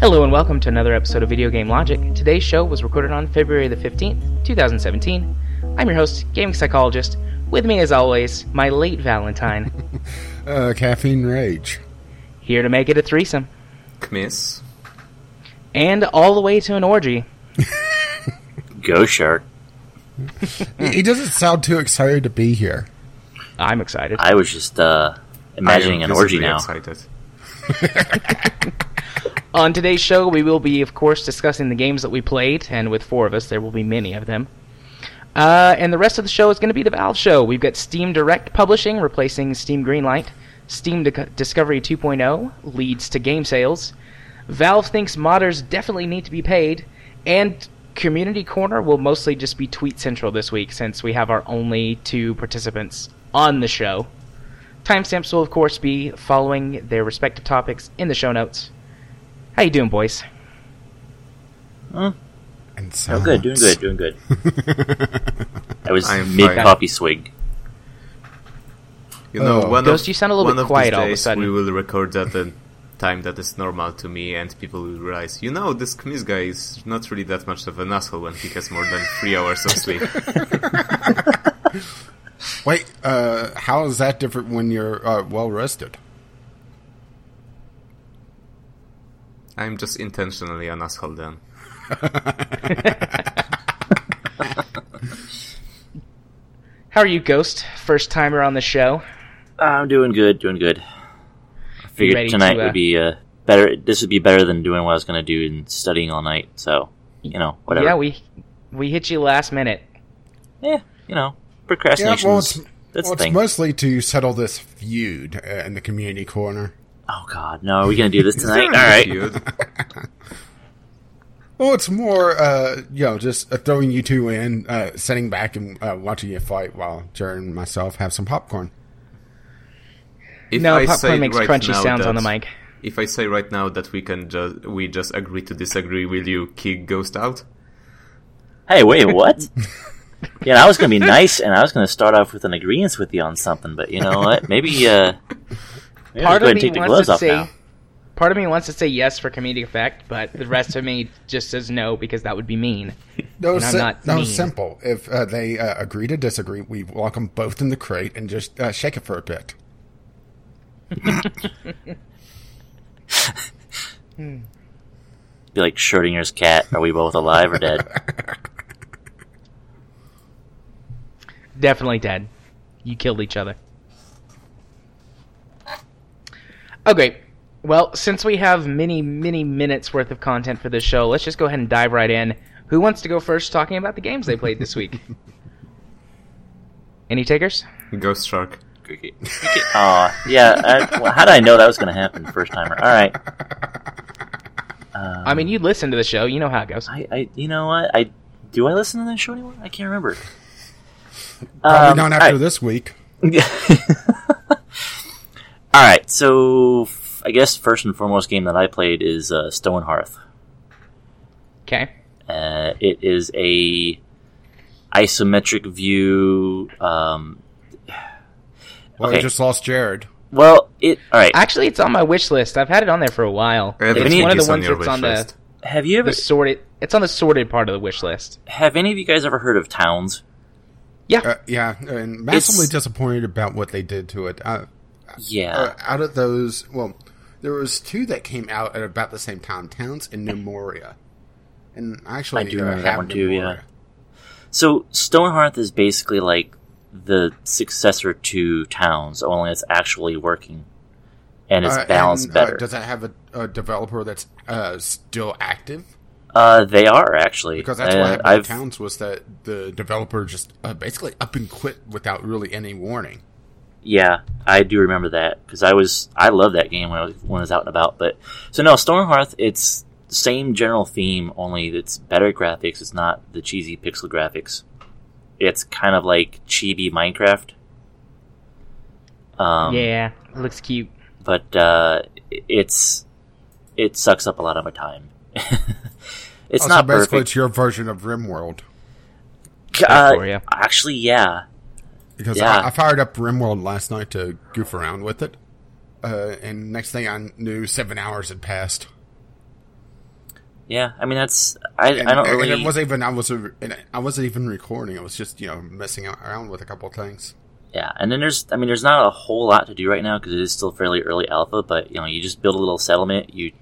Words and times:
Hello 0.00 0.24
and 0.24 0.32
welcome 0.32 0.58
to 0.60 0.68
another 0.68 0.94
episode 0.94 1.22
of 1.22 1.28
Video 1.28 1.50
Game 1.50 1.68
Logic. 1.68 2.00
Today's 2.14 2.42
show 2.42 2.64
was 2.64 2.82
recorded 2.82 3.10
on 3.12 3.28
February 3.28 3.68
the 3.68 3.76
15th, 3.76 4.44
2017. 4.44 5.36
I'm 5.76 5.86
your 5.88 5.96
host, 5.96 6.24
gaming 6.32 6.54
psychologist. 6.54 7.18
With 7.50 7.66
me, 7.66 7.80
as 7.80 7.92
always, 7.92 8.46
my 8.46 8.70
late 8.70 9.00
Valentine. 9.00 9.70
Uh, 10.46 10.72
caffeine 10.74 11.24
rage. 11.24 11.80
Here 12.40 12.62
to 12.62 12.68
make 12.70 12.88
it 12.88 12.96
a 12.96 13.02
threesome. 13.02 13.46
Kmiss. 14.00 14.60
And 15.74 16.04
all 16.04 16.34
the 16.34 16.40
way 16.40 16.60
to 16.60 16.74
an 16.74 16.84
orgy. 16.84 17.24
Ghost 18.82 19.12
Shark. 19.12 19.42
He 20.78 20.88
he 20.88 21.02
doesn't 21.02 21.28
sound 21.28 21.62
too 21.62 21.78
excited 21.78 22.24
to 22.24 22.30
be 22.30 22.54
here. 22.54 22.86
I'm 23.58 23.80
excited. 23.80 24.18
I 24.20 24.34
was 24.34 24.50
just 24.52 24.80
uh, 24.80 25.14
imagining 25.56 26.02
an 26.02 26.10
orgy 26.10 26.38
now. 26.38 26.58
On 29.54 29.72
today's 29.72 30.00
show, 30.00 30.28
we 30.28 30.42
will 30.42 30.60
be, 30.60 30.80
of 30.80 30.94
course, 30.94 31.24
discussing 31.24 31.68
the 31.68 31.74
games 31.74 32.02
that 32.02 32.10
we 32.10 32.20
played, 32.20 32.68
and 32.70 32.90
with 32.90 33.02
four 33.02 33.26
of 33.26 33.34
us, 33.34 33.48
there 33.48 33.60
will 33.60 33.72
be 33.72 33.82
many 33.82 34.14
of 34.14 34.26
them. 34.26 34.46
Uh, 35.34 35.74
and 35.78 35.92
the 35.92 35.98
rest 35.98 36.18
of 36.18 36.24
the 36.24 36.30
show 36.30 36.50
is 36.50 36.58
going 36.58 36.68
to 36.68 36.74
be 36.74 36.82
the 36.82 36.90
Valve 36.90 37.16
show. 37.16 37.42
We've 37.44 37.60
got 37.60 37.76
Steam 37.76 38.12
Direct 38.12 38.52
Publishing 38.52 38.98
replacing 38.98 39.54
Steam 39.54 39.84
Greenlight. 39.84 40.26
Steam 40.70 41.02
Di- 41.02 41.26
Discovery 41.34 41.80
2.0 41.80 42.52
leads 42.62 43.08
to 43.08 43.18
game 43.18 43.44
sales. 43.44 43.92
Valve 44.46 44.86
thinks 44.86 45.16
modders 45.16 45.68
definitely 45.68 46.06
need 46.06 46.24
to 46.24 46.30
be 46.30 46.42
paid. 46.42 46.84
And 47.26 47.68
Community 47.96 48.44
Corner 48.44 48.80
will 48.80 48.96
mostly 48.98 49.34
just 49.34 49.58
be 49.58 49.66
Tweet 49.66 49.98
Central 49.98 50.30
this 50.30 50.52
week 50.52 50.70
since 50.70 51.02
we 51.02 51.12
have 51.12 51.28
our 51.28 51.42
only 51.46 51.96
two 52.04 52.36
participants 52.36 53.10
on 53.34 53.58
the 53.58 53.66
show. 53.68 54.06
Timestamps 54.84 55.32
will, 55.32 55.42
of 55.42 55.50
course, 55.50 55.76
be 55.76 56.10
following 56.12 56.86
their 56.86 57.02
respective 57.02 57.44
topics 57.44 57.90
in 57.98 58.06
the 58.06 58.14
show 58.14 58.30
notes. 58.30 58.70
How 59.56 59.62
you 59.62 59.70
doing, 59.70 59.88
boys? 59.88 60.22
Huh? 61.92 62.12
And 62.76 63.06
Oh, 63.10 63.20
good, 63.20 63.42
doing 63.42 63.56
silence. 63.56 63.76
good, 63.76 63.80
doing 63.80 63.96
good. 63.96 64.16
I 65.84 65.92
was 65.92 66.08
mid 66.28 66.46
fine. 66.46 66.56
coffee 66.62 66.86
swig. 66.86 67.32
You 69.32 69.40
know, 69.40 69.62
Oh. 69.62 69.68
one 69.70 69.84
Ghost, 69.84 70.04
of, 70.04 70.08
you 70.08 70.14
sound 70.14 70.32
a 70.32 70.34
little 70.34 70.46
one 70.46 70.56
bit 70.56 70.62
of 70.62 70.66
quiet 70.68 70.90
these 70.90 70.94
all 70.94 71.00
of 71.02 71.06
a 71.06 71.10
days 71.12 71.20
sudden. 71.20 71.44
We 71.44 71.50
will 71.50 71.70
record 71.72 72.16
at 72.16 72.34
a 72.34 72.52
time 72.98 73.22
that 73.22 73.38
is 73.38 73.56
normal 73.56 73.92
to 73.94 74.08
me, 74.08 74.34
and 74.34 74.54
people 74.58 74.82
will 74.82 74.98
realize, 74.98 75.42
you 75.42 75.50
know, 75.50 75.72
this 75.72 75.94
Kmiss 75.94 76.24
guy 76.24 76.40
is 76.40 76.84
not 76.84 77.10
really 77.10 77.22
that 77.24 77.46
much 77.46 77.66
of 77.66 77.78
an 77.78 77.92
asshole 77.92 78.20
when 78.20 78.34
he 78.34 78.48
has 78.50 78.70
more 78.70 78.84
than 78.84 79.00
three 79.20 79.36
hours 79.36 79.64
of 79.64 79.72
sleep. 79.72 80.02
Wait, 82.66 82.84
uh, 83.04 83.50
how 83.54 83.84
is 83.84 83.98
that 83.98 84.18
different 84.20 84.48
when 84.48 84.70
you're 84.70 85.06
uh, 85.06 85.22
well 85.22 85.50
rested? 85.50 85.96
I'm 89.56 89.76
just 89.76 89.98
intentionally 90.00 90.68
an 90.68 90.82
asshole 90.82 91.12
then. 91.12 91.36
How 96.90 97.02
are 97.02 97.06
you, 97.06 97.20
Ghost? 97.20 97.64
First 97.84 98.10
timer 98.10 98.42
on 98.42 98.54
the 98.54 98.60
show. 98.60 99.02
I'm 99.60 99.88
doing 99.88 100.12
good, 100.12 100.38
doing 100.38 100.58
good. 100.58 100.82
I 101.84 101.88
figured 101.88 102.30
tonight 102.30 102.54
to, 102.54 102.60
uh, 102.62 102.64
would 102.66 102.72
be 102.72 102.96
uh, 102.96 103.12
better. 103.46 103.76
This 103.76 104.00
would 104.00 104.10
be 104.10 104.18
better 104.18 104.44
than 104.44 104.62
doing 104.62 104.82
what 104.84 104.90
I 104.92 104.94
was 104.94 105.04
going 105.04 105.18
to 105.18 105.22
do 105.22 105.46
and 105.46 105.70
studying 105.70 106.10
all 106.10 106.22
night. 106.22 106.48
So, 106.56 106.88
you 107.22 107.38
know, 107.38 107.56
whatever. 107.64 107.86
Yeah, 107.86 107.94
we 107.96 108.16
we 108.72 108.90
hit 108.90 109.10
you 109.10 109.20
last 109.20 109.52
minute. 109.52 109.82
Yeah, 110.62 110.80
you 111.08 111.14
know, 111.14 111.34
Yeah, 111.36 111.66
procrastination. 111.66 112.28
well, 112.28 112.38
it's, 112.38 112.60
that's 112.92 113.08
well, 113.08 113.12
it's 113.14 113.30
mostly 113.30 113.72
to 113.74 114.00
settle 114.00 114.32
this 114.32 114.58
feud 114.58 115.36
uh, 115.44 115.64
in 115.64 115.74
the 115.74 115.80
community 115.80 116.24
corner. 116.24 116.74
oh 117.08 117.24
God, 117.32 117.62
no! 117.62 117.80
Are 117.80 117.86
we 117.86 117.96
going 117.96 118.10
to 118.10 118.18
do 118.18 118.22
this 118.24 118.36
tonight? 118.42 118.70
there 118.72 119.22
All 119.22 119.30
any 119.30 119.40
Well, 121.58 121.74
it's 121.74 121.90
more, 121.90 122.40
uh, 122.40 122.82
you 122.90 123.04
know, 123.04 123.18
just 123.18 123.52
uh, 123.52 123.58
throwing 123.58 123.90
you 123.90 124.00
two 124.00 124.30
in, 124.30 124.66
uh, 124.66 124.96
sitting 124.96 125.28
back 125.28 125.56
and 125.56 125.76
uh, 125.82 125.94
watching 125.94 126.30
you 126.30 126.40
fight 126.40 126.74
while 126.74 127.04
Jared 127.12 127.42
and 127.42 127.54
myself 127.54 127.96
have 127.96 128.14
some 128.14 128.24
popcorn. 128.24 128.70
If 130.50 130.62
no, 130.62 130.76
I 130.76 130.86
popcorn 130.86 131.12
say 131.12 131.18
makes 131.18 131.36
right 131.36 131.48
crunchy 131.48 131.68
now 131.68 131.82
sounds 131.82 132.06
on 132.06 132.14
that- 132.14 132.22
the 132.22 132.28
mic. 132.28 132.48
If 132.82 132.98
I 132.98 133.04
say 133.04 133.26
right 133.26 133.50
now 133.52 133.68
that 133.68 133.92
we 133.92 134.00
can 134.00 134.28
just 134.30 134.64
we 134.64 134.88
just 134.88 135.14
agree 135.14 135.42
to 135.42 135.54
disagree, 135.54 136.06
will 136.06 136.26
you 136.26 136.46
kick 136.56 136.86
Ghost 136.86 137.14
out? 137.16 137.44
Hey, 138.68 138.82
wait, 138.84 139.04
what? 139.12 139.48
yeah, 140.44 140.62
I 140.64 140.66
was 140.66 140.78
going 140.78 140.90
to 140.90 140.98
be 140.98 141.04
nice, 141.04 141.40
and 141.40 141.52
I 141.54 141.60
was 141.60 141.72
going 141.72 141.84
to 141.86 141.92
start 141.92 142.14
off 142.14 142.32
with 142.32 142.44
an 142.44 142.52
agreement 142.54 142.98
with 142.98 143.12
you 143.12 143.20
on 143.22 143.36
something, 143.36 143.74
but 143.76 143.90
you 143.90 144.00
know 144.00 144.20
what? 144.20 144.48
Maybe, 144.48 144.86
uh, 144.88 145.12
maybe 146.14 146.24
Part 146.24 146.26
I'll 146.26 146.36
of 146.36 146.40
go 146.40 146.46
ahead 146.46 146.48
and 146.50 146.54
me 146.54 146.60
take 146.60 146.72
the 146.74 146.78
wants 146.80 146.88
gloves 146.88 147.06
to 147.08 147.12
off 147.14 147.18
say, 147.20 147.28
now. 147.28 147.48
part 148.16 148.30
of 148.32 148.38
me 148.38 148.46
wants 148.46 148.66
to 148.66 148.72
say 148.72 148.86
yes 148.86 149.18
for 149.18 149.28
comedic 149.30 149.64
effect, 149.64 150.04
but 150.08 150.32
the 150.32 150.46
rest 150.46 150.74
of 150.76 150.84
me 150.84 151.10
just 151.26 151.50
says 151.50 151.70
no 151.70 151.96
because 151.96 152.22
that 152.22 152.34
would 152.36 152.46
be 152.46 152.56
mean. 152.56 152.94
No, 153.40 153.56
And 153.56 153.64
I'm 153.64 153.72
si- 153.72 153.78
not 153.78 154.06
no, 154.06 154.16
mean. 154.16 154.24
simple. 154.24 154.78
If 154.82 155.08
uh, 155.08 155.24
they 155.26 155.58
uh, 155.58 155.74
agree 155.82 156.06
to 156.06 156.16
disagree, 156.16 156.60
we 156.62 156.84
lock 156.84 157.14
them 157.14 157.26
both 157.26 157.60
in 157.60 157.68
the 157.70 157.76
crate 157.76 158.16
and 158.16 158.28
just 158.30 158.58
uh, 158.60 158.72
shake 158.72 158.96
it 158.96 159.04
for 159.04 159.18
a 159.18 159.22
bit. 159.22 159.54
Hmm. 164.16 164.38
Be 165.54 165.60
like 165.62 165.76
Schrodinger's 165.76 166.30
cat. 166.30 166.66
Are 166.74 166.80
we 166.80 166.92
both 166.92 167.14
alive 167.14 167.52
or 167.52 167.58
dead? 167.58 167.88
Definitely 171.58 172.00
dead. 172.00 172.28
You 172.84 172.96
killed 172.96 173.22
each 173.22 173.38
other. 173.38 173.56
Okay. 176.86 177.22
Well, 177.62 177.94
since 177.94 178.24
we 178.24 178.36
have 178.36 178.66
many, 178.66 179.00
many 179.00 179.42
minutes 179.42 179.92
worth 179.92 180.10
of 180.10 180.20
content 180.20 180.60
for 180.60 180.68
this 180.68 180.84
show, 180.84 181.08
let's 181.08 181.24
just 181.24 181.38
go 181.38 181.46
ahead 181.46 181.58
and 181.58 181.68
dive 181.68 181.92
right 181.92 182.10
in. 182.10 182.36
Who 182.66 182.80
wants 182.80 183.00
to 183.02 183.08
go 183.08 183.20
first 183.20 183.52
talking 183.52 183.78
about 183.78 183.94
the 183.94 184.00
games 184.00 184.26
they 184.26 184.36
played 184.36 184.58
this 184.58 184.76
week? 184.76 185.00
Any 187.10 187.24
takers? 187.24 187.64
Ghost 187.98 188.28
Shark. 188.28 188.60
Aw, 189.74 190.22
yeah. 190.28 190.60
I, 190.64 191.00
well, 191.00 191.12
how 191.12 191.24
did 191.24 191.32
I 191.34 191.40
know 191.40 191.56
that 191.56 191.66
was 191.66 191.78
going 191.78 191.92
to 191.94 191.98
happen 192.00 192.26
first 192.32 192.52
timer? 192.52 192.76
All 192.80 192.88
right. 192.88 193.14
I 194.94 195.34
mean, 195.34 195.48
you 195.48 195.58
listen 195.58 195.90
to 195.92 195.96
the 195.96 196.04
show, 196.04 196.26
you 196.26 196.40
know 196.40 196.48
how 196.48 196.60
it 196.62 196.68
goes. 196.68 196.88
I, 196.88 197.06
I, 197.10 197.28
you 197.34 197.48
know 197.48 197.66
what? 197.68 197.90
I 197.94 198.10
do 198.52 198.66
I 198.66 198.74
listen 198.74 199.04
to 199.04 199.10
this 199.10 199.20
show 199.20 199.32
anymore? 199.32 199.54
I 199.62 199.68
can't 199.68 199.86
remember. 199.88 200.16
Probably 201.62 201.88
Um, 201.90 201.96
not 201.96 202.12
all 202.12 202.18
after 202.18 202.32
right. 202.32 202.38
this 202.38 202.60
week. 202.60 202.94
All 205.72 205.80
right, 205.86 206.10
so 206.10 206.82
f- 206.82 207.22
I 207.24 207.30
guess 207.30 207.56
first 207.56 207.84
and 207.84 207.94
foremost 207.96 208.28
game 208.28 208.44
that 208.44 208.56
I 208.56 208.66
played 208.66 209.02
is 209.02 209.30
uh, 209.30 209.50
Stonehearth. 209.50 210.18
Okay. 211.62 211.90
Uh, 212.28 212.72
it 212.80 212.98
is 213.04 213.30
a 213.34 214.00
isometric 214.94 215.66
view. 215.72 216.70
Um, 216.80 217.40
Well, 219.00 219.08
Okay. 219.10 219.18
I 219.18 219.22
just 219.22 219.40
lost 219.40 219.64
Jared. 219.64 220.06
well, 220.30 220.68
it 220.80 220.98
all 221.12 221.18
right. 221.18 221.32
Actually, 221.34 221.66
it's 221.66 221.80
on 221.80 221.90
my 221.90 222.02
wish 222.02 222.30
list. 222.30 222.56
I've 222.58 222.68
had 222.68 222.82
it 222.82 222.88
on 222.88 223.00
there 223.00 223.08
for 223.08 223.24
a 223.24 223.30
while. 223.32 223.76
Everything 223.80 224.12
It's 224.18 224.22
one 224.22 224.38
of 224.38 224.44
the 224.46 224.50
ones 224.52 224.66
your 224.66 224.76
that's 224.76 224.88
on 224.88 225.00
list. 225.00 225.36
the, 225.62 225.68
have 225.68 225.86
you 225.86 225.98
ever 225.98 226.10
the 226.10 226.16
sorted. 226.16 226.60
It's 226.80 226.94
on 226.94 227.00
the 227.02 227.08
sorted 227.08 227.50
part 227.50 227.68
of 227.68 227.72
the 227.72 227.78
wish 227.80 228.02
list. 228.02 228.38
have 228.46 228.76
any 228.76 228.92
of 228.92 228.98
you 228.98 229.04
guys 229.04 229.24
ever 229.24 229.38
heard 229.38 229.56
of 229.56 229.68
Towns? 229.68 230.22
Yeah. 231.08 231.20
Uh, 231.20 231.34
yeah, 231.46 231.74
and 231.88 232.20
massively 232.20 232.64
It's- 232.66 232.68
disappointed 232.68 233.24
about 233.24 233.54
what 233.54 233.70
they 233.70 233.82
did 233.82 234.08
to 234.10 234.26
it. 234.28 234.40
Uh, 234.44 234.66
Yeah, 235.18 235.56
uh, 235.56 235.74
out 235.80 236.00
of 236.00 236.14
those, 236.14 236.70
well, 236.72 236.94
there 237.42 237.52
was 237.52 237.80
two 237.80 238.06
that 238.06 238.22
came 238.22 238.48
out 238.48 238.76
at 238.76 238.82
about 238.82 239.10
the 239.10 239.18
same 239.18 239.40
time: 239.40 239.66
Towns 239.68 240.08
and 240.12 240.26
Gnomoria. 240.28 240.94
And 241.74 242.00
actually, 242.06 242.42
I 242.42 242.50
do 242.50 242.58
uh, 242.58 242.62
remember 242.62 242.82
that 242.82 242.88
have 242.90 242.98
one 242.98 243.08
too, 243.08 243.30
yeah. 243.30 243.40
Gnomoria. 243.40 243.60
So 244.52 244.86
Stonehearth 244.92 245.58
is 245.58 245.70
basically 245.72 246.20
like 246.20 246.52
the 246.92 247.32
successor 247.44 248.12
to 248.14 248.64
Towns, 248.66 249.22
only 249.22 249.50
it's 249.50 249.64
actually 249.68 250.16
working 250.16 250.64
and 251.48 251.64
it's 251.64 251.76
Uh, 251.76 251.84
balanced 251.86 252.28
and, 252.28 252.36
uh, 252.36 252.44
better. 252.44 252.56
does 252.56 252.70
that 252.72 252.84
have 252.84 253.04
a, 253.04 253.10
a 253.32 253.48
developer 253.48 254.04
that's 254.04 254.26
uh, 254.48 254.78
still 254.78 255.36
active? 255.40 255.84
Uh, 256.34 256.64
they 256.64 256.86
are 256.86 257.14
actually 257.16 257.56
Because 257.56 257.78
that's 257.78 257.94
Uh, 257.94 257.98
what 257.98 258.10
happened 258.10 258.28
I've 258.28 258.38
with 258.38 258.46
Towns 258.48 258.78
was 258.80 258.96
that 258.98 259.22
the 259.44 259.72
developer 259.72 260.24
just 260.24 260.52
uh, 260.62 260.74
basically 260.74 261.14
up 261.20 261.34
and 261.34 261.50
quit 261.50 261.78
without 261.88 262.24
really 262.24 262.52
any 262.52 262.72
warning. 262.74 263.22
yeah, 263.82 264.20
I 264.46 264.62
do 264.62 264.78
remember 264.80 265.08
that 265.10 265.44
because 265.44 265.62
I 265.62 265.72
was 265.72 266.08
I 266.14 266.28
love 266.28 266.52
that 266.52 266.70
game 266.70 266.90
when 266.90 266.98
I 267.00 267.04
was 267.06 267.14
when 267.22 267.40
I 267.40 267.42
was 267.42 267.50
out 267.52 267.62
and 267.62 267.68
about. 267.68 267.98
But 267.98 268.16
so 268.52 268.62
no, 268.62 268.74
Stonehearth, 268.74 269.34
it's 269.38 269.84
same 270.08 270.54
general 270.54 270.84
theme, 270.84 271.32
only 271.36 271.68
it's 271.68 271.98
better 271.98 272.32
graphics. 272.32 272.80
It's 272.80 272.92
not 272.94 273.20
the 273.32 273.40
cheesy 273.40 273.76
pixel 273.76 274.08
graphics. 274.08 274.62
It's 275.40 275.64
kind 275.64 275.96
of 275.96 276.04
like 276.04 276.40
chibi 276.46 276.92
Minecraft. 276.92 277.50
Um, 279.38 279.74
yeah. 279.74 280.12
Looks 280.36 280.60
cute. 280.60 280.88
but 281.24 281.54
uh, 281.56 282.02
it's 282.30 283.04
it 283.76 283.96
sucks 283.96 284.26
up 284.26 284.38
a 284.38 284.42
lot 284.42 284.56
of 284.56 284.64
my 284.64 284.70
time. 284.70 285.08
it's 286.50 286.64
Oh, 286.64 286.68
not 286.68 286.80
so 286.80 286.82
basically, 286.82 286.86
perfect. 286.88 287.20
it's 287.22 287.34
your 287.34 287.48
version 287.48 287.88
of 287.88 288.02
RimWorld. 288.02 288.60
Uh, 289.86 290.14
for 290.14 290.26
ya. 290.26 290.40
actually, 290.52 290.96
yeah. 290.96 291.44
Because 292.16 292.36
Yeah. 292.36 292.58
I, 292.58 292.66
I 292.66 292.70
fired 292.70 293.00
up 293.00 293.14
RimWorld 293.14 293.62
last 293.62 293.90
night 293.90 294.10
to 294.10 294.36
goof 294.52 294.74
around 294.74 295.02
with 295.04 295.22
it, 295.22 295.36
uh, 296.04 296.34
and 296.42 296.70
next 296.70 296.90
thing 296.90 297.08
I 297.08 297.30
knew, 297.38 297.66
seven 297.66 297.96
hours 297.96 298.28
had 298.28 298.42
passed. 298.42 298.88
Yeah, 300.70 300.92
I 301.00 301.04
mean 301.04 301.18
that's 301.18 301.56
I, 301.76 301.90
And, 301.90 302.08
I 302.08 302.14
don't 302.14 302.28
and 302.28 302.38
really 302.38 302.62
it 302.62 302.64
wasn't 302.64 302.86
even 302.86 303.02
I 303.02 303.08
was 303.08 303.32
I 303.92 303.98
wasn't 303.98 304.26
even 304.26 304.48
recording. 304.48 304.94
It 304.94 305.02
was 305.02 305.16
just 305.16 305.40
you 305.40 305.48
know 305.48 305.60
messing 305.60 306.06
around 306.06 306.48
with 306.48 306.62
a 306.62 306.64
couple 306.64 306.88
of 306.88 306.94
things. 306.94 307.34
Yeah, 307.74 307.90
and 307.96 308.10
then 308.10 308.18
there's, 308.18 308.46
I 308.50 308.56
mean, 308.56 308.66
there's 308.66 308.82
not 308.82 309.06
a 309.06 309.10
whole 309.10 309.46
lot 309.46 309.68
to 309.68 309.74
do 309.74 309.88
right 309.88 310.02
now 310.02 310.18
because 310.18 310.32
it 310.32 310.40
is 310.40 310.52
still 310.52 310.72
fairly 310.72 311.02
early 311.02 311.28
alpha. 311.28 311.62
But 311.62 311.90
you 311.90 311.96
know, 312.00 312.04
you 312.06 312.22
just 312.22 312.40
build 312.40 312.54
a 312.54 312.58
little 312.58 312.78
settlement, 312.78 313.34
you 313.34 313.52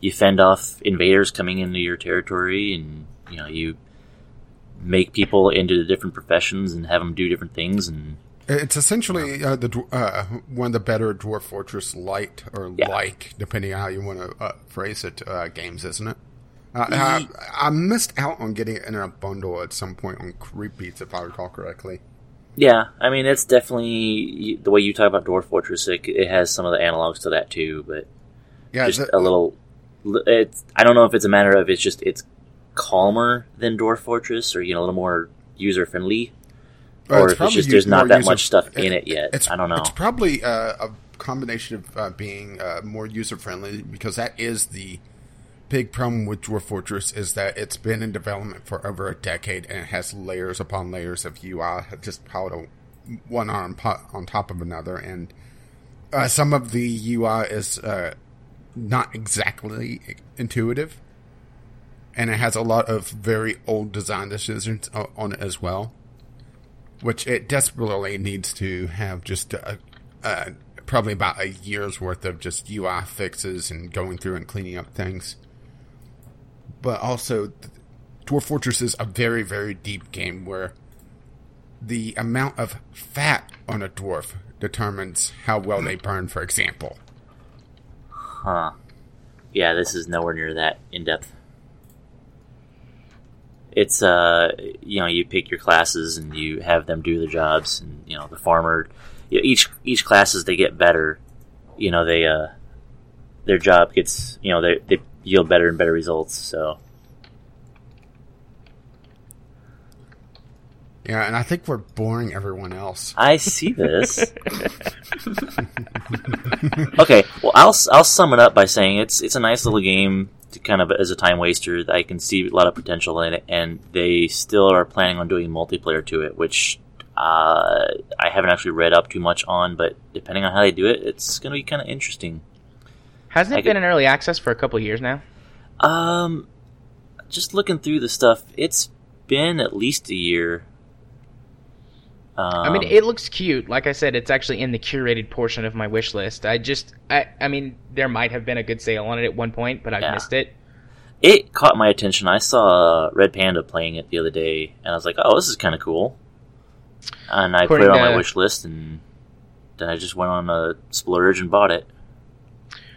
you 0.00 0.12
fend 0.12 0.38
off 0.40 0.80
invaders 0.82 1.32
coming 1.32 1.58
into 1.58 1.80
your 1.80 1.96
territory, 1.96 2.74
and 2.74 3.06
you 3.28 3.38
know, 3.38 3.46
you 3.46 3.76
make 4.80 5.12
people 5.12 5.50
into 5.50 5.76
the 5.78 5.84
different 5.84 6.14
professions 6.14 6.72
and 6.74 6.86
have 6.86 7.00
them 7.00 7.12
do 7.14 7.28
different 7.28 7.54
things. 7.54 7.88
And 7.88 8.18
It's 8.48 8.76
essentially 8.76 9.42
uh, 9.42 9.56
the 9.56 9.84
uh, 9.90 10.24
one 10.48 10.66
of 10.66 10.72
the 10.74 10.80
better 10.80 11.12
Dwarf 11.12 11.42
Fortress 11.42 11.96
light 11.96 12.44
or 12.52 12.72
Yeah. 12.76 12.88
like, 12.88 13.34
depending 13.36 13.74
on 13.74 13.80
how 13.80 13.88
you 13.88 14.00
want 14.00 14.20
to 14.20 14.34
uh, 14.40 14.52
phrase 14.68 15.02
it, 15.02 15.26
uh, 15.26 15.48
games, 15.48 15.84
isn't 15.84 16.06
it? 16.06 16.16
Uh, 16.80 16.86
I, 16.90 17.26
I 17.66 17.70
missed 17.70 18.12
out 18.18 18.40
on 18.40 18.52
getting 18.54 18.76
it 18.76 18.84
in 18.84 18.94
a 18.94 19.08
bundle 19.08 19.62
at 19.62 19.72
some 19.72 19.94
point 19.94 20.20
on 20.20 20.32
Creepbeats, 20.34 21.00
if 21.00 21.14
I 21.14 21.22
recall 21.22 21.48
correctly. 21.48 22.00
yeah, 22.56 22.86
I 23.00 23.10
mean, 23.10 23.26
it's 23.26 23.44
definitely 23.44 24.58
the 24.62 24.70
way 24.70 24.80
you 24.80 24.92
talk 24.92 25.06
about 25.08 25.24
Dwarf 25.24 25.44
Fortress. 25.44 25.88
It, 25.88 26.06
it 26.08 26.28
has 26.28 26.50
some 26.50 26.66
of 26.66 26.72
the 26.72 26.78
analogs 26.78 27.20
to 27.22 27.30
that 27.30 27.50
too, 27.50 27.84
but 27.86 28.06
Yeah, 28.72 28.86
just 28.86 28.98
the- 29.00 29.16
a 29.16 29.18
little. 29.18 29.54
It's 30.04 30.64
I 30.76 30.84
don't 30.84 30.94
know 30.94 31.04
if 31.04 31.14
it's 31.14 31.24
a 31.24 31.28
matter 31.28 31.56
of 31.56 31.68
it's 31.68 31.82
just 31.82 32.00
it's 32.02 32.22
calmer 32.74 33.46
than 33.58 33.76
Dwarf 33.78 33.98
Fortress, 33.98 34.54
or 34.54 34.62
you 34.62 34.74
know, 34.74 34.80
a 34.80 34.82
little 34.82 34.94
more 34.94 35.28
user 35.56 35.86
friendly. 35.86 36.32
Uh, 37.10 37.20
or 37.20 37.24
it's 37.30 37.32
if 37.34 37.40
it's 37.40 37.54
just 37.54 37.70
there's 37.70 37.86
not 37.86 38.08
that 38.08 38.18
user- 38.18 38.30
much 38.30 38.46
stuff 38.46 38.76
in 38.76 38.92
it 38.92 39.06
yet. 39.08 39.30
It's, 39.32 39.50
I 39.50 39.56
don't 39.56 39.68
know. 39.68 39.76
It's 39.76 39.90
probably 39.90 40.42
uh, 40.44 40.74
a 40.78 40.90
combination 41.18 41.76
of 41.76 41.96
uh, 41.96 42.10
being 42.10 42.60
uh, 42.60 42.80
more 42.84 43.06
user 43.06 43.36
friendly 43.36 43.82
because 43.82 44.16
that 44.16 44.38
is 44.38 44.66
the 44.66 44.98
big 45.68 45.92
problem 45.92 46.26
with 46.26 46.42
Dwarf 46.42 46.62
Fortress 46.62 47.12
is 47.12 47.34
that 47.34 47.56
it's 47.56 47.76
been 47.76 48.02
in 48.02 48.12
development 48.12 48.66
for 48.66 48.86
over 48.86 49.08
a 49.08 49.14
decade 49.14 49.66
and 49.66 49.80
it 49.80 49.86
has 49.86 50.14
layers 50.14 50.60
upon 50.60 50.90
layers 50.90 51.24
of 51.24 51.42
UI 51.44 51.82
just 52.00 52.24
piled 52.24 52.52
on 52.52 52.68
one 53.28 53.74
po- 53.74 54.00
on 54.12 54.26
top 54.26 54.50
of 54.50 54.60
another, 54.60 54.96
and 54.96 55.32
uh, 56.12 56.28
some 56.28 56.52
of 56.52 56.72
the 56.72 57.14
UI 57.14 57.46
is 57.46 57.78
uh, 57.78 58.14
not 58.74 59.14
exactly 59.14 60.00
intuitive. 60.36 61.00
And 62.18 62.30
it 62.30 62.38
has 62.38 62.56
a 62.56 62.62
lot 62.62 62.88
of 62.88 63.08
very 63.10 63.56
old 63.66 63.92
design 63.92 64.30
decisions 64.30 64.88
on 64.94 65.32
it 65.32 65.40
as 65.40 65.60
well 65.60 65.92
which 67.02 67.26
it 67.26 67.48
desperately 67.48 68.18
needs 68.18 68.52
to 68.54 68.86
have 68.88 69.22
just 69.22 69.54
a, 69.54 69.78
uh, 70.22 70.50
probably 70.86 71.12
about 71.12 71.40
a 71.40 71.48
year's 71.48 72.00
worth 72.00 72.24
of 72.24 72.38
just 72.40 72.70
UI 72.70 73.02
fixes 73.02 73.70
and 73.70 73.92
going 73.92 74.18
through 74.18 74.36
and 74.36 74.46
cleaning 74.46 74.76
up 74.76 74.92
things. 74.94 75.36
But 76.82 77.00
also, 77.00 77.52
Dwarf 78.26 78.44
Fortress 78.44 78.82
is 78.82 78.96
a 78.98 79.04
very, 79.04 79.42
very 79.42 79.74
deep 79.74 80.12
game 80.12 80.44
where 80.44 80.72
the 81.80 82.14
amount 82.16 82.58
of 82.58 82.76
fat 82.92 83.50
on 83.68 83.82
a 83.82 83.88
dwarf 83.88 84.34
determines 84.60 85.32
how 85.44 85.58
well 85.58 85.82
they 85.82 85.96
burn, 85.96 86.28
for 86.28 86.42
example. 86.42 86.98
Huh. 88.08 88.72
Yeah, 89.52 89.74
this 89.74 89.94
is 89.94 90.08
nowhere 90.08 90.34
near 90.34 90.54
that 90.54 90.78
in 90.92 91.04
depth. 91.04 91.32
It's 93.72 94.02
uh, 94.02 94.52
you 94.80 95.00
know, 95.00 95.06
you 95.06 95.26
pick 95.26 95.50
your 95.50 95.60
classes 95.60 96.16
and 96.16 96.34
you 96.34 96.60
have 96.60 96.86
them 96.86 97.02
do 97.02 97.20
the 97.20 97.26
jobs, 97.26 97.80
and 97.80 98.02
you 98.06 98.16
know, 98.16 98.26
the 98.26 98.38
farmer. 98.38 98.88
You 99.28 99.38
know, 99.38 99.44
each 99.44 99.68
each 99.84 100.04
classes 100.04 100.44
they 100.44 100.56
get 100.56 100.78
better, 100.78 101.18
you 101.76 101.90
know, 101.90 102.04
they 102.04 102.26
uh, 102.26 102.48
their 103.44 103.58
job 103.58 103.92
gets 103.92 104.38
you 104.42 104.52
know 104.52 104.62
they 104.62 104.78
they 104.86 105.02
yield 105.26 105.48
better 105.48 105.68
and 105.68 105.76
better 105.76 105.92
results. 105.92 106.34
So 106.34 106.78
Yeah, 111.08 111.24
and 111.24 111.36
I 111.36 111.42
think 111.44 111.68
we're 111.68 111.76
boring 111.76 112.34
everyone 112.34 112.72
else. 112.72 113.14
I 113.16 113.36
see 113.36 113.72
this. 113.72 114.18
okay, 116.98 117.22
well, 117.42 117.52
I'll 117.54 117.76
I'll 117.92 118.02
sum 118.02 118.32
it 118.32 118.40
up 118.40 118.54
by 118.54 118.64
saying 118.64 118.98
it's 118.98 119.22
it's 119.22 119.36
a 119.36 119.40
nice 119.40 119.64
little 119.64 119.80
game 119.80 120.30
to 120.50 120.58
kind 120.58 120.82
of 120.82 120.90
as 120.90 121.12
a 121.12 121.16
time 121.16 121.38
waster. 121.38 121.84
I 121.88 122.02
can 122.02 122.18
see 122.18 122.48
a 122.48 122.50
lot 122.50 122.66
of 122.66 122.74
potential 122.74 123.20
in 123.20 123.34
it, 123.34 123.44
and 123.48 123.78
they 123.92 124.26
still 124.26 124.68
are 124.72 124.84
planning 124.84 125.18
on 125.18 125.28
doing 125.28 125.48
multiplayer 125.48 126.04
to 126.06 126.22
it, 126.22 126.36
which 126.36 126.80
uh, 127.16 127.86
I 128.18 128.28
haven't 128.28 128.50
actually 128.50 128.72
read 128.72 128.92
up 128.92 129.08
too 129.08 129.20
much 129.20 129.44
on. 129.46 129.76
But 129.76 129.94
depending 130.12 130.42
on 130.44 130.52
how 130.52 130.62
they 130.62 130.72
do 130.72 130.86
it, 130.86 131.04
it's 131.04 131.38
going 131.38 131.52
to 131.52 131.54
be 131.54 131.62
kind 131.62 131.82
of 131.82 131.86
interesting. 131.86 132.40
Hasn't 133.36 133.54
it 133.54 133.58
I 133.58 133.62
been 133.62 133.70
could- 133.74 133.76
in 133.78 133.84
early 133.84 134.06
access 134.06 134.38
for 134.38 134.50
a 134.50 134.54
couple 134.54 134.78
years 134.80 135.00
now? 135.00 135.22
Um, 135.80 136.48
just 137.28 137.52
looking 137.54 137.78
through 137.78 138.00
the 138.00 138.08
stuff, 138.08 138.42
it's 138.56 138.88
been 139.26 139.60
at 139.60 139.76
least 139.76 140.08
a 140.10 140.14
year. 140.14 140.64
Um, 142.38 142.52
I 142.52 142.68
mean, 142.70 142.82
it 142.82 143.04
looks 143.04 143.28
cute. 143.28 143.68
Like 143.68 143.86
I 143.86 143.92
said, 143.92 144.14
it's 144.14 144.30
actually 144.30 144.60
in 144.60 144.70
the 144.72 144.78
curated 144.78 145.30
portion 145.30 145.64
of 145.64 145.74
my 145.74 145.86
wish 145.86 146.12
list. 146.14 146.44
I 146.46 146.58
just, 146.58 146.94
I, 147.10 147.28
I 147.40 147.48
mean, 147.48 147.76
there 147.94 148.08
might 148.08 148.30
have 148.32 148.44
been 148.44 148.58
a 148.58 148.62
good 148.62 148.80
sale 148.82 149.06
on 149.06 149.18
it 149.18 149.24
at 149.24 149.34
one 149.34 149.52
point, 149.52 149.82
but 149.82 149.94
I 149.94 150.00
Yeah. 150.00 150.12
missed 150.12 150.32
it. 150.32 150.52
it 151.22 151.52
caught 151.54 151.78
my 151.78 151.88
attention. 151.88 152.28
I 152.28 152.36
saw 152.38 153.08
Red 153.14 153.32
Panda 153.32 153.62
playing 153.62 153.94
it 153.96 154.10
the 154.10 154.18
other 154.18 154.30
day, 154.30 154.74
and 154.84 154.92
I 154.92 154.94
was 154.94 155.06
like, 155.06 155.16
"Oh, 155.18 155.34
this 155.34 155.48
is 155.48 155.56
kind 155.56 155.74
of 155.74 155.80
cool." 155.80 156.14
And 157.30 157.56
I 157.56 157.66
put 157.66 157.80
it 157.80 157.88
on 157.88 157.98
my 157.98 158.14
wish 158.14 158.36
list, 158.36 158.66
and 158.66 159.00
then 159.78 159.88
I 159.88 159.96
just 159.96 160.14
went 160.14 160.30
on 160.30 160.50
a 160.50 160.74
splurge 160.90 161.40
and 161.40 161.50
bought 161.50 161.70
it. 161.70 161.86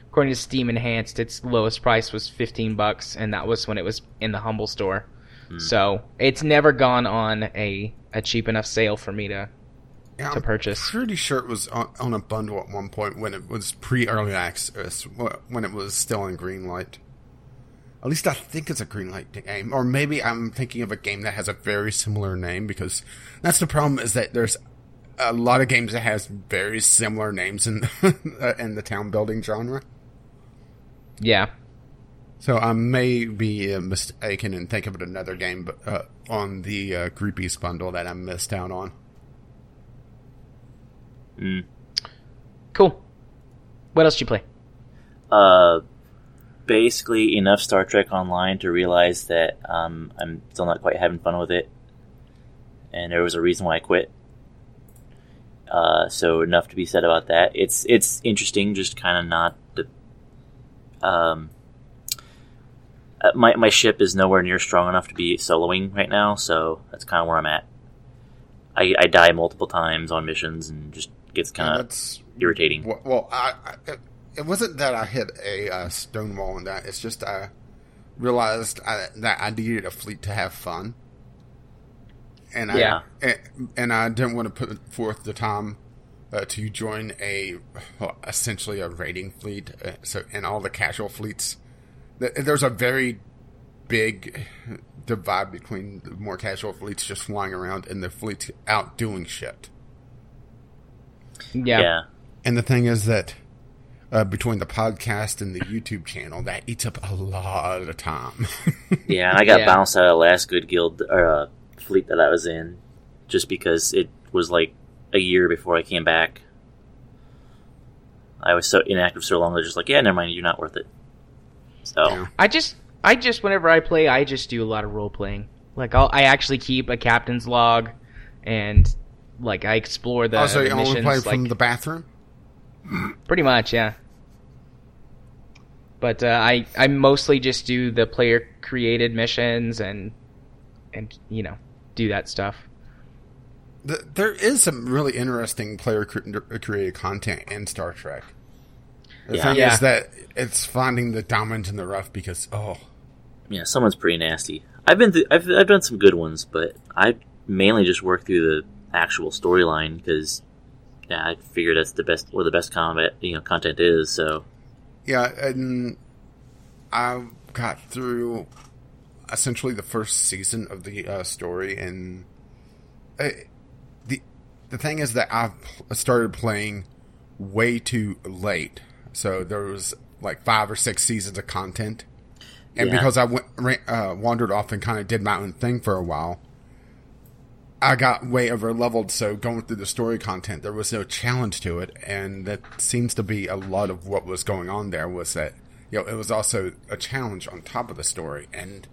According 0.10 0.34
to 0.34 0.40
Steam 0.40 0.70
Enhanced, 0.70 1.20
its 1.20 1.44
lowest 1.44 1.82
price 1.82 2.12
was 2.12 2.28
fifteen 2.28 2.76
bucks, 2.76 3.16
and 3.16 3.34
that 3.34 3.48
was 3.48 3.68
when 3.68 3.78
it 3.78 3.84
was 3.84 4.02
in 4.20 4.32
the 4.32 4.40
Humble 4.40 4.68
store. 4.68 5.06
Hmm. 5.50 5.60
So 5.60 6.02
it's 6.18 6.44
never 6.44 6.72
gone 6.72 7.06
on 7.06 7.44
a 7.44 7.94
a 8.14 8.22
cheap 8.22 8.48
enough 8.48 8.66
sale 8.66 8.98
for 8.98 9.12
me 9.12 9.28
to. 9.28 9.50
Yeah, 10.18 10.32
to 10.32 10.36
I'm 10.38 10.42
purchase. 10.42 10.92
Pretty 10.92 11.16
sure 11.16 11.40
it 11.40 11.48
was 11.48 11.70
on, 11.70 11.92
on 11.98 12.14
a 12.14 12.20
bundle 12.20 12.60
at 12.60 12.68
one 12.70 12.90
point 12.90 13.18
when 13.18 13.34
it 13.34 13.48
was 13.48 13.72
pre-early 13.72 14.34
access, 14.34 15.04
when 15.04 15.64
it 15.64 15.72
was 15.72 15.94
still 15.94 16.26
in 16.26 16.36
Greenlight. 16.36 16.98
At 18.04 18.10
least 18.10 18.28
I 18.28 18.34
think 18.34 18.70
it's 18.70 18.82
a 18.82 18.86
Greenlight 18.86 19.46
game, 19.46 19.74
or 19.74 19.86
maybe 19.86 20.22
I'm 20.22 20.52
thinking 20.52 20.82
of 20.82 20.92
a 20.92 20.98
game 20.98 21.22
that 21.22 21.36
has 21.36 21.48
a 21.48 21.54
very 21.54 21.94
similar 21.94 22.36
name 22.36 22.68
because 22.68 23.02
that's 23.42 23.60
the 23.60 23.68
problem 23.68 23.98
is 24.00 24.12
that 24.14 24.34
there's 24.34 24.58
a 25.18 25.34
lot 25.34 25.62
of 25.62 25.68
games 25.68 25.92
that 25.92 26.02
has 26.02 26.26
very 26.26 26.80
similar 26.80 27.32
names 27.32 27.68
in 27.68 27.88
in 28.60 28.76
the 28.76 28.82
town 28.82 29.12
building 29.12 29.42
genre. 29.42 29.82
Yeah, 31.22 31.50
So 32.40 32.58
I 32.58 32.72
may 32.72 33.26
be 33.26 33.74
uh, 33.74 33.82
mistaken 33.82 34.54
and 34.54 34.70
think 34.70 34.88
of 34.88 34.96
it 34.96 35.02
another 35.02 35.36
game, 35.36 35.64
but 35.64 35.86
uh, 35.86 36.04
on 36.30 36.62
the 36.62 36.96
uh, 36.96 37.10
Creepies 37.10 37.60
bundle 37.60 37.92
that 37.92 38.08
I 38.08 38.14
missed 38.14 38.54
out 38.54 38.72
on. 38.72 38.94
Mm. 41.38 41.66
cool. 42.74 43.04
What 43.94 44.06
else 44.06 44.16
did 44.16 44.22
you 44.22 44.28
play? 44.28 44.44
Uh, 45.32 45.82
basically 46.66 47.36
enough 47.36 47.60
Star 47.62 47.84
Trek 47.84 48.12
Online 48.12 48.60
to 48.60 48.72
realize 48.72 49.26
that 49.26 49.60
um, 49.68 50.14
I'm 50.20 50.42
still 50.54 50.66
not 50.66 50.82
quite 50.82 50.98
having 50.98 51.20
fun 51.20 51.38
with 51.40 51.52
it, 51.52 51.70
and 52.94 53.12
there 53.12 53.24
was 53.24 53.36
a 53.36 53.42
reason 53.42 53.66
why 53.66 53.78
I 53.78 53.80
quit. 53.80 54.12
Uh, 55.70 56.10
so 56.10 56.42
enough 56.42 56.68
to 56.70 56.76
be 56.76 56.86
said 56.86 57.04
about 57.04 57.28
that. 57.28 57.52
It's 57.54 57.86
it's 57.90 58.22
interesting, 58.24 58.76
just 58.76 58.96
kind 58.96 59.18
of 59.18 59.26
not 59.26 59.58
the. 59.69 59.69
Um, 61.02 61.50
uh, 63.22 63.32
my 63.36 63.56
my 63.56 63.70
ship 63.70 64.02
is 64.02 64.16
nowhere 64.16 64.42
near 64.42 64.60
strong 64.60 64.88
enough 64.90 65.08
to 65.10 65.14
be 65.16 65.38
soloing 65.38 65.94
right 65.96 66.10
now, 66.10 66.36
so 66.36 66.82
that's 66.92 67.04
kind 67.04 67.22
of 67.22 67.28
where 67.28 67.38
I'm 67.38 67.46
at. 67.46 67.66
I, 68.76 68.94
I 68.98 69.08
die 69.08 69.32
multiple 69.34 69.68
times 69.68 70.12
on 70.12 70.26
missions 70.26 70.70
and 70.70 70.94
just 70.94 71.10
gets 71.34 71.52
kind 71.52 71.80
of 71.82 71.94
irritating. 72.40 72.84
Well, 72.84 73.02
well 73.04 73.30
I, 73.32 73.54
I, 73.66 73.92
it- 73.92 74.00
it 74.38 74.46
wasn't 74.46 74.78
that 74.78 74.96
I 74.96 75.04
hit 75.06 75.32
a 75.44 75.70
uh, 75.70 75.90
stone 75.90 76.38
wall 76.38 76.58
in 76.58 76.64
that. 76.64 76.86
It's 76.86 77.02
just 77.02 77.24
I 77.26 77.50
realized 78.18 78.80
I, 78.88 79.08
that 79.18 79.38
I 79.42 79.50
needed 79.50 79.84
a 79.84 79.92
fleet 79.92 80.22
to 80.22 80.32
have 80.32 80.54
fun, 80.54 80.94
and 82.54 82.72
I 82.72 82.78
Yeah. 82.78 83.02
and, 83.22 83.70
and 83.76 83.92
I 83.94 84.08
didn't 84.08 84.36
want 84.36 84.46
to 84.56 84.66
put 84.66 84.80
forth 84.94 85.24
the 85.24 85.34
time 85.34 85.76
uh, 86.32 86.46
to 86.50 86.70
join 86.70 87.14
a 87.20 87.56
well, 88.00 88.18
essentially 88.28 88.80
a 88.80 88.90
raiding 88.90 89.32
fleet. 89.32 89.72
Uh, 89.84 89.92
so 90.04 90.24
and 90.32 90.46
all 90.46 90.60
the 90.60 90.70
casual 90.70 91.10
fleets, 91.10 91.58
th- 92.20 92.34
there's 92.36 92.64
a 92.64 92.70
very 92.70 93.20
big 93.88 94.46
divide 95.06 95.52
between 95.52 96.02
the 96.04 96.12
more 96.12 96.38
casual 96.38 96.72
fleets 96.74 97.04
just 97.06 97.24
flying 97.24 97.54
around 97.54 97.88
and 97.88 98.04
the 98.04 98.10
fleets 98.10 98.52
out 98.68 98.98
doing 98.98 99.26
shit. 99.26 99.70
Yeah. 101.54 101.80
yeah. 101.82 102.02
And 102.46 102.56
the 102.58 102.62
thing 102.62 102.86
is 102.86 103.06
that 103.06 103.36
uh, 104.12 104.24
between 104.24 104.60
the 104.60 104.66
podcast 104.66 105.42
and 105.42 105.56
the 105.56 105.62
YouTube 105.62 106.06
channel, 106.06 106.42
that 106.44 106.64
eats 106.68 106.86
up 106.86 106.98
a 107.10 107.14
lot 107.16 107.82
of 107.82 107.98
time. 107.98 108.48
Yeah, 109.08 109.30
and 109.30 109.38
I 109.40 109.46
got 109.46 109.62
Yeah. 109.62 109.66
bounced 109.66 109.96
out 109.98 110.04
of 110.06 110.10
the 110.10 110.16
last 110.16 110.48
good 110.50 110.68
guild 110.68 111.02
or 111.10 111.26
uh, 111.26 111.48
fleet 111.78 112.08
that 112.08 112.20
I 112.20 112.30
was 112.30 112.46
in, 112.46 112.78
just 113.28 113.50
because 113.50 113.94
it 113.94 114.10
was 114.32 114.52
like 114.52 114.74
a 115.14 115.20
year 115.20 115.50
before 115.50 115.76
I 115.76 115.82
came 115.84 116.04
back. 116.04 116.42
I 118.42 118.54
was 118.54 118.68
so 118.68 118.82
inactive 118.86 119.24
so 119.24 119.40
long. 119.40 119.54
They're 119.54 119.64
just 119.64 119.76
like, 119.76 119.90
yeah, 119.90 120.02
never 120.02 120.16
mind, 120.16 120.34
you're 120.34 120.44
not 120.44 120.60
worth 120.60 120.78
it. 120.78 120.88
So 121.84 122.28
I 122.38 122.48
just, 122.48 122.76
I 123.04 123.16
just, 123.16 123.44
whenever 123.44 123.70
I 123.70 123.80
play, 123.80 124.08
I 124.08 124.24
just 124.24 124.50
do 124.50 124.64
a 124.64 124.66
lot 124.66 124.84
of 124.84 124.94
role 124.94 125.10
playing. 125.10 125.50
Like, 125.76 125.96
I'll, 125.96 126.10
I 126.12 126.24
actually 126.24 126.58
keep 126.58 126.90
a 126.90 126.98
captain's 126.98 127.48
log, 127.48 127.90
and 128.44 128.94
like 129.40 129.66
I 129.66 129.76
explore 129.76 130.28
the, 130.28 130.38
also, 130.38 130.60
the 130.62 130.68
you 130.68 130.72
only 130.72 131.02
play 131.02 131.16
like, 131.16 131.24
from 131.24 131.46
the 131.46 131.56
bathroom. 131.56 132.06
Pretty 133.28 133.44
much, 133.44 133.74
yeah. 133.74 133.94
But 136.00 136.24
uh, 136.24 136.28
I 136.28 136.66
I 136.78 136.88
mostly 136.88 137.40
just 137.40 137.66
do 137.66 137.92
the 137.92 138.06
player 138.06 138.48
created 138.62 139.14
missions 139.14 139.82
and 139.82 140.12
and 140.94 141.18
you 141.30 141.44
know 141.44 141.58
do 141.96 142.08
that 142.10 142.30
stuff. 142.30 142.56
Th- 143.88 144.02
There 144.14 144.32
is 144.34 144.64
some 144.64 144.88
really 144.90 145.14
interesting 145.18 145.78
player 145.78 146.06
cre- 146.06 146.30
created 146.62 146.94
content 146.94 147.44
in 147.50 147.66
Star 147.68 147.94
Trek. 147.94 148.24
The 149.28 149.38
Yeah. 149.38 149.44
thing 149.44 149.56
Yeah. 149.58 149.74
is 149.74 149.80
that 149.80 150.10
it's 150.36 150.66
finding 150.66 151.12
the 151.12 151.22
diamond 151.24 151.68
in 151.68 151.76
the 151.76 151.86
rough 151.88 152.12
because 152.12 152.48
oh, 152.52 152.78
yeah, 153.50 153.64
someone's 153.64 153.96
pretty 153.96 154.18
nasty. 154.18 154.64
I've 154.88 154.98
been 154.98 155.12
through, 155.12 155.26
I've 155.32 155.48
I've 155.50 155.68
done 155.68 155.82
some 155.82 155.98
good 155.98 156.14
ones, 156.16 156.46
but 156.46 156.76
I 156.96 157.16
mainly 157.48 157.84
just 157.86 158.02
work 158.04 158.26
through 158.26 158.62
the 158.62 158.68
actual 158.98 159.32
storyline 159.32 159.98
because 159.98 160.42
yeah, 161.10 161.24
I 161.26 161.36
figure 161.54 161.74
that's 161.76 161.94
the 161.94 162.04
best 162.04 162.28
where 162.32 162.44
the 162.44 162.52
best 162.52 162.72
combat 162.74 163.14
you 163.22 163.34
know 163.34 163.42
content 163.42 163.80
is. 163.80 164.10
So 164.10 164.46
yeah, 165.06 165.32
and 165.48 165.98
I 166.92 167.26
got 167.54 167.80
through 167.90 168.46
essentially 169.32 169.74
the 169.74 169.84
first 169.84 170.18
season 170.18 170.68
of 170.72 170.84
the 170.84 171.08
uh, 171.08 171.24
story, 171.24 171.78
and 171.78 172.26
the 174.70 174.78
thing 174.78 175.00
is 175.00 175.14
that 175.14 175.34
I 175.34 175.52
started 175.94 176.34
playing 176.34 176.86
way 177.38 177.80
too 177.80 178.18
late, 178.26 178.82
so 179.14 179.44
there 179.44 179.62
was 179.64 179.94
like 180.22 180.44
five 180.44 180.70
or 180.70 180.76
six 180.76 181.04
seasons 181.04 181.38
of 181.38 181.48
content, 181.48 182.06
and 182.76 182.90
Yeah. 182.90 182.96
because 182.98 183.18
I 183.18 183.24
went 183.26 183.46
uh, 183.88 184.16
wandered 184.18 184.52
off 184.52 184.72
and 184.72 184.82
kind 184.82 185.00
of 185.00 185.08
did 185.08 185.22
my 185.22 185.38
own 185.38 185.54
thing 185.54 185.80
for 185.80 185.96
a 185.96 186.04
while. 186.04 186.40
I 187.82 187.96
got 187.96 188.28
way 188.28 188.52
over 188.52 188.74
leveled, 188.74 189.10
so 189.10 189.38
going 189.38 189.62
through 189.62 189.78
the 189.78 189.86
story 189.86 190.20
content, 190.20 190.64
there 190.64 190.74
was 190.74 190.92
no 190.92 191.06
challenge 191.06 191.62
to 191.62 191.80
it, 191.80 191.96
and 192.06 192.46
that 192.46 192.60
seems 192.82 193.14
to 193.14 193.24
be 193.24 193.48
a 193.48 193.56
lot 193.56 193.90
of 193.90 194.06
what 194.06 194.26
was 194.26 194.44
going 194.44 194.70
on 194.70 194.90
there. 194.90 195.08
Was 195.08 195.34
that 195.34 195.54
you 195.90 196.00
know 196.00 196.06
it 196.06 196.16
was 196.16 196.30
also 196.30 196.74
a 196.90 196.98
challenge 196.98 197.48
on 197.48 197.62
top 197.62 197.90
of 197.90 197.96
the 197.96 198.04
story, 198.04 198.48
and 198.54 198.86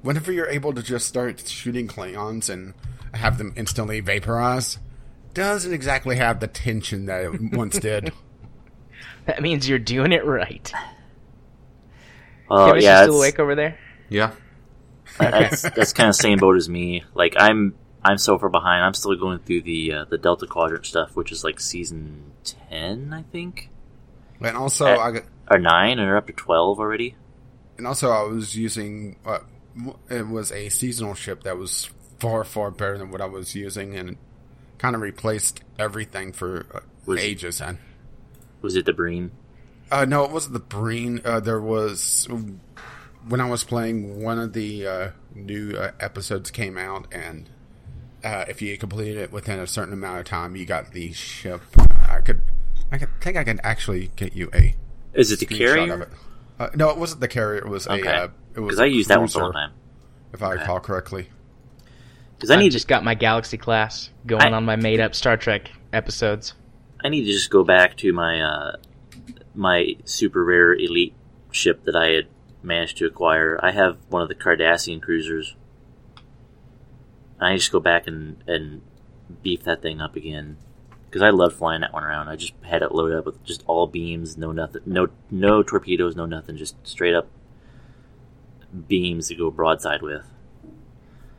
whenever 0.00 0.32
you're 0.32 0.48
able 0.48 0.72
to 0.72 0.82
just 0.82 1.06
start 1.06 1.46
shooting 1.46 1.86
Klingons 1.86 2.48
and 2.48 2.72
have 3.12 3.36
them 3.36 3.52
instantly 3.56 4.00
vaporize, 4.00 4.78
doesn't 5.34 5.72
exactly 5.72 6.16
have 6.16 6.40
the 6.40 6.46
tension 6.46 7.06
that 7.06 7.24
it 7.24 7.40
once 7.52 7.78
did. 7.78 8.12
That 9.26 9.42
means 9.42 9.68
you're 9.68 9.78
doing 9.78 10.12
it 10.12 10.24
right. 10.24 10.72
uh, 12.50 12.68
Kim, 12.68 12.76
is 12.76 12.84
yeah, 12.84 13.02
still 13.02 13.14
it's- 13.14 13.18
awake 13.20 13.38
over 13.40 13.54
there? 13.54 13.78
Yeah. 14.08 14.32
that's 15.18 15.62
that's 15.62 15.92
kind 15.92 16.08
of 16.08 16.16
same 16.16 16.38
boat 16.38 16.56
as 16.56 16.68
me. 16.68 17.04
Like 17.14 17.34
I'm 17.36 17.74
I'm 18.04 18.18
so 18.18 18.38
far 18.38 18.48
behind. 18.48 18.84
I'm 18.84 18.94
still 18.94 19.14
going 19.16 19.38
through 19.38 19.62
the 19.62 19.92
uh, 19.92 20.04
the 20.06 20.18
Delta 20.18 20.46
Quadrant 20.46 20.86
stuff, 20.86 21.14
which 21.14 21.30
is 21.30 21.44
like 21.44 21.60
season 21.60 22.32
ten, 22.42 23.12
I 23.12 23.22
think, 23.22 23.70
And 24.40 24.56
also, 24.56 24.86
Uh, 24.86 24.98
I 24.98 25.10
got, 25.12 25.22
or 25.50 25.58
nine, 25.58 26.00
or 26.00 26.16
up 26.16 26.26
to 26.26 26.32
twelve 26.32 26.78
already. 26.80 27.14
and 27.78 27.86
also 27.86 28.10
I 28.10 28.22
was 28.24 28.56
using 28.56 29.16
uh, 29.24 29.38
it 30.10 30.26
was 30.26 30.50
a 30.52 30.68
seasonal 30.68 31.14
ship 31.14 31.44
that 31.44 31.56
was 31.58 31.90
far 32.18 32.42
far 32.44 32.70
better 32.70 32.98
than 32.98 33.10
what 33.10 33.20
I 33.20 33.26
was 33.26 33.54
using, 33.54 33.94
and 33.96 34.16
kind 34.84 34.94
of 34.94 35.00
replaced 35.00 35.62
everything 35.78 36.30
for 36.30 36.66
uh, 36.74 36.80
Was- 37.06 37.18
ages. 37.20 37.58
And 37.62 37.78
Was 38.60 38.76
it 38.76 38.84
the 38.84 38.92
Breen? 38.92 39.30
uh, 39.90 40.04
no, 40.04 40.24
it 40.24 40.30
wasn't 40.30 40.52
the 40.52 40.58
Breen. 40.60 41.22
Uh, 41.24 41.40
there 41.40 41.60
was 41.60 42.28
when 43.26 43.40
I 43.40 43.48
was 43.48 43.64
playing 43.64 44.22
one 44.22 44.38
of 44.38 44.52
the 44.52 44.86
uh, 44.86 45.10
new 45.34 45.74
uh, 45.74 45.92
episodes 46.00 46.50
came 46.50 46.76
out, 46.76 47.06
and 47.12 47.48
uh, 48.22 48.44
if 48.46 48.60
you 48.60 48.76
completed 48.76 49.16
it 49.16 49.32
within 49.32 49.58
a 49.58 49.66
certain 49.66 49.94
amount 49.94 50.18
of 50.20 50.26
time, 50.26 50.54
you 50.54 50.66
got 50.66 50.92
the 50.92 51.12
ship. 51.14 51.62
I 52.06 52.20
could, 52.20 52.42
I 52.92 52.98
could 52.98 53.08
think 53.22 53.38
I 53.38 53.44
can 53.44 53.60
actually 53.64 54.10
get 54.16 54.34
you 54.36 54.50
a 54.52 54.74
Is 55.14 55.32
it 55.32 55.38
the 55.38 55.46
carrier? 55.46 55.94
of 55.94 56.00
it. 56.02 56.08
Uh, 56.58 56.68
no, 56.74 56.90
it 56.90 56.98
wasn't 56.98 57.22
the 57.22 57.28
carrier. 57.28 57.60
It 57.60 57.68
was 57.68 57.86
Okay. 57.88 58.06
a. 58.06 58.24
Uh, 58.24 58.28
it 58.54 58.60
was 58.60 58.76
Because 58.76 58.80
I 58.80 58.84
a 58.84 58.88
use 58.88 59.06
that 59.08 59.18
one 59.18 59.30
all 59.34 59.46
the 59.48 59.52
time. 59.54 59.72
if 60.34 60.42
I 60.42 60.52
recall 60.52 60.78
correctly. 60.80 61.28
Because 62.36 62.50
I 62.50 62.56
need 62.56 62.72
just 62.72 62.88
got 62.88 63.04
my 63.04 63.14
Galaxy 63.14 63.56
class 63.56 64.10
going 64.26 64.42
I- 64.42 64.52
on 64.52 64.64
my 64.64 64.76
made 64.76 65.00
up 65.00 65.14
Star 65.14 65.36
Trek 65.36 65.70
episodes. 65.92 66.54
I 67.02 67.08
need 67.08 67.24
to 67.24 67.32
just 67.32 67.50
go 67.50 67.64
back 67.64 67.96
to 67.98 68.12
my 68.12 68.40
uh, 68.40 68.76
my 69.54 69.96
super 70.04 70.44
rare 70.44 70.74
elite 70.74 71.14
ship 71.50 71.84
that 71.84 71.94
I 71.94 72.08
had 72.08 72.26
managed 72.62 72.96
to 72.98 73.06
acquire. 73.06 73.58
I 73.62 73.72
have 73.72 73.98
one 74.08 74.22
of 74.22 74.28
the 74.28 74.34
Cardassian 74.34 75.02
cruisers. 75.02 75.54
I 77.40 77.56
just 77.56 77.70
go 77.72 77.80
back 77.80 78.06
and 78.06 78.42
and 78.46 78.80
beef 79.42 79.64
that 79.64 79.82
thing 79.82 80.00
up 80.00 80.16
again 80.16 80.56
because 81.06 81.22
I 81.22 81.30
love 81.30 81.54
flying 81.54 81.82
that 81.82 81.92
one 81.92 82.04
around. 82.04 82.28
I 82.28 82.36
just 82.36 82.54
had 82.62 82.82
it 82.82 82.92
loaded 82.92 83.18
up 83.18 83.26
with 83.26 83.44
just 83.44 83.62
all 83.66 83.86
beams, 83.86 84.36
no 84.36 84.50
nothing, 84.50 84.82
no 84.86 85.08
no 85.30 85.62
torpedoes, 85.62 86.16
no 86.16 86.26
nothing, 86.26 86.56
just 86.56 86.74
straight 86.86 87.14
up 87.14 87.28
beams 88.88 89.28
to 89.28 89.34
go 89.34 89.50
broadside 89.50 90.02
with. 90.02 90.24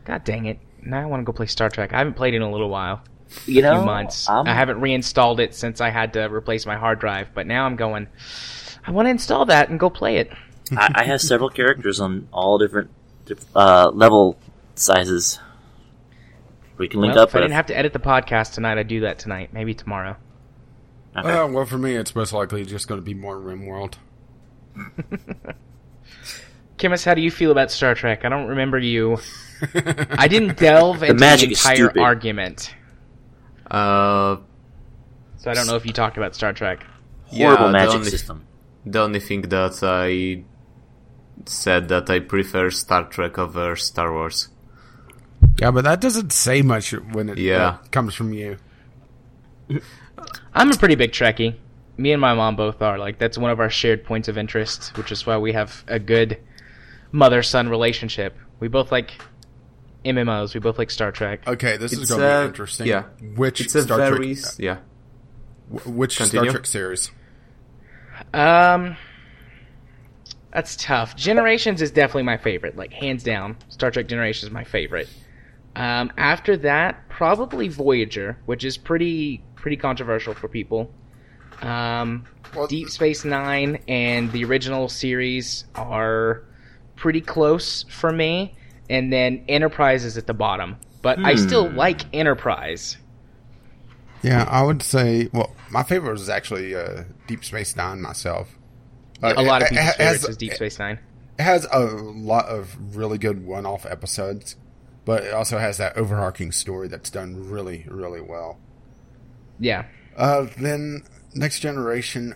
God 0.06 0.24
dang 0.24 0.46
it! 0.46 0.60
Now 0.86 1.02
I 1.02 1.06
want 1.06 1.22
to 1.22 1.26
go 1.26 1.34
play 1.34 1.48
Star 1.48 1.70
Trek. 1.70 1.94
I 1.94 1.98
haven't 1.98 2.14
played 2.16 2.34
it 2.34 2.38
in 2.38 2.44
a 2.44 2.52
little 2.52 2.70
while, 2.70 3.02
You 3.46 3.60
a 3.60 3.64
know, 3.64 3.76
few 3.78 3.86
months. 3.86 4.30
I'm- 4.30 4.48
I 4.48 4.54
haven't 4.54 4.80
reinstalled 4.82 5.40
it 5.40 5.56
since 5.56 5.82
I 5.82 5.90
had 5.90 6.14
to 6.14 6.26
replace 6.32 6.66
my 6.66 6.76
hard 6.76 7.00
drive. 7.00 7.30
But 7.34 7.48
now 7.48 7.66
I'm 7.66 7.76
going. 7.76 8.08
I 8.86 8.92
want 8.92 9.08
to 9.08 9.10
install 9.10 9.46
that 9.46 9.70
and 9.70 9.80
go 9.80 9.90
play 9.90 10.18
it. 10.18 10.32
I, 10.72 10.92
I 10.96 11.04
have 11.06 11.22
several 11.22 11.50
characters 11.50 12.00
on 12.00 12.28
all 12.32 12.58
different 12.58 12.90
uh, 13.56 13.90
level 13.94 14.38
sizes. 14.76 15.40
We 16.78 16.88
can 16.88 17.02
link 17.02 17.16
Well, 17.16 17.24
up 17.24 17.30
if 17.30 17.36
I 17.36 17.40
didn't 17.40 17.54
have 17.54 17.68
to 17.68 17.78
edit 17.78 17.94
the 17.94 18.00
podcast 18.00 18.54
tonight, 18.54 18.78
I'd 18.78 18.88
do 18.88 19.00
that 19.02 19.18
tonight. 19.18 19.52
Maybe 19.54 19.74
tomorrow. 19.74 20.18
Okay. 21.18 21.30
Uh, 21.32 21.48
well, 21.48 21.66
for 21.66 21.78
me, 21.78 21.96
it's 21.96 22.14
most 22.16 22.34
likely 22.34 22.66
just 22.66 22.88
going 22.88 23.00
to 23.00 23.06
be 23.06 23.14
more 23.14 23.38
RimWorld. 23.38 23.94
Kimus, 26.78 27.06
how 27.06 27.14
do 27.14 27.22
you 27.22 27.32
feel 27.32 27.52
about 27.52 27.72
Star 27.72 27.96
Trek? 27.96 28.26
I 28.26 28.30
don't 28.30 28.48
remember 28.48 28.78
you. 28.78 29.18
I 30.24 30.28
didn't 30.28 30.58
delve 30.58 31.02
into 31.04 31.14
the, 31.14 31.20
magic 31.20 31.52
is 31.52 31.66
entire 31.66 31.92
argument, 32.00 32.74
Uh, 33.70 34.38
so 35.38 35.52
I 35.52 35.54
don't 35.54 35.68
know 35.68 35.76
if 35.76 35.86
you 35.86 35.94
talked 35.94 36.18
about 36.18 36.36
Star 36.36 36.54
Trek. 36.54 36.84
Horrible 37.26 37.40
yeah, 37.40 37.56
the 37.68 37.72
magic 37.72 37.96
only- 37.96 38.10
system. 38.10 38.46
The 38.86 39.02
only 39.02 39.20
thing 39.20 39.42
that 39.44 39.80
I 39.84 40.44
said 41.46 41.88
that 41.90 42.10
I 42.10 42.20
prefer 42.20 42.70
Star 42.70 43.06
Trek 43.06 43.40
over 43.40 43.76
Star 43.76 44.14
Wars. 44.14 44.50
Yeah, 45.60 45.72
but 45.72 45.84
that 45.86 46.02
doesn't 46.02 46.32
say 46.32 46.62
much 46.62 46.92
when 46.92 47.30
it 47.30 47.38
Yeah. 47.40 47.66
uh, 47.68 47.78
comes 47.92 48.14
from 48.14 48.34
you. 48.34 48.58
I'm 50.54 50.72
a 50.72 50.78
pretty 50.78 50.96
big 50.96 51.12
Trekkie. 51.12 51.56
Me 51.98 52.12
and 52.12 52.22
my 52.22 52.34
mom 52.34 52.56
both 52.56 52.82
are. 52.82 52.98
Like 52.98 53.18
that's 53.20 53.38
one 53.38 53.52
of 53.52 53.60
our 53.60 53.70
shared 53.70 54.04
points 54.04 54.28
of 54.28 54.38
interest, 54.38 54.96
which 54.98 55.12
is 55.12 55.26
why 55.26 55.38
we 55.38 55.54
have 55.54 55.84
a 55.88 55.98
good 56.00 56.38
mother-son 57.12 57.70
relationship. 57.70 58.38
We 58.60 58.68
both 58.68 58.92
like 58.92 59.12
MMOs. 60.06 60.54
We 60.54 60.60
both 60.60 60.78
like 60.78 60.92
Star 60.92 61.12
Trek. 61.12 61.48
Okay, 61.48 61.78
this 61.78 61.92
is 61.94 62.00
It's 62.02 62.10
going 62.10 62.22
to 62.22 62.38
a- 62.38 62.42
be 62.44 62.48
interesting. 62.48 62.88
yeah. 62.88 63.04
Which 63.36 63.60
It's 63.62 63.76
a 63.76 63.82
Star 63.84 63.98
very 63.98 64.36
Trek? 64.36 64.54
yeah. 64.60 64.78
which 65.86 66.18
Continue. 66.18 66.44
Star 66.50 66.54
Trek 66.60 66.66
series? 66.68 67.12
Um, 68.34 68.96
that's 70.54 70.76
tough. 70.78 71.16
Generations 71.16 71.82
is 71.82 71.92
definitely 71.92 72.24
my 72.24 72.38
favorite, 72.38 72.78
like 72.78 72.94
hands 72.94 73.24
down. 73.24 73.58
Star 73.70 73.92
Trek 73.92 74.08
Generations 74.08 74.46
is 74.46 74.52
my 74.52 74.64
favorite. 74.64 75.10
Um, 75.76 76.12
after 76.18 76.56
that, 76.58 77.10
probably 77.10 77.68
Voyager, 77.68 78.38
which 78.46 78.64
is 78.64 78.78
pretty 78.78 79.44
pretty 79.56 79.76
controversial 79.78 80.34
for 80.34 80.48
people. 80.48 80.92
Um, 81.62 82.26
Well, 82.56 82.68
Deep 82.68 82.90
Space 82.90 83.26
Nine 83.26 83.80
and 83.88 84.32
the 84.32 84.46
original 84.46 84.88
series 84.88 85.66
are 85.76 86.44
pretty 86.96 87.20
close 87.22 87.84
for 87.90 88.12
me, 88.12 88.56
and 88.90 89.12
then 89.12 89.44
Enterprise 89.48 90.04
is 90.06 90.18
at 90.18 90.28
the 90.28 90.34
bottom. 90.34 90.78
But 91.02 91.20
I 91.20 91.36
still 91.36 91.70
Hmm. 91.70 91.76
like 91.78 92.02
Enterprise. 92.14 92.98
Yeah, 94.24 94.44
I 94.50 94.64
would 94.64 94.82
say. 94.82 95.30
Well, 95.32 95.54
my 95.70 95.84
favorite 95.84 96.14
was 96.14 96.30
actually 96.30 96.74
uh, 96.76 97.04
Deep 97.28 97.46
Space 97.46 97.76
Nine 97.76 98.02
myself. 98.02 98.58
Uh, 99.22 99.34
A 99.38 99.44
lot 99.44 99.62
of 99.62 99.68
it- 99.68 99.74
it 99.74 99.78
people's 99.78 99.86
has- 99.86 99.96
favorites 99.98 100.30
is 100.30 100.38
Deep 100.38 100.54
Space 100.54 100.80
Nine. 100.80 101.00
It 101.38 101.44
has 101.44 101.68
a 101.72 101.80
lot 101.80 102.46
of 102.46 102.96
really 102.96 103.18
good 103.18 103.46
one-off 103.46 103.86
episodes, 103.86 104.56
but 105.04 105.24
it 105.26 105.34
also 105.34 105.58
has 105.58 105.78
that 105.78 105.96
overarching 105.98 106.52
story 106.52 106.88
that's 106.88 107.10
done 107.10 107.50
really, 107.50 107.86
really 107.90 108.22
well. 108.22 108.58
Yeah. 109.60 109.84
Uh, 110.18 110.48
then 110.58 111.04
Next 111.34 111.60
Generation, 111.60 112.34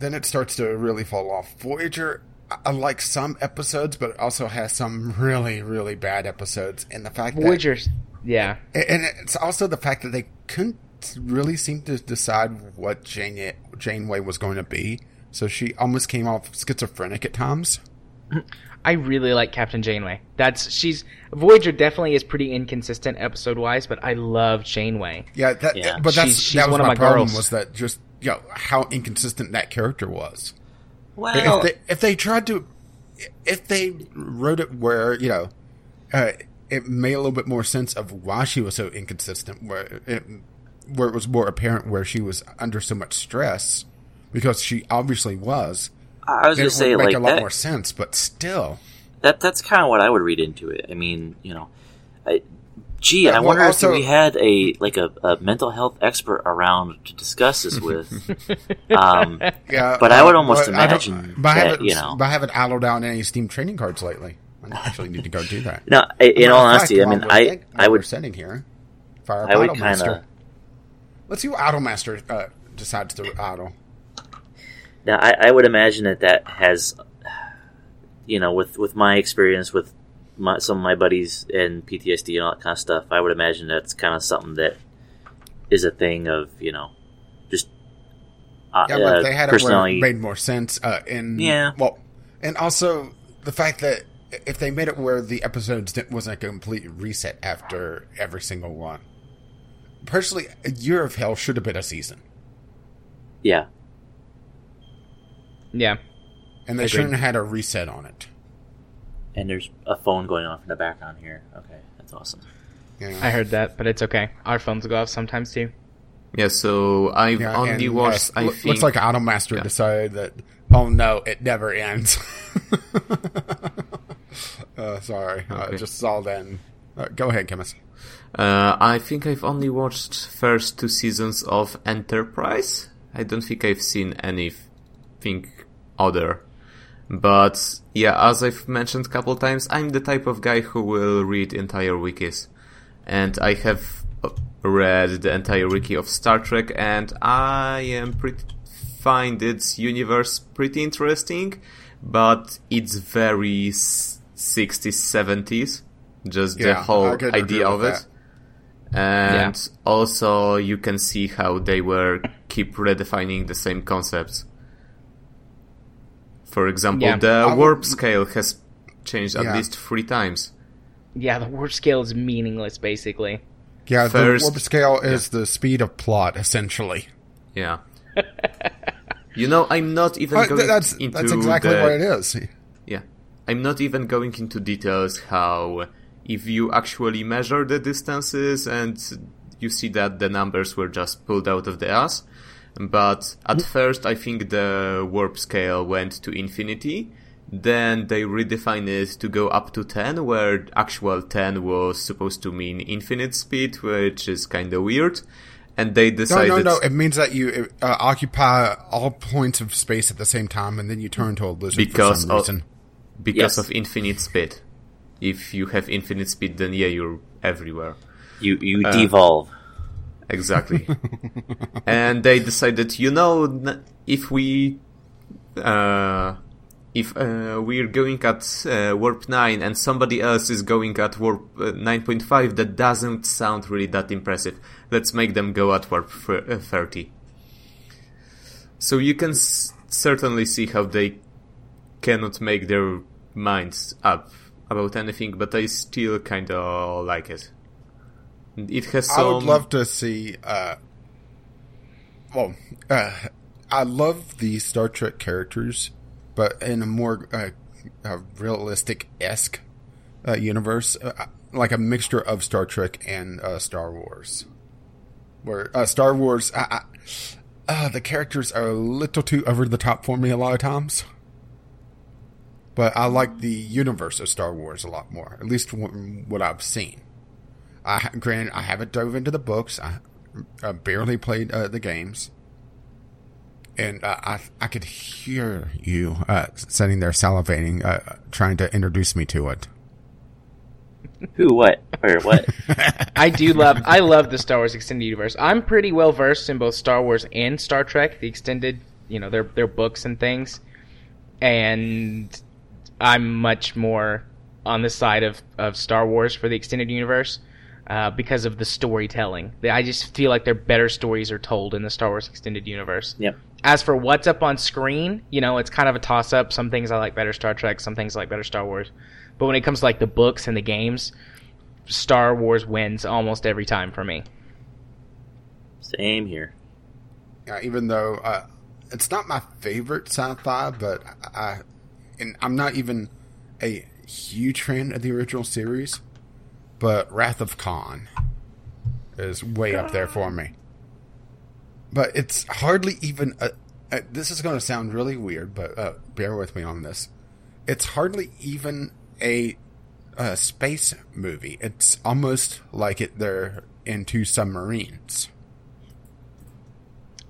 then 0.00 0.12
it 0.12 0.24
starts 0.24 0.56
to 0.56 0.76
really 0.76 1.04
fall 1.04 1.30
off. 1.30 1.54
Voyager, 1.60 2.22
I, 2.64 2.70
I 2.70 2.72
like 2.72 3.00
some 3.00 3.36
episodes, 3.40 3.96
but 3.96 4.10
it 4.10 4.18
also 4.18 4.46
has 4.46 4.72
some 4.72 5.12
really, 5.18 5.62
really 5.62 5.94
bad 5.94 6.26
episodes. 6.26 6.86
And 6.90 7.04
the 7.06 7.10
fact 7.10 7.36
that 7.36 7.42
Voyager's, 7.42 7.88
yeah. 8.24 8.56
And 8.74 9.04
it's 9.20 9.36
also 9.36 9.66
the 9.66 9.76
fact 9.76 10.02
that 10.02 10.10
they 10.10 10.26
couldn't 10.46 10.78
really 11.20 11.56
seem 11.56 11.82
to 11.82 11.98
decide 11.98 12.76
what 12.76 13.04
Jane 13.04 13.52
Janeway 13.78 14.20
was 14.20 14.38
going 14.38 14.56
to 14.56 14.62
be. 14.62 15.00
So 15.30 15.48
she 15.48 15.74
almost 15.74 16.08
came 16.08 16.28
off 16.28 16.54
schizophrenic 16.54 17.24
at 17.24 17.32
times. 17.32 17.80
I 18.84 18.92
really 18.92 19.32
like 19.32 19.52
Captain 19.52 19.80
Janeway. 19.80 20.20
That's 20.36 20.68
she's 20.70 21.04
Voyager 21.32 21.70
definitely 21.70 22.14
is 22.14 22.24
pretty 22.24 22.52
inconsistent 22.52 23.16
episode 23.20 23.56
wise, 23.56 23.86
but 23.86 24.02
I 24.04 24.14
love 24.14 24.64
Janeway. 24.64 25.26
Yeah, 25.34 25.52
that, 25.52 25.76
Yeah. 25.76 25.98
but 26.00 26.14
that's 26.16 26.30
She's- 26.30 26.40
she's 26.40 26.54
that 26.54 26.66
was 26.68 26.72
one 26.72 26.80
of 26.80 26.86
my, 26.88 26.94
my 26.94 26.98
problem 26.98 27.28
girls. 27.28 27.36
was 27.36 27.50
that 27.50 27.72
just 27.72 28.00
you 28.20 28.30
know 28.30 28.42
how 28.50 28.88
inconsistent 28.90 29.52
that 29.52 29.70
character 29.70 30.08
was. 30.08 30.54
Well, 31.16 31.58
if 31.58 31.62
they 31.62 31.92
if 31.92 32.00
they 32.00 32.16
tried 32.16 32.46
to 32.48 32.66
if 33.44 33.66
they 33.66 33.90
wrote 34.14 34.60
it 34.60 34.74
where 34.74 35.14
you 35.14 35.28
know 35.28 35.48
uh, 36.12 36.32
it 36.70 36.88
made 36.88 37.12
a 37.12 37.18
little 37.18 37.32
bit 37.32 37.46
more 37.46 37.64
sense 37.64 37.94
of 37.94 38.24
why 38.24 38.44
she 38.44 38.60
was 38.60 38.74
so 38.74 38.88
inconsistent 38.88 39.62
where 39.62 40.00
it 40.06 40.24
where 40.88 41.08
it 41.08 41.14
was 41.14 41.28
more 41.28 41.46
apparent 41.46 41.86
where 41.86 42.04
she 42.04 42.20
was 42.20 42.42
under 42.58 42.80
so 42.80 42.94
much 42.94 43.12
stress 43.14 43.84
because 44.32 44.62
she 44.62 44.84
obviously 44.90 45.36
was 45.36 45.90
I 46.26 46.48
was 46.48 46.58
it 46.58 46.62
gonna 46.62 46.66
would 46.66 46.72
say 46.72 46.96
make 46.96 47.06
like 47.06 47.14
a 47.14 47.18
lot 47.18 47.30
that, 47.34 47.40
more 47.40 47.50
sense 47.50 47.92
but 47.92 48.14
still 48.14 48.78
that 49.22 49.40
that's 49.40 49.62
kind 49.62 49.82
of 49.82 49.88
what 49.88 50.00
I 50.00 50.10
would 50.10 50.20
read 50.20 50.40
into 50.40 50.68
it. 50.68 50.86
I 50.90 50.94
mean, 50.94 51.36
you 51.42 51.54
know, 51.54 51.68
I, 52.26 52.42
gee, 53.02 53.24
Yeah, 53.24 53.36
I 53.36 53.40
wonder 53.40 53.62
also- 53.64 53.88
if 53.90 53.96
we 53.96 54.02
had 54.04 54.36
a 54.36 54.74
like 54.80 54.96
a, 54.96 55.10
a 55.22 55.36
mental 55.40 55.70
health 55.70 55.98
expert 56.00 56.42
around 56.46 57.04
to 57.04 57.14
discuss 57.14 57.64
this 57.64 57.78
with. 57.78 58.08
um, 58.96 59.40
yeah 59.68 59.98
But 60.00 60.12
I 60.12 60.22
would 60.22 60.34
uh, 60.34 60.38
almost 60.38 60.66
but 60.66 60.74
I 60.74 60.84
imagine 60.86 61.34
but 61.36 61.48
I 61.50 61.54
that, 61.54 61.66
haven't 61.66 61.84
you 61.84 61.94
know- 61.94 62.16
but 62.16 62.24
I 62.24 62.30
haven't 62.30 62.56
idled 62.56 62.84
out 62.84 63.02
any 63.04 63.22
steam 63.22 63.48
training 63.48 63.76
cards 63.76 64.02
lately. 64.02 64.38
I 64.64 64.86
actually 64.86 65.08
need 65.10 65.24
to 65.24 65.28
go 65.28 65.42
do 65.42 65.60
that. 65.62 65.82
No, 65.90 66.06
I- 66.20 66.24
in 66.24 66.50
all 66.50 66.64
of 66.64 66.80
fact, 66.80 66.92
honesty, 66.92 67.02
I 67.02 67.06
mean, 67.06 67.24
I 67.24 67.48
think- 67.48 67.62
I 67.74 67.82
while 67.82 67.90
would 67.92 68.06
sitting 68.06 68.32
here 68.32 68.64
fire 69.24 69.46
I 69.50 69.56
would 69.56 69.76
kind 69.76 70.00
of 70.00 70.22
let's 71.28 71.42
see 71.42 71.48
what 71.48 71.58
Idlemaster 71.60 72.22
uh, 72.30 72.46
decides 72.76 73.14
to 73.14 73.32
idle 73.40 73.72
now 75.04 75.18
I, 75.20 75.48
I 75.48 75.50
would 75.50 75.64
imagine 75.64 76.04
that 76.04 76.20
that 76.20 76.46
has, 76.46 76.94
you 78.26 78.38
know, 78.38 78.52
with 78.52 78.78
with 78.78 78.94
my 78.94 79.16
experience 79.16 79.72
with 79.72 79.92
my, 80.36 80.58
some 80.58 80.78
of 80.78 80.82
my 80.82 80.94
buddies 80.94 81.46
and 81.52 81.84
PTSD 81.86 82.34
and 82.36 82.42
all 82.44 82.52
that 82.52 82.60
kind 82.60 82.72
of 82.72 82.78
stuff, 82.78 83.04
I 83.10 83.20
would 83.20 83.32
imagine 83.32 83.68
that's 83.68 83.94
kind 83.94 84.14
of 84.14 84.22
something 84.22 84.54
that 84.54 84.76
is 85.70 85.84
a 85.84 85.90
thing 85.90 86.28
of 86.28 86.50
you 86.60 86.72
know, 86.72 86.90
just 87.50 87.68
uh, 88.72 88.86
Yeah, 88.88 88.98
but 88.98 89.16
uh, 89.18 89.22
they 89.22 89.34
had 89.34 89.52
it 89.52 89.62
where 89.62 89.86
it 89.88 90.00
made 90.00 90.18
more 90.20 90.36
sense. 90.36 90.80
Uh, 90.82 91.00
in 91.06 91.38
Yeah. 91.38 91.72
well, 91.78 91.98
and 92.42 92.56
also 92.56 93.12
the 93.44 93.52
fact 93.52 93.80
that 93.80 94.02
if 94.46 94.58
they 94.58 94.70
made 94.70 94.88
it 94.88 94.96
where 94.96 95.20
the 95.20 95.42
episodes 95.44 95.92
didn't, 95.92 96.10
wasn't 96.10 96.34
a 96.42 96.46
complete 96.46 96.90
reset 96.90 97.38
after 97.42 98.08
every 98.18 98.40
single 98.40 98.74
one. 98.74 99.00
Personally, 100.06 100.46
a 100.64 100.70
year 100.70 101.04
of 101.04 101.16
hell 101.16 101.36
should 101.36 101.56
have 101.56 101.62
been 101.64 101.76
a 101.76 101.82
season, 101.82 102.20
yeah, 103.42 103.66
Yeah. 105.72 105.96
and 106.66 106.78
they 106.78 106.84
Agreed. 106.84 106.90
shouldn't 106.90 107.12
have 107.12 107.20
had 107.20 107.36
a 107.36 107.42
reset 107.42 107.88
on 107.88 108.06
it. 108.06 108.26
And 109.34 109.48
there's 109.48 109.70
a 109.86 109.96
phone 109.96 110.26
going 110.26 110.44
off 110.46 110.62
in 110.62 110.68
the 110.68 110.76
background 110.76 111.18
here. 111.20 111.42
Okay, 111.56 111.78
that's 111.98 112.12
awesome. 112.12 112.40
Yeah. 113.00 113.18
I 113.22 113.30
heard 113.30 113.48
that, 113.50 113.76
but 113.78 113.86
it's 113.86 114.02
okay. 114.02 114.30
Our 114.46 114.58
phones 114.58 114.86
go 114.86 114.96
off 115.02 115.08
sometimes 115.08 115.52
too. 115.52 115.72
Yeah, 116.36 116.48
so 116.48 117.12
I've 117.12 117.40
Yeah, 117.40 117.56
only 117.56 117.86
and, 117.86 117.94
watched. 117.94 118.30
uh, 118.36 118.40
I 118.40 118.42
loo- 118.44 118.52
think 118.52 118.64
looks 118.66 118.82
like 118.82 118.94
Automaster 118.94 119.56
yeah. 119.56 119.62
decided 119.62 120.12
that. 120.12 120.32
Oh 120.72 120.88
no, 120.88 121.22
it 121.26 121.42
never 121.42 121.72
ends. 121.72 122.18
uh, 124.78 125.00
sorry, 125.00 125.44
I 125.50 125.76
just 125.76 125.98
saw 125.98 126.20
that. 126.22 126.40
and- 126.40 126.58
Uh, 126.96 127.08
go 127.14 127.28
ahead, 127.30 127.48
Kmiss. 127.48 127.74
Uh, 128.38 128.76
I 128.80 128.98
think 128.98 129.26
I've 129.26 129.44
only 129.44 129.68
watched 129.68 130.26
first 130.26 130.78
two 130.78 130.88
seasons 130.88 131.42
of 131.42 131.78
Enterprise. 131.86 132.88
I 133.14 133.22
don't 133.24 133.42
think 133.42 133.64
I've 133.64 133.82
seen 133.82 134.14
anything 134.22 135.50
other. 135.98 136.40
But 137.08 137.80
yeah, 137.94 138.28
as 138.28 138.42
I've 138.42 138.68
mentioned 138.68 139.06
a 139.06 139.08
couple 139.08 139.36
times, 139.36 139.68
I'm 139.70 139.90
the 139.90 140.00
type 140.00 140.26
of 140.26 140.40
guy 140.40 140.60
who 140.60 140.82
will 140.82 141.24
read 141.24 141.52
entire 141.52 141.92
wikis. 141.92 142.48
And 143.06 143.38
I 143.40 143.54
have 143.54 144.04
uh, 144.24 144.30
read 144.62 145.22
the 145.22 145.32
entire 145.34 145.68
wiki 145.68 145.94
of 145.94 146.08
Star 146.08 146.38
Trek 146.38 146.72
and 146.76 147.12
I 147.20 147.80
am 147.80 148.12
pretty, 148.14 148.44
find 149.00 149.42
its 149.42 149.78
universe 149.78 150.38
pretty 150.38 150.82
interesting, 150.82 151.60
but 152.02 152.58
it's 152.70 152.94
very 152.96 153.70
60s, 153.70 154.22
70s. 154.36 155.82
Just 156.28 156.58
the 156.58 156.68
Yeah, 156.68 156.78
I 156.78 156.82
whole 156.82 157.18
idea 157.34 157.68
of 157.68 157.80
with 157.80 157.94
it. 157.94 158.06
And 158.94 159.68
also 159.84 160.56
you 160.56 160.78
can 160.78 160.98
see 160.98 161.26
how 161.26 161.58
they 161.58 161.80
were 161.80 162.22
keep 162.48 162.76
redefining 162.76 163.46
the 163.48 163.54
same 163.54 163.82
concepts. 163.82 164.44
For 166.52 166.68
example, 166.68 167.08
Yeah. 167.08 167.16
the 167.16 167.30
I 167.30 167.46
would- 167.46 167.56
warp 167.58 167.84
scale 167.84 168.24
has 168.26 168.56
changed 169.04 169.34
at 169.36 169.44
Yeah. 169.44 169.56
least 169.56 169.74
three 169.76 170.02
times. 170.04 170.52
Yeah, 171.16 171.38
the 171.38 171.46
warp 171.48 171.72
scale 171.72 172.02
is 172.02 172.14
meaningless 172.14 172.76
basically. 172.78 173.40
Yeah, 173.86 174.08
First- 174.08 174.44
the 174.44 174.50
warp 174.50 174.60
scale 174.60 175.00
is 175.00 175.30
the 175.30 175.46
speed 175.46 175.80
of 175.80 175.96
plot, 175.96 176.36
essentially. 176.36 177.08
Yeah. 177.54 177.78
you 179.34 179.48
know, 179.48 179.66
I'm 179.70 179.94
not 179.94 180.18
even 180.18 180.38
Uh, 180.38 180.46
going 180.46 180.66
that's 180.66 180.92
into 180.94 181.16
that's 181.18 181.32
exactly 181.32 181.74
the, 181.74 181.80
what 181.80 181.92
it 181.92 182.00
is. 182.02 182.36
Yeah. 182.86 183.00
I'm 183.48 183.62
not 183.62 183.80
even 183.80 184.06
going 184.06 184.34
into 184.38 184.60
details 184.60 185.20
how 185.30 185.86
if 186.26 186.46
you 186.46 186.70
actually 186.72 187.24
measure 187.24 187.64
the 187.64 187.78
distances 187.78 188.66
and 188.66 188.94
you 189.58 189.68
see 189.70 189.88
that 189.88 190.18
the 190.18 190.28
numbers 190.28 190.76
were 190.76 190.88
just 190.88 191.24
pulled 191.26 191.48
out 191.48 191.66
of 191.66 191.78
the 191.78 191.88
ass. 191.88 192.24
But 192.80 193.36
at 193.46 193.62
first 193.62 194.06
I 194.06 194.14
think 194.14 194.50
the 194.50 195.06
warp 195.10 195.38
scale 195.38 195.84
went 195.84 196.12
to 196.22 196.30
infinity. 196.30 197.12
Then 197.54 198.06
they 198.06 198.22
redefined 198.22 198.88
it 198.88 199.10
to 199.20 199.28
go 199.28 199.48
up 199.48 199.74
to 199.74 199.84
10, 199.84 200.24
where 200.24 200.66
actual 200.74 201.20
10 201.20 201.62
was 201.62 202.00
supposed 202.02 202.42
to 202.44 202.52
mean 202.52 202.80
infinite 202.80 203.34
speed, 203.34 203.76
which 203.82 204.26
is 204.26 204.46
kinda 204.46 204.80
weird. 204.80 205.20
And 205.76 205.94
they 205.94 206.10
decided 206.10 206.48
no, 206.48 206.56
no. 206.56 206.62
No. 206.62 206.78
It 206.78 206.92
means 206.92 207.16
that 207.16 207.34
you 207.34 207.68
uh, 207.82 207.96
occupy 207.98 208.74
all 208.90 209.10
points 209.10 209.60
of 209.60 209.74
space 209.74 210.10
at 210.10 210.16
the 210.18 210.24
same 210.26 210.48
time, 210.48 210.78
and 210.78 210.88
then 210.90 211.00
you 211.00 211.08
turn 211.10 211.34
to 211.36 211.46
a 211.46 211.50
lizard 211.52 211.76
Because 211.76 212.22
for 212.22 212.28
some 212.28 212.30
of- 212.30 212.42
reason. 212.42 212.62
because 213.22 213.56
Yes. 213.56 213.58
of 213.58 213.70
infinite 213.70 214.20
speed. 214.20 214.56
If 215.20 215.54
you 215.54 215.66
have 215.66 215.88
infinite 215.88 216.28
speed, 216.30 216.56
then 216.58 216.72
yeah, 216.74 216.88
you're 216.88 217.20
everywhere. 217.42 217.94
You 218.40 218.58
you 218.60 218.82
Uh, 218.86 218.92
devolve. 218.92 219.48
Exactly. 220.28 220.86
and 221.86 222.22
they 222.22 222.38
decided, 222.38 222.98
you 222.98 223.10
know, 223.10 223.80
if 224.06 224.30
we, 224.30 224.78
uh, 225.56 226.36
if 226.94 227.16
uh, 227.16 227.60
we're 227.64 227.86
going 227.86 228.22
at 228.24 228.66
uh, 228.66 228.96
warp 228.96 229.28
9 229.28 229.62
and 229.62 229.76
somebody 229.76 230.20
else 230.20 230.48
is 230.50 230.62
going 230.62 230.98
at 230.98 231.18
warp 231.18 231.42
uh, 231.58 231.72
9.5, 231.72 232.56
that 232.56 232.76
doesn't 232.76 233.26
sound 233.26 233.68
really 233.68 233.86
that 233.86 234.10
impressive. 234.10 234.58
Let's 234.90 235.12
make 235.12 235.34
them 235.34 235.52
go 235.52 235.74
at 235.74 235.90
warp 235.90 236.10
uh, 236.28 236.56
30. 236.58 237.10
So 238.78 238.98
you 238.98 239.14
can 239.14 239.30
s- 239.30 239.72
certainly 239.88 240.44
see 240.44 240.66
how 240.66 240.84
they 240.84 241.18
cannot 242.00 242.40
make 242.40 242.68
their 242.68 243.00
minds 243.34 243.94
up 244.02 244.30
about 244.70 244.96
anything, 244.96 245.32
but 245.32 245.54
I 245.54 245.66
still 245.66 246.18
kinda 246.18 246.60
like 247.02 247.30
it. 247.30 247.50
It 248.56 248.86
has 248.86 249.06
some. 249.06 249.26
I 249.26 249.32
would 249.32 249.42
love 249.42 249.68
to 249.70 249.84
see. 249.84 250.36
Uh, 250.42 250.76
well, 252.34 252.54
uh, 252.90 253.12
I 253.70 253.84
love 253.84 254.38
the 254.38 254.58
Star 254.58 254.88
Trek 254.88 255.18
characters, 255.18 255.90
but 256.34 256.62
in 256.62 256.82
a 256.82 256.86
more 256.86 257.28
uh, 257.32 257.50
uh, 258.04 258.18
realistic 258.38 259.08
esque 259.20 259.60
uh, 260.26 260.34
universe, 260.34 260.96
uh, 261.02 261.26
like 261.52 261.72
a 261.72 261.78
mixture 261.78 262.20
of 262.20 262.44
Star 262.44 262.66
Trek 262.66 263.02
and 263.06 263.40
uh, 263.40 263.58
Star 263.58 263.92
Wars. 263.92 264.46
Where 265.42 265.76
uh, 265.76 265.86
Star 265.86 266.14
Wars, 266.14 266.52
I, 266.54 266.60
I, 266.70 266.82
uh, 267.68 267.88
the 267.88 268.00
characters 268.00 268.52
are 268.52 268.68
a 268.68 268.74
little 268.74 269.22
too 269.22 269.44
over 269.46 269.66
the 269.66 269.78
top 269.78 270.04
for 270.04 270.16
me 270.16 270.30
a 270.30 270.36
lot 270.36 270.52
of 270.52 270.58
times. 270.58 271.04
But 272.74 272.96
I 272.96 273.06
like 273.06 273.40
the 273.40 273.50
universe 273.50 274.20
of 274.20 274.28
Star 274.28 274.54
Wars 274.54 274.84
a 274.84 274.88
lot 274.88 275.12
more, 275.12 275.36
at 275.40 275.46
least 275.46 275.68
from 275.68 276.28
what 276.28 276.40
I've 276.40 276.62
seen. 276.62 277.02
I 277.84 278.10
granted 278.18 278.52
I 278.54 278.62
haven't 278.62 278.92
dove 278.92 279.14
into 279.14 279.30
the 279.30 279.38
books. 279.38 279.80
I, 279.80 279.98
I 280.62 280.72
barely 280.72 281.16
played 281.16 281.50
uh, 281.52 281.68
the 281.68 281.80
games, 281.80 282.30
and 283.76 284.02
uh, 284.04 284.16
I 284.22 284.40
I 284.60 284.66
could 284.68 284.84
hear 284.84 285.72
you 285.80 286.18
uh, 286.28 286.46
sitting 286.54 287.00
there 287.00 287.10
salivating, 287.10 287.84
uh, 287.84 288.16
trying 288.30 288.56
to 288.58 288.72
introduce 288.74 289.16
me 289.16 289.24
to 289.26 289.48
it. 289.48 289.68
Who? 291.34 291.54
What? 291.54 291.82
Or 292.02 292.20
what? 292.20 292.48
I 293.16 293.30
do 293.30 293.52
love 293.52 293.82
I 293.84 294.00
love 294.00 294.30
the 294.30 294.38
Star 294.38 294.58
Wars 294.58 294.74
extended 294.74 295.04
universe. 295.04 295.36
I'm 295.38 295.62
pretty 295.62 295.92
well 295.92 296.12
versed 296.12 296.50
in 296.50 296.58
both 296.58 296.74
Star 296.74 297.02
Wars 297.02 297.26
and 297.32 297.60
Star 297.60 297.84
Trek, 297.84 298.20
the 298.20 298.28
extended 298.28 298.80
you 299.08 299.20
know 299.20 299.30
their 299.30 299.44
their 299.44 299.66
books 299.66 300.04
and 300.04 300.18
things, 300.18 300.60
and 301.40 302.40
I'm 303.00 303.34
much 303.34 303.76
more 303.76 304.24
on 304.64 304.82
the 304.82 304.90
side 304.90 305.22
of 305.22 305.42
of 305.58 305.76
Star 305.76 306.06
Wars 306.06 306.34
for 306.34 306.48
the 306.48 306.56
extended 306.56 306.90
universe. 306.90 307.38
Uh, 307.88 308.10
because 308.10 308.44
of 308.44 308.58
the 308.58 308.64
storytelling, 308.64 309.52
I 309.68 309.82
just 309.82 310.14
feel 310.14 310.30
like 310.30 310.44
their 310.44 310.54
better 310.54 310.88
stories 310.88 311.32
are 311.32 311.38
told 311.38 311.74
in 311.74 311.82
the 311.82 311.90
Star 311.90 312.10
Wars 312.10 312.28
extended 312.28 312.66
universe. 312.66 313.16
Yep. 313.18 313.36
As 313.64 313.82
for 313.82 313.96
what's 313.96 314.28
up 314.28 314.42
on 314.42 314.56
screen, 314.56 315.22
you 315.30 315.40
know, 315.40 315.58
it's 315.58 315.68
kind 315.68 315.88
of 315.88 315.96
a 315.96 315.98
toss 315.98 316.32
up. 316.32 316.52
Some 316.52 316.70
things 316.70 316.92
I 316.92 316.98
like 316.98 317.14
better 317.16 317.32
Star 317.32 317.54
Trek, 317.54 317.80
some 317.80 317.96
things 317.96 318.16
I 318.16 318.20
like 318.20 318.28
better 318.28 318.44
Star 318.44 318.64
Wars. 318.64 318.92
But 319.36 319.46
when 319.46 319.56
it 319.56 319.62
comes 319.62 319.80
to 319.80 319.84
like 319.84 319.98
the 319.98 320.06
books 320.06 320.46
and 320.46 320.56
the 320.56 320.62
games, 320.62 321.10
Star 321.86 322.34
Wars 322.34 322.64
wins 322.64 323.04
almost 323.04 323.46
every 323.46 323.66
time 323.66 323.90
for 323.90 324.04
me. 324.04 324.22
Same 325.80 326.26
here. 326.26 326.54
Uh, 327.50 327.58
even 327.62 327.88
though 327.88 328.14
uh, 328.22 328.46
it's 328.92 329.10
not 329.10 329.26
my 329.26 329.42
favorite 329.58 330.08
sci-fi, 330.08 330.70
but 330.70 331.02
I, 331.34 331.58
and 332.20 332.36
I'm 332.40 332.54
not 332.54 332.74
even 332.74 333.08
a 333.60 333.84
huge 334.06 334.62
fan 334.62 334.92
of 334.92 335.02
the 335.02 335.10
original 335.10 335.44
series, 335.44 336.00
but 336.82 337.12
Wrath 337.12 337.40
of 337.40 337.56
Khan 337.56 338.08
is 339.16 339.44
way 339.44 339.76
up 339.76 339.92
there 339.92 340.08
for 340.08 340.32
me. 340.32 340.50
But 341.92 342.10
it's 342.16 342.42
hardly 342.48 342.94
even 343.00 343.36
a. 343.40 343.50
a 343.92 344.00
this 344.10 344.32
is 344.32 344.42
going 344.42 344.56
to 344.56 344.60
sound 344.60 344.92
really 344.92 345.16
weird, 345.16 345.54
but 345.54 345.78
uh, 345.78 345.92
bear 346.16 346.34
with 346.34 346.56
me 346.56 346.64
on 346.64 346.82
this. 346.82 347.08
It's 347.68 347.84
hardly 347.84 348.32
even 348.40 348.90
a, 349.20 349.56
a 350.16 350.36
space 350.36 350.92
movie. 351.14 351.56
It's 351.60 352.00
almost 352.04 352.60
like 352.72 353.00
it 353.00 353.16
they're 353.16 353.62
into 353.86 354.24
submarines. 354.24 355.28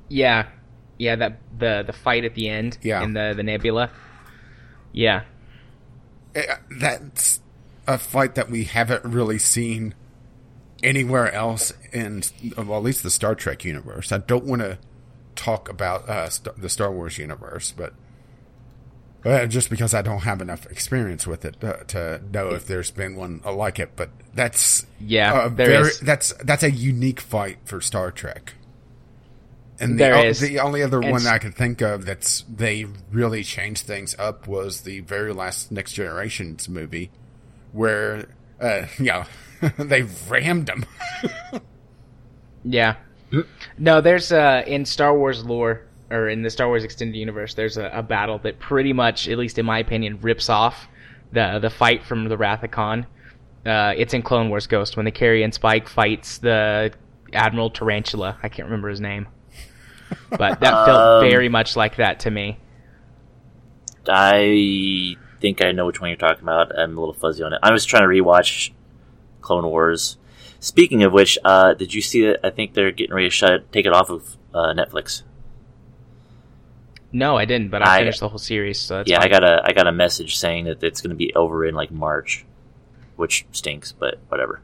Yeah, 0.09 0.49
yeah. 0.97 1.17
That 1.17 1.41
the 1.59 1.85
the 1.87 1.93
fight 1.93 2.25
at 2.25 2.35
the 2.35 2.49
end. 2.49 2.79
Yeah. 2.81 3.03
In 3.03 3.13
the 3.13 3.35
the 3.37 3.43
nebula. 3.43 3.91
Yeah. 4.93 5.25
Eh, 6.35 6.57
that's 6.71 7.43
a 7.87 7.99
fight 7.99 8.35
that 8.37 8.51
we 8.51 8.65
haven't 8.65 9.05
really 9.05 9.39
seen 9.39 9.95
anywhere 10.83 11.33
else 11.33 11.73
in, 11.93 12.23
well, 12.57 12.77
at 12.79 12.83
least 12.83 13.03
the 13.03 13.11
Star 13.11 13.35
Trek 13.35 13.65
universe. 13.65 14.13
I 14.13 14.19
don't 14.19 14.45
want 14.45 14.63
to 14.63 14.79
talk 15.37 15.69
about 15.69 16.09
uh, 16.09 16.29
st- 16.29 16.61
the 16.61 16.69
Star 16.69 16.93
Wars 16.93 17.19
universe, 17.19 17.73
but 17.77 17.95
uh, 19.25 19.47
just 19.47 19.71
because 19.71 19.95
I 19.95 20.03
don't 20.03 20.21
have 20.21 20.41
enough 20.43 20.67
experience 20.67 21.27
with 21.27 21.45
it 21.45 21.63
uh, 21.63 21.85
to 21.89 22.21
know 22.33 22.51
if 22.51 22.67
there's 22.67 22.91
been 22.91 23.15
one 23.17 23.41
like 23.45 23.79
it. 23.79 23.93
But 23.95 24.11
that's 24.35 24.85
Yeah, 24.99 25.49
very, 25.49 25.89
is. 25.89 26.01
that's 26.01 26.33
that's 26.45 26.65
a 26.65 26.71
unique 26.71 27.21
fight 27.21 27.59
for 27.65 27.81
Star 27.81 28.11
Trek. 28.11 28.55
And 29.81 29.99
the, 29.99 30.11
o- 30.13 30.33
the 30.33 30.61
only 30.61 30.83
other 30.83 31.01
And 31.01 31.11
one 31.13 31.27
I 31.27 31.39
can 31.39 31.53
think 31.53 31.81
of 31.81 32.05
that's 32.05 32.45
they 32.53 32.87
really 33.11 33.43
changed 33.45 33.85
things 33.87 34.15
up 34.19 34.47
was 34.47 34.83
the 34.83 35.01
very 35.01 35.33
last 35.33 35.73
Next 35.73 35.93
Generations 35.93 36.69
movie, 36.69 37.11
where 37.73 38.27
uh, 38.61 38.87
you 38.99 39.05
know 39.07 39.25
they 39.79 40.03
rammed 40.29 40.69
him. 40.69 40.85
Yeah. 42.65 42.97
No, 43.79 44.01
there's 44.01 44.31
uh 44.31 44.63
in 44.67 44.85
Star 44.85 45.17
Wars 45.17 45.45
lore 45.45 45.87
or 46.13 46.29
in 46.29 46.43
the 46.43 46.51
Star 46.51 46.69
Wars 46.69 46.85
extended 46.85 47.17
universe, 47.17 47.55
there's 47.55 47.79
a, 47.79 47.87
a 47.87 48.03
battle 48.03 48.39
that 48.41 48.59
pretty 48.59 48.93
much, 48.93 49.29
at 49.29 49.39
least 49.39 49.59
in 49.59 49.65
my 49.65 49.79
opinion, 49.79 50.19
rips 50.21 50.49
off 50.51 50.87
the 51.33 51.59
the 51.61 51.71
fight 51.71 52.05
from 52.05 52.29
the 52.29 52.37
Wrath 52.37 52.63
of 52.63 52.71
Khan. 52.71 53.07
Uh, 53.65 53.95
it's 53.97 54.13
in 54.13 54.23
Clone 54.23 54.51
Wars 54.51 54.67
Ghost 54.67 54.97
when 54.97 55.05
the 55.05 55.11
Carrion 55.11 55.53
Spike 55.53 55.89
fights 55.89 56.39
the 56.39 56.93
Admiral 57.33 57.71
Tarantula. 57.71 58.37
I 58.43 58.49
can't 58.49 58.67
remember 58.67 58.91
his 58.91 59.01
name, 59.01 59.29
but 60.31 60.61
that 60.61 60.85
felt 60.85 60.89
Um, 61.23 61.31
very 61.31 61.49
much 61.49 61.75
like 61.77 61.97
that 61.97 62.21
to 62.21 62.31
me. 62.31 62.59
I 64.07 65.17
think 65.43 65.61
I 65.63 65.73
know 65.73 65.85
which 65.85 66.01
one 66.01 66.09
you're 66.09 66.17
talking 66.17 66.43
about. 66.45 66.79
I'm 66.79 66.97
a 66.97 67.01
little 67.01 67.13
fuzzy 67.13 67.43
on 67.43 67.53
it. 67.53 67.59
I 67.63 67.71
was 67.73 67.85
trying 67.85 68.03
to 68.05 68.09
rewatch 68.09 68.71
Clone 69.43 69.67
Wars. 69.67 70.17
Speaking 70.61 71.03
of 71.03 71.13
which, 71.13 71.37
uh, 71.45 71.75
did 71.75 71.93
you 71.93 72.01
see 72.01 72.25
that? 72.27 72.41
I 72.47 72.51
think 72.51 72.73
they're 72.73 72.93
getting 72.93 73.15
ready 73.15 73.27
to 73.29 73.35
shut 73.35 73.53
it, 73.53 73.73
take 73.73 73.85
it 73.85 73.93
off 73.93 74.09
of 74.09 74.37
uh, 74.55 74.73
Netflix. 74.73 75.25
No, 77.13 77.37
I 77.37 77.45
didn't, 77.45 77.71
but 77.71 77.87
I, 77.87 77.97
I- 77.97 77.99
finished 77.99 78.21
the 78.21 78.29
whole 78.29 78.39
series. 78.39 78.79
So 78.79 78.99
that's 78.99 79.11
yeah, 79.11 79.21
I 79.21 79.29
got 79.29 79.45
a 79.45 79.61
I 79.65 79.73
got 79.73 79.87
a 79.87 79.93
message 79.93 80.37
saying 80.39 80.65
that 80.65 80.83
it's 80.83 81.01
going 81.03 81.11
to 81.11 81.17
be 81.17 81.35
over 81.35 81.67
in 81.67 81.75
like 81.75 81.91
March, 81.91 82.47
which 83.17 83.45
stinks, 83.53 83.93
but 83.93 84.19
whatever. 84.29 84.63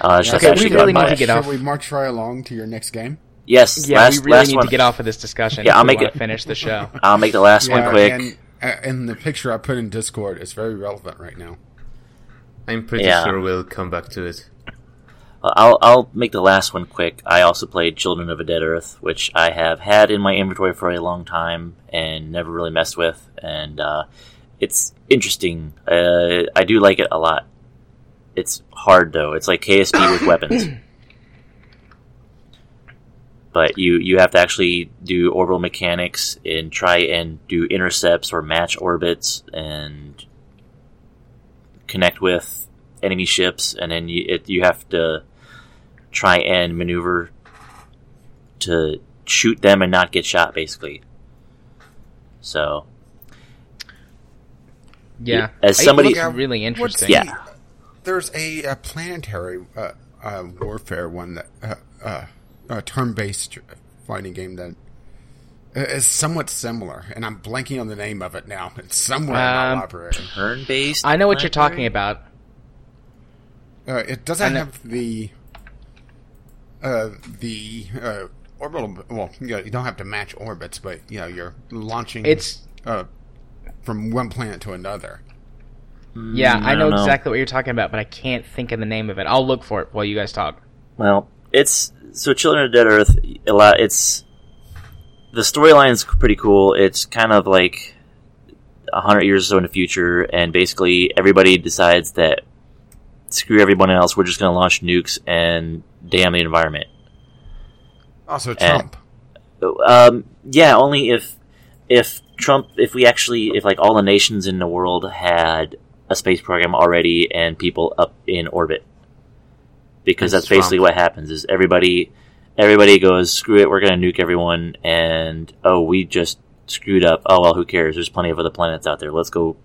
Uh, 0.00 0.18
it's 0.20 0.30
just 0.30 0.36
Okay, 0.36 0.46
we 0.48 0.52
actually 0.52 0.70
really 0.76 0.92
got 0.92 1.00
need 1.00 1.04
my- 1.04 1.08
to 1.10 1.16
get 1.16 1.28
Should 1.28 1.30
off. 1.38 1.46
we 1.48 1.56
march 1.56 1.90
right 1.90 2.06
along 2.06 2.44
to 2.44 2.54
your 2.54 2.66
next 2.66 2.90
game? 2.90 3.18
Yes, 3.46 3.86
Yeah, 3.88 3.98
last, 3.98 4.20
we 4.20 4.24
really 4.26 4.38
last 4.38 4.48
need 4.48 4.56
one. 4.56 4.64
to 4.66 4.70
get 4.70 4.80
off 4.80 4.98
of 5.00 5.04
this 5.04 5.16
discussion. 5.18 5.64
Yeah, 5.66 5.72
if 5.72 5.76
I'll 5.76 5.82
we 5.84 5.86
make 5.88 5.98
wanna 5.98 6.08
it- 6.08 6.18
finish 6.18 6.44
the 6.44 6.54
show. 6.54 6.88
I'll 7.02 7.18
make 7.18 7.32
the 7.32 7.40
last 7.40 7.70
one 7.70 7.88
quick. 7.90 8.38
And, 8.64 9.08
the 9.08 9.14
picture 9.14 9.52
I 9.52 9.58
put 9.58 9.76
in 9.76 9.90
Discord 9.90 10.40
is 10.40 10.52
very 10.52 10.74
relevant 10.74 11.18
right 11.20 11.36
now. 11.36 11.58
I'm 12.66 12.86
pretty 12.86 13.04
Yeah. 13.04 13.24
sure 13.24 13.40
we'll 13.40 13.64
come 13.64 13.90
back 13.90 14.08
to 14.10 14.24
it. 14.24 14.48
I'll 15.42 15.76
I'll 15.82 16.08
make 16.14 16.32
the 16.32 16.40
last 16.40 16.72
one 16.72 16.86
quick. 16.86 17.20
I 17.26 17.42
also 17.42 17.66
played 17.66 17.98
Children 17.98 18.30
of 18.30 18.40
a 18.40 18.44
Dead 18.44 18.62
Earth, 18.62 18.96
which 19.02 19.30
I 19.34 19.50
have 19.50 19.80
had 19.80 20.10
in 20.10 20.22
my 20.22 20.34
inventory 20.34 20.72
for 20.72 20.90
a 20.90 20.98
long 21.00 21.26
time 21.26 21.76
and 21.90 22.32
never 22.32 22.50
really 22.50 22.70
messed 22.70 22.96
with, 22.96 23.28
and 23.42 23.78
uh, 23.78 24.04
it's 24.58 24.94
interesting. 25.10 25.74
Uh, 25.86 26.44
I 26.56 26.64
do 26.64 26.80
like 26.80 26.98
it 26.98 27.08
a 27.12 27.18
lot. 27.18 27.46
It's 28.34 28.62
hard 28.72 29.12
though. 29.12 29.34
It's 29.34 29.46
like 29.46 29.60
KSP 29.60 30.12
with 30.12 30.26
weapons, 30.26 30.64
but 33.54 33.78
you 33.78 33.96
you 33.96 34.18
have 34.18 34.32
to 34.32 34.38
actually 34.38 34.90
do 35.02 35.32
orbital 35.32 35.58
mechanics 35.60 36.38
and 36.44 36.70
try 36.70 36.98
and 36.98 37.38
do 37.48 37.64
intercepts 37.64 38.32
or 38.34 38.42
match 38.42 38.76
orbits 38.78 39.42
and 39.54 40.22
connect 41.86 42.20
with 42.20 42.68
enemy 43.02 43.24
ships, 43.24 43.74
and 43.74 43.90
then 43.90 44.08
you 44.10 44.24
it, 44.28 44.48
you 44.50 44.62
have 44.62 44.86
to 44.90 45.22
try 46.12 46.38
and 46.38 46.76
maneuver 46.76 47.30
to 48.58 49.00
shoot 49.24 49.60
them 49.62 49.80
and 49.82 49.90
not 49.90 50.12
get 50.12 50.24
shot, 50.26 50.54
basically. 50.54 51.00
So 52.40 52.84
Yeah, 55.22 55.50
As 55.62 55.82
somebody- 55.82 56.08
it's 56.10 56.18
Yeah, 56.18 56.32
really 56.34 56.64
interesting. 56.64 57.06
the- 57.06 57.12
Yeah. 57.12 57.36
There's 58.02 58.30
a, 58.34 58.62
a 58.64 58.76
planetary 58.76 59.64
uh, 59.76 59.92
uh, 60.22 60.44
warfare 60.60 61.08
one 61.08 61.34
that 61.34 61.78
uh, 62.02 62.24
uh, 62.74 62.78
a 62.78 62.82
turn-based 62.82 63.58
fighting 64.06 64.32
game 64.32 64.56
that 64.56 64.74
is 65.74 66.06
somewhat 66.06 66.48
similar, 66.50 67.04
and 67.14 67.24
I'm 67.24 67.40
blanking 67.40 67.80
on 67.80 67.88
the 67.88 67.96
name 67.96 68.22
of 68.22 68.34
it 68.34 68.46
now. 68.46 68.72
It's 68.78 68.96
somewhere 68.96 69.36
in 69.36 69.54
my 69.54 69.72
Um, 69.72 69.78
library. 69.80 70.12
turn 70.12 70.64
based. 70.66 71.06
I 71.06 71.16
know 71.16 71.26
what 71.26 71.42
you're 71.42 71.50
talking 71.50 71.86
about. 71.86 72.22
Uh, 73.86 73.96
it 73.96 74.24
doesn't 74.24 74.52
know- 74.52 74.60
have 74.60 74.82
the 74.88 75.30
uh, 76.82 77.10
the 77.40 77.86
uh, 78.00 78.26
orbital. 78.58 78.98
Well, 79.10 79.30
you, 79.40 79.48
know, 79.48 79.58
you 79.58 79.70
don't 79.70 79.84
have 79.84 79.96
to 79.98 80.04
match 80.04 80.34
orbits, 80.36 80.78
but 80.78 81.00
you 81.10 81.18
know 81.18 81.26
you're 81.26 81.54
launching. 81.70 82.24
It's- 82.26 82.60
uh, 82.86 83.04
from 83.82 84.10
one 84.10 84.28
planet 84.30 84.60
to 84.62 84.72
another. 84.72 85.20
Yeah, 86.14 86.54
I, 86.54 86.74
know 86.74 86.90
know. 86.90 86.96
exactly 86.96 87.30
what 87.30 87.36
you're 87.36 87.46
talking 87.46 87.72
about, 87.72 87.90
but 87.90 87.98
I 87.98 88.04
can't 88.04 88.46
think 88.46 88.70
of 88.72 88.78
the 88.78 88.86
name 88.86 89.10
of 89.10 89.18
it. 89.18 89.26
I'll 89.26 89.46
look 89.46 89.64
for 89.64 89.82
it 89.82 89.88
while 89.92 90.04
you 90.04 90.14
guys 90.14 90.30
talk. 90.32 90.62
Well, 90.96 91.28
it's 91.54 91.92
so 92.12 92.34
Children 92.34 92.66
of 92.66 92.72
Dead 92.72 92.86
Earth. 92.86 93.16
A 93.46 93.52
lot. 93.52 93.80
It's 93.80 94.24
the 95.32 95.40
storyline's 95.40 96.04
pretty 96.04 96.36
cool. 96.36 96.74
It's 96.74 97.06
kind 97.06 97.32
of 97.32 97.46
like 97.46 97.94
a 98.92 99.00
hundred 99.00 99.22
years 99.22 99.46
or 99.46 99.48
so 99.48 99.56
in 99.58 99.62
the 99.62 99.68
future, 99.68 100.22
and 100.22 100.52
basically 100.52 101.16
everybody 101.16 101.56
decides 101.56 102.12
that 102.12 102.40
screw 103.30 103.60
everyone 103.60 103.90
else. 103.90 104.16
We're 104.16 104.24
just 104.24 104.38
going 104.38 104.50
to 104.50 104.58
launch 104.58 104.82
nukes 104.82 105.18
and 105.26 105.82
damn 106.06 106.32
the 106.32 106.40
environment. 106.40 106.86
Also, 108.28 108.54
Trump. 108.54 108.96
Um, 109.86 110.24
yeah, 110.50 110.76
only 110.76 111.10
if 111.10 111.36
if 111.88 112.20
Trump, 112.36 112.68
if 112.76 112.94
we 112.94 113.06
actually, 113.06 113.52
if 113.54 113.64
like 113.64 113.78
all 113.78 113.94
the 113.94 114.02
nations 114.02 114.46
in 114.46 114.58
the 114.58 114.66
world 114.66 115.10
had 115.10 115.76
a 116.10 116.16
space 116.16 116.40
program 116.40 116.74
already 116.74 117.32
and 117.32 117.58
people 117.58 117.94
up 117.96 118.14
in 118.26 118.48
orbit, 118.48 118.84
because 120.04 120.32
That's 120.32 120.48
that's 120.48 120.58
basically 120.58 120.80
what 120.80 120.94
happens. 120.94 121.30
Is 121.30 121.46
everybody 121.48 122.12
everybody 122.56 122.98
goes 122.98 123.32
screw 123.32 123.58
it, 123.58 123.68
we're 123.68 123.80
going 123.80 124.00
to 124.00 124.12
nuke 124.12 124.20
everyone, 124.20 124.76
and 124.84 125.52
oh, 125.64 125.80
we 125.82 126.04
just 126.04 126.38
screwed 126.66 127.04
up. 127.04 127.22
Oh 127.26 127.40
well, 127.40 127.54
who 127.54 127.64
cares? 127.64 127.96
There's 127.96 128.08
plenty 128.08 128.30
of 128.30 128.38
other 128.38 128.50
planets 128.50 128.86
out 128.86 128.98
there. 129.00 129.12
Let's 129.12 129.30
go 129.30 129.56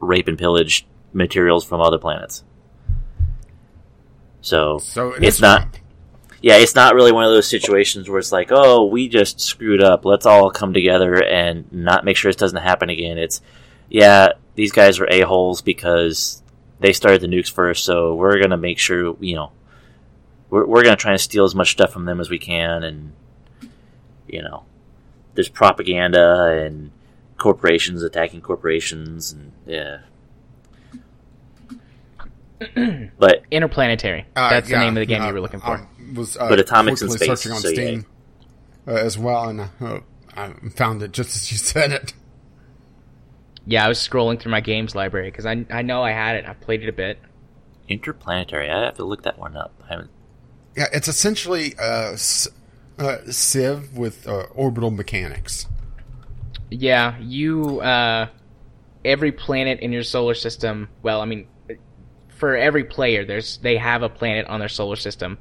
rape 0.00 0.28
and 0.28 0.38
pillage 0.38 0.86
materials 1.12 1.64
from 1.64 1.80
other 1.80 1.98
planets. 1.98 2.44
So 4.40 4.78
so 4.78 5.12
it 5.14 5.24
it's 5.24 5.40
not- 5.40 5.60
Trump. 5.60 5.76
yeah, 6.40 6.56
it's 6.56 6.74
not 6.74 6.94
really 6.94 7.12
one 7.12 7.24
of 7.24 7.30
those 7.30 7.48
situations 7.48 8.08
where 8.08 8.18
it's 8.18 8.32
like, 8.32 8.48
oh, 8.50 8.86
we 8.86 9.08
just 9.08 9.40
screwed 9.40 9.82
up. 9.82 10.04
Let's 10.04 10.26
all 10.26 10.50
come 10.50 10.72
together 10.72 11.22
and 11.22 11.70
not 11.72 12.04
make 12.04 12.16
sure 12.16 12.28
this 12.28 12.36
doesn't 12.36 12.62
happen 12.62 12.88
again. 12.90 13.18
It's, 13.18 13.40
yeah, 13.88 14.32
these 14.54 14.70
guys 14.72 15.00
are 15.00 15.08
a-holes 15.10 15.62
because 15.62 16.42
they 16.80 16.92
started 16.92 17.20
the 17.20 17.26
nukes 17.26 17.50
first, 17.50 17.84
so 17.84 18.14
we're 18.14 18.38
going 18.38 18.50
to 18.50 18.56
make 18.56 18.78
sure, 18.78 19.16
you 19.20 19.34
know, 19.34 19.52
we're, 20.50 20.66
we're 20.66 20.82
going 20.82 20.96
to 20.96 21.00
try 21.00 21.12
and 21.12 21.20
steal 21.20 21.44
as 21.44 21.54
much 21.54 21.72
stuff 21.72 21.92
from 21.92 22.04
them 22.04 22.20
as 22.20 22.30
we 22.30 22.38
can, 22.38 22.82
and, 22.82 23.12
you 24.26 24.42
know, 24.42 24.64
there's 25.34 25.48
propaganda 25.48 26.64
and 26.64 26.90
corporations 27.36 28.02
attacking 28.02 28.40
corporations, 28.40 29.32
and 29.32 29.52
yeah. 29.66 29.98
but 33.18 33.42
Interplanetary. 33.50 34.26
Uh, 34.34 34.50
That's 34.50 34.68
yeah, 34.68 34.78
the 34.78 34.84
name 34.84 34.96
of 34.96 35.00
the 35.00 35.06
game 35.06 35.22
uh, 35.22 35.28
you 35.28 35.34
were 35.34 35.40
looking 35.40 35.60
for. 35.60 35.76
I 35.76 35.86
was, 36.14 36.36
uh, 36.36 36.48
But 36.48 36.58
Atomics 36.58 37.02
in 37.02 37.08
quickly 37.08 37.26
Space, 37.26 37.40
searching 37.40 37.52
on 37.52 37.60
so 37.60 37.68
yeah. 37.68 37.74
Steam 37.74 38.06
uh, 38.86 38.92
as 38.92 39.16
well, 39.16 39.48
and 39.48 39.60
uh, 39.80 40.00
I 40.36 40.52
found 40.74 41.02
it 41.02 41.12
just 41.12 41.36
as 41.36 41.52
you 41.52 41.58
said 41.58 41.92
it. 41.92 42.14
Yeah, 43.68 43.84
I 43.84 43.88
was 43.88 43.98
scrolling 43.98 44.40
through 44.40 44.50
my 44.52 44.60
games 44.62 44.94
library 44.94 45.30
because 45.30 45.46
I 45.46 45.64
I 45.70 45.82
know 45.82 46.02
I 46.02 46.12
had 46.12 46.36
it. 46.36 46.46
I 46.48 46.54
played 46.54 46.82
it 46.82 46.88
a 46.88 46.92
bit. 46.92 47.18
interplanetary, 47.88 48.68
I 48.70 48.84
have 48.84 48.96
to 48.96 49.04
look 49.04 49.22
that 49.22 49.38
one 49.38 49.56
up. 49.56 49.72
I 49.84 49.92
haven't. 49.92 50.10
Yeah, 50.76 50.86
it's 50.92 51.08
essentially 51.08 51.74
uh, 51.78 52.12
s- 52.12 52.48
uh, 52.98 53.18
Civ 53.30 53.96
with 53.96 54.26
uh, 54.26 54.46
orbital 54.54 54.90
mechanics. 54.90 55.66
Yeah, 56.70 57.18
you 57.18 57.80
uh 57.80 58.28
every 59.04 59.32
planet 59.32 59.80
in 59.80 59.92
your 59.92 60.02
solar 60.02 60.34
system, 60.34 60.88
well, 61.02 61.20
I 61.20 61.26
mean 61.26 61.46
for 62.28 62.56
every 62.56 62.84
player 62.84 63.24
there's 63.24 63.58
they 63.58 63.76
have 63.76 64.02
a 64.02 64.08
planet 64.08 64.46
on 64.46 64.60
their 64.60 64.68
solar 64.68 64.96
system 64.96 65.38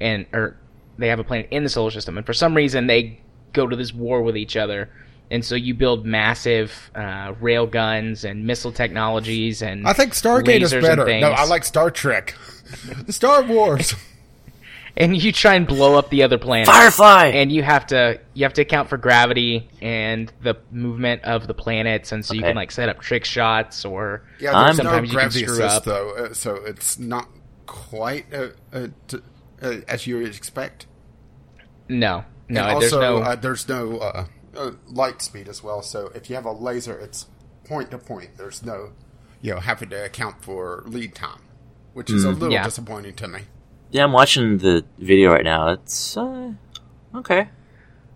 and 0.00 0.26
or 0.32 0.56
they 0.96 1.08
have 1.08 1.18
a 1.20 1.24
planet 1.24 1.46
in 1.50 1.62
the 1.62 1.68
solar 1.68 1.90
system 1.90 2.16
and 2.16 2.24
for 2.26 2.32
some 2.32 2.54
reason 2.56 2.86
they 2.86 3.20
go 3.52 3.66
to 3.66 3.76
this 3.76 3.92
war 3.94 4.22
with 4.22 4.36
each 4.36 4.56
other. 4.56 4.88
And 5.30 5.44
so 5.44 5.54
you 5.54 5.74
build 5.74 6.06
massive 6.06 6.90
uh, 6.94 7.34
rail 7.40 7.66
guns 7.66 8.24
and 8.24 8.46
missile 8.46 8.72
technologies 8.72 9.60
and 9.62 9.86
I 9.86 9.92
think 9.92 10.14
Stargate 10.14 10.62
is 10.62 10.72
better. 10.72 11.04
No. 11.20 11.30
I 11.30 11.44
like 11.44 11.64
Star 11.64 11.90
Trek, 11.90 12.34
Star 13.08 13.42
Wars. 13.42 13.94
and 14.96 15.14
you 15.22 15.30
try 15.30 15.54
and 15.54 15.66
blow 15.66 15.96
up 15.98 16.08
the 16.10 16.22
other 16.22 16.38
planet. 16.38 16.66
Firefly. 16.66 17.26
and 17.26 17.52
you 17.52 17.62
have 17.62 17.86
to 17.88 18.18
you 18.34 18.44
have 18.44 18.54
to 18.54 18.62
account 18.62 18.88
for 18.88 18.96
gravity 18.96 19.68
and 19.82 20.32
the 20.42 20.56
movement 20.70 21.22
of 21.24 21.46
the 21.46 21.54
planets, 21.54 22.10
and 22.10 22.24
so 22.24 22.32
you 22.34 22.40
can 22.42 22.56
like 22.56 22.70
set 22.70 22.88
up 22.88 23.00
trick 23.00 23.24
shots 23.26 23.84
or 23.84 24.22
Yeah, 24.40 24.52
I'm- 24.56 24.64
there's 24.66 24.78
no 24.78 24.84
Sometimes 24.84 25.12
you 25.12 25.18
can 25.18 25.24
gravity 25.28 25.44
screw 25.44 25.54
assist 25.64 25.76
up. 25.76 25.84
though, 25.84 26.10
uh, 26.16 26.32
so 26.34 26.54
it's 26.56 26.98
not 26.98 27.28
quite 27.66 28.32
uh, 28.32 28.48
uh, 28.72 28.86
t- 29.08 29.18
uh, 29.62 29.74
as 29.88 30.06
you 30.06 30.16
would 30.18 30.34
expect. 30.34 30.86
no, 31.88 32.24
no. 32.48 32.62
and 32.64 32.80
there's 32.82 32.92
also, 32.94 33.00
no 33.00 33.22
uh, 33.22 33.34
there's 33.36 33.68
no 33.68 34.00
uh, 34.58 34.72
light 34.88 35.22
speed 35.22 35.48
as 35.48 35.62
well. 35.62 35.82
So 35.82 36.10
if 36.14 36.28
you 36.28 36.36
have 36.36 36.44
a 36.44 36.52
laser, 36.52 36.98
it's 36.98 37.26
point 37.64 37.90
to 37.92 37.98
point. 37.98 38.36
There's 38.36 38.64
no, 38.64 38.92
you 39.40 39.54
know, 39.54 39.60
having 39.60 39.90
to 39.90 40.04
account 40.04 40.42
for 40.42 40.82
lead 40.86 41.14
time, 41.14 41.40
which 41.94 42.10
is 42.10 42.24
a 42.24 42.30
little 42.30 42.52
Yeah. 42.52 42.64
disappointing 42.64 43.14
to 43.14 43.28
me. 43.28 43.40
Yeah, 43.90 44.04
I'm 44.04 44.12
watching 44.12 44.58
the 44.58 44.84
video 44.98 45.32
right 45.32 45.44
now. 45.44 45.68
It's 45.70 46.16
uh, 46.16 46.52
okay. 47.14 47.48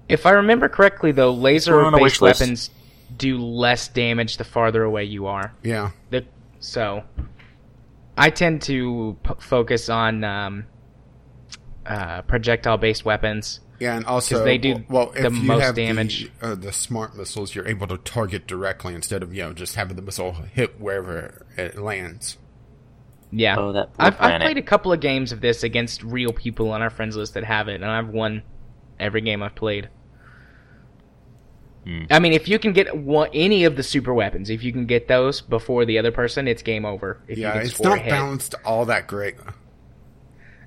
If 0.09 0.27
I 0.27 0.33
remember 0.33 0.69
correctly, 0.69 1.13
though, 1.13 1.33
laser 1.33 1.81
on 1.81 1.95
a 1.95 1.99
wish 1.99 2.15
based 2.19 2.21
weapons 2.21 2.71
do 3.17 3.39
less 3.39 3.89
damage 3.89 4.37
the 4.37 4.45
farther 4.45 4.83
away 4.83 5.05
you 5.05 5.27
are. 5.27 5.55
Yeah, 5.63 5.91
The, 6.11 6.25
so 6.61 7.05
I 8.19 8.31
tend 8.31 8.63
to 8.63 9.17
p- 9.23 9.35
focus 9.39 9.89
on 9.89 10.25
um, 10.25 10.67
uh, 11.87 12.23
projectile 12.23 12.77
based 12.79 13.05
weapons. 13.05 13.61
Yeah, 13.83 13.97
and 13.97 14.07
also 14.07 14.37
'Cause 14.37 14.45
they 14.45 14.59
do 14.59 14.85
well. 14.89 15.13
If 15.17 15.23
the 15.25 15.31
you 15.31 15.43
most 15.43 15.63
have 15.63 15.75
damage. 15.75 16.31
the, 16.41 16.47
uh, 16.47 16.55
the 16.55 16.73
smart 16.73 17.17
missiles, 17.17 17.55
you're 17.55 17.67
able 17.67 17.87
to 17.89 17.99
target 17.99 18.47
directly 18.47 18.95
instead 18.95 19.23
of 19.23 19.35
you 19.35 19.43
know 19.43 19.53
just 19.53 19.75
having 19.75 19.97
the 19.97 20.03
missile 20.03 20.33
hit 20.33 20.81
wherever 20.81 21.45
it 21.57 21.77
lands. 21.79 22.39
Yeah, 23.33 23.57
Oh, 23.59 23.73
that 23.73 23.91
I've, 23.99 24.15
I've 24.21 24.41
played 24.43 24.59
a 24.59 24.63
couple 24.63 24.93
of 24.93 25.01
games 25.01 25.33
of 25.33 25.41
this 25.41 25.63
against 25.63 26.03
real 26.05 26.33
people 26.33 26.71
on 26.71 26.83
our 26.83 26.91
friends 26.91 27.17
list 27.17 27.35
that 27.35 27.45
have 27.45 27.67
it, 27.69 27.77
and 27.77 27.87
I've 27.87 28.09
won 28.11 28.43
every 29.01 29.23
game 29.23 29.43
I've 29.43 29.55
played. 29.55 29.89
Hmm. 31.85 32.05
I 32.11 32.21
mean, 32.21 32.33
if 32.33 32.47
you 32.47 32.59
can 32.59 32.73
get 32.73 32.97
one, 32.97 33.29
any 33.35 33.65
of 33.65 33.77
the 33.77 33.83
super 33.83 34.15
weapons, 34.15 34.51
if 34.51 34.63
you 34.63 34.71
can 34.73 34.87
get 34.87 35.09
those 35.09 35.41
before 35.41 35.85
the 35.85 35.99
other 35.99 36.13
person, 36.13 36.47
it's 36.47 36.63
game 36.63 36.85
over. 36.85 37.19
If 37.27 37.39
you 37.39 37.45
Yeah, 37.45 37.53
can 37.55 37.63
it's 37.63 37.75
score 37.75 37.89
not 37.89 37.99
ahead. 37.99 38.11
balanced 38.11 38.55
all 38.65 38.85
that 38.85 39.09
great. 39.09 39.35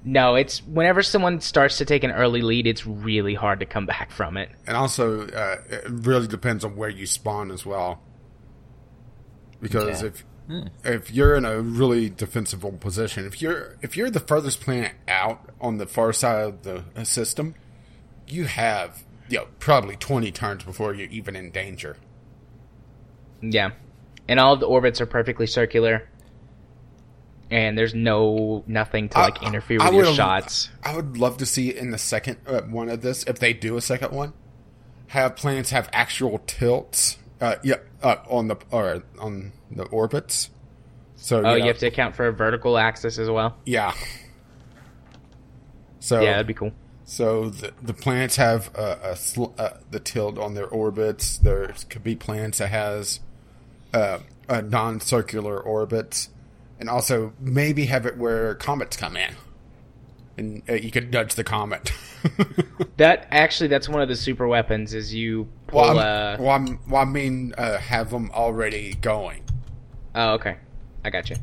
No, 0.07 0.35
it's 0.35 0.59
whenever 0.67 1.01
someone 1.01 1.41
starts 1.41 1.79
to 1.79 1.85
take 1.85 2.03
an 2.03 2.11
early 2.11 2.43
lead, 2.43 2.67
it's 2.67 2.85
really 2.85 3.33
hard 3.33 3.59
to 3.61 3.65
come 3.65 3.87
back 3.87 4.11
from 4.11 4.37
it. 4.37 4.49
And 4.67 4.77
also, 4.77 5.27
uh, 5.27 5.57
it 5.67 5.83
really 5.89 6.27
depends 6.27 6.63
on 6.63 6.75
where 6.75 6.89
you 6.89 7.07
spawn 7.07 7.49
as 7.51 7.65
well. 7.65 8.01
Because 9.59 10.03
Okay. 10.03 10.07
if 10.07 10.23
if 10.83 11.11
you're 11.11 11.33
in 11.35 11.43
a 11.43 11.59
really 11.59 12.07
defensible 12.11 12.71
position, 12.73 13.25
if 13.25 13.41
you're 13.41 13.77
if 13.81 13.97
you're 13.97 14.11
the 14.11 14.19
furthest 14.19 14.61
planet 14.61 14.91
out 15.07 15.49
on 15.59 15.79
the 15.79 15.87
far 15.87 16.13
side 16.13 16.43
of 16.45 16.61
the 16.61 16.83
uh, 16.95 17.03
system, 17.03 17.55
you 18.27 18.45
have 18.45 19.03
you 19.27 19.39
know 19.39 19.47
probably 19.57 19.95
twenty 19.95 20.31
turns 20.31 20.63
before 20.63 20.93
you're 20.93 21.09
even 21.09 21.35
in 21.35 21.49
danger. 21.49 21.97
Yeah, 23.41 23.71
and 24.27 24.39
all 24.39 24.53
of 24.53 24.59
the 24.59 24.67
orbits 24.67 25.01
are 25.01 25.07
perfectly 25.07 25.47
circular, 25.47 26.07
and 27.51 27.77
there's 27.77 27.93
no 27.93 28.63
nothing 28.67 29.09
to 29.09 29.17
like 29.19 29.41
I- 29.43 29.47
interfere 29.47 29.79
I 29.81 29.89
with 29.89 30.05
your 30.05 30.13
shots. 30.15 30.69
I 30.83 30.95
would 30.95 31.17
love 31.17 31.37
to 31.37 31.45
see 31.45 31.75
in 31.75 31.91
the 31.91 31.97
second 31.97 32.37
uh, 32.47 32.61
one 32.61 32.89
of 32.89 33.01
this, 33.01 33.23
if 33.25 33.39
they 33.39 33.53
do 33.53 33.77
a 33.77 33.81
second 33.81 34.11
one, 34.11 34.33
have 35.07 35.35
planets 35.35 35.69
have 35.71 35.89
actual 35.93 36.39
tilts. 36.47 37.17
Uh, 37.41 37.55
yeah, 37.63 37.75
uh, 38.01 38.15
on 38.29 38.47
the 38.47 38.55
or 38.71 39.03
on 39.19 39.51
the 39.69 39.83
orbits. 39.85 40.49
So 41.17 41.39
Oh, 41.39 41.41
know, 41.41 41.55
you 41.55 41.65
have 41.67 41.77
to 41.79 41.87
account 41.87 42.15
for 42.15 42.27
a 42.27 42.31
vertical 42.33 42.77
axis 42.77 43.17
as 43.19 43.29
well. 43.29 43.57
Yeah. 43.65 43.93
So 45.99 46.21
Yeah, 46.21 46.31
that'd 46.33 46.47
be 46.47 46.53
cool. 46.53 46.71
so 47.03 47.49
the 47.49 47.73
the 47.81 47.93
planets 47.93 48.35
have 48.37 48.73
a, 48.75 48.99
a 49.11 49.15
sl- 49.15 49.53
uh, 49.57 49.71
the 49.91 49.99
tilt 49.99 50.37
on 50.37 50.53
their 50.53 50.67
orbits. 50.67 51.37
There 51.37 51.73
could 51.89 52.03
be 52.03 52.15
planets 52.15 52.59
that 52.59 52.69
has 52.69 53.19
uh, 53.93 54.19
a 54.47 54.61
non-circular 54.61 55.59
orbits, 55.59 56.29
and 56.79 56.89
also 56.89 57.33
maybe 57.39 57.85
have 57.85 58.05
it 58.05 58.17
where 58.17 58.55
comets 58.55 58.97
come 58.97 59.15
in, 59.17 59.35
and 60.37 60.63
uh, 60.69 60.73
you 60.73 60.91
could 60.91 61.11
nudge 61.11 61.35
the 61.35 61.43
comet. 61.43 61.91
That 62.97 63.27
actually, 63.29 63.67
that's 63.67 63.89
one 63.89 64.01
of 64.01 64.07
the 64.07 64.15
super 64.15 64.47
weapons. 64.47 64.93
Is 64.93 65.13
you 65.13 65.49
pull. 65.67 65.81
well, 65.81 65.99
uh, 65.99 66.37
well, 66.39 66.51
I'm, 66.51 66.79
well, 66.89 67.01
I 67.01 67.05
mean, 67.05 67.53
uh, 67.57 67.77
have 67.77 68.09
them 68.09 68.31
already 68.33 68.93
going, 68.93 69.43
oh, 70.15 70.33
okay, 70.35 70.57
I 71.03 71.09
got 71.09 71.29
you. 71.29 71.35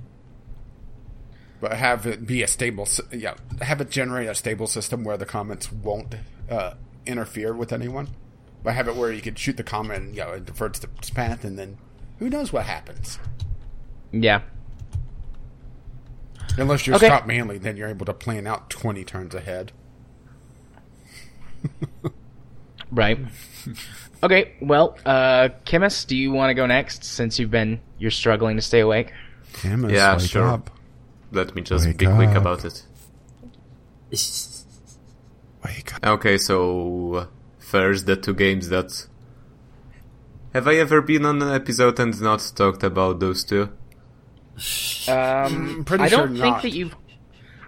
but 1.60 1.74
have 1.74 2.06
it 2.06 2.26
be 2.26 2.42
a 2.42 2.48
stable. 2.48 2.88
Yeah, 3.12 3.34
have 3.60 3.82
it 3.82 3.90
generate 3.90 4.28
a 4.28 4.34
stable 4.34 4.66
system 4.66 5.04
where 5.04 5.18
the 5.18 5.26
comets 5.26 5.70
won't 5.70 6.14
uh, 6.50 6.72
interfere 7.04 7.52
with 7.52 7.72
anyone. 7.72 8.08
But 8.64 8.74
have 8.74 8.88
it 8.88 8.96
where 8.96 9.12
you 9.12 9.20
could 9.20 9.38
shoot 9.38 9.56
the 9.56 9.64
comet 9.64 9.98
and 9.98 10.14
you 10.14 10.22
know 10.22 10.32
it 10.32 10.46
diverts 10.46 10.82
its 10.82 11.10
path, 11.10 11.44
and 11.44 11.58
then 11.58 11.76
who 12.18 12.30
knows 12.30 12.50
what 12.52 12.64
happens. 12.64 13.18
Yeah, 14.10 14.40
Unless 16.58 16.86
you're 16.86 16.96
Okay. 16.96 17.06
Scott 17.06 17.26
Manley, 17.26 17.58
then 17.58 17.76
you're 17.76 17.88
able 17.88 18.06
to 18.06 18.12
plan 18.14 18.46
out 18.46 18.68
twenty 18.70 19.04
turns 19.04 19.34
ahead. 19.34 19.72
right. 22.92 23.18
okay, 24.22 24.54
well, 24.60 24.98
uh, 25.06 25.48
Kmiss, 25.64 26.06
do 26.06 26.16
you 26.16 26.32
want 26.32 26.50
to 26.50 26.54
go 26.54 26.66
next 26.66 27.04
since 27.04 27.38
you've 27.38 27.50
been 27.50 27.80
you're 27.98 28.10
struggling 28.10 28.56
to 28.56 28.62
stay 28.62 28.80
awake? 28.80 29.12
Camus, 29.54 29.92
Yeah, 29.92 30.18
sure. 30.18 30.48
Up. 30.48 30.70
Let 31.30 31.54
me 31.54 31.62
just 31.62 31.86
Wake 31.86 31.98
be 31.98 32.06
quick 32.06 32.30
up. 32.30 32.36
about 32.36 32.64
it. 32.64 32.84
Wake 35.64 35.94
up. 35.94 36.06
Okay, 36.06 36.36
so 36.38 37.28
first 37.58 38.06
the 38.06 38.16
two 38.16 38.34
games 38.34 38.68
that 38.68 39.06
have 40.52 40.68
I 40.68 40.74
ever 40.74 41.00
been 41.00 41.24
on 41.24 41.40
an 41.40 41.54
episode 41.54 41.98
and 41.98 42.20
not 42.20 42.52
talked 42.54 42.82
about 42.82 43.20
those 43.20 43.42
two? 43.44 43.70
Um, 45.08 45.84
pretty 45.84 46.04
I 46.04 46.08
don't 46.08 46.28
sure 46.28 46.28
think 46.28 46.38
not. 46.54 46.62
that 46.62 46.70
you've. 46.70 46.94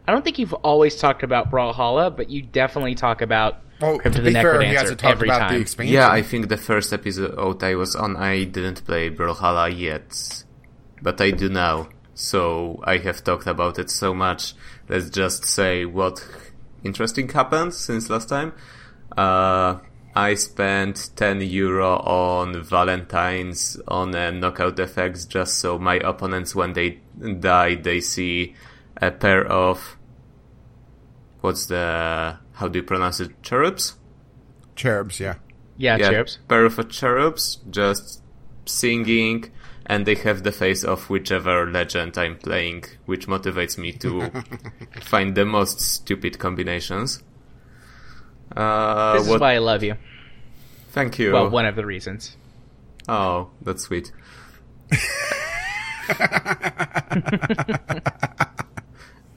I 0.07 0.13
don't 0.13 0.23
think 0.23 0.39
you've 0.39 0.53
always 0.53 0.97
talked 0.97 1.23
about 1.23 1.51
Brawlhalla, 1.51 2.15
but 2.15 2.29
you 2.29 2.43
definitely 2.43 2.95
talk 2.95 3.23
about 3.23 3.59
Well, 3.81 3.99
Crypt 3.99 4.17
to 4.17 4.21
of 4.21 4.25
the 4.25 4.31
be 4.31 4.35
fair, 4.35 4.61
he 4.61 4.69
Necrodancer 4.69 4.77
hasn't 4.79 5.01
talked 5.01 5.13
every 5.13 5.29
about 5.29 5.39
time. 5.39 5.55
the 5.55 5.61
expansion. 5.61 5.95
Yeah, 5.95 6.11
I 6.11 6.23
think 6.23 6.49
the 6.49 6.59
first 6.59 6.93
episode 6.93 7.63
I 7.63 7.75
was 7.75 7.97
on, 7.97 8.17
I 8.17 8.45
didn't 8.45 8.85
play 8.85 9.09
Brawlhalla 9.11 9.77
yet, 9.77 10.45
but 11.01 11.21
I 11.21 11.31
do 11.31 11.49
now. 11.49 11.89
So 12.15 12.81
I 12.85 12.99
have 12.99 13.25
talked 13.25 13.47
about 13.47 13.79
it 13.79 13.91
so 13.91 14.13
much. 14.15 14.55
Let's 14.89 15.09
just 15.11 15.47
say 15.47 15.85
what 15.87 16.25
interesting 16.85 17.29
happened 17.29 17.73
since 17.75 18.11
last 18.11 18.29
time. 18.29 18.53
Uh, 19.17 19.79
I 20.17 20.35
spent 20.35 21.11
10 21.17 21.41
euro 21.41 21.97
on 21.99 22.63
Valentine's 22.63 23.81
on 23.89 24.15
uh, 24.15 24.31
knockout 24.31 24.79
effects 24.79 25.25
just 25.25 25.59
so 25.59 25.79
my 25.79 25.97
opponents, 25.97 26.55
when 26.55 26.73
they 26.73 27.01
die, 27.41 27.75
they 27.75 28.01
see 28.01 28.55
a 28.97 29.11
pair 29.11 29.45
of 29.45 29.97
what's 31.41 31.67
the 31.67 32.39
how 32.55 32.69
do 32.69 32.79
you 32.79 32.83
pronounce 32.85 33.19
it? 33.19 33.43
Cherubs. 33.43 33.95
cherubs. 34.77 35.19
Yeah. 35.19 35.35
yeah, 35.77 36.11
cherubs. 36.11 36.39
pair 36.49 36.65
of 36.65 36.89
cherubs 36.89 37.59
just 37.69 38.23
singing, 38.67 39.51
and 39.87 40.07
they 40.07 40.15
have 40.15 40.45
the 40.45 40.53
face 40.53 40.85
of 40.85 41.11
whichever 41.11 41.69
legend 41.69 42.17
I'm 42.17 42.37
playing, 42.37 42.85
which 43.07 43.27
motivates 43.27 43.77
me 43.77 43.93
to 43.95 44.31
find 45.03 45.35
the 45.35 45.45
most 45.45 45.81
stupid 45.81 46.39
combinations. 46.39 47.23
Uh, 48.57 49.15
This 49.19 49.29
is 49.29 49.41
why 49.41 49.55
I 49.55 49.59
love 49.59 49.83
you. 49.83 49.97
Thank 50.91 51.19
you. 51.19 51.33
Well, 51.33 51.51
one 51.51 51.67
of 51.67 51.75
the 51.77 51.85
reasons. 51.85 52.37
Oh, 53.09 53.51
that's 53.63 53.83
sweet. 53.83 54.13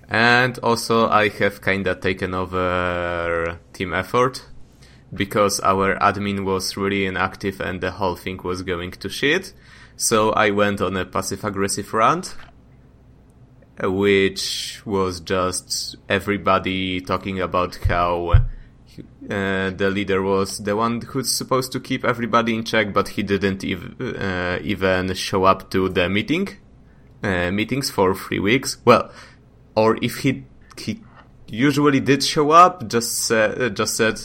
and 0.09 0.57
also, 0.59 1.09
I 1.09 1.29
have 1.29 1.61
kinda 1.61 1.95
taken 1.95 2.33
over 2.33 3.59
team 3.73 3.93
effort 3.93 4.45
because 5.13 5.59
our 5.61 5.95
admin 5.99 6.43
was 6.45 6.77
really 6.77 7.05
inactive 7.05 7.59
and 7.59 7.81
the 7.81 7.91
whole 7.91 8.15
thing 8.15 8.39
was 8.43 8.61
going 8.61 8.91
to 8.91 9.09
shit. 9.09 9.53
So 9.95 10.31
I 10.31 10.51
went 10.51 10.81
on 10.81 10.95
a 10.95 11.05
passive 11.05 11.43
aggressive 11.43 11.93
rant, 11.93 12.35
which 13.81 14.81
was 14.85 15.19
just 15.21 15.95
everybody 16.07 17.01
talking 17.01 17.39
about 17.39 17.75
how 17.87 18.45
uh, 19.29 19.71
the 19.71 19.89
leader 19.89 20.21
was 20.21 20.59
the 20.59 20.75
one 20.75 21.01
who's 21.01 21.31
supposed 21.31 21.71
to 21.73 21.79
keep 21.79 22.05
everybody 22.05 22.55
in 22.55 22.63
check, 22.63 22.93
but 22.93 23.09
he 23.09 23.23
didn't 23.23 23.63
ev- 23.63 23.99
uh, 23.99 24.59
even 24.61 25.13
show 25.15 25.43
up 25.43 25.69
to 25.71 25.89
the 25.89 26.07
meeting 26.07 26.47
uh, 27.23 27.51
meetings 27.51 27.89
for 27.89 28.15
three 28.15 28.39
weeks. 28.39 28.77
Well, 28.85 29.11
or 29.75 29.97
if 30.01 30.19
he 30.19 30.45
he 30.77 31.01
usually 31.47 31.99
did 31.99 32.23
show 32.23 32.51
up, 32.51 32.87
just 32.87 33.29
just 33.29 33.95
said, 33.95 34.19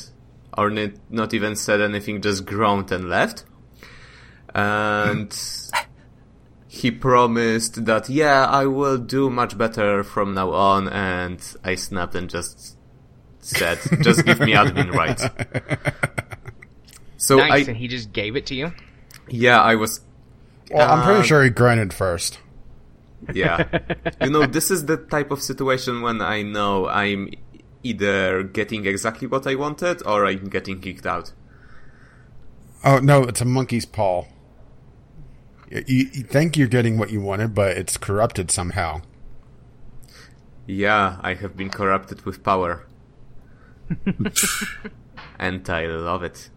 or 0.56 0.70
not, 0.70 0.90
not 1.10 1.34
even 1.34 1.56
said 1.56 1.80
anything, 1.80 2.22
just 2.22 2.44
groaned 2.44 2.92
and 2.92 3.08
left. 3.08 3.44
And 4.54 5.34
he 6.68 6.90
promised 6.90 7.84
that 7.86 8.08
yeah, 8.08 8.46
I 8.46 8.66
will 8.66 8.98
do 8.98 9.30
much 9.30 9.56
better 9.56 10.04
from 10.04 10.34
now 10.34 10.50
on, 10.50 10.88
and 10.88 11.40
I 11.64 11.74
snapped 11.74 12.14
and 12.14 12.28
just 12.28 12.76
said, 13.42 13.86
just 14.00 14.24
give 14.26 14.40
me 14.40 14.54
admin 14.54 14.92
rights. 14.94 15.30
So 17.16 17.40
nice, 17.40 17.68
I, 17.68 17.68
and 17.68 17.76
he 17.76 17.88
just 17.88 18.12
gave 18.12 18.36
it 18.36 18.46
to 18.46 18.54
you. 18.54 18.72
yeah, 19.28 19.60
I 19.60 19.74
was 19.76 20.00
Well, 20.70 20.90
I'm 20.90 21.00
Uh, 21.00 21.04
pretty 21.04 21.22
sure 21.22 21.44
he 21.44 21.50
grunted 21.50 21.92
first. 21.94 22.40
Yeah. 23.32 23.64
you 24.20 24.30
know, 24.30 24.46
this 24.46 24.70
is 24.70 24.86
the 24.86 24.96
type 24.96 25.30
of 25.30 25.42
situation 25.42 26.02
when 26.02 26.20
I 26.20 26.42
know 26.42 26.88
I'm 26.88 27.30
either 27.82 28.42
getting 28.44 28.86
exactly 28.86 29.26
what 29.28 29.46
I 29.46 29.54
wanted 29.56 30.02
or 30.06 30.26
I'm 30.26 30.48
getting 30.48 30.80
kicked 30.80 31.06
out. 31.06 31.32
Oh 32.84 32.98
no, 33.00 33.24
it's 33.24 33.40
a 33.40 33.44
monkey's 33.44 33.86
paw. 33.86 34.26
You, 35.70 35.82
you 35.88 36.10
you 36.12 36.22
think 36.22 36.56
you're 36.56 36.68
getting 36.68 36.98
what 36.98 37.10
you 37.10 37.20
wanted, 37.20 37.54
but 37.54 37.76
it's 37.76 37.96
corrupted 37.96 38.50
somehow. 38.52 39.02
Yeah, 40.66 41.18
I 41.20 41.34
have 41.34 41.56
been 41.56 41.70
corrupted 41.70 42.22
with 42.26 42.42
power. 42.42 42.84
and 45.38 45.68
I 45.68 45.86
love 45.86 46.22
it. 46.22 46.50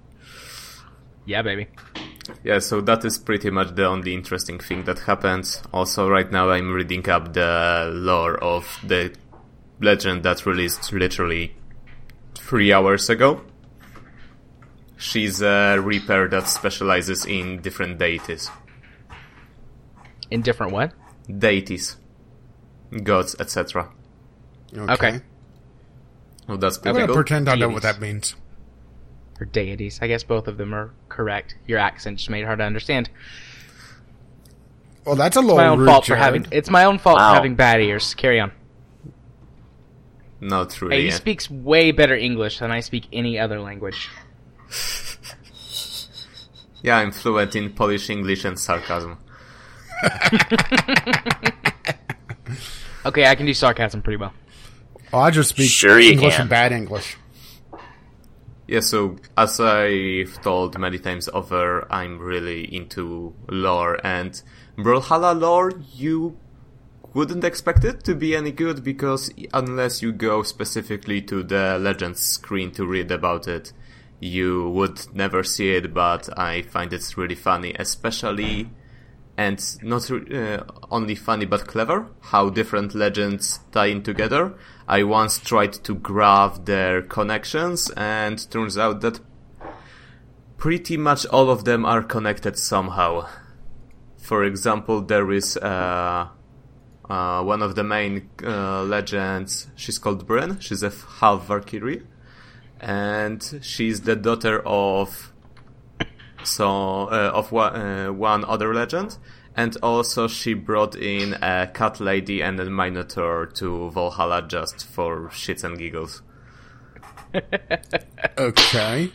Yeah, 1.26 1.42
baby. 1.42 1.68
Yeah, 2.44 2.60
so 2.60 2.82
that 2.82 3.04
is 3.06 3.18
pretty 3.18 3.50
much 3.50 3.76
the 3.76 3.86
only 3.86 4.14
interesting 4.14 4.60
thing 4.60 4.84
that 4.86 5.00
happens. 5.00 5.62
Also, 5.74 6.10
right 6.10 6.32
now 6.32 6.50
I'm 6.50 6.72
reading 6.72 7.08
up 7.10 7.34
the 7.34 7.90
lore 7.94 8.38
of 8.44 8.80
the 8.84 9.14
legend 9.82 10.24
that 10.24 10.46
released 10.46 10.92
literally 10.94 11.56
three 12.36 12.72
hours 12.72 13.10
ago. 13.10 13.42
She's 14.98 15.42
a 15.42 15.78
reaper 15.78 16.28
that 16.30 16.48
specializes 16.48 17.26
in 17.26 17.62
different 17.62 17.98
deities. 17.98 18.50
In 20.32 20.42
different 20.42 20.72
what? 20.72 20.94
Deities. 21.28 21.98
Gods, 23.04 23.36
etc. 23.40 23.90
Okay. 24.76 25.22
Oh, 26.48 26.58
that's 26.58 26.78
I'm 26.78 26.94
gonna 26.94 27.08
good. 27.08 27.16
pretend 27.16 27.50
I 27.50 27.56
know 27.56 27.70
what 27.70 27.82
that 27.84 28.00
means. 28.00 28.36
Or 29.40 29.46
deities. 29.46 30.00
I 30.02 30.08
guess 30.08 30.24
both 30.24 30.48
of 30.48 30.58
them 30.58 30.74
are 30.74 30.92
correct. 31.10 31.56
Your 31.68 31.80
accent 31.80 32.20
just 32.20 32.30
made 32.30 32.44
it 32.44 32.46
hard 32.46 32.60
to 32.60 32.66
understand. 32.66 33.10
Well, 35.06 35.16
that's 35.16 35.36
a 35.36 35.42
little 35.42 35.58
My 35.58 35.68
own 35.68 35.80
rude, 35.80 35.88
fault 35.88 36.06
for 36.06 36.16
having. 36.16 36.48
It's 36.52 36.70
my 36.70 36.86
own 36.86 36.98
fault 37.00 37.18
Wow. 37.18 37.30
for 37.32 37.36
having 37.36 37.56
bad 37.56 37.82
ears. 37.82 38.14
Carry 38.16 38.40
on. 38.40 38.52
Not 40.42 40.74
Hey, 40.74 40.86
really. 40.86 41.02
he 41.06 41.12
speaks 41.12 41.50
way 41.50 41.92
better 41.92 42.16
English 42.16 42.60
than 42.60 42.72
I 42.72 42.80
speak 42.80 43.08
any 43.12 43.38
other 43.40 43.60
language. 43.60 44.10
Yeah, 46.84 46.98
I'm 46.98 47.12
fluent 47.12 47.56
in 47.56 47.74
Polish, 47.74 48.12
English, 48.12 48.46
and 48.46 48.60
sarcasm. 48.60 49.18
Okay, 53.06 53.26
I 53.28 53.36
can 53.36 53.46
do 53.46 53.54
sarcasm 53.54 54.02
pretty 54.02 54.18
well. 54.18 54.34
Oh, 55.16 55.20
I 55.20 55.32
just 55.32 55.52
speak 55.52 55.70
Sure 55.70 55.98
English 55.98 56.34
can. 56.34 56.42
and 56.42 56.50
bad 56.50 56.74
English. 56.74 57.16
Yeah, 58.68 58.82
so 58.82 59.16
as 59.38 59.62
I've 59.62 60.42
told 60.42 60.78
many 60.78 61.00
times 61.00 61.30
over, 61.30 61.88
I'm 61.90 62.20
really 62.20 62.66
into 62.76 63.34
lore 63.48 63.98
and 64.06 64.42
Brawlhalla 64.78 65.40
lore, 65.40 65.72
you 65.94 66.38
wouldn't 67.14 67.46
expect 67.46 67.86
it 67.86 68.04
to 68.04 68.14
be 68.14 68.36
any 68.36 68.52
good 68.52 68.84
because 68.84 69.32
unless 69.54 70.02
you 70.02 70.12
go 70.12 70.44
specifically 70.44 71.22
to 71.22 71.44
the 71.44 71.80
Legends 71.80 72.20
screen 72.20 72.72
to 72.72 72.86
read 72.86 73.10
about 73.10 73.48
it, 73.48 73.72
you 74.20 74.70
would 74.72 75.16
never 75.16 75.44
see 75.44 75.76
it, 75.76 75.94
but 75.94 76.28
I 76.38 76.64
find 76.64 76.92
it's 76.92 77.18
really 77.18 77.36
funny, 77.36 77.74
especially 77.80 78.70
and 79.38 79.78
not 79.84 80.10
uh, 80.10 80.64
only 80.90 81.16
funny 81.16 81.46
but 81.46 81.68
clever 81.68 82.08
how 82.22 82.50
different 82.50 82.96
legends 82.96 83.60
tie 83.72 83.88
in 83.88 84.02
together. 84.02 84.54
I 84.88 85.04
once 85.04 85.40
tried 85.40 85.74
to 85.74 85.96
graph 85.96 86.66
their 86.66 87.02
connections 87.02 87.90
and 87.98 88.50
turns 88.50 88.78
out 88.78 89.02
that 89.02 89.20
pretty 90.58 90.98
much 90.98 91.26
all 91.28 91.50
of 91.50 91.66
them 91.66 91.86
are 91.86 92.04
connected 92.04 92.58
somehow. 92.58 93.28
For 94.18 94.44
example, 94.44 95.02
there 95.02 95.32
is 95.32 95.58
uh, 95.58 96.30
uh, 97.10 97.44
one 97.44 97.62
of 97.62 97.76
the 97.76 97.84
main 97.84 98.30
uh, 98.44 98.84
legends. 98.84 99.68
She's 99.76 100.00
called 100.00 100.26
Bryn. 100.26 100.60
She's 100.60 100.82
a 100.82 100.92
half 101.20 101.48
Valkyrie, 101.48 102.04
and 102.80 103.60
she's 103.62 104.02
the 104.02 104.16
daughter 104.16 104.62
of 104.66 105.32
so 106.46 107.10
uh, 107.10 107.32
of 107.34 107.52
one, 107.52 107.76
uh, 107.76 108.14
one 108.14 108.46
other 108.46 108.74
legend, 108.74 109.18
and 109.56 109.76
also 109.82 110.28
she 110.28 110.54
brought 110.54 110.96
in 110.96 111.34
a 111.42 111.70
cat 111.74 112.00
lady 112.00 112.42
and 112.42 112.60
a 112.60 112.66
minotaur 112.70 113.46
to 113.46 113.90
Valhalla 113.92 114.46
just 114.48 114.86
for 114.86 115.30
shits 115.30 115.64
and 115.64 115.78
giggles. 115.78 116.22
Okay. 118.38 119.12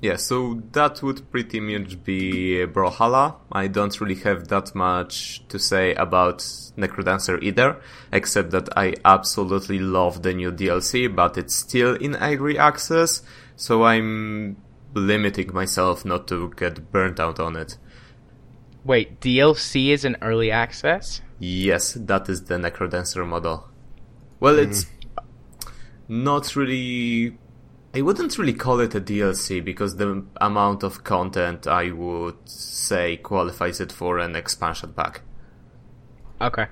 Yeah, 0.00 0.16
so 0.16 0.62
that 0.72 1.02
would 1.02 1.28
pretty 1.30 1.58
much 1.58 2.02
be 2.04 2.64
Brawlhalla. 2.66 3.34
I 3.50 3.66
don't 3.66 4.00
really 4.00 4.14
have 4.16 4.46
that 4.48 4.72
much 4.74 5.42
to 5.48 5.58
say 5.58 5.94
about 5.94 6.38
Necrodancer 6.76 7.42
either, 7.42 7.80
except 8.12 8.52
that 8.52 8.68
I 8.76 8.94
absolutely 9.04 9.80
love 9.80 10.22
the 10.22 10.34
new 10.34 10.52
DLC, 10.52 11.12
but 11.12 11.36
it's 11.36 11.54
still 11.54 11.96
in 11.96 12.14
early 12.14 12.58
access, 12.58 13.22
so 13.56 13.84
I'm 13.84 14.56
limiting 14.94 15.52
myself 15.52 16.04
not 16.04 16.26
to 16.28 16.50
get 16.56 16.90
burnt 16.92 17.20
out 17.20 17.38
on 17.40 17.56
it. 17.56 17.78
Wait, 18.84 19.20
DLC 19.20 19.88
is 19.90 20.04
an 20.04 20.16
early 20.22 20.50
access? 20.50 21.20
Yes, 21.38 21.92
that 21.92 22.28
is 22.28 22.44
the 22.44 22.54
Necrodancer 22.56 23.26
model. 23.26 23.68
Well, 24.40 24.58
it's 24.58 24.86
not 26.08 26.56
really. 26.56 27.36
I 27.94 28.02
wouldn't 28.02 28.36
really 28.38 28.52
call 28.52 28.80
it 28.80 28.94
a 28.94 29.00
DLC 29.00 29.64
because 29.64 29.96
the 29.96 30.24
amount 30.40 30.82
of 30.82 31.04
content 31.04 31.66
I 31.66 31.90
would 31.90 32.48
say 32.48 33.16
qualifies 33.16 33.80
it 33.80 33.90
for 33.92 34.18
an 34.18 34.36
expansion 34.36 34.92
pack. 34.92 35.22
Okay. 36.40 36.66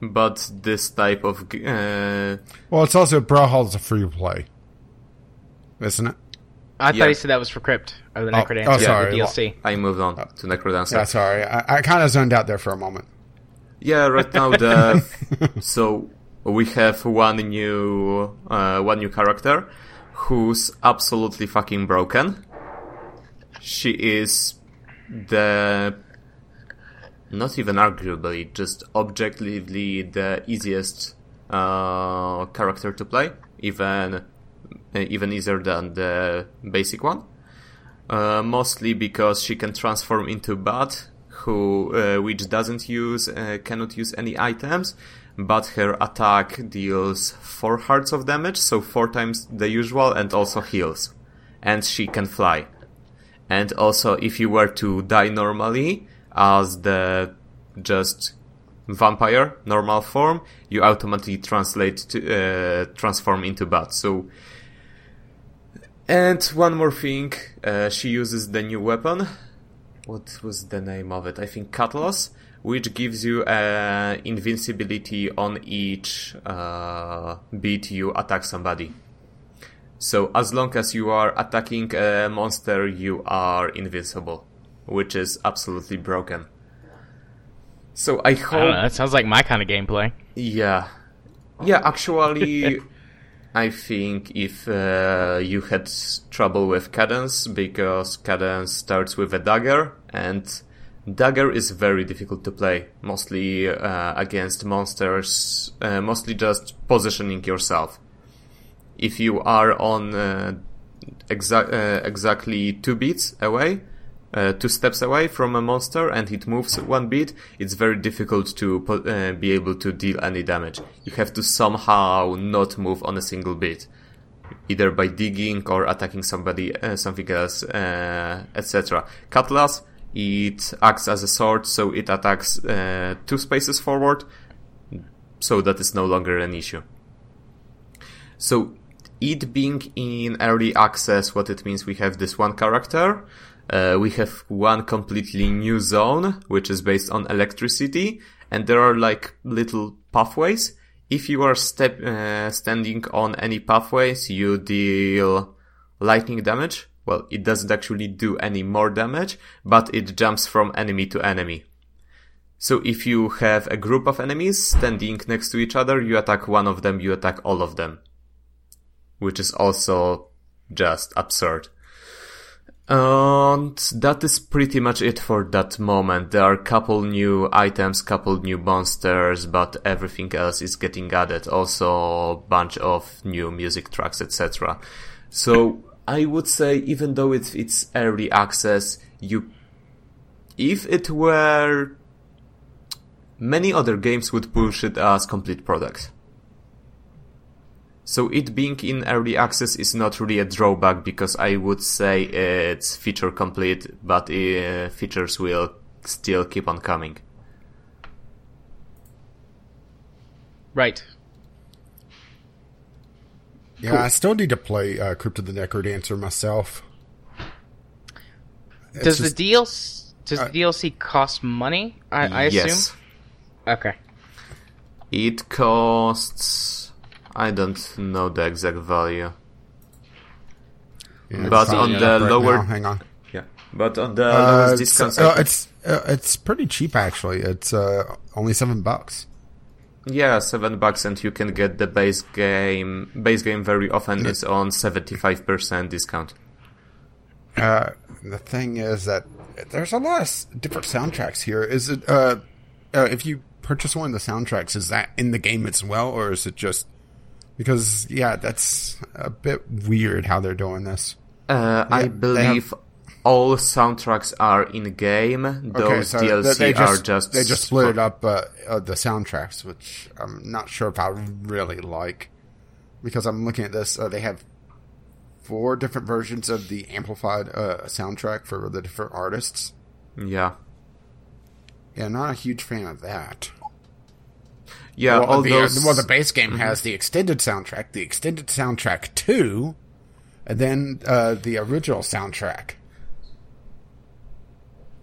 But 0.00 0.50
this 0.54 0.90
type 0.90 1.24
of. 1.24 1.42
Uh, 1.52 2.36
Well, 2.70 2.84
it's 2.84 2.94
also 2.94 3.20
Brawlhalla's 3.20 3.74
a 3.74 3.78
free 3.78 4.06
play, 4.06 4.46
isn't 5.80 6.06
it? 6.06 6.16
I 6.80 6.90
Yeah. 6.90 6.98
thought 7.04 7.08
he 7.08 7.14
said 7.14 7.30
that 7.30 7.38
was 7.38 7.48
for 7.48 7.60
Crypt 7.60 7.94
or 8.14 8.24
the 8.24 8.30
Oh, 8.30 8.42
Necrodancer, 8.44 8.68
oh, 8.68 8.78
the 8.78 8.84
sorry. 8.84 9.12
DLC. 9.14 9.54
I 9.64 9.76
moved 9.76 10.00
on 10.00 10.14
to 10.16 10.46
Necrodancer. 10.46 10.92
Yeah, 10.92 11.04
sorry. 11.04 11.42
I, 11.44 11.78
I 11.78 11.82
kind 11.82 12.02
of 12.02 12.10
zoned 12.10 12.32
out 12.32 12.46
there 12.46 12.58
for 12.58 12.72
a 12.72 12.76
moment. 12.76 13.06
Yeah, 13.80 14.06
right 14.06 14.32
now 14.32 14.50
the 14.50 15.02
so 15.60 16.10
we 16.44 16.66
have 16.66 17.04
one 17.04 17.36
new 17.36 18.36
uh, 18.50 18.80
one 18.80 18.98
new 18.98 19.08
character 19.08 19.68
who's 20.12 20.70
absolutely 20.82 21.46
fucking 21.46 21.86
broken. 21.86 22.44
She 23.60 23.90
is 23.90 24.54
the 25.08 25.94
not 27.30 27.58
even 27.58 27.76
arguably 27.76 28.52
just 28.54 28.82
objectively 28.94 30.02
the 30.02 30.42
easiest 30.46 31.14
uh, 31.50 32.46
character 32.46 32.92
to 32.92 33.04
play, 33.04 33.30
even 33.58 34.24
even 34.94 35.32
easier 35.32 35.62
than 35.62 35.94
the 35.94 36.46
basic 36.70 37.02
one. 37.02 37.24
Uh, 38.10 38.42
mostly 38.42 38.94
because 38.94 39.42
she 39.42 39.54
can 39.54 39.72
transform 39.72 40.28
into 40.28 40.56
Bat, 40.56 41.08
who 41.28 41.94
uh, 41.94 42.20
which 42.22 42.48
doesn't 42.48 42.88
use 42.88 43.28
uh, 43.28 43.58
cannot 43.64 43.96
use 43.96 44.14
any 44.16 44.38
items, 44.38 44.94
but 45.36 45.66
her 45.76 45.96
attack 46.00 46.70
deals 46.70 47.32
four 47.40 47.76
hearts 47.76 48.12
of 48.12 48.26
damage, 48.26 48.56
so 48.56 48.80
four 48.80 49.08
times 49.08 49.46
the 49.46 49.68
usual, 49.68 50.12
and 50.12 50.32
also 50.32 50.60
heals. 50.60 51.14
and 51.62 51.84
she 51.84 52.06
can 52.06 52.26
fly. 52.26 52.66
And 53.50 53.72
also, 53.72 54.14
if 54.14 54.38
you 54.40 54.50
were 54.50 54.68
to 54.68 55.02
die 55.02 55.28
normally 55.28 56.06
as 56.34 56.82
the 56.82 57.34
just 57.80 58.34
vampire 58.86 59.56
normal 59.64 60.00
form, 60.00 60.42
you 60.68 60.82
automatically 60.82 61.38
translate 61.38 61.96
to 61.96 62.18
uh, 62.18 62.84
transform 62.94 63.44
into 63.44 63.66
bat. 63.66 63.92
So, 63.92 64.28
and 66.08 66.42
one 66.54 66.74
more 66.74 66.90
thing, 66.92 67.32
uh, 67.64 67.88
she 67.90 68.08
uses 68.10 68.50
the 68.50 68.62
new 68.62 68.80
weapon. 68.80 69.26
What 70.06 70.40
was 70.42 70.68
the 70.68 70.80
name 70.80 71.12
of 71.12 71.26
it? 71.26 71.38
I 71.38 71.46
think 71.46 71.70
Cutlass, 71.70 72.30
which 72.62 72.94
gives 72.94 73.24
you 73.24 73.44
uh, 73.44 74.16
invincibility 74.24 75.30
on 75.32 75.58
each 75.64 76.34
uh, 76.46 77.36
beat 77.60 77.90
you 77.90 78.12
attack 78.14 78.44
somebody. 78.44 78.94
So 79.98 80.30
as 80.34 80.54
long 80.54 80.76
as 80.76 80.94
you 80.94 81.10
are 81.10 81.32
attacking 81.38 81.94
a 81.94 82.28
monster, 82.28 82.86
you 82.86 83.22
are 83.26 83.68
invincible, 83.70 84.46
which 84.86 85.14
is 85.16 85.38
absolutely 85.44 85.96
broken. 85.98 86.46
So 87.94 88.20
I 88.24 88.34
I 88.34 88.34
hope. 88.34 88.60
don't 88.62 88.74
know. 88.74 88.82
That 88.82 88.92
sounds 88.92 89.12
like 89.12 89.26
my 89.26 89.42
kind 89.42 89.62
of 89.62 89.68
gameplay. 89.68 90.12
Yeah. 90.34 90.88
Yeah, 91.60 91.80
actually, 91.84 92.80
I 93.58 93.70
think 93.70 94.30
if 94.36 94.68
uh, 94.68 95.40
you 95.42 95.62
had 95.62 95.90
trouble 96.30 96.68
with 96.68 96.92
Cadence, 96.92 97.48
because 97.48 98.16
Cadence 98.16 98.72
starts 98.72 99.16
with 99.16 99.34
a 99.34 99.40
dagger, 99.40 99.94
and 100.10 100.44
dagger 101.12 101.50
is 101.50 101.72
very 101.72 102.04
difficult 102.04 102.44
to 102.44 102.52
play, 102.52 102.86
mostly 103.02 103.68
uh, 103.68 104.14
against 104.14 104.64
monsters, 104.64 105.72
uh, 105.80 106.00
mostly 106.00 106.34
just 106.34 106.74
positioning 106.86 107.42
yourself. 107.42 107.98
If 108.96 109.18
you 109.18 109.40
are 109.40 109.72
on 109.80 110.14
uh, 110.14 110.54
exa- 111.28 111.72
uh, 111.72 112.00
exactly 112.04 112.74
two 112.74 112.94
beats 112.94 113.34
away, 113.40 113.80
uh, 114.34 114.52
two 114.52 114.68
steps 114.68 115.00
away 115.02 115.28
from 115.28 115.56
a 115.56 115.62
monster 115.62 116.08
and 116.08 116.30
it 116.30 116.46
moves 116.46 116.78
one 116.80 117.08
beat, 117.08 117.32
it's 117.58 117.74
very 117.74 117.96
difficult 117.96 118.54
to 118.56 118.84
uh, 118.86 119.32
be 119.32 119.52
able 119.52 119.74
to 119.74 119.92
deal 119.92 120.22
any 120.22 120.42
damage. 120.42 120.80
You 121.04 121.12
have 121.12 121.32
to 121.34 121.42
somehow 121.42 122.36
not 122.38 122.78
move 122.78 123.02
on 123.04 123.16
a 123.16 123.22
single 123.22 123.54
beat, 123.54 123.86
either 124.68 124.90
by 124.90 125.06
digging 125.06 125.66
or 125.66 125.86
attacking 125.86 126.22
somebody, 126.22 126.74
uh, 126.76 126.96
something 126.96 127.30
else, 127.30 127.62
uh, 127.62 128.44
etc. 128.54 129.06
Cutlass, 129.30 129.82
it 130.14 130.74
acts 130.82 131.08
as 131.08 131.22
a 131.22 131.28
sword, 131.28 131.66
so 131.66 131.92
it 131.92 132.08
attacks 132.08 132.62
uh, 132.64 133.14
two 133.26 133.38
spaces 133.38 133.80
forward, 133.80 134.24
so 135.40 135.60
that 135.60 135.80
is 135.80 135.94
no 135.94 136.04
longer 136.04 136.38
an 136.38 136.54
issue. 136.54 136.82
So 138.36 138.74
it 139.20 139.52
being 139.52 139.92
in 139.96 140.36
early 140.40 140.74
access, 140.74 141.34
what 141.34 141.50
it 141.50 141.64
means, 141.64 141.86
we 141.86 141.96
have 141.96 142.18
this 142.18 142.38
one 142.38 142.54
character. 142.54 143.24
Uh, 143.70 143.96
we 144.00 144.10
have 144.10 144.44
one 144.48 144.84
completely 144.84 145.48
new 145.50 145.80
zone, 145.80 146.42
which 146.48 146.70
is 146.70 146.82
based 146.82 147.10
on 147.10 147.26
electricity, 147.26 148.20
and 148.50 148.66
there 148.66 148.80
are 148.80 148.94
like 148.94 149.34
little 149.44 149.96
pathways. 150.12 150.76
If 151.10 151.28
you 151.28 151.42
are 151.42 151.54
step, 151.54 152.00
uh, 152.00 152.50
standing 152.50 153.04
on 153.12 153.34
any 153.36 153.58
pathways, 153.60 154.30
you 154.30 154.58
deal 154.58 155.56
lightning 156.00 156.42
damage. 156.42 156.88
Well, 157.06 157.26
it 157.30 157.42
doesn't 157.42 157.70
actually 157.70 158.08
do 158.08 158.36
any 158.38 158.62
more 158.62 158.90
damage, 158.90 159.38
but 159.64 159.94
it 159.94 160.16
jumps 160.16 160.46
from 160.46 160.72
enemy 160.74 161.06
to 161.06 161.22
enemy. 161.22 161.64
So 162.58 162.82
if 162.84 163.06
you 163.06 163.28
have 163.28 163.66
a 163.68 163.76
group 163.76 164.06
of 164.06 164.20
enemies 164.20 164.66
standing 164.66 165.20
next 165.28 165.50
to 165.50 165.58
each 165.58 165.76
other, 165.76 166.00
you 166.00 166.18
attack 166.18 166.48
one 166.48 166.66
of 166.66 166.82
them, 166.82 167.00
you 167.00 167.12
attack 167.12 167.38
all 167.44 167.62
of 167.62 167.76
them 167.76 168.00
which 169.18 169.40
is 169.40 169.52
also 169.52 170.28
just 170.72 171.12
absurd. 171.16 171.68
And 172.88 173.76
that 173.96 174.24
is 174.24 174.38
pretty 174.38 174.80
much 174.80 175.02
it 175.02 175.18
for 175.18 175.44
that 175.44 175.78
moment. 175.78 176.30
There 176.30 176.42
are 176.42 176.54
a 176.54 176.62
couple 176.62 177.02
new 177.02 177.50
items, 177.52 178.00
couple 178.00 178.40
new 178.40 178.56
monsters, 178.56 179.44
but 179.44 179.76
everything 179.84 180.34
else 180.34 180.62
is 180.62 180.74
getting 180.76 181.12
added. 181.12 181.46
Also, 181.48 182.36
bunch 182.48 182.78
of 182.78 183.22
new 183.26 183.50
music 183.50 183.90
tracks, 183.90 184.22
etc. 184.22 184.78
So 185.28 185.84
I 186.06 186.24
would 186.24 186.48
say, 186.48 186.76
even 186.76 187.12
though 187.12 187.32
it's, 187.32 187.54
it's 187.54 187.90
early 187.94 188.32
access, 188.32 188.98
you, 189.20 189.50
if 190.56 190.86
it 190.86 191.10
were, 191.10 191.92
many 193.38 193.70
other 193.70 193.98
games 193.98 194.32
would 194.32 194.54
push 194.54 194.82
it 194.82 194.96
as 194.96 195.26
complete 195.26 195.66
products. 195.66 196.10
So 198.08 198.28
it 198.30 198.54
being 198.54 198.80
in 198.80 199.04
early 199.04 199.36
access 199.36 199.76
is 199.76 199.94
not 199.94 200.18
really 200.18 200.38
a 200.38 200.44
drawback 200.46 201.04
because 201.04 201.36
I 201.36 201.56
would 201.56 201.82
say 201.82 202.22
it's 202.22 202.96
feature 202.96 203.30
complete, 203.30 203.86
but 204.02 204.30
uh, 204.30 204.88
features 204.88 205.38
will 205.38 205.74
still 206.06 206.46
keep 206.46 206.68
on 206.68 206.78
coming. 206.78 207.18
Right. 210.72 211.04
Yeah, 213.78 214.04
I 214.04 214.08
still 214.08 214.34
need 214.34 214.48
to 214.48 214.56
play 214.56 214.98
uh, 214.98 215.14
Crypt 215.14 215.38
of 215.40 215.44
the 215.44 215.52
Necrodancer 215.52 216.18
myself. 216.18 216.82
It's 218.94 219.04
Does 219.04 219.18
just- 219.18 219.36
the 219.36 219.52
DLC 219.52 220.14
does 220.24 220.38
uh, 220.38 220.44
the 220.48 220.60
DLC 220.62 220.98
cost 220.98 221.42
money? 221.42 221.96
I, 222.10 222.26
I 222.28 222.42
assume. 222.44 222.96
Okay. 223.66 223.96
It 225.12 225.50
costs. 225.50 226.87
I 227.38 227.50
don't 227.52 227.78
know 227.98 228.28
the 228.28 228.44
exact 228.46 228.76
value. 228.78 229.32
Yeah, 231.30 231.48
but 231.48 231.68
on 231.72 231.92
the 231.92 231.98
Right 232.00 232.30
lower- 232.30 232.56
now, 232.56 232.62
hang 232.62 232.84
on. 232.86 233.02
Yeah, 233.32 233.44
but 233.72 233.96
on 233.98 234.14
the 234.14 234.24
Uh, 234.26 234.38
lowest 234.66 234.82
it's, 234.82 234.90
discount, 234.96 235.18
uh, 235.18 235.34
it's 235.40 235.68
uh, 235.86 236.00
it's 236.08 236.36
pretty 236.36 236.66
cheap 236.66 236.96
actually. 236.96 237.40
It's 237.40 237.72
uh, 237.72 238.16
only 238.34 238.54
seven 238.54 238.82
bucks. 238.82 239.26
yeah, 240.06 240.38
seven 240.38 240.78
bucks, 240.78 241.04
and 241.04 241.22
you 241.22 241.30
can 241.30 241.48
get 241.52 241.76
the 241.78 241.86
base 241.86 242.22
game. 242.32 243.10
Base 243.22 243.42
game 243.42 243.62
very 243.62 243.90
often 243.90 244.24
is 244.26 244.42
on 244.42 244.70
seventy 244.70 245.16
five 245.16 245.44
percent 245.46 245.90
discount. 245.90 246.32
Uh, 247.56 247.90
the 248.24 248.38
thing 248.38 248.78
is 248.78 249.04
that 249.04 249.24
there's 249.70 249.92
a 249.92 249.98
lot 249.98 250.22
of 250.22 250.60
different 250.60 250.86
soundtracks 250.86 251.42
here. 251.42 251.62
Is 251.62 251.90
it 251.90 252.08
uh, 252.08 252.36
uh, 252.94 253.06
if 253.10 253.26
you 253.26 253.42
purchase 253.60 253.94
one 253.94 254.14
of 254.14 254.18
the 254.18 254.32
soundtracks, 254.32 254.74
is 254.74 254.88
that 254.88 255.10
in 255.18 255.30
the 255.30 255.38
game 255.38 255.66
as 255.66 255.84
well, 255.84 256.08
or 256.08 256.32
is 256.32 256.46
it 256.46 256.56
just 256.56 256.86
because 257.58 258.06
yeah, 258.08 258.36
that's 258.36 258.96
a 259.14 259.28
bit 259.28 259.70
weird 259.70 260.24
how 260.24 260.40
they're 260.40 260.54
doing 260.54 260.84
this. 260.84 261.16
Uh, 261.48 261.84
I 261.90 262.00
Yeah, 262.00 262.02
they 262.04 262.08
believe 262.08 262.72
all 263.24 263.56
soundtracks 263.56 264.32
are 264.40 264.62
in 264.62 264.94
game. 264.94 265.42
Those 265.42 266.12
th- 266.12 266.22
DLC 266.22 266.56
they 266.58 266.72
are 266.72 266.96
just 266.96 267.32
they 267.32 267.44
just 267.44 267.64
split 267.64 267.96
for- 267.96 268.00
up 268.00 268.24
uh, 268.24 268.42
uh, 268.66 268.78
the 268.80 268.94
soundtracks, 268.94 269.64
which 269.64 270.08
I'm 270.16 270.40
not 270.50 270.70
sure 270.70 270.88
if 270.88 270.98
I 270.98 271.08
really 271.42 271.78
like 271.80 272.30
because 273.02 273.26
I'm 273.26 273.44
looking 273.44 273.64
at 273.66 273.72
this. 273.72 273.98
Uh, 273.98 274.08
they 274.08 274.20
have 274.20 274.44
four 275.42 275.76
different 275.76 276.06
versions 276.06 276.48
of 276.48 276.68
the 276.68 276.86
amplified 276.88 277.48
uh, 277.48 277.78
soundtrack 277.84 278.46
for 278.46 278.68
the 278.68 278.80
different 278.82 279.12
artists. 279.14 279.72
Yeah, 280.16 280.54
Yeah, 281.96 282.08
not 282.08 282.30
a 282.30 282.34
huge 282.34 282.62
fan 282.62 282.86
of 282.86 283.00
that. 283.02 283.50
Yeah. 284.98 285.18
well, 285.20 285.28
all 285.30 285.42
the, 285.42 285.50
those. 285.50 285.76
Mm-hmm. 285.76 285.86
well, 285.86 285.94
the 285.94 286.02
base 286.06 286.32
game 286.32 286.52
has 286.58 286.82
the 286.82 286.92
extended 286.92 287.38
soundtrack, 287.38 287.92
the 287.92 288.02
extended 288.02 288.46
soundtrack 288.48 289.14
two, 289.14 289.74
and 290.46 290.58
then 290.58 291.00
uh, 291.06 291.34
the 291.34 291.58
original 291.58 292.00
soundtrack. 292.00 292.72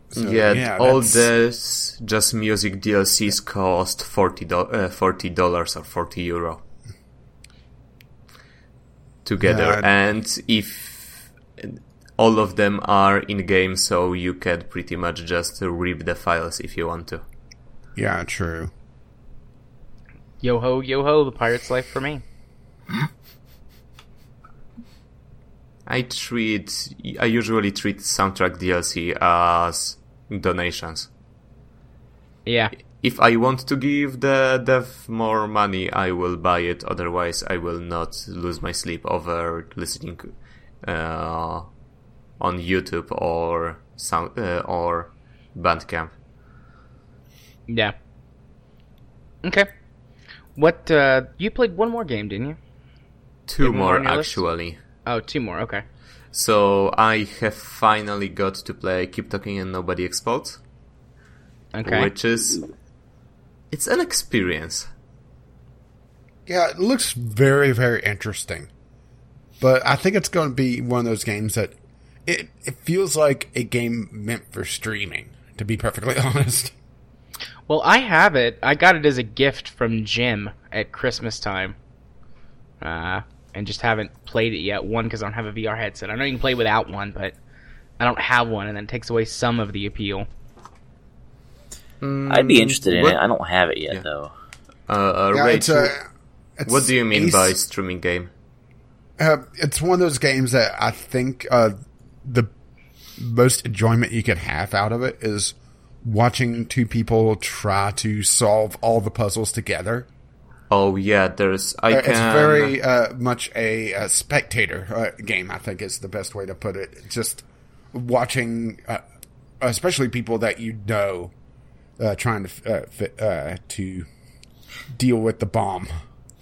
So, 0.09 0.29
yeah, 0.29 0.77
all 0.79 1.01
that's- 1.01 1.13
this 1.13 2.01
just 2.05 2.33
music 2.33 2.81
DLCs 2.81 3.43
cost 3.43 4.03
forty 4.03 4.45
uh, 4.49 4.89
dollars 5.33 5.75
or 5.75 5.83
forty 5.83 6.23
euro 6.23 6.61
together, 9.25 9.79
Yeah. 9.81 10.07
and 10.07 10.37
if 10.47 11.31
all 12.17 12.39
of 12.39 12.55
them 12.55 12.79
are 12.83 13.19
in 13.19 13.45
game, 13.45 13.75
so 13.75 14.13
you 14.13 14.33
can 14.33 14.61
pretty 14.69 14.95
much 14.95 15.25
just 15.25 15.61
rip 15.61 16.05
the 16.05 16.15
files 16.15 16.59
if 16.61 16.77
you 16.77 16.87
want 16.87 17.07
to. 17.07 17.21
Yeah, 17.97 18.23
true. 18.23 18.71
Yo 20.41 20.59
ho, 20.59 20.81
yo 20.81 21.03
ho, 21.03 21.23
the 21.23 21.31
pirate's 21.31 21.69
life 21.69 21.87
for 21.87 22.01
me. 22.01 22.21
I 25.87 26.01
treat, 26.01 26.95
I 27.19 27.25
usually 27.25 27.71
treat 27.71 27.99
soundtrack 27.99 28.57
DLC 28.57 29.15
as 29.21 29.97
donations. 30.41 31.09
Yeah. 32.45 32.69
If 33.03 33.19
I 33.19 33.35
want 33.35 33.59
to 33.67 33.75
give 33.75 34.21
the 34.21 34.61
dev 34.63 35.07
more 35.07 35.47
money, 35.47 35.91
I 35.91 36.11
will 36.11 36.37
buy 36.37 36.59
it. 36.59 36.83
Otherwise, 36.85 37.43
I 37.43 37.57
will 37.57 37.79
not 37.79 38.25
lose 38.27 38.61
my 38.63 38.71
sleep 38.71 39.05
over 39.05 39.67
listening 39.75 40.19
uh, 40.87 41.61
on 42.41 42.59
YouTube 42.59 43.11
or 43.11 43.77
sound 43.95 44.37
uh, 44.39 44.63
or 44.65 45.11
Bandcamp. 45.55 46.09
Yeah. 47.67 47.93
Okay. 49.43 49.65
What 50.55 50.89
uh 50.91 51.23
you 51.37 51.51
played 51.51 51.75
one 51.77 51.89
more 51.89 52.03
game, 52.05 52.29
didn't 52.29 52.47
you? 52.47 52.57
Two 53.47 53.67
Any 53.67 53.73
more 53.77 53.85
more 53.85 53.95
on 53.97 54.03
your 54.03 54.15
list? 54.17 54.29
actually. 54.31 54.77
Oh, 55.05 55.19
two 55.19 55.39
more. 55.39 55.59
Okay. 55.61 55.83
So 56.31 56.93
I 56.97 57.23
have 57.39 57.53
finally 57.53 58.27
got 58.29 58.55
to 58.55 58.73
play 58.73 59.07
Keep 59.07 59.29
Talking 59.29 59.59
and 59.59 59.71
Nobody 59.71 60.03
Explodes, 60.03 60.59
Okay. 61.73 62.01
which 62.01 62.25
is 62.25 62.63
it's 63.71 63.87
an 63.87 63.99
experience. 64.01 64.87
Yeah, 66.47 66.69
it 66.69 66.79
looks 66.79 67.13
very, 67.13 67.71
very 67.71 68.01
interesting. 68.03 68.67
But 69.61 69.85
I 69.85 69.95
think 69.95 70.15
it's 70.15 70.29
going 70.29 70.49
to 70.49 70.55
be 70.55 70.81
one 70.81 70.99
of 70.99 71.05
those 71.05 71.23
games 71.23 71.55
that 71.55 71.73
it 72.27 72.49
it 72.65 72.75
feels 72.79 73.15
like 73.15 73.49
a 73.55 73.63
game 73.63 74.09
meant 74.11 74.51
for 74.51 74.65
streaming. 74.65 75.29
To 75.57 75.63
be 75.65 75.77
perfectly 75.77 76.17
honest. 76.23 76.73
Well, 77.67 77.81
I 77.83 77.97
have 77.99 78.35
it. 78.35 78.59
I 78.61 78.75
got 78.75 78.95
it 78.95 79.05
as 79.05 79.17
a 79.17 79.23
gift 79.23 79.67
from 79.69 80.05
Jim 80.05 80.49
at 80.71 80.91
Christmas 80.91 81.39
time. 81.39 81.75
Uh, 82.81 83.21
and 83.53 83.65
just 83.65 83.81
haven't 83.81 84.11
played 84.25 84.53
it 84.53 84.59
yet. 84.59 84.83
One, 84.85 85.05
because 85.05 85.23
I 85.23 85.25
don't 85.27 85.33
have 85.33 85.45
a 85.45 85.53
VR 85.53 85.77
headset. 85.77 86.09
I 86.11 86.15
know 86.15 86.23
you 86.25 86.33
can 86.33 86.39
play 86.39 86.53
without 86.55 86.89
one, 86.89 87.11
but 87.11 87.33
I 87.99 88.05
don't 88.05 88.19
have 88.19 88.47
one, 88.47 88.67
and 88.67 88.77
that 88.77 88.87
takes 88.87 89.09
away 89.09 89.25
some 89.25 89.59
of 89.59 89.71
the 89.73 89.85
appeal. 89.85 90.27
I'd 92.01 92.47
be 92.47 92.61
interested 92.61 92.93
in 92.93 93.01
What- 93.03 93.13
it. 93.13 93.17
I 93.17 93.25
don't 93.27 93.47
have 93.47 93.69
it 93.69 93.77
yet 93.79 93.95
Yeah. 93.95 93.99
though. 94.01 94.31
Uh, 94.87 94.91
uh, 94.93 95.33
Yeah, 95.35 95.47
it's 95.47 95.69
a, 95.69 95.87
it's 96.59 96.71
what 96.71 96.85
do 96.85 96.93
you 96.93 97.03
mean 97.05 97.27
Ace- 97.27 97.33
by 97.33 97.53
streaming 97.53 97.99
game? 97.99 98.29
Uh, 99.19 99.37
it's 99.55 99.81
one 99.81 99.93
of 99.93 99.99
those 99.99 100.19
games 100.19 100.51
that 100.51 100.75
I 100.79 100.91
think 100.91 101.47
uh, 101.49 101.71
the 102.23 102.47
most 103.19 103.65
enjoyment 103.65 104.11
you 104.11 104.21
can 104.21 104.37
have 104.37 104.73
out 104.75 104.91
of 104.91 105.01
it 105.01 105.17
is 105.21 105.55
watching 106.05 106.65
two 106.67 106.85
people 106.85 107.35
try 107.35 107.91
to 107.91 108.21
solve 108.23 108.77
all 108.81 109.01
the 109.01 109.11
puzzles 109.11 109.51
together. 109.51 110.07
Oh 110.71 110.95
yeah, 110.95 111.27
there's 111.27 111.75
I 111.81 111.93
Uh, 111.93 112.01
can. 112.01 112.11
It's 112.11 112.19
very 112.19 112.81
uh, 112.81 113.13
much 113.15 113.51
a, 113.55 113.91
a 113.93 114.09
spectator 114.09 114.87
uh, 115.17 115.21
game. 115.23 115.51
I 115.51 115.57
think 115.57 115.81
is 115.81 115.99
the 115.99 116.07
best 116.07 116.33
way 116.35 116.45
to 116.45 116.55
put 116.55 116.75
it. 116.75 117.03
Just 117.09 117.43
watching, 117.93 118.81
uh, 118.87 118.99
especially 119.61 120.09
people 120.09 120.37
that 120.39 120.59
you 120.59 120.77
know, 120.87 121.31
uh, 121.99 122.15
trying 122.15 122.45
to 122.45 122.73
uh, 122.83 122.85
fit, 122.89 123.21
uh, 123.21 123.57
to 123.69 124.05
deal 124.97 125.17
with 125.17 125.39
the 125.39 125.45
bomb. 125.45 125.87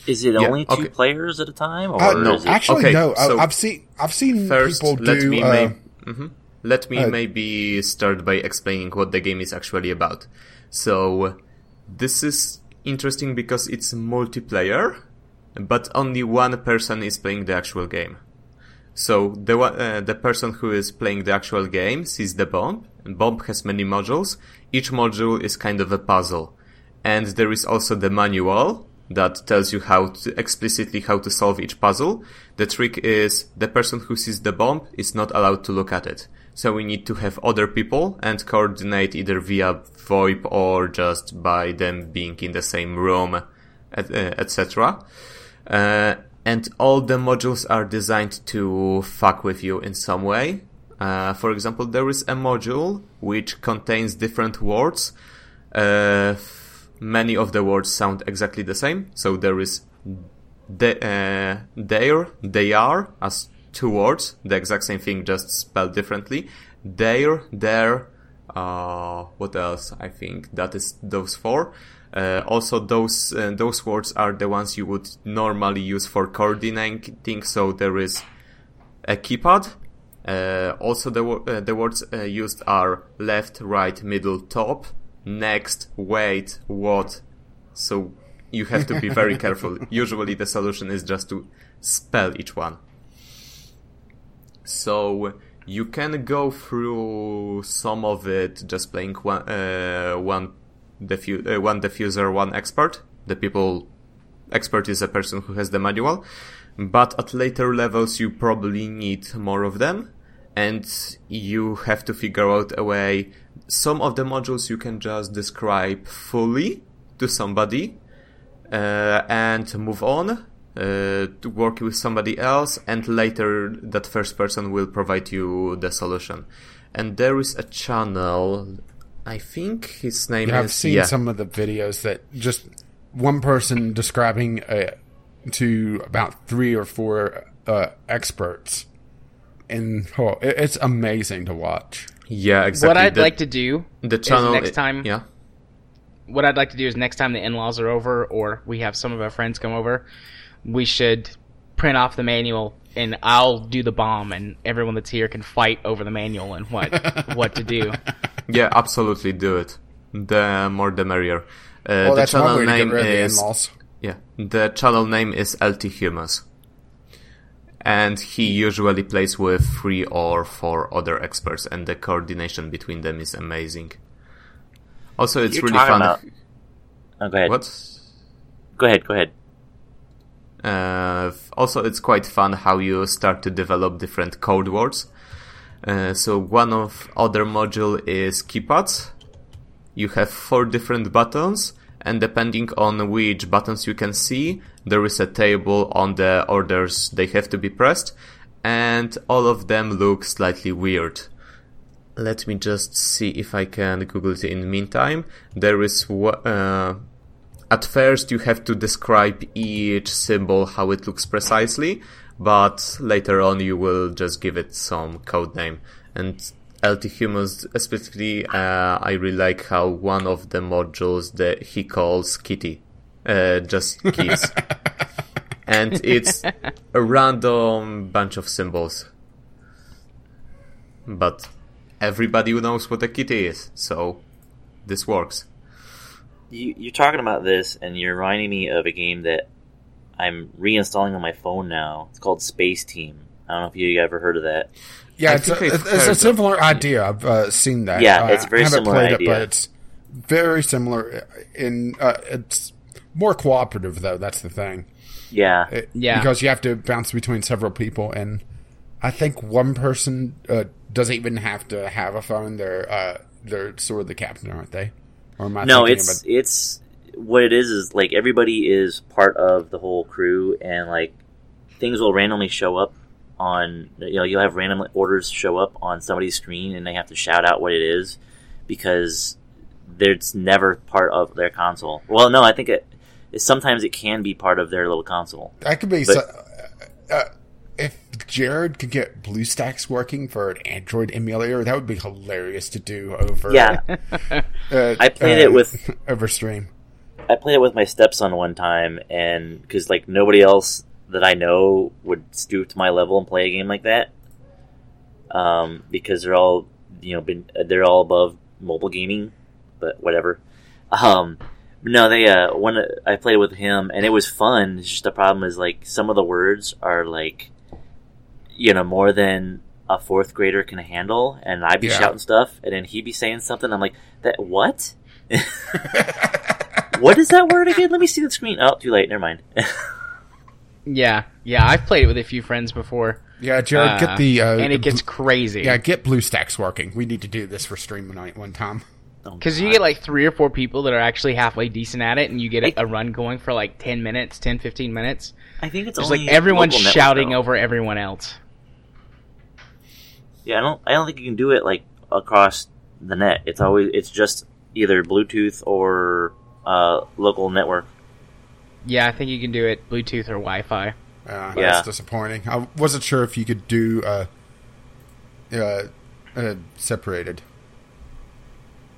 Is 0.07 0.23
it 0.25 0.33
Yeah, 0.33 0.47
only 0.47 0.65
two 0.65 0.73
okay. 0.73 0.89
players 0.89 1.39
at 1.39 1.47
a 1.49 1.53
time, 1.53 1.91
or 1.91 2.01
Uh, 2.01 2.13
no, 2.13 2.35
is 2.35 2.43
it? 2.45 2.49
actually, 2.49 2.85
okay, 2.85 2.93
no. 2.93 3.13
I- 3.15 3.27
so 3.27 3.39
I've 3.39 3.53
seen 3.53 3.83
I've 3.99 4.13
seen 4.13 4.47
First, 4.47 4.81
people 4.81 5.03
let 5.03 5.19
do. 5.19 5.29
me 5.29 5.41
uh, 5.43 5.51
may- 5.51 5.75
Mhm. 6.05 6.31
Let 6.63 6.89
me 6.89 6.97
uh, 6.97 7.07
maybe 7.07 7.81
start 7.81 8.25
by 8.25 8.35
explaining 8.35 8.89
what 8.91 9.11
the 9.11 9.19
game 9.19 9.41
is 9.41 9.53
actually 9.53 9.91
about. 9.91 10.27
So 10.69 11.37
this 11.87 12.23
is 12.23 12.61
interesting 12.83 13.35
because 13.35 13.67
it's 13.67 13.93
multiplayer, 13.93 15.01
but 15.55 15.89
only 15.93 16.23
one 16.23 16.57
person 16.63 17.03
is 17.03 17.17
playing 17.17 17.45
the 17.45 17.53
actual 17.53 17.85
game. 17.85 18.17
So 18.95 19.33
the 19.35 19.59
uh, 19.59 20.01
the 20.01 20.15
person 20.15 20.53
who 20.53 20.71
is 20.71 20.91
playing 20.91 21.23
the 21.23 21.33
actual 21.33 21.67
game 21.67 22.05
sees 22.05 22.35
the 22.35 22.45
bomb. 22.45 22.87
And 23.05 23.17
bomb 23.17 23.39
has 23.41 23.65
many 23.65 23.83
modules. 23.83 24.37
Each 24.71 24.91
module 24.91 25.41
is 25.43 25.57
kind 25.57 25.81
of 25.81 25.91
a 25.91 25.99
puzzle, 25.99 26.57
and 27.03 27.27
there 27.27 27.51
is 27.51 27.65
also 27.65 27.95
the 27.95 28.09
manual 28.09 28.87
that 29.09 29.45
tells 29.45 29.73
you 29.73 29.81
how 29.81 30.07
to 30.07 30.39
explicitly 30.39 31.01
how 31.01 31.19
to 31.19 31.29
solve 31.29 31.59
each 31.59 31.81
puzzle. 31.81 32.23
The 32.55 32.65
trick 32.65 32.97
is 32.99 33.45
the 33.57 33.67
person 33.67 33.99
who 33.99 34.15
sees 34.15 34.41
the 34.41 34.53
bomb 34.53 34.87
is 34.93 35.13
not 35.13 35.31
allowed 35.35 35.63
to 35.65 35.71
look 35.73 35.91
at 35.91 36.07
it. 36.07 36.27
So 36.53 36.73
we 36.73 36.83
need 36.83 37.05
to 37.07 37.15
have 37.15 37.39
other 37.39 37.67
people 37.67 38.19
and 38.21 38.45
coordinate 38.45 39.15
either 39.15 39.39
via 39.39 39.73
VoIP 39.73 40.45
or 40.51 40.87
just 40.87 41.41
by 41.41 41.71
them 41.71 42.11
being 42.11 42.37
in 42.41 42.51
the 42.51 42.61
same 42.61 42.95
room, 42.95 43.41
et- 43.93 44.11
uh, 44.11 44.33
etc. 44.37 45.03
Uh, 45.65 46.15
and 46.45 46.69
all 46.77 47.01
the 47.01 47.17
modules 47.17 47.65
are 47.69 47.85
designed 47.85 48.45
to 48.47 49.01
fuck 49.01 49.43
with 49.43 49.63
you 49.63 49.79
in 49.79 49.93
some 49.95 50.23
way. 50.23 50.61
Uh, 50.99 51.33
for 51.33 51.51
example, 51.51 51.85
there 51.85 52.07
is 52.09 52.21
a 52.23 52.35
module 52.35 53.01
which 53.19 53.61
contains 53.61 54.15
different 54.15 54.61
words. 54.61 55.13
Uh, 55.73 56.35
many 56.99 57.35
of 57.35 57.51
the 57.51 57.63
words 57.63 57.91
sound 57.91 58.23
exactly 58.27 58.63
the 58.63 58.75
same. 58.75 59.09
So 59.15 59.37
there 59.37 59.59
is 59.59 59.81
de- 60.75 60.99
uh, 61.03 61.61
there, 61.75 62.27
they 62.41 62.73
are 62.73 63.11
as 63.21 63.49
two 63.73 63.89
words, 63.89 64.35
the 64.45 64.55
exact 64.55 64.83
same 64.83 64.99
thing, 64.99 65.25
just 65.25 65.49
spelled 65.49 65.93
differently. 65.93 66.47
There, 66.85 67.43
there, 67.51 68.07
uh, 68.55 69.25
what 69.37 69.55
else? 69.55 69.93
I 69.99 70.09
think 70.09 70.53
that 70.53 70.75
is 70.75 70.95
those 71.01 71.35
four. 71.35 71.73
Uh, 72.13 72.43
also, 72.47 72.79
those 72.79 73.33
uh, 73.33 73.51
those 73.55 73.85
words 73.85 74.13
are 74.13 74.33
the 74.33 74.47
ones 74.47 74.77
you 74.77 74.85
would 74.85 75.09
normally 75.25 75.81
use 75.81 76.05
for 76.05 76.27
coordinating. 76.27 77.41
So 77.41 77.71
there 77.71 77.97
is 77.97 78.21
a 79.05 79.17
keypad. 79.17 79.73
Uh, 80.25 80.75
also, 80.79 81.09
the 81.09 81.25
uh, 81.25 81.59
the 81.59 81.75
words 81.75 82.03
uh, 82.13 82.21
used 82.21 82.61
are 82.67 83.03
left, 83.17 83.59
right, 83.61 84.01
middle, 84.03 84.39
top, 84.39 84.85
next, 85.25 85.87
wait, 85.97 86.59
what. 86.67 87.21
So 87.73 88.13
you 88.51 88.65
have 88.65 88.85
to 88.87 89.01
be 89.01 89.09
very 89.09 89.37
careful. 89.45 89.79
Usually, 89.89 90.35
the 90.35 90.45
solution 90.45 90.91
is 90.91 91.01
just 91.03 91.29
to 91.29 91.47
spell 91.81 92.31
each 92.39 92.55
one. 92.55 92.77
So 94.63 95.33
you 95.65 95.85
can 95.85 96.25
go 96.25 96.51
through 96.51 97.63
some 97.63 98.03
of 98.05 98.27
it 98.27 98.63
just 98.67 98.91
playing 98.91 99.15
one 99.15 99.47
uh, 99.49 100.15
one 100.15 100.53
diffu- 101.01 101.57
uh, 101.57 101.61
one 101.61 101.81
diffuser, 101.81 102.31
one 102.33 102.53
expert. 102.53 103.01
The 103.27 103.35
people 103.35 103.87
expert 104.51 104.89
is 104.89 105.01
a 105.01 105.07
person 105.07 105.41
who 105.41 105.53
has 105.53 105.69
the 105.71 105.79
manual, 105.79 106.23
but 106.77 107.17
at 107.17 107.33
later 107.33 107.73
levels 107.73 108.19
you 108.19 108.29
probably 108.29 108.87
need 108.87 109.33
more 109.35 109.63
of 109.63 109.79
them, 109.79 110.11
and 110.55 110.85
you 111.27 111.75
have 111.75 112.03
to 112.05 112.13
figure 112.13 112.49
out 112.49 112.73
a 112.77 112.83
way. 112.83 113.31
Some 113.67 114.01
of 114.01 114.15
the 114.15 114.23
modules 114.23 114.69
you 114.69 114.77
can 114.77 114.99
just 114.99 115.33
describe 115.33 116.05
fully 116.07 116.83
to 117.19 117.27
somebody, 117.27 117.97
uh, 118.71 119.21
and 119.29 119.73
move 119.77 120.03
on 120.03 120.45
uh, 120.75 121.27
to 121.41 121.49
work 121.53 121.79
with 121.81 121.95
somebody 121.95 122.37
else, 122.37 122.79
and 122.87 123.07
later 123.07 123.69
that 123.81 124.05
first 124.07 124.37
person 124.37 124.71
will 124.71 124.87
provide 124.87 125.31
you 125.31 125.75
the 125.77 125.91
solution. 125.91 126.45
And 126.95 127.17
there 127.17 127.39
is 127.39 127.55
a 127.55 127.63
channel. 127.63 128.77
I 129.25 129.37
think 129.37 129.85
his 130.01 130.29
name 130.29 130.49
Yeah, 130.49 130.59
is 130.59 130.63
I've 130.65 130.71
seen 130.73 130.93
yeah. 130.93 131.03
some 131.03 131.27
of 131.27 131.37
the 131.37 131.45
videos 131.45 132.01
that 132.01 132.31
just 132.33 132.65
one 133.11 133.39
person 133.41 133.93
describing 133.93 134.63
uh, 134.63 134.91
to 135.51 136.01
about 136.05 136.47
three 136.47 136.73
or 136.75 136.85
four 136.85 137.45
uh, 137.67 137.87
experts, 138.09 138.85
and 139.69 140.07
oh, 140.17 140.37
it, 140.41 140.55
it's 140.57 140.75
amazing 140.77 141.45
to 141.45 141.53
watch. 141.53 142.07
Yeah, 142.27 142.65
exactly. 142.65 142.87
What 142.89 142.97
I'd 142.97 143.15
The- 143.15 143.21
like 143.21 143.37
to 143.37 143.45
do 143.45 143.85
the 144.01 144.17
channel 144.17 144.53
is 144.55 144.61
next 144.61 144.75
time. 144.75 145.05
Yeah. 145.05 145.21
What 146.25 146.45
I'd 146.45 146.55
like 146.57 146.69
to 146.71 146.77
do 146.77 146.87
is 146.87 146.95
next 146.95 147.17
time 147.17 147.33
the 147.33 147.43
in-laws 147.43 147.79
are 147.79 147.89
over, 147.89 148.25
or 148.25 148.61
we 148.65 148.79
have 148.79 148.95
some 148.95 149.11
of 149.11 149.21
our 149.21 149.29
friends 149.29 149.59
come 149.59 149.73
over, 149.73 150.05
we 150.65 150.85
should 150.85 151.29
print 151.75 151.97
off 151.97 152.15
the 152.15 152.23
manual, 152.23 152.73
and 152.95 153.17
I'll 153.23 153.59
do 153.59 153.83
the 153.83 153.91
bomb, 153.91 154.31
and 154.31 154.55
everyone 154.65 154.95
that's 154.95 155.09
here 155.09 155.27
can 155.27 155.41
fight 155.41 155.79
over 155.85 156.03
the 156.03 156.11
manual 156.11 156.53
and 156.53 156.65
what 156.69 156.91
what 157.35 157.55
to 157.55 157.63
do. 157.63 157.91
Yeah, 158.47 158.69
absolutely 158.71 159.33
do 159.33 159.57
it. 159.57 159.77
The 160.13 160.69
more 160.71 160.91
the 160.91 161.05
merrier. 161.05 161.39
Uh, 161.85 162.07
Well, 162.11 162.15
the 162.15 162.25
channel 162.25 162.55
way 162.57 162.61
to 162.61 162.65
get 162.67 162.77
name 162.77 162.89
rid 162.91 162.99
of 163.01 163.05
the 163.07 163.17
is 163.19 163.37
in-laws. 163.37 163.69
yeah. 164.01 164.15
The 164.37 164.69
channel 164.69 165.05
name 165.05 165.33
is 165.33 165.55
LtHummus, 165.59 166.43
and 167.81 168.19
he 168.19 168.45
usually 168.51 169.03
plays 169.03 169.37
with 169.37 169.65
three 169.81 170.05
or 170.05 170.45
four 170.45 170.93
other 170.93 171.21
experts, 171.21 171.65
and 171.65 171.85
the 171.87 171.95
coordination 171.95 172.69
between 172.69 173.01
them 173.01 173.19
is 173.19 173.33
amazing. 173.33 173.91
Also, 175.19 175.43
it's 175.43 175.55
You're 175.55 175.63
really 175.65 175.77
fun. 175.77 176.01
about- 176.01 176.19
Oh, 177.21 177.29
go 177.29 177.37
ahead. 177.37 177.49
What? 177.49 177.69
Go 178.77 178.85
ahead. 178.87 179.05
Go 179.07 179.13
ahead. 179.13 179.31
Uh, 180.63 181.31
also, 181.57 181.83
it's 181.83 181.99
quite 181.99 182.25
fun 182.25 182.53
how 182.53 182.77
you 182.77 183.05
start 183.05 183.43
to 183.43 183.51
develop 183.51 183.99
different 183.99 184.39
code 184.39 184.69
words. 184.69 185.07
Uh, 185.85 186.13
so 186.13 186.37
one 186.37 186.71
of 186.71 187.09
other 187.17 187.45
module 187.45 187.99
is 188.07 188.41
keypads. 188.41 189.11
You 189.95 190.07
have 190.09 190.29
four 190.29 190.65
different 190.65 191.11
buttons, 191.11 191.73
and 192.01 192.21
depending 192.21 192.69
on 192.77 193.09
which 193.09 193.49
buttons 193.51 193.85
you 193.85 193.93
can 193.93 194.13
see, 194.13 194.61
there 194.85 195.03
is 195.05 195.19
a 195.19 195.27
table 195.27 195.91
on 195.93 196.15
the 196.15 196.45
orders 196.47 197.09
they 197.09 197.27
have 197.27 197.49
to 197.49 197.57
be 197.57 197.69
pressed, 197.69 198.15
and 198.63 199.17
all 199.29 199.45
of 199.45 199.67
them 199.67 199.91
look 199.91 200.23
slightly 200.23 200.71
weird. 200.71 201.21
Let 202.15 202.47
me 202.47 202.55
just 202.55 202.95
see 202.95 203.29
if 203.29 203.53
I 203.53 203.65
can 203.65 204.05
Google 204.05 204.31
it 204.31 204.43
in 204.43 204.61
the 204.61 204.67
meantime. 204.67 205.25
There 205.55 205.81
is 205.81 206.09
uh, 206.09 206.95
at 207.71 207.85
first 207.85 208.31
you 208.31 208.39
have 208.39 208.63
to 208.65 208.75
describe 208.75 209.43
each 209.55 210.09
symbol 210.09 210.65
how 210.65 210.91
it 210.91 211.07
looks 211.07 211.25
precisely, 211.25 212.01
but 212.39 212.97
later 212.99 213.41
on 213.41 213.59
you 213.59 213.77
will 213.77 214.09
just 214.09 214.41
give 214.41 214.57
it 214.57 214.75
some 214.75 215.19
code 215.19 215.55
name. 215.55 215.79
And 216.15 216.37
LtHummus 216.81 217.79
specifically, 217.79 218.45
uh, 218.45 218.99
I 219.01 219.13
really 219.13 219.37
like 219.37 219.65
how 219.67 219.87
one 219.87 220.27
of 220.27 220.49
the 220.49 220.59
modules 220.59 221.33
that 221.33 221.63
he 221.63 221.83
calls 221.83 222.37
Kitty, 222.37 222.81
uh, 223.25 223.61
just 223.61 224.03
keys. 224.13 224.51
and 225.67 225.93
it's 226.03 226.43
a 226.93 227.01
random 227.01 228.09
bunch 228.09 228.37
of 228.37 228.49
symbols. 228.49 229.09
but 231.07 231.47
everybody 232.01 232.53
knows 232.53 232.89
what 232.89 233.01
a 233.03 233.07
kitty 233.07 233.47
is, 233.47 233.71
so 233.75 234.19
this 234.85 235.07
works. 235.07 235.45
You, 236.53 236.75
you're 236.77 236.91
talking 236.91 237.19
about 237.19 237.43
this, 237.43 237.75
and 237.81 237.97
you're 237.97 238.15
reminding 238.15 238.49
me 238.49 238.69
of 238.69 238.85
a 238.85 238.91
game 238.91 239.23
that 239.23 239.47
I'm 240.17 240.49
reinstalling 240.59 241.15
on 241.15 241.21
my 241.21 241.31
phone 241.33 241.67
now. 241.67 242.07
It's 242.11 242.19
called 242.19 242.39
Spaceteam. 242.39 243.15
I 243.49 243.53
don't 243.53 243.61
know 243.63 243.67
if 243.67 243.75
you 243.75 243.99
ever 244.01 244.19
heard 244.19 244.37
of 244.37 244.43
that. 244.43 244.69
Yeah, 245.17 245.31
I 245.31 245.35
it's 245.35 245.47
think 245.47 245.61
a, 245.61 245.65
I've 245.65 245.81
it's 245.81 245.91
a 245.93 245.99
heard 246.07 246.17
similar 246.17 246.61
idea. 246.61 247.05
I've 247.07 247.25
uh, 247.25 247.49
seen 247.51 247.85
that. 247.85 248.01
Yeah, 248.01 248.23
Uh, 248.23 248.27
it's 248.29 248.45
a 248.45 248.49
very 248.49 248.61
I 248.61 248.65
haven't 248.65 248.85
similar 248.85 248.95
played 248.95 249.13
idea. 249.13 249.27
it, 249.29 249.33
but 249.33 249.41
it's 249.41 249.69
very 250.11 250.63
similar. 250.63 251.27
In 251.55 251.95
uh, 251.99 252.17
it's 252.29 252.71
more 253.13 253.33
cooperative 253.33 254.01
though. 254.01 254.17
That's 254.17 254.41
the 254.41 254.49
thing. 254.49 254.85
Yeah, 255.31 255.67
It- 255.71 255.89
Yeah. 255.93 256.19
because 256.19 256.41
you 256.43 256.49
have 256.49 256.61
to 256.61 256.75
bounce 256.75 257.11
between 257.11 257.41
several 257.41 257.71
people, 257.71 258.11
and 258.11 258.43
I 259.01 259.09
think 259.11 259.41
one 259.43 259.73
person 259.73 260.35
uh, 260.47 260.65
doesn't 260.91 261.15
even 261.15 261.37
have 261.37 261.67
to 261.69 261.89
have 261.89 262.13
a 262.15 262.21
phone. 262.21 262.57
They're 262.57 262.91
uh, 262.91 263.17
they're 263.43 263.77
sort 263.77 264.01
of 264.01 264.07
the 264.07 264.15
captain, 264.15 264.51
aren't 264.51 264.71
they? 264.71 264.91
Or 265.39 265.47
am 265.47 265.57
I 265.57 265.65
no, 265.65 265.85
it's 265.85 266.21
of 266.21 266.29
it's 266.29 266.81
what 267.15 267.43
it 267.43 267.53
is 267.53 267.69
is 267.69 267.93
like 267.93 268.13
everybody 268.13 268.71
is 268.71 269.01
part 269.01 269.37
of 269.37 269.69
the 269.69 269.79
whole 269.79 270.03
crew, 270.05 270.57
and 270.61 270.89
like 270.89 271.13
things 271.79 271.99
will 271.99 272.13
randomly 272.13 272.47
show 272.47 272.77
up 272.77 272.93
on 273.39 273.89
you 273.97 274.15
know 274.15 274.23
you'll 274.23 274.41
have 274.41 274.55
random 274.55 274.87
orders 274.93 275.29
show 275.29 275.57
up 275.57 275.73
on 275.81 276.01
somebody's 276.01 276.35
screen, 276.35 276.75
and 276.75 276.85
they 276.85 276.93
have 276.93 277.07
to 277.07 277.15
shout 277.15 277.45
out 277.45 277.61
what 277.61 277.73
it 277.73 277.81
is 277.81 278.17
because 278.67 279.37
it's 279.99 280.33
never 280.33 280.75
part 280.75 281.11
of 281.11 281.35
their 281.35 281.49
console. 281.49 282.01
Well, 282.07 282.29
no, 282.29 282.41
I 282.43 282.51
think 282.53 282.69
it. 282.69 282.85
Sometimes 283.37 283.83
it 283.83 283.89
can 283.89 284.21
be 284.21 284.33
part 284.33 284.59
of 284.59 284.69
their 284.69 284.87
little 284.87 285.03
console. 285.03 285.53
That 285.61 285.79
could 285.79 285.89
be. 285.89 286.05
But- 286.05 286.13
so, 286.13 287.15
uh, 287.15 287.23
if 287.77 287.97
Jared 288.27 288.79
could 288.79 288.91
get 288.91 289.23
BlueStacks 289.23 289.89
working 289.89 290.27
for 290.27 290.51
an 290.51 290.57
Android 290.65 291.11
emulator, 291.13 291.63
that 291.63 291.75
would 291.75 291.87
be 291.87 291.95
hilarious 291.95 292.69
to 292.69 292.79
do 292.79 293.15
over. 293.15 293.51
Yeah, 293.53 293.79
uh, 293.89 294.41
I 294.99 295.09
played 295.09 295.39
it 295.39 295.51
with- 295.51 295.89
over 296.07 296.27
stream. 296.27 296.69
I 297.29 297.35
played 297.35 297.55
it 297.55 297.61
with 297.61 297.73
my 297.73 297.85
stepson 297.85 298.35
one 298.35 298.53
time, 298.55 298.99
and 299.09 299.61
because 299.61 299.89
like 299.89 300.07
nobody 300.07 300.41
else 300.41 300.83
that 301.09 301.23
I 301.23 301.35
know 301.35 301.91
would 302.03 302.23
stoop 302.35 302.69
to 302.69 302.77
my 302.77 302.89
level 302.89 303.17
and 303.17 303.27
play 303.27 303.47
a 303.47 303.51
game 303.51 303.67
like 303.67 303.83
that, 303.83 304.09
um, 305.31 305.83
because 305.89 306.23
they're 306.23 306.35
all 306.35 306.67
you 307.01 307.15
know 307.15 307.21
been 307.21 307.49
they're 307.65 307.83
all 307.83 308.01
above 308.01 308.37
mobile 308.59 308.89
gaming, 308.89 309.31
but 309.79 310.01
whatever. 310.03 310.39
Um, 310.91 311.37
no, 311.81 312.09
they 312.09 312.27
uh 312.27 312.55
when 312.55 312.77
I 313.05 313.15
played 313.15 313.37
with 313.37 313.53
him 313.53 313.91
and 313.93 314.05
it 314.05 314.09
was 314.09 314.27
fun. 314.29 314.79
It's 314.79 314.89
just 314.89 315.03
the 315.03 315.11
problem 315.11 315.43
is 315.43 315.57
like 315.57 315.85
some 315.85 316.09
of 316.09 316.15
the 316.15 316.23
words 316.23 316.75
are 316.81 317.05
like, 317.05 317.49
you 318.55 318.73
know, 318.73 318.83
more 318.83 319.11
than 319.13 319.61
a 319.89 319.99
fourth 319.99 320.33
grader 320.33 320.63
can 320.63 320.77
handle, 320.79 321.37
and 321.43 321.63
I'd 321.65 321.81
be 321.81 321.87
Yeah. 321.87 321.99
shouting 321.99 322.19
stuff, 322.19 322.59
and 322.63 322.73
then 322.73 322.85
he'd 322.85 323.05
be 323.05 323.11
saying 323.11 323.41
something. 323.41 323.71
I'm 323.71 323.79
like, 323.81 323.93
that 324.21 324.35
what? 324.41 324.93
what 326.99 327.17
is 327.17 327.29
that 327.29 327.49
word 327.49 327.67
again? 327.67 327.89
Let 327.89 327.99
me 327.99 328.07
see 328.07 328.21
the 328.21 328.31
screen. 328.31 328.57
Oh, 328.61 328.75
too 328.79 328.91
late. 328.91 329.09
Never 329.09 329.19
mind. 329.19 329.41
Yeah, 330.85 331.23
yeah, 331.45 331.65
I've 331.65 331.85
played 331.85 332.03
it 332.03 332.07
with 332.07 332.17
a 332.17 332.25
few 332.25 332.41
friends 332.41 332.73
before, 332.73 333.21
Yeah, 333.39 333.61
Jared, 333.61 333.87
uh, 333.89 333.99
get 334.05 334.17
the 334.17 334.41
uh, 334.41 334.57
and 334.57 334.73
it 334.73 334.81
gets 334.81 335.01
bl- 335.01 335.11
crazy. 335.11 335.61
yeah, 335.61 335.77
get 335.77 336.03
BlueStacks 336.03 336.59
working. 336.59 336.91
We 336.93 337.05
need 337.05 337.21
to 337.21 337.29
do 337.29 337.47
this 337.47 337.65
for 337.65 337.77
stream 337.77 338.09
night 338.13 338.35
one 338.35 338.51
time. 338.51 338.81
Oh, 339.25 339.31
Because 339.35 339.61
you 339.61 339.71
get 339.71 339.79
like 339.79 340.01
three 340.01 340.25
or 340.25 340.31
four 340.31 340.49
people 340.49 340.83
that 340.83 340.91
are 340.91 340.99
actually 340.99 341.35
halfway 341.35 341.69
decent 341.69 342.03
at 342.03 342.17
it, 342.17 342.31
and 342.31 342.41
you 342.41 342.49
get 342.49 342.65
It- 342.65 342.73
a, 342.77 342.81
a 342.81 342.85
run 342.85 343.13
going 343.13 343.37
for 343.37 343.53
like 343.53 343.77
10 343.77 344.03
minutes, 344.03 344.39
10, 344.39 344.59
15 344.59 344.93
minutes. 344.93 345.31
I 345.61 345.69
think 345.69 345.87
it's 345.87 345.97
It's 345.97 346.05
only 346.11 346.25
like 346.25 346.35
everyone's 346.35 346.73
local 346.73 346.83
network, 346.83 346.93
shouting 346.93 347.33
over 347.33 347.55
everyone 347.55 347.97
else. 347.97 348.33
Yeah, 350.45 350.57
I 350.57 350.61
don't. 350.61 350.81
I 350.85 350.91
don't 350.93 351.05
think 351.05 351.19
you 351.19 351.25
can 351.25 351.35
do 351.35 351.51
it 351.51 351.63
like 351.63 351.83
across 352.11 352.67
the 353.01 353.15
net. 353.15 353.41
It's 353.45 353.61
always. 353.61 353.89
It's 353.93 354.09
just 354.09 354.45
either 354.75 355.03
Bluetooth 355.03 355.63
or 355.65 356.33
uh, 356.65 357.01
local 357.17 357.49
network. 357.49 357.85
Yeah, 358.85 359.07
I 359.07 359.11
think 359.11 359.29
you 359.29 359.39
can 359.39 359.51
do 359.51 359.65
it 359.65 359.89
Bluetooth 359.89 360.27
or 360.27 360.33
Wi 360.39 360.61
Fi. 360.63 360.89
Uh, 360.89 360.93
Yeah. 361.27 361.53
That's 361.55 361.85
disappointing. 361.85 362.41
I 362.49 362.67
wasn't 362.77 363.03
sure 363.03 363.23
if 363.23 363.37
you 363.37 363.45
could 363.45 363.67
do 363.67 364.01
uh, 364.05 364.25
uh, 365.53 365.83
uh, 366.35 366.55
separated. 366.75 367.41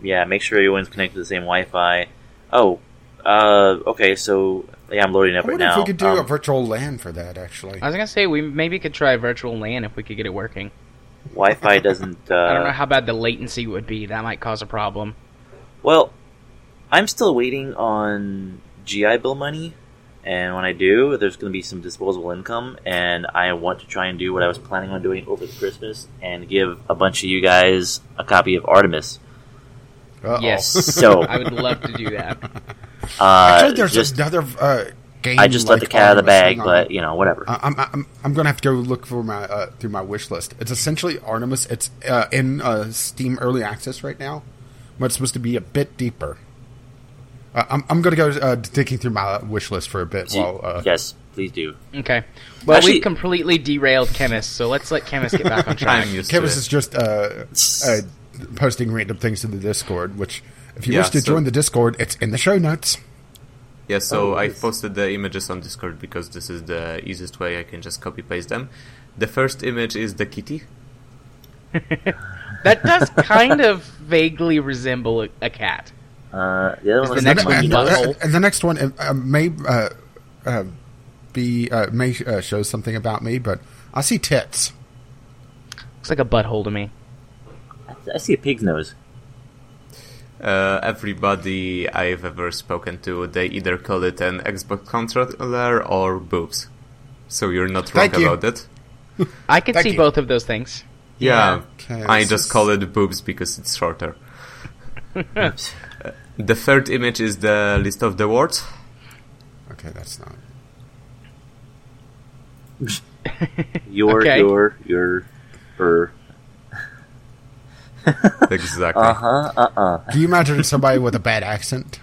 Yeah, 0.01 0.25
make 0.25 0.41
sure 0.41 0.57
everyone's 0.57 0.89
connected 0.89 1.13
to 1.13 1.19
the 1.19 1.25
same 1.25 1.43
Wi-Fi. 1.43 2.07
Oh, 2.51 2.79
uh, 3.25 3.77
okay. 3.87 4.15
So 4.15 4.65
yeah, 4.91 5.03
I'm 5.03 5.13
loading 5.13 5.35
I 5.35 5.39
up 5.39 5.45
right 5.45 5.53
wonder 5.53 5.65
now. 5.65 5.71
if 5.73 5.77
we 5.79 5.85
could 5.85 5.97
do 5.97 6.07
a 6.07 6.19
Um, 6.19 6.27
virtual 6.27 6.65
LAN 6.65 6.97
for 6.97 7.11
that. 7.11 7.37
Actually, 7.37 7.81
I 7.81 7.85
was 7.87 7.95
gonna 7.95 8.05
say 8.07 8.27
we 8.27 8.41
maybe 8.41 8.77
could 8.79 8.93
try 8.93 9.15
virtual 9.17 9.57
LAN 9.57 9.83
if 9.83 9.95
we 9.95 10.03
could 10.03 10.17
get 10.17 10.25
it 10.25 10.33
working. 10.33 10.71
Wi-Fi 11.33 11.79
doesn't. 11.79 12.31
Uh, 12.31 12.35
I 12.49 12.53
don't 12.53 12.63
know 12.65 12.71
how 12.71 12.85
bad 12.85 13.05
the 13.05 13.13
latency 13.13 13.67
would 13.67 13.87
be. 13.87 14.05
That 14.07 14.23
might 14.23 14.39
cause 14.39 14.61
a 14.61 14.65
problem. 14.65 15.15
Well, 15.83 16.11
I'm 16.91 17.07
still 17.07 17.33
waiting 17.35 17.73
on 17.73 18.61
GI 18.85 19.17
Bill 19.17 19.35
money, 19.35 19.73
and 20.23 20.55
when 20.55 20.65
I 20.65 20.71
do, 20.73 21.17
there's 21.17 21.35
going 21.35 21.51
to 21.51 21.57
be 21.57 21.61
some 21.61 21.81
disposable 21.81 22.31
income, 22.31 22.77
and 22.85 23.27
I 23.33 23.53
want 23.53 23.79
to 23.81 23.87
try 23.87 24.07
and 24.07 24.17
do 24.17 24.33
what 24.33 24.43
I 24.43 24.47
was 24.47 24.57
planning 24.57 24.91
on 24.91 25.01
doing 25.01 25.25
over 25.27 25.45
the 25.45 25.53
Christmas 25.57 26.07
and 26.21 26.47
give 26.47 26.79
a 26.89 26.95
bunch 26.95 27.23
of 27.23 27.29
you 27.29 27.41
guys 27.41 28.01
a 28.17 28.23
copy 28.23 28.55
of 28.55 28.65
Artemis. 28.67 29.19
Uh-oh. 30.23 30.39
Yes, 30.41 30.67
So- 30.67 31.21
I 31.29 31.37
would 31.37 31.53
love 31.53 31.81
to 31.81 31.93
do 31.93 32.09
that. 32.11 32.51
Uh, 33.19 33.59
Actually, 33.61 33.73
there's 33.75 33.93
just, 33.93 34.15
another 34.15 34.43
uh, 34.59 34.85
game. 35.25 35.39
I 35.39 35.47
just 35.49 35.67
let 35.67 35.79
the 35.81 35.87
cat 35.87 36.03
out 36.03 36.17
of 36.17 36.23
the 36.23 36.27
bag, 36.27 36.57
but 36.57 36.91
you 36.91 37.01
know, 37.01 37.15
whatever. 37.15 37.43
I- 37.49 37.59
I'm, 37.63 37.75
I'm 37.77 38.07
I'm 38.23 38.33
gonna 38.33 38.47
have 38.49 38.61
to 38.61 38.69
go 38.69 38.71
look 38.75 39.05
for 39.05 39.23
my 39.23 39.43
uh, 39.43 39.71
through 39.79 39.89
my 39.89 40.01
wish 40.01 40.31
list. 40.31 40.55
It's 40.59 40.71
essentially 40.71 41.19
Artemis. 41.19 41.65
It's 41.65 41.89
uh, 42.07 42.27
in 42.31 42.61
uh, 42.61 42.91
Steam 42.91 43.37
Early 43.39 43.63
Access 43.63 44.03
right 44.03 44.17
now, 44.19 44.43
but 44.99 45.07
it's 45.07 45.15
supposed 45.15 45.33
to 45.33 45.39
be 45.39 45.55
a 45.57 45.61
bit 45.61 45.97
deeper. 45.97 46.37
Uh, 47.53 47.63
I'm 47.69 47.83
I'm 47.89 48.01
gonna 48.01 48.15
go 48.15 48.29
uh, 48.29 48.55
digging 48.55 48.97
through 48.97 49.11
my 49.11 49.39
wish 49.43 49.71
list 49.71 49.89
for 49.89 50.01
a 50.01 50.05
bit 50.05 50.31
while. 50.33 50.59
Uh, 50.63 50.81
yes, 50.85 51.13
please 51.33 51.51
do. 51.51 51.75
Okay. 51.93 52.23
Well, 52.65 52.77
Actually- 52.77 52.93
we've 52.93 53.03
completely 53.03 53.57
derailed 53.57 54.09
Kmiss, 54.09 54.43
so 54.45 54.67
let's 54.69 54.91
let 54.91 55.03
Kmiss 55.03 55.31
get 55.37 55.43
back 55.43 55.67
on 55.67 55.75
track. 55.75 56.05
I'm 56.07 56.13
used 56.13 56.29
Kevin 56.31 56.49
to 56.49 56.53
it. 56.53 56.57
is 56.57 56.67
just 56.67 56.95
uh, 56.95 57.45
uh, 57.85 58.01
posting 58.55 58.91
random 58.91 59.17
things 59.17 59.41
to 59.41 59.47
the 59.47 59.57
Discord. 59.57 60.17
Which, 60.17 60.43
if 60.75 60.85
you 60.87 60.93
Yeah, 60.93 60.99
wish 61.01 61.09
to 61.11 61.21
so- 61.21 61.25
join 61.27 61.43
the 61.45 61.51
Discord, 61.51 61.95
it's 61.99 62.15
in 62.17 62.31
the 62.31 62.37
show 62.37 62.57
notes. 62.57 62.97
Yeah, 63.87 63.99
so 63.99 64.33
Oh, 64.33 64.37
I 64.37 64.49
posted 64.49 64.95
the 64.95 65.11
images 65.13 65.49
on 65.49 65.61
Discord 65.61 65.99
because 65.99 66.29
this 66.29 66.49
is 66.49 66.63
the 66.63 67.07
easiest 67.07 67.39
way 67.39 67.59
I 67.59 67.63
can 67.63 67.81
just 67.81 68.01
copy 68.01 68.21
paste 68.23 68.49
them. 68.49 68.69
The 69.17 69.27
first 69.27 69.63
image 69.63 69.95
is 69.95 70.15
the 70.15 70.25
kitty. 70.25 70.63
That 72.63 72.81
does 72.83 73.09
kind 73.11 73.61
of 73.61 73.83
vaguely 73.83 74.59
resemble 74.59 75.21
a, 75.23 75.29
a 75.41 75.49
cat. 75.49 75.91
Uh, 76.33 76.75
the 76.81 76.91
other 76.93 77.03
Is 77.03 77.09
one 77.09 77.17
the 77.17 77.21
next 77.23 77.41
and, 77.41 77.47
one 77.49 77.57
and, 77.57 77.71
butthole? 77.71 78.23
and 78.23 78.33
the 78.33 78.39
next 78.39 78.63
one 78.63 78.77
uh, 78.77 78.89
uh, 78.97 79.13
may 79.13 79.51
uh, 79.67 79.89
uh, 80.45 80.63
be 81.33 81.69
uh, 81.69 81.87
may 81.91 82.15
uh, 82.25 82.41
show 82.41 82.63
something 82.63 82.95
about 82.95 83.21
me, 83.21 83.37
but 83.39 83.59
I 83.93 84.01
see 84.01 84.17
tits. 84.17 84.73
Looks 85.97 86.09
like 86.09 86.19
a 86.19 86.25
butthole 86.25 86.63
to 86.63 86.71
me. 86.71 86.89
I 88.13 88.17
see 88.17 88.33
a 88.33 88.37
pig's 88.37 88.63
nose. 88.63 88.95
Uh, 90.45 90.79
everybody 90.83 91.89
I've 91.89 92.23
ever 92.23 92.51
spoken 92.51 92.99
to, 93.01 93.25
they 93.25 93.47
either 93.47 93.77
call 93.79 94.03
it 94.03 94.21
an 94.21 94.41
Xbox 94.41 94.85
controller 94.85 95.83
or 95.83 96.19
boobs. 96.19 96.67
So 97.27 97.49
you're 97.49 97.67
not 97.67 97.85
wrong 97.93 98.09
Thank 98.11 98.17
you. 98.19 98.29
about 98.31 98.43
it. 98.43 98.67
I 99.49 99.59
could 99.59 99.73
Thank 99.73 99.85
see 99.85 99.91
you. 99.93 99.97
both 99.97 100.17
of 100.17 100.27
those 100.27 100.45
things. 100.45 100.83
Yeah, 101.17 101.61
Okay, 101.79 102.03
I 102.03 102.25
just 102.25 102.45
is- 102.45 102.51
call 102.51 102.69
it 102.69 102.93
boobs 102.93 103.21
because 103.21 103.57
it's 103.59 103.75
shorter. 103.75 104.15
Uh, 105.15 106.11
the 106.37 106.53
third 106.55 106.89
image 106.89 107.21
is 107.21 107.37
the 107.37 107.79
list 107.81 108.03
of 108.03 108.17
the 108.17 108.27
words. 108.27 108.63
Okay, 109.71 109.89
that's 109.95 110.19
not. 110.19 110.35
Your, 113.89 114.19
Okay. 114.21 114.39
your, 114.39 114.75
your, 114.85 115.25
her. 115.77 116.11
exactly. 118.51 119.03
Uh 119.03 119.13
huh. 119.13 119.51
Uh 119.57 119.69
uh 119.77 119.97
Can 120.11 120.19
you 120.21 120.27
imagine 120.27 120.63
somebody 120.63 120.99
with 120.99 121.15
a 121.15 121.19
bad 121.19 121.43
accent? 121.43 121.99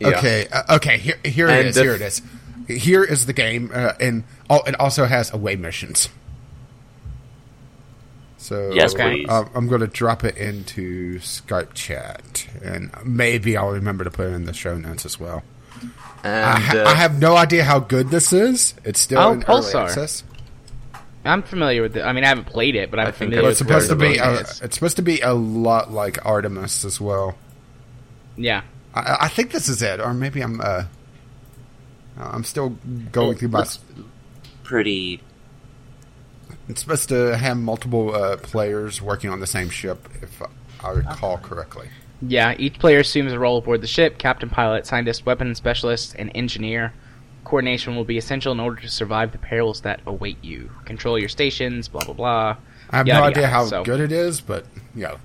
Yeah. 0.00 0.08
Okay, 0.18 0.46
uh, 0.52 0.76
okay. 0.76 0.98
Here, 0.98 1.18
here 1.24 1.48
it 1.48 1.58
And 1.58 1.68
is. 1.68 1.74
the- 1.76 1.82
Here 1.82 1.94
it 1.94 2.00
is. 2.02 2.22
Here 2.68 3.02
is 3.04 3.26
the 3.26 3.32
game, 3.32 3.70
uh, 3.74 3.92
and 4.00 4.24
oh, 4.48 4.62
it 4.66 4.78
also 4.80 5.04
has 5.04 5.32
away 5.32 5.56
missions. 5.56 6.08
So 8.38 8.70
Yes, 8.72 8.94
Okay. 8.94 9.16
please. 9.22 9.28
uh, 9.28 9.44
I'm 9.54 9.68
going 9.68 9.80
to 9.82 9.86
drop 9.86 10.24
it 10.24 10.36
into 10.36 11.18
Skype 11.20 11.74
chat, 11.74 12.46
and 12.62 12.90
maybe 13.04 13.56
I'll 13.56 13.70
remember 13.70 14.04
to 14.04 14.10
put 14.10 14.26
it 14.28 14.32
in 14.32 14.46
the 14.46 14.52
show 14.52 14.76
notes 14.76 15.04
as 15.06 15.18
well. 15.20 15.42
I, 16.24 16.28
And 16.28 16.62
ha- 16.62 16.78
uh, 16.78 16.84
I 16.88 16.94
have 16.94 17.18
no 17.20 17.36
idea 17.36 17.64
how 17.64 17.78
good 17.80 18.10
this 18.10 18.32
is. 18.32 18.74
It's 18.84 19.00
still 19.00 19.20
Oh, 19.20 19.32
in 19.32 19.44
early 19.48 19.72
access. 19.74 20.22
I'm 21.24 21.42
familiar 21.42 21.82
with 21.82 21.96
it. 21.96 22.02
I 22.02 22.12
mean, 22.12 22.24
I 22.24 22.28
haven't 22.28 22.46
played 22.46 22.74
it, 22.74 22.90
but 22.90 22.98
I'm 22.98 23.08
I 23.08 23.10
think 23.12 23.30
familiar 23.32 23.42
But 23.42 23.46
I 23.46 23.48
with 23.48 23.52
it's 23.52 23.58
supposed 23.58 23.88
to 23.90 23.96
be. 23.96 24.18
A, 24.18 24.40
it's 24.40 24.74
supposed 24.74 24.96
to 24.96 25.02
be 25.02 25.20
a 25.20 25.32
lot 25.32 25.92
like 25.92 26.24
Artemis 26.26 26.84
as 26.84 27.00
well. 27.00 27.36
Yeah. 28.36 28.62
I, 28.94 29.16
I 29.22 29.28
think 29.28 29.52
this 29.52 29.68
is 29.68 29.82
it, 29.82 30.00
or 30.00 30.14
maybe 30.14 30.40
I'm. 30.40 30.60
Uh, 30.60 30.84
I'm 32.18 32.44
still 32.44 32.76
going 33.10 33.32
It 33.32 33.38
through 33.38 33.48
my. 33.48 33.66
pretty 34.64 35.20
It's 36.68 36.80
supposed 36.80 37.08
to 37.08 37.36
have 37.36 37.56
multiple 37.56 38.14
uh, 38.14 38.36
players 38.36 39.00
working 39.00 39.30
on 39.30 39.40
the 39.40 39.46
same 39.46 39.70
ship, 39.70 40.08
if 40.20 40.42
I 40.82 40.90
recall 40.90 41.38
correctly. 41.38 41.88
Yeah, 42.20 42.54
each 42.58 42.78
player 42.78 43.00
assumes 43.00 43.32
a 43.32 43.38
role 43.38 43.58
aboard 43.58 43.80
the 43.80 43.86
ship 43.86 44.18
captain, 44.18 44.48
pilot, 44.48 44.86
scientist, 44.86 45.26
weapons 45.26 45.58
specialist, 45.58 46.14
and 46.18 46.30
engineer. 46.34 46.92
Coordination 47.44 47.96
will 47.96 48.04
be 48.04 48.18
essential 48.18 48.52
in 48.52 48.60
order 48.60 48.80
to 48.82 48.88
survive 48.88 49.32
the 49.32 49.38
perils 49.38 49.80
that 49.82 50.00
await 50.06 50.42
you. 50.42 50.70
Control 50.84 51.18
your 51.18 51.28
stations, 51.28 51.88
blah, 51.88 52.04
blah, 52.04 52.14
blah. 52.14 52.56
I 52.90 52.98
have 52.98 53.06
Yada, 53.06 53.20
no 53.20 53.26
idea 53.26 53.42
yada, 53.42 53.52
how 53.54 53.64
so- 53.66 53.84
good 53.84 54.00
it 54.00 54.12
is, 54.12 54.40
but 54.40 54.66
yeah, 54.94 55.16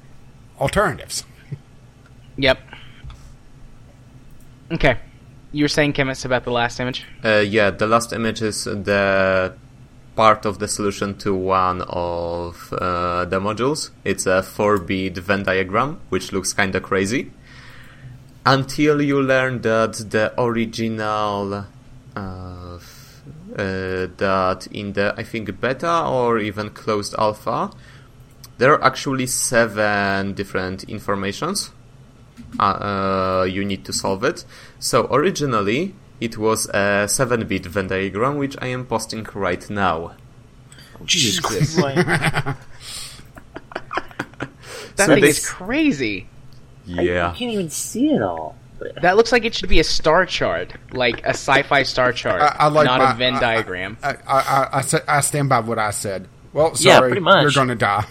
alternatives. 0.59 1.23
Yep. 2.39 2.59
Okay. 4.71 4.97
You 5.51 5.63
were 5.63 5.67
saying, 5.69 5.93
Kmiss, 5.93 6.23
about 6.25 6.43
the 6.43 6.51
last 6.51 6.79
image? 6.79 7.03
Uh, 7.25 7.37
yeah, 7.39 7.71
the 7.71 7.87
last 7.87 8.13
image 8.13 8.43
is 8.43 8.65
the 8.65 9.55
part 10.15 10.45
of 10.45 10.59
the 10.59 10.67
solution 10.67 11.17
to 11.19 11.33
one 11.33 11.81
of 11.81 12.71
uh, 12.73 13.25
the 13.25 13.39
modules. 13.39 13.89
It's 14.03 14.25
a 14.27 14.41
4-bit 14.43 15.17
Venn 15.17 15.43
diagram, 15.43 15.99
which 16.09 16.31
looks 16.31 16.53
kinda 16.53 16.79
crazy. 16.79 17.31
Until 18.45 19.01
you 19.01 19.21
learn 19.21 19.61
that 19.61 19.93
the 20.09 20.33
original, 20.39 21.65
uh, 22.17 22.79
uh, 23.57 24.07
that 24.17 24.67
in 24.71 24.93
the, 24.93 25.13
I 25.17 25.23
think, 25.23 25.59
beta 25.61 26.03
or 26.05 26.39
even 26.39 26.69
closed 26.71 27.13
alpha, 27.17 27.71
there 28.57 28.73
are 28.73 28.83
actually 28.83 29.27
seven 29.27 30.33
different 30.33 30.83
informations 30.85 31.71
uh, 32.59 32.63
uh, 32.63 33.43
you 33.49 33.63
need 33.65 33.83
to 33.85 33.93
solve 33.93 34.23
it. 34.23 34.45
So 34.79 35.07
originally 35.11 35.93
it 36.19 36.37
was 36.37 36.65
a 36.69 37.05
7-bit 37.07 37.65
Venn 37.67 37.87
diagram, 37.87 38.37
which 38.37 38.55
I 38.61 38.67
am 38.67 38.85
posting 38.85 39.25
right 39.33 39.67
now. 39.69 40.13
Jesus. 41.05 41.39
Christ. 41.39 41.77
That 44.97 45.05
So 45.05 45.13
thing 45.13 45.21
this- 45.21 45.37
is 45.39 45.49
crazy. 45.49 46.27
Yeah. 46.85 47.31
You 47.33 47.37
can't 47.37 47.51
even 47.53 47.69
see 47.69 48.09
it 48.09 48.21
all. 48.21 48.55
But 48.79 49.01
That 49.01 49.17
looks 49.17 49.31
like 49.31 49.43
it 49.45 49.53
should 49.55 49.69
be 49.69 49.79
a 49.79 49.83
star 49.83 50.25
chart, 50.25 50.73
like 50.91 51.21
a 51.25 51.29
sci-fi 51.29 51.83
star 51.83 52.11
chart, 52.13 52.41
I, 52.41 52.55
I 52.59 52.67
like 52.67 52.85
not 52.85 52.99
my- 52.99 53.11
a 53.11 53.15
Venn 53.15 53.35
I- 53.35 53.39
diagram. 53.39 53.97
I, 54.03 54.09
I, 54.09 54.17
I, 54.27 54.69
I, 54.73 54.81
sa- 54.81 54.99
I 55.07 55.21
stand 55.21 55.49
by 55.49 55.59
what 55.61 55.79
I 55.79 55.91
said. 55.91 56.27
Well, 56.53 56.75
sorry, 56.75 57.09
pretty 57.11 57.21
much. 57.21 57.41
you're 57.43 57.51
going 57.51 57.67
to 57.69 57.75
die. 57.75 58.05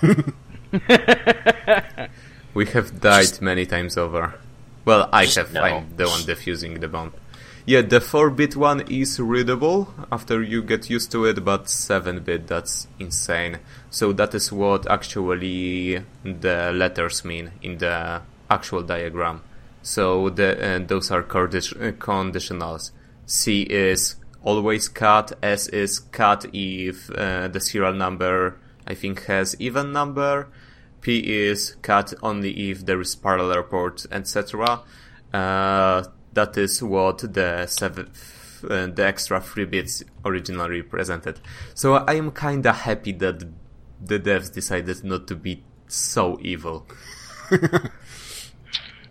We 2.55 2.65
have 2.67 3.01
died 3.01 3.41
many 3.43 3.67
times 3.67 3.97
over. 3.99 4.35
Well, 4.87 5.09
I 5.13 5.27
have. 5.27 5.53
no. 5.53 5.63
I'm 5.63 5.95
the 5.97 6.07
one 6.07 6.21
defusing 6.21 6.81
the 6.81 6.89
bomb. 6.89 7.13
Yeah, 7.67 7.83
the 7.83 7.99
4-bit 7.99 8.57
one 8.57 8.81
is 8.89 9.19
readable 9.21 9.93
after 10.11 10.41
you 10.43 10.63
get 10.63 10.89
used 10.89 11.11
to 11.13 11.25
it, 11.27 11.45
but 11.45 11.65
7-bit, 11.65 12.47
that's 12.47 12.87
insane. 12.99 13.59
So 13.91 14.13
that 14.15 14.35
is 14.35 14.53
what 14.53 14.89
actually 14.89 16.03
the 16.25 16.71
letters 16.73 17.25
mean 17.25 17.51
in 17.63 17.79
the 17.79 18.23
actual 18.49 18.83
diagram. 18.83 19.43
So 19.87 20.31
the, 20.31 20.85
those 20.85 21.13
are 21.13 21.23
condi- 21.23 21.93
conditionals. 21.99 22.91
C 23.25 23.63
is 23.63 24.17
always 24.43 24.89
cut, 24.89 25.39
S 25.45 25.69
is 25.69 26.01
cut 26.01 26.45
if 26.53 27.09
uh, 27.13 27.47
the 27.47 27.61
serial 27.61 27.95
number, 27.95 28.59
I 28.85 28.95
think, 28.95 29.27
has 29.27 29.55
even 29.61 29.93
number, 29.93 30.49
P 31.03 31.21
is 31.21 31.77
cut 31.83 32.15
only 32.21 32.71
if 32.71 32.85
there 32.85 33.01
is 33.01 33.15
parallel 33.15 33.63
port, 33.63 34.07
etc. 34.11 34.83
Uh, 35.33 36.03
that 36.33 36.59
is 36.59 36.83
what 36.83 37.19
the 37.19 37.67
seven, 37.67 38.11
uh, 38.69 38.89
the 38.89 39.07
extra 39.07 39.41
three 39.41 39.67
bits 39.67 40.03
originally 40.25 40.81
represented. 40.81 41.39
So 41.75 41.95
I 41.95 42.15
am 42.15 42.33
kinda 42.33 42.73
happy 42.73 43.13
that 43.13 43.45
the 44.05 44.19
devs 44.19 44.53
decided 44.53 45.05
not 45.05 45.29
to 45.29 45.37
be 45.37 45.63
so 45.87 46.39
evil. 46.43 46.89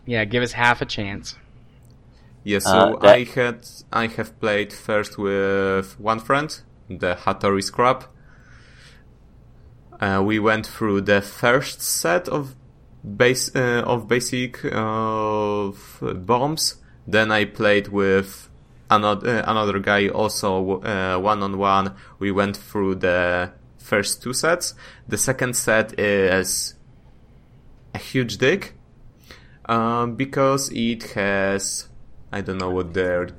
Yeah, 0.05 0.23
give 0.25 0.43
us 0.43 0.51
half 0.53 0.81
a 0.81 0.85
chance. 0.85 1.35
Yeah, 2.43 2.59
so 2.59 2.69
Uh, 2.69 2.99
that- 2.99 3.15
I 3.15 3.23
had 3.23 3.67
I 3.91 4.07
have 4.07 4.39
played 4.39 4.71
first 4.71 5.17
with 5.17 5.99
one 5.99 6.19
friend, 6.19 6.49
the 6.89 7.15
Hattori 7.15 7.63
Scrub. 7.63 8.05
Uh, 9.99 10.21
we 10.23 10.39
went 10.39 10.67
through 10.67 11.01
the 11.01 11.21
first 11.21 11.81
set 11.81 12.27
of 12.27 12.55
base 13.17 13.49
uh, 13.55 13.81
of 13.85 14.07
basic 14.07 14.63
uh, 14.65 15.69
f- 15.69 16.01
bombs. 16.25 16.75
Then 17.07 17.31
I 17.31 17.45
played 17.45 17.87
with 17.87 18.49
another 18.89 19.39
uh, 19.39 19.43
another 19.51 19.79
guy, 19.79 20.09
also 20.09 20.59
one 21.19 21.41
on 21.43 21.57
one. 21.57 21.93
We 22.19 22.31
went 22.31 22.57
through 22.57 22.95
the 22.95 23.51
first 23.77 24.21
two 24.21 24.33
sets. 24.33 24.73
The 25.07 25.17
second 25.17 25.55
set 25.55 25.97
is 25.99 26.75
a 27.93 27.97
huge 27.97 28.37
dig 28.37 28.73
um, 29.65 30.15
because 30.15 30.69
it 30.71 31.03
has 31.11 31.87
I 32.31 32.41
don't 32.41 32.57
know 32.57 32.71
what 32.71 32.93
they're 32.93 33.29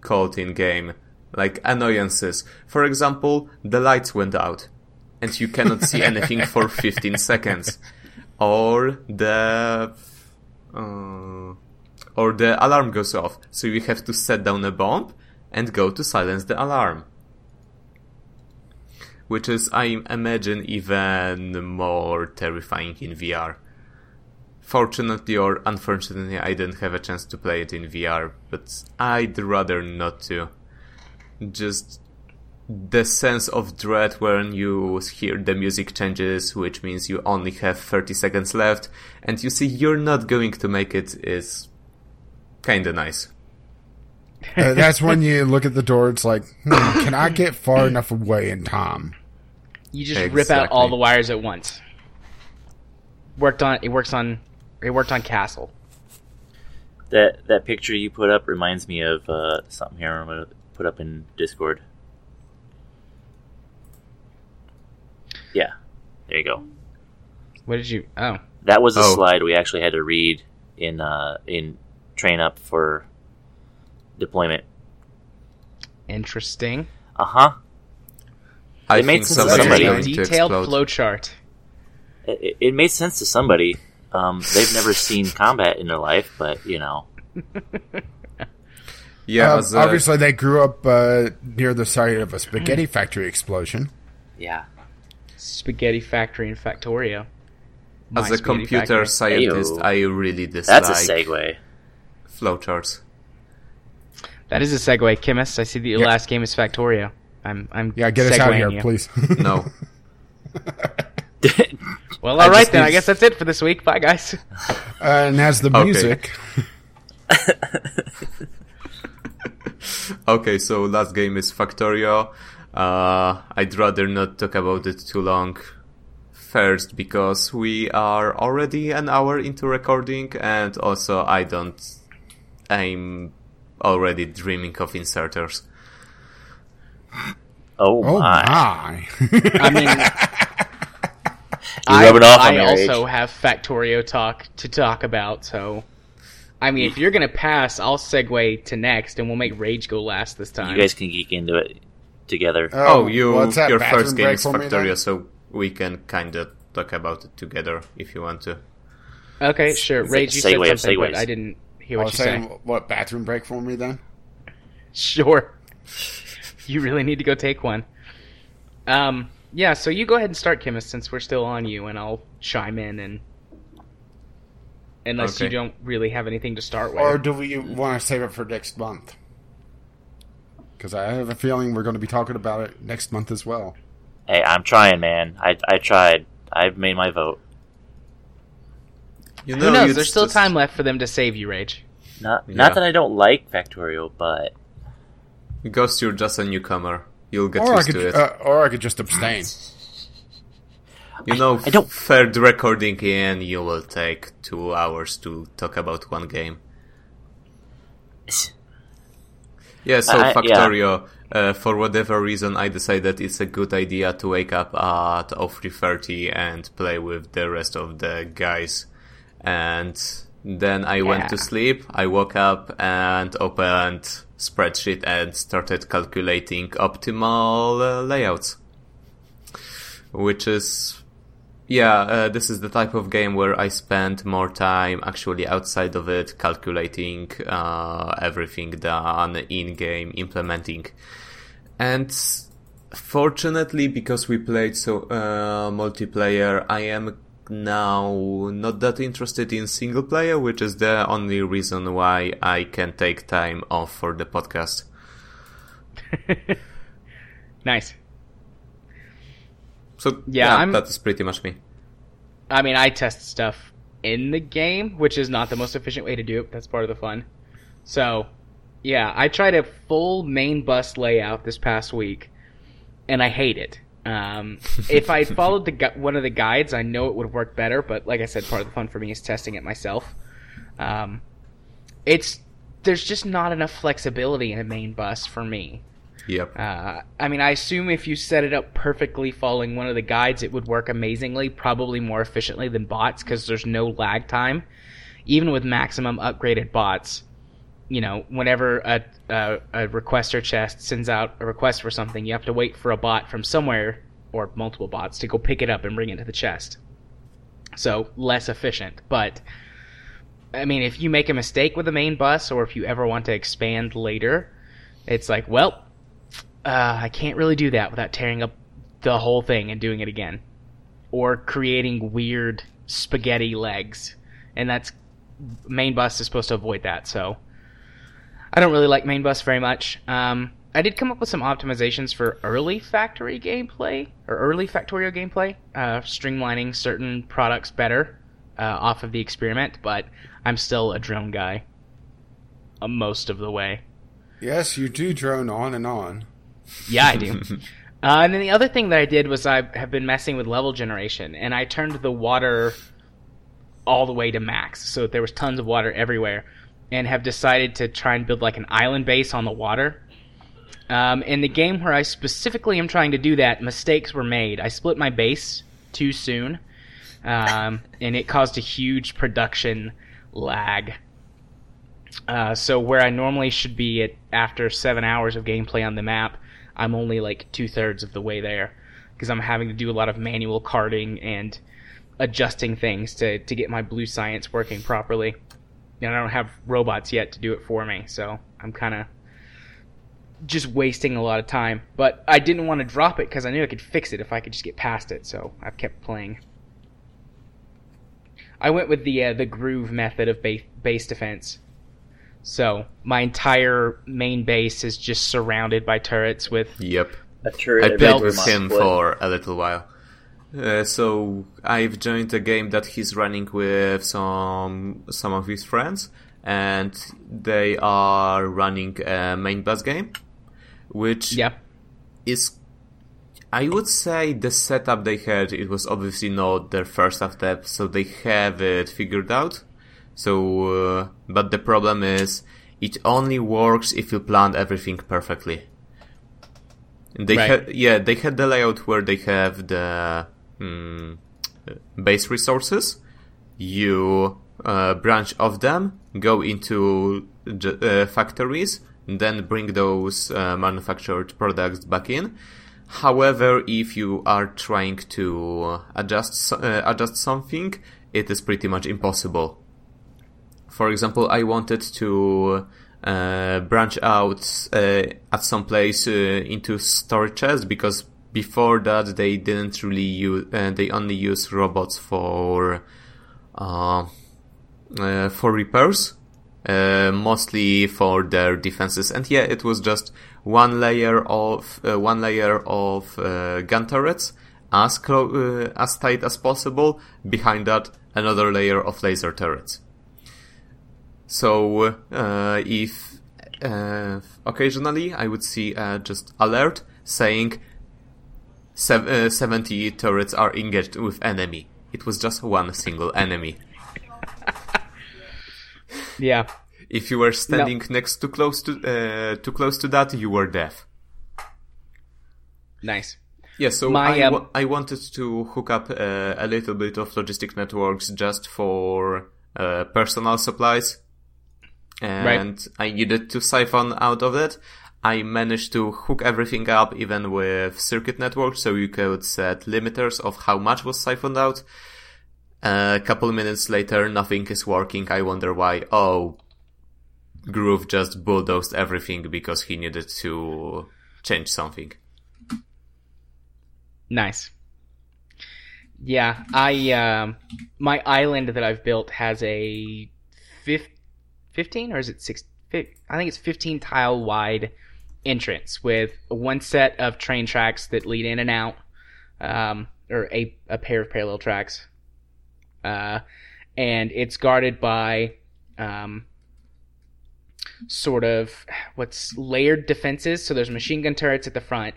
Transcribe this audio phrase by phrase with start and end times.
[0.00, 0.94] called in game
[1.36, 2.44] like annoyances.
[2.66, 4.68] For example, the lights went out
[5.20, 7.78] and you cannot see anything for 15 seconds,
[8.38, 9.92] or the
[10.74, 11.54] uh,
[12.16, 15.14] or the alarm goes off, so you have to set down a bomb
[15.52, 17.04] and go to silence the alarm.
[19.26, 23.56] Which is, I imagine, even more terrifying in VR.
[24.64, 29.38] Fortunately or unfortunately, I didn't have a chance to play it in VR, but I'd
[29.38, 30.48] rather not to.
[31.52, 32.00] Just
[32.66, 37.78] the sense of dread when you hear the music changes, which means you only have
[37.78, 38.88] 30 seconds left,
[39.22, 41.68] and you see you're not going to make it, is
[42.62, 43.28] kinda nice.
[44.56, 46.08] Uh, that's when you look at the door.
[46.08, 49.14] It's like, hmm, can I get far enough away in time?
[49.92, 51.80] You just rip out all the wires at once.
[53.38, 54.40] Worked on it works on
[54.84, 55.70] it worked on Castle.
[57.10, 60.86] that that picture you put up reminds me of uh, something here I'm gonna put
[60.86, 61.80] up in Discord.
[65.52, 65.72] Yeah,
[66.28, 66.64] there you go.
[67.66, 68.38] What did you oh.
[68.64, 69.14] That was a Oh.
[69.14, 70.42] slide we actually had to read
[70.76, 71.78] in uh, in
[72.16, 73.06] train up for
[74.18, 74.64] deployment.
[76.08, 76.86] Interesting.
[77.16, 77.52] Uh huh.
[78.88, 80.12] I It made think sense to somebody's somebody.
[80.12, 80.86] a detailed explode.
[80.88, 81.30] flowchart.
[82.26, 83.76] It, it- it made sense to somebody.
[84.14, 87.06] Um, they've never seen combat in their life, but you know,
[89.26, 92.86] Yeah, Uh, as a- obviously, they grew up uh, near the site of a spaghetti
[92.96, 93.90] factory explosion.
[94.38, 94.64] yeah.
[95.36, 97.26] Spaghetti factory in Factorio.
[98.10, 99.06] My as a computer factory.
[99.06, 99.80] scientist, Ew.
[99.80, 101.56] I really dislike That's a segue.
[102.38, 103.00] flowcharts.
[104.48, 105.58] That is a segue, Kmiss.
[105.58, 106.06] I see that your Yeah.
[106.06, 107.10] last game is Factorio.
[107.44, 108.80] I'm I'm Yeah, get us out of here, you.
[108.80, 109.08] please.
[109.38, 109.66] No.
[112.24, 112.82] Well, I all right just then.
[112.82, 113.84] I guess that's it for this week.
[113.84, 114.34] Bye, guys.
[115.00, 115.84] Uh, and as the Okay.
[115.84, 116.30] music,
[120.28, 122.32] okay, so last game is Factorio.
[122.72, 125.58] Uh, I'd rather not talk about it too long.
[126.32, 131.78] First, because we are already an hour into recording, and also I don't.
[132.70, 133.34] I'm
[133.82, 135.62] already dreaming of inserters.
[137.78, 138.42] Oh, Oh my.
[138.48, 139.06] my!
[139.60, 139.98] I mean, You're
[141.86, 143.10] I, rubbing off on I me, also Rage.
[143.10, 145.44] have Factorio talk to talk about.
[145.44, 145.84] So,
[146.60, 150.02] I mean, if you're gonna pass, I'll segue to next, and we'll make Rage go
[150.02, 150.74] last this time.
[150.74, 151.78] You guys can geek into it
[152.26, 152.70] together.
[152.72, 154.70] Oh, you what's that your first game is for me then?
[154.84, 158.58] Factorio, so we can kind of talk about it together if you want to.
[159.40, 160.04] okay, sure.
[160.04, 161.16] Rage, you said segue of something, but.
[161.16, 162.58] I didn't hear I what was you saying, said.
[162.64, 163.98] what bathroom break for me then?
[164.96, 165.52] Sure.
[166.68, 167.84] you really need to go take one.
[168.86, 169.72] Um, yeah.
[169.72, 172.78] So you go ahead and start, Kmiss, since we're still on you, and I'll chime
[172.78, 173.20] in and.
[175.06, 177.00] Unless you don't really have anything to start with.
[177.02, 179.14] Or do we want to save it for next month?
[180.78, 183.44] Because I have a feeling we're going to be talking about it next month as
[183.44, 183.76] well.
[184.26, 185.36] Hey, I'm trying, man.
[185.38, 186.24] I I tried.
[186.50, 187.38] I've made my vote.
[189.44, 189.94] You Who knows?
[189.94, 191.84] There's still just- time left for them to save you, Rage.
[192.22, 192.54] Not Yeah.
[192.54, 194.54] not that I don't like Factorio, but
[195.70, 197.04] Ghost, you're just a newcomer.
[197.34, 198.14] You'll get Or I used could, to it.
[198.14, 199.44] uh, or I could just abstain.
[201.26, 206.02] you know, I don't- third recording in, you will take two hours to talk about
[206.16, 206.56] one game.
[209.84, 210.32] Yeah, so I- yeah.
[210.32, 215.28] Factorio, uh, for whatever reason, I decided it's a good idea to wake up at
[215.36, 218.86] 0330 and play with the rest of the guys.
[219.40, 220.00] And
[220.44, 224.04] then I went to sleep, I woke up and opened
[224.48, 228.56] spreadsheet and started calculating optimal uh, layouts.
[230.12, 231.02] Which is
[231.66, 235.96] yeah, uh, this is the type of game where I spend more time actually outside
[235.96, 240.86] of it, calculating uh, everything done in game, implementing.
[241.78, 242.14] And
[242.94, 247.16] fortunately, because we played so uh, multiplayer, I am
[247.50, 252.92] now not that interested in single player, which is the only reason why I can
[252.96, 254.84] take time off for the podcast.
[257.64, 257.94] nice.
[259.98, 261.56] So Yeah, yeah, I'm- that is pretty much me.
[262.50, 263.72] I mean, I test stuff
[264.02, 266.42] in the game, which is not the most efficient way to do it.
[266.44, 267.24] But that's part of the fun.
[267.84, 268.26] So,
[268.82, 272.30] yeah, I tried a full main bus layout this past week,
[273.08, 273.80] and I hate it.
[274.06, 274.58] Um,
[274.90, 277.82] if I followed the gu- one of the guides, I know it would work better.
[277.82, 280.14] But like I said, part of the fun for me is testing it myself.
[280.78, 281.22] Um,
[282.04, 282.40] it's
[282.82, 285.82] there's just not enough flexibility in a main bus for me.
[286.26, 286.58] Yep.
[286.58, 290.02] Uh, I mean, I assume if you set it up perfectly following one of the
[290.02, 294.64] guides, it would work amazingly, probably more efficiently than bots because there's no lag time.
[295.26, 297.23] Even with maximum upgraded bots,
[297.88, 302.32] you know, whenever a, a, a requester chest sends out a request for something, you
[302.32, 305.70] have to wait for a bot from somewhere or multiple bots to go pick it
[305.70, 306.78] up and bring it to the chest.
[307.76, 309.40] So less efficient, but
[310.52, 313.06] I mean, if you make a mistake with the main bus, or if you ever
[313.06, 314.50] want to expand later,
[315.06, 315.84] it's like, well,
[316.64, 318.52] uh, I can't really do that without tearing up
[319.02, 320.40] the whole thing and doing it again,
[321.10, 324.14] or creating weird spaghetti legs,
[324.56, 324.92] and that's
[325.66, 327.08] main bus is supposed to avoid that.
[327.08, 327.36] So
[328.54, 330.00] I don't really like main bus very much.
[330.06, 335.12] Um, I did come up with some optimizations for early factory gameplay or early Factorio
[335.14, 338.18] gameplay, uh, streamlining certain products better
[338.56, 340.06] uh, off of the experiment, but
[340.44, 341.64] I'm still a drone guy
[342.80, 343.80] uh, most of the way.
[344.40, 346.24] Yes, you do drone on and on.
[346.88, 347.40] Yeah, I do.
[348.02, 350.46] uh, and then the other thing that I did was I have been messing with
[350.46, 352.72] level generation, and I turned the water
[353.84, 356.44] all the way to max, so there was tons of water everywhere,
[356.90, 360.00] and have decided to try and build like an island base on the water.
[360.88, 364.60] Um, in the game where I specifically am trying to do that, mistakes were made.
[364.60, 365.62] I split my base
[365.92, 366.58] too soon,
[367.24, 369.92] um, and it caused a huge production
[370.32, 370.94] lag.
[372.28, 376.02] Uh, so where I normally should be at after seven hours of gameplay on the
[376.02, 376.36] map,
[376.76, 378.72] I'm only like two thirds of the way there
[379.14, 381.58] because I'm having to do a lot of manual carding and
[382.18, 385.34] adjusting things to to get my blue science working properly.
[386.04, 389.06] And I don't have robots yet to do it for me, so I'm kind of
[390.46, 391.82] just wasting a lot of time.
[391.96, 394.32] But I didn't want to drop it because I knew I could fix it if
[394.32, 395.26] I could just get past it.
[395.26, 396.40] So I've kept playing.
[398.60, 401.58] I went with the uh, the groove method of base, base defense.
[402.42, 407.12] So my entire main base is just surrounded by turrets with Yep.
[407.46, 408.80] a turret I every played with him What?
[408.80, 409.86] for a little while.
[410.56, 416.10] Uh, so I've joined a game that he's running with some some of his friends,
[416.44, 416.94] and
[417.28, 420.12] they are running a main bus game,
[420.90, 421.54] which yeah.
[422.24, 422.52] is
[423.52, 427.86] I would say the setup they had it was obviously not their first step, so
[427.88, 429.64] they have it figured out.
[430.14, 432.42] So, uh, but the problem is
[432.80, 435.64] it only works if you plan everything perfectly.
[437.18, 437.50] They Right.
[437.50, 440.26] had yeah they had the layout where they have the
[440.64, 441.18] mm,
[442.02, 442.96] base resources.
[443.56, 451.84] You uh, branch off them, go into uh, factories, then bring those uh, manufactured products
[451.84, 452.36] back in.
[452.86, 457.74] However, if you are trying to adjust uh, adjust something,
[458.12, 459.60] it is pretty much impossible.
[460.68, 462.66] For example, I wanted to
[463.02, 465.02] uh, branch out uh,
[465.32, 468.04] at some place into storages because
[468.34, 470.52] before that they didn't really use.
[470.52, 472.84] Uh, they only use robots for
[473.54, 474.06] uh,
[474.98, 476.14] uh, for repairs,
[476.66, 479.10] uh, mostly for their defenses.
[479.10, 480.12] And yeah, it was just
[480.42, 484.32] one layer of uh, one layer of uh, gun turrets,
[484.72, 487.00] as clo- as tight as possible.
[487.26, 489.80] Behind that, another layer of laser turrets.
[491.26, 491.96] So
[492.66, 493.20] if
[494.44, 495.72] occasionally I would see
[496.02, 497.60] just alert saying
[498.74, 501.68] sev- uh, 70 turrets are engaged with enemy.
[501.92, 503.56] It was just one single enemy.
[506.18, 506.46] Yeah.
[506.90, 510.46] If you were standing next to close to uh, too close to that, you were
[510.46, 510.86] deaf.
[512.82, 513.16] Nice.
[513.58, 517.12] Yeah, so My, I, um, I wanted to hook up uh, a little bit of
[517.12, 520.98] logistic networks just for uh, personal supplies,
[522.02, 524.58] and I needed to siphon out of it.
[525.04, 530.18] I managed to hook everything up even with circuit network, so you could set limiters
[530.18, 531.62] of how much was siphoned out.
[532.62, 535.06] a couple minutes later, nothing is working.
[535.12, 535.82] I wonder why.
[535.92, 536.38] Oh,
[537.52, 540.88] Groove just bulldozed everything because he needed to
[541.22, 541.92] change something.
[544.08, 544.50] Nice.
[546.02, 547.36] Yeah, I um
[547.78, 550.10] my island that I've built has a
[550.64, 550.88] fif-
[551.52, 554.72] 15 or is it 6 I think it's 15 tile wide
[555.24, 558.76] entrance with one set of train tracks that lead in and out
[559.40, 561.86] um or a a pair of parallel tracks.
[562.82, 563.20] Uh
[563.76, 565.34] and it's guarded by
[565.78, 566.26] um
[567.88, 570.44] sort of what's layered defenses.
[570.44, 571.94] So there's machine gun turrets at the front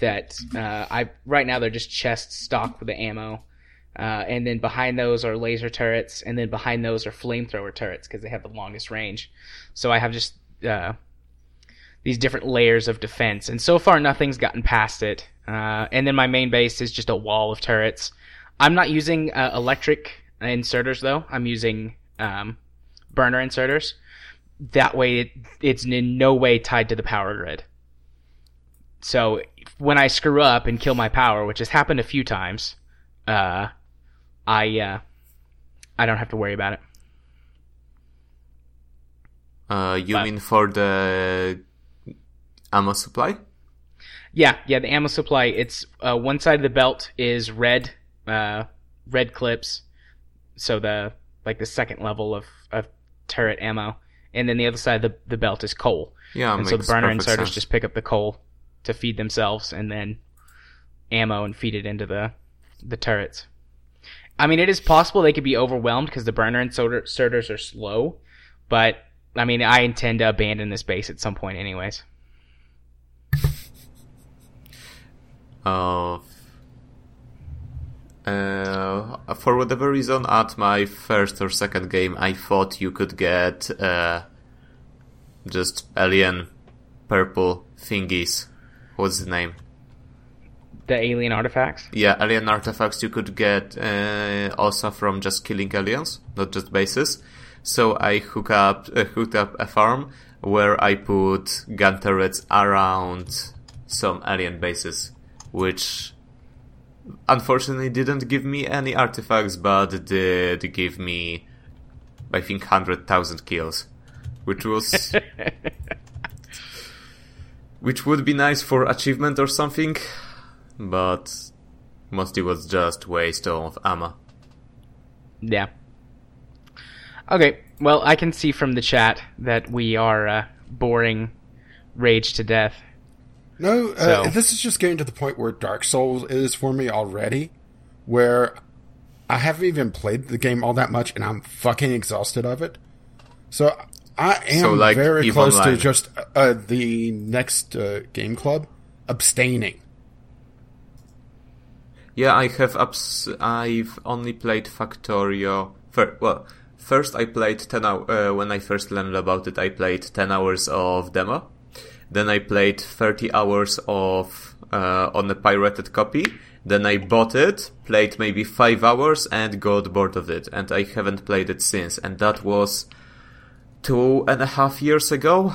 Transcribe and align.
that 0.00 0.38
uh, 0.54 0.86
I 0.90 1.10
right 1.26 1.46
now 1.46 1.58
they're 1.58 1.70
just 1.70 1.90
chests 1.90 2.36
stocked 2.36 2.80
with 2.80 2.88
the 2.88 3.00
ammo, 3.00 3.42
uh, 3.98 4.24
and 4.28 4.46
then 4.46 4.58
behind 4.58 4.98
those 4.98 5.24
are 5.24 5.36
laser 5.36 5.70
turrets, 5.70 6.22
and 6.22 6.38
then 6.38 6.50
behind 6.50 6.84
those 6.84 7.06
are 7.06 7.10
flamethrower 7.10 7.74
turrets 7.74 8.06
because 8.06 8.22
they 8.22 8.28
have 8.28 8.42
the 8.42 8.48
longest 8.48 8.90
range. 8.90 9.30
So 9.74 9.90
I 9.90 9.98
have 9.98 10.12
just 10.12 10.34
uh, 10.64 10.92
these 12.08 12.16
different 12.16 12.46
layers 12.46 12.88
of 12.88 13.00
defense, 13.00 13.50
and 13.50 13.60
so 13.60 13.78
far 13.78 14.00
nothing's 14.00 14.38
gotten 14.38 14.62
past 14.62 15.02
it. 15.02 15.28
Uh, 15.46 15.86
and 15.92 16.06
then 16.06 16.14
my 16.14 16.26
main 16.26 16.48
base 16.48 16.80
is 16.80 16.90
just 16.90 17.10
a 17.10 17.14
wall 17.14 17.52
of 17.52 17.60
turrets. 17.60 18.12
I'm 18.58 18.72
not 18.72 18.88
using 18.88 19.30
uh, 19.34 19.50
electric 19.54 20.12
inserters 20.40 21.02
though. 21.02 21.24
I'm 21.28 21.44
using 21.44 21.96
um, 22.18 22.56
burner 23.12 23.44
inserters. 23.46 23.92
That 24.72 24.96
way, 24.96 25.20
it, 25.20 25.32
it's 25.60 25.84
in 25.84 26.16
no 26.16 26.32
way 26.32 26.58
tied 26.58 26.88
to 26.88 26.96
the 26.96 27.02
power 27.02 27.36
grid. 27.36 27.64
So 29.02 29.42
when 29.76 29.98
I 29.98 30.06
screw 30.06 30.40
up 30.40 30.66
and 30.66 30.80
kill 30.80 30.94
my 30.94 31.10
power, 31.10 31.44
which 31.44 31.58
has 31.58 31.68
happened 31.68 32.00
a 32.00 32.04
few 32.14 32.24
times, 32.24 32.74
uh, 33.26 33.68
I 34.46 34.78
uh, 34.80 34.98
I 35.98 36.06
don't 36.06 36.16
have 36.16 36.30
to 36.30 36.36
worry 36.36 36.54
about 36.54 36.72
it. 36.72 36.80
Uh, 39.68 40.00
you 40.02 40.14
But- 40.14 40.24
mean 40.24 40.38
for 40.38 40.68
the 40.68 41.60
ammo 42.72 42.92
supply? 42.92 43.36
Yeah, 44.32 44.56
yeah. 44.66 44.78
The 44.78 44.92
ammo 44.92 45.08
supply. 45.08 45.46
It's 45.46 45.84
uh, 46.00 46.16
one 46.16 46.38
side 46.38 46.56
of 46.56 46.62
the 46.62 46.68
belt 46.68 47.10
is 47.18 47.50
red, 47.50 47.90
uh, 48.26 48.64
red 49.10 49.32
clips. 49.32 49.82
So 50.56 50.78
the 50.78 51.12
like 51.44 51.58
the 51.58 51.66
second 51.66 52.02
level 52.02 52.34
of, 52.34 52.44
of 52.72 52.86
turret 53.26 53.58
ammo, 53.60 53.96
and 54.34 54.48
then 54.48 54.56
the 54.56 54.66
other 54.66 54.76
side 54.76 55.04
of 55.04 55.12
the, 55.12 55.18
the 55.26 55.36
belt 55.36 55.64
is 55.64 55.74
coal. 55.74 56.12
Yeah, 56.34 56.56
and 56.56 56.68
so 56.68 56.76
the 56.76 56.84
burner 56.84 57.08
inserters 57.08 57.36
sense. 57.36 57.50
just 57.50 57.70
pick 57.70 57.84
up 57.84 57.94
the 57.94 58.02
coal 58.02 58.40
to 58.84 58.92
feed 58.92 59.16
themselves, 59.16 59.72
and 59.72 59.90
then 59.90 60.18
ammo 61.10 61.44
and 61.44 61.56
feed 61.56 61.74
it 61.74 61.86
into 61.86 62.06
the 62.06 62.32
the 62.82 62.96
turrets. 62.96 63.46
I 64.38 64.46
mean, 64.46 64.58
it 64.58 64.68
is 64.68 64.80
possible 64.80 65.22
they 65.22 65.32
could 65.32 65.44
be 65.44 65.56
overwhelmed 65.56 66.06
because 66.06 66.24
the 66.24 66.32
burner 66.32 66.60
inserter- 66.60 67.02
inserters 67.02 67.50
are 67.50 67.58
slow, 67.58 68.16
but 68.68 68.98
I 69.34 69.44
mean, 69.44 69.62
I 69.62 69.80
intend 69.80 70.20
to 70.20 70.28
abandon 70.28 70.68
this 70.70 70.82
base 70.82 71.10
at 71.10 71.18
some 71.18 71.34
point, 71.34 71.58
anyways. 71.58 72.02
Uh, 75.68 76.18
uh, 78.26 79.34
for 79.34 79.56
whatever 79.56 79.90
reason, 79.90 80.24
at 80.28 80.56
my 80.58 80.84
first 80.84 81.40
or 81.40 81.48
second 81.48 81.90
game, 81.90 82.16
I 82.18 82.32
thought 82.32 82.80
you 82.80 82.90
could 82.90 83.16
get 83.16 83.70
uh, 83.80 84.22
just 85.46 85.86
alien 85.96 86.48
purple 87.08 87.66
thingies. 87.76 88.46
What's 88.96 89.20
the 89.24 89.30
name? 89.30 89.54
The 90.86 90.96
alien 90.96 91.32
artifacts. 91.32 91.88
Yeah, 91.92 92.16
alien 92.20 92.48
artifacts 92.48 93.02
you 93.02 93.10
could 93.10 93.34
get 93.36 93.76
uh, 93.78 94.54
also 94.58 94.90
from 94.90 95.20
just 95.20 95.44
killing 95.44 95.70
aliens, 95.74 96.20
not 96.36 96.52
just 96.52 96.72
bases. 96.72 97.22
So 97.62 97.96
I 98.00 98.18
hook 98.18 98.50
up, 98.50 98.88
uh, 98.94 99.04
hooked 99.04 99.34
up 99.34 99.54
a 99.58 99.66
farm 99.66 100.10
where 100.40 100.82
I 100.82 100.94
put 100.94 101.64
gun 101.74 102.00
turrets 102.00 102.46
around 102.50 103.52
some 103.86 104.22
alien 104.26 104.60
bases, 104.60 105.12
which 105.58 106.12
unfortunately 107.28 107.88
didn't 107.88 108.28
give 108.28 108.44
me 108.44 108.66
any 108.66 108.94
artifacts, 108.94 109.56
but 109.56 110.04
did 110.04 110.72
give 110.72 110.98
me, 110.98 111.46
I 112.32 112.40
think, 112.40 112.64
hundred 112.64 113.06
thousand 113.06 113.44
kills, 113.44 113.86
which 114.44 114.64
was, 114.64 115.14
which 117.80 118.06
would 118.06 118.24
be 118.24 118.34
nice 118.34 118.62
for 118.62 118.84
achievement 118.84 119.38
or 119.38 119.48
something, 119.48 119.96
but 120.78 121.50
mostly 122.10 122.42
was 122.42 122.66
just 122.66 123.08
waste 123.08 123.46
of 123.46 123.78
ammo. 123.84 124.14
Yeah. 125.40 125.68
Okay. 127.30 127.60
Well, 127.80 128.00
I 128.04 128.16
can 128.16 128.32
see 128.32 128.52
from 128.52 128.72
the 128.72 128.80
chat 128.80 129.22
that 129.38 129.70
we 129.70 129.96
are 129.96 130.26
uh, 130.28 130.44
boring 130.70 131.30
Rage 131.94 132.34
to 132.34 132.44
death. 132.44 132.74
No, 133.58 133.90
uh, 133.92 134.24
So- 134.24 134.30
this 134.30 134.52
is 134.52 134.60
just 134.60 134.78
getting 134.78 134.96
to 134.98 135.04
the 135.04 135.12
point 135.12 135.38
where 135.38 135.52
Dark 135.52 135.84
Souls 135.84 136.24
is 136.30 136.54
for 136.54 136.72
me 136.72 136.88
already, 136.88 137.50
where 138.06 138.54
I 139.28 139.38
haven't 139.38 139.64
even 139.66 139.90
played 139.90 140.28
the 140.28 140.38
game 140.38 140.62
all 140.64 140.74
that 140.74 140.90
much, 140.90 141.12
and 141.14 141.24
I'm 141.24 141.40
fucking 141.40 141.92
exhausted 141.92 142.46
of 142.46 142.62
it. 142.62 142.78
So 143.50 143.76
I 144.16 144.40
am 144.48 144.60
So, 144.60 144.72
like, 144.74 144.96
very 144.96 145.30
close 145.30 145.54
Online. 145.56 145.76
to 145.76 145.76
just 145.76 146.08
uh, 146.34 146.54
the 146.66 147.10
next 147.12 147.74
uh, 147.76 148.00
game 148.12 148.36
club 148.36 148.66
abstaining. 149.08 149.80
Yeah, 152.14 152.34
I 152.34 152.48
have 152.48 152.74
ups. 152.76 153.28
I've 153.40 153.98
only 154.04 154.32
played 154.32 154.64
Factorio. 154.66 155.72
Fir- 155.92 156.16
well, 156.20 156.46
first 156.76 157.14
I 157.14 157.24
played 157.26 157.60
ten 157.60 157.84
hours 157.84 158.06
uh, 158.08 158.34
when 158.34 158.50
I 158.50 158.58
first 158.58 158.90
learned 158.90 159.14
about 159.14 159.46
it. 159.46 159.56
I 159.58 159.68
played 159.68 160.02
ten 160.02 160.32
hours 160.32 160.66
of 160.68 161.12
demo, 161.12 161.48
Then 162.10 162.28
I 162.28 162.38
played 162.38 162.80
30 162.80 163.32
hours 163.32 163.78
of 163.86 164.54
uh, 164.72 165.10
on 165.14 165.30
a 165.30 165.34
pirated 165.34 165.92
copy. 165.92 166.24
Then 166.64 166.84
I 166.86 166.98
bought 166.98 167.34
it, 167.34 167.70
played 167.84 168.18
maybe 168.18 168.44
five 168.44 168.84
hours, 168.84 169.26
and 169.26 169.60
got 169.60 169.92
bored 169.92 170.16
of 170.16 170.28
it. 170.28 170.48
And 170.52 170.70
I 170.72 170.82
haven't 170.82 171.24
played 171.24 171.50
it 171.50 171.62
since. 171.62 171.98
And 171.98 172.18
that 172.18 172.44
was 172.44 172.86
two 173.82 174.24
and 174.28 174.42
a 174.42 174.46
half 174.46 174.82
years 174.82 175.12
ago. 175.12 175.52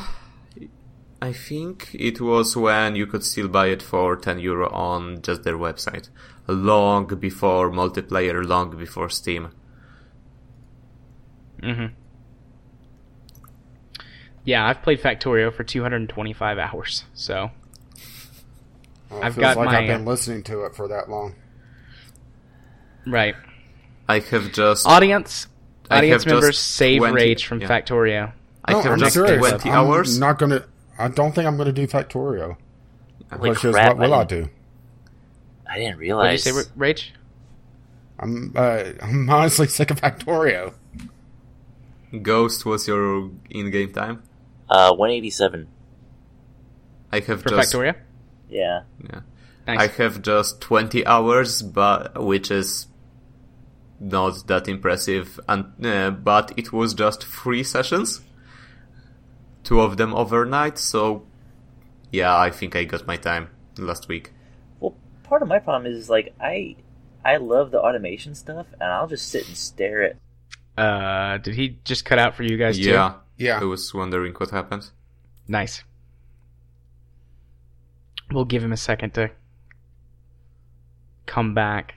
I 1.22 1.32
think 1.32 1.90
it 1.94 2.20
was 2.20 2.58
when 2.58 2.96
you 2.96 3.08
could 3.08 3.24
still 3.24 3.48
buy 3.48 3.68
it 3.68 3.82
for 3.82 4.16
10 4.16 4.40
euro 4.40 4.70
on 4.72 5.22
just 5.22 5.44
their 5.44 5.58
website. 5.58 6.10
Long 6.48 7.06
before 7.06 7.72
multiplayer, 7.72 8.46
long 8.46 8.76
before 8.78 9.10
Steam. 9.10 9.52
Mm-hmm. 11.62 12.03
Yeah, 14.46 14.66
I've 14.68 14.82
played 14.82 15.02
Factorio 15.02 15.54
for 15.54 15.64
225 15.64 16.58
hours, 16.58 17.06
so 17.14 17.52
Well, 19.10 19.22
it 19.22 19.26
I've 19.26 19.36
feels 19.36 19.42
got 19.44 19.58
like 19.58 19.66
my- 19.68 19.78
I've 19.80 19.88
been 19.88 20.06
listening 20.06 20.44
to 20.44 20.66
it 20.66 20.76
for 20.76 20.88
that 20.90 21.10
long. 21.10 21.36
right. 23.08 23.36
I 24.08 24.20
have 24.20 24.52
just 24.52 24.86
Audience, 24.86 25.48
I 25.90 26.00
audience 26.00 26.26
members, 26.26 26.60
save 26.60 27.00
20 27.00 27.14
Rage 27.16 27.46
from 27.46 27.62
yeah. 27.62 27.68
Factorio. 27.70 28.34
I 28.66 28.74
no, 28.74 28.82
have 28.82 28.92
I'm 28.94 29.00
just 29.00 29.14
serious. 29.14 29.40
20 29.50 29.70
I'm 29.70 29.76
hours. 29.76 30.20
not 30.20 30.40
gonna. 30.40 30.66
I 31.00 31.08
don't 31.08 31.34
think 31.34 31.48
I'm 31.48 31.56
gonna 31.58 31.72
do 31.72 31.88
Factorio. 31.88 32.58
Holy 33.32 33.50
Which 33.52 33.64
is 33.66 33.74
what 33.74 33.98
will 33.98 34.14
I 34.14 34.22
I 34.22 34.24
do? 34.26 34.50
I 35.70 35.78
didn't 35.80 35.98
What 36.16 36.24
did 36.32 36.32
you 36.34 36.38
say, 36.38 36.70
Rage? 36.76 37.14
I'm. 38.20 38.52
Uh, 38.56 38.84
I'm 39.02 39.30
honestly 39.30 39.68
sick 39.68 39.90
of 39.90 40.00
Factorio. 40.02 40.74
Ghost 42.22 42.66
was 42.66 42.88
your 42.88 43.32
in-game 43.50 43.92
time. 43.94 44.22
Uh, 44.70 44.96
187. 44.96 45.68
I 47.12 47.20
have 47.20 47.42
For 47.44 47.50
just 47.50 47.74
Factorio? 47.74 47.96
Yeah. 48.50 48.84
yeah. 49.04 49.22
Nice. 49.68 49.80
I 49.80 50.04
have 50.04 50.22
just 50.22 50.62
20 50.62 51.06
hours, 51.06 51.62
but 51.62 52.24
which 52.24 52.52
is 52.52 52.88
not 54.00 54.48
that 54.48 54.68
impressive. 54.68 55.40
And 55.48 55.86
uh, 55.86 56.12
but 56.12 56.52
it 56.58 56.74
was 56.74 56.94
just 56.94 57.26
three 57.26 57.64
sessions, 57.64 58.22
two 59.64 59.80
of 59.80 59.98
them 59.98 60.14
overnight. 60.14 60.78
So 60.78 61.26
yeah, 62.12 62.38
I 62.38 62.50
think 62.50 62.76
I 62.76 62.84
got 62.84 63.08
my 63.08 63.18
time 63.18 63.50
last 63.78 64.08
week. 64.08 64.32
Well, 64.80 64.96
part 65.24 65.42
of 65.42 65.48
my 65.48 65.60
problem 65.60 65.92
is 65.92 66.10
like 66.10 66.34
I, 66.40 66.76
I 67.24 67.38
love 67.38 67.72
the 67.72 67.80
automation 67.80 68.36
stuff, 68.36 68.68
and 68.80 68.92
I'll 68.92 69.08
just 69.08 69.30
sit 69.30 69.48
and 69.48 69.58
stare 69.58 70.04
at. 70.04 70.16
Uh, 70.78 71.38
did 71.38 71.56
he 71.56 71.80
just 71.84 72.06
cut 72.06 72.20
out 72.20 72.36
for 72.36 72.44
you 72.44 72.58
guys 72.58 72.78
too? 72.78 72.90
Yeah, 73.38 73.58
Yeah. 73.58 73.62
I 73.62 73.66
was 73.66 73.94
wondering 73.94 74.34
what 74.34 74.50
happened. 74.52 74.90
Nice. 75.48 75.84
We'll 78.32 78.46
give 78.46 78.64
him 78.64 78.72
a 78.72 78.78
second 78.78 79.14
to 79.16 79.32
come 81.26 81.54
back. 81.54 81.96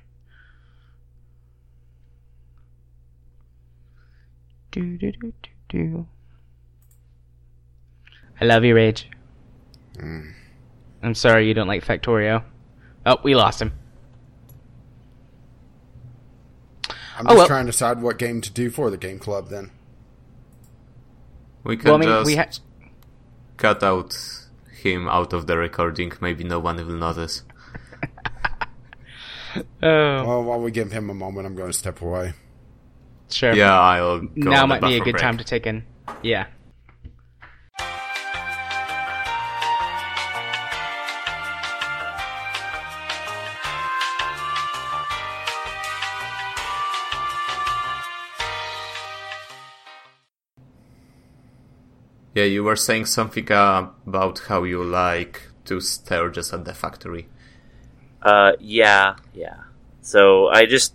Do 4.70 4.96
do 4.98 5.12
do 5.12 5.32
do 5.42 5.50
do. 5.68 6.06
I 8.40 8.44
love 8.44 8.64
you, 8.64 8.74
Rage. 8.74 9.08
Mm. 9.96 10.32
I'm 11.02 11.14
sorry 11.14 11.48
you 11.48 11.54
don't 11.54 11.68
like 11.68 11.84
Factorio. 11.84 12.44
Oh, 13.06 13.16
we 13.24 13.34
lost 13.34 13.62
him. 13.62 13.72
I'm 17.18 17.26
Oh, 17.26 17.30
just 17.30 17.36
well. 17.38 17.46
trying 17.46 17.64
to 17.66 17.72
decide 17.72 18.02
what 18.02 18.18
game 18.18 18.42
to 18.42 18.52
do 18.52 18.68
for 18.68 18.90
the 18.90 18.98
game 18.98 19.18
club. 19.18 19.48
Then 19.48 19.70
We 21.66 21.76
can 21.76 21.86
Well, 21.86 21.96
I 21.96 21.98
mean, 21.98 22.08
just 22.08 22.26
we 22.26 22.36
ha- 22.36 22.48
cut 23.56 23.82
out 23.82 24.16
him 24.82 25.08
out 25.08 25.32
of 25.32 25.46
the 25.48 25.56
recording. 25.58 26.12
Maybe 26.20 26.44
no 26.44 26.60
one 26.60 26.76
will 26.76 26.94
notice. 26.94 27.42
Oh, 29.82 30.24
well, 30.26 30.42
while 30.44 30.60
we 30.60 30.70
give 30.70 30.92
him 30.92 31.08
a 31.08 31.14
moment, 31.14 31.46
I'm 31.46 31.54
going 31.56 31.70
to 31.70 31.76
step 31.78 32.02
away. 32.02 32.34
sure. 33.30 33.54
Yeah, 33.54 33.78
I'll 33.80 34.20
go 34.20 34.28
now 34.50 34.64
on 34.64 34.68
the 34.68 34.74
might 34.80 34.82
be 34.82 34.96
a 34.96 35.00
good 35.00 35.12
break. 35.12 35.22
time 35.22 35.38
to 35.38 35.44
take 35.44 35.66
in. 35.66 35.82
Yeah. 36.22 36.46
Yeah, 52.36 52.44
you 52.44 52.64
were 52.64 52.76
saying 52.76 53.06
something 53.06 53.50
uh, 53.50 53.88
about 54.06 54.40
how 54.40 54.64
you 54.64 54.84
like 54.84 55.40
to 55.64 55.80
stare 55.80 56.28
just 56.28 56.52
at 56.52 56.66
the 56.66 56.74
factory. 56.74 57.28
Uh, 58.20 58.52
yeah, 58.60 59.16
yeah. 59.32 59.60
So 60.02 60.48
I 60.48 60.66
just 60.66 60.92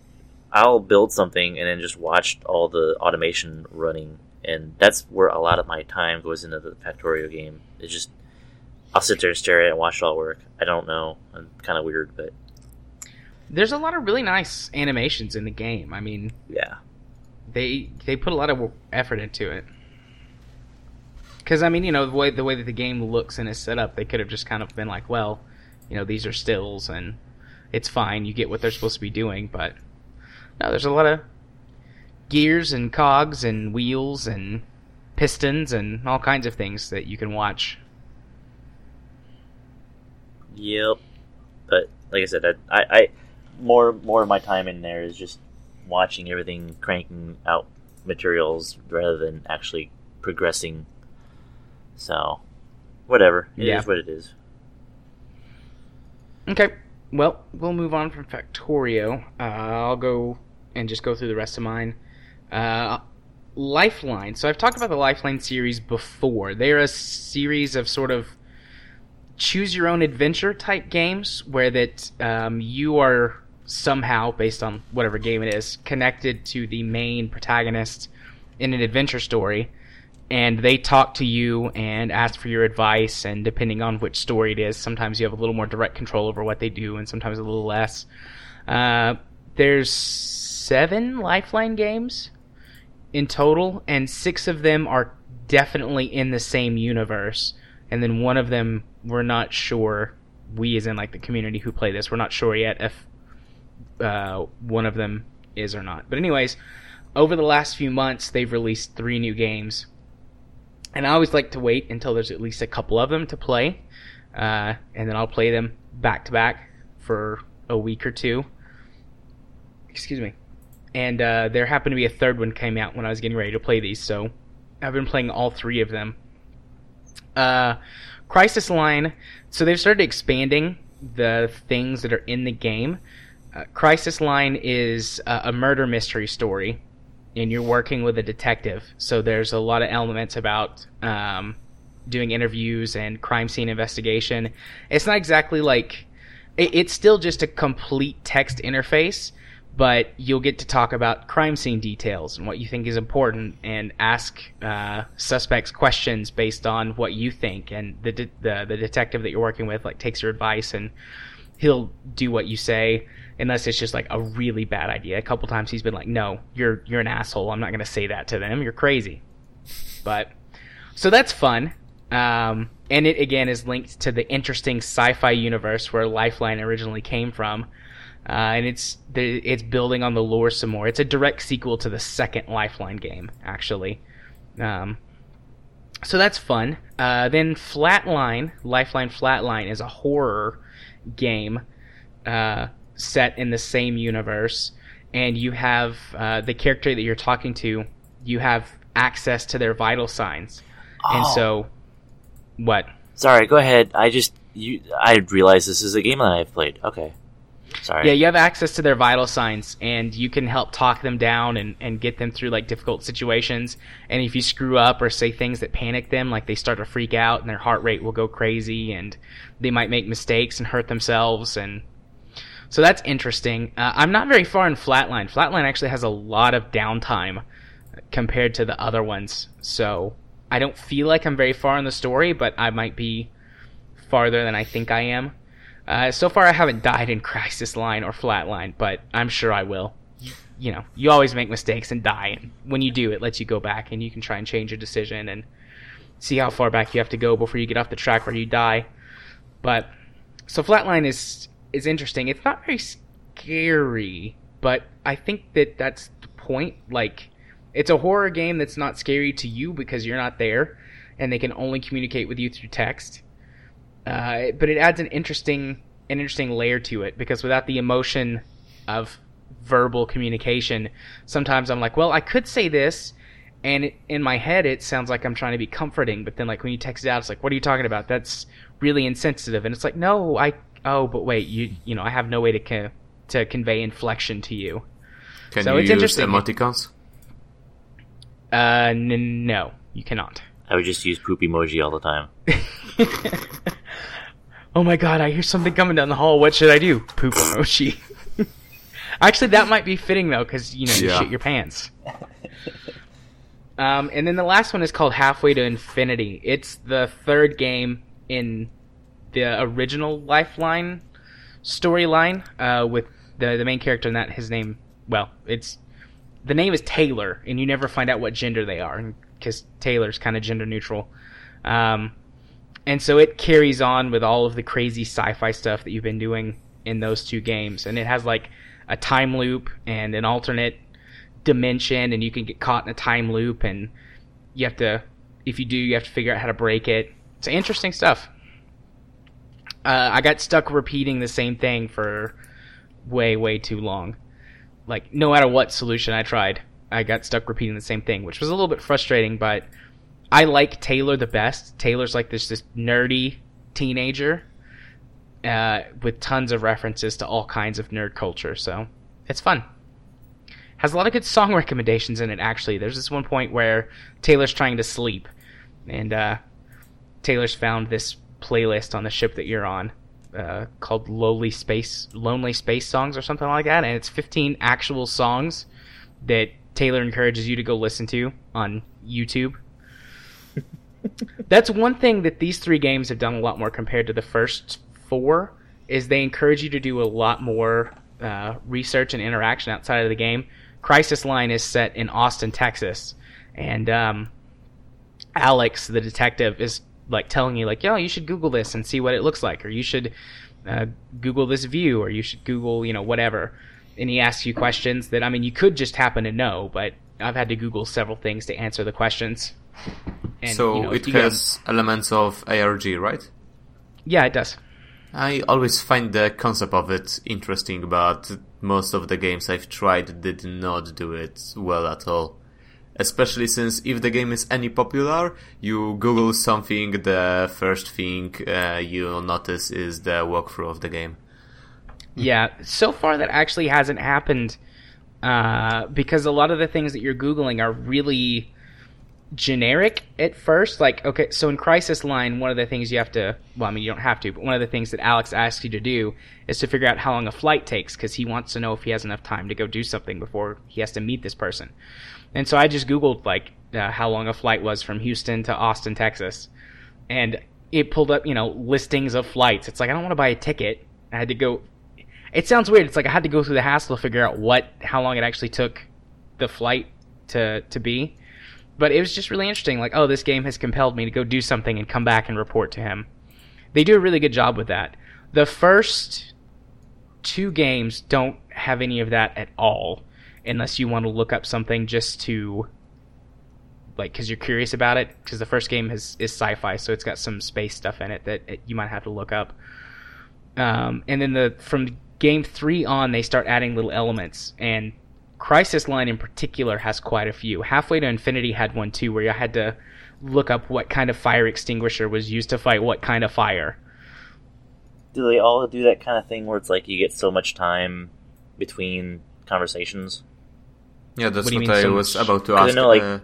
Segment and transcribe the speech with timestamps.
[0.52, 5.40] I'll build something and then just watch all the automation running, and that's where a
[5.40, 7.62] lot of my time goes into the Factorio game.
[7.80, 8.12] It's just
[8.94, 10.42] I'll sit there and stare at it and watch it all work.
[10.62, 11.18] I don't know.
[11.34, 12.34] I'm kind of weird, but
[13.50, 15.92] There's a lot of really nice animations in the game.
[15.92, 16.76] I mean, yeah.
[17.52, 19.66] they they put a lot of effort into it.
[21.52, 23.58] Because I mean, you know, the way the way that the game looks and is
[23.58, 25.42] set up, they could have just kind of been like, well,
[25.90, 27.18] you know, these are stills and
[27.74, 28.24] it's fine.
[28.24, 29.74] You get what they're supposed to be doing, but
[30.62, 31.20] no, there's a lot of
[32.30, 34.62] gears and cogs and wheels and
[35.18, 37.78] pistons and all kinds of things that you can watch.
[40.56, 41.00] Yep.
[41.68, 43.08] But like I said, I, I,
[43.60, 45.38] more more of my time in there is just
[45.86, 47.68] watching everything cranking out
[48.06, 50.86] materials rather than actually progressing.
[52.02, 52.40] So,
[53.06, 53.50] whatever.
[53.58, 53.82] It is Yeah.
[53.84, 54.34] what it is.
[56.50, 56.70] Okay.
[57.14, 59.24] Well, we'll move on from Factorio.
[59.40, 60.40] Uh, I'll go
[60.74, 61.94] and just go through the rest of mine.
[62.52, 62.98] Uh,
[63.54, 64.34] Lifeline.
[64.34, 66.56] So I've talked about the Lifeline series before.
[66.56, 68.30] They're a series of sort of
[69.38, 75.20] choose your own adventure type games where that um, you are somehow, based on whatever
[75.20, 78.10] game it is, connected to the main protagonist
[78.58, 79.70] in an adventure story
[80.32, 84.54] and they talk to you and ask for your advice and depending on which story
[84.54, 87.10] it is sometimes you have a little more direct control over what they do and
[87.10, 88.06] sometimes a little less.
[88.66, 89.16] Uh,
[89.58, 92.32] there's seven lifeline games
[93.12, 95.14] in total and six of them are
[95.50, 97.54] definitely in the same universe
[97.92, 100.16] and then one of them we're not sure
[100.56, 103.06] we as in like the community who play this we're not sure yet if
[104.00, 105.26] uh, one of them
[105.58, 106.10] is or not.
[106.10, 106.56] But anyways
[107.18, 109.88] over the last few months they've released three new games
[110.94, 113.38] and I always like to wait until there's at least a couple of them to
[113.38, 113.82] play,
[114.36, 116.70] uh, and then I'll play them back to back
[117.00, 117.40] for
[117.70, 118.46] a week or two.
[119.90, 120.34] Excuse me.
[120.94, 123.38] And uh, there happened to be a third one came out when I was getting
[123.38, 124.30] ready to play these, so
[124.82, 126.16] I've been playing all three of them.
[127.36, 127.76] Uh,
[128.28, 129.14] Crisis Line.
[129.50, 130.78] So they've started expanding
[131.16, 133.00] the things that are in the game.
[133.54, 136.82] Uh, Crisis Line is uh, a murder mystery story
[137.36, 138.84] and you're working with a detective.
[138.98, 141.56] So there's a lot of elements about um,
[142.10, 144.52] doing interviews and crime scene investigation.
[144.90, 146.06] It's not exactly like
[146.58, 149.32] it, it's still just a complete text interface,
[149.78, 153.56] but you'll get to talk about crime scene details and what you think is important,
[153.64, 157.72] and ask uh, suspects questions based on what you think.
[157.72, 160.92] And the, de- the the detective that you're working with like takes your advice and
[161.58, 163.08] he'll do what you say
[163.42, 165.18] unless it's just like a really bad idea.
[165.18, 167.52] A couple times he's been like, "No, you're you're an asshole.
[167.52, 168.62] I'm not going to say that to them.
[168.62, 169.22] You're crazy."
[170.04, 170.32] But
[170.96, 171.74] so that's fun.
[172.12, 177.32] Um, and it again is linked to the interesting sci-fi universe where Lifeline originally came
[177.32, 177.66] from.
[178.28, 180.88] Uh, and it's it's building on the lore some more.
[180.88, 184.00] It's a direct sequel to the second Lifeline game, actually.
[184.60, 184.98] Um,
[186.04, 186.78] so that's fun.
[187.00, 190.60] Uh, then Flatline, Lifeline Flatline, is a horror
[191.16, 191.62] game
[192.26, 192.68] uh,
[193.02, 194.72] set in the same universe,
[195.14, 197.86] and you have uh, the character that you're talking to.
[198.24, 200.62] You have access to their vital signs,
[201.04, 201.36] and Oh.
[201.36, 201.66] so
[202.58, 202.86] what?
[203.16, 203.92] Sorry, go ahead.
[203.96, 204.82] I just you.
[205.00, 206.80] I realize this is a game that I've played.
[206.84, 207.14] Okay.
[207.84, 208.08] Sorry.
[208.08, 211.56] Yeah, you have access to their vital signs, and you can help talk them down
[211.56, 213.78] and, and get them through like difficult situations.
[214.10, 216.86] And if you screw up or say things that panic them, like they start to
[216.86, 219.16] freak out and their heart rate will go crazy, and
[219.62, 221.56] they might make mistakes and hurt themselves.
[221.56, 221.82] And
[222.72, 223.74] so that's interesting.
[223.76, 225.30] Uh, I'm not very far in Flatline.
[225.30, 227.44] Flatline actually has a lot of downtime
[228.12, 230.16] compared to the other ones, so
[230.50, 233.30] I don't feel like I'm very far in the story, but I might be
[234.10, 235.36] farther than I think I am.
[235.86, 239.64] Uh, so far, I haven't died in Crisis Line or Flatline, but I'm sure I
[239.64, 239.94] will.
[240.22, 243.42] You, you know, you always make mistakes and die, and when you do, it lets
[243.42, 245.44] you go back and you can try and change your decision and
[246.20, 248.36] see how far back you have to go before you get off the track where
[248.36, 248.86] you die.
[249.62, 249.90] But
[250.48, 252.28] so Flatline is is interesting.
[252.28, 256.76] It's not very scary, but I think that that's the point.
[256.90, 257.30] Like,
[257.74, 260.78] it's a horror game that's not scary to you because you're not there,
[261.20, 263.22] and they can only communicate with you through text.
[264.06, 268.42] Uh, but it adds an interesting an interesting layer to it because without the emotion
[268.88, 269.18] of
[269.64, 270.90] verbal communication,
[271.26, 273.14] sometimes I'm like, well, I could say this,
[273.64, 276.64] and in my head it sounds like I'm trying to be comforting, but then like
[276.64, 278.10] when you text it out, it's like, what are you talking about?
[278.10, 278.46] That's
[278.82, 280.54] really insensitive, and it's like, no, I
[280.86, 282.90] oh, but wait, you you know, I have no way to co-
[283.30, 284.84] to convey inflection to you.
[285.52, 286.28] Can So you it's use interesting.
[286.28, 286.88] emoticons?
[288.54, 290.42] Uh, n- no, you cannot.
[290.70, 292.30] I would just use poop emoji all the time.
[294.76, 296.40] oh my god, I hear something coming down the hall.
[296.40, 297.00] What should I do?
[297.02, 297.98] Poop emoji.
[299.22, 301.20] Actually, that might be fitting though, because you know you Yeah.
[301.20, 301.92] shit your pants.
[303.78, 306.40] Um, and then the last one is called Halfway to Infinity.
[306.44, 308.70] It's the third game in
[309.34, 311.02] the original Lifeline
[311.64, 313.06] storyline uh, with
[313.38, 314.32] the the main character in that.
[314.32, 314.78] His name,
[315.08, 315.78] well, it's
[316.46, 320.18] the name is Taylor, and you never find out what gender they are because Taylor's
[320.18, 321.10] kind of gender neutral.
[321.64, 322.14] Um,
[322.86, 326.18] and so it carries on with all of the crazy sci-fi stuff that you've been
[326.20, 328.50] doing in those two games, and it has like
[328.88, 330.78] a time loop and an alternate
[331.44, 333.90] dimension, and you can get caught in a time loop, and
[334.54, 335.04] you have to,
[335.46, 337.12] if you do, you have to figure out how to break it.
[337.38, 338.30] It's interesting stuff.
[339.84, 342.36] Uh, I got stuck repeating the same thing for
[343.08, 344.16] way, way too long.
[344.88, 348.40] Like, no matter what solution I tried, I got stuck repeating the same thing, which
[348.40, 349.64] was a little bit frustrating, but
[350.32, 351.78] I like Taylor the best.
[351.80, 353.38] Taylor's like this this nerdy
[353.74, 354.44] teenager
[355.44, 358.88] uh, with tons of references to all kinds of nerd culture, so
[359.28, 359.64] it's fun.
[360.78, 362.40] Has a lot of good song recommendations in it.
[362.40, 363.90] Actually, there's this one point where
[364.22, 365.28] Taylor's trying to sleep,
[365.88, 366.38] and uh,
[367.24, 369.92] Taylor's found this playlist on the ship that you're on
[370.36, 375.06] uh, called "Lowly Space," "Lonely Space Songs" or something like that, and it's 15 actual
[375.06, 375.66] songs
[376.26, 379.54] that Taylor encourages you to go listen to on YouTube.
[381.50, 384.22] That's one thing that these three games have done a lot more compared to the
[384.22, 385.54] first four.
[385.88, 390.10] Is they encourage you to do a lot more uh, research and interaction outside of
[390.10, 390.46] the game.
[390.82, 393.16] Crisis Line is set in Austin, Texas,
[393.56, 394.30] and um,
[395.36, 396.82] Alex, the detective, is
[397.12, 399.66] like telling you like, "Yo, you should Google this and see what it looks like,"
[399.66, 400.14] or you should
[400.68, 400.86] uh,
[401.20, 403.54] Google this view, or you should Google, you know, whatever.
[403.98, 406.94] And he asks you questions that I mean, you could just happen to know, but
[407.20, 409.54] I've had to Google several things to answer the questions.
[410.42, 413.30] And, so you know, it get- has elements of ARG, right?
[414.06, 414.58] yeah, it does.
[415.14, 418.32] I always find the concept of it interesting, but
[418.62, 422.38] most of the games I've tried did not do it well at all.
[423.02, 425.24] Especially since if the game is any popular,
[425.60, 431.14] you Google something, the first thing uh, you notice is the walkthrough of the game.
[432.16, 434.58] Yeah, so far that actually hasn't happened
[435.24, 438.52] uh, because a lot of the things that you're googling are really
[439.36, 440.80] generic at first.
[440.80, 443.72] Like, okay, so in Crisis Line, one of the things you have to, well, I
[443.72, 445.80] mean, you don't have to, but one of the things that Alex asks you to
[445.80, 446.14] do
[446.48, 448.84] is to figure out how long a flight takes because he wants to know if
[448.84, 451.72] he has enough time to go do something before he has to meet this person.
[452.34, 455.56] And so I just Googled, like, uh, how long a flight was from Houston to
[455.56, 456.50] Austin, Texas.
[457.10, 457.40] And
[457.72, 459.68] it pulled up, you know, listings of flights.
[459.68, 460.86] It's like, I don't want to buy a ticket.
[461.12, 461.62] I had to go.
[462.34, 462.88] It sounds weird.
[462.88, 465.18] It's like I had to go through the hassle to figure out what, how long
[465.18, 465.82] it actually took
[466.38, 466.88] the flight
[467.30, 468.18] to, to be
[468.82, 469.80] but it was just really interesting.
[469.80, 472.38] Like, oh, this game has compelled me to go do something and come back and
[472.38, 473.06] report to him.
[473.74, 474.98] They do a really good job with that.
[475.34, 476.34] The first
[477.22, 480.02] two games don't have any of that at all,
[480.46, 482.68] unless you want to look up something just to,
[483.98, 485.10] like, because you're curious about it.
[485.24, 488.26] Because the first game is is sci-fi, so it's got some space stuff in it
[488.26, 489.54] that it, you might have to look up.
[490.58, 494.94] Um, and then the from game three on, they start adding little elements and
[495.42, 497.64] Crisis Line in particular has quite a few.
[497.64, 499.76] Halfway to Infinity had one too, where you had to
[500.22, 503.76] look up what kind of fire extinguisher was used to fight what kind of fire.
[505.14, 507.56] Do they all do that kind of thing where it's like you get so much
[507.56, 508.12] time
[508.60, 510.22] between conversations?
[511.18, 512.24] Yeah, that's What what, mean I so was much?
[512.26, 512.76] about to 'Cause I ask.
[512.76, 513.20] know, like, uh,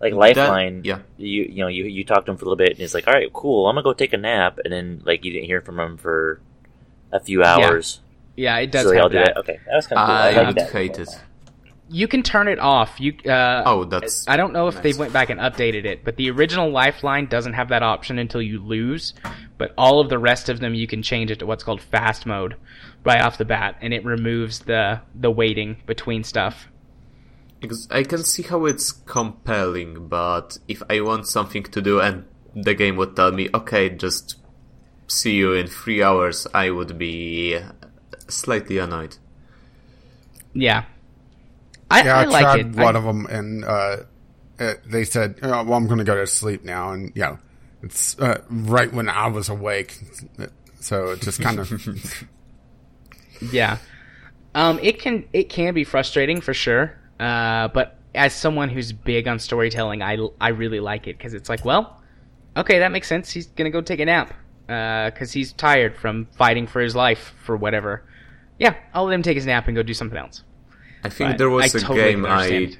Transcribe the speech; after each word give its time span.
Like 0.00 0.12
That- 0.14 0.18
Lifeline, 0.18 0.80
yeah. 0.84 0.98
You 1.16 1.44
you 1.48 1.60
know 1.62 1.68
you 1.68 1.84
you 1.84 2.02
talk 2.04 2.24
to 2.26 2.32
him 2.32 2.36
for 2.36 2.44
a 2.44 2.48
little 2.48 2.56
bit, 2.56 2.70
and 2.70 2.78
he's 2.78 2.92
like, 2.92 3.06
"All 3.06 3.14
right, 3.14 3.32
cool, 3.32 3.68
I'm 3.68 3.76
gonna 3.76 3.84
go 3.84 3.92
take 3.92 4.12
a 4.12 4.16
nap," 4.16 4.58
and 4.64 4.72
then 4.72 5.00
like 5.04 5.24
you 5.24 5.32
didn't 5.32 5.46
hear 5.46 5.60
from 5.60 5.78
him 5.78 5.96
for 5.96 6.40
a 7.12 7.20
few 7.20 7.44
hours. 7.44 8.00
Yeah, 8.36 8.56
it 8.58 8.72
does 8.72 8.82
so 8.82 8.90
they 8.90 8.96
all 8.98 9.04
have 9.04 9.12
do 9.12 9.18
that. 9.18 9.26
that. 9.34 9.36
Okay, 9.38 9.60
that 9.66 9.76
was 9.76 9.86
kind 9.86 10.00
of 10.00 10.06
cool. 10.08 10.14
I 10.16 10.30
like 10.32 10.46
would 10.48 10.56
that. 10.56 10.72
hate 10.72 10.98
it. 10.98 11.08
You 11.88 12.08
can 12.08 12.24
turn 12.24 12.48
it 12.48 12.58
off. 12.58 12.98
You 13.00 13.14
uh, 13.30 13.62
Oh, 13.64 13.84
that's 13.84 14.26
I 14.26 14.36
don't 14.36 14.52
know 14.52 14.66
if 14.66 14.82
they 14.82 14.92
went 14.92 15.12
back 15.12 15.30
and 15.30 15.38
updated 15.38 15.84
it, 15.84 16.04
but 16.04 16.16
the 16.16 16.30
original 16.30 16.70
Lifeline 16.72 17.26
doesn't 17.26 17.52
have 17.52 17.68
that 17.68 17.84
option 17.84 18.18
until 18.18 18.42
you 18.42 18.60
lose. 18.60 19.14
But 19.56 19.72
all 19.78 20.00
of 20.00 20.08
the 20.08 20.18
rest 20.18 20.48
of 20.48 20.58
them, 20.58 20.74
you 20.74 20.88
can 20.88 21.02
change 21.02 21.30
it 21.30 21.38
to 21.40 21.46
what's 21.46 21.62
called 21.62 21.80
fast 21.80 22.26
mode 22.26 22.56
right 23.04 23.20
off 23.22 23.38
the 23.38 23.44
bat, 23.44 23.76
and 23.80 23.94
it 23.94 24.04
removes 24.04 24.60
the 24.60 25.00
the 25.14 25.30
waiting 25.30 25.76
between 25.86 26.24
stuff. 26.24 26.66
Because 27.62 27.88
I 27.90 28.02
can 28.02 28.24
see 28.24 28.42
how 28.42 28.66
it's 28.66 28.92
compelling, 28.92 30.08
but 30.08 30.58
if 30.68 30.82
I 30.90 31.00
want 31.00 31.26
something 31.28 31.62
to 31.62 31.80
do 31.80 32.00
and 32.00 32.24
the 32.54 32.74
game 32.74 32.96
would 32.96 33.16
tell 33.16 33.32
me, 33.32 33.48
okay, 33.54 33.88
just 33.88 34.36
see 35.06 35.36
you 35.36 35.54
in 35.54 35.68
three 35.68 36.02
hours, 36.02 36.46
I 36.52 36.68
would 36.70 36.98
be 36.98 37.58
slightly 38.28 38.76
annoyed. 38.78 39.16
Yeah, 40.52 40.84
I, 41.90 42.02
Yeah, 42.02 42.16
I, 42.18 42.22
I 42.22 42.24
like 42.26 42.42
tried 42.42 42.60
it. 42.60 42.76
one 42.76 42.96
I- 42.96 42.98
of 42.98 43.04
them, 43.04 43.26
and 43.26 43.64
uh, 43.64 43.96
uh, 44.60 44.74
they 44.84 45.04
said, 45.04 45.38
oh, 45.42 45.62
"Well, 45.64 45.74
I'm 45.74 45.86
going 45.86 45.98
to 45.98 46.04
go 46.04 46.16
to 46.16 46.26
sleep 46.26 46.62
now," 46.64 46.90
and 46.92 47.12
you 47.14 47.22
know, 47.22 47.38
it's 47.82 48.18
uh, 48.18 48.42
right 48.50 48.92
when 48.92 49.08
I 49.08 49.28
was 49.28 49.48
awake, 49.48 49.98
so 50.80 51.12
it 51.12 51.22
just 51.22 51.40
kind 51.40 51.58
of 51.58 51.70
Yeah. 53.52 53.78
Um, 54.54 54.78
it 54.82 54.98
can 55.00 55.24
it 55.32 55.48
can 55.48 55.72
be 55.74 55.84
frustrating 55.84 56.40
for 56.42 56.52
sure. 56.52 56.98
Uh, 57.22 57.68
but 57.68 57.98
as 58.14 58.34
someone 58.34 58.68
who's 58.68 58.92
big 58.92 59.28
on 59.28 59.38
storytelling, 59.38 60.02
I, 60.02 60.18
I 60.40 60.48
really 60.48 60.80
like 60.80 61.06
it 61.06 61.16
because 61.16 61.34
it's 61.34 61.48
like, 61.48 61.64
well, 61.64 62.02
okay, 62.56 62.80
that 62.80 62.90
makes 62.92 63.06
sense. 63.08 63.30
He's 63.30 63.46
gonna 63.46 63.70
go 63.70 63.80
take 63.80 64.00
a 64.00 64.04
nap 64.04 64.34
because 64.66 65.32
he's 65.32 65.52
tired 65.52 65.96
from 65.96 66.26
fighting 66.36 66.66
for 66.66 66.80
his 66.80 66.94
life 66.96 67.34
for 67.44 67.56
whatever. 67.56 68.02
Yeah, 68.58 68.74
I'll 68.92 69.04
let 69.04 69.14
him 69.14 69.22
take 69.22 69.36
his 69.36 69.46
nap 69.46 69.66
and 69.68 69.76
go 69.76 69.82
do 69.82 69.94
something 69.94 70.18
else. 70.18 70.42
I 71.04 71.08
think 71.08 71.30
But 71.30 71.38
there 71.38 71.50
was 71.50 71.74
I 71.74 71.78
a 71.78 71.80
totally 71.80 72.12
game 72.12 72.26
I 72.26 72.72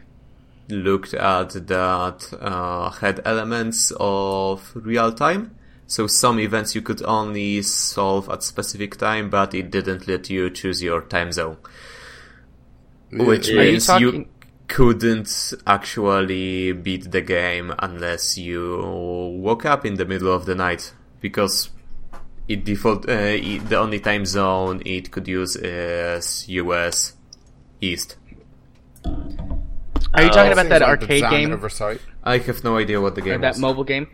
looked 0.68 1.12
at 1.14 1.50
that 1.66 2.38
uh, 2.40 2.90
had 2.90 3.20
elements 3.24 3.92
of 3.98 4.72
real 4.74 5.12
time. 5.12 5.54
So 5.86 6.06
some 6.06 6.38
events 6.40 6.74
you 6.74 6.82
could 6.82 7.02
only 7.04 7.62
solve 7.62 8.28
at 8.30 8.42
specific 8.42 8.96
time, 8.96 9.28
but 9.28 9.54
it 9.54 9.70
didn't 9.70 10.08
let 10.08 10.30
you 10.30 10.48
choose 10.50 10.82
your 10.82 11.02
time 11.02 11.32
zone. 11.32 11.58
Which 13.12 13.48
Are 13.50 13.52
you 13.52 13.72
means 13.72 13.86
talking- 13.86 14.14
you 14.14 14.26
couldn't 14.76 15.52
actually 15.66 16.72
beat 16.72 17.10
the 17.12 17.20
game 17.20 17.74
unless 17.78 18.38
you 18.38 18.60
woke 19.48 19.66
up 19.66 19.84
in 19.84 19.94
the 19.96 20.06
middle 20.06 20.32
of 20.32 20.46
the 20.46 20.54
night 20.54 20.94
because 21.20 21.68
it 22.48 22.64
default 22.64 23.06
uh, 23.06 23.12
it, 23.12 23.68
the 23.68 23.76
only 23.78 24.00
time 24.00 24.24
zone 24.24 24.80
it 24.86 25.10
could 25.10 25.28
use 25.28 25.56
is 25.56 26.48
US 26.48 27.12
East. 27.82 28.16
Are 30.14 30.22
you 30.22 30.30
Oh. 30.30 30.32
talking 30.32 30.52
about 30.52 30.68
that 30.70 30.80
like 30.80 30.88
arcade 31.02 31.24
game? 31.30 31.52
oversight. 31.52 32.00
I 32.24 32.38
have 32.38 32.64
no 32.64 32.78
idea 32.78 32.98
what 33.00 33.14
the 33.14 33.20
or 33.20 33.24
game 33.24 33.40
that 33.42 33.54
is. 33.56 33.60
mobile 33.60 33.84
game. 33.84 34.06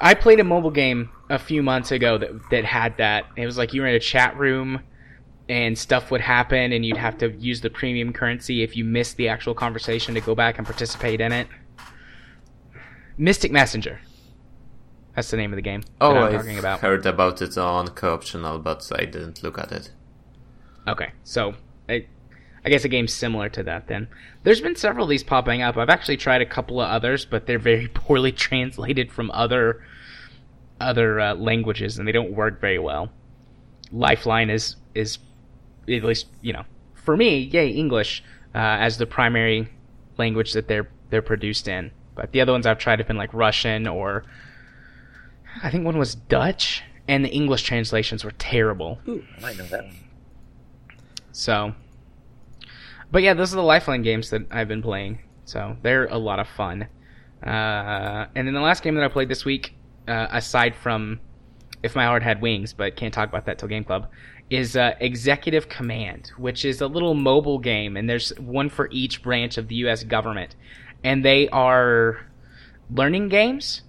I 0.00 0.14
played 0.14 0.40
a 0.40 0.44
mobile 0.44 0.70
game 0.72 1.10
a 1.30 1.38
few 1.38 1.62
months 1.62 1.92
ago 1.92 2.18
that 2.18 2.30
that 2.50 2.64
had 2.64 2.96
that. 2.98 3.26
It 3.36 3.46
was 3.46 3.56
like 3.56 3.72
you 3.72 3.82
were 3.82 3.86
in 3.86 3.94
a 3.94 4.00
chat 4.00 4.36
room 4.36 4.80
and 5.48 5.76
stuff 5.76 6.10
would 6.10 6.20
happen 6.20 6.72
and 6.72 6.84
you'd 6.84 6.96
have 6.96 7.18
to 7.18 7.32
use 7.32 7.60
the 7.60 7.70
premium 7.70 8.12
currency 8.12 8.62
if 8.62 8.76
you 8.76 8.84
missed 8.84 9.16
the 9.16 9.28
actual 9.28 9.54
conversation 9.54 10.14
to 10.14 10.20
go 10.20 10.34
back 10.34 10.58
and 10.58 10.66
participate 10.66 11.20
in 11.20 11.32
it. 11.32 11.48
Mystic 13.18 13.52
Messenger. 13.52 14.00
That's 15.14 15.30
the 15.30 15.36
name 15.36 15.52
of 15.52 15.56
the 15.56 15.62
game 15.62 15.82
oh, 16.00 16.14
that 16.14 16.18
I'm 16.18 16.24
I've 16.24 16.40
talking 16.40 16.58
about. 16.58 16.80
heard 16.80 17.04
about 17.04 17.42
it 17.42 17.58
on 17.58 17.88
Co-optional, 17.88 18.58
but 18.60 18.90
I 18.98 19.04
didn't 19.04 19.42
look 19.42 19.58
at 19.58 19.70
it. 19.70 19.90
Okay, 20.88 21.12
so 21.22 21.54
I, 21.88 22.06
I 22.64 22.70
guess 22.70 22.84
a 22.84 22.88
game 22.88 23.06
similar 23.06 23.48
to 23.50 23.62
that. 23.64 23.88
Then 23.88 24.08
there's 24.42 24.60
been 24.60 24.74
several 24.74 25.04
of 25.04 25.10
these 25.10 25.22
popping 25.22 25.60
up. 25.60 25.76
I've 25.76 25.90
actually 25.90 26.16
tried 26.16 26.40
a 26.40 26.46
couple 26.46 26.80
of 26.80 26.88
others, 26.88 27.24
but 27.26 27.46
they're 27.46 27.58
very 27.58 27.88
poorly 27.94 28.32
translated 28.32 29.12
from 29.12 29.30
other 29.32 29.84
other 30.80 31.20
uh, 31.20 31.34
languages, 31.34 31.98
and 31.98 32.08
they 32.08 32.12
don't 32.12 32.32
work 32.32 32.60
very 32.60 32.78
well. 32.78 33.12
Lifeline 33.92 34.48
is 34.48 34.76
is 34.94 35.18
at 35.88 36.04
least 36.04 36.26
you 36.40 36.52
know 36.52 36.64
for 36.94 37.16
me, 37.16 37.38
yay 37.38 37.68
English 37.68 38.22
uh, 38.54 38.58
as 38.58 38.98
the 38.98 39.06
primary 39.06 39.68
language 40.18 40.52
that 40.52 40.68
they're 40.68 40.88
they're 41.10 41.22
produced 41.22 41.68
in. 41.68 41.90
But 42.14 42.32
the 42.32 42.40
other 42.40 42.52
ones 42.52 42.66
I've 42.66 42.78
tried 42.78 42.98
have 42.98 43.08
been 43.08 43.16
like 43.16 43.32
Russian 43.34 43.86
or 43.86 44.24
I 45.62 45.70
think 45.70 45.84
one 45.84 45.98
was 45.98 46.14
Dutch, 46.14 46.82
and 47.08 47.24
the 47.24 47.30
English 47.30 47.62
translations 47.62 48.24
were 48.24 48.30
terrible. 48.32 48.98
Ooh, 49.08 49.24
I 49.38 49.40
might 49.40 49.58
know 49.58 49.66
that 49.66 49.84
one. 49.84 49.96
So, 51.32 51.74
but 53.10 53.22
yeah, 53.22 53.34
those 53.34 53.52
are 53.52 53.56
the 53.56 53.62
Lifeline 53.62 54.02
games 54.02 54.30
that 54.30 54.42
I've 54.50 54.68
been 54.68 54.82
playing. 54.82 55.18
So 55.44 55.76
they're 55.82 56.06
a 56.06 56.18
lot 56.18 56.38
of 56.38 56.48
fun. 56.48 56.88
Uh, 57.44 58.26
and 58.34 58.46
then 58.46 58.54
the 58.54 58.60
last 58.60 58.82
game 58.82 58.94
that 58.94 59.04
I 59.04 59.08
played 59.08 59.28
this 59.28 59.44
week, 59.44 59.74
uh, 60.06 60.28
aside 60.30 60.76
from 60.76 61.20
If 61.82 61.96
My 61.96 62.04
Heart 62.04 62.22
Had 62.22 62.40
Wings, 62.40 62.72
but 62.72 62.96
can't 62.96 63.12
talk 63.12 63.28
about 63.28 63.46
that 63.46 63.58
till 63.58 63.68
Game 63.68 63.84
Club, 63.84 64.08
is 64.50 64.76
uh, 64.76 64.94
Executive 65.00 65.68
Command, 65.68 66.32
which 66.36 66.64
is 66.64 66.80
a 66.80 66.86
little 66.86 67.14
mobile 67.14 67.58
game, 67.58 67.96
and 67.96 68.08
there's 68.08 68.30
one 68.38 68.68
for 68.68 68.88
each 68.90 69.22
branch 69.22 69.56
of 69.56 69.68
the 69.68 69.76
U.S. 69.76 70.04
government, 70.04 70.54
and 71.02 71.24
they 71.24 71.48
are 71.48 72.26
learning 72.90 73.28
games. 73.28 73.82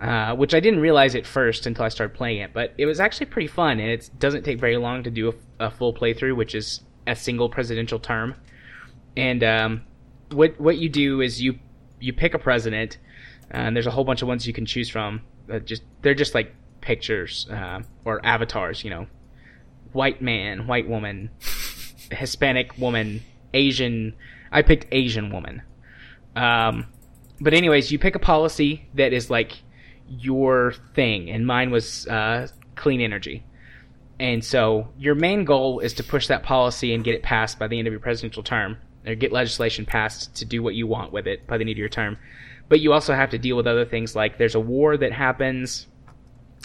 Uh, 0.00 0.34
which 0.34 0.54
I 0.54 0.60
didn't 0.60 0.80
realize 0.80 1.14
at 1.14 1.26
first 1.26 1.66
until 1.66 1.84
I 1.84 1.90
started 1.90 2.16
playing 2.16 2.38
it, 2.38 2.54
but 2.54 2.72
it 2.78 2.86
was 2.86 3.00
actually 3.00 3.26
pretty 3.26 3.48
fun, 3.48 3.78
and 3.78 3.90
it 3.90 4.08
doesn't 4.18 4.44
take 4.44 4.58
very 4.58 4.78
long 4.78 5.02
to 5.02 5.10
do 5.10 5.28
a, 5.58 5.66
a 5.66 5.70
full 5.70 5.92
playthrough, 5.92 6.34
which 6.36 6.54
is 6.54 6.80
a 7.06 7.14
single 7.14 7.50
presidential 7.50 7.98
term. 7.98 8.34
And 9.14 9.44
um, 9.44 9.82
what 10.32 10.58
what 10.58 10.78
you 10.78 10.88
do 10.88 11.20
is 11.20 11.42
you 11.42 11.58
you 12.00 12.14
pick 12.14 12.32
a 12.32 12.38
president, 12.38 12.98
uh, 13.52 13.58
and 13.58 13.76
there's 13.76 13.86
a 13.86 13.90
whole 13.90 14.04
bunch 14.04 14.22
of 14.22 14.28
ones 14.28 14.46
you 14.46 14.52
can 14.52 14.64
choose 14.64 14.88
from. 14.88 15.20
Uh, 15.52 15.58
just 15.58 15.82
they're 16.02 16.14
just 16.14 16.34
like 16.34 16.54
pictures 16.80 17.46
uh, 17.50 17.80
or 18.04 18.24
avatars, 18.24 18.82
you 18.84 18.90
know, 18.90 19.06
white 19.92 20.22
man, 20.22 20.66
white 20.66 20.88
woman, 20.88 21.30
Hispanic 22.10 22.76
woman, 22.78 23.22
Asian. 23.54 24.14
I 24.52 24.62
picked 24.62 24.86
Asian 24.92 25.30
woman. 25.30 25.62
Um, 26.36 26.86
but 27.40 27.54
anyways, 27.54 27.90
you 27.90 27.98
pick 27.98 28.14
a 28.14 28.20
policy 28.20 28.88
that 28.94 29.12
is 29.12 29.30
like 29.30 29.52
your 30.08 30.74
thing, 30.94 31.30
and 31.30 31.46
mine 31.46 31.70
was 31.70 32.06
uh, 32.06 32.48
clean 32.76 33.00
energy. 33.00 33.44
And 34.18 34.44
so 34.44 34.88
your 34.98 35.14
main 35.14 35.44
goal 35.44 35.80
is 35.80 35.94
to 35.94 36.04
push 36.04 36.26
that 36.26 36.42
policy 36.42 36.92
and 36.92 37.02
get 37.02 37.14
it 37.14 37.22
passed 37.22 37.58
by 37.58 37.68
the 37.68 37.78
end 37.78 37.88
of 37.88 37.92
your 37.92 38.00
presidential 38.00 38.42
term, 38.42 38.76
or 39.06 39.14
get 39.14 39.32
legislation 39.32 39.86
passed 39.86 40.34
to 40.36 40.44
do 40.44 40.62
what 40.62 40.74
you 40.74 40.86
want 40.86 41.12
with 41.12 41.26
it 41.26 41.46
by 41.46 41.56
the 41.56 41.62
end 41.62 41.70
of 41.70 41.78
your 41.78 41.88
term. 41.88 42.18
but 42.70 42.80
you 42.80 42.92
also 42.92 43.12
have 43.12 43.30
to 43.30 43.38
deal 43.38 43.56
with 43.56 43.66
other 43.66 43.84
things 43.84 44.16
like 44.16 44.38
there's 44.38 44.54
a 44.54 44.60
war 44.60 44.96
that 44.96 45.12
happens, 45.12 45.86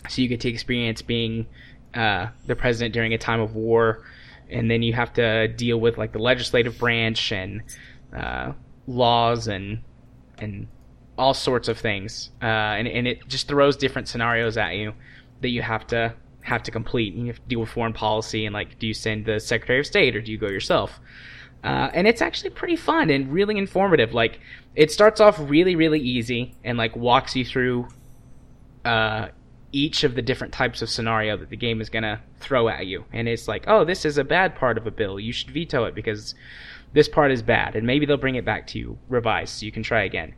so 0.07 0.21
you 0.21 0.29
get 0.29 0.39
to 0.39 0.49
experience 0.49 1.01
being 1.01 1.47
uh, 1.95 2.27
the 2.45 2.55
president 2.55 2.93
during 2.93 3.13
a 3.13 3.17
time 3.17 3.39
of 3.39 3.55
war, 3.55 4.03
and 4.49 4.69
then 4.69 4.83
you 4.83 4.93
have 4.93 5.13
to 5.13 5.47
deal 5.47 5.79
with 5.79 5.97
like 5.97 6.11
the 6.11 6.19
legislative 6.19 6.77
branch 6.77 7.31
and 7.31 7.63
uh, 8.15 8.51
laws 8.87 9.47
and 9.47 9.81
and 10.37 10.67
all 11.17 11.33
sorts 11.33 11.67
of 11.67 11.77
things, 11.77 12.31
uh, 12.41 12.45
and 12.45 12.87
and 12.87 13.07
it 13.07 13.27
just 13.27 13.47
throws 13.47 13.77
different 13.77 14.07
scenarios 14.07 14.57
at 14.57 14.75
you 14.75 14.93
that 15.41 15.49
you 15.49 15.61
have 15.61 15.87
to 15.87 16.13
have 16.45 16.63
to 16.63 16.71
complete. 16.71 17.13
You 17.13 17.27
have 17.27 17.41
to 17.41 17.47
deal 17.47 17.59
with 17.59 17.69
foreign 17.69 17.93
policy 17.93 18.45
and 18.45 18.53
like, 18.53 18.77
do 18.77 18.87
you 18.87 18.93
send 18.93 19.25
the 19.25 19.39
Secretary 19.39 19.79
of 19.79 19.87
State 19.87 20.15
or 20.15 20.21
do 20.21 20.31
you 20.31 20.37
go 20.37 20.47
yourself? 20.47 20.99
Uh, 21.63 21.89
and 21.93 22.07
it's 22.07 22.21
actually 22.21 22.51
pretty 22.51 22.75
fun 22.75 23.09
and 23.09 23.33
really 23.33 23.57
informative. 23.57 24.13
Like, 24.13 24.39
it 24.75 24.91
starts 24.91 25.19
off 25.19 25.39
really, 25.39 25.75
really 25.75 25.99
easy 25.99 26.55
and 26.63 26.77
like 26.77 26.95
walks 26.95 27.35
you 27.35 27.43
through 27.43 27.87
uh, 28.85 29.29
each 29.75 30.03
of 30.03 30.15
the 30.15 30.21
different 30.21 30.53
types 30.53 30.81
of 30.81 30.89
scenario 30.89 31.37
that 31.37 31.49
the 31.49 31.57
game 31.57 31.81
is 31.81 31.89
gonna 31.89 32.21
throw 32.39 32.69
at 32.69 32.85
you. 32.85 33.05
And 33.13 33.27
it's 33.27 33.47
like, 33.47 33.65
oh, 33.67 33.83
this 33.83 34.05
is 34.05 34.17
a 34.17 34.23
bad 34.23 34.55
part 34.55 34.77
of 34.77 34.87
a 34.87 34.91
bill. 34.91 35.19
You 35.19 35.33
should 35.33 35.51
veto 35.51 35.85
it 35.85 35.95
because 35.95 36.33
this 36.93 37.09
part 37.09 37.31
is 37.31 37.41
bad. 37.41 37.75
And 37.75 37.85
maybe 37.85 38.05
they'll 38.05 38.17
bring 38.17 38.35
it 38.35 38.45
back 38.45 38.67
to 38.67 38.79
you 38.79 38.97
revised 39.09 39.59
so 39.59 39.65
you 39.65 39.71
can 39.71 39.83
try 39.83 40.03
again 40.03 40.33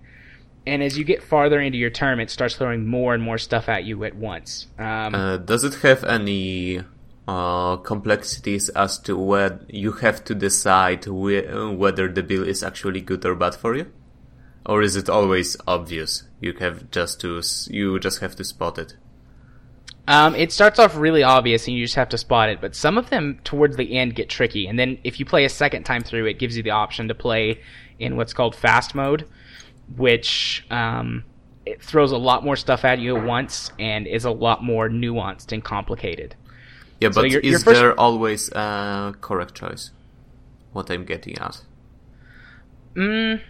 and 0.68 0.84
as 0.84 0.98
you 0.98 1.06
get 1.06 1.24
farther 1.24 1.60
into 1.62 1.78
your 1.78 1.90
term, 1.90 2.20
it 2.20 2.30
starts 2.30 2.56
throwing 2.56 2.86
more 2.86 3.14
and 3.14 3.24
more 3.24 3.38
stuff 3.38 3.70
at 3.70 3.86
you 3.86 4.04
at 4.04 4.16
once. 4.16 4.68
Um, 4.78 5.16
Uh, 5.16 5.38
does 5.38 5.64
it 5.64 5.76
have 5.76 6.04
any 6.04 6.82
uh, 7.28 7.78
complexities 7.78 8.70
as 8.70 9.00
to 9.00 9.18
where 9.18 9.60
you 9.70 9.94
have 10.04 10.24
to 10.26 10.36
decide 10.36 11.06
whe- 11.06 11.48
whether 11.78 12.08
the 12.10 12.24
bill 12.24 12.44
is 12.44 12.64
actually 12.64 13.02
good 13.02 13.26
or 13.26 13.36
bad 13.36 13.56
for 13.56 13.76
you, 13.76 13.88
or 14.66 14.82
is 14.82 14.96
it 14.96 15.10
always 15.10 15.56
obvious? 15.68 16.24
You 16.42 16.54
have 16.60 16.92
just 16.92 17.22
to 17.22 17.42
you 17.70 18.00
just 18.00 18.20
have 18.20 18.36
to 18.36 18.44
spot 18.44 18.78
it. 18.78 18.96
Um, 20.08 20.36
it 20.36 20.52
starts 20.52 20.80
off 20.80 20.96
really 20.96 21.24
obvious, 21.24 21.68
and 21.68 21.76
you 21.76 21.84
just 21.86 21.96
have 21.96 22.10
to 22.10 22.18
spot 22.18 22.50
it. 22.50 22.62
But 22.62 22.76
some 22.76 22.98
of 22.98 23.10
them 23.10 23.40
towards 23.44 23.76
the 23.78 23.98
end 23.98 24.16
get 24.16 24.30
tricky, 24.30 24.68
and 24.68 24.78
then 24.80 24.98
if 25.04 25.20
you 25.20 25.26
play 25.26 25.46
a 25.46 25.50
second 25.50 25.84
time 25.84 26.04
through, 26.04 26.26
it 26.28 26.40
gives 26.40 26.56
you 26.58 26.64
the 26.64 26.72
option 26.72 27.08
to 27.10 27.16
play 27.16 27.60
in 28.00 28.16
what's 28.16 28.34
called 28.34 28.56
fast 28.56 28.96
mode, 28.96 29.28
which 29.96 30.66
um, 30.72 31.24
it 31.66 31.82
throws 31.82 32.12
a 32.12 32.18
lot 32.18 32.44
more 32.46 32.56
stuff 32.56 32.86
at 32.86 33.00
you 33.00 33.18
at 33.18 33.24
once 33.26 33.72
and 33.80 34.08
is 34.08 34.24
a 34.26 34.32
lot 34.32 34.64
more 34.64 34.88
nuanced 34.90 35.52
and 35.52 35.64
complicated. 35.64 36.36
Yeah, 37.02 37.12
So 37.12 37.22
but 37.22 37.32
your- 37.32 37.42
is 37.42 37.64
first- 37.64 37.80
there 37.80 38.00
always 38.00 38.50
a 38.54 39.14
correct 39.22 39.56
choice? 39.56 39.92
What 40.74 40.90
I'm 40.92 41.06
getting 41.06 41.38
at. 41.40 41.62
Mm, 42.96 43.42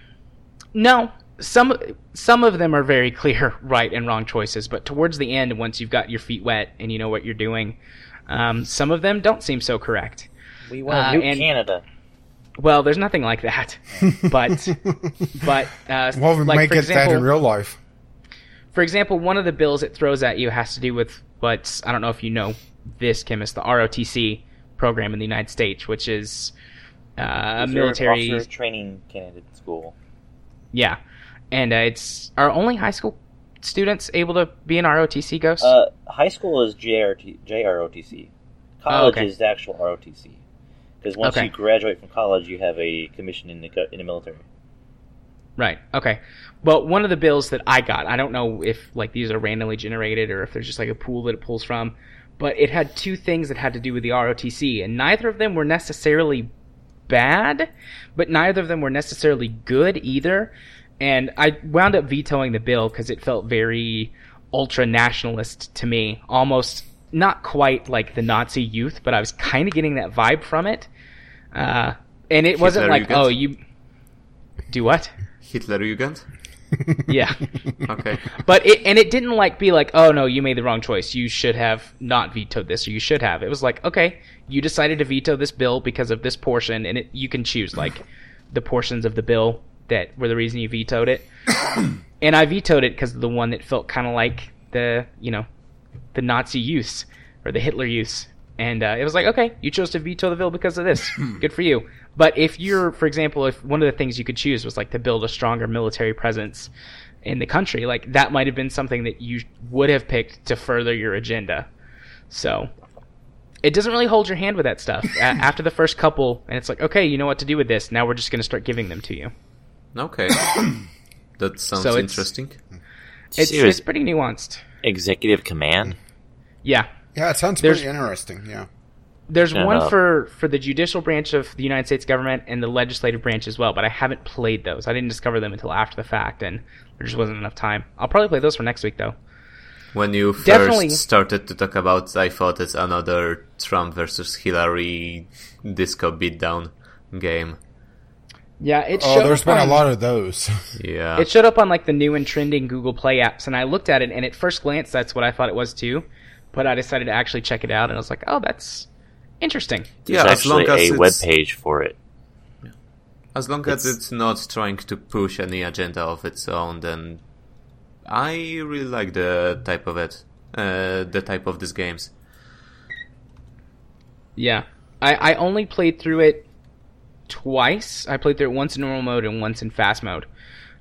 no, 0.73 1.11
some 1.39 1.73
some 2.13 2.43
of 2.43 2.57
them 2.59 2.73
are 2.75 2.83
very 2.83 3.11
clear 3.11 3.55
right 3.61 3.91
and 3.93 4.07
wrong 4.07 4.25
choices, 4.25 4.67
but 4.67 4.85
towards 4.85 5.17
the 5.17 5.35
end, 5.35 5.57
once 5.57 5.79
you've 5.79 5.89
got 5.89 6.09
your 6.09 6.19
feet 6.19 6.43
wet 6.43 6.69
and 6.79 6.91
you 6.91 6.99
know 6.99 7.09
what 7.09 7.23
you're 7.25 7.33
doing, 7.33 7.77
um, 8.27 8.65
some 8.65 8.91
of 8.91 9.01
them 9.01 9.21
don't 9.21 9.43
seem 9.43 9.61
so 9.61 9.77
correct. 9.79 10.29
We 10.71 10.83
want 10.83 10.97
Uh, 10.97 11.13
to 11.13 11.23
and- 11.23 11.39
Canada. 11.39 11.83
Well, 12.59 12.81
there's 12.81 12.97
nothing 12.97 13.21
like 13.21 13.43
that, 13.43 13.77
but 14.31 14.67
but 15.45 15.67
uh, 15.87 16.11
Well, 16.17 16.35
we 16.37 16.43
like 16.43 16.57
make 16.57 16.69
for 16.69 16.75
it 16.75 16.79
example, 16.79 17.11
that 17.13 17.17
in 17.19 17.23
real 17.23 17.39
life. 17.39 17.77
for 18.71 18.81
example, 18.81 19.19
one 19.19 19.37
of 19.37 19.45
the 19.45 19.51
bills 19.51 19.83
it 19.83 19.93
throws 19.93 20.23
at 20.23 20.39
you 20.39 20.49
has 20.49 20.73
to 20.73 20.79
do 20.79 20.95
with 20.95 21.21
what's 21.39 21.85
I 21.85 21.91
don't 21.91 22.01
know 22.01 22.09
if 22.09 22.23
you 22.23 22.31
know 22.31 22.55
this 22.97 23.23
Kmiss, 23.23 23.53
the 23.53 23.61
ROTC 23.61 24.41
program 24.75 25.13
in 25.13 25.19
the 25.19 25.25
United 25.25 25.51
States, 25.51 25.87
which 25.87 26.07
is 26.07 26.51
uh, 27.19 27.65
a 27.65 27.67
military 27.67 28.31
Officer 28.31 28.49
Training 28.49 29.03
Candidate 29.07 29.55
School. 29.55 29.93
Yeah, 30.71 30.97
and 31.51 31.73
uh, 31.73 31.77
it's 31.77 32.31
are 32.37 32.49
only 32.49 32.75
high 32.75 32.91
school 32.91 33.17
students 33.61 34.09
able 34.13 34.33
to 34.35 34.49
be 34.65 34.77
an 34.77 34.85
ROTC 34.85 35.39
ghost? 35.41 35.63
Uh, 35.63 35.87
high 36.07 36.27
school 36.29 36.61
is 36.63 36.75
JRT, 36.75 37.39
JROTC. 37.45 38.29
College 38.81 39.03
Oh, 39.03 39.07
okay. 39.19 39.25
is 39.27 39.37
the 39.37 39.45
actual 39.47 39.73
ROTC. 39.75 40.29
Because 40.99 41.17
once 41.17 41.35
Okay. 41.35 41.45
you 41.45 41.51
graduate 41.51 41.99
from 41.99 42.09
college, 42.09 42.47
you 42.47 42.59
have 42.59 42.77
a 42.79 43.07
commission 43.15 43.49
in 43.49 43.61
the 43.61 43.69
in 43.91 43.97
the 43.97 44.03
military. 44.03 44.37
right. 45.57 45.79
Okay. 45.93 46.19
Well, 46.63 46.85
one 46.87 47.03
of 47.03 47.09
the 47.09 47.17
bills 47.17 47.49
that 47.51 47.61
I 47.67 47.81
got, 47.81 48.05
I 48.07 48.15
don't 48.17 48.31
know 48.31 48.61
if 48.63 48.89
like 48.95 49.11
these 49.11 49.31
are 49.31 49.39
randomly 49.39 49.77
generated 49.77 50.29
or 50.31 50.43
if 50.43 50.53
there's 50.53 50.65
just 50.67 50.79
like 50.79 50.89
a 50.89 50.95
pool 50.95 51.23
that 51.23 51.35
it 51.35 51.41
pulls 51.41 51.63
from, 51.63 51.95
but 52.39 52.57
it 52.57 52.69
had 52.69 52.95
two 52.95 53.15
things 53.15 53.47
that 53.49 53.57
had 53.57 53.73
to 53.73 53.79
do 53.79 53.93
with 53.93 54.03
the 54.03 54.09
ROTC, 54.09 54.83
and 54.83 54.97
neither 54.97 55.27
of 55.29 55.37
them 55.37 55.55
were 55.55 55.65
necessarily 55.65 56.49
bad, 57.07 57.69
but 58.15 58.29
neither 58.29 58.61
of 58.61 58.67
them 58.67 58.81
were 58.81 58.89
necessarily 58.89 59.47
good 59.47 59.97
either. 60.03 60.51
And 60.99 61.31
I 61.37 61.57
wound 61.63 61.95
up 61.95 62.05
vetoing 62.05 62.51
the 62.51 62.59
bill 62.59 62.89
because 62.89 63.09
it 63.09 63.21
felt 63.21 63.45
very 63.45 64.13
ultra 64.53 64.85
nationalist 64.85 65.73
to 65.75 65.85
me, 65.85 66.21
almost 66.27 66.85
not 67.11 67.43
quite 67.43 67.89
like 67.89 68.15
the 68.15 68.21
Nazi 68.21 68.63
youth, 68.63 69.01
but 69.03 69.13
I 69.13 69.19
was 69.19 69.31
kind 69.31 69.67
of 69.67 69.73
getting 69.73 69.95
that 69.95 70.11
vibe 70.11 70.43
from 70.43 70.67
it. 70.67 70.87
Uh, 71.53 71.93
and 72.29 72.45
it 72.45 72.59
wasn't 72.59 72.89
like, 72.89 73.07
Jugend? 73.07 73.15
oh, 73.15 73.27
you 73.27 73.57
do 74.71 74.83
what? 74.83 75.11
Hitler 75.41 75.79
Jugend? 75.79 76.23
Yeah. 77.07 77.33
Okay. 77.89 78.17
But 78.45 78.65
it 78.65 78.85
and 78.85 78.99
it 78.99 79.09
didn't 79.09 79.31
like 79.31 79.57
be 79.57 79.71
like, 79.71 79.91
oh 79.93 80.11
no, 80.11 80.25
you 80.25 80.41
made 80.41 80.57
the 80.57 80.63
wrong 80.63 80.81
choice. 80.81 81.15
You 81.15 81.29
should 81.29 81.55
have 81.55 81.93
not 82.01 82.33
vetoed 82.33 82.67
this, 82.67 82.85
or 82.87 82.91
you 82.91 82.99
should 82.99 83.21
have. 83.21 83.41
It 83.41 83.47
was 83.47 83.63
like, 83.63 83.83
okay, 83.85 84.19
you 84.49 84.61
decided 84.61 84.99
to 84.99 85.05
veto 85.05 85.37
this 85.37 85.51
bill 85.51 85.79
because 85.79 86.11
of 86.11 86.23
this 86.23 86.35
portion, 86.35 86.85
and 86.85 86.97
it, 86.97 87.09
you 87.13 87.29
can 87.29 87.45
choose 87.45 87.77
like 87.77 88.03
the 88.51 88.61
portions 88.61 89.05
of 89.05 89.15
the 89.15 89.23
bill 89.23 89.61
that 89.89 90.17
were 90.17 90.27
the 90.27 90.35
reason 90.35 90.59
you 90.59 90.69
vetoed 90.69 91.09
it. 91.09 91.21
and 92.21 92.35
I 92.35 92.45
vetoed 92.45 92.83
it 92.83 92.93
because 92.93 93.15
of 93.15 93.21
the 93.21 93.29
one 93.29 93.51
that 93.51 93.63
felt 93.63 93.87
kind 93.87 94.07
of 94.07 94.13
like 94.13 94.51
the 94.71 95.05
you 95.19 95.31
know 95.31 95.45
the 96.13 96.21
Nazi 96.21 96.59
use 96.59 97.05
or 97.45 97.51
the 97.51 97.59
Hitler 97.59 97.85
use. 97.85 98.27
And 98.59 98.81
uh, 98.81 98.95
it 98.97 99.03
was 99.03 99.13
like, 99.13 99.27
okay, 99.27 99.53
you 99.61 99.69
chose 99.69 99.91
to 99.91 99.99
veto 99.99 100.31
the 100.31 100.35
bill 100.35 100.49
because 100.49 100.77
of 100.77 100.85
this. 100.85 101.09
Good 101.39 101.53
for 101.53 101.61
you. 101.61 101.87
But 102.15 102.35
if 102.37 102.59
you're, 102.59 102.91
for 102.91 103.05
example, 103.05 103.45
if 103.45 103.63
one 103.63 103.83
of 103.83 103.91
the 103.91 103.95
things 103.95 104.17
you 104.17 104.25
could 104.25 104.37
choose 104.37 104.65
was 104.65 104.77
like 104.77 104.89
to 104.91 104.99
build 104.99 105.23
a 105.23 105.27
stronger 105.27 105.67
military 105.67 106.13
presence 106.13 106.71
in 107.21 107.37
the 107.37 107.45
country, 107.45 107.85
like 107.85 108.11
that 108.13 108.31
might 108.31 108.47
have 108.47 108.55
been 108.55 108.71
something 108.71 109.03
that 109.03 109.21
you 109.21 109.41
would 109.69 109.91
have 109.91 110.07
picked 110.07 110.45
to 110.47 110.55
further 110.55 110.93
your 110.93 111.13
agenda. 111.13 111.67
So 112.29 112.67
it 113.61 113.75
doesn't 113.75 113.91
really 113.91 114.07
hold 114.07 114.27
your 114.27 114.37
hand 114.37 114.57
with 114.57 114.63
that 114.63 114.81
stuff. 114.81 115.05
After 115.21 115.61
the 115.61 115.71
first 115.71 115.97
couple, 115.97 116.43
and 116.47 116.57
it's 116.57 116.69
like, 116.69 116.81
okay, 116.81 117.05
you 117.05 117.19
know 117.19 117.27
what 117.27 117.39
to 117.39 117.45
do 117.45 117.57
with 117.57 117.67
this. 117.67 117.91
Now 117.91 118.07
we're 118.07 118.15
just 118.15 118.31
going 118.31 118.39
to 118.39 118.43
start 118.43 118.63
giving 118.63 118.89
them 118.89 119.01
to 119.01 119.15
you. 119.15 119.31
Okay. 119.99 120.27
that 121.39 121.59
sounds 121.59 121.83
So 121.83 121.89
it's- 121.91 122.01
interesting. 122.11 122.51
It's, 123.37 123.49
Serious 123.49 123.77
it's 123.77 123.81
pretty 123.83 124.03
nuanced. 124.03 124.59
executive 124.83 125.43
command. 125.43 125.95
Yeah. 126.63 126.87
Yeah, 127.15 127.29
it 127.31 127.37
sounds 127.37 127.61
There's- 127.61 127.79
pretty 127.81 127.89
interesting. 127.97 128.43
Yeah. 128.47 128.65
There's 129.29 129.51
Yeah, 129.51 129.65
one 129.65 129.79
no. 129.79 129.89
for 129.89 130.29
for 130.39 130.47
the 130.47 130.57
judicial 130.57 131.01
branch 131.01 131.33
of 131.33 131.53
the 131.57 131.63
United 131.63 131.85
States 131.87 132.05
government 132.05 132.43
and 132.47 132.63
the 132.63 132.67
legislative 132.67 133.21
branch 133.21 133.45
as 133.45 133.59
well, 133.59 133.73
but 133.73 133.83
I 133.83 133.89
haven't 133.89 134.23
played 134.23 134.63
those. 134.63 134.87
I 134.87 134.93
didn't 134.93 135.09
discover 135.09 135.41
them 135.41 135.51
until 135.51 135.73
after 135.73 135.97
the 135.97 136.07
fact, 136.07 136.41
and 136.43 136.61
there 136.97 137.05
just 137.05 137.17
wasn't 137.17 137.37
enough 137.37 137.53
time. 137.53 137.83
I'll 137.97 138.07
probably 138.07 138.29
play 138.29 138.39
those 138.39 138.55
for 138.55 138.63
next 138.63 138.83
week 138.83 138.95
though. 138.95 139.15
When 139.93 140.13
you 140.13 140.31
first 140.31 140.45
Definitely. 140.45 140.89
started 140.91 141.45
to 141.49 141.55
talk 141.55 141.75
about, 141.75 142.15
I 142.15 142.29
thought 142.29 142.61
it's 142.61 142.75
another 142.75 143.45
Trump 143.57 143.95
versus 143.95 144.35
Hillary 144.35 145.27
disco 145.73 146.09
beatdown 146.11 146.71
game. 147.19 147.57
Yeah, 148.59 148.81
it 148.81 149.01
Oh, 149.03 149.13
showed 149.15 149.25
there's 149.25 149.41
up 149.41 149.45
been 149.45 149.57
a 149.59 149.65
lot 149.71 149.87
of 149.87 149.99
those. 149.99 150.49
Yeah. 150.83 151.19
It 151.19 151.29
showed 151.29 151.45
up 151.45 151.57
on 151.59 151.69
like 151.69 151.85
the 151.85 151.93
new 151.93 152.15
and 152.15 152.25
trending 152.25 152.67
Google 152.67 152.93
Play 152.93 153.17
apps, 153.19 153.45
and 153.47 153.55
I 153.55 153.63
looked 153.63 153.87
at 153.89 154.01
it, 154.01 154.11
and 154.11 154.25
at 154.25 154.33
first 154.35 154.63
glance, 154.63 154.91
that's 154.91 155.13
what 155.13 155.23
I 155.23 155.31
thought 155.31 155.49
it 155.49 155.55
was 155.55 155.73
too. 155.73 156.03
But 156.53 156.65
I 156.65 156.73
decided 156.73 157.05
to 157.05 157.11
actually 157.11 157.41
check 157.41 157.63
it 157.63 157.69
out, 157.71 157.89
and 157.89 157.93
I 157.93 157.97
was 157.99 158.09
like, 158.09 158.23
"Oh, 158.25 158.39
that's 158.39 158.87
interesting." 159.41 159.85
yeah, 160.07 160.23
There's 160.23 160.39
as 160.39 160.45
long 160.47 160.61
actually 160.61 160.73
as 160.83 160.89
a 160.89 160.93
it's, 160.93 160.99
web 160.99 161.13
page 161.21 161.53
for 161.53 161.83
it. 161.83 161.95
as 163.35 163.47
long 163.47 163.61
as 163.69 163.85
It's- 163.85 163.95
it's 163.97 164.11
not 164.11 164.43
trying 164.49 164.77
to 164.77 164.97
push 164.97 165.39
any 165.39 165.61
agenda 165.61 166.01
of 166.01 166.25
its 166.25 166.47
own, 166.49 166.79
then 166.79 167.19
I 168.07 168.33
really 168.65 168.85
like 168.85 169.13
the 169.13 169.61
type 169.63 169.85
of 169.85 169.97
it, 169.97 170.23
uh, 170.55 171.03
the 171.03 171.21
type 171.23 171.45
of 171.45 171.59
these 171.59 171.73
games. 171.73 172.09
Yeah, 174.35 174.63
I 175.01 175.13
I 175.15 175.33
only 175.35 175.65
played 175.67 175.99
through 175.99 176.21
it 176.21 176.46
twice. 177.27 178.07
I 178.07 178.17
played 178.17 178.37
through 178.37 178.51
it 178.51 178.53
once 178.53 178.75
in 178.75 178.81
normal 178.81 179.01
mode 179.01 179.25
and 179.25 179.41
once 179.41 179.61
in 179.61 179.69
fast 179.69 180.03
mode. 180.03 180.25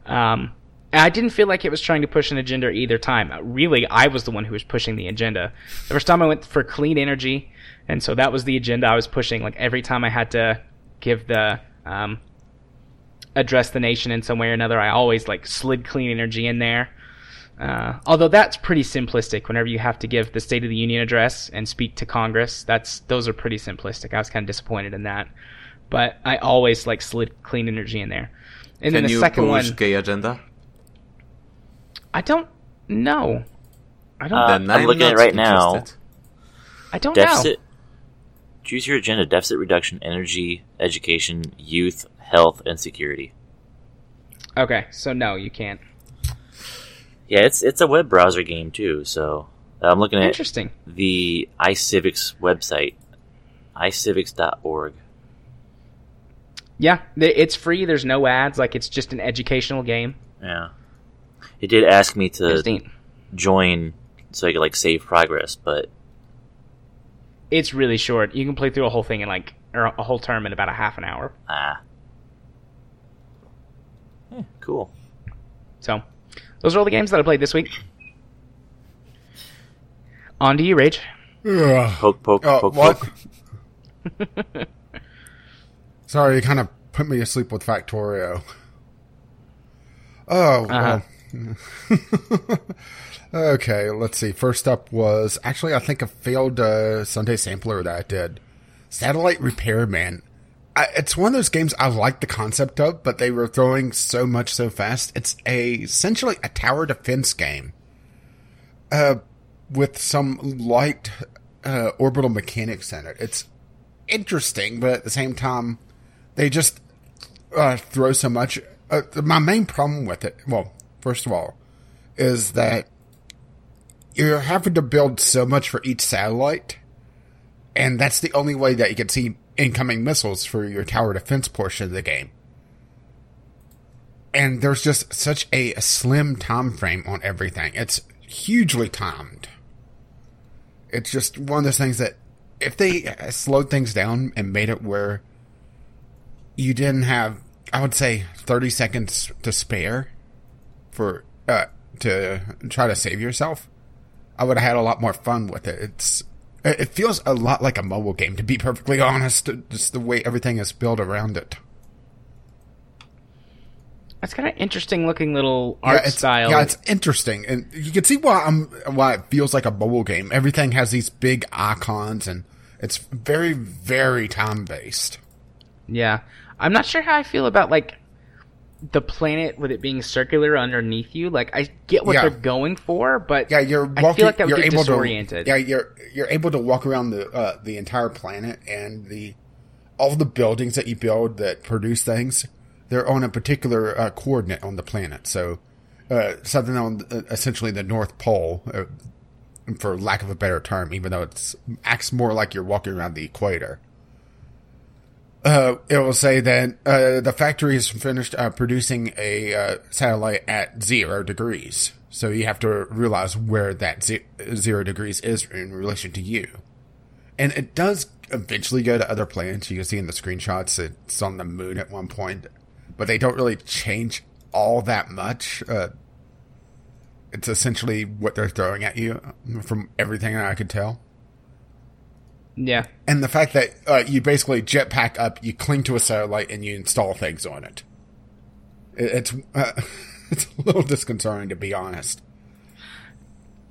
Um, 0.07 0.53
I 0.93 1.11
didn't 1.11 1.31
feel 1.31 1.49
like 1.49 1.65
it 1.65 1.71
was 1.71 1.81
trying 1.81 2.03
to 2.03 2.09
push 2.09 2.31
an 2.31 2.39
agenda 2.39 2.71
either 2.71 2.99
time. 2.99 3.33
Uh, 3.33 3.41
Really, 3.43 3.87
I 3.87 4.07
was 4.07 4.25
the 4.25 4.31
one 4.31 4.45
who 4.45 4.53
was 4.53 4.65
pushing 4.65 4.97
the 4.97 5.09
agenda. 5.09 5.53
The 5.89 5.95
first 5.95 6.07
time 6.07 6.23
I 6.23 6.27
went 6.27 6.45
for 6.45 6.63
clean 6.63 6.97
energy, 6.97 7.51
and 7.89 8.03
so 8.03 8.15
that 8.15 8.33
was 8.33 8.45
the 8.45 8.57
agenda 8.57 8.87
I 8.87 8.95
was 8.95 9.07
pushing. 9.07 9.43
Like 9.43 9.57
every 9.57 9.83
time 9.83 10.05
I 10.05 10.11
had 10.11 10.31
to 10.33 10.61
give 11.01 11.27
the 11.27 11.61
um, 11.85 12.21
address 13.35 13.71
the 13.71 13.81
nation 13.81 14.13
in 14.13 14.23
some 14.23 14.39
way 14.39 14.49
or 14.49 14.53
another, 14.53 14.81
I 14.81 14.91
always 14.91 15.29
like 15.29 15.47
slid 15.47 15.85
clean 15.85 16.11
energy 16.11 16.47
in 16.47 16.59
there. 16.59 16.89
Uh, 17.59 17.99
although 18.07 18.29
that's 18.29 18.57
pretty 18.57 18.83
simplistic. 18.83 19.49
Whenever 19.49 19.67
you 19.67 19.79
have 19.79 19.99
to 20.01 20.07
give 20.07 20.33
the 20.33 20.41
State 20.41 20.63
of 20.63 20.69
the 20.71 20.77
Union 20.77 21.01
address 21.01 21.49
and 21.51 21.67
speak 21.67 21.97
to 21.97 22.07
Congress, 22.07 22.65
that's 22.65 23.01
those 23.01 23.27
are 23.29 23.33
pretty 23.33 23.57
simplistic. 23.57 24.13
I 24.13 24.19
was 24.19 24.31
kind 24.31 24.45
of 24.45 24.47
disappointed 24.47 24.93
in 24.93 25.05
that, 25.05 25.29
but 25.91 26.19
I 26.25 26.37
always 26.37 26.87
like 26.87 27.03
slid 27.03 27.43
clean 27.43 27.69
energy 27.69 28.01
in 28.01 28.09
there. 28.09 28.31
And 28.81 28.95
then 28.95 29.03
Can 29.03 29.09
the 29.09 29.13
you 29.13 29.21
second 29.21 29.45
push 29.45 29.69
one, 29.69 29.77
gay 29.77 29.95
agenda? 29.95 30.41
I 32.13 32.21
don't 32.21 32.49
know. 32.89 33.45
I 34.21 34.29
don't. 34.29 34.39
Uh, 34.39 34.73
I'm 34.75 34.87
looking 34.87 35.03
at 35.03 35.13
it 35.13 35.17
not 35.17 35.19
right 35.19 35.35
now. 35.35 35.85
I 36.93 36.99
don't 36.99 37.17
know. 37.17 37.55
Choose 38.65 38.87
your 38.87 38.97
agenda: 38.97 39.27
deficit 39.27 39.59
reduction, 39.59 40.01
energy, 40.03 40.65
education, 40.81 41.43
youth, 41.59 42.07
health, 42.19 42.63
and 42.67 42.81
security. 42.81 43.33
Okay, 44.57 44.87
so 44.91 45.13
no, 45.13 45.37
you 45.37 45.51
can't. 45.51 45.81
Yeah, 47.29 47.41
it's 47.41 47.63
it's 47.63 47.81
a 47.81 47.87
web 47.87 48.09
browser 48.09 48.43
game 48.43 48.71
too. 48.71 49.05
So 49.05 49.49
I'm 49.81 49.99
looking 49.99 50.19
at 50.19 50.27
Interesting. 50.27 50.71
the 50.87 51.49
iCivics 51.61 52.35
website, 52.41 52.95
icivics.org. 53.77 54.95
Yeah, 56.79 57.01
it's 57.17 57.55
free. 57.55 57.85
There's 57.87 58.05
no 58.05 58.27
ads. 58.27 58.59
Like 58.59 58.75
it's 58.75 58.89
just 58.89 59.13
an 59.13 59.21
educational 59.21 59.83
game. 59.83 60.15
Yeah, 60.43 60.69
it 61.61 61.69
did 61.69 61.85
ask 61.85 62.17
me 62.17 62.29
to 62.31 62.55
It's 62.57 62.67
neat. 62.67 62.87
join 63.35 63.95
so 64.33 64.47
I 64.47 64.53
could 64.53 64.61
like 64.61 64.77
save 64.77 65.03
progress, 65.03 65.55
but 65.57 65.87
It's 67.51 67.73
really 67.73 67.97
short. 67.97 68.35
You 68.35 68.45
can 68.45 68.55
play 68.55 68.69
through 68.71 68.87
a 68.87 68.91
whole 68.91 69.03
thing 69.03 69.21
in 69.23 69.29
like 69.29 69.55
or 69.73 69.85
a 69.87 70.03
whole 70.03 70.19
term 70.19 70.45
in 70.47 70.53
about 70.53 70.69
a 70.69 70.73
half 70.73 70.99
an 70.99 71.05
hour. 71.05 71.33
ah, 71.49 71.81
Yeah, 74.33 74.43
cool. 74.61 74.91
So, 75.81 76.03
those 76.61 76.75
are 76.75 76.79
all 76.79 76.85
the 76.85 76.91
games 76.91 77.11
that 77.11 77.21
I 77.21 77.23
played 77.23 77.41
this 77.41 77.55
week. 77.55 77.69
On 80.41 80.57
to 80.59 80.63
you, 80.63 80.77
Rage. 80.77 81.01
Ugh. 81.47 81.91
Poke, 81.99 82.23
poke, 82.23 82.45
Oh, 82.47 82.61
poke, 82.61 82.75
what? 82.75 82.99
poke. 84.19 84.69
Sorry, 86.07 86.37
you 86.37 86.43
kind 86.43 86.61
of 86.61 86.69
put 86.93 87.09
me 87.09 87.19
to 87.19 87.27
sleep 87.27 87.53
with 87.53 87.65
Factorio. 87.65 88.43
Oh, 90.29 90.67
Uh-huh. 90.67 91.01
well. 91.33 92.59
okay, 93.55 93.91
let's 93.91 94.19
see. 94.19 94.33
First 94.33 94.67
up 94.69 94.91
was 94.93 95.39
actually, 95.45 95.75
I 95.75 95.79
think, 95.79 96.03
a 96.03 96.07
failed 96.07 96.61
uh, 96.61 97.05
Sunday 97.05 97.37
sampler 97.37 97.83
that 97.83 97.97
I 97.97 98.03
did. 98.03 98.41
Satellite 98.89 99.41
Repairman. 99.41 100.23
I, 100.75 100.87
it's 100.97 101.17
one 101.17 101.29
of 101.29 101.39
those 101.39 101.49
games 101.49 101.75
I 101.79 101.89
like 101.89 102.21
the 102.21 102.27
concept 102.27 102.81
of, 102.81 103.03
but 103.03 103.19
they 103.19 103.31
were 103.31 103.49
throwing 103.49 103.93
so 103.93 104.27
much 104.27 104.53
so 104.53 104.71
fast. 104.71 105.13
It's 105.17 105.37
a 105.47 105.75
essentially 105.75 106.37
a 106.43 106.49
tower 106.49 106.87
defense 106.87 107.33
game. 107.33 107.73
Uh, 108.93 109.17
with 109.71 109.99
some 109.99 110.39
light 110.59 111.11
uh, 111.65 111.91
orbital 111.99 112.31
mechanics 112.31 112.93
in 112.93 113.05
it. 113.07 113.17
It's 113.19 113.47
interesting, 114.07 114.79
but 114.79 114.93
at 114.93 115.05
the 115.05 115.11
same 115.11 115.35
time, 115.35 115.79
they 116.37 116.49
just 116.49 116.81
uh, 117.55 117.77
throw 117.77 118.13
so 118.13 118.29
much. 118.29 118.61
Uh, 118.89 119.03
my 119.23 119.41
main 119.41 119.67
problem 119.67 120.07
with 120.07 120.25
it, 120.25 120.37
well, 120.47 120.73
first 121.01 121.27
of 121.27 121.33
all, 121.33 121.57
is 122.17 122.53
that 122.53 122.89
you're 124.15 124.41
having 124.41 124.75
to 124.75 124.83
build 124.83 125.19
so 125.21 125.45
much 125.45 125.69
for 125.69 125.83
each 125.83 126.01
satellite, 126.01 126.79
and 127.75 127.99
that's 127.99 128.21
the 128.21 128.33
only 128.33 128.55
way 128.55 128.75
that 128.75 128.89
you 128.91 128.97
can 128.97 129.09
see 129.09 129.37
incoming 129.57 130.05
missiles 130.05 130.45
for 130.45 130.65
your 130.65 130.85
tower 130.85 131.13
defense 131.13 131.49
portion 131.49 131.87
of 131.87 131.93
the 131.93 132.03
game. 132.03 132.31
And 134.33 134.61
there's 134.61 134.83
just 134.83 135.13
such 135.15 135.49
a, 135.53 135.73
a 135.75 135.81
slim 135.81 136.37
time 136.37 136.77
frame 136.77 137.05
on 137.07 137.21
everything. 137.23 137.73
It's 137.75 138.03
hugely 138.21 138.89
timed. 138.89 139.49
It's 140.91 141.11
just 141.11 141.39
one 141.39 141.59
of 141.59 141.65
those 141.65 141.79
things 141.79 141.99
that 141.99 142.17
if 142.61 142.77
they 142.77 143.07
uh, 143.07 143.31
slowed 143.31 143.71
things 143.71 143.95
down 143.95 144.33
and 144.37 144.53
made 144.53 144.69
it 144.69 144.83
where 144.83 145.23
you 146.57 146.75
didn't 146.75 147.03
have, 147.03 147.41
I 147.73 147.83
would 147.83 147.95
say, 147.95 148.25
30 148.37 148.71
seconds 148.71 149.31
to 149.43 149.53
spare 149.53 150.09
for, 150.91 151.25
uh, 151.49 151.67
to 152.01 152.41
try 152.69 152.87
to 152.87 152.97
save 152.97 153.21
yourself, 153.21 153.69
I 154.39 154.45
would 154.45 154.57
have 154.59 154.67
had 154.67 154.77
a 154.77 154.83
lot 154.83 155.01
more 155.01 155.13
fun 155.13 155.47
with 155.47 155.69
it. 155.69 155.81
It's, 155.81 156.25
it 156.65 156.89
feels 156.89 157.23
a 157.25 157.35
lot 157.35 157.63
like 157.63 157.79
a 157.79 157.83
mobile 157.83 158.13
game, 158.13 158.37
to 158.37 158.43
be 158.43 158.59
perfectly 158.59 159.01
honest, 159.01 159.49
just 159.71 159.93
the 159.93 160.01
way 160.01 160.23
everything 160.25 160.59
is 160.59 160.73
built 160.73 160.99
around 160.99 161.37
it. 161.37 161.57
That's 164.21 164.35
kind 164.35 164.49
of 164.49 164.57
interesting 164.57 165.07
looking 165.07 165.35
little 165.35 165.79
art 165.83 166.01
yeah, 166.05 166.11
style. 166.11 166.51
Yeah, 166.51 166.63
it's 166.63 166.79
interesting, 166.87 167.47
and 167.47 167.67
you 167.73 167.93
can 167.93 168.03
see 168.03 168.17
why 168.17 168.43
I'm 168.45 168.65
why 168.95 169.15
it 169.15 169.27
feels 169.31 169.53
like 169.53 169.67
a 169.67 169.71
mobile 169.71 170.05
game. 170.05 170.31
Everything 170.33 170.73
has 170.73 170.91
these 170.91 171.11
big 171.11 171.45
icons, 171.53 172.27
and 172.27 172.45
it's 172.81 172.97
very, 172.97 173.53
very 173.53 174.27
time 174.27 174.65
based. 174.65 175.19
Yeah. 175.87 176.21
I'm 176.59 176.73
not 176.73 176.87
sure 176.87 177.03
how 177.03 177.17
I 177.17 177.23
feel 177.23 177.47
about 177.47 177.71
like 177.71 177.95
the 178.93 179.01
planet 179.01 179.59
with 179.59 179.71
it 179.71 179.81
being 179.81 180.03
circular 180.03 180.57
underneath 180.57 181.15
you. 181.15 181.31
Like 181.31 181.55
I 181.55 181.69
get 181.87 182.05
what 182.05 182.15
Yeah. 182.15 182.23
they're 182.29 182.39
going 182.39 182.77
for, 182.77 183.19
but 183.19 183.51
Yeah, 183.51 183.61
you're 183.61 183.91
I 183.97 184.03
walking. 184.03 184.17
feel 184.17 184.27
like 184.27 184.37
that 184.39 184.45
would 184.47 184.51
you're 184.51 184.59
get 184.59 184.73
able 184.75 184.83
disoriented. 184.85 185.47
to. 185.47 185.51
Yeah, 185.51 185.57
you're 185.57 185.95
you're 186.15 186.29
able 186.29 186.51
to 186.51 186.59
walk 186.59 186.87
around 186.87 187.11
the 187.11 187.31
uh, 187.31 187.59
the 187.63 187.77
entire 187.79 188.09
planet 188.09 188.61
and 188.69 189.07
the 189.07 189.35
all 189.99 190.15
the 190.15 190.27
buildings 190.27 190.75
that 190.75 190.87
you 190.87 190.95
build 190.97 191.39
that 191.39 191.63
produce 191.63 192.03
things. 192.03 192.47
They're 192.89 193.09
on 193.09 193.25
a 193.25 193.29
particular 193.29 193.99
uh, 193.99 194.11
coordinate 194.11 194.63
on 194.63 194.77
the 194.77 194.83
planet, 194.83 195.27
so 195.27 195.59
uh, 196.11 196.35
something 196.45 196.77
on 196.77 197.03
uh, 197.11 197.23
essentially 197.31 197.71
the 197.73 197.83
North 197.83 198.17
Pole, 198.19 198.63
uh, 198.73 198.85
for 199.81 199.99
lack 199.99 200.23
of 200.23 200.31
a 200.31 200.35
better 200.37 200.61
term, 200.61 200.95
even 200.95 201.11
though 201.11 201.23
it's 201.23 201.57
acts 201.85 202.13
more 202.13 202.33
like 202.33 202.55
you're 202.55 202.63
walking 202.63 202.93
around 202.93 203.15
the 203.15 203.25
equator. 203.25 203.81
Uh, 205.47 205.77
it 205.89 205.99
will 205.99 206.13
say 206.13 206.41
that 206.41 206.71
uh, 206.85 207.21
the 207.21 207.33
factory 207.33 207.77
is 207.77 207.89
finished 207.89 208.35
uh, 208.37 208.51
producing 208.51 209.13
a 209.17 209.55
uh, 209.55 209.77
satellite 209.91 210.43
at 210.49 210.83
zero 210.83 211.23
degrees. 211.23 211.93
So 212.11 212.31
you 212.31 212.47
have 212.47 212.59
to 212.61 212.87
realize 212.91 213.37
where 213.37 213.73
that 213.73 214.03
ze- 214.03 214.25
zero 214.57 214.83
degrees 214.83 215.21
is 215.21 215.45
in 215.45 215.73
relation 215.73 216.11
to 216.13 216.21
you. 216.21 216.49
And 217.39 217.53
it 217.53 217.77
does 217.77 218.09
eventually 218.33 218.83
go 218.83 218.99
to 218.99 219.09
other 219.09 219.25
planets. 219.25 219.71
You 219.71 219.77
can 219.77 219.85
see 219.85 219.99
in 219.99 220.09
the 220.09 220.13
screenshots 220.13 220.81
it's 220.81 221.23
on 221.23 221.37
the 221.37 221.45
moon 221.45 221.79
at 221.79 221.93
one 221.93 222.09
point, 222.09 222.49
but 222.97 223.07
they 223.07 223.17
don't 223.17 223.37
really 223.37 223.55
change 223.55 224.25
all 224.51 224.83
that 224.83 225.11
much. 225.11 225.63
Uh, 225.69 225.91
it's 227.31 227.47
essentially 227.47 228.03
what 228.05 228.35
they're 228.35 228.49
throwing 228.49 228.83
at 228.83 228.97
you 228.97 229.21
from 229.63 229.91
everything 229.97 230.35
that 230.35 230.47
I 230.47 230.57
could 230.57 230.71
tell. 230.71 231.01
Yeah. 232.57 232.87
And 233.07 233.23
the 233.23 233.29
fact 233.29 233.53
that 233.53 233.71
uh, 233.87 234.03
you 234.07 234.21
basically 234.21 234.63
jetpack 234.63 235.19
up, 235.19 235.39
you 235.45 235.53
cling 235.53 235.83
to 235.85 235.95
a 235.97 236.01
satellite, 236.01 236.51
and 236.51 236.65
you 236.65 236.75
install 236.75 237.15
things 237.15 237.47
on 237.47 237.63
it. 237.65 237.83
It- 238.97 239.13
It's 239.13 239.35
uh, 239.55 239.73
it's 240.31 240.47
a 240.59 240.63
little 240.63 240.83
disconcerting 240.83 241.51
to 241.51 241.57
be 241.57 241.73
honest. 241.75 242.23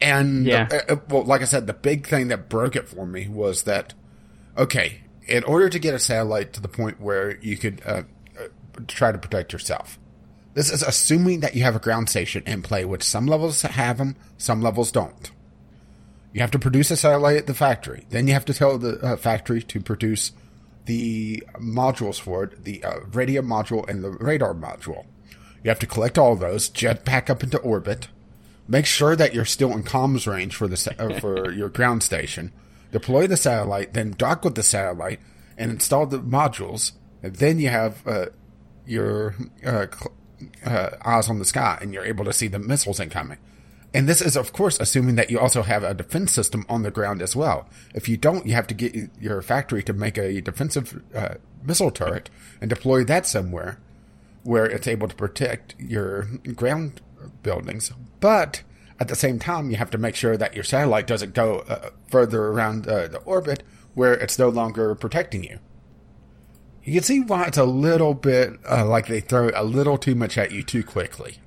And 0.02 0.46
Yeah. 0.46 0.68
uh, 0.72 0.94
uh, 0.94 0.96
well, 1.10 1.24
like 1.24 1.42
I 1.42 1.46
said, 1.46 1.68
the 1.68 1.74
big 1.74 2.08
thing 2.08 2.28
that 2.28 2.50
broke 2.50 2.76
it 2.76 2.88
for 2.88 3.06
me 3.06 3.28
was 3.28 3.64
that 3.64 3.94
okay, 4.58 5.02
in 5.28 5.44
order 5.44 5.68
to 5.70 5.80
get 5.80 5.94
a 5.94 6.00
satellite 6.00 6.54
to 6.54 6.62
the 6.62 6.68
point 6.68 7.02
where 7.02 7.38
you 7.42 7.58
could 7.58 7.82
uh, 7.86 8.04
uh, 8.40 8.48
try 8.88 9.12
to 9.12 9.18
protect 9.18 9.52
yourself, 9.52 10.00
this 10.54 10.72
is 10.72 10.82
assuming 10.84 11.42
that 11.42 11.56
you 11.56 11.64
have 11.64 11.76
a 11.76 11.80
ground 11.80 12.10
station 12.10 12.44
in 12.46 12.62
play, 12.62 12.86
which 12.86 13.04
some 13.04 13.26
levels 13.26 13.62
have 13.64 13.98
them, 13.98 14.16
some 14.38 14.62
levels 14.62 14.92
don't. 14.92 15.32
You 16.36 16.42
have 16.42 16.52
to 16.52 16.60
produce 16.60 16.92
a 16.92 16.98
satellite 16.98 17.38
at 17.38 17.48
the 17.48 17.54
factory. 17.54 18.06
Then 18.10 18.28
you 18.28 18.34
have 18.34 18.44
to 18.44 18.54
tell 18.54 18.78
the 18.78 19.00
uh, 19.00 19.16
factory 19.16 19.64
to 19.64 19.80
produce 19.80 20.34
the 20.84 21.42
modules 21.58 22.20
for 22.20 22.44
it, 22.44 22.66
the 22.66 22.84
uh, 22.84 23.00
radio 23.14 23.42
module 23.42 23.88
and 23.88 24.04
the 24.04 24.10
radar 24.10 24.54
module. 24.54 25.06
You 25.64 25.70
have 25.70 25.80
to 25.80 25.88
collect 25.88 26.18
all 26.18 26.34
of 26.34 26.42
those, 26.42 26.68
jet 26.68 27.06
back 27.06 27.30
up 27.30 27.42
into 27.42 27.58
orbit, 27.60 28.10
make 28.68 28.86
sure 28.86 29.16
that 29.16 29.34
you're 29.34 29.46
still 29.46 29.72
in 29.72 29.84
comms 29.84 30.30
range 30.30 30.58
for 30.58 30.68
the 30.68 30.76
sa- 30.76 30.92
uh, 31.00 31.22
for 31.22 31.52
your 31.54 31.70
ground 31.70 32.04
station, 32.04 32.52
deploy 32.92 33.28
the 33.28 33.38
satellite, 33.38 33.94
then 33.94 34.12
dock 34.12 34.44
with 34.44 34.56
the 34.56 34.64
satellite 34.64 35.22
and 35.58 35.72
install 35.72 36.06
the 36.06 36.20
modules. 36.20 36.92
And 37.24 37.38
then 37.38 37.60
you 37.60 37.70
have 37.70 38.06
uh, 38.06 38.26
your 38.86 39.36
uh, 39.66 39.88
cl- 39.90 40.14
uh, 40.66 40.90
eyes 41.06 41.30
on 41.30 41.40
the 41.40 41.46
sky, 41.46 41.78
and 41.80 41.94
you're 41.94 42.04
able 42.04 42.26
to 42.26 42.34
see 42.34 42.50
the 42.50 42.60
missiles 42.60 43.00
incoming. 43.00 43.38
And 43.96 44.10
this 44.10 44.22
is, 44.22 44.36
of 44.36 44.52
course, 44.52 44.78
assuming 44.82 45.16
that 45.16 45.32
you 45.32 45.40
also 45.40 45.62
have 45.62 45.82
a 45.82 45.94
defense 45.94 46.34
system 46.34 46.66
on 46.68 46.84
the 46.84 46.92
ground 46.92 47.22
as 47.22 47.34
well. 47.34 47.70
If 47.94 48.10
you 48.10 48.18
don't, 48.18 48.46
you 48.46 48.54
have 48.54 48.68
to 48.68 48.74
get 48.74 48.94
your 49.22 49.42
factory 49.42 49.82
to 49.84 49.94
make 49.94 50.18
a 50.18 50.42
defensive 50.42 51.02
uh, 51.16 51.36
missile 51.64 51.92
turret 51.92 52.30
and 52.60 52.70
deploy 52.70 53.06
that 53.06 53.26
somewhere 53.26 53.80
where 54.44 54.66
it's 54.66 54.86
able 54.86 55.08
to 55.08 55.16
protect 55.16 55.76
your 55.80 56.24
ground 56.56 57.00
buildings. 57.42 57.94
But 58.20 58.64
at 59.00 59.08
the 59.08 59.16
same 59.16 59.40
time, 59.40 59.70
you 59.70 59.78
have 59.78 59.92
to 59.92 59.98
make 59.98 60.18
sure 60.18 60.36
that 60.36 60.56
your 60.56 60.66
satellite 60.66 61.08
doesn't 61.08 61.34
go 61.34 61.60
uh, 61.60 61.92
further 62.10 62.48
around 62.48 62.90
uh, 62.90 63.08
the 63.08 63.20
orbit 63.20 63.64
where 63.94 64.16
it's 64.16 64.38
no 64.38 64.50
longer 64.50 64.94
protecting 64.96 65.46
you. 65.46 65.60
You 66.84 66.96
can 66.96 67.04
see 67.04 67.22
why 67.22 67.46
it's 67.46 67.58
a 67.58 67.64
little 67.64 68.14
bit 68.14 68.60
uh, 68.70 68.86
like 68.86 69.08
they 69.08 69.22
throw 69.22 69.52
a 69.56 69.64
little 69.64 69.98
too 69.98 70.16
much 70.16 70.38
at 70.38 70.52
you 70.52 70.64
too 70.64 70.84
quickly. 70.84 71.38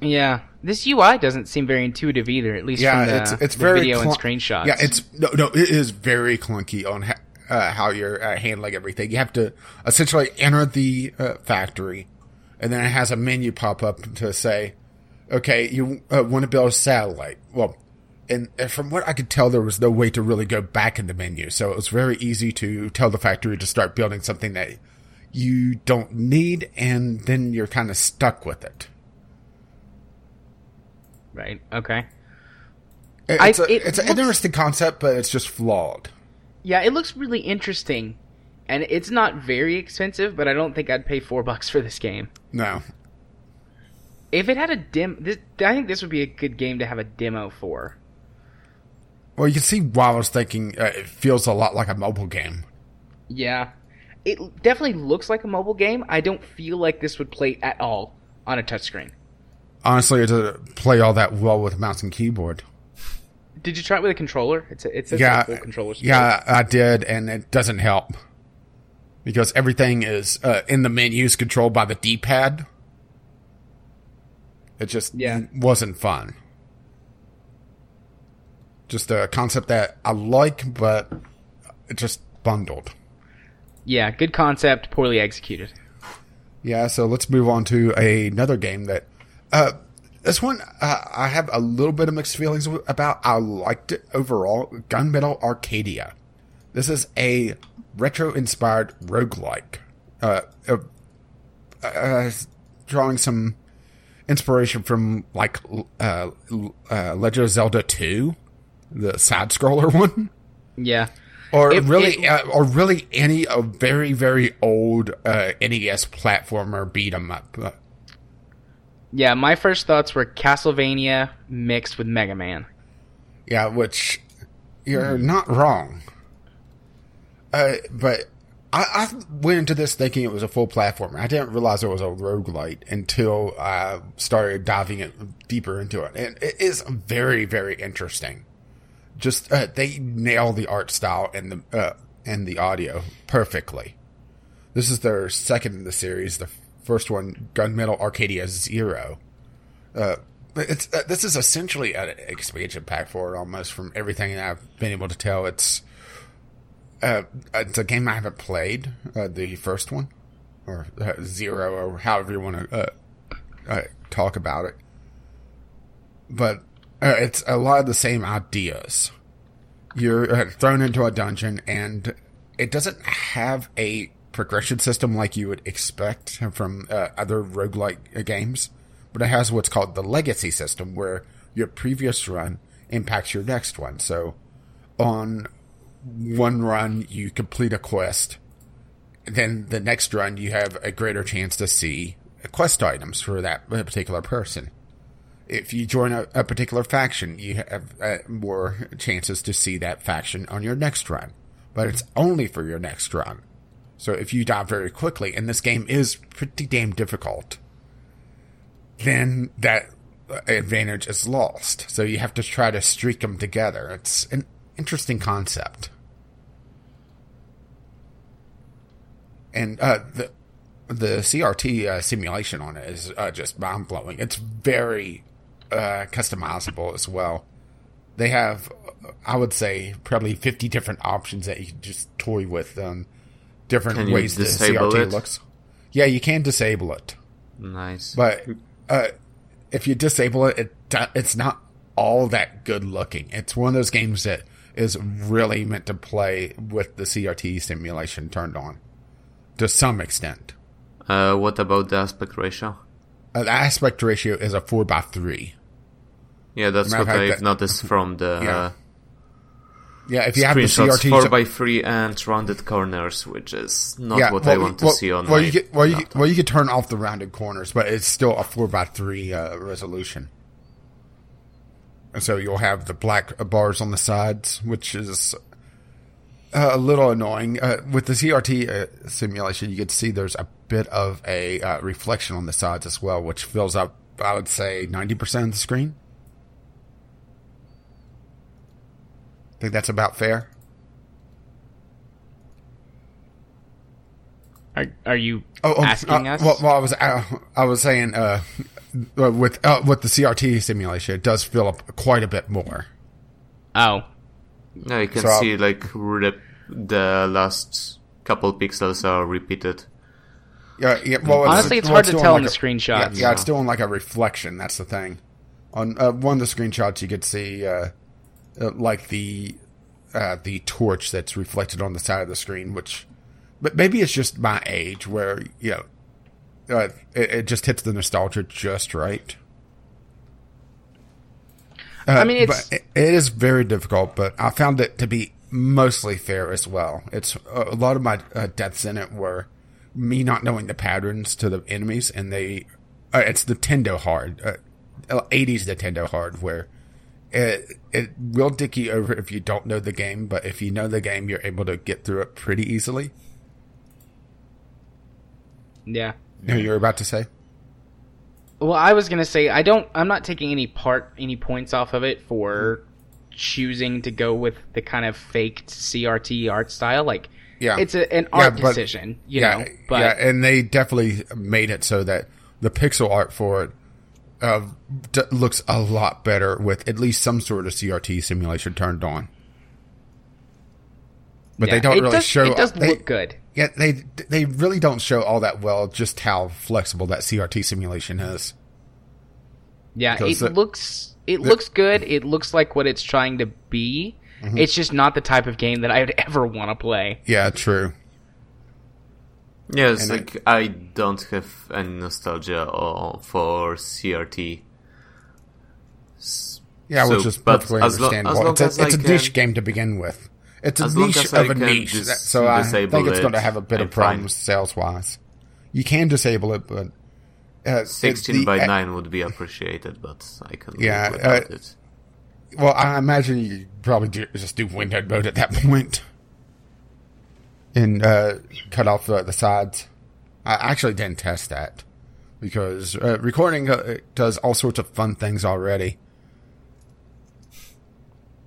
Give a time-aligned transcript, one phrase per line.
[0.00, 0.40] Yeah.
[0.62, 3.80] This UI doesn't seem very intuitive either, at least Yeah, from the, it's it's very
[3.80, 4.66] video and clun- screenshots.
[4.66, 7.14] Yeah, it's no, no, it is very clunky on ha-
[7.48, 9.10] uh, how you're uh, handling everything.
[9.10, 9.52] You have to
[9.86, 12.06] essentially enter the uh, factory,
[12.60, 14.74] and then it has a menu pop up to say,
[15.32, 17.38] Okay, you uh, want to build a satellite.
[17.54, 17.76] Well,
[18.28, 20.98] and, and from what I could tell, there was no way to really go back
[20.98, 24.20] in the menu, so it was very easy to tell the factory to start building
[24.20, 24.70] something that
[25.32, 28.88] you don't need, and then you're kind of stuck with it.
[31.40, 31.60] Right.
[31.72, 32.04] Okay.
[33.28, 36.10] It- It's, a, it it's an interesting concept, but it's just flawed.
[36.62, 38.18] Yeah, it looks really interesting,
[38.68, 41.98] and it's not very expensive, but I don't think I'd pay four bucks for this
[41.98, 42.28] game.
[42.52, 42.82] No,
[44.32, 46.86] If it had a dim, this, I think this would be a good game to
[46.86, 47.96] have a demo for.
[49.36, 51.94] well, you can see why I was thinking uh, it feels a lot like a
[51.94, 52.64] mobile game.
[53.28, 53.70] Yeah,
[54.24, 56.04] it definitely looks like a mobile game.
[56.08, 58.14] I don't feel like this would play at all
[58.46, 59.12] on a touchscreen.
[59.84, 62.62] Honestly, it doesn't play all that well with mouse and keyboard.
[63.62, 64.66] Did you try it with a controller?
[64.70, 65.94] It's a, it's a yeah, full controller.
[65.94, 66.06] support.
[66.08, 68.12] yeah, I did, and it doesn't help
[69.24, 72.66] because everything is uh, in the menus controlled by the D-pad.
[74.78, 75.42] It just Yeah.
[75.54, 76.34] wasn't fun.
[78.88, 81.12] Just a concept that I like, but
[81.88, 82.92] it just bundled.
[83.84, 85.72] yeah, good concept, poorly executed.
[86.62, 89.04] Yeah, so let's move on to another game that
[89.52, 89.72] uh,
[90.22, 93.20] this one uh, I have a little bit of mixed feelings about.
[93.24, 94.66] I liked it overall.
[94.88, 96.14] Gunmetal Arcadia.
[96.72, 97.54] This is a
[97.96, 99.78] retro-inspired roguelike.
[100.22, 100.76] Uh, uh,
[101.82, 102.30] uh,
[102.86, 103.56] drawing some
[104.28, 105.58] inspiration from like
[105.98, 106.30] uh,
[106.90, 108.36] uh, Legend of Zelda 2,
[108.92, 110.30] the side-scroller one.
[110.76, 111.08] Yeah,
[111.52, 116.90] Or It- really, it- uh, or really any a very very old uh, NES platformer
[116.92, 117.56] beat 'em up.
[119.12, 119.34] Yeah.
[119.34, 122.66] My first thoughts were Castlevania mixed with Mega Man.
[123.46, 124.20] yeah, which
[124.84, 126.02] you're not wrong.
[127.52, 128.26] Uh, but
[128.72, 129.08] I, I
[129.42, 131.18] went into this thinking it was a full platformer.
[131.18, 136.12] I didn't realize it was a roguelite until I started diving it deeper into it,
[136.14, 138.44] and it is very very interesting.
[139.18, 143.96] Just uh, they nail the art style and the uh, and the audio perfectly.
[144.74, 146.38] This is their second in the series.
[146.38, 146.48] The
[146.82, 149.18] first one, Gunmetal Arcadia Zero.
[149.94, 150.16] Uh,
[150.56, 154.92] it's uh, this is essentially an expansion pack for it almost from everything I've been
[154.92, 155.46] able to tell.
[155.46, 155.82] It's
[157.02, 157.22] uh,
[157.54, 160.08] it's a game I haven't played, uh, the first one
[160.66, 162.92] or uh, Zero or however you want to
[163.68, 164.76] uh, talk about it.
[166.28, 166.62] But
[167.02, 169.10] it's a lot of the same ideas.
[169.96, 172.14] You're thrown into a dungeon, and
[172.58, 178.70] it doesn't have a progression system like you would expect from uh, other roguelike games,
[179.12, 181.24] but it has what's called the legacy system, where
[181.54, 182.58] your previous run
[182.88, 183.98] impacts your next one.
[183.98, 184.34] So,
[184.98, 185.46] on
[186.04, 188.38] one run, you complete a quest,
[189.24, 192.16] then the next run, you have a greater chance to see
[192.52, 194.70] quest items for that particular person
[195.50, 200.00] if you join a, a particular faction, you have uh, more chances to see that
[200.02, 201.32] faction on your next run.
[201.74, 203.42] But it's only for your next run.
[204.00, 207.58] So if you die very quickly, and this game is pretty damn difficult,
[208.96, 209.90] then that
[210.48, 211.84] advantage is lost.
[211.90, 213.90] So you have to try to streak them together.
[213.90, 214.46] It's an
[214.78, 215.90] interesting concept.
[219.52, 220.30] And uh, the
[220.88, 224.18] the CRT uh, simulation on it is uh, just mind blowing.
[224.18, 225.24] It's very
[225.70, 227.44] uh, customizable as well.
[228.16, 228.72] They have,
[229.26, 233.04] I would say, probably 50 different options that you can just toy with, um,
[233.70, 235.08] different ways the CRT it?
[235.10, 235.40] looks.
[235.92, 237.16] Yeah, you can disable it,
[237.58, 238.14] Nice.
[238.14, 238.46] but
[238.88, 239.08] uh,
[239.72, 241.58] if you disable it, it, it's not
[241.96, 243.28] all that good looking.
[243.32, 244.42] It's one of those games that
[244.74, 248.78] is really meant to play with the CRT simulation turned on
[249.58, 250.52] to some extent.
[251.08, 252.78] Uh, what about the aspect ratio?
[253.34, 255.54] Uh, the aspect ratio is a 4 by 3
[256.54, 258.70] Yeah, that's what I've that- noticed from the Yeah.
[260.10, 260.62] Yeah, if you have the.
[260.64, 264.94] CRT, Four by three and rounded corners, which is not what I want to well,
[264.94, 266.96] see on well, my you get, well, you get, well, you could turn off the
[266.96, 270.28] rounded corners, but it's still a four by three uh, resolution.
[272.12, 275.36] And so you'll have the black bars on the sides, which is
[276.52, 277.60] uh, a little annoying.
[277.60, 281.80] Uh, with the CRT uh, simulation, you can see there's a bit of a uh,
[281.82, 285.50] reflection on the sides as well, which fills up, I would say, ninety percent of
[285.52, 285.94] the screen.
[289.60, 290.48] Think that's about fair.
[294.76, 296.42] Are are you Oh, oh, asking uh, us?
[296.42, 297.22] Well, well, I was uh,
[297.56, 298.40] I was saying uh,
[299.18, 302.86] uh, with uh, with the CRT simulation, it does fill up quite a bit more.
[303.74, 304.02] oh,
[304.86, 306.38] Yeah, you can So- see like rep-
[306.68, 309.84] the last couple pixels are repeated.
[310.78, 311.18] Yeah, yeah.
[311.22, 312.88] Well, Honestly, it's well, hard to doing tell in the a- screenshots.
[313.16, 314.56] Yeah, yeah, it's doing like a reflection.
[314.56, 315.18] That's the thing.
[315.74, 317.88] On uh, one of the screenshots, you could see uh,
[318.60, 319.54] uh, like the
[320.14, 322.74] uh, the torch that's reflected on the side of the screen.
[322.74, 323.06] Which,
[323.62, 325.84] but maybe it's just my age, where you know,
[326.76, 329.36] uh, it, it just hits the nostalgia just right.
[332.08, 335.06] Uh, I mean, it's- but it, it is very difficult, but I found it to
[335.06, 337.02] be mostly fair as well.
[337.12, 339.46] It's a lot of my uh, deaths in it were
[339.94, 342.66] me not knowing the patterns to the enemies, and they
[343.12, 346.68] uh, it's Nintendo hard, uh, 80s Nintendo hard, where
[347.32, 350.70] it it will dick you over if you don't know the game, but if you
[350.70, 353.10] know the game, you're able to get through it pretty easily.
[355.86, 356.12] Yeah.
[356.42, 357.26] You know, you're about to say.
[358.60, 359.88] Well, I was gonna say I don't.
[359.94, 362.82] I'm not taking any part, any points off of it for
[363.30, 367.04] choosing to go with the kind of faked CRT art style.
[367.04, 367.28] Like,
[367.58, 367.78] Yeah.
[367.78, 369.64] it's a, an Yeah, art but- decision, you yeah, know.
[369.88, 372.28] But yeah, and they definitely made it so that
[372.60, 373.70] the pixel art for it
[374.42, 374.66] uh,
[375.12, 379.28] d- looks a lot better with at least some sort of CRT simulation turned on.
[381.58, 382.50] But yeah, they don't really does, show.
[382.50, 383.36] It does they, look good.
[383.54, 388.18] Yeah, they they really don't show all that well just how flexible that CRT simulation
[388.18, 388.54] is.
[389.94, 392.02] Yeah, it the- looks it the- looks good.
[392.02, 394.16] It looks like what it's trying to be.
[394.42, 394.56] Mm-hmm.
[394.56, 397.20] It's just not the type of game that I would ever want to play.
[397.26, 397.92] Yeah, true.
[399.74, 404.62] Yes, And like I don't have any nostalgia or, for CRT.
[406.88, 409.54] Yeah, So, which is perfectly as lo- it's a, I it's a can- niche game
[409.54, 410.28] to begin with.
[410.62, 413.62] It's a niche of a niche, dis- so I think it's going to have a
[413.62, 415.18] bit I'm of problems sales wise.
[415.72, 416.88] You can disable it, but
[417.64, 421.50] uh, Sixteen the- by uh, nine would be appreciated, but I can Yeah, live without
[421.50, 421.76] uh, it.
[422.58, 426.02] Well, I imagine you probably do, just do windowed mode at that point,
[427.74, 428.34] and uh,
[428.70, 429.88] cut off uh, the sides.
[430.44, 431.84] I actually didn't test that
[432.40, 435.98] because uh, recording uh, does all sorts of fun things already.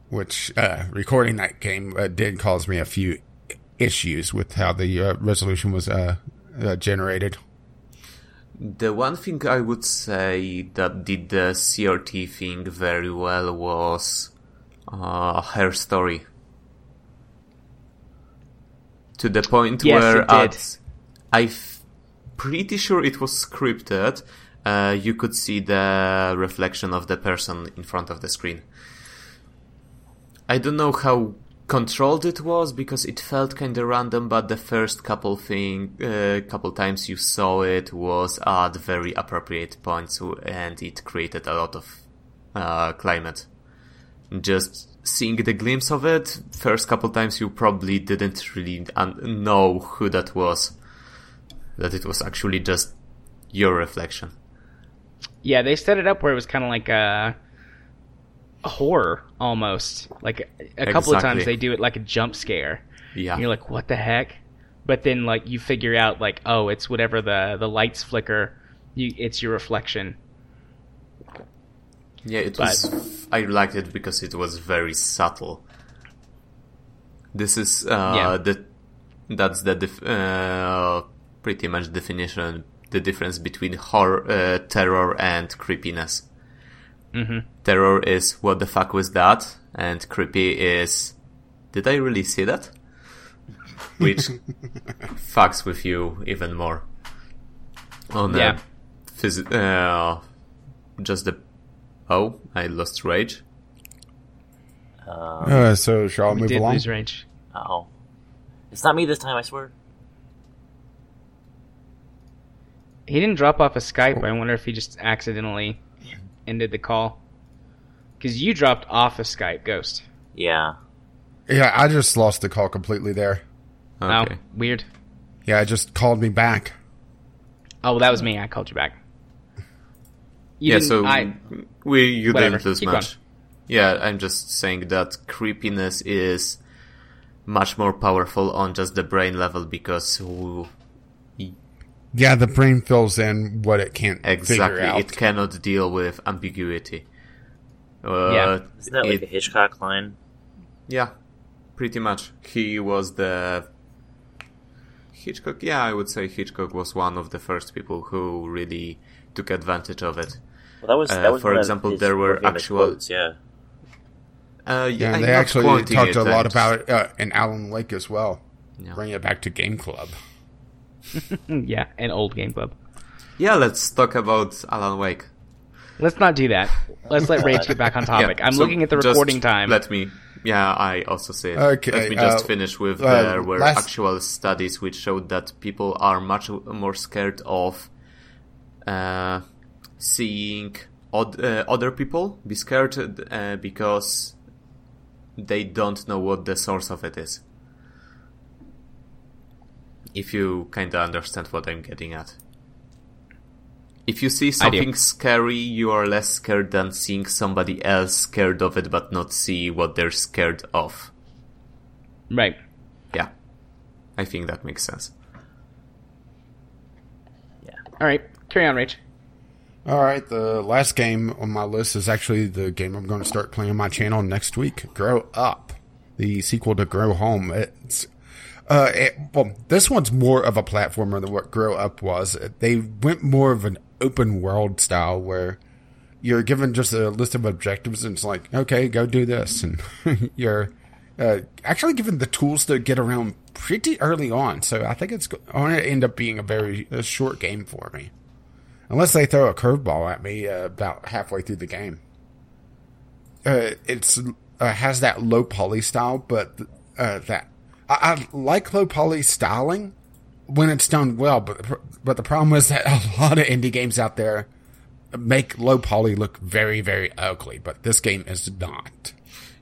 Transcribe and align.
Which 0.09 0.55
uh, 0.57 0.85
recording 0.91 1.37
that 1.37 1.59
game 1.59 1.95
uh, 1.97 2.07
did 2.07 2.39
cause 2.39 2.67
me 2.67 2.77
a 2.77 2.85
few 2.85 3.19
issues 3.79 4.33
with 4.33 4.53
how 4.53 4.73
the 4.73 5.01
uh, 5.01 5.13
resolution 5.15 5.71
was 5.71 5.89
uh, 5.89 6.17
generated. 6.77 7.37
The 8.59 8.93
one 8.93 9.15
thing 9.15 9.47
I 9.47 9.61
would 9.61 9.83
say 9.83 10.69
that 10.75 11.05
did 11.05 11.29
the 11.29 11.53
CRT 11.53 12.29
thing 12.29 12.69
very 12.69 13.09
well 13.09 13.55
was 13.55 14.29
Her 14.91 15.71
Story. 15.71 16.25
To 19.23 19.29
the 19.29 19.41
point 19.41 19.85
Yes, 19.85 20.01
where 20.01 20.29
at, 20.29 20.77
I'm 21.31 21.49
pretty 22.35 22.75
sure 22.75 23.01
it 23.01 23.21
was 23.21 23.31
scripted, 23.31 24.21
uh, 24.65 24.97
you 24.99 25.15
could 25.15 25.33
see 25.33 25.61
the 25.61 26.35
reflection 26.37 26.93
of 26.93 27.07
the 27.07 27.15
person 27.15 27.69
in 27.77 27.83
front 27.83 28.09
of 28.09 28.19
the 28.19 28.27
screen. 28.27 28.63
I 30.49 30.57
don't 30.57 30.75
know 30.75 30.91
how 30.91 31.35
controlled 31.67 32.25
it 32.25 32.41
was 32.41 32.73
because 32.73 33.05
it 33.05 33.17
felt 33.17 33.55
kind 33.55 33.77
of 33.77 33.87
random, 33.87 34.27
but 34.27 34.49
the 34.49 34.57
first 34.57 35.05
couple 35.05 35.37
thing, 35.37 35.97
uh, 36.03 36.41
couple 36.49 36.73
times 36.73 37.07
you 37.07 37.15
saw 37.15 37.61
it 37.61 37.93
was 37.93 38.39
at 38.45 38.75
very 38.75 39.13
appropriate 39.13 39.77
points, 39.83 40.19
and 40.45 40.83
it 40.83 41.05
created 41.05 41.47
a 41.47 41.53
lot 41.53 41.77
of 41.77 41.85
uh, 42.55 42.91
climate. 42.91 43.45
Just 44.41 44.92
seeing 45.03 45.35
the 45.35 45.53
glimpse 45.53 45.91
of 45.91 46.05
it, 46.05 46.39
first 46.51 46.87
couple 46.87 47.09
times 47.09 47.39
you 47.39 47.49
probably 47.49 47.99
didn't 47.99 48.55
really 48.55 48.85
un- 48.95 49.43
know 49.43 49.79
who 49.79 50.09
that 50.09 50.33
was. 50.33 50.71
That 51.77 51.93
it 51.93 52.05
was 52.05 52.21
actually 52.21 52.59
just 52.59 52.93
your 53.51 53.73
reflection. 53.73 54.31
Yeah, 55.41 55.61
they 55.61 55.75
set 55.75 55.97
it 55.97 56.07
up 56.07 56.23
where 56.23 56.31
it 56.31 56.35
was 56.35 56.45
kind 56.45 56.63
of 56.63 56.69
like 56.69 56.89
a, 56.89 57.35
a 58.63 58.69
horror 58.69 59.23
almost. 59.39 60.07
Like 60.21 60.49
a, 60.77 60.89
a 60.89 60.91
couple 60.91 61.15
of 61.15 61.21
times 61.21 61.45
they 61.45 61.55
do 61.55 61.73
it 61.73 61.79
like 61.79 61.95
a 61.95 61.99
jump 61.99 62.35
scare. 62.35 62.81
Yeah. 63.15 63.33
And 63.33 63.41
you're 63.41 63.49
like, 63.49 63.69
what 63.69 63.87
the 63.87 63.95
heck? 63.95 64.35
But 64.85 65.03
then 65.03 65.25
like 65.25 65.47
you 65.47 65.59
figure 65.59 65.95
out 65.95 66.21
like, 66.21 66.41
oh, 66.45 66.69
it's 66.69 66.89
whatever 66.89 67.21
the 67.21 67.57
the 67.59 67.69
lights 67.69 68.03
flicker. 68.03 68.57
You, 68.95 69.11
it's 69.17 69.41
your 69.41 69.51
reflection. 69.51 70.15
Yeah, 72.25 72.39
it 72.41 72.57
But- 72.57 72.67
was. 72.69 73.27
I 73.31 73.41
liked 73.41 73.75
it 73.75 73.91
because 73.91 74.23
it 74.23 74.33
was 74.35 74.57
very 74.59 74.93
subtle. 74.93 75.65
This 77.35 77.57
is 77.57 77.85
uh, 77.87 78.13
Yeah. 78.15 78.37
the 78.37 78.65
that's 79.29 79.63
the 79.63 79.75
def- 79.75 80.03
uh, 80.03 81.03
pretty 81.41 81.67
much 81.67 81.91
definition 81.91 82.63
the 82.91 82.99
difference 83.01 83.39
between 83.39 83.73
horror, 83.73 84.29
uh, 84.29 84.59
terror, 84.69 85.19
and 85.19 85.57
creepiness. 85.57 86.23
Mm-hmm. 87.13 87.39
Terror 87.63 87.99
is 88.03 88.33
what 88.43 88.59
the 88.59 88.67
fuck 88.67 88.93
was 88.93 89.11
that, 89.13 89.57
and 89.73 90.07
creepy 90.09 90.51
is 90.59 91.13
did 91.71 91.87
I 91.87 91.95
really 91.95 92.23
see 92.23 92.43
that? 92.45 92.69
Which 93.97 94.29
fucks 95.33 95.65
with 95.65 95.83
you 95.85 96.23
even 96.27 96.53
more. 96.53 96.83
On 98.11 98.33
Yeah. 98.35 98.59
phys- 99.17 99.51
uh, 99.51 100.21
just 101.01 101.25
the 101.25 101.37
oh, 102.09 102.39
I 102.55 102.67
lost 102.67 103.03
rage. 103.03 103.43
Uh, 105.07 105.11
Uh, 105.11 105.75
so 105.75 106.07
shall 106.07 106.29
I 106.29 106.33
We 106.33 106.41
move 106.41 106.49
did 106.49 106.57
along? 106.59 106.73
lose 106.73 106.87
Rage. 106.87 107.27
oh, 107.55 107.87
it's 108.71 108.83
not 108.83 108.95
me 108.95 109.05
this 109.05 109.19
time. 109.19 109.35
I 109.35 109.41
swear. 109.41 109.71
He 113.07 113.19
didn't 113.19 113.35
drop 113.35 113.59
off 113.59 113.75
of 113.75 113.83
Skype. 113.83 114.23
I 114.23 114.31
wonder 114.31 114.53
if 114.53 114.63
he 114.65 114.71
just 114.71 114.97
accidentally 114.99 115.79
ended 116.47 116.71
the 116.71 116.77
call. 116.77 117.21
Because 118.17 118.41
you 118.41 118.53
dropped 118.53 118.85
off 118.89 119.19
of 119.19 119.25
Skype, 119.25 119.65
Ghost. 119.65 120.03
Yeah. 120.33 120.75
Yeah, 121.49 121.73
I 121.75 121.89
just 121.89 122.15
lost 122.15 122.41
the 122.41 122.47
call 122.49 122.69
completely 122.69 123.11
there. 123.11 123.41
Okay. 124.01 124.35
Oh, 124.35 124.37
weird. 124.55 124.85
Yeah, 125.45 125.59
it 125.61 125.65
just 125.65 125.93
called 125.93 126.21
me 126.21 126.29
back. 126.29 126.71
Oh, 127.83 127.91
well, 127.91 127.99
that 127.99 128.11
was 128.11 128.23
me. 128.23 128.39
I 128.39 128.47
called 128.47 128.69
you 128.69 128.75
back. 128.75 128.93
You 130.63 130.73
yeah, 130.73 130.79
so 130.79 131.05
I, 131.05 131.33
we 131.83 132.05
you 132.05 132.33
Whatever, 132.33 132.57
didn't 132.57 132.65
lose 132.65 132.79
keep 132.79 132.87
much. 132.89 133.17
Yeah, 133.67 133.97
I'm 134.01 134.17
just 134.19 134.51
saying 134.51 134.87
that 134.89 135.17
creepiness 135.27 136.01
is 136.01 136.57
much 137.45 137.77
more 137.77 137.93
powerful 137.93 138.51
on 138.51 138.73
just 138.73 138.95
the 138.95 139.03
brain 139.03 139.37
level 139.37 139.65
because 139.65 140.17
w- 140.17 140.67
Yeah, 142.13 142.35
the 142.35 142.47
brain 142.47 142.81
fills 142.81 143.17
in 143.17 143.61
what 143.63 143.79
it 143.79 143.93
can't 143.93 144.21
exactly 144.23 144.81
out. 144.81 144.99
it 144.99 145.11
cannot 145.11 145.61
deal 145.61 145.91
with 145.91 146.19
ambiguity. 146.25 147.05
Uh, 148.03 148.31
Yeah. 148.33 148.59
Isn't 148.79 148.93
that 148.93 149.05
like 149.05 149.21
a 149.21 149.25
Hitchcock 149.25 149.81
line? 149.81 150.17
Yeah, 150.87 151.09
pretty 151.75 151.99
much. 151.99 152.31
He 152.45 152.79
was 152.79 153.15
the 153.15 153.67
Hitchcock. 155.11 155.63
Yeah, 155.63 155.81
I 155.83 155.93
would 155.93 156.09
say 156.09 156.27
Hitchcock 156.27 156.73
was 156.73 156.95
one 156.95 157.17
of 157.17 157.29
the 157.31 157.39
first 157.39 157.73
people 157.73 158.03
who 158.03 158.47
really 158.49 158.99
took 159.35 159.49
advantage 159.49 160.03
of 160.03 160.17
it. 160.17 160.39
Well, 160.83 160.87
that 160.87 160.99
was. 160.99 161.11
Uh, 161.11 161.21
that 161.21 161.31
was 161.33 161.41
for 161.41 161.55
example, 161.55 161.97
there 161.97 162.15
were 162.17 162.45
actual- 162.45 162.77
quotes, 162.77 163.09
yeah. 163.09 163.33
Uh, 164.65 164.89
yeah, 164.91 165.11
I'm 165.13 165.21
they 165.21 165.33
actually 165.33 165.83
talked 165.83 166.09
it, 166.11 166.15
a 166.15 166.23
lot 166.23 166.45
about 166.45 166.81
it 166.81 166.89
uh, 166.89 167.07
in 167.19 167.31
Alan 167.33 167.69
Wake 167.69 167.91
as 167.91 168.09
well. 168.09 168.41
Yeah. 168.79 168.93
Bring 168.93 169.09
it 169.11 169.21
back 169.21 169.41
to 169.43 169.49
Game 169.49 169.77
Club. 169.77 170.09
yeah, 171.47 171.87
an 171.97 172.11
old 172.11 172.33
game 172.35 172.53
club. 172.53 172.73
Yeah, 173.37 173.55
let's 173.55 173.91
talk 173.91 174.15
about 174.15 174.63
Alan 174.69 174.97
Wake. 174.99 175.25
Let's 175.99 176.17
not 176.17 176.35
do 176.35 176.47
that. 176.47 176.69
Let's 177.09 177.29
let 177.29 177.43
Rage 177.43 177.67
get 177.67 177.77
back 177.77 177.95
on 177.95 178.05
topic. 178.13 178.39
Yeah, 178.39 178.47
I'm 178.47 178.53
so 178.53 178.59
looking 178.59 178.83
at 178.83 178.89
the 178.89 178.97
recording 178.97 179.41
time. 179.41 179.69
Let 179.69 179.89
me. 179.91 180.09
Yeah, 180.45 180.73
I 180.73 181.03
also 181.03 181.33
say. 181.33 181.55
Okay, 181.55 181.91
Let 181.91 182.09
me 182.09 182.15
just 182.15 182.43
uh, 182.43 182.47
finish 182.47 182.79
with 182.79 183.01
uh, 183.01 183.21
there 183.23 183.43
were 183.43 183.59
last- 183.59 183.77
actual 183.79 184.19
studies 184.21 184.81
which 184.81 184.95
showed 184.95 185.29
that 185.29 185.53
people 185.59 185.95
are 185.99 186.19
much 186.19 186.49
more 186.49 186.93
scared 186.93 187.41
of 187.45 187.89
uh, 188.87 189.41
seeing 190.03 190.75
od- 191.13 191.39
uh, 191.39 191.63
other 191.67 191.91
people 191.91 192.39
be 192.45 192.55
scared 192.55 192.97
uh, 193.31 193.55
because 193.55 194.35
they 195.37 195.63
don't 195.63 196.07
know 196.07 196.19
what 196.19 196.45
the 196.45 196.55
source 196.55 196.89
of 196.89 197.03
it 197.03 197.17
is. 197.17 197.39
If 200.13 200.33
you 200.33 200.67
kind 200.71 200.93
of 200.93 201.01
understand 201.01 201.47
what 201.47 201.67
I'm 201.67 201.81
getting 201.81 202.13
at. 202.13 202.35
If 204.05 204.21
you 204.21 204.29
see 204.29 204.51
something 204.51 204.93
scary, 204.95 205.55
you 205.55 205.89
are 205.89 206.05
less 206.05 206.27
scared 206.27 206.71
than 206.71 206.91
seeing 206.91 207.25
somebody 207.25 207.83
else 207.85 208.13
scared 208.15 208.61
of 208.61 208.77
it 208.77 208.91
but 208.91 209.13
not 209.13 209.31
see 209.31 209.71
what 209.71 209.95
they're 209.95 210.11
scared 210.11 210.63
of. 210.73 211.09
Right. 212.29 212.57
Yeah. 213.15 213.29
I 214.17 214.25
think 214.25 214.47
that 214.47 214.65
makes 214.65 214.83
sense. 214.83 215.11
Yeah. 217.65 217.79
All 218.01 218.05
right. 218.05 218.21
Carry 218.49 218.67
on, 218.67 218.75
Rage. 218.75 218.97
All 219.85 220.01
right, 220.01 220.25
the 220.25 220.61
last 220.61 220.95
game 220.95 221.31
on 221.39 221.49
my 221.49 221.65
list 221.65 221.97
is 221.97 222.07
actually 222.07 222.47
the 222.47 222.71
game 222.71 222.95
I'm 222.95 223.05
going 223.05 223.21
to 223.21 223.27
start 223.27 223.51
playing 223.51 223.69
on 223.71 223.75
my 223.75 223.89
channel 223.89 224.23
next 224.23 224.55
week. 224.55 224.93
Grow 224.93 225.27
Up, 225.33 225.73
the 226.15 226.41
sequel 226.41 226.73
to 226.77 226.85
Grow 226.85 227.13
Home. 227.13 227.51
It's 227.51 228.07
uh, 228.69 228.91
it, 228.95 229.17
well, 229.33 229.51
this 229.67 229.89
one's 229.89 230.09
more 230.09 230.41
of 230.41 230.55
a 230.55 230.63
platformer 230.63 231.19
than 231.19 231.33
what 231.33 231.51
Grow 231.51 231.73
Up 231.75 232.01
was. 232.01 232.37
They 232.59 232.77
went 232.77 233.23
more 233.23 233.51
of 233.51 233.65
an 233.65 233.77
open 233.99 234.41
world 234.41 234.79
style 234.79 235.19
where 235.19 235.59
you're 236.21 236.43
given 236.43 236.73
just 236.73 236.93
a 236.93 237.09
list 237.09 237.35
of 237.35 237.43
objectives 237.43 238.05
and 238.05 238.15
it's 238.15 238.23
like, 238.23 238.53
okay, 238.53 238.87
go 238.87 239.05
do 239.05 239.25
this, 239.25 239.63
and 239.63 239.81
you're 240.37 240.71
uh, 241.19 241.39
actually 241.65 241.93
given 241.93 242.19
the 242.19 242.25
tools 242.25 242.63
to 242.67 242.79
get 242.79 242.99
around 242.99 243.35
pretty 243.53 243.99
early 243.99 244.31
on. 244.31 244.61
So 244.61 244.85
I 244.85 244.93
think 244.93 245.11
it's 245.11 245.27
going 245.27 245.75
to 245.75 245.85
end 245.85 246.05
up 246.05 246.15
being 246.15 246.39
a 246.39 246.43
very 246.43 246.87
a 246.89 247.03
short 247.03 247.39
game 247.39 247.65
for 247.65 247.91
me 247.93 248.11
unless 248.93 249.13
they 249.13 249.25
throw 249.25 249.49
a 249.49 249.53
curveball 249.53 250.11
at 250.11 250.23
me 250.23 250.47
uh, 250.47 250.65
about 250.65 251.07
halfway 251.07 251.41
through 251.41 251.57
the 251.57 251.65
game. 251.65 251.99
Uh, 253.45 253.71
it's 253.85 254.19
uh, 254.59 254.73
has 254.73 255.01
that 255.01 255.21
low 255.21 255.43
poly 255.43 255.81
style, 255.81 256.17
but 256.19 256.57
uh, 256.97 257.19
that 257.19 257.47
I, 257.89 257.97
I 258.13 258.27
like 258.31 258.73
low 258.73 258.85
poly 258.85 259.21
styling 259.21 259.93
when 260.45 260.69
it's 260.69 260.87
done 260.87 261.17
well. 261.17 261.41
But 261.41 261.65
but 262.03 262.17
the 262.17 262.23
problem 262.23 262.53
is 262.53 262.69
that 262.69 262.85
a 263.17 263.21
lot 263.21 263.37
of 263.37 263.45
indie 263.45 263.71
games 263.71 263.99
out 263.99 264.15
there 264.15 264.47
make 265.17 265.59
low 265.59 265.77
poly 265.77 266.15
look 266.15 266.37
very 266.37 266.79
very 266.79 267.11
ugly, 267.17 267.59
but 267.59 267.83
this 267.83 267.99
game 267.99 268.23
is 268.27 268.49
not. 268.59 269.13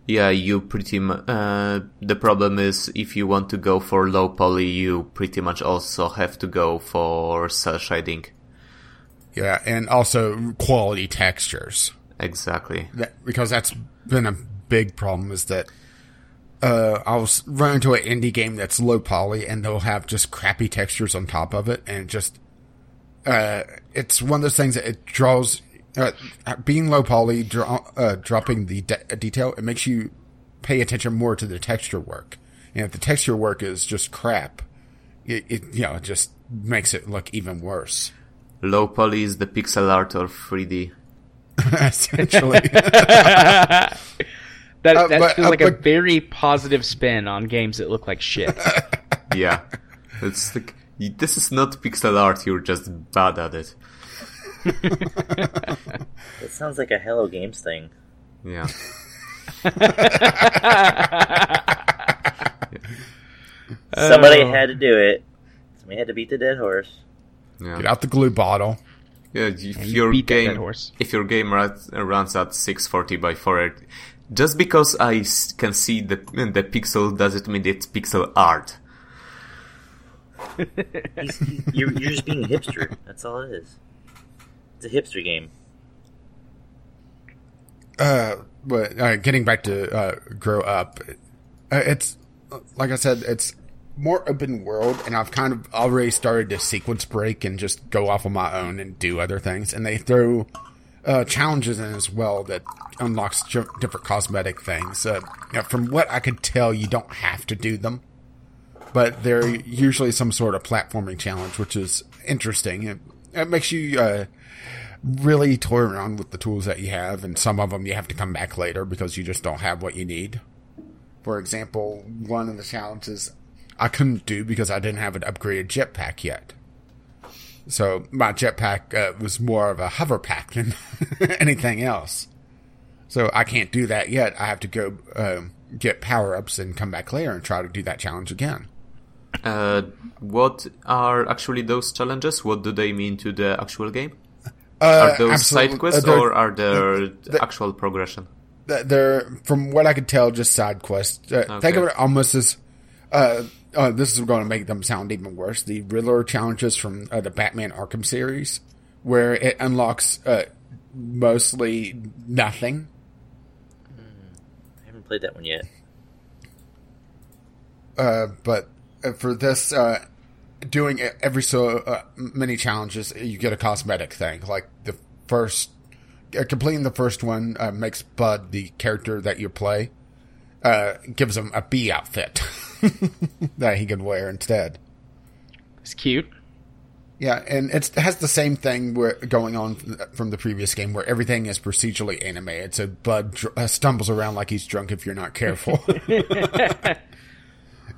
Yeah, 0.07 0.29
you 0.29 0.59
pretty 0.59 0.99
mu- 0.99 1.13
uh, 1.13 1.81
the 2.01 2.15
problem 2.15 2.59
is 2.59 2.91
if 2.95 3.15
you 3.15 3.27
want 3.27 3.49
to 3.51 3.57
go 3.57 3.79
for 3.79 4.09
low 4.09 4.29
poly, 4.29 4.67
you 4.67 5.09
pretty 5.13 5.41
much 5.41 5.61
also 5.61 6.09
have 6.09 6.37
to 6.39 6.47
go 6.47 6.79
for 6.79 7.47
cel 7.49 7.77
shading. 7.77 8.25
Yeah, 9.33 9.61
and 9.65 9.87
also 9.89 10.53
quality 10.53 11.07
textures. 11.07 11.91
Exactly. 12.19 12.87
that 12.93 13.23
because 13.25 13.49
that's 13.49 13.73
been 14.05 14.25
a 14.25 14.33
big 14.69 14.95
problem 14.95 15.31
is 15.31 15.45
that 15.45 15.67
uh, 16.61 17.01
I'll 17.05 17.27
run 17.47 17.75
into 17.75 17.93
an 17.93 18.03
indie 18.03 18.31
game 18.31 18.55
that's 18.55 18.79
low 18.79 18.99
poly 18.99 19.47
and 19.47 19.65
they'll 19.65 19.79
have 19.79 20.05
just 20.05 20.29
crappy 20.29 20.69
textures 20.69 21.15
on 21.15 21.25
top 21.25 21.53
of 21.53 21.67
it 21.67 21.81
and 21.87 22.07
just 22.07 22.39
uh, 23.25 23.63
it's 23.93 24.21
one 24.21 24.39
of 24.39 24.41
those 24.43 24.55
things 24.55 24.75
that 24.75 24.85
it 24.87 25.05
draws 25.05 25.61
uh, 25.97 26.11
being 26.63 26.89
low 26.89 27.03
poly 27.03 27.43
draw, 27.43 27.83
uh, 27.97 28.15
dropping 28.15 28.67
the 28.67 28.81
de- 28.81 29.15
detail 29.17 29.53
it 29.57 29.63
makes 29.63 29.87
you 29.87 30.11
pay 30.61 30.79
attention 30.81 31.13
more 31.13 31.35
to 31.35 31.47
the 31.47 31.57
texture 31.57 31.99
work 31.99 32.37
and 32.75 32.85
if 32.85 32.91
the 32.91 32.99
texture 32.99 33.35
work 33.35 33.63
is 33.63 33.85
just 33.85 34.11
crap 34.11 34.61
it, 35.25 35.43
it 35.49 35.73
you 35.73 35.81
know 35.81 35.95
it 35.95 36.03
just 36.03 36.31
makes 36.49 36.93
it 36.93 37.09
look 37.09 37.33
even 37.33 37.59
worse 37.59 38.11
Low 38.61 38.87
poly 38.87 39.23
is 39.23 39.37
the 39.37 39.47
pixel 39.47 39.89
art 39.89 40.13
of 40.15 40.31
3D. 40.31 40.91
essentially 41.73 42.59
That 44.83 44.97
Uh, 44.97 45.07
but- 45.09 45.35
feels 45.35 45.47
uh, 45.47 45.49
like 45.49 45.61
a 45.61 45.71
very 45.71 46.19
positive 46.21 46.83
spin 46.85 47.27
on 47.27 47.45
games 47.45 47.77
that 47.77 47.89
look 47.89 48.07
like 48.07 48.21
shit. 48.21 48.55
Yeah. 49.35 49.61
it's 50.21 50.53
like, 50.55 50.75
this 50.99 51.37
is 51.37 51.51
not 51.53 51.81
pixel 51.81 52.17
art, 52.19 52.45
you're 52.45 52.59
just 52.59 52.89
bad 53.13 53.39
at 53.39 53.53
it. 53.53 53.75
It 54.65 56.49
sounds 56.51 56.77
like 56.77 56.91
a 56.91 56.99
Hello 56.99 57.27
Games 57.27 57.61
thing. 57.61 57.89
Yeah. 58.43 58.67
Somebody 63.97 64.41
Oh. 64.41 64.51
had 64.51 64.67
to 64.67 64.75
do 64.75 64.97
it. 64.97 65.23
Somebody 65.79 65.97
had 65.99 66.07
to 66.07 66.13
beat 66.13 66.29
the 66.29 66.37
dead 66.37 66.57
horse. 66.57 66.99
Yeah. 67.61 67.77
get 67.77 67.85
out 67.85 68.01
the 68.01 68.07
glue 68.07 68.29
bottle 68.31 68.77
Yeah, 69.33 69.47
if 69.47 69.63
you 69.63 69.73
your 69.73 70.13
game 70.23 70.55
horse. 70.55 70.91
if 70.99 71.13
your 71.13 71.23
game 71.23 71.53
runs, 71.53 71.89
runs 71.93 72.35
at 72.35 72.53
640 72.55 73.17
by 73.17 73.35
480, 73.35 73.85
just 74.33 74.57
because 74.57 74.95
I 74.99 75.23
can 75.57 75.73
see 75.73 76.01
the 76.01 76.15
the 76.17 76.63
pixel 76.63 77.15
doesn't 77.17 77.47
mean 77.47 77.65
it's 77.65 77.85
pixel 77.85 78.31
art. 78.35 78.77
You're, 80.57 81.91
you're 81.93 82.11
just 82.11 82.25
being 82.25 82.43
a 82.43 82.47
hipster. 82.47 82.97
That's 83.05 83.23
all 83.23 83.41
it 83.41 83.51
is. 83.51 83.75
It's 84.77 84.85
a 84.85 84.89
hipster 84.89 85.23
game. 85.23 85.49
uh, 87.99 88.35
but 88.65 88.99
uh, 88.99 89.15
getting 89.17 89.45
back 89.45 89.63
to 89.63 89.91
uh, 89.95 90.15
grow 90.39 90.61
up, 90.61 90.99
uh, 91.71 91.81
it's 91.85 92.17
like 92.75 92.91
I 92.91 92.95
said, 92.95 93.23
it's 93.27 93.55
more 93.97 94.27
open 94.29 94.63
world, 94.63 95.01
and 95.05 95.15
I've 95.15 95.31
kind 95.31 95.53
of 95.53 95.73
already 95.73 96.11
started 96.11 96.49
to 96.49 96.59
sequence 96.59 97.05
break 97.05 97.43
and 97.43 97.59
just 97.59 97.89
go 97.89 98.09
off 98.09 98.25
on 98.25 98.33
my 98.33 98.57
own 98.57 98.79
and 98.79 98.97
do 98.97 99.19
other 99.19 99.39
things. 99.39 99.73
And 99.73 99.85
they 99.85 99.97
throw 99.97 100.47
uh, 101.05 101.23
challenges 101.25 101.79
in 101.79 101.93
as 101.93 102.09
well 102.09 102.43
that 102.45 102.63
unlocks 102.99 103.43
j- 103.43 103.63
different 103.79 104.05
cosmetic 104.05 104.61
things. 104.61 105.05
Uh, 105.05 105.21
from 105.67 105.87
what 105.87 106.09
I 106.09 106.19
could 106.19 106.41
tell, 106.41 106.73
you 106.73 106.87
don't 106.87 107.13
have 107.13 107.45
to 107.47 107.55
do 107.55 107.77
them, 107.77 108.01
but 108.93 109.23
they're 109.23 109.47
usually 109.47 110.11
some 110.11 110.31
sort 110.31 110.55
of 110.55 110.63
platforming 110.63 111.19
challenge, 111.19 111.57
which 111.57 111.75
is 111.75 112.03
interesting. 112.27 112.83
It, 112.83 112.99
it 113.33 113.49
makes 113.49 113.71
you. 113.71 113.99
Uh, 113.99 114.25
really 115.03 115.57
toy 115.57 115.79
around 115.79 116.19
with 116.19 116.31
the 116.31 116.37
tools 116.37 116.65
that 116.65 116.79
you 116.79 116.89
have, 116.91 117.23
and 117.23 117.37
some 117.37 117.59
of 117.59 117.71
them 117.71 117.85
you 117.85 117.93
have 117.93 118.07
to 118.07 118.15
come 118.15 118.33
back 118.33 118.57
later 118.57 118.85
because 118.85 119.17
you 119.17 119.23
just 119.23 119.43
don't 119.43 119.61
have 119.61 119.81
what 119.81 119.95
you 119.95 120.05
need. 120.05 120.41
For 121.23 121.39
example, 121.39 122.03
one 122.05 122.49
of 122.49 122.57
the 122.57 122.63
challenges 122.63 123.31
I 123.81 123.87
couldn't 123.89 124.25
do 124.25 124.45
because 124.45 124.69
I 124.71 124.79
didn't 124.79 124.99
have 124.99 125.15
an 125.17 125.23
upgraded 125.23 125.67
jetpack 125.67 126.23
yet. 126.23 126.53
So 127.67 128.05
my 128.11 128.31
jetpack 128.31 128.93
uh, 128.93 129.13
was 129.19 129.39
more 129.39 129.69
of 129.71 129.79
a 129.79 129.89
hover 129.89 130.19
pack 130.19 130.53
than 130.53 130.73
anything 131.39 131.83
else. 131.83 132.27
So 133.07 133.29
I 133.33 133.43
can't 133.43 133.71
do 133.71 133.87
that 133.87 134.09
yet. 134.09 134.39
I 134.39 134.45
have 134.45 134.59
to 134.61 134.67
go 134.67 134.97
um, 135.15 135.51
get 135.77 135.99
power 135.99 136.35
ups 136.35 136.59
and 136.59 136.77
come 136.77 136.91
back 136.91 137.11
later 137.11 137.31
and 137.31 137.43
try 137.43 137.61
to 137.61 137.67
do 137.67 137.81
that 137.83 137.99
challenge 137.99 138.31
again. 138.31 138.67
Uh, 139.43 139.81
what 140.19 140.67
are 140.85 141.27
actually 141.29 141.61
those 141.61 141.91
challenges? 141.91 142.43
What 142.45 142.63
do 142.63 142.71
they 142.71 142.93
mean 142.93 143.17
to 143.17 143.31
the 143.31 143.57
actual 143.59 143.89
game? 143.89 144.11
Uh, 144.79 145.11
Are 145.13 145.17
those 145.17 145.31
absolutely- 145.31 145.69
side 145.71 145.79
quests 145.79 146.03
uh, 146.03 146.05
they're- 146.07 146.19
or 146.19 146.33
are 146.33 146.51
there 146.51 147.09
actual 147.41 147.73
progression? 147.73 148.27
They're 148.67 149.29
from 149.43 149.71
what 149.71 149.85
I 149.87 149.93
could 149.93 150.07
tell, 150.07 150.31
just 150.31 150.53
side 150.53 150.81
quests. 150.81 151.31
Uh, 151.31 151.59
Think 151.59 151.75
of 151.77 151.83
it 151.85 151.95
almost 151.97 152.35
as 152.35 152.57
uh, 153.75 153.91
this 153.91 154.13
is 154.13 154.21
going 154.21 154.41
to 154.41 154.49
make 154.49 154.67
them 154.67 154.83
sound 154.83 155.11
even 155.11 155.35
worse. 155.35 155.63
The 155.63 155.81
Riddler 155.81 156.23
challenges 156.23 156.75
from 156.75 157.07
uh, 157.11 157.21
the 157.21 157.29
Batman 157.29 157.71
Arkham 157.71 158.05
series, 158.05 158.61
where 159.03 159.33
it 159.33 159.57
unlocks 159.59 160.19
uh, 160.25 160.43
mostly 160.93 162.01
nothing. 162.27 162.87
I 163.97 164.85
haven't 164.85 165.05
played 165.07 165.21
that 165.21 165.35
one 165.35 165.45
yet. 165.45 165.63
Uh, 167.97 168.27
but 168.43 168.69
uh, 169.03 169.13
for 169.13 169.33
this, 169.33 169.71
uh, 169.73 170.05
doing 170.69 171.01
every 171.21 171.43
so 171.43 171.79
uh, 171.79 172.03
many 172.15 172.57
challenges, 172.57 173.13
you 173.15 173.37
get 173.37 173.53
a 173.53 173.57
cosmetic 173.57 174.13
thing. 174.13 174.41
Like 174.41 174.67
the 174.83 174.97
first, 175.27 175.69
uh, 176.37 176.43
completing 176.47 176.83
the 176.83 176.91
first 176.91 177.23
one 177.23 177.55
uh, 177.59 177.71
makes 177.71 178.01
Bud 178.01 178.51
the 178.51 178.69
character 178.77 179.21
that 179.21 179.39
you 179.39 179.49
play, 179.49 179.91
uh, 180.63 180.93
gives 181.15 181.37
him 181.37 181.51
a 181.53 181.61
bee 181.61 181.91
outfit 181.91 182.41
that 183.57 183.77
he 183.77 183.85
can 183.85 184.03
wear 184.03 184.29
instead. 184.29 184.77
It's 185.81 185.93
cute. 185.93 186.27
Yeah, 187.19 187.43
and 187.47 187.69
it's, 187.69 187.89
it 187.89 187.99
has 187.99 188.17
the 188.17 188.27
same 188.27 188.55
thing 188.55 188.95
where, 188.95 189.13
going 189.13 189.55
on 189.55 189.75
from 190.13 190.31
the 190.31 190.39
previous 190.39 190.73
game, 190.73 190.91
where 190.91 191.05
everything 191.05 191.45
is 191.45 191.59
procedurally 191.59 192.23
animated. 192.25 192.73
So 192.73 192.87
Bud 192.87 193.35
dr- 193.35 193.57
uh, 193.57 193.67
stumbles 193.67 194.09
around 194.09 194.33
like 194.33 194.49
he's 194.49 194.65
drunk 194.65 194.91
if 194.91 195.05
you're 195.05 195.13
not 195.13 195.35
careful. 195.35 195.83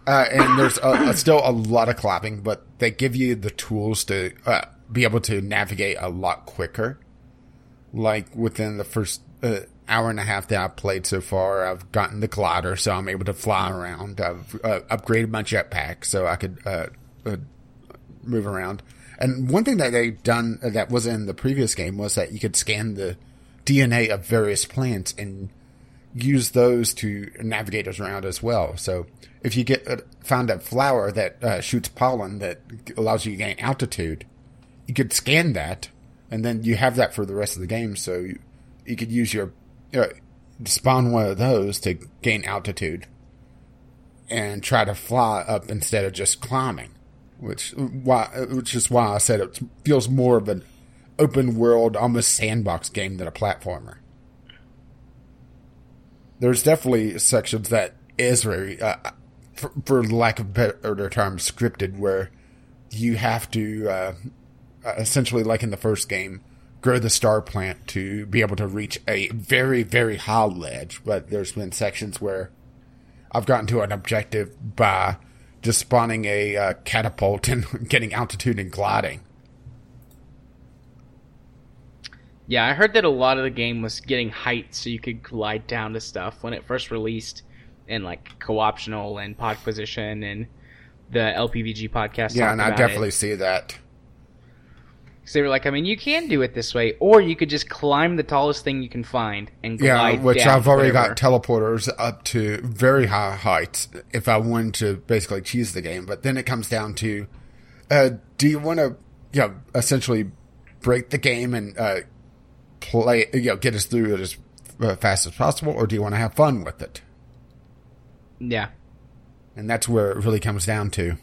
Uh, 0.06 0.26
and 0.32 0.60
there's 0.60 0.78
a, 0.80 1.10
a, 1.10 1.14
still 1.16 1.42
a 1.44 1.52
lot 1.52 1.88
of 1.88 1.96
clapping, 1.96 2.42
but 2.42 2.66
they 2.80 2.92
give 2.92 3.16
you 3.16 3.36
the 3.36 3.50
tools 3.50 4.04
to 4.04 4.34
uh, 4.46 4.62
be 4.92 5.04
able 5.04 5.22
to 5.22 5.42
navigate 5.42 5.98
a 6.00 6.10
lot 6.10 6.46
quicker. 6.46 7.00
Like 7.94 8.36
within 8.36 8.78
the 8.78 8.84
first 8.84 9.22
uh, 9.42 9.62
hour 9.88 10.10
and 10.10 10.20
a 10.20 10.24
half 10.24 10.48
that 10.48 10.62
I've 10.62 10.76
played 10.76 11.06
so 11.06 11.22
far, 11.22 11.66
I've 11.66 11.92
gotten 11.92 12.20
the 12.20 12.28
glider, 12.28 12.76
so 12.76 12.94
I'm 12.94 13.10
able 13.10 13.26
to 13.26 13.34
fly 13.34 13.70
around. 13.70 14.22
I've 14.22 14.56
uh, 14.64 14.80
upgraded 14.90 15.30
my 15.30 15.44
jetpack 15.44 16.06
so 16.06 16.26
I 16.28 16.36
could 16.36 16.60
uh, 16.66 16.88
uh, 17.26 17.38
move 18.24 18.48
around. 18.48 18.82
And 19.20 19.50
one 19.50 19.64
thing 19.64 19.78
that 19.78 19.92
they've 19.92 20.22
done 20.24 20.60
that 20.62 20.90
was 20.90 21.06
in 21.06 21.26
the 21.26 21.34
previous 21.34 21.76
game 21.76 21.98
was 21.98 22.16
that 22.16 22.32
you 22.32 22.40
could 22.40 22.56
scan 22.56 22.96
the 22.96 23.18
DNA 23.66 24.10
of 24.10 24.26
various 24.26 24.66
plants 24.66 25.14
and 25.18 25.50
use 26.14 26.52
those 26.52 26.94
to 26.96 27.32
navigate 27.42 27.88
us 27.88 28.00
around 28.00 28.26
as 28.26 28.44
well. 28.44 28.78
So 28.78 29.06
if 29.42 29.56
you 29.56 29.64
get 29.64 29.88
uh, 29.88 29.98
found 30.22 30.50
a 30.50 30.60
flower 30.60 31.12
that 31.12 31.44
uh, 31.44 31.62
shoots 31.62 31.90
pollen 31.90 32.40
that 32.40 32.62
allows 32.98 33.26
you 33.26 33.32
to 33.34 33.38
gain 33.38 33.60
altitude, 33.60 34.26
you 34.88 34.94
could 34.94 35.14
scan 35.14 35.54
that, 35.54 35.90
and 36.30 36.44
then 36.44 36.64
you 36.64 36.76
have 36.76 36.96
that 36.98 37.14
for 37.14 37.26
the 37.26 37.36
rest 37.36 37.56
of 37.56 37.62
the 37.62 37.68
game. 37.68 37.96
So 37.96 38.20
you, 38.20 38.40
you 38.86 38.96
could 38.96 39.12
use 39.12 39.34
your 39.34 39.52
uh, 39.94 40.08
spawn 40.66 41.12
one 41.12 41.26
of 41.26 41.38
those 41.38 41.80
to 41.82 41.96
gain 42.22 42.44
altitude 42.46 43.08
and 44.30 44.64
try 44.64 44.86
to 44.86 44.96
fly 44.96 45.42
up 45.42 45.70
instead 45.70 46.06
of 46.06 46.14
just 46.14 46.42
climbing. 46.42 46.92
Which 47.40 47.72
why 47.72 48.30
which 48.50 48.74
is 48.74 48.90
why 48.90 49.16
I 49.16 49.18
said 49.18 49.42
it 49.42 49.60
feels 49.84 50.08
more 50.08 50.38
of 50.38 50.48
an 50.48 50.64
open 51.20 51.56
world, 51.56 51.96
almost 51.96 52.34
sandbox 52.34 52.90
game 52.90 53.18
than 53.18 53.28
a 53.28 53.32
platformer. 53.32 53.98
There's 56.40 56.64
definitely 56.64 57.20
sections 57.20 57.70
that 57.70 57.96
is 58.18 58.44
very, 58.44 58.82
uh, 58.82 58.96
for, 59.54 59.72
for, 59.86 60.04
lack 60.04 60.40
of 60.40 60.54
better 60.54 61.10
term, 61.10 61.38
scripted, 61.38 61.98
where 61.98 62.32
you 62.92 63.16
have 63.16 63.50
to 63.52 63.90
uh, 63.90 64.14
essentially, 64.98 65.44
like 65.44 65.64
in 65.64 65.70
the 65.70 65.78
first 65.78 66.10
game, 66.10 66.42
grow 66.84 67.00
the 67.00 67.10
star 67.10 67.42
plant 67.42 67.88
to 67.88 68.26
be 68.28 68.42
able 68.42 68.58
to 68.58 68.68
reach 68.68 69.00
a 69.08 69.30
very, 69.30 69.82
very 69.82 70.18
high 70.18 70.44
ledge. 70.44 71.02
But 71.04 71.30
there's 71.30 71.54
been 71.54 71.72
sections 71.72 72.22
where 72.22 72.52
I've 73.32 73.46
gotten 73.46 73.66
to 73.68 73.82
an 73.82 73.92
objective 73.92 74.76
by 74.76 75.18
just 75.62 75.80
spawning 75.80 76.26
a 76.26 76.56
uh, 76.58 76.74
catapult 76.84 77.48
and 77.48 77.66
getting 77.90 78.14
altitude 78.14 78.60
and 78.60 78.70
gliding. 78.70 79.22
Yeah, 82.46 82.66
I 82.66 82.74
heard 82.74 82.94
that 82.94 83.06
a 83.06 83.10
lot 83.10 83.38
of 83.38 83.46
the 83.46 83.50
game 83.50 83.82
was 83.82 84.02
getting 84.02 84.30
height 84.30 84.76
so 84.76 84.90
you 84.90 85.00
could 85.00 85.24
glide 85.24 85.66
down 85.66 85.94
to 85.94 86.02
stuff 86.02 86.44
when 86.44 86.52
it 86.54 86.66
first 86.66 86.92
released 86.92 87.44
in 87.88 88.04
like 88.04 88.38
co-optional 88.40 89.18
and 89.18 89.38
Podquisition 89.38 90.30
and 90.30 90.48
the 91.10 91.20
LPVG 91.20 91.90
podcast. 91.90 92.36
Yeah, 92.36 92.52
and 92.52 92.62
I 92.62 92.76
definitely 92.76 93.08
it. 93.08 93.14
see 93.14 93.36
that. 93.36 93.78
So 95.26 95.40
they 95.40 95.44
were 95.44 95.50
like, 95.50 95.66
I 95.66 95.70
mean, 95.70 95.86
you 95.86 95.96
can 95.96 96.28
do 96.28 96.42
it 96.42 96.54
this 96.54 96.74
way, 96.74 96.96
or 97.00 97.22
you 97.22 97.36
could 97.36 97.50
just 97.50 97.70
climb 97.70 98.18
the 98.18 98.24
tallest 98.24 98.64
thing 98.66 98.84
you 98.84 98.90
can 98.90 99.06
find 99.06 99.50
and 99.64 99.80
glide. 99.80 99.88
Down 99.88 100.14
Yeah, 100.16 100.22
which 100.22 100.38
down, 100.40 100.58
I've 100.58 100.68
already 100.68 100.92
whatever. 100.92 101.16
got 101.16 101.18
teleporters 101.18 101.90
up 101.98 102.24
to 102.26 102.58
very 102.62 103.06
high 103.06 103.36
heights 103.38 103.88
if 104.12 104.28
I 104.28 104.36
wanted 104.38 104.74
to 104.76 104.98
basically 105.08 105.42
cheese 105.42 105.74
the 105.74 105.82
game. 105.82 106.06
But 106.06 106.24
then 106.24 106.36
it 106.36 106.44
comes 106.46 106.68
down 106.68 106.96
to, 106.96 107.28
uh, 107.90 108.10
do 108.38 108.50
you 108.50 108.60
want 108.60 108.80
to, 108.80 108.98
you 109.32 109.42
know, 109.42 109.56
essentially 109.74 110.30
break 110.82 111.10
the 111.10 111.18
game 111.18 111.54
and 111.54 111.78
uh, 111.80 112.02
play, 112.82 113.28
you 113.34 113.44
know, 113.44 113.56
get 113.56 113.76
us 113.76 113.86
through 113.86 114.16
it 114.16 114.20
as 114.20 114.38
uh, 114.82 114.98
fast 114.98 115.26
as 115.26 115.34
possible, 115.34 115.72
or 115.72 115.88
do 115.88 115.96
you 115.96 116.02
want 116.02 116.16
to 116.16 116.20
have 116.20 116.34
fun 116.34 116.66
with 116.66 116.82
it? 116.82 117.02
Yeah, 118.40 118.70
and 119.56 119.70
that's 119.70 119.88
where 119.88 120.12
it 120.12 120.18
really 120.18 120.42
comes 120.42 120.66
down 120.66 120.90
to. 120.92 121.16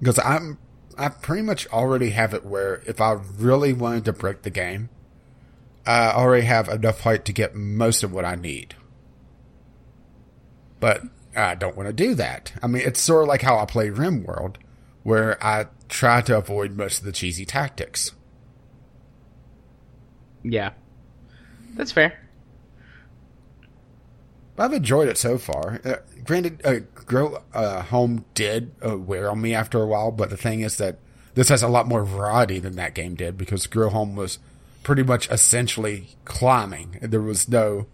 Because 0.00 0.18
I'm 0.18 0.58
I 0.98 1.08
pretty 1.08 1.42
much 1.42 1.66
already 1.68 2.10
have 2.10 2.34
it 2.34 2.44
where 2.44 2.82
if 2.86 3.00
I 3.00 3.12
really 3.12 3.72
wanted 3.72 4.04
to 4.06 4.12
break 4.12 4.42
the 4.42 4.50
game, 4.50 4.90
I 5.86 6.10
already 6.10 6.46
have 6.46 6.68
enough 6.68 7.00
height 7.00 7.24
to 7.26 7.32
get 7.32 7.54
most 7.54 8.02
of 8.02 8.12
what 8.12 8.24
I 8.24 8.34
need. 8.34 8.74
But 10.80 11.02
I 11.36 11.54
don't 11.54 11.76
want 11.76 11.88
to 11.88 11.92
do 11.92 12.14
that. 12.14 12.52
I 12.62 12.66
mean, 12.66 12.82
it's 12.84 13.00
sort 13.00 13.22
of 13.22 13.28
like 13.28 13.42
how 13.42 13.58
I 13.58 13.64
play 13.64 13.88
RimWorld, 13.88 14.56
where 15.02 15.42
I 15.44 15.66
try 15.88 16.20
to 16.22 16.36
avoid 16.36 16.76
most 16.76 16.98
of 16.98 17.04
the 17.04 17.12
cheesy 17.12 17.44
tactics. 17.44 18.12
Yeah. 20.42 20.72
That's 21.74 21.92
fair. 21.92 22.18
I've 24.58 24.72
enjoyed 24.72 25.08
it 25.08 25.18
so 25.18 25.38
far. 25.38 25.80
Uh, 25.84 25.96
granted, 26.24 26.60
uh, 26.64 26.91
Grow 27.06 27.42
uh, 27.52 27.82
Home 27.82 28.24
did 28.34 28.72
uh, 28.84 28.98
wear 28.98 29.30
on 29.30 29.40
me 29.40 29.54
after 29.54 29.82
a 29.82 29.86
while, 29.86 30.10
but 30.10 30.30
the 30.30 30.36
thing 30.36 30.60
is 30.60 30.76
that 30.76 30.98
this 31.34 31.48
has 31.48 31.62
a 31.62 31.68
lot 31.68 31.88
more 31.88 32.04
variety 32.04 32.58
than 32.58 32.76
that 32.76 32.94
game 32.94 33.14
did 33.14 33.38
because 33.38 33.66
Grow 33.66 33.90
Home 33.90 34.14
was 34.16 34.38
pretty 34.82 35.02
much 35.02 35.30
essentially 35.30 36.16
climbing. 36.24 36.98
There 37.00 37.22
was 37.22 37.48
no, 37.48 37.86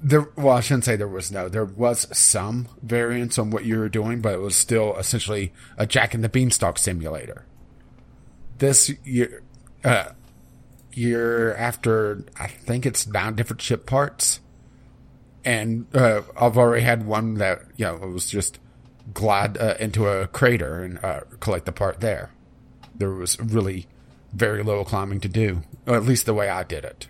there. 0.00 0.28
Well, 0.36 0.56
I 0.56 0.60
shouldn't 0.60 0.84
say 0.84 0.96
there 0.96 1.08
was 1.08 1.30
no. 1.30 1.48
There 1.48 1.64
was 1.64 2.06
some 2.16 2.68
variance 2.82 3.38
on 3.38 3.50
what 3.50 3.64
you 3.64 3.78
were 3.78 3.88
doing, 3.88 4.20
but 4.20 4.34
it 4.34 4.40
was 4.40 4.56
still 4.56 4.96
essentially 4.96 5.52
a 5.76 5.86
Jack 5.86 6.14
and 6.14 6.24
the 6.24 6.28
Beanstalk 6.28 6.78
simulator. 6.78 7.44
This 8.58 8.90
year, 9.04 9.42
uh, 9.84 10.10
year 10.92 11.54
after, 11.56 12.24
I 12.38 12.46
think 12.46 12.86
it's 12.86 13.06
nine 13.06 13.34
different 13.34 13.60
ship 13.60 13.84
parts 13.84 14.40
and 15.44 15.86
uh, 15.94 16.22
I've 16.36 16.56
already 16.56 16.82
had 16.82 17.06
one 17.06 17.34
that 17.34 17.62
you 17.76 17.84
know 17.84 17.96
was 17.96 18.30
just 18.30 18.58
glide 19.12 19.58
uh, 19.58 19.74
into 19.78 20.08
a 20.08 20.26
crater 20.28 20.82
and 20.82 21.04
uh, 21.04 21.20
collect 21.40 21.66
the 21.66 21.72
part 21.72 22.00
there. 22.00 22.30
There 22.94 23.10
was 23.10 23.38
really 23.40 23.86
very 24.32 24.62
little 24.62 24.84
climbing 24.84 25.20
to 25.20 25.28
do, 25.28 25.62
at 25.86 26.04
least 26.04 26.26
the 26.26 26.34
way 26.34 26.48
I 26.48 26.62
did 26.62 26.84
it. 26.84 27.08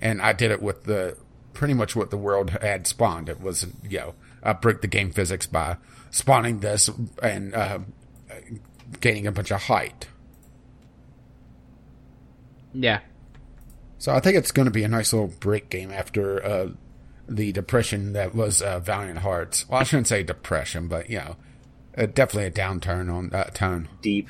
And 0.00 0.20
I 0.20 0.32
did 0.32 0.50
it 0.50 0.60
with 0.60 0.84
the 0.84 1.16
pretty 1.52 1.74
much 1.74 1.96
what 1.96 2.10
the 2.10 2.18
world 2.18 2.50
had 2.50 2.86
spawned. 2.86 3.28
It 3.28 3.40
was 3.40 3.66
you 3.88 3.98
know 3.98 4.14
I 4.42 4.52
broke 4.52 4.82
the 4.82 4.88
game 4.88 5.10
physics 5.10 5.46
by 5.46 5.76
spawning 6.10 6.60
this 6.60 6.90
and 7.22 7.54
uh, 7.54 7.78
gaining 9.00 9.26
a 9.26 9.32
bunch 9.32 9.50
of 9.50 9.62
height. 9.62 10.08
Yeah. 12.72 13.00
So 13.98 14.14
I 14.14 14.20
think 14.20 14.36
it's 14.36 14.52
going 14.52 14.66
to 14.66 14.72
be 14.72 14.84
a 14.84 14.88
nice 14.88 15.12
little 15.12 15.32
break 15.40 15.70
game 15.70 15.90
after 15.90 16.44
uh, 16.44 16.68
the 17.28 17.52
depression 17.52 18.12
that 18.12 18.34
was 18.34 18.62
uh, 18.62 18.78
Valiant 18.80 19.18
Hearts. 19.18 19.68
Well, 19.68 19.80
I 19.80 19.84
shouldn't 19.84 20.08
say 20.08 20.22
depression, 20.22 20.88
but 20.88 21.10
you 21.10 21.18
know, 21.18 21.36
uh, 21.96 22.06
definitely 22.06 22.46
a 22.46 22.50
downturn 22.50 23.12
on 23.12 23.30
that 23.30 23.48
uh, 23.48 23.50
tone. 23.50 23.88
Deep. 24.02 24.28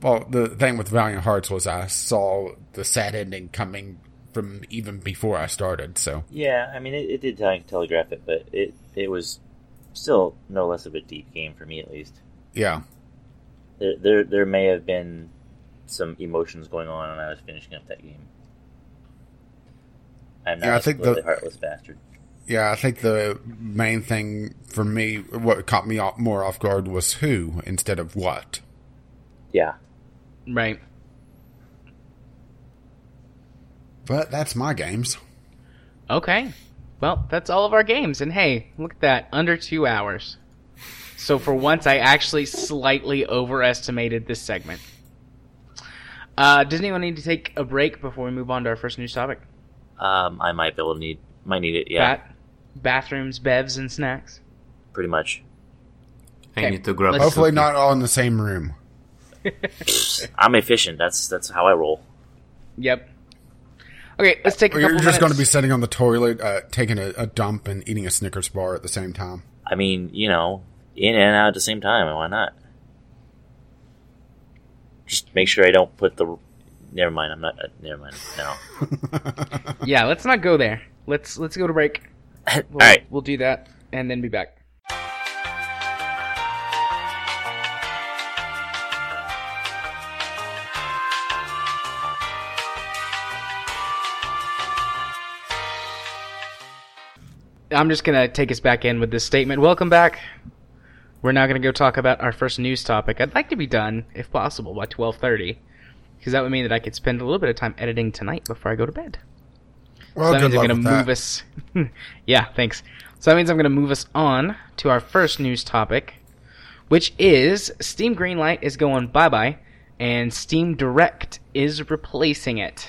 Well, 0.00 0.26
the 0.28 0.48
thing 0.48 0.76
with 0.76 0.88
Valiant 0.88 1.24
Hearts 1.24 1.50
was 1.50 1.66
I 1.66 1.86
saw 1.86 2.52
the 2.74 2.84
sad 2.84 3.14
ending 3.14 3.48
coming 3.48 3.98
from 4.32 4.62
even 4.70 5.00
before 5.00 5.36
I 5.36 5.46
started. 5.46 5.98
So 5.98 6.24
yeah, 6.30 6.72
I 6.74 6.78
mean, 6.78 6.94
it, 6.94 7.10
it 7.10 7.20
did 7.20 7.38
telegraph 7.66 8.12
it, 8.12 8.22
but 8.24 8.48
it 8.52 8.74
it 8.94 9.10
was 9.10 9.40
still 9.92 10.36
no 10.48 10.66
less 10.66 10.86
of 10.86 10.94
a 10.94 11.00
deep 11.00 11.32
game 11.32 11.54
for 11.54 11.66
me, 11.66 11.80
at 11.80 11.90
least. 11.90 12.14
Yeah. 12.54 12.82
There, 13.78 13.96
there, 13.96 14.24
there 14.24 14.46
may 14.46 14.66
have 14.66 14.86
been 14.86 15.30
some 15.86 16.16
emotions 16.18 16.68
going 16.68 16.88
on 16.88 17.10
when 17.10 17.18
I 17.18 17.30
was 17.30 17.38
finishing 17.44 17.74
up 17.74 17.86
that 17.88 18.02
game. 18.02 18.26
I'm 20.48 20.60
not 20.60 20.66
yeah, 20.66 20.76
I 20.76 20.78
think 20.80 21.02
the 21.02 21.22
heartless 21.22 21.56
bastard. 21.56 21.98
Yeah, 22.46 22.70
I 22.70 22.76
think 22.76 23.00
the 23.00 23.38
main 23.44 24.02
thing 24.02 24.54
for 24.66 24.84
me, 24.84 25.16
what 25.16 25.66
caught 25.66 25.86
me 25.86 25.98
off, 25.98 26.18
more 26.18 26.42
off 26.42 26.58
guard 26.58 26.88
was 26.88 27.14
who 27.14 27.62
instead 27.66 27.98
of 27.98 28.16
what. 28.16 28.60
Yeah. 29.52 29.74
Right. 30.48 30.80
But 34.06 34.30
that's 34.30 34.56
my 34.56 34.72
games. 34.72 35.18
Okay. 36.08 36.52
Well, 37.00 37.26
that's 37.30 37.50
all 37.50 37.66
of 37.66 37.74
our 37.74 37.82
games. 37.82 38.22
And 38.22 38.32
hey, 38.32 38.68
look 38.78 38.94
at 38.94 39.00
that. 39.00 39.28
Under 39.30 39.58
two 39.58 39.86
hours. 39.86 40.38
So 41.18 41.38
for 41.38 41.52
once, 41.52 41.86
I 41.86 41.98
actually 41.98 42.46
slightly 42.46 43.26
overestimated 43.26 44.26
this 44.26 44.40
segment. 44.40 44.80
Uh, 46.38 46.64
does 46.64 46.80
anyone 46.80 47.00
need 47.00 47.16
to 47.16 47.22
take 47.22 47.52
a 47.56 47.64
break 47.64 48.00
before 48.00 48.24
we 48.24 48.30
move 48.30 48.50
on 48.50 48.64
to 48.64 48.70
our 48.70 48.76
first 48.76 48.96
news 48.98 49.12
topic? 49.12 49.40
Um, 49.98 50.40
I 50.40 50.52
might 50.52 50.76
be 50.76 50.82
able 50.82 50.94
to 50.94 51.00
need 51.00 51.18
might 51.44 51.60
need 51.60 51.76
it. 51.76 51.90
Yeah. 51.90 52.16
Bat- 52.16 52.34
bathrooms, 52.76 53.38
bevs, 53.40 53.78
and 53.78 53.90
snacks. 53.90 54.40
Pretty 54.92 55.08
much. 55.08 55.42
I 56.56 56.70
need 56.70 56.84
to 56.84 56.94
grab. 56.94 57.14
Hopefully, 57.20 57.52
not 57.52 57.74
all 57.74 57.92
in 57.92 58.00
the 58.00 58.08
same 58.08 58.40
room. 58.40 58.74
I'm 60.38 60.54
efficient. 60.54 60.98
That's 60.98 61.28
that's 61.28 61.48
how 61.48 61.66
I 61.66 61.72
roll. 61.72 62.02
Yep. 62.78 63.08
Okay, 64.18 64.40
let's 64.44 64.56
take. 64.56 64.74
A 64.74 64.80
You're 64.80 64.90
just 64.92 65.04
minutes. 65.04 65.18
going 65.18 65.32
to 65.32 65.38
be 65.38 65.44
sitting 65.44 65.70
on 65.70 65.80
the 65.80 65.86
toilet, 65.86 66.40
uh, 66.40 66.62
taking 66.72 66.98
a, 66.98 67.12
a, 67.16 67.26
dump, 67.26 67.68
and 67.68 67.88
eating 67.88 68.06
a 68.06 68.10
Snickers 68.10 68.48
bar 68.48 68.74
at 68.74 68.82
the 68.82 68.88
same 68.88 69.12
time. 69.12 69.44
I 69.64 69.76
mean, 69.76 70.10
you 70.12 70.28
know, 70.28 70.64
in 70.96 71.14
and 71.14 71.36
out 71.36 71.48
at 71.48 71.54
the 71.54 71.60
same 71.60 71.80
time. 71.80 72.12
Why 72.12 72.26
not? 72.26 72.54
Just 75.06 75.32
make 75.34 75.48
sure 75.48 75.64
I 75.64 75.70
don't 75.70 75.96
put 75.96 76.16
the 76.16 76.36
never 76.92 77.10
mind. 77.10 77.32
I'm 77.32 77.40
not. 77.40 77.58
Uh, 77.58 77.68
never 77.80 78.02
mind. 78.02 78.16
No. 78.36 78.54
yeah, 79.84 80.04
let's 80.04 80.24
not 80.24 80.40
go 80.40 80.56
there. 80.56 80.82
Let's 81.06 81.38
let's 81.38 81.56
go 81.56 81.66
to 81.66 81.72
break. 81.72 82.02
we'll, 82.54 82.64
All 82.72 82.78
right. 82.78 83.06
we'll 83.10 83.22
do 83.22 83.36
that 83.38 83.68
and 83.92 84.10
then 84.10 84.20
be 84.20 84.28
back. 84.28 84.54
I'm 97.70 97.90
just 97.90 98.02
gonna 98.02 98.28
take 98.28 98.50
us 98.50 98.60
back 98.60 98.86
in 98.86 98.98
with 98.98 99.10
this 99.10 99.24
statement. 99.24 99.60
Welcome 99.60 99.90
back. 99.90 100.20
We're 101.20 101.32
now 101.32 101.46
gonna 101.46 101.58
go 101.58 101.70
talk 101.70 101.98
about 101.98 102.20
our 102.22 102.32
first 102.32 102.58
news 102.58 102.82
topic. 102.82 103.20
I'd 103.20 103.34
like 103.34 103.50
to 103.50 103.56
be 103.56 103.66
done, 103.66 104.06
if 104.14 104.30
possible, 104.30 104.72
by 104.72 104.86
12:30, 104.86 105.58
because 106.18 106.32
that 106.32 106.42
would 106.42 106.50
mean 106.50 106.64
that 106.64 106.72
I 106.72 106.78
could 106.78 106.94
spend 106.94 107.20
a 107.20 107.24
little 107.24 107.38
bit 107.38 107.48
of 107.48 107.56
time 107.56 107.74
editing 107.78 108.12
tonight 108.12 108.44
before 108.44 108.72
I 108.72 108.74
go 108.74 108.86
to 108.86 108.92
bed. 108.92 109.18
Well, 110.14 110.32
So 110.32 110.38
that 110.38 110.42
means 110.42 110.54
I'm 110.54 110.68
going 110.68 110.68
to 110.68 110.90
move 110.90 111.06
that. 111.06 111.12
us. 111.12 111.42
yeah, 112.26 112.46
thanks. 112.54 112.82
So 113.20 113.30
that 113.30 113.36
means 113.36 113.50
I'm 113.50 113.56
going 113.56 113.64
to 113.64 113.70
move 113.70 113.90
us 113.90 114.06
on 114.14 114.56
to 114.78 114.90
our 114.90 115.00
first 115.00 115.40
news 115.40 115.64
topic, 115.64 116.14
which 116.88 117.14
is 117.18 117.72
Steam 117.80 118.14
Greenlight 118.14 118.62
is 118.62 118.76
going 118.76 119.08
bye 119.08 119.28
bye, 119.28 119.58
and 119.98 120.32
Steam 120.32 120.76
Direct 120.76 121.40
is 121.54 121.90
replacing 121.90 122.58
it. 122.58 122.88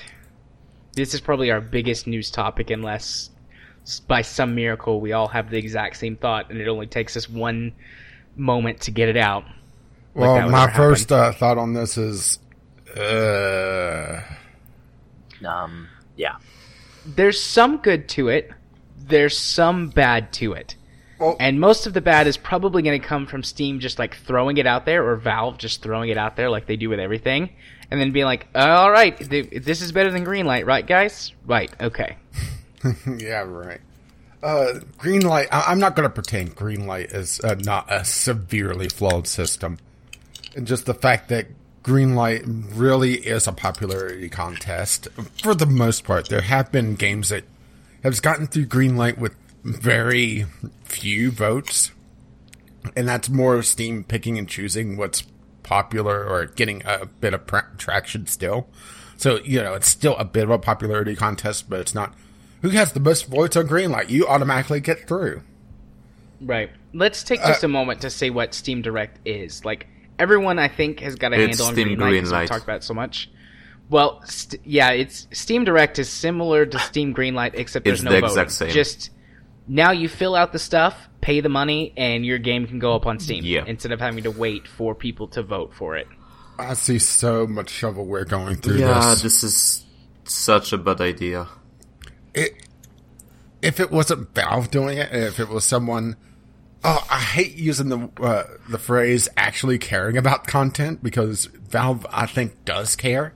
This 0.94 1.14
is 1.14 1.20
probably 1.20 1.50
our 1.50 1.60
biggest 1.60 2.06
news 2.06 2.30
topic, 2.30 2.70
unless 2.70 3.30
by 4.06 4.22
some 4.22 4.54
miracle 4.54 5.00
we 5.00 5.12
all 5.12 5.28
have 5.28 5.50
the 5.50 5.58
exact 5.58 5.96
same 5.96 6.16
thought, 6.16 6.50
and 6.50 6.60
it 6.60 6.68
only 6.68 6.86
takes 6.86 7.16
us 7.16 7.28
one 7.28 7.72
moment 8.36 8.80
to 8.82 8.90
get 8.90 9.08
it 9.08 9.16
out. 9.16 9.44
Like 10.14 10.28
Well, 10.28 10.50
my 10.50 10.70
first 10.72 11.12
uh, 11.12 11.32
thought 11.32 11.58
on 11.58 11.72
this 11.74 11.96
is, 11.96 12.38
uh, 12.96 14.20
Um, 15.46 15.88
yeah. 16.16 16.36
There's 17.06 17.42
some 17.42 17.78
good 17.78 18.08
to 18.10 18.28
it. 18.28 18.50
There's 18.98 19.36
some 19.38 19.88
bad 19.88 20.32
to 20.34 20.52
it. 20.52 20.76
Well- 21.18 21.36
and 21.40 21.58
most 21.60 21.86
of 21.86 21.92
the 21.94 22.00
bad 22.00 22.26
is 22.26 22.36
probably 22.36 22.82
going 22.82 23.00
to 23.00 23.06
come 23.06 23.26
from 23.26 23.42
Steam 23.42 23.80
just 23.80 23.98
like 23.98 24.14
throwing 24.16 24.56
it 24.58 24.66
out 24.66 24.86
there, 24.86 25.04
or 25.06 25.16
Valve 25.16 25.58
just 25.58 25.82
throwing 25.82 26.10
it 26.10 26.16
out 26.18 26.36
there 26.36 26.48
like 26.50 26.66
they 26.66 26.76
do 26.76 26.88
with 26.88 27.00
everything, 27.00 27.50
and 27.90 28.00
then 28.00 28.12
being 28.12 28.24
like, 28.26 28.46
"All 28.54 28.90
right, 28.90 29.16
th- 29.18 29.50
this 29.64 29.82
is 29.82 29.92
better 29.92 30.10
than 30.10 30.24
Greenlight, 30.24 30.66
right, 30.66 30.86
guys? 30.86 31.32
Right? 31.46 31.70
Okay." 31.80 32.16
yeah, 33.18 33.40
right. 33.42 33.80
Uh, 34.42 34.80
Greenlight. 34.98 35.48
I- 35.52 35.64
I'm 35.68 35.78
not 35.78 35.94
going 35.94 36.08
to 36.08 36.14
pretend 36.14 36.56
Greenlight 36.56 37.14
is 37.14 37.40
uh, 37.44 37.54
not 37.60 37.86
a 37.92 38.02
severely 38.04 38.88
flawed 38.88 39.26
system, 39.26 39.78
and 40.56 40.66
just 40.66 40.86
the 40.86 40.94
fact 40.94 41.28
that 41.28 41.48
Greenlight 41.82 42.42
really 42.74 43.14
is 43.14 43.46
a 43.46 43.52
popularity 43.52 44.28
contest 44.28 45.08
for 45.42 45.54
the 45.54 45.66
most 45.66 46.04
part. 46.04 46.28
There 46.28 46.42
have 46.42 46.70
been 46.70 46.94
games 46.94 47.30
that 47.30 47.44
have 48.02 48.20
gotten 48.20 48.46
through 48.46 48.66
Greenlight 48.66 49.18
with 49.18 49.34
very 49.64 50.46
few 50.84 51.30
votes, 51.30 51.92
and 52.94 53.08
that's 53.08 53.28
more 53.28 53.62
Steam 53.62 54.04
picking 54.04 54.38
and 54.38 54.48
choosing 54.48 54.96
what's 54.96 55.22
popular 55.62 56.24
or 56.24 56.46
getting 56.46 56.82
a 56.84 57.06
bit 57.06 57.32
of 57.32 57.46
pra- 57.46 57.70
traction 57.78 58.26
still. 58.26 58.68
So 59.16 59.40
you 59.44 59.62
know, 59.62 59.74
it's 59.74 59.88
still 59.88 60.16
a 60.16 60.24
bit 60.24 60.44
of 60.44 60.50
a 60.50 60.58
popularity 60.58 61.16
contest, 61.16 61.70
but 61.70 61.80
it's 61.80 61.94
not 61.94 62.14
who 62.62 62.70
has 62.70 62.92
the 62.92 63.00
most 63.00 63.26
votes 63.26 63.56
on 63.56 63.68
Greenlight. 63.68 64.10
You 64.10 64.26
automatically 64.26 64.80
get 64.80 65.08
through. 65.08 65.42
Right. 66.40 66.70
Let's 66.92 67.22
take 67.22 67.40
just 67.40 67.64
uh, 67.64 67.66
a 67.66 67.68
moment 67.68 68.00
to 68.02 68.10
say 68.10 68.30
what 68.30 68.54
Steam 68.54 68.82
Direct 68.82 69.18
is. 69.26 69.64
Like 69.64 69.86
everyone, 70.20 70.58
I 70.58 70.68
think, 70.68 71.00
has 71.00 71.16
got 71.16 71.32
a 71.32 71.36
It's 71.40 71.58
handle 71.58 71.66
on 71.66 71.72
Steam 71.74 71.88
Greenlight. 71.88 72.20
'cause 72.20 72.30
Greenlight. 72.32 72.40
We've 72.40 72.48
talked 72.48 72.64
about 72.64 72.76
it 72.76 72.84
so 72.84 72.94
much. 72.94 73.30
Well, 73.88 74.22
st- 74.26 74.62
yeah, 74.64 74.90
it's 74.90 75.26
Steam 75.32 75.64
Direct 75.64 75.98
is 75.98 76.08
similar 76.08 76.64
to 76.66 76.78
Steam 76.78 77.12
Greenlight, 77.14 77.52
except 77.54 77.84
there's 77.84 77.98
It's 78.00 78.04
no 78.04 78.10
the 78.12 78.20
voting. 78.20 78.28
exact 78.30 78.52
same. 78.52 78.70
Just 78.70 79.10
now, 79.66 79.90
you 79.90 80.08
fill 80.08 80.36
out 80.36 80.52
the 80.52 80.58
stuff, 80.60 81.08
pay 81.20 81.40
the 81.40 81.48
money, 81.48 81.92
and 81.96 82.24
your 82.24 82.38
game 82.38 82.66
can 82.66 82.78
go 82.78 82.94
up 82.94 83.06
on 83.06 83.18
Steam 83.18 83.42
Yeah. 83.44 83.64
instead 83.66 83.90
of 83.90 83.98
having 84.00 84.22
to 84.24 84.30
wait 84.30 84.68
for 84.68 84.94
people 84.94 85.26
to 85.28 85.42
vote 85.42 85.72
for 85.74 85.96
it. 85.96 86.06
I 86.58 86.74
see 86.74 86.98
so 86.98 87.46
much 87.46 87.72
shovelware 87.72 88.28
going 88.28 88.56
through 88.56 88.76
Yeah, 88.78 89.10
this. 89.10 89.22
this 89.22 89.42
is 89.44 89.84
such 90.24 90.72
a 90.72 90.78
bad 90.78 91.00
idea. 91.00 91.48
it, 92.34 92.52
if 93.62 93.80
it 93.80 93.90
wasn't 93.90 94.32
Valve 94.36 94.70
doing 94.70 94.98
it, 94.98 95.08
if 95.12 95.40
it 95.40 95.48
was 95.48 95.64
someone, 95.64 96.16
oh, 96.84 97.06
I 97.10 97.20
hate 97.20 97.56
using 97.56 97.88
the 97.88 98.08
uh, 98.22 98.44
the 98.68 98.78
phrase 98.78 99.28
"actually 99.36 99.78
caring 99.78 100.16
about 100.16 100.46
content" 100.46 101.02
because 101.02 101.46
Valve, 101.46 102.06
I 102.10 102.26
think, 102.26 102.64
does 102.64 102.96
care. 102.96 103.34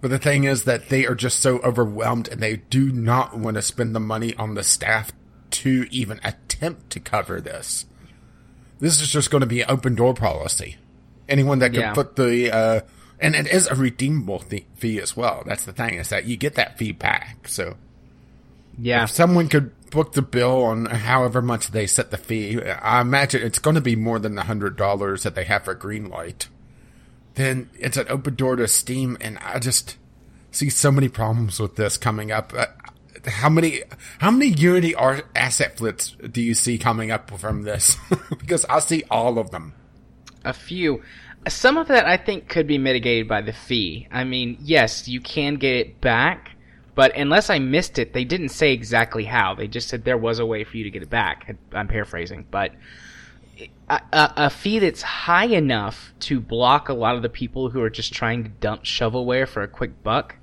But 0.00 0.10
the 0.10 0.18
thing 0.18 0.44
is 0.44 0.64
that 0.64 0.90
they 0.90 1.06
are 1.06 1.14
just 1.14 1.40
so 1.40 1.58
overwhelmed, 1.60 2.28
and 2.28 2.40
they 2.42 2.56
do 2.56 2.92
not 2.92 3.36
want 3.38 3.56
to 3.56 3.62
spend 3.62 3.94
the 3.94 4.00
money 4.00 4.34
on 4.36 4.54
the 4.54 4.62
staff 4.62 5.12
to 5.52 5.86
even 5.90 6.20
attempt 6.22 6.90
to 6.90 7.00
cover 7.00 7.40
this. 7.40 7.86
This 8.80 9.00
is 9.00 9.08
just 9.08 9.30
going 9.30 9.40
to 9.40 9.46
be 9.46 9.62
an 9.62 9.70
open 9.70 9.94
door 9.94 10.12
policy. 10.12 10.76
Anyone 11.28 11.60
that 11.60 11.72
can 11.72 11.80
Yeah. 11.80 11.94
put 11.94 12.16
the 12.16 12.50
uh, 12.54 12.80
and 13.20 13.34
it 13.34 13.46
is 13.46 13.66
a 13.68 13.74
redeemable 13.74 14.40
th- 14.40 14.66
fee 14.74 15.00
as 15.00 15.16
well. 15.16 15.42
That's 15.46 15.64
the 15.64 15.72
thing 15.72 15.94
is 15.94 16.10
that 16.10 16.26
you 16.26 16.36
get 16.36 16.56
that 16.56 16.76
fee 16.76 16.92
back. 16.92 17.48
So 17.48 17.76
Yeah, 18.76 19.04
if 19.04 19.10
someone 19.10 19.48
could 19.48 19.72
book 19.94 20.12
the 20.12 20.22
bill 20.22 20.64
on 20.64 20.86
however 20.86 21.40
much 21.40 21.70
they 21.70 21.86
set 21.86 22.10
the 22.10 22.18
fee, 22.18 22.60
I 22.60 23.00
imagine 23.00 23.42
it's 23.42 23.60
going 23.60 23.76
to 23.76 23.80
be 23.80 23.94
more 23.94 24.18
than 24.18 24.34
the 24.34 24.42
hundred 24.42 24.76
dollars 24.76 25.22
that 25.22 25.36
they 25.36 25.44
have 25.44 25.64
for 25.64 25.74
Greenlight. 25.74 26.48
Then 27.36 27.70
it's 27.78 27.96
an 27.96 28.06
open 28.08 28.34
door 28.34 28.56
to 28.56 28.66
Steam, 28.66 29.16
and 29.20 29.38
I 29.38 29.60
just 29.60 29.96
see 30.50 30.68
so 30.68 30.90
many 30.90 31.08
problems 31.08 31.60
with 31.60 31.76
this 31.76 31.96
coming 31.96 32.32
up. 32.32 32.52
Uh, 32.52 32.66
how 33.26 33.48
many 33.48 33.82
how 34.18 34.32
many 34.32 34.48
Unity 34.50 34.94
asset 35.34 35.78
flips 35.78 36.16
do 36.30 36.42
you 36.42 36.54
see 36.54 36.76
coming 36.76 37.12
up 37.12 37.30
from 37.38 37.62
this? 37.62 37.96
because 38.38 38.64
I 38.66 38.80
see 38.80 39.04
all 39.10 39.38
of 39.38 39.52
them. 39.52 39.74
a 40.44 40.52
few. 40.52 41.02
Some 41.46 41.76
of 41.76 41.88
that 41.88 42.06
I 42.06 42.16
think 42.16 42.48
could 42.48 42.66
be 42.66 42.78
mitigated 42.78 43.28
by 43.28 43.42
the 43.42 43.52
fee. 43.52 44.08
I 44.10 44.24
mean, 44.24 44.56
yes, 44.60 45.06
you 45.08 45.20
can 45.20 45.54
get 45.56 45.76
it 45.76 46.00
back, 46.00 46.50
but 46.94 47.16
unless 47.16 47.50
I 47.50 47.58
missed 47.58 47.98
it, 47.98 48.12
they 48.12 48.24
didn't 48.24 48.50
say 48.50 48.72
exactly 48.72 49.24
how. 49.24 49.54
They 49.54 49.68
just 49.68 49.88
said 49.88 50.04
there 50.04 50.18
was 50.18 50.38
a 50.38 50.46
way 50.46 50.64
for 50.64 50.76
you 50.76 50.84
to 50.84 50.90
get 50.90 51.02
it 51.02 51.10
back. 51.10 51.56
I'm 51.72 51.88
paraphrasing, 51.88 52.46
but 52.50 52.72
a, 53.88 54.00
a, 54.12 54.32
a 54.36 54.50
fee 54.50 54.78
that's 54.78 55.02
high 55.02 55.46
enough 55.46 56.12
to 56.20 56.40
block 56.40 56.88
a 56.88 56.94
lot 56.94 57.16
of 57.16 57.22
the 57.22 57.28
people 57.28 57.70
who 57.70 57.82
are 57.82 57.90
just 57.90 58.12
trying 58.12 58.44
to 58.44 58.48
dump 58.48 58.84
shovelware 58.84 59.48
for 59.48 59.62
a 59.62 59.68
quick 59.68 60.02
buck 60.02 60.36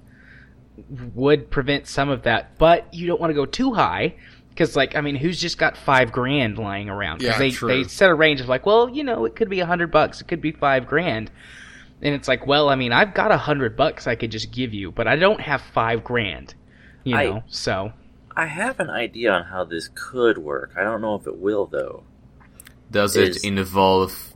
would 1.13 1.49
prevent 1.49 1.87
some 1.87 2.09
of 2.09 2.23
that. 2.23 2.57
But 2.57 2.93
you 2.93 3.07
don't 3.07 3.19
want 3.19 3.31
to 3.31 3.35
go 3.35 3.45
too 3.45 3.73
high 3.73 4.15
because, 4.49 4.75
like, 4.75 4.95
I 4.95 5.01
mean, 5.01 5.15
who's 5.15 5.39
just 5.39 5.57
got 5.57 5.77
five 5.77 6.11
grand 6.11 6.57
lying 6.57 6.89
around? 6.89 7.21
Yeah, 7.21 7.37
they 7.37 7.51
true. 7.51 7.69
they 7.69 7.83
set 7.87 8.09
a 8.09 8.15
range 8.15 8.41
of 8.41 8.49
like, 8.49 8.65
well, 8.65 8.89
you 8.89 9.03
know, 9.03 9.25
it 9.25 9.35
could 9.35 9.49
be 9.49 9.59
a 9.59 9.65
hundred 9.65 9.91
bucks, 9.91 10.21
it 10.21 10.27
could 10.27 10.41
be 10.41 10.51
five 10.51 10.87
grand, 10.87 11.31
and 12.01 12.15
it's 12.15 12.27
like, 12.27 12.47
well, 12.47 12.69
I 12.69 12.75
mean, 12.75 12.91
I've 12.91 13.13
got 13.13 13.31
a 13.31 13.37
hundred 13.37 13.75
bucks 13.77 14.07
I 14.07 14.15
could 14.15 14.31
just 14.31 14.51
give 14.51 14.73
you, 14.73 14.91
but 14.91 15.07
I 15.07 15.15
don't 15.15 15.41
have 15.41 15.61
five 15.61 16.03
grand, 16.03 16.55
you 17.03 17.15
I- 17.15 17.25
know. 17.25 17.43
So 17.47 17.93
I 18.35 18.45
have 18.45 18.79
an 18.79 18.89
idea 18.89 19.31
on 19.31 19.43
how 19.45 19.63
this 19.65 19.89
could 19.93 20.37
work. 20.37 20.71
I 20.77 20.83
don't 20.83 21.01
know 21.01 21.15
if 21.15 21.27
it 21.27 21.37
will 21.37 21.65
though. 21.67 22.03
Does 22.89 23.15
Is- 23.15 23.37
it 23.37 23.47
involve 23.47 24.27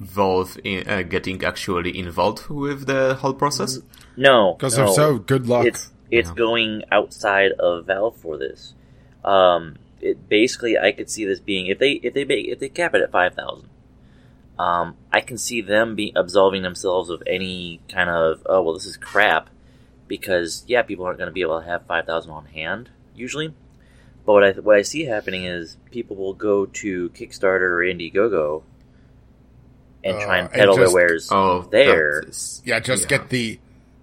Valve 0.00 0.58
in, 0.64 0.88
uh, 0.88 1.02
getting 1.02 1.44
actually 1.44 1.96
involved 1.96 2.48
with 2.48 2.86
the 2.86 3.14
whole 3.14 3.34
process? 3.34 3.78
No, 4.16 4.54
Because 4.54 4.76
no. 4.76 4.88
if 4.88 4.94
so, 4.94 5.18
good 5.18 5.46
luck. 5.46 5.64
It's 5.66 5.92
it's 6.10 6.28
Yeah. 6.28 6.34
going 6.34 6.82
outside 6.90 7.52
of 7.52 7.86
Valve 7.86 8.16
for 8.16 8.36
this. 8.36 8.74
Um, 9.24 9.76
it 10.00 10.28
basically 10.28 10.76
I 10.76 10.90
could 10.92 11.08
see 11.08 11.24
this 11.24 11.38
being 11.38 11.66
if 11.66 11.78
they 11.78 11.92
if 11.92 12.14
they 12.14 12.24
make, 12.24 12.48
if 12.48 12.58
they 12.58 12.68
cap 12.68 12.94
it 12.96 13.02
at 13.02 13.12
five 13.12 13.34
thousand. 13.34 13.68
Um, 14.58 14.96
I 15.12 15.20
can 15.20 15.38
see 15.38 15.60
them 15.62 15.94
be 15.96 16.12
absolving 16.14 16.62
themselves 16.62 17.10
of 17.10 17.22
any 17.26 17.80
kind 17.88 18.10
of 18.10 18.42
oh 18.46 18.62
well 18.62 18.74
this 18.74 18.84
is 18.86 18.96
crap 18.96 19.48
because 20.08 20.62
yeah 20.68 20.82
people 20.82 21.04
aren't 21.06 21.18
going 21.18 21.28
to 21.28 21.32
be 21.32 21.40
able 21.42 21.58
to 21.60 21.66
have 21.66 21.86
five 21.86 22.06
thousand 22.06 22.30
on 22.32 22.46
hand 22.46 22.90
usually. 23.16 23.54
But 24.24 24.32
what 24.34 24.44
I 24.44 24.50
what 24.52 24.76
I 24.76 24.82
see 24.82 25.04
happening 25.06 25.44
is 25.44 25.76
people 25.90 26.16
will 26.16 26.34
go 26.34 26.66
to 26.66 27.08
Kickstarter 27.10 27.62
or 27.62 27.78
Indiegogo 27.78 28.62
and 30.04 30.20
try 30.20 30.38
Uh, 30.38 30.42
and 30.42 30.48
and 30.48 30.52
peddle 30.52 30.76
just- 30.76 30.92
their 30.92 30.94
wares 30.94 31.28
Oh, 31.32 31.62
there. 31.70 32.20
that 32.22 32.28
is- 32.28 32.62
yeah, 32.64 32.78
just 32.80 33.08
get 33.08 33.30
the 33.30 33.58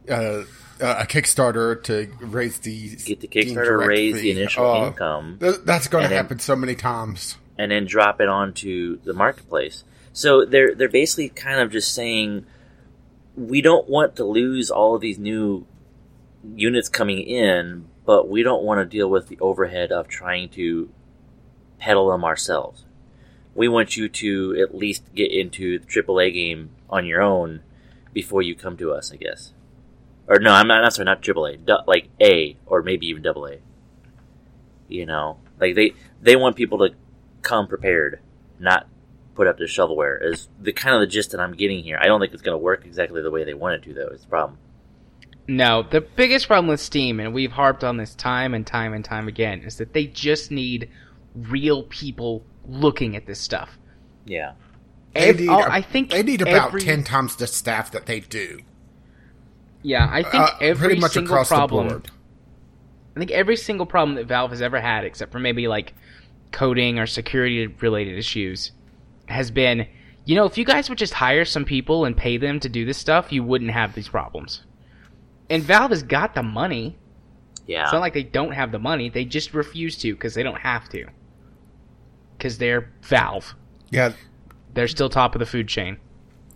uh, 0.09 0.13
uh, 0.13 0.43
a 0.81 1.05
Kickstarter 1.05 1.81
to 1.83 2.07
raise 2.21 2.57
the 2.59 2.95
Get 3.05 3.19
the 3.21 3.27
Kickstarter 3.27 3.85
raise 3.85 4.15
fee. 4.15 4.21
the 4.21 4.31
initial 4.41 4.65
Oh, 4.65 4.87
income. 4.87 5.37
th- 5.39 5.57
that's 5.65 5.87
going 5.87 6.01
to 6.01 6.05
And 6.05 6.11
then- 6.11 6.17
happen 6.23 6.39
so 6.39 6.55
many 6.55 6.73
times. 6.75 7.37
and 7.57 7.71
then 7.71 7.85
drop 7.85 8.19
it 8.21 8.27
onto 8.29 8.99
the 9.03 9.13
marketplace. 9.13 9.83
So 10.13 10.45
they're 10.45 10.75
they're 10.75 10.89
basically 10.89 11.29
kind 11.29 11.59
of 11.59 11.71
just 11.71 11.93
saying 11.93 12.45
we 13.35 13.61
don't 13.61 13.89
want 13.89 14.15
to 14.17 14.23
lose 14.25 14.69
all 14.69 14.95
of 14.95 15.01
these 15.01 15.17
new 15.17 15.65
units 16.55 16.89
coming 16.89 17.19
in, 17.19 17.87
but 18.05 18.29
we 18.29 18.43
don't 18.43 18.63
want 18.63 18.79
to 18.79 18.85
deal 18.85 19.09
with 19.09 19.27
the 19.27 19.39
overhead 19.39 19.91
of 19.91 20.07
trying 20.07 20.49
to 20.49 20.89
peddle 21.77 22.09
them 22.09 22.25
ourselves. 22.25 22.85
We 23.55 23.67
want 23.67 23.97
you 23.97 24.09
to 24.09 24.57
at 24.61 24.75
least 24.75 25.03
get 25.15 25.31
into 25.31 25.79
the 25.79 25.85
AAA 25.85 26.33
game 26.33 26.71
on 26.89 27.05
your 27.05 27.21
own 27.21 27.61
before 28.13 28.41
you 28.41 28.55
come 28.55 28.77
to 28.77 28.91
us, 28.91 29.11
I 29.11 29.15
guess. 29.15 29.53
Or 30.27 30.39
no, 30.39 30.51
I'm 30.51 30.67
not, 30.67 30.81
not 30.81 30.93
sorry, 30.93 31.05
not 31.05 31.21
AAA, 31.21 31.65
du- 31.65 31.83
like 31.87 32.09
A 32.21 32.57
or 32.65 32.83
maybe 32.83 33.07
even 33.07 33.25
AA. 33.25 33.57
You 34.87 35.05
know, 35.05 35.37
Like 35.59 35.75
they 35.75 35.93
they 36.21 36.35
want 36.35 36.55
people 36.55 36.79
to 36.79 36.95
come 37.41 37.67
prepared, 37.67 38.19
not 38.59 38.87
put 39.39 39.47
up 39.47 39.57
the 39.57 39.63
shovelware. 39.63 40.21
Is 40.21 40.49
the 40.61 40.73
kind 40.73 40.93
of 40.95 40.99
the 40.99 41.07
gist 41.07 41.31
that 41.31 41.39
I'm 41.39 41.53
getting 41.53 41.81
here. 41.81 41.97
I 41.97 42.07
don't 42.07 42.19
think 42.19 42.33
it's 42.33 42.41
going 42.41 42.55
to 42.55 42.61
work 42.61 42.85
exactly 42.85 43.21
the 43.21 43.31
way 43.31 43.45
they 43.45 43.53
want 43.53 43.75
it 43.75 43.83
to, 43.87 43.93
though. 43.93 44.09
It's 44.11 44.23
the 44.23 44.29
problem. 44.29 44.57
No, 45.47 45.81
the 45.81 46.01
biggest 46.01 46.47
problem 46.47 46.67
with 46.67 46.81
Steam, 46.81 47.21
and 47.21 47.33
we've 47.33 47.53
harped 47.53 47.85
on 47.85 47.95
this 47.95 48.13
time 48.15 48.53
and 48.53 48.67
time 48.67 48.93
and 48.93 49.03
time 49.03 49.29
again, 49.29 49.61
is 49.61 49.77
that 49.77 49.93
they 49.93 50.07
just 50.07 50.51
need 50.51 50.89
real 51.33 51.83
people 51.83 52.43
looking 52.67 53.15
at 53.15 53.25
this 53.25 53.39
stuff. 53.39 53.77
Yeah. 54.25 54.51
They 55.13 55.29
Ev- 55.29 55.39
need, 55.39 55.47
oh, 55.49 55.59
a- 55.63 55.69
I 55.71 55.81
think 55.81 56.11
they 56.11 56.21
need 56.21 56.41
about 56.41 56.67
every- 56.67 56.81
ten 56.81 57.05
times 57.05 57.37
the 57.37 57.47
staff 57.47 57.91
that 57.91 58.07
they 58.07 58.19
do. 58.19 58.59
Yeah, 59.81 60.05
I 60.11 60.21
think 60.23 60.43
Uh, 60.43 60.49
every 60.59 60.87
pretty 60.89 61.01
much 61.01 61.13
single 61.13 61.33
across 61.33 61.47
problem. 61.47 61.87
the 61.87 61.93
board. 61.93 62.11
I 63.15 63.19
think 63.19 63.31
every 63.31 63.55
single 63.55 63.85
problem 63.85 64.15
that 64.17 64.25
Valve 64.27 64.51
has 64.51 64.61
ever 64.61 64.81
had, 64.81 65.05
except 65.05 65.31
for 65.31 65.39
maybe 65.39 65.69
like 65.69 65.93
coding 66.51 66.99
or 66.99 67.05
security 67.07 67.67
related 67.67 68.17
issues, 68.17 68.71
has 69.29 69.51
been, 69.51 69.87
you 70.25 70.35
know, 70.35 70.45
if 70.45 70.57
you 70.57 70.65
guys 70.65 70.89
would 70.89 70.97
just 70.97 71.13
hire 71.13 71.45
some 71.45 71.65
people 71.65 72.05
and 72.05 72.15
pay 72.15 72.37
them 72.37 72.59
to 72.61 72.69
do 72.69 72.85
this 72.85 72.97
stuff, 72.97 73.31
you 73.31 73.43
wouldn't 73.43 73.71
have 73.71 73.93
these 73.95 74.07
problems. 74.09 74.63
And 75.49 75.63
Valve 75.63 75.91
has 75.91 76.03
got 76.03 76.35
the 76.35 76.43
money. 76.43 76.97
Yeah. 77.65 77.83
It's 77.83 77.93
not 77.93 78.01
like 78.01 78.13
they 78.13 78.23
don't 78.23 78.51
have 78.51 78.71
the 78.71 78.79
money; 78.79 79.09
they 79.09 79.25
just 79.25 79.53
refuse 79.53 79.97
to 79.99 80.13
because 80.13 80.33
they 80.33 80.43
don't 80.43 80.59
have 80.59 80.89
to. 80.89 81.07
Because 82.37 82.57
they're 82.57 82.91
Valve. 83.03 83.55
Yeah, 83.91 84.13
They're 84.73 84.87
still 84.87 85.09
top 85.09 85.33
of 85.35 85.39
the 85.39 85.45
food 85.45 85.67
chain. 85.67 85.97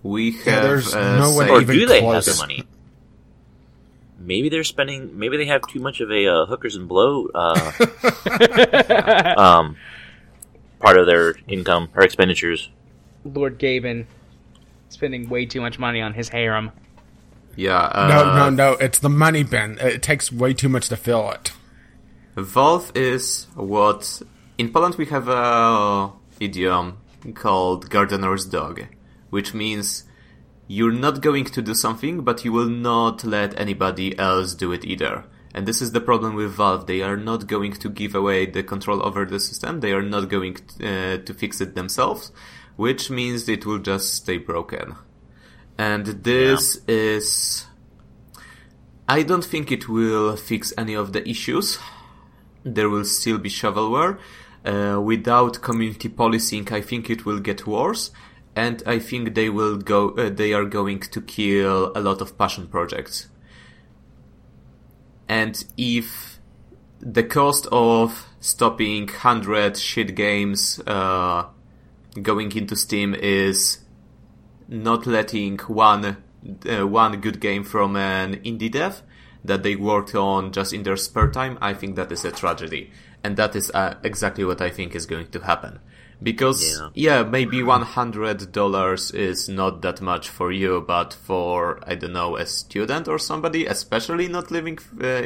We 0.04 0.32
have 0.32 0.46
Yeah, 0.46 0.60
there's 0.62 0.94
uh, 0.94 1.18
no 1.18 1.36
way 1.36 1.50
or 1.50 1.62
even 1.62 1.76
do 1.76 1.86
they 1.88 2.02
close. 2.02 2.26
have 2.28 2.36
the 2.36 2.42
money? 2.42 2.64
Maybe 4.20 4.50
they're 4.50 4.64
spending. 4.64 5.18
Maybe 5.18 5.38
they 5.38 5.46
have 5.46 5.62
too 5.68 5.80
much 5.80 6.00
of 6.00 6.12
a 6.12 6.28
uh, 6.28 6.46
hookers 6.46 6.76
and 6.76 6.88
blow 6.88 7.28
uh, 7.34 7.72
um, 9.38 9.76
part 10.84 10.98
of 10.98 11.08
their 11.08 11.36
income 11.48 11.90
or 11.96 12.04
expenditures. 12.04 12.70
Lord 13.24 13.58
Gaben 13.58 14.06
spending 14.90 15.30
way 15.30 15.46
too 15.46 15.62
much 15.62 15.80
money 15.80 16.02
on 16.02 16.14
his 16.14 16.30
harem. 16.30 16.72
Yeah. 17.56 17.84
Uh, 17.86 18.08
no, 18.08 18.36
no, 18.36 18.50
no. 18.50 18.74
It's 18.74 19.00
the 19.00 19.10
money 19.10 19.44
bin. 19.44 19.78
It 19.80 20.04
takes 20.04 20.32
way 20.32 20.54
too 20.54 20.70
much 20.70 20.90
to 20.90 20.98
fill 20.98 21.32
it. 21.32 21.54
Valve 22.36 22.92
is 22.96 23.48
what 23.56 24.22
in 24.58 24.72
Poland 24.72 24.96
we 24.96 25.06
have 25.06 25.28
a 25.30 26.12
idiom 26.40 26.98
called 27.34 27.90
gardener's 27.90 28.46
dog, 28.46 28.86
which 29.30 29.54
means 29.54 30.04
you're 30.68 30.92
not 30.92 31.22
going 31.22 31.46
to 31.46 31.62
do 31.62 31.74
something, 31.74 32.22
but 32.22 32.44
you 32.44 32.52
will 32.52 32.70
not 32.70 33.24
let 33.24 33.58
anybody 33.60 34.18
else 34.18 34.54
do 34.56 34.72
it 34.72 34.84
either. 34.84 35.24
And 35.54 35.68
this 35.68 35.82
is 35.82 35.92
the 35.92 36.02
problem 36.02 36.36
with 36.36 36.56
Valve. 36.56 36.88
They 36.88 37.02
are 37.02 37.18
not 37.18 37.48
going 37.48 37.74
to 37.74 37.90
give 37.90 38.16
away 38.16 38.48
the 38.48 38.64
control 38.64 39.06
over 39.06 39.26
the 39.26 39.40
system. 39.40 39.82
They 39.82 39.92
are 39.92 40.02
not 40.02 40.30
going 40.30 40.58
uh, 40.82 41.18
to 41.18 41.34
fix 41.34 41.62
it 41.62 41.76
themselves, 41.76 42.32
which 42.76 43.10
means 43.10 43.48
it 43.48 43.66
will 43.66 43.80
just 43.80 44.14
stay 44.16 44.38
broken. 44.38 44.96
And 45.78 46.06
this 46.06 46.80
is. 46.88 47.66
I 49.08 49.22
don't 49.22 49.46
think 49.46 49.72
it 49.72 49.88
will 49.88 50.36
fix 50.38 50.74
any 50.78 50.96
of 50.96 51.14
the 51.14 51.28
issues 51.30 51.78
there 52.64 52.90
will 52.90 53.06
still 53.06 53.38
be 53.38 53.50
shovelware. 53.50 54.20
Uh, 54.66 55.02
without 55.02 55.62
community 55.62 56.08
policing, 56.08 56.72
I 56.72 56.82
think 56.82 57.10
it 57.10 57.26
will 57.26 57.40
get 57.40 57.68
worse, 57.68 58.12
and 58.56 58.82
I 58.86 59.00
think 59.00 59.36
they 59.36 59.50
will 59.50 59.78
go. 59.78 60.12
Uh, 60.12 60.30
they 60.30 60.54
are 60.54 60.66
going 60.66 61.02
to 61.02 61.22
kill 61.22 61.92
a 61.96 62.00
lot 62.00 62.22
of 62.22 62.38
passion 62.38 62.68
projects. 62.68 63.28
And 65.28 65.64
if 65.78 66.40
the 67.00 67.24
cost 67.24 67.68
of 67.72 68.28
stopping 68.40 69.08
hundred 69.08 69.78
shit 69.78 70.16
games 70.16 70.80
uh, 70.86 71.46
going 72.22 72.52
into 72.56 72.76
Steam 72.76 73.14
is 73.14 73.80
not 74.68 75.06
letting 75.06 75.58
one 75.60 76.18
uh, 76.70 76.88
one 76.88 77.22
good 77.22 77.40
game 77.40 77.64
from 77.64 77.96
an 77.96 78.36
indie 78.38 78.72
dev 78.72 79.02
that 79.46 79.64
they 79.64 79.76
worked 79.76 80.16
on 80.16 80.52
just 80.52 80.74
in 80.74 80.84
their 80.84 80.98
spare 80.98 81.30
time, 81.30 81.58
I 81.62 81.74
think 81.74 81.96
that 81.96 82.12
is 82.12 82.24
a 82.26 82.32
tragedy. 82.32 82.92
And 83.24 83.38
that 83.38 83.56
is 83.56 83.72
uh, 83.72 83.96
exactly 84.04 84.44
what 84.44 84.62
I 84.62 84.70
think 84.70 84.96
is 84.96 85.06
going 85.06 85.28
to 85.28 85.40
happen. 85.40 85.80
Because, 86.24 86.64
Yeah. 86.80 86.90
yeah, 86.94 87.24
maybe 87.24 87.62
$100 87.62 89.14
is 89.14 89.50
not 89.50 89.82
that 89.82 90.02
much 90.02 90.30
for 90.30 90.52
you, 90.52 90.82
but 90.88 91.14
for, 91.14 91.80
I 91.86 91.96
don't 91.96 92.14
know, 92.14 92.38
a 92.38 92.46
student 92.46 93.08
or 93.08 93.20
somebody, 93.20 93.66
especially 93.66 94.28
not 94.28 94.50
living 94.50 94.80
uh, 95.02 95.24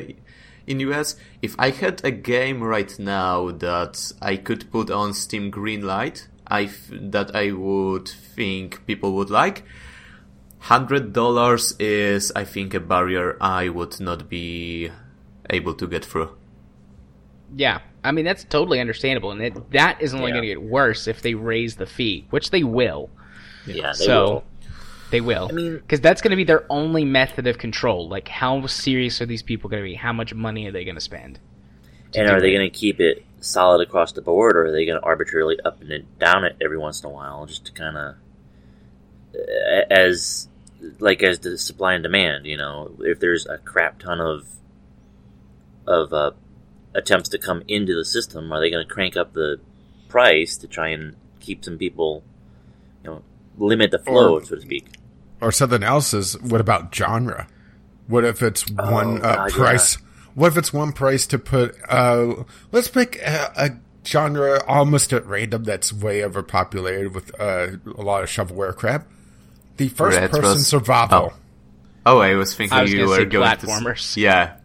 in 0.65 0.79
US, 0.81 1.15
if 1.41 1.55
I 1.59 1.69
had 1.69 2.03
a 2.03 2.11
game 2.11 2.61
right 2.63 2.97
now 2.99 3.51
that 3.51 4.11
I 4.21 4.35
could 4.37 4.69
put 4.71 4.89
on 4.91 5.13
Steam 5.13 5.51
Greenlight, 5.51 6.27
I 6.47 6.63
f- 6.63 6.89
that 6.91 7.35
I 7.35 7.51
would 7.51 8.07
think 8.07 8.85
people 8.85 9.13
would 9.13 9.29
like, 9.29 9.63
hundred 10.59 11.13
dollars 11.13 11.73
is, 11.79 12.31
I 12.35 12.43
think, 12.43 12.73
a 12.73 12.79
barrier 12.79 13.37
I 13.39 13.69
would 13.69 13.99
not 13.99 14.29
be 14.29 14.91
able 15.49 15.73
to 15.75 15.87
get 15.87 16.03
through. 16.03 16.31
Yeah, 17.55 17.79
I 18.07 18.11
mean 18.11 18.25
that's 18.25 18.43
totally 18.45 18.79
understandable, 18.79 19.31
and 19.31 19.41
it, 19.41 19.71
that 19.71 20.01
is 20.01 20.13
only 20.13 20.27
Yeah. 20.27 20.33
going 20.35 20.41
to 20.43 20.47
get 20.47 20.61
worse 20.61 21.07
if 21.07 21.21
they 21.21 21.33
raise 21.33 21.75
the 21.75 21.85
fee, 21.85 22.25
which 22.29 22.49
they 22.51 22.63
will. 22.63 23.09
Yeah, 23.65 23.93
they 23.97 24.05
so 24.05 24.23
will. 24.25 24.43
they 25.11 25.21
will. 25.21 25.47
I 25.49 25.53
mean- 25.53 25.77
because 25.77 25.99
that's 26.01 26.21
going 26.21 26.31
to 26.31 26.37
be 26.37 26.43
their 26.45 26.65
only 26.69 27.03
method 27.05 27.47
of 27.47 27.57
control. 27.57 28.07
Like, 28.07 28.27
how 28.29 28.65
serious 28.67 29.21
are 29.21 29.25
these 29.25 29.43
people 29.43 29.69
going 29.69 29.83
to 29.83 29.87
be? 29.89 29.95
How 29.95 30.13
much 30.13 30.33
money 30.33 30.67
are 30.67 30.71
they 30.71 30.85
going 30.85 30.95
to 30.95 31.01
spend? 31.01 31.39
And 32.15 32.29
are 32.29 32.39
they 32.39 32.51
going 32.53 32.69
to 32.71 32.75
keep 32.75 33.01
it 33.01 33.25
solid 33.41 33.85
across 33.85 34.13
the 34.13 34.21
board, 34.21 34.55
or 34.55 34.65
are 34.67 34.71
they 34.71 34.85
going 34.85 34.99
to 34.99 35.05
arbitrarily 35.05 35.59
up 35.65 35.81
and 35.81 36.17
down 36.17 36.45
it 36.45 36.55
every 36.61 36.77
once 36.77 37.01
in 37.03 37.09
a 37.09 37.13
while, 37.13 37.45
just 37.45 37.65
to 37.65 37.71
kind 37.73 37.97
of 37.97 38.15
as 39.91 40.47
like 40.99 41.21
as 41.23 41.39
the 41.39 41.57
supply 41.57 41.93
and 41.93 42.03
demand? 42.03 42.45
You 42.45 42.57
know, 42.57 42.91
if 42.99 43.19
there's 43.19 43.45
a 43.45 43.57
crap 43.57 43.99
ton 43.99 44.21
of 44.21 44.47
of 45.85 46.13
uh, 46.13 46.31
attempts 46.97 47.29
to 47.29 47.37
come 47.37 47.63
into 47.69 47.95
the 47.95 48.03
system, 48.03 48.51
are 48.51 48.59
they 48.59 48.69
going 48.69 48.85
to 48.85 48.93
crank 48.93 49.15
up 49.15 49.31
the 49.33 49.59
price 50.09 50.57
to 50.57 50.67
try 50.67 50.89
and 50.89 51.15
keep 51.39 51.63
some 51.63 51.77
people, 51.77 52.23
you 53.03 53.09
know, 53.11 53.21
limit 53.57 53.91
the 53.91 53.99
flow, 53.99 54.35
Or- 54.35 54.43
so 54.43 54.55
to 54.55 54.61
speak? 54.61 54.87
Or 55.39 55.51
something 55.51 55.83
else 55.83 56.13
is, 56.15 56.33
what 56.41 56.59
about 56.59 56.93
genre? 56.93 57.47
What 58.07 58.25
if 58.25 58.41
it's 58.41 58.67
one 58.71 59.21
uh, 59.23 59.27
Oh, 59.33 59.35
God, 59.35 59.51
price? 59.51 59.95
What 60.33 60.47
if 60.47 60.57
it's 60.57 60.73
one 60.73 60.91
price 60.93 61.27
to 61.27 61.37
put, 61.39 61.75
uh, 61.89 62.43
let's 62.71 62.87
pick 62.87 63.17
a, 63.21 63.51
a 63.55 63.69
genre 64.07 64.63
almost 64.67 65.13
at 65.13 65.25
random 65.27 65.63
that's 65.63 65.93
way 65.93 66.23
overpopulated 66.23 67.13
with 67.13 67.39
uh, 67.39 67.67
a 67.95 68.01
lot 68.01 68.23
of 68.23 68.29
shovelware 68.29 68.75
crap. 68.75 69.05
The 69.77 69.89
first 69.89 70.17
person 70.31 70.41
Retros- 70.41 70.65
survival. 70.65 71.33
Oh, 72.05 72.17
I 72.19 72.33
was 72.35 72.55
thinking 72.55 72.75
I 72.77 72.81
was 72.83 72.93
you 72.93 73.07
were 73.07 73.25
going 73.25 73.45
platformers. 73.47 73.83
to. 73.83 73.89
s- 73.91 74.17
Yeah. 74.17 74.55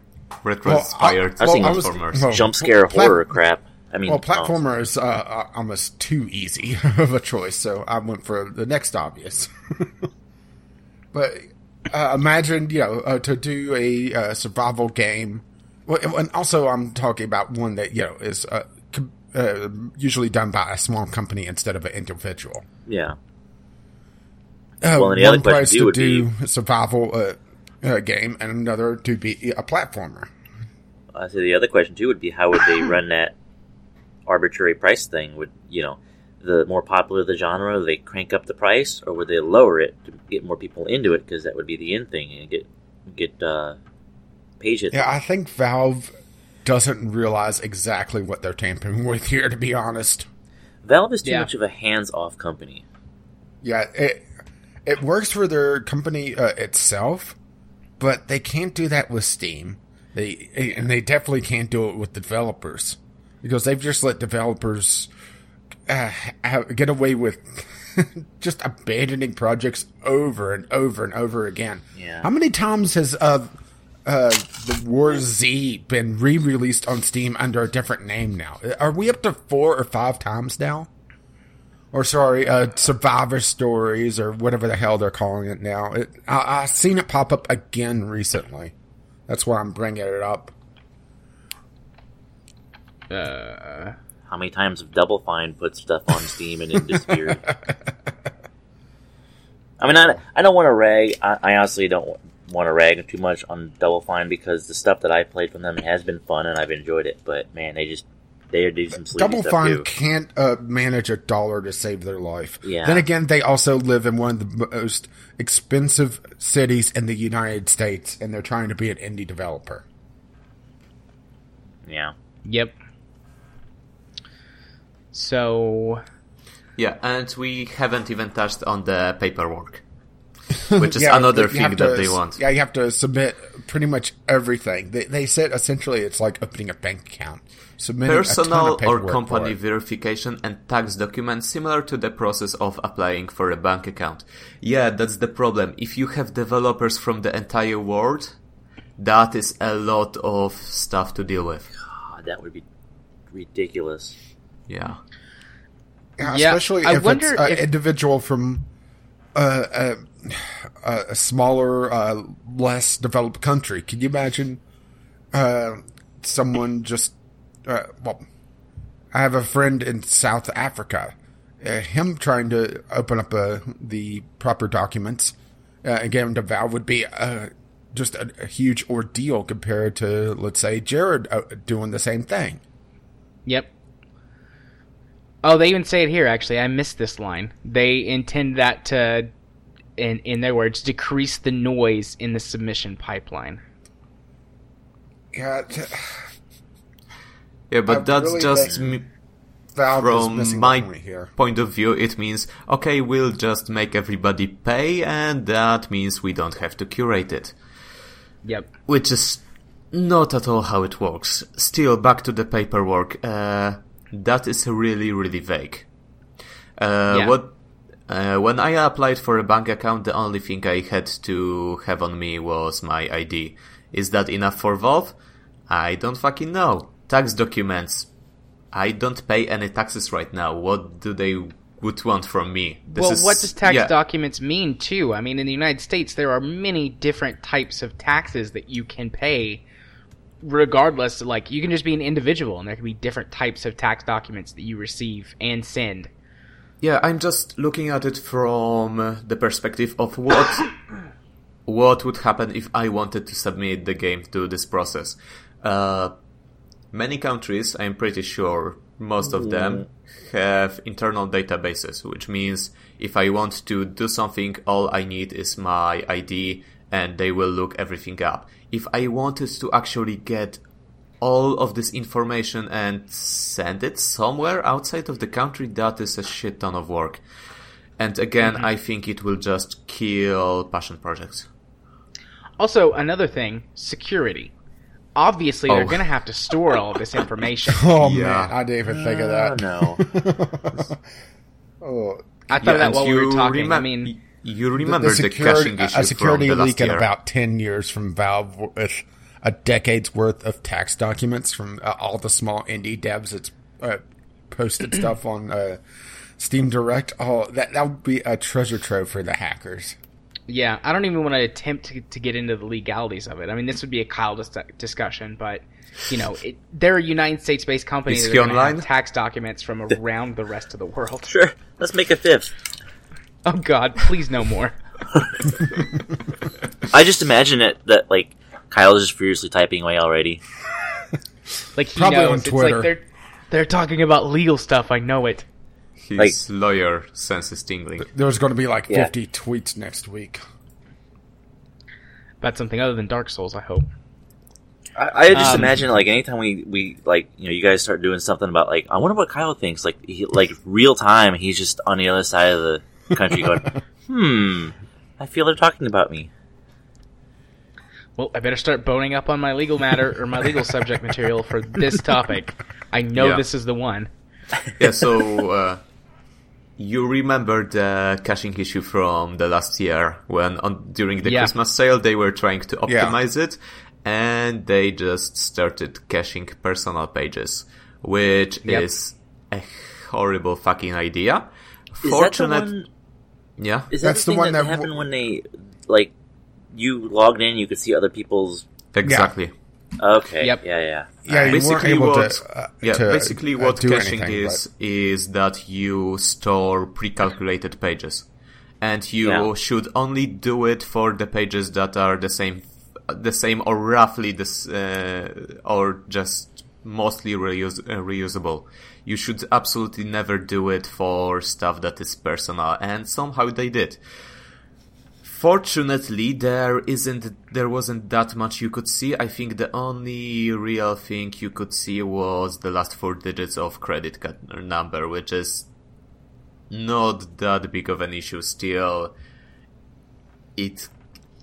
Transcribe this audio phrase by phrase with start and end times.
[0.45, 1.41] Retro inspired.
[1.41, 2.23] I was thinking- I was- platformers.
[2.23, 3.63] well, Jump scare plat- horror crap.
[3.95, 7.85] I mean, Well, oh, platformer is uh, uh, almost too easy of a choice, so
[7.87, 9.49] I went for the next obvious.
[11.13, 11.33] but
[11.93, 15.43] uh, imagine, you know, uh, to do a uh, survival game.
[15.87, 19.69] Well, and also, I'm talking about one that you know is uh, com- uh,
[19.99, 22.65] usually done by a small company instead of an individual.
[22.87, 23.15] yeah.
[24.85, 27.11] Uh, Well, and the other one question, price to would do be- a survival
[27.83, 30.29] uh, game, and another to be a platformer.
[31.15, 33.35] I say the other question too would be how would they run that
[34.27, 35.37] arbitrary price thing?
[35.37, 35.99] Would you know
[36.41, 39.95] the more popular the genre, they crank up the price, or would they lower it
[40.05, 41.25] to get more people into it?
[41.25, 42.67] Because that would be the end thing and get
[43.17, 43.77] get uh,
[44.59, 44.95] page hits.
[44.95, 46.11] Yeah, I think Valve
[46.65, 50.27] doesn't realize exactly what they're tampering with here, to be honest.
[50.85, 51.41] Valve is too Yeah.
[51.41, 52.85] much of a hands-off company.
[53.63, 54.25] Yeah, it
[54.85, 57.37] it works for their company uh, itself,
[58.03, 59.77] but they can't do that with Steam.
[60.15, 62.97] They and they definitely can't do it with developers
[63.41, 65.09] because they've just let developers
[65.89, 66.11] uh,
[66.75, 67.39] get away with
[68.41, 71.81] just abandoning projects over and over and over again.
[71.97, 72.23] Yeah.
[72.23, 73.47] How many times has uh,
[74.05, 78.61] uh, the War Z been re-released on Steam under a different name now.
[78.81, 80.89] Are we up to four or five times now?
[81.93, 85.93] Or sorry, uh, Survivor Stories or whatever the hell they're calling it now.
[85.93, 88.73] It, I, I seen it pop up again recently.
[89.27, 90.51] That's why I'm bringing it up.
[93.11, 93.93] Uh,
[94.31, 97.39] How many times have Double Fine put stuff on Steam and it disappeared?
[99.79, 101.17] I mean, I, I don't want to rag.
[101.21, 102.19] I, I honestly don't
[102.51, 105.61] want to rag too much on Double Fine because the stuff that I played from
[105.61, 107.21] them has been fun and I've enjoyed it.
[107.25, 108.07] But man, they just
[108.53, 109.83] they do some sleazy Double stuff Fine too.
[109.83, 112.59] can't uh, manage a dollar to save their life.
[112.63, 112.87] Yeah.
[112.87, 115.09] Then again, they also live in one of the most
[115.39, 119.85] expensive cities in the United States, and they're trying to be an indie developer.
[121.89, 122.13] Yeah,
[122.45, 122.73] yep.
[125.11, 126.01] So
[126.77, 129.83] Yeah, and we haven't even touched on the paperwork,
[130.71, 132.39] which is Yeah, another thing that to- they want.
[132.39, 134.91] Yeah, you have to submit pretty much everything.
[134.91, 137.43] They, they said essentially it's like opening a bank account.
[137.87, 139.59] Submitting a ton Personal of or company for it.
[139.69, 144.23] verification and tax documents similar to the process of applying for a bank account.
[144.61, 145.75] Yeah, that's the problem.
[145.79, 148.37] If you have developers from the entire world,
[148.99, 151.65] that is a lot of stuff to deal with.
[152.11, 152.63] God, that would be
[153.33, 154.17] ridiculous.
[154.69, 154.97] Yeah.
[156.19, 158.65] Yeah, Yeah, especially I if wonder it's an if- individual from
[159.35, 159.97] uh, a,
[160.85, 162.23] a, a smaller, uh,
[162.57, 163.83] less developed country.
[163.83, 164.61] Can you imagine
[165.33, 165.77] uh,
[166.23, 167.15] someone just?
[167.67, 168.25] Uh, well,
[169.15, 171.15] I have a friend in South Africa.
[171.65, 175.35] Uh, him trying to open up uh, the proper documents
[175.85, 177.51] uh, and get him to Valve would be uh,
[177.95, 182.61] just a, a huge ordeal compared to, let's say, Jared uh, doing the same thing.
[183.45, 183.67] Yep.
[185.45, 186.27] Oh, they even say it here.
[186.27, 187.53] Actually, I missed this line.
[187.65, 189.29] They intend that to,
[189.97, 193.61] in in their words, decrease the noise in the submission pipeline.
[195.35, 195.83] Yeah, t-
[197.73, 199.05] Yeah, but I that's really just think- me-
[199.75, 201.31] from my point here.
[201.35, 206.35] point of view, it means, okay, we'll just make everybody pay, and that means we
[206.35, 207.55] don't have to curate it.
[208.45, 208.69] Yep.
[208.85, 209.39] Which is
[209.91, 211.43] not at all how it works.
[211.57, 213.19] Still, back to the paperwork.
[213.25, 213.77] Uh,
[214.13, 215.87] that is really, really vague.
[216.79, 217.29] Uh, Yeah.
[217.29, 217.55] What?
[218.11, 222.03] Uh, when I applied for a bank account, the only thing I had to have
[222.03, 223.57] on me was my ID.
[223.93, 225.15] Is that enough for Valve?
[225.71, 226.91] I don't fucking know.
[227.09, 228.07] Tax documents.
[228.73, 230.55] I don't pay any taxes right now.
[230.55, 231.37] What do they
[231.83, 232.81] would want from me?
[232.87, 233.87] This well, is- what does tax yeah.
[233.87, 235.13] documents mean too?
[235.13, 238.85] I mean, in the United States, there are many different types of taxes that you
[238.85, 239.65] can pay,
[240.43, 241.21] regardless.
[241.21, 244.05] Like, you can just be an individual, and there can be different types of tax
[244.05, 246.09] documents that you receive and send.
[246.81, 250.51] Yeah, I'm just looking at it from the perspective of what
[251.65, 255.17] what would happen if I wanted to submit the game to this process.
[255.63, 256.11] Uh,
[256.93, 259.89] many countries, I'm pretty sure, most of them
[260.31, 265.59] have internal databases, which means if I want to do something, all I need is
[265.59, 266.63] my ID
[266.93, 268.49] and they will look everything up.
[268.71, 270.59] If I wanted to actually get
[271.19, 276.23] all of this information and send it somewhere outside of the country, that is a
[276.23, 277.21] shit ton of work.
[277.99, 278.65] And again, mm-hmm.
[278.65, 281.49] I think it will just kill passion projects.
[282.59, 284.53] Also, another thing, security.
[285.15, 285.87] Obviously, they're Oh.
[285.87, 287.75] going to have to store all this information.
[287.85, 288.25] Oh Yeah.
[288.25, 289.61] man, I didn't even think of Oh, that.
[289.61, 290.97] no.
[291.83, 292.19] Oh,
[292.49, 293.73] I thought of that and while we were you talking.
[293.73, 296.97] I mean, you remember the, security, caching issue a security from the leak last in
[296.97, 299.03] about ten years from Valve with
[299.43, 303.97] a decade's worth of tax documents from uh, all the small indie devs that's uh,
[304.51, 305.79] posted stuff on uh,
[306.39, 307.13] Steam Direct.
[307.19, 309.97] Oh, that that would be a treasure trove for the hackers.
[310.47, 313.49] Yeah, I don't even want to attempt to, to get into the legalities of it.
[313.51, 315.63] I mean, this would be a Kyle dis- discussion, but
[316.11, 318.77] you know, it, they're a United States-based company Is that he are online?
[318.77, 321.25] have tax documents from around the rest of the world.
[321.25, 322.53] Sure, let's make a fifth.
[323.45, 324.73] Oh God, please no more.
[326.95, 328.35] I just imagine it that like
[328.71, 330.41] Kyle's just furiously typing away already.
[331.77, 332.29] Like he Probably knows.
[332.31, 332.75] on It's Twitter.
[332.77, 333.01] like they're
[333.51, 334.91] they're talking about legal stuff.
[334.91, 335.45] I know it.
[336.09, 338.03] His Like- lawyer senses tingling.
[338.17, 339.05] There's going to be like Yeah.
[339.05, 340.41] 50 tweets next week.
[342.39, 343.85] About something other than Dark Souls, I hope.
[344.97, 348.03] I, I just Um, imagine like anytime we we like you know you guys start
[348.03, 351.57] doing something about like I wonder what Kyle thinks like he, like real time he's
[351.57, 352.61] just on the other side of
[353.09, 353.61] the country going
[354.07, 354.69] hmm
[355.19, 356.31] I feel they're talking about me.
[358.19, 361.43] Well, I better start boning up on my legal matter or my legal subject material
[361.43, 362.53] for this topic.
[362.93, 363.37] I know Yeah.
[363.37, 364.09] this is the one.
[364.79, 365.79] yeah, so uh,
[366.91, 371.41] you remember the caching issue from the last year when on during the Yeah.
[371.41, 372.87] Christmas sale they were trying to Yeah.
[372.87, 373.53] optimize it,
[374.05, 377.65] and they just started caching personal pages,
[378.15, 378.83] which Yep.
[378.83, 379.15] is
[379.53, 379.61] a
[380.11, 381.35] horrible fucking idea.
[381.93, 382.87] Is that Fortunate, one?
[383.59, 385.43] yeah, Is That's that the the thing one that, that- happened when they
[385.89, 386.11] like
[386.75, 387.57] you logged in?
[387.59, 388.67] You could see other people's.
[388.95, 389.51] exactly.
[390.01, 390.47] Okay.
[390.47, 390.65] Yep.
[390.65, 390.81] Yeah.
[390.81, 391.07] Yeah.
[391.25, 394.23] Yeah, you weren't basically able what to, uh, yeah to, basically uh, what do caching
[394.23, 398.25] anything, is is that you store pre-calculated pages
[398.81, 399.55] and you Yeah.
[399.55, 402.63] should only do it for the pages that are the same
[403.09, 408.65] the same or roughly this uh, or just mostly reuse, uh, reusable
[409.05, 413.97] you should absolutely never do it for stuff that is personal and somehow they did
[415.43, 419.17] Fortunately, there isn't, there wasn't that much you could see.
[419.17, 423.81] I think the only real thing you could see was the last four digits of
[423.81, 425.67] credit card number, which is
[426.71, 428.41] not that big of an issue.
[428.41, 429.17] Still,
[430.57, 430.89] it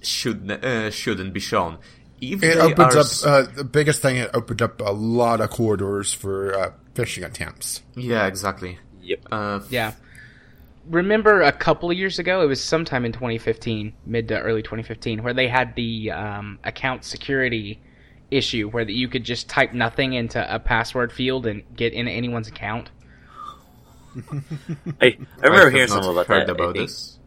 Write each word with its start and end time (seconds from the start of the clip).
should 0.01 0.49
uh, 0.49 0.89
shouldn't 0.91 1.33
be 1.33 1.41
shown. 1.41 1.77
If 2.21 2.41
It 2.41 2.57
opens 2.57 2.95
are 2.95 2.99
up 2.99 3.05
s- 3.05 3.25
uh, 3.25 3.47
the 3.53 3.65
biggest 3.65 4.01
thing. 4.01 4.15
It 4.15 4.29
opened 4.33 4.61
up 4.61 4.79
a 4.79 4.91
lot 4.91 5.41
of 5.41 5.49
corridors 5.49 6.13
for 6.13 6.57
uh, 6.57 6.71
phishing 6.95 7.25
attempts. 7.25 7.81
yeah, 7.95 8.27
exactly. 8.27 8.79
Yep. 9.01 9.19
Uh, 9.29 9.59
Yeah. 9.69 9.91
Remember 10.89 11.41
a 11.43 11.51
couple 11.51 11.91
of 11.91 11.97
years 11.97 12.19
ago, 12.19 12.41
it 12.41 12.47
was 12.47 12.63
sometime 12.63 13.05
in 13.05 13.13
2015, 13.13 13.93
mid 14.05 14.27
to 14.29 14.39
early 14.39 14.63
2015, 14.63 15.23
where 15.23 15.33
they 15.35 15.47
had 15.47 15.75
the 15.75 16.11
um, 16.11 16.59
account 16.63 17.05
security 17.05 17.81
issue 18.31 18.69
where 18.69 18.85
that 18.85 18.93
you 18.93 19.07
could 19.07 19.23
just 19.23 19.49
type 19.49 19.73
nothing 19.73 20.13
into 20.13 20.53
a 20.53 20.59
password 20.59 21.13
field 21.13 21.45
and 21.47 21.63
get 21.75 21.93
in 21.93 22.07
anyone's 22.07 22.47
account. 22.47 22.91
I, 25.01 25.17
I 25.43 25.47
remember 25.47 25.71
have 25.71 25.71
hearing 25.71 25.89
not 25.89 26.03
something 26.03 26.11
about 26.11 26.29
that. 26.29 26.49
About 26.49 26.75
this. 26.75 27.19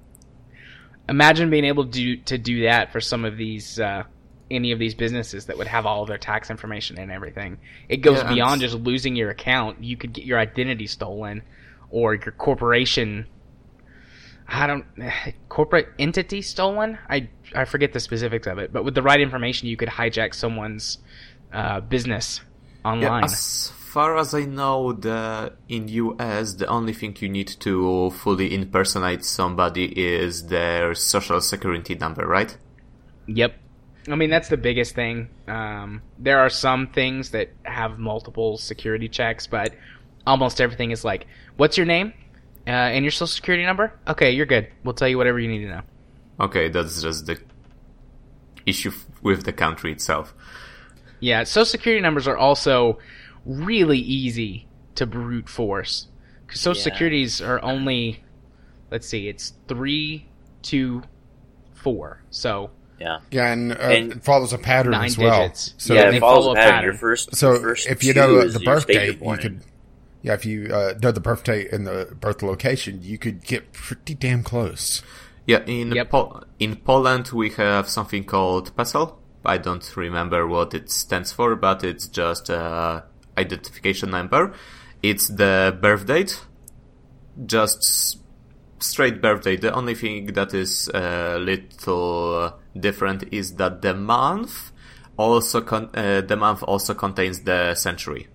Imagine 1.08 1.50
being 1.50 1.64
able 1.64 1.84
to 1.84 1.90
do, 1.90 2.16
to 2.24 2.38
do 2.38 2.62
that 2.64 2.92
for 2.92 3.00
some 3.00 3.24
of 3.24 3.36
these 3.36 3.78
uh, 3.78 4.04
any 4.50 4.72
of 4.72 4.78
these 4.78 4.94
businesses 4.94 5.46
that 5.46 5.58
would 5.58 5.68
have 5.68 5.86
all 5.86 6.02
of 6.02 6.08
their 6.08 6.18
tax 6.18 6.50
information 6.50 6.98
and 6.98 7.10
everything. 7.12 7.58
It 7.88 7.98
goes 7.98 8.22
Yeah, 8.22 8.28
and 8.28 8.28
beyond 8.28 8.62
s- 8.62 8.62
just 8.62 8.74
losing 8.76 9.16
your 9.16 9.30
account. 9.30 9.82
You 9.84 9.96
could 9.96 10.12
get 10.12 10.24
your 10.24 10.38
identity 10.38 10.86
stolen 10.86 11.42
or 11.90 12.14
your 12.14 12.32
corporation 12.32 13.26
I 14.52 14.66
don't 14.66 14.84
corporate 15.48 15.88
entity 15.98 16.42
stolen. 16.42 16.98
I 17.08 17.28
I 17.54 17.64
forget 17.64 17.92
the 17.92 18.00
specifics 18.00 18.46
of 18.46 18.58
it, 18.58 18.72
but 18.72 18.84
with 18.84 18.94
the 18.94 19.02
right 19.02 19.20
information, 19.20 19.68
you 19.68 19.76
could 19.76 19.88
hijack 19.88 20.34
someone's 20.34 20.98
uh, 21.52 21.80
business 21.80 22.40
Yeah, 23.20 23.24
as 23.24 23.68
far 23.70 24.16
as 24.18 24.34
I 24.34 24.44
know, 24.44 24.92
the 24.92 25.54
in 25.68 25.88
US, 25.88 26.54
the 26.54 26.66
only 26.66 26.92
thing 26.92 27.16
you 27.20 27.28
need 27.28 27.48
to 27.60 28.10
fully 28.10 28.54
impersonate 28.54 29.24
somebody 29.24 29.86
is 29.98 30.46
their 30.46 30.94
social 30.94 31.40
security 31.40 31.94
number, 31.94 32.26
right? 32.26 32.56
Yep. 33.26 33.54
I 34.08 34.16
mean 34.16 34.30
that's 34.30 34.48
the 34.48 34.56
biggest 34.56 34.94
thing. 34.94 35.28
Um, 35.46 36.02
there 36.18 36.40
are 36.40 36.50
some 36.50 36.88
things 36.88 37.30
that 37.30 37.50
have 37.62 37.98
multiple 37.98 38.58
security 38.58 39.08
checks, 39.08 39.46
but 39.46 39.74
almost 40.26 40.60
everything 40.60 40.90
is 40.90 41.04
like, 41.04 41.26
"What's 41.56 41.76
your 41.76 41.86
name 41.86 42.12
uh, 42.66 42.70
and 42.70 43.04
your 43.04 43.10
social 43.12 43.26
security 43.28 43.64
number?" 43.64 43.92
Okay, 44.08 44.32
you're 44.32 44.46
good. 44.46 44.68
We'll 44.84 44.94
tell 44.94 45.08
you 45.08 45.18
whatever 45.18 45.38
you 45.38 45.48
need 45.48 45.60
to 45.66 45.68
know. 45.68 45.82
Okay, 46.40 46.68
that's 46.68 47.02
just 47.02 47.26
the 47.26 47.38
issue 48.66 48.92
with 49.22 49.44
the 49.44 49.52
country 49.52 49.92
itself. 49.92 50.34
Yeah, 51.20 51.44
social 51.44 51.66
security 51.66 52.00
numbers 52.02 52.26
are 52.26 52.36
also 52.36 52.98
really 53.44 53.98
easy 53.98 54.66
to 54.96 55.06
brute 55.06 55.48
force. 55.48 56.08
Because 56.46 56.60
social 56.60 56.78
Yeah. 56.80 56.84
securities 56.84 57.40
are 57.40 57.62
only, 57.62 58.22
let's 58.90 59.06
see, 59.06 59.28
it's 59.28 59.54
three, 59.68 60.26
two, 60.62 61.02
four. 61.74 62.22
So 62.30 62.70
Yeah. 63.00 63.18
Yeah, 63.32 63.52
and, 63.52 63.72
uh, 63.72 63.74
And 63.76 64.12
it 64.12 64.22
follows 64.24 64.52
a 64.52 64.58
pattern 64.58 64.94
as 64.94 65.18
well. 65.18 65.42
digits. 65.42 65.74
So 65.76 65.94
yeah, 65.94 66.10
it 66.10 66.20
follows 66.20 66.44
follow 66.44 66.48
a 66.50 66.52
a 66.52 66.54
pattern. 66.54 66.70
pattern. 66.72 66.84
Your 66.84 66.94
first, 66.94 67.34
So 67.34 67.52
your 67.54 67.60
first 67.60 67.88
if 67.88 68.04
you 68.04 68.14
know 68.14 68.46
the 68.46 68.60
your 68.60 68.74
birth 68.74 68.86
date, 68.86 68.94
you're 68.94 69.04
you 69.06 69.12
born 69.14 69.40
in. 69.40 69.42
could. 69.42 69.60
Yeah, 70.22 70.34
if 70.34 70.46
you 70.46 70.68
uh, 70.72 70.94
know 71.02 71.10
the 71.10 71.20
birth 71.20 71.44
date 71.44 71.72
and 71.72 71.86
the 71.86 72.16
birth 72.18 72.42
location, 72.42 73.00
you 73.02 73.18
could 73.18 73.44
get 73.44 73.72
pretty 73.72 74.14
damn 74.14 74.42
close. 74.42 75.02
Yeah, 75.46 75.64
in 75.66 75.92
Yep. 75.92 76.10
Po- 76.10 76.42
in 76.60 76.76
Poland 76.76 77.30
we 77.32 77.50
have 77.50 77.88
something 77.88 78.24
called 78.24 78.74
PESEL. 78.76 79.18
I 79.44 79.58
don't 79.58 79.96
remember 79.96 80.46
what 80.46 80.72
it 80.74 80.90
stands 80.90 81.32
for, 81.32 81.56
but 81.56 81.82
it's 81.82 82.06
just 82.06 82.48
a 82.48 83.04
identification 83.36 84.10
number. 84.10 84.52
It's 85.02 85.26
the 85.26 85.76
birth 85.80 86.06
date, 86.06 86.40
just 87.44 88.18
straight 88.78 89.20
birth 89.20 89.42
date. 89.42 89.62
The 89.62 89.74
only 89.74 89.96
thing 89.96 90.26
that 90.34 90.54
is 90.54 90.88
a 90.94 91.38
little 91.40 92.60
different 92.78 93.24
is 93.32 93.56
that 93.56 93.82
the 93.82 93.94
month 93.94 94.70
also 95.16 95.60
con- 95.60 95.90
uh, 95.94 96.20
the 96.20 96.36
month 96.36 96.62
also 96.62 96.94
contains 96.94 97.40
the 97.40 97.74
century 97.74 98.28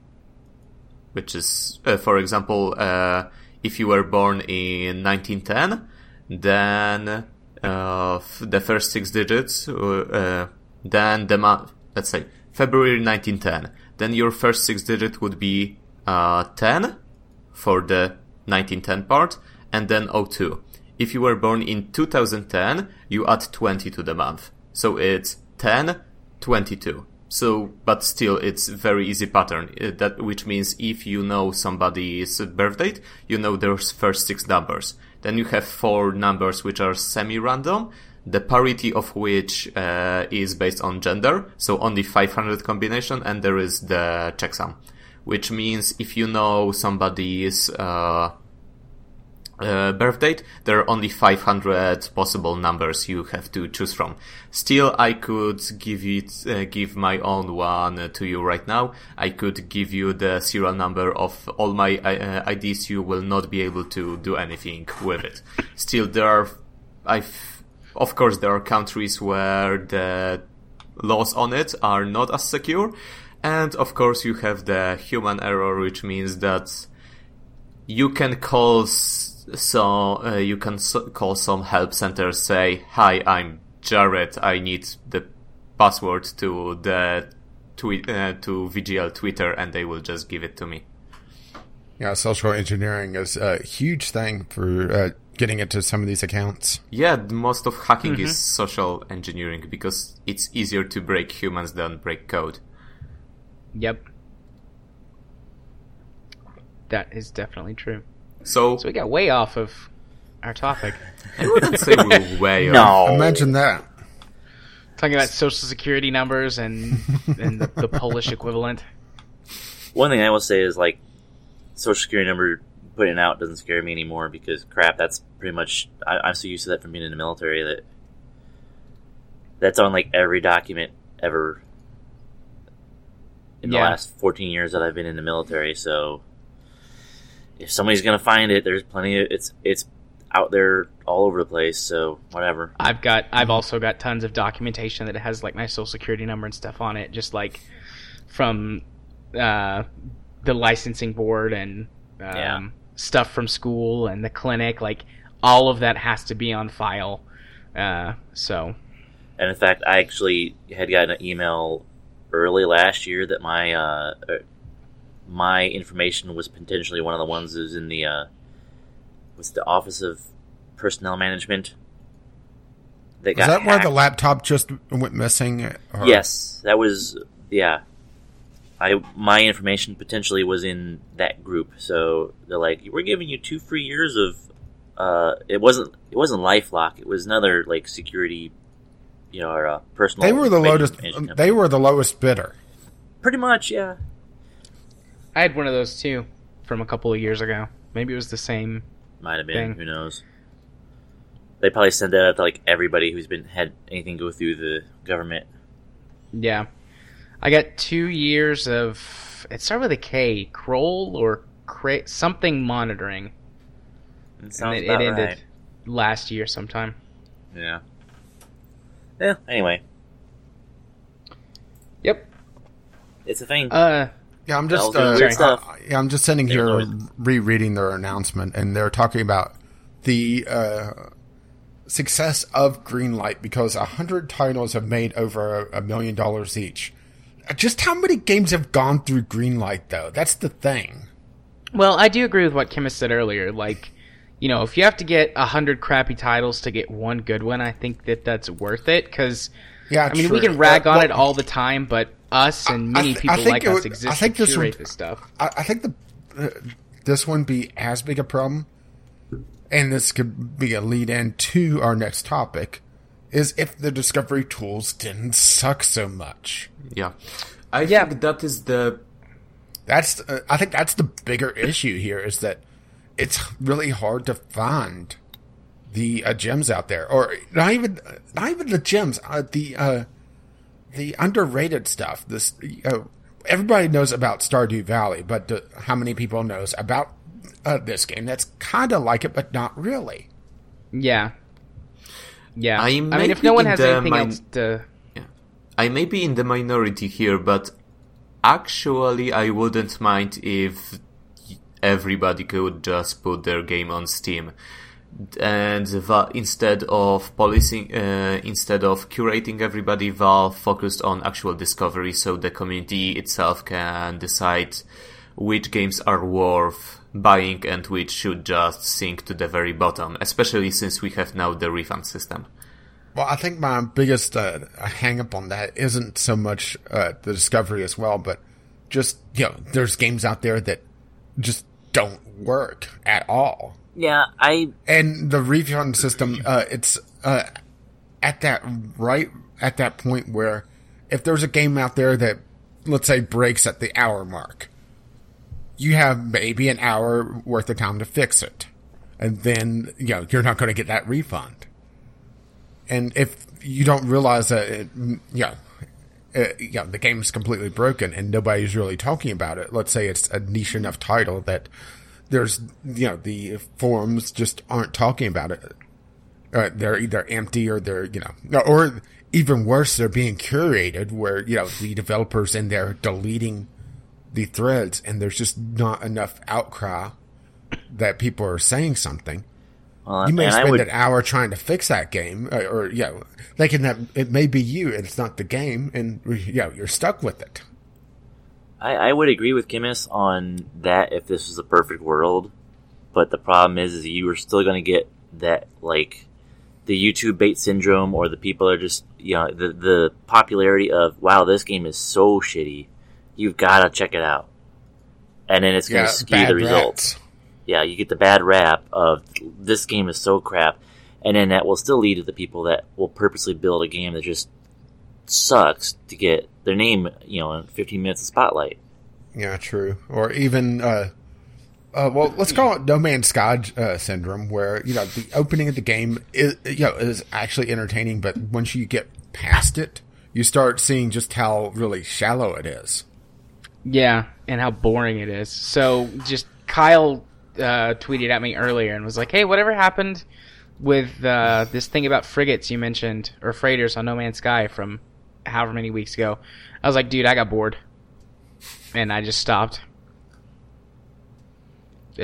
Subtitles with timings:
[1.17, 3.23] which is, uh, for example, uh,
[3.63, 5.89] if you were born in 1910,
[6.29, 7.25] then
[7.63, 10.47] uh, the first six digits, uh, uh,
[10.85, 16.43] then the month, let's say February 1910, then your first six digit would be uh,
[16.55, 16.97] 10
[17.51, 18.15] for the
[18.45, 19.39] 1910 part,
[19.73, 20.61] and then 02.
[20.99, 24.51] If you were born in 2010, you add 20 to the month.
[24.71, 25.99] So it's 10,
[26.41, 27.07] 22.
[27.29, 29.73] So, but still, it's very easy pattern.
[29.81, 34.47] uh, That which means if you know somebody's birth date, you know their first six
[34.47, 34.93] numbers.
[35.21, 37.89] Then you have four numbers which are semi-random,
[38.25, 41.51] the parity of which uh, is based on gender.
[41.57, 44.75] So only 500 combination, and there is the checksum,
[45.25, 48.31] which means if you know somebody's uh,
[49.59, 54.15] uh, birth date, there are only 500 possible numbers you have to choose from.
[54.51, 58.93] Still, I could give it, uh, give my own one uh, to you right now.
[59.17, 62.89] I could give you the serial number of all my uh, IDs.
[62.89, 65.41] You will not be able to do anything with it.
[65.75, 66.49] Still, there are,
[67.05, 67.23] I,
[67.95, 70.43] of course, there are countries where the
[71.01, 72.93] laws on it are not as secure.
[73.43, 76.87] And of course, you have the human error, which means that
[77.87, 78.37] you can
[78.83, 84.59] s- so uh, you can s- call some help center say hi i'm jared i
[84.59, 85.23] need the
[85.77, 87.27] password to the
[87.75, 90.83] tweet uh, to vgl twitter and they will just give it to me
[91.99, 96.79] Yeah, social engineering is a huge thing for uh, getting into some of these accounts.
[96.91, 102.27] yeah most of hacking is social engineering because it's easier to break humans than break
[102.27, 102.59] code
[103.73, 104.01] Yep.
[106.89, 108.01] That is definitely true.
[108.43, 109.71] So So we got way off of
[110.43, 110.93] our topic.
[111.37, 113.09] i wouldn't say we're way off.
[113.09, 113.15] No.
[113.15, 113.85] Imagine that.
[114.97, 116.99] Talking about social security numbers and
[117.39, 118.83] and the, the Polish equivalent.
[119.93, 120.99] One thing I will say is like
[121.75, 122.61] social security number
[122.95, 126.63] putting out doesn't scare me anymore because crap, that's pretty much I, I'm so used
[126.63, 127.81] to that from being in the military that
[129.59, 130.91] that's on like every document
[131.21, 131.61] ever
[133.61, 135.75] in the last 14 years that I've been in the military.
[135.75, 136.21] So
[137.59, 139.85] if somebody's gonna find it, there's plenty of it's it's
[140.33, 141.79] out there all over the place.
[141.79, 142.73] So whatever.
[142.79, 146.45] I've got I've also got tons of documentation that has like my social security number
[146.45, 147.59] and stuff on it, just like
[148.27, 148.81] from
[149.37, 149.83] uh,
[150.43, 151.87] the licensing board and
[152.19, 152.67] um, Yeah.
[152.95, 154.81] stuff from school and the clinic.
[154.81, 155.05] Like
[155.41, 157.21] all of that has to be on file.
[157.75, 158.75] Uh, so
[159.39, 161.85] And in fact, I actually had gotten an email
[162.33, 164.33] early last year that my uh, uh,
[165.27, 168.25] my information was potentially one of the ones that was in the uh,
[169.37, 170.21] was the Office of
[170.75, 171.75] Personnel Management.
[173.21, 175.65] That Is got that where the laptop just went missing?
[175.93, 177.17] Or- Yes, that was
[177.49, 177.81] yeah.
[178.79, 183.59] I my information potentially was in that group, so they're like, "We're giving you two
[183.59, 184.37] free years of."
[184.95, 186.99] Uh, it wasn't it wasn't LifeLock.
[186.99, 188.51] It was another like security,
[189.31, 190.27] you know, or uh, personal.
[190.27, 190.95] They were the lowest.
[191.35, 192.55] They were the lowest bidder.
[193.21, 193.95] Pretty much, yeah.
[195.37, 196.25] I had one of those too
[196.63, 197.67] from a couple of years ago.
[197.93, 198.81] Maybe it was the same.
[199.21, 199.75] Might have been.
[199.75, 199.77] Thing.
[199.77, 200.23] Who knows?
[201.59, 204.79] They probably sent that out to like everybody who's been had anything go through the
[205.05, 205.45] government.
[206.33, 206.65] Yeah,
[207.39, 209.45] I got two years of.
[209.51, 210.45] It started with a K.
[210.45, 213.31] Kroll or Cra- something monitoring.
[214.43, 215.43] It sounds it, it about ended right.
[215.85, 216.95] last year sometime.
[217.55, 217.81] Yeah.
[219.21, 219.35] Yeah.
[219.47, 219.83] Anyway,
[222.01, 222.25] Yep.
[223.27, 223.71] it's a thing.
[223.71, 224.09] Uh,
[224.47, 225.57] Yeah, I'm just uh, uh,
[225.87, 226.85] yeah, I'm just sitting here
[227.17, 229.55] rereading their announcement, and they're talking about
[230.03, 230.91] the uh,
[231.87, 236.93] success of Greenlight because a hundred titles have made over a, a million dollars each.
[237.55, 240.11] Just how many games have gone through Greenlight, though?
[240.13, 241.07] That's the thing.
[241.73, 243.51] well, I do agree with what Kmiss said earlier.
[243.51, 243.91] Like,
[244.39, 247.43] you know, if you have to get a hundred crappy titles to get one good
[247.43, 249.05] one, I think that that's worth it.
[249.05, 249.49] Because
[249.89, 252.69] Yeah, I mean, we can rag Uh, on well, it all the time, but us
[252.69, 254.75] and many th- I people think like us would- exist I think to this curate
[254.77, 255.21] would- this stuff.
[255.39, 255.93] I, I think the
[256.37, 256.49] uh,
[257.05, 258.65] this wouldn't be as big a problem,
[259.71, 262.81] and this could be a lead in to our next topic,
[263.31, 266.69] is if the discovery tools didn't suck so much.
[266.93, 267.13] Yeah.
[267.71, 268.05] I Yeah.
[268.05, 268.99] think that is the
[269.85, 272.59] That's uh, I think that's the bigger issue here is that
[273.17, 275.15] it's really hard to find
[275.93, 277.99] the uh, gems out there, or not even
[278.35, 280.03] not even the gems, uh, the uh,
[280.97, 282.27] the underrated stuff.
[282.27, 282.53] This
[282.83, 282.99] uh,
[283.45, 287.13] everybody knows about Stardew Valley, but uh, how many people knows about
[287.65, 288.25] uh, this game?
[288.25, 290.27] That's kind of like it, but not really.
[290.91, 291.31] Yeah.
[292.55, 292.81] Yeah.
[292.81, 294.85] I I, mean, if no one in has the anything min- else to.
[295.79, 297.69] I may be in the minority here, but
[298.43, 300.97] actually, I wouldn't mind if
[301.83, 304.53] everybody could just put their game on Steam.
[305.39, 305.87] And
[306.35, 312.51] instead of policing, uh, instead of curating everybody, Valve focused on actual discovery, so the
[312.51, 314.77] community itself can decide
[315.35, 320.17] which games are worth buying and which should just sink to the very bottom.
[320.21, 322.45] Especially since we have now the refund system.
[323.15, 327.33] Well, I think my biggest uh, hang up on that isn't so much uh, the
[327.33, 328.39] discovery as well, but
[328.91, 330.81] just, you know, there's games out there that
[331.39, 333.75] just don't work at all.
[333.97, 337.45] Yeah, I And the refund system, uh, it's uh,
[338.21, 338.61] at that
[338.95, 340.65] right at that point where
[341.09, 342.37] if there's a game out there that,
[342.85, 344.69] let's say, breaks at the hour mark,
[345.77, 348.67] you have maybe an hour worth of time to fix it,
[349.19, 351.65] and then you know you're not going to get that refund.
[352.87, 355.53] And if you don't realize that, it, you know,
[356.35, 359.73] uh, you know, the game's completely broken and nobody's really talking about it.
[359.73, 361.67] Let's say it's a niche enough title that
[362.29, 365.73] there's, you know, the forums just aren't talking about it.
[366.53, 369.01] Uh, they're either empty or they're, you know, or
[369.33, 373.67] even worse, they're being curated where, you know, the developers in there deleting
[374.33, 377.09] the threads and there's just not enough outcry
[377.91, 379.43] that people are saying something.
[380.05, 383.03] well, You may spend would an hour trying to fix that game, uh, or you
[383.03, 383.23] know,
[383.57, 386.87] thinking that it may be you and it's not the game, and you know, you're
[386.87, 387.61] stuck with it.
[388.79, 392.51] I, I would agree with Kmiss on that if this was a perfect world,
[393.13, 396.25] but the problem is, is you are still going to get that like
[396.85, 401.21] the YouTube bait syndrome, or the people are just you know the the popularity of
[401.21, 402.87] wow this game is so shitty,
[403.35, 404.47] you've got to check it out,
[405.49, 407.13] and then it's going to skew bad the results.
[407.13, 407.23] rats.
[407.65, 409.23] Yeah, you get the bad rap of
[409.59, 410.79] this game is so crap,
[411.23, 414.13] and then that will still lead to the people that will purposely build a game
[414.13, 414.49] that just
[415.25, 418.77] sucks to get their name, you know, in 15 minutes of spotlight.
[419.33, 419.97] Yeah, true.
[420.09, 421.09] Or even, uh,
[421.93, 425.67] uh, well, let's call it No Man's Sky uh, syndrome, where you know the opening
[425.67, 430.01] of the game is, you know, is actually entertaining, but once you get past it,
[430.33, 433.05] you start seeing just how really shallow it is.
[433.83, 435.49] Yeah, and how boring it is.
[435.49, 437.23] So just Kyle
[437.55, 440.23] uh, tweeted at me earlier and was like, "Hey, whatever happened
[440.79, 444.99] with uh, this thing about frigates you mentioned or freighters on No Man's Sky from
[445.47, 446.39] however many weeks ago?"
[446.83, 447.77] I was like, "Dude, I got bored,
[448.93, 449.81] and I just stopped."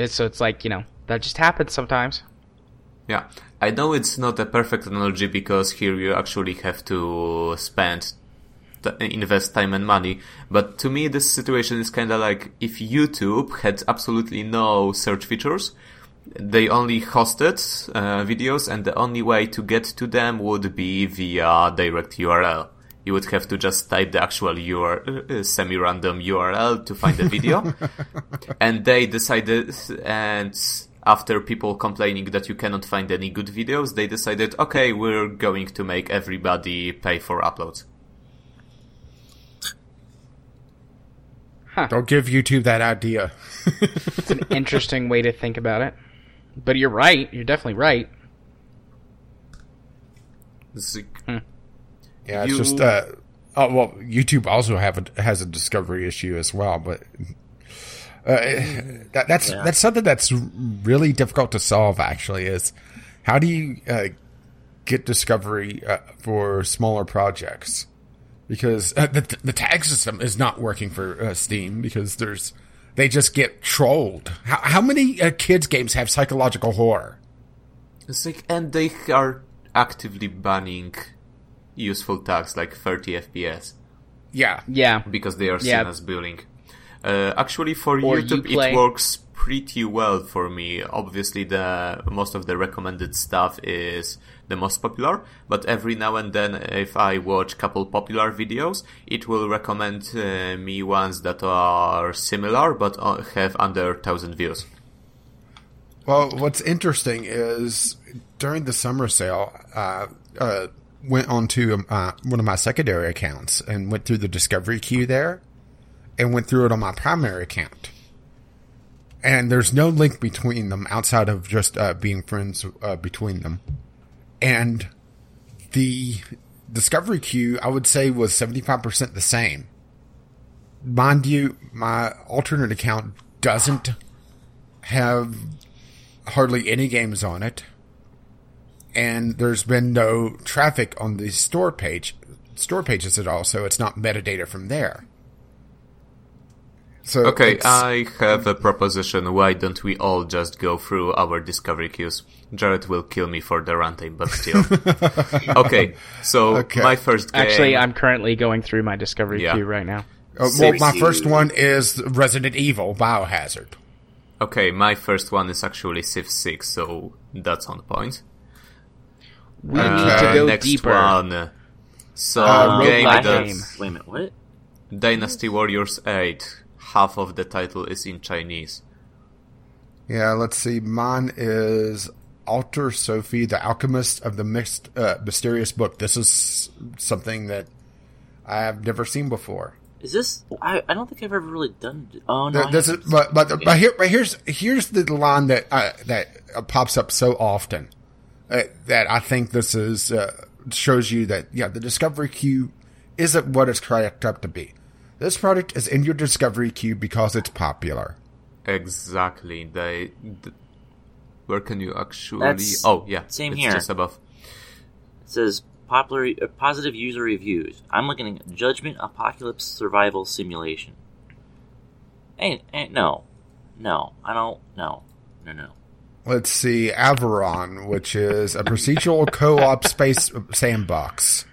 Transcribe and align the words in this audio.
So 0.06 0.26
it's 0.26 0.40
like 0.40 0.64
you 0.64 0.70
know 0.70 0.84
that 1.06 1.22
just 1.22 1.38
happens 1.38 1.72
sometimes. 1.72 2.22
Yeah, 3.08 3.24
I 3.60 3.70
know 3.70 3.92
it's 3.92 4.16
not 4.18 4.38
a 4.38 4.46
perfect 4.46 4.86
analogy 4.86 5.26
because 5.26 5.72
here 5.72 5.94
you 5.94 6.14
actually 6.14 6.54
have 6.54 6.84
to 6.86 7.54
spend, 7.58 8.14
invest 9.00 9.54
time 9.54 9.74
and 9.74 9.86
money. 9.86 10.20
But 10.50 10.78
to 10.78 10.90
me, 10.90 11.08
this 11.08 11.30
situation 11.30 11.80
is 11.80 11.90
kind 11.90 12.10
of 12.10 12.20
like 12.20 12.52
if 12.60 12.78
YouTube 12.78 13.60
had 13.60 13.82
absolutely 13.86 14.42
no 14.42 14.92
search 14.92 15.26
features, 15.26 15.72
they 16.26 16.68
only 16.68 17.00
hosted 17.02 17.58
uh, 17.94 18.24
videos, 18.24 18.72
and 18.72 18.84
the 18.84 18.94
only 18.98 19.22
way 19.22 19.46
to 19.46 19.62
get 19.62 19.84
to 19.84 20.06
them 20.06 20.38
would 20.38 20.74
be 20.74 21.04
via 21.06 21.72
direct 21.76 22.16
URL. 22.18 22.68
You 23.04 23.12
would 23.12 23.26
have 23.26 23.46
to 23.48 23.58
just 23.58 23.90
type 23.90 24.12
the 24.12 24.22
actual 24.22 24.54
URL, 24.54 25.30
uh, 25.30 25.42
semi-random 25.42 26.20
URL 26.20 26.86
to 26.86 26.94
find 26.94 27.16
the 27.16 27.28
video, 27.28 27.74
and 28.60 28.84
they 28.84 29.06
decided 29.06 29.74
and 30.04 30.54
after 31.06 31.40
people 31.40 31.74
complaining 31.74 32.26
that 32.26 32.48
you 32.48 32.54
cannot 32.54 32.84
find 32.84 33.10
any 33.12 33.28
good 33.30 33.48
videos, 33.48 33.94
they 33.94 34.06
decided, 34.06 34.54
okay, 34.58 34.92
we're 34.92 35.28
going 35.28 35.66
to 35.66 35.84
make 35.84 36.08
everybody 36.10 36.92
pay 36.92 37.18
for 37.18 37.42
uploads. 37.42 37.84
Huh. 41.66 41.88
Don't 41.88 42.06
give 42.06 42.26
YouTube 42.26 42.62
that 42.64 42.80
idea. 42.80 43.32
It's 43.66 44.30
an 44.30 44.42
interesting 44.50 45.08
way 45.08 45.22
to 45.22 45.32
think 45.32 45.56
about 45.56 45.82
it. 45.82 45.94
But 46.56 46.76
you're 46.76 46.88
right. 46.88 47.32
You're 47.34 47.44
definitely 47.44 47.74
right. 47.74 48.08
Yeah, 52.26 52.42
it's 52.44 52.52
You- 52.52 52.58
just 52.58 52.80
uh, 52.80 53.02
oh 53.56 53.72
well, 53.74 53.88
YouTube 54.00 54.46
also 54.46 54.76
have 54.76 54.98
a, 55.16 55.22
has 55.22 55.40
a 55.42 55.46
discovery 55.46 56.06
issue 56.08 56.36
as 56.36 56.52
well, 56.54 56.78
but 56.78 57.02
uh, 58.26 58.36
that, 59.12 59.26
that's 59.28 59.50
Yeah. 59.50 59.62
that's 59.64 59.78
something 59.78 60.02
that's 60.04 60.32
really 60.32 61.12
difficult 61.12 61.52
to 61.52 61.58
solve. 61.58 62.00
Actually, 62.00 62.46
is 62.46 62.72
how 63.22 63.38
do 63.38 63.46
you 63.46 63.76
uh, 63.88 64.08
get 64.84 65.04
discovery 65.06 65.84
uh, 65.86 65.98
for 66.18 66.64
smaller 66.64 67.04
projects? 67.04 67.86
Because 68.48 68.92
uh, 68.96 69.06
the 69.06 69.36
the 69.44 69.52
tag 69.52 69.84
system 69.84 70.20
is 70.20 70.38
not 70.38 70.60
working 70.60 70.90
for 70.90 71.22
uh, 71.22 71.34
Steam 71.34 71.80
because 71.82 72.16
there's 72.16 72.52
they 72.94 73.08
just 73.08 73.34
get 73.34 73.60
trolled. 73.62 74.28
How, 74.44 74.58
how 74.62 74.80
many 74.80 75.20
uh, 75.20 75.30
kids 75.36 75.66
games 75.66 75.94
have 75.94 76.08
psychological 76.10 76.72
horror? 76.72 77.18
It's 78.06 78.24
like, 78.26 78.44
and 78.50 78.72
they 78.72 78.90
are 79.12 79.42
actively 79.74 80.26
banning 80.28 80.94
useful 81.74 82.18
tags 82.18 82.56
like 82.56 82.74
30 82.74 83.12
FPS 83.16 83.74
Yeah, 84.32 84.60
Yeah. 84.66 84.98
because 85.10 85.36
they 85.36 85.48
are 85.48 85.58
seen 85.58 85.70
Yeah. 85.70 85.88
as 85.88 86.00
bullying. 86.00 86.40
Uh, 87.04 87.32
actually, 87.36 87.74
for 87.74 87.96
Or 87.98 88.16
YouTube, 88.16 88.46
Uplay. 88.46 88.72
it 88.72 88.76
works 88.76 89.18
pretty 89.32 89.84
well 89.84 90.22
for 90.24 90.48
me. 90.48 90.82
Obviously, 90.82 91.44
the 91.44 92.02
most 92.10 92.34
of 92.34 92.46
the 92.46 92.56
recommended 92.56 93.14
stuff 93.14 93.58
is 93.62 94.16
the 94.48 94.56
most 94.56 94.78
popular, 94.82 95.22
but 95.48 95.64
every 95.66 95.94
now 95.94 96.16
and 96.16 96.32
then, 96.32 96.54
if 96.54 96.96
I 96.96 97.18
watch 97.18 97.58
couple 97.58 97.84
popular 97.86 98.32
videos, 98.32 98.82
it 99.06 99.28
will 99.28 99.48
recommend 99.48 100.10
uh, 100.14 100.56
me 100.56 100.82
ones 100.82 101.22
that 101.22 101.42
are 101.42 102.12
similar 102.14 102.72
but 102.74 102.96
uh, 102.98 103.22
have 103.34 103.54
under 103.60 103.94
thousand 103.94 104.34
views. 104.36 104.64
Well, 106.06 106.30
what's 106.30 106.60
interesting 106.60 107.24
is 107.24 107.96
during 108.38 108.64
the 108.64 108.72
summer 108.72 109.08
sale, 109.08 109.52
uh, 109.74 110.06
uh, 110.38 110.66
went 111.06 111.28
onto 111.28 111.74
um, 111.74 111.86
uh, 111.88 112.12
one 112.22 112.40
of 112.40 112.46
my 112.46 112.56
secondary 112.56 113.08
accounts 113.08 113.60
and 113.60 113.90
went 113.90 114.04
through 114.04 114.18
the 114.18 114.28
discovery 114.28 114.80
queue 114.80 115.06
there, 115.06 115.40
and 116.18 116.32
went 116.32 116.46
through 116.46 116.66
it 116.66 116.72
on 116.72 116.80
my 116.80 116.92
primary 116.92 117.42
account. 117.42 117.90
And 119.22 119.50
there's 119.50 119.72
no 119.72 119.88
link 119.88 120.20
between 120.20 120.68
them 120.68 120.86
outside 120.90 121.28
of 121.28 121.48
just 121.48 121.78
uh, 121.78 121.94
being 121.94 122.22
friends 122.22 122.66
uh, 122.82 122.96
between 122.96 123.40
them. 123.40 123.60
And 124.42 124.88
the 125.72 126.16
discovery 126.70 127.20
queue, 127.20 127.58
I 127.62 127.68
would 127.68 127.86
say, 127.86 128.10
was 128.10 128.32
75% 128.32 129.14
the 129.14 129.20
same. 129.20 129.66
Mind 130.84 131.24
you, 131.24 131.56
my 131.72 132.10
alternate 132.28 132.70
account 132.70 133.14
doesn't 133.40 133.94
have 134.82 135.34
hardly 136.28 136.68
any 136.70 136.88
games 136.88 137.24
on 137.24 137.42
it, 137.42 137.64
and 138.94 139.38
there's 139.38 139.62
been 139.64 139.92
no 139.92 140.36
traffic 140.44 140.94
on 141.00 141.16
the 141.16 141.30
store 141.30 141.72
page, 141.72 142.16
store 142.54 142.82
pages 142.82 143.18
at 143.18 143.26
all. 143.26 143.44
So 143.44 143.64
it's 143.64 143.78
not 143.78 143.96
metadata 143.96 144.46
from 144.46 144.68
there. 144.68 145.04
So 147.06 147.26
Okay, 147.26 147.58
I 147.64 148.06
have 148.18 148.46
a 148.46 148.54
proposition. 148.54 149.32
Why 149.34 149.52
don't 149.52 149.82
we 149.84 149.94
all 149.98 150.24
just 150.24 150.58
go 150.58 150.78
through 150.78 151.12
our 151.14 151.38
discovery 151.38 151.90
queues? 151.90 152.22
Jared 152.54 152.86
will 152.86 153.02
kill 153.02 153.26
me 153.26 153.40
for 153.40 153.60
the 153.60 153.72
runtime, 153.72 154.16
but 154.16 154.30
still. 154.30 154.64
okay, 155.64 155.94
so 156.22 156.56
Okay. 156.58 156.80
my 156.82 156.96
first 156.96 157.32
game. 157.32 157.42
Actually, 157.42 157.76
I'm 157.76 157.92
currently 157.92 158.36
going 158.36 158.62
through 158.62 158.84
my 158.84 158.96
discovery 158.96 159.42
Yeah. 159.42 159.54
queue 159.54 159.66
right 159.66 159.84
now. 159.84 160.06
uh, 160.38 160.48
well, 160.58 160.72
my 160.78 160.92
first 160.92 161.26
one 161.26 161.50
is 161.50 162.02
Resident 162.06 162.56
Evil 162.56 162.94
Biohazard. 162.94 163.68
Okay, 164.40 164.70
my 164.70 164.94
first 164.94 165.30
one 165.30 165.50
is 165.50 165.62
actually 165.62 166.02
Civ 166.02 166.28
6, 166.30 166.66
so 166.68 167.12
that's 167.34 167.66
on 167.66 167.82
point. 167.82 168.22
We 169.66 169.80
Uh, 169.80 169.96
need 169.96 170.18
to 170.18 170.34
go 170.34 170.46
next 170.46 170.66
deeper. 170.66 170.90
one. 170.90 171.50
So, 172.14 172.44
Uh, 172.44 172.82
game 172.82 173.06
roguelike 173.06 173.22
that 173.24 173.44
game. 173.46 173.56
Wait 173.78 173.88
a 173.88 173.90
minute, 173.90 174.08
what? 174.08 174.32
Dynasty 174.96 175.48
Warriors 175.48 175.98
8. 176.06 176.62
Half 176.92 177.18
of 177.18 177.34
the 177.34 177.44
title 177.44 177.84
is 177.86 178.06
in 178.06 178.20
Chinese. 178.20 178.82
Yeah, 180.08 180.32
let's 180.32 180.56
see. 180.56 180.80
Mine 180.80 181.32
is 181.36 182.10
Atelier 182.46 182.90
Sophie, 182.90 183.46
the 183.46 183.64
Alchemist 183.64 184.20
of 184.22 184.36
the 184.36 184.44
Mixed, 184.44 184.90
uh, 184.96 185.16
Mysterious 185.24 185.72
Book. 185.72 185.98
This 185.98 186.16
is 186.16 186.70
something 186.98 187.46
that 187.46 187.66
I 188.46 188.60
have 188.60 188.84
never 188.84 189.04
seen 189.04 189.28
before. 189.28 189.74
Is 190.02 190.12
this? 190.12 190.44
I, 190.60 190.82
I 190.86 190.92
don't 190.92 191.08
think 191.08 191.22
I've 191.22 191.32
ever 191.32 191.40
really 191.40 191.74
done. 191.80 192.10
Oh 192.28 192.50
no, 192.50 192.70
This 192.70 192.88
is, 192.88 192.98
but 193.10 193.32
but 193.32 193.48
but 193.64 193.78
here 193.78 193.94
but 193.96 194.08
here's 194.08 194.36
here's 194.46 194.88
the 194.88 195.10
line 195.14 195.46
that 195.46 195.66
uh, 195.72 195.92
that 196.04 196.28
uh, 196.54 196.60
pops 196.60 196.98
up 196.98 197.10
so 197.10 197.32
often 197.36 197.88
uh, 198.54 198.62
that 198.86 199.10
I 199.10 199.18
think 199.18 199.50
this 199.50 199.74
is 199.74 200.12
uh, 200.12 200.46
shows 200.70 201.10
you 201.10 201.26
that 201.26 201.46
yeah 201.52 201.68
the 201.68 201.80
discovery 201.80 202.28
queue 202.28 202.70
isn't 203.18 203.48
what 203.48 203.68
it's 203.68 203.80
cracked 203.80 204.24
up 204.24 204.42
to 204.42 204.48
be. 204.48 204.72
This 205.18 205.36
product 205.36 205.76
is 205.76 205.88
in 205.88 206.04
your 206.04 206.14
discovery 206.14 206.70
queue 206.70 206.94
because 206.94 207.34
it's 207.36 207.50
popular. 207.50 208.16
Exactly. 208.64 209.64
They. 209.64 210.12
th- 210.42 210.54
where 211.46 211.60
can 211.60 211.80
you 211.80 211.94
actually. 211.94 212.40
That's- 212.40 212.84
oh, 212.84 213.04
yeah. 213.06 213.24
same 213.28 213.52
it's 213.52 213.60
here. 213.60 213.72
just 213.72 213.90
above. 213.90 214.18
It 215.24 215.30
says 215.30 215.62
popular 215.88 216.28
uh, 216.40 216.46
positive 216.56 216.94
user 216.94 217.22
reviews. 217.22 217.82
I'm 217.90 218.06
looking 218.06 218.38
at 218.38 218.54
Judgment 218.54 218.96
Apocalypse 219.00 219.64
Survival 219.64 220.24
Simulation. 220.24 220.94
Ain't, 222.38 222.62
ain't 222.72 222.92
no, 222.92 223.24
no. 223.78 224.12
I 224.24 224.32
don't. 224.32 224.60
No, 224.76 225.02
no, 225.44 225.52
no. 225.52 225.70
Let's 226.26 226.48
see 226.50 226.90
Avorion, 226.90 227.86
which 227.86 228.16
is 228.16 228.56
a 228.56 228.64
procedural 228.64 229.30
co-op 229.30 229.86
space 229.86 230.30
sandbox. 230.52 231.44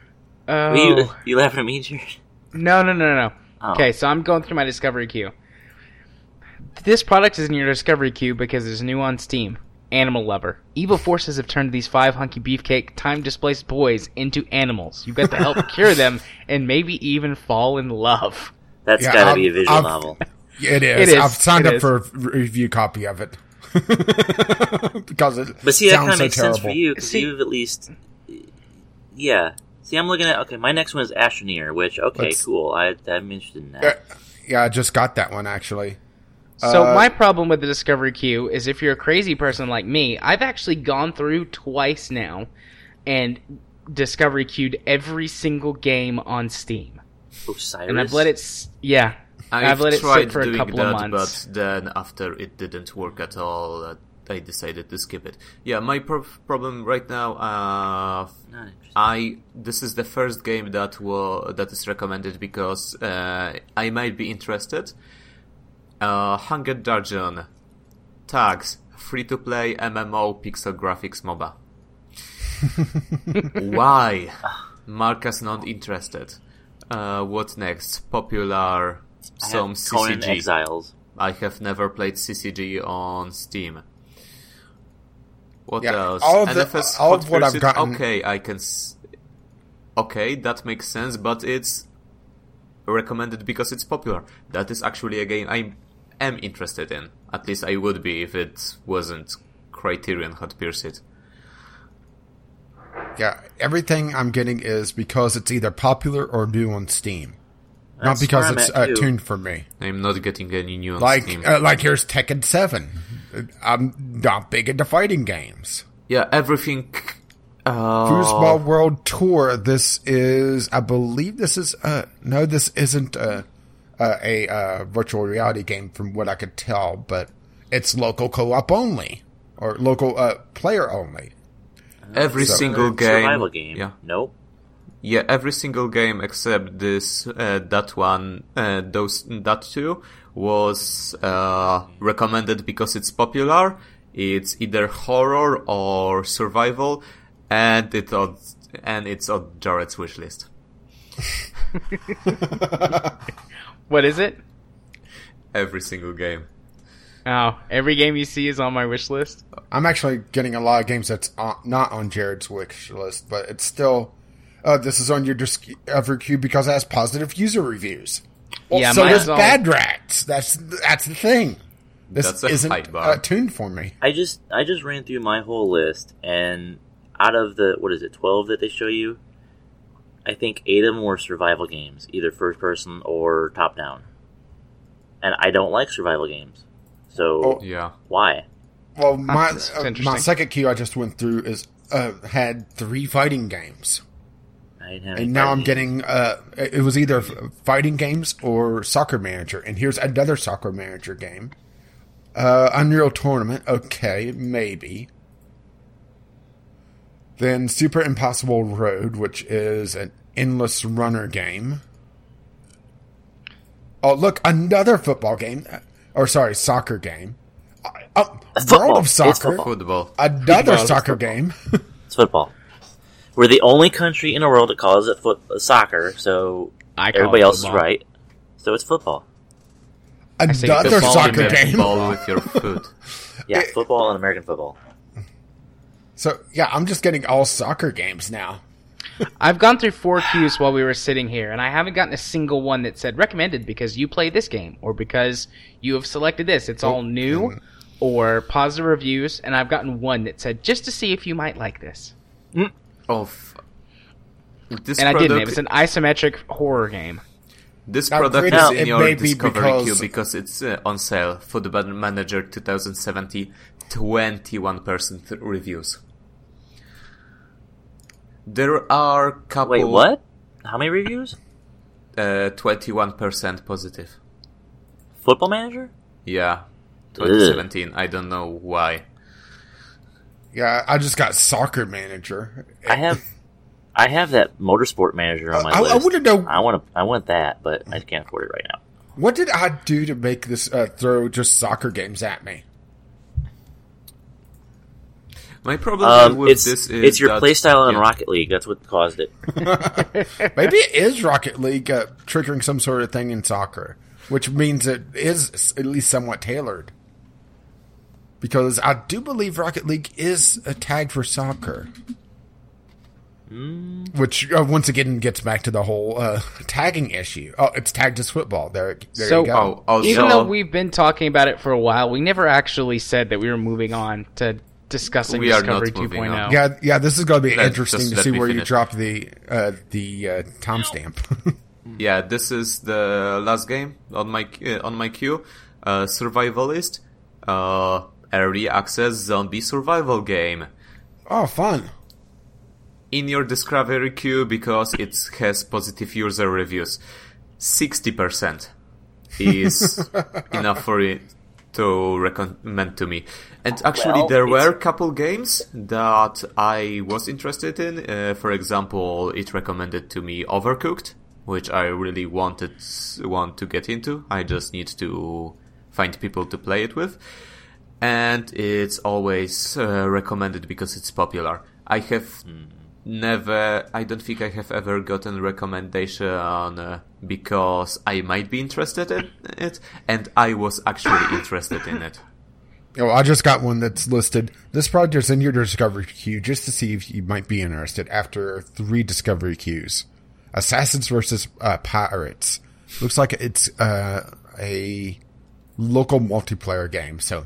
Oh, 0.48 0.74
you 0.74 1.10
you 1.26 1.38
laughing 1.38 1.60
at 1.60 1.66
me, 1.66 1.82
Jared? 1.82 2.08
no, 2.54 2.82
no, 2.82 2.94
no, 2.94 3.16
no. 3.16 3.34
Oh. 3.62 3.72
Okay, 3.74 3.92
so 3.92 4.08
I'm 4.08 4.22
going 4.24 4.44
through 4.44 4.56
my 4.56 4.64
discovery 4.64 5.08
queue. 5.08 5.32
This 6.84 7.04
product 7.04 7.38
is 7.38 7.48
in 7.50 7.54
your 7.54 7.68
discovery 7.68 8.12
queue 8.12 8.34
because 8.34 8.66
it's 8.68 8.82
new 8.82 9.02
on 9.02 9.18
Steam. 9.18 9.58
Animal 9.92 10.24
Lover. 10.26 10.58
Evil 10.74 10.98
forces 10.98 11.36
have 11.36 11.48
turned 11.48 11.74
these 11.74 11.86
five 11.86 12.16
hunky 12.16 12.40
beefcake, 12.40 12.96
time 12.96 13.22
displaced 13.22 13.68
boys 13.68 14.10
into 14.16 14.46
animals. 14.54 15.06
You've 15.06 15.18
got 15.18 15.32
to 15.32 15.38
help 15.38 15.68
cure 15.68 15.94
them 15.94 16.22
and 16.48 16.66
maybe 16.66 17.06
even 17.06 17.36
fall 17.36 17.78
in 17.78 17.90
love. 17.90 18.54
That's 18.86 19.04
Yeah, 19.04 19.14
gotta 19.14 19.32
I've- 19.32 19.42
be 19.42 19.48
a 19.50 19.52
visual 19.52 19.76
I've- 19.78 19.84
novel. 19.88 20.18
It 20.64 20.84
is. 20.84 21.10
It 21.10 21.10
is. 21.10 21.16
I've 21.16 21.32
signed 21.32 21.66
It 21.66 21.70
up 21.70 21.74
is. 21.76 21.82
for 21.82 21.96
a 21.98 22.02
review 22.14 22.70
copy 22.70 23.06
of 23.06 23.20
it 23.20 23.36
because 25.06 25.38
it 25.38 25.56
But 25.64 25.74
see, 25.76 25.90
that 25.90 25.98
kind 25.98 26.10
of 26.12 26.16
so 26.18 26.24
makes 26.24 26.36
terrible. 26.36 26.56
sense 26.56 26.64
for 26.64 26.70
you 26.72 26.92
because 26.96 27.10
See- 27.10 27.22
you've 27.22 27.40
at 27.40 27.48
least, 27.48 27.92
yeah. 29.16 29.54
See, 29.84 29.98
I'm 29.98 30.08
looking 30.08 30.28
at 30.28 30.40
okay. 30.42 30.58
My 30.58 30.72
next 30.72 30.94
one 30.94 31.04
is 31.04 31.12
Astroneer, 31.12 31.74
which 31.74 32.00
okay, 32.00 32.24
Let's- 32.26 32.46
cool. 32.46 32.72
I 32.72 32.96
I'm 33.08 33.32
interested 33.32 33.64
in 33.64 33.72
that. 33.74 33.84
Uh, 33.84 33.94
yeah, 34.48 34.64
I 34.64 34.70
just 34.70 34.94
got 34.94 35.16
that 35.16 35.32
one 35.32 35.48
actually. 35.48 35.98
So 36.58 36.86
Uh, 36.86 36.94
my 36.94 37.10
problem 37.10 37.50
with 37.50 37.60
the 37.62 37.68
Discovery 37.68 38.12
Queue 38.12 38.48
is 38.50 38.68
if 38.68 38.82
you're 38.84 38.94
a 38.94 38.98
crazy 38.98 39.34
person 39.34 39.68
like 39.68 39.86
me, 39.86 40.20
I've 40.20 40.44
actually 40.44 40.76
gone 40.76 41.12
through 41.12 41.46
twice 41.46 42.12
now 42.12 42.46
and 43.08 43.40
Discovery 43.92 44.46
Queued 44.46 44.80
every 44.86 45.28
single 45.28 45.74
game 45.74 46.20
on 46.20 46.50
Steam. 46.50 47.02
Osiris. 47.50 47.74
And 47.90 48.00
I've 48.00 48.14
let 48.14 48.28
it 48.28 48.68
yeah. 48.82 49.14
I've, 49.52 49.66
I've 49.66 49.80
let 49.82 49.94
it 49.94 50.00
tried 50.00 50.24
sit 50.24 50.32
for 50.32 50.42
a 50.42 50.46
doing 50.46 50.58
couple 50.58 50.78
that, 50.78 50.96
of 50.96 51.12
months. 51.12 51.46
but 51.46 51.54
then 51.54 51.92
after 51.96 52.34
it 52.34 52.58
didn't 52.58 52.96
work 52.96 53.20
at 53.20 53.38
all, 53.38 53.84
uh, 53.84 53.96
I 54.30 54.40
decided 54.40 54.90
to 54.90 54.98
skip 54.98 55.26
it. 55.26 55.38
Yeah, 55.64 55.80
my 55.80 56.00
pro- 56.00 56.24
problem 56.48 56.86
right 56.86 57.08
now, 57.10 57.34
uh, 57.34 58.30
I 58.96 59.38
this 59.54 59.84
is 59.84 59.96
the 59.96 60.04
first 60.04 60.44
game 60.44 60.72
that 60.72 61.00
wa- 61.02 61.52
that 61.52 61.72
is 61.72 61.88
recommended 61.88 62.40
because 62.40 62.96
uh, 63.02 63.60
I 63.76 63.90
might 63.90 64.18
be 64.18 64.32
interested. 64.32 64.94
Uh, 66.00 66.38
Hunger 66.38 66.74
Dungeon 66.74 67.46
tags 68.28 68.78
free 68.98 69.24
to 69.26 69.38
play 69.38 69.76
MMO 69.76 70.42
pixel 70.44 70.74
graphics 70.74 71.22
MOBA. 71.24 71.54
Why? 73.76 74.32
Marcus 74.86 75.42
not 75.42 75.68
interested. 75.68 76.36
Uh, 76.90 77.24
what 77.24 77.58
next? 77.58 78.10
Popular 78.12 79.02
I 79.10 79.11
some 79.38 79.70
have 79.70 79.78
CCG. 79.78 80.28
Exiles. 80.28 80.94
I 81.18 81.32
have 81.32 81.62
never 81.62 81.90
played 81.90 82.16
CCG 82.16 82.80
on 82.80 83.32
Steam. 83.32 83.84
What 85.66 85.84
Yeah, 85.84 85.96
else? 85.96 86.22
all 86.24 86.44
of 86.44 86.54
the- 86.56 86.62
NFS 86.66 87.00
all 87.00 87.12
Hot 87.12 87.24
of 87.24 87.30
what 87.30 87.44
I've 87.44 87.60
gotten- 87.60 87.96
Okay, 87.96 88.24
I 88.24 88.40
can. 88.40 88.56
S- 88.56 88.96
okay, 89.98 90.36
that 90.36 90.66
makes 90.66 90.88
sense, 90.88 91.18
but 91.18 91.44
it's 91.44 91.88
recommended 92.86 93.46
because 93.46 93.72
it's 93.72 93.84
popular. 93.84 94.24
That 94.50 94.70
is 94.72 94.82
actually 94.84 95.20
a 95.22 95.26
game 95.26 95.48
I 95.50 95.74
am 96.20 96.40
interested 96.42 96.92
in. 96.92 97.10
At 97.32 97.48
least 97.48 97.64
I 97.64 97.76
would 97.78 98.02
be 98.04 98.22
if 98.22 98.36
it 98.36 98.76
wasn't 98.86 99.36
Criterion 99.72 100.34
Hot 100.34 100.56
Pursuit. 100.58 101.00
Yeah, 103.18 103.40
everything 103.60 104.14
I'm 104.16 104.32
getting 104.32 104.60
is 104.60 104.92
because 104.92 105.36
it's 105.36 105.52
either 105.52 105.72
popular 105.72 106.26
or 106.26 106.46
new 106.48 106.72
on 106.72 106.88
Steam, 106.88 107.36
not 108.02 108.20
because 108.20 108.52
it's 108.52 108.70
uh, 108.72 108.88
tuned 108.88 109.22
for 109.22 109.38
me. 109.38 109.66
I'm 109.80 110.02
not 110.02 110.22
getting 110.22 110.54
any 110.54 110.78
new 110.78 110.98
Like, 110.98 111.24
Steam. 111.24 111.44
uh, 111.46 111.60
like 111.60 111.80
here's 111.82 112.06
Tekken 112.06 112.44
Seven. 112.44 112.90
I'm 113.64 113.94
not 113.98 114.52
big 114.52 114.68
into 114.70 114.86
fighting 114.86 115.24
games. 115.24 115.86
yeah, 116.10 116.28
everything. 116.32 116.94
Uh, 117.66 118.10
Foosball 118.10 118.64
World 118.64 119.06
Tour. 119.06 119.56
This 119.56 120.00
is, 120.06 120.68
I 120.72 120.80
believe, 120.80 121.38
this 121.38 121.58
is. 121.58 121.76
Uh, 121.84 122.06
no, 122.24 122.46
this 122.46 122.70
isn't 122.70 123.16
a 123.16 123.46
a, 124.00 124.18
a 124.24 124.48
uh, 124.48 124.84
virtual 124.86 125.24
reality 125.24 125.62
game, 125.64 125.90
from 125.90 126.14
what 126.14 126.28
I 126.28 126.36
could 126.36 126.58
tell. 126.58 126.98
But 126.98 127.30
it's 127.72 127.96
local 127.96 128.30
co-op 128.30 128.72
only 128.72 129.22
or 129.58 129.76
local 129.78 130.18
uh, 130.18 130.36
player 130.56 130.92
only. 130.92 131.34
every 132.16 132.46
So- 132.46 132.56
single 132.56 132.90
game. 132.92 133.22
Survival 133.24 133.50
game. 133.50 133.78
Yeah. 133.78 133.92
Nope. 134.04 134.34
Yeah, 135.02 135.24
every 135.28 135.52
single 135.52 135.88
game 135.88 136.22
except 136.22 136.78
this, 136.78 137.28
uh, 137.28 137.60
that 137.70 137.98
one, 137.98 138.44
uh, 138.56 138.82
those, 138.86 139.24
that 139.24 139.64
two 139.64 140.04
was, 140.36 141.16
uh, 141.22 141.88
recommended 142.00 142.66
because 142.66 142.96
it's 142.96 143.12
popular. 143.12 143.78
It's 144.14 144.58
either 144.60 144.88
horror 144.88 145.64
or 145.68 146.24
survival, 146.24 147.04
and 147.50 147.94
it 147.96 148.14
on, 148.14 148.38
and 148.84 149.08
it's 149.08 149.30
on 149.30 149.52
Jared's 149.60 149.98
wish 149.98 150.18
list. 150.18 150.48
What 153.92 154.06
is 154.06 154.20
it? 154.20 154.40
Every 155.54 155.82
single 155.82 156.14
game. 156.14 156.46
Oh, 157.26 157.60
every 157.70 157.96
game 157.96 158.16
you 158.16 158.24
see 158.24 158.48
is 158.48 158.58
on 158.58 158.72
my 158.72 158.86
wish 158.86 159.10
list. 159.10 159.44
I'm 159.70 159.86
actually 159.86 160.24
getting 160.32 160.56
a 160.56 160.62
lot 160.62 160.80
of 160.80 160.88
games 160.88 161.10
that's 161.10 161.34
on, 161.38 161.58
not 161.66 161.92
on 161.92 162.10
Jared's 162.10 162.50
wish 162.50 162.90
list, 162.90 163.30
but 163.30 163.50
it's 163.50 163.66
still. 163.66 164.14
Uh, 164.64 164.78
this 164.78 165.00
is 165.00 165.10
on 165.10 165.26
your 165.26 165.36
Discover 165.36 166.18
queue 166.18 166.38
because 166.38 166.68
it 166.68 166.72
has 166.72 166.84
positive 166.84 167.34
user 167.36 167.62
reviews. 167.62 168.22
Well, 168.70 168.82
Yeah, 168.82 168.92
so 168.92 169.04
mine's 169.04 169.20
does 169.20 169.30
on- 169.30 169.38
Bad 169.38 169.68
Rats. 169.68 170.24
That's 170.24 170.56
that's 170.56 171.06
the 171.06 171.16
thing. 171.16 171.58
This 172.10 172.26
That's 172.26 172.44
isn't 172.44 172.94
uh, 172.94 173.18
tuned 173.18 173.54
for 173.54 173.70
me. 173.70 173.94
I 174.02 174.12
just 174.12 174.42
I 174.52 174.64
just 174.66 174.84
ran 174.84 175.04
through 175.06 175.22
my 175.22 175.42
whole 175.42 175.70
list, 175.72 176.14
and 176.22 176.78
out 177.20 177.36
of 177.36 177.56
the 177.56 177.76
what 177.80 177.94
is 177.94 178.02
it, 178.04 178.12
twelve 178.14 178.48
that 178.48 178.60
they 178.60 178.68
show 178.68 178.88
you, 178.88 179.18
I 180.26 180.34
think 180.34 180.62
eight 180.66 180.84
of 180.84 180.94
them 180.94 181.04
were 181.04 181.18
survival 181.18 181.68
games, 181.68 182.08
either 182.12 182.30
first 182.32 182.60
person 182.60 183.02
or 183.06 183.52
top 183.56 183.78
down. 183.78 184.04
And 185.24 185.36
I 185.40 185.52
don't 185.52 185.72
like 185.72 185.90
survival 185.90 186.28
games, 186.28 186.66
so 187.08 187.44
Oh. 187.46 187.62
Yeah. 187.64 187.92
why? 188.10 188.46
Well, 188.98 189.16
my 189.16 189.52
uh, 189.78 189.92
my 190.04 190.18
second 190.18 190.50
queue 190.50 190.68
I 190.68 190.74
just 190.74 190.98
went 190.98 191.18
through 191.18 191.44
is 191.44 191.66
uh, 191.94 192.12
had 192.28 192.70
three 192.72 193.06
fighting 193.06 193.48
games, 193.48 194.02
I 194.81 194.81
didn't 194.81 194.81
have 194.81 194.81
any 194.81 194.81
and 194.92 195.34
now 195.34 195.52
I'm 195.52 195.60
fighting 195.60 195.98
getting 196.00 196.04
uh, 196.04 196.42
it 196.58 196.82
was 196.84 196.98
either 196.98 197.22
fighting 197.64 197.96
games 197.98 198.36
or 198.42 198.84
Soccer 198.84 199.18
Manager, 199.18 199.60
and 199.60 199.78
here's 199.80 199.98
another 199.98 200.36
Soccer 200.36 200.72
Manager 200.72 201.16
game. 201.16 201.52
Uh, 202.36 202.70
Unreal 202.74 203.12
Tournament, 203.12 203.64
okay, 203.68 204.32
maybe. 204.32 205.10
Then 207.38 207.68
Super 207.68 208.02
Impossible 208.02 208.64
Road, 208.64 209.16
which 209.16 209.44
is 209.46 209.96
an 209.96 210.12
endless 210.38 210.86
runner 210.86 211.28
game. 211.28 211.82
Oh, 214.04 214.14
look, 214.14 214.40
another 214.46 214.98
football 214.98 215.36
game, 215.36 215.66
Uh, 215.72 215.80
or 216.14 216.28
sorry, 216.28 216.56
soccer 216.56 216.98
game. 216.98 217.36
Uh, 217.84 217.90
oh, 218.16 218.40
Football. 218.60 218.80
World 218.80 218.98
of 218.98 219.10
Soccer, 219.10 219.34
football. 219.56 219.66
Football. 219.76 220.14
another 220.20 220.78
Football. 220.78 220.88
soccer 220.88 221.16
game. 221.16 221.54
It's 222.06 222.16
football. 222.18 222.52
We're 223.36 223.48
the 223.48 223.62
only 223.62 223.90
country 223.90 224.36
in 224.36 224.42
the 224.42 224.50
world 224.50 224.70
that 224.70 224.78
calls 224.78 225.08
it 225.08 225.20
foot 225.20 225.40
uh, 225.50 225.58
soccer, 225.58 226.14
so 226.18 226.72
I 226.98 227.12
call 227.12 227.22
everybody 227.22 227.42
it 227.42 227.46
else 227.46 227.60
is 227.60 227.70
right. 227.70 228.04
So 228.58 228.74
it's 228.74 228.84
football. 228.84 229.26
another 230.40 230.90
football, 230.90 231.14
soccer 231.14 231.50
game. 231.50 231.78
Ball 231.78 232.10
with 232.10 232.28
your 232.28 232.40
foot. 232.42 232.88
Yeah, 233.48 233.60
It- 233.62 233.72
football 233.74 234.10
and 234.10 234.18
American 234.18 234.44
football. 234.44 234.78
So 236.16 236.40
yeah, 236.54 236.70
I'm 236.72 236.86
just 236.86 237.02
getting 237.04 237.26
all 237.26 237.46
soccer 237.46 237.92
games 237.92 238.30
now. 238.30 238.62
I've 239.40 239.58
gone 239.60 239.78
through 239.80 239.92
four 239.92 240.22
queues 240.32 240.60
while 240.60 240.72
we 240.74 240.84
were 240.84 240.94
sitting 240.94 241.28
here, 241.28 241.52
and 241.52 241.60
I 241.62 241.70
haven't 241.70 241.94
gotten 241.94 242.14
a 242.14 242.18
single 242.18 242.62
one 242.62 242.84
that 242.84 242.98
said 242.98 243.18
recommended 243.18 243.66
because 243.66 243.98
you 243.98 244.08
play 244.08 244.30
this 244.30 244.48
game 244.48 244.78
or 244.82 244.94
because 244.94 245.48
you 245.80 245.96
have 245.96 246.06
selected 246.06 246.46
this. 246.48 246.70
It's 246.70 246.84
all 246.84 247.02
new 247.02 247.58
or 248.00 248.42
positive 248.42 248.86
reviews, 248.86 249.40
and 249.40 249.56
I've 249.56 249.70
gotten 249.70 250.00
one 250.02 250.24
that 250.26 250.40
said 250.40 250.64
just 250.64 250.86
to 250.86 250.92
see 250.92 251.12
if 251.14 251.26
you 251.28 251.34
might 251.36 251.58
like 251.58 251.80
this. 251.82 252.14
Oh, 252.56 252.70
f- 253.24 253.56
this 254.84 255.00
And 255.00 255.08
I 255.10 255.14
didn't. 255.20 255.42
It 255.42 255.46
was 255.46 255.58
an 255.58 255.68
isometric 255.72 256.36
horror 256.50 256.88
game. 256.90 257.22
This 257.88 258.10
Now, 258.12 258.20
product 258.20 258.50
granted, 258.50 258.64
is 258.66 258.72
it 258.72 258.82
in 258.82 258.88
your 258.88 259.00
may 259.00 259.16
be 259.16 259.22
Discovery 259.34 259.62
because- 259.64 259.84
queue 259.84 259.96
because 260.00 260.36
it's 260.36 260.62
uh, 260.62 260.80
on 260.86 260.98
sale. 260.98 261.38
For 261.40 261.60
the 261.60 261.70
Football 261.70 262.00
Manager 262.00 262.42
2070, 262.42 263.52
21% 263.90 265.38
reviews. 265.42 266.00
There 268.48 268.92
are 268.92 269.32
couple. 269.50 269.72
Wait, 269.72 269.84
what? 269.84 270.22
How 270.66 270.78
many 270.78 270.90
reviews? 270.90 271.36
Uh, 272.18 272.50
21% 272.56 273.66
positive. 273.66 274.10
Football 275.22 275.50
Manager? 275.50 275.92
Yeah, 276.26 276.64
2017. 277.14 277.94
I 277.96 278.08
don't 278.08 278.30
know 278.30 278.48
why. 278.48 279.04
Yeah, 280.54 280.84
I 280.88 280.98
just 280.98 281.18
got 281.18 281.36
soccer 281.36 281.86
manager. 281.86 282.66
I 282.88 282.96
have, 282.96 283.22
I 283.96 284.10
have 284.10 284.32
that 284.32 284.60
Motorsport 284.60 285.14
Manager 285.14 285.54
on 285.56 285.64
my 285.64 285.72
I, 285.72 285.80
I 285.80 285.98
want 285.98 286.12
to 286.14 286.20
know 286.20 286.46
I 286.48 286.60
want 286.60 286.86
to, 286.86 286.92
I 287.00 287.04
want 287.04 287.28
that, 287.28 287.64
but 287.64 287.84
I 287.92 288.00
can't 288.00 288.26
afford 288.26 288.46
it 288.46 288.52
right 288.54 288.66
now. 288.72 288.80
what 289.16 289.36
did 289.36 289.50
I 289.50 289.70
do 289.86 290.06
to 290.06 290.16
make 290.16 290.48
this 290.48 290.72
uh, 290.72 290.88
throw 290.88 291.30
just 291.30 291.58
soccer 291.58 291.90
games 291.92 292.22
at 292.24 292.44
me? 292.44 292.64
My 295.64 295.78
problem 295.78 296.10
Um, 296.10 296.38
with 296.38 296.50
it's 296.52 296.64
this 296.66 296.90
is 296.90 297.04
it's 297.04 297.20
your 297.20 297.30
playstyle 297.40 297.88
in 297.88 297.96
yeah, 297.96 298.02
Rocket 298.02 298.28
League. 298.28 298.50
That's 298.50 298.66
what 298.66 298.86
caused 298.88 299.20
it. 299.20 299.32
Maybe 300.58 300.78
it 300.78 300.96
is 300.96 301.24
Rocket 301.24 301.60
League 301.62 301.92
uh, 301.92 302.08
triggering 302.26 302.64
some 302.64 302.80
sort 302.80 303.04
of 303.04 303.12
thing 303.12 303.30
in 303.30 303.44
soccer, 303.44 303.96
which 304.28 304.50
means 304.50 304.88
it 304.88 305.04
is 305.14 305.72
at 305.78 305.86
least 305.86 306.10
somewhat 306.10 306.42
tailored. 306.42 306.92
Because 308.42 308.80
I 308.80 308.96
do 309.08 309.22
believe 309.22 309.58
Rocket 309.58 309.86
League 309.88 310.10
is 310.18 310.62
a 310.66 310.74
tag 310.74 311.12
for 311.12 311.24
soccer. 311.24 311.88
Which 314.16 314.50
uh, 314.52 314.64
once 314.64 314.88
again 314.88 315.20
gets 315.20 315.42
back 315.42 315.64
to 315.64 315.72
the 315.72 315.84
whole 315.84 316.20
uh, 316.22 316.40
tagging 316.68 317.12
issue. 317.12 317.54
Oh, 317.60 317.70
it's 317.76 317.92
tagged 317.92 318.18
as 318.20 318.30
football. 318.30 318.70
There, 318.70 318.98
there 319.16 319.28
So- 319.28 319.42
you 319.42 319.48
go. 319.48 319.54
Oh, 319.56 319.84
also, 319.88 320.08
Even 320.08 320.30
though 320.30 320.44
we've 320.46 320.72
been 320.72 320.90
talking 320.90 321.28
about 321.28 321.50
it 321.50 321.60
for 321.60 321.72
a 321.72 321.80
while, 321.80 322.10
we 322.10 322.22
never 322.22 322.48
actually 322.48 323.00
said 323.00 323.30
that 323.30 323.40
we 323.42 323.50
were 323.50 323.58
moving 323.58 323.94
on 323.94 324.26
to 324.36 324.58
discussing 324.88 325.42
We 325.42 325.52
are 325.52 325.60
Discovery 325.62 325.92
not 325.92 326.02
moving 326.02 326.22
2.0. 326.24 326.46
on. 326.46 326.52
Yeah, 326.52 326.78
yeah. 326.82 326.98
This 326.98 327.18
is 327.20 327.26
going 327.26 327.42
to 327.44 327.50
be 327.50 327.56
Let- 327.56 327.68
interesting 327.68 328.00
just 328.00 328.16
to 328.16 328.24
see 328.24 328.32
me 328.32 328.40
where 328.40 328.48
you 328.50 328.62
drop 328.64 328.92
the 328.92 329.30
uh, 329.50 329.74
the 329.90 330.30
uh, 330.30 330.44
timestamp. 330.62 331.18
Yeah, 331.98 332.22
this 332.22 332.52
is 332.52 332.80
the 332.82 333.42
last 333.44 333.68
game 333.68 333.96
on 334.14 334.30
my 334.30 334.48
uh, 334.66 334.80
on 334.84 334.96
my 334.96 335.10
queue. 335.10 335.44
Uh, 335.84 336.06
survivalist, 336.06 337.00
uh, 337.48 338.04
early 338.34 338.68
access 338.70 339.14
zombie 339.14 339.62
survival 339.62 340.22
game. 340.22 340.68
oh, 341.30 341.46
fun! 341.48 341.90
In 343.12 343.28
your 343.28 343.44
discovery 343.44 344.12
queue 344.12 344.46
because 344.46 344.94
it 344.94 345.16
has 345.40 345.64
positive 345.64 346.16
user 346.16 346.50
reviews. 346.50 347.00
Sixty 347.58 348.12
percent 348.12 348.72
is 349.40 350.10
enough 350.54 350.84
for 350.84 351.00
it 351.02 351.22
to 351.74 352.18
recommend 352.18 352.98
to 352.98 353.08
me. 353.08 353.26
And 353.64 353.82
actually, 353.86 354.14
Well, 354.22 354.28
there 354.28 354.48
it's- 354.48 354.66
were 354.66 354.72
a 354.72 354.80
couple 354.80 355.12
games 355.12 355.62
that 355.74 356.44
I 356.58 357.02
was 357.06 357.28
interested 357.28 357.80
in. 357.80 358.10
Uh, 358.10 358.34
for 358.34 358.52
example, 358.52 359.30
it 359.32 359.54
recommended 359.54 360.10
to 360.12 360.22
me 360.22 360.44
Overcooked, 360.46 361.14
which 361.46 361.70
I 361.70 361.84
really 361.86 362.26
wanted 362.26 362.72
want 363.24 363.58
to 363.60 363.66
get 363.66 363.88
into. 363.90 364.26
I 364.32 364.44
just 364.44 364.74
need 364.74 364.88
to 364.98 365.54
find 365.92 366.20
people 366.20 366.46
to 366.46 366.58
play 366.58 366.84
it 366.84 366.96
with, 366.96 367.18
and 368.02 368.52
it's 368.54 369.00
always 369.00 369.78
uh, 369.78 370.10
recommended 370.10 370.68
because 370.68 370.98
it's 370.98 371.12
popular. 371.12 371.62
I 371.88 372.00
have 372.00 372.44
never 373.04 373.90
i 373.96 374.04
don't 374.04 374.22
think 374.22 374.44
i 374.44 374.50
have 374.50 374.72
ever 374.72 375.00
gotten 375.00 375.42
recommendation 375.42 376.28
uh, 376.28 377.00
because 377.26 378.00
i 378.06 378.22
might 378.22 378.50
be 378.52 378.60
interested 378.60 379.10
in 379.10 379.28
it 379.58 379.80
and 380.08 380.30
i 380.38 380.54
was 380.54 380.80
actually 380.86 381.20
interested 381.36 381.86
in 381.88 382.02
it 382.04 382.20
Oh, 382.98 383.10
I 383.10 383.24
just 383.24 383.46
got 383.46 383.62
one 383.62 383.80
that's 383.80 384.10
listed. 384.10 384.52
This 384.74 384.90
project 384.90 385.16
is 385.24 385.30
in 385.30 385.40
your 385.40 385.54
discovery 385.54 386.06
queue 386.06 386.42
just 386.42 386.66
to 386.66 386.72
see 386.72 386.94
if 386.94 387.10
you 387.10 387.24
might 387.24 387.48
be 387.48 387.62
interested. 387.62 388.10
After 388.10 388.62
three 388.62 389.02
discovery 389.02 389.56
queues, 389.56 390.06
Assassins 390.54 391.08
versus 391.08 391.48
uh, 391.62 391.78
Pirates 391.78 392.60
looks 393.02 393.18
like 393.18 393.32
it's 393.32 393.70
uh, 393.80 394.36
a 394.60 395.18
local 395.78 396.20
multiplayer 396.20 396.92
game. 396.92 397.20
So, 397.20 397.46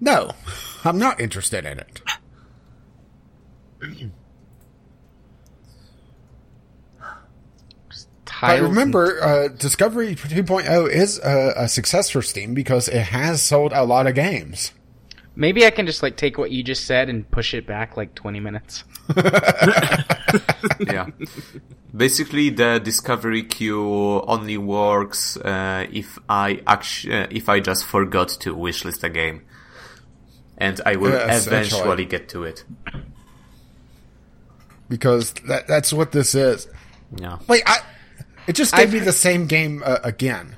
no, 0.00 0.30
I'm 0.84 0.98
not 0.98 1.20
interested 1.20 1.64
in 1.64 1.78
it. 1.78 2.02
But 8.40 8.60
remember, 8.60 9.22
uh, 9.22 9.48
Discovery 9.48 10.14
2.0 10.14 10.90
is 10.90 11.18
a, 11.18 11.54
a 11.56 11.68
success 11.68 12.10
for 12.10 12.20
Steam 12.20 12.52
because 12.54 12.88
it 12.88 13.00
has 13.00 13.42
sold 13.42 13.72
a 13.72 13.84
lot 13.84 14.06
of 14.06 14.14
games. 14.14 14.72
Maybe 15.36 15.66
I 15.66 15.70
can 15.70 15.86
just 15.86 16.02
like 16.02 16.16
take 16.16 16.38
what 16.38 16.50
you 16.50 16.62
just 16.62 16.86
said 16.86 17.08
and 17.10 17.30
push 17.30 17.52
it 17.54 17.66
back 17.66 17.96
like 17.96 18.14
20 18.14 18.40
minutes. 18.40 18.84
yeah 20.80 21.06
basically 21.96 22.50
the 22.50 22.80
discovery 22.82 23.42
queue 23.42 24.20
only 24.26 24.58
works 24.58 25.36
uh, 25.38 25.86
if 25.92 26.18
i 26.28 26.60
actu- 26.66 27.12
uh, 27.12 27.26
if 27.30 27.48
i 27.48 27.60
just 27.60 27.84
forgot 27.84 28.28
to 28.28 28.54
wishlist 28.54 29.02
a 29.04 29.08
game 29.08 29.42
and 30.58 30.80
i 30.84 30.96
will 30.96 31.12
Yeah, 31.12 31.36
eventually 31.36 32.04
get 32.04 32.28
to 32.30 32.42
it 32.42 32.64
because 34.88 35.32
that, 35.48 35.66
that's 35.68 35.92
what 35.92 36.12
this 36.12 36.34
is. 36.34 36.68
yeah 37.16 37.38
Wait, 37.48 37.62
I 37.66 37.78
it 38.46 38.54
just 38.54 38.74
gave 38.74 38.88
I've- 38.88 38.98
me 38.98 39.04
the 39.04 39.12
same 39.12 39.46
game 39.46 39.82
uh, 39.84 39.98
again. 40.04 40.56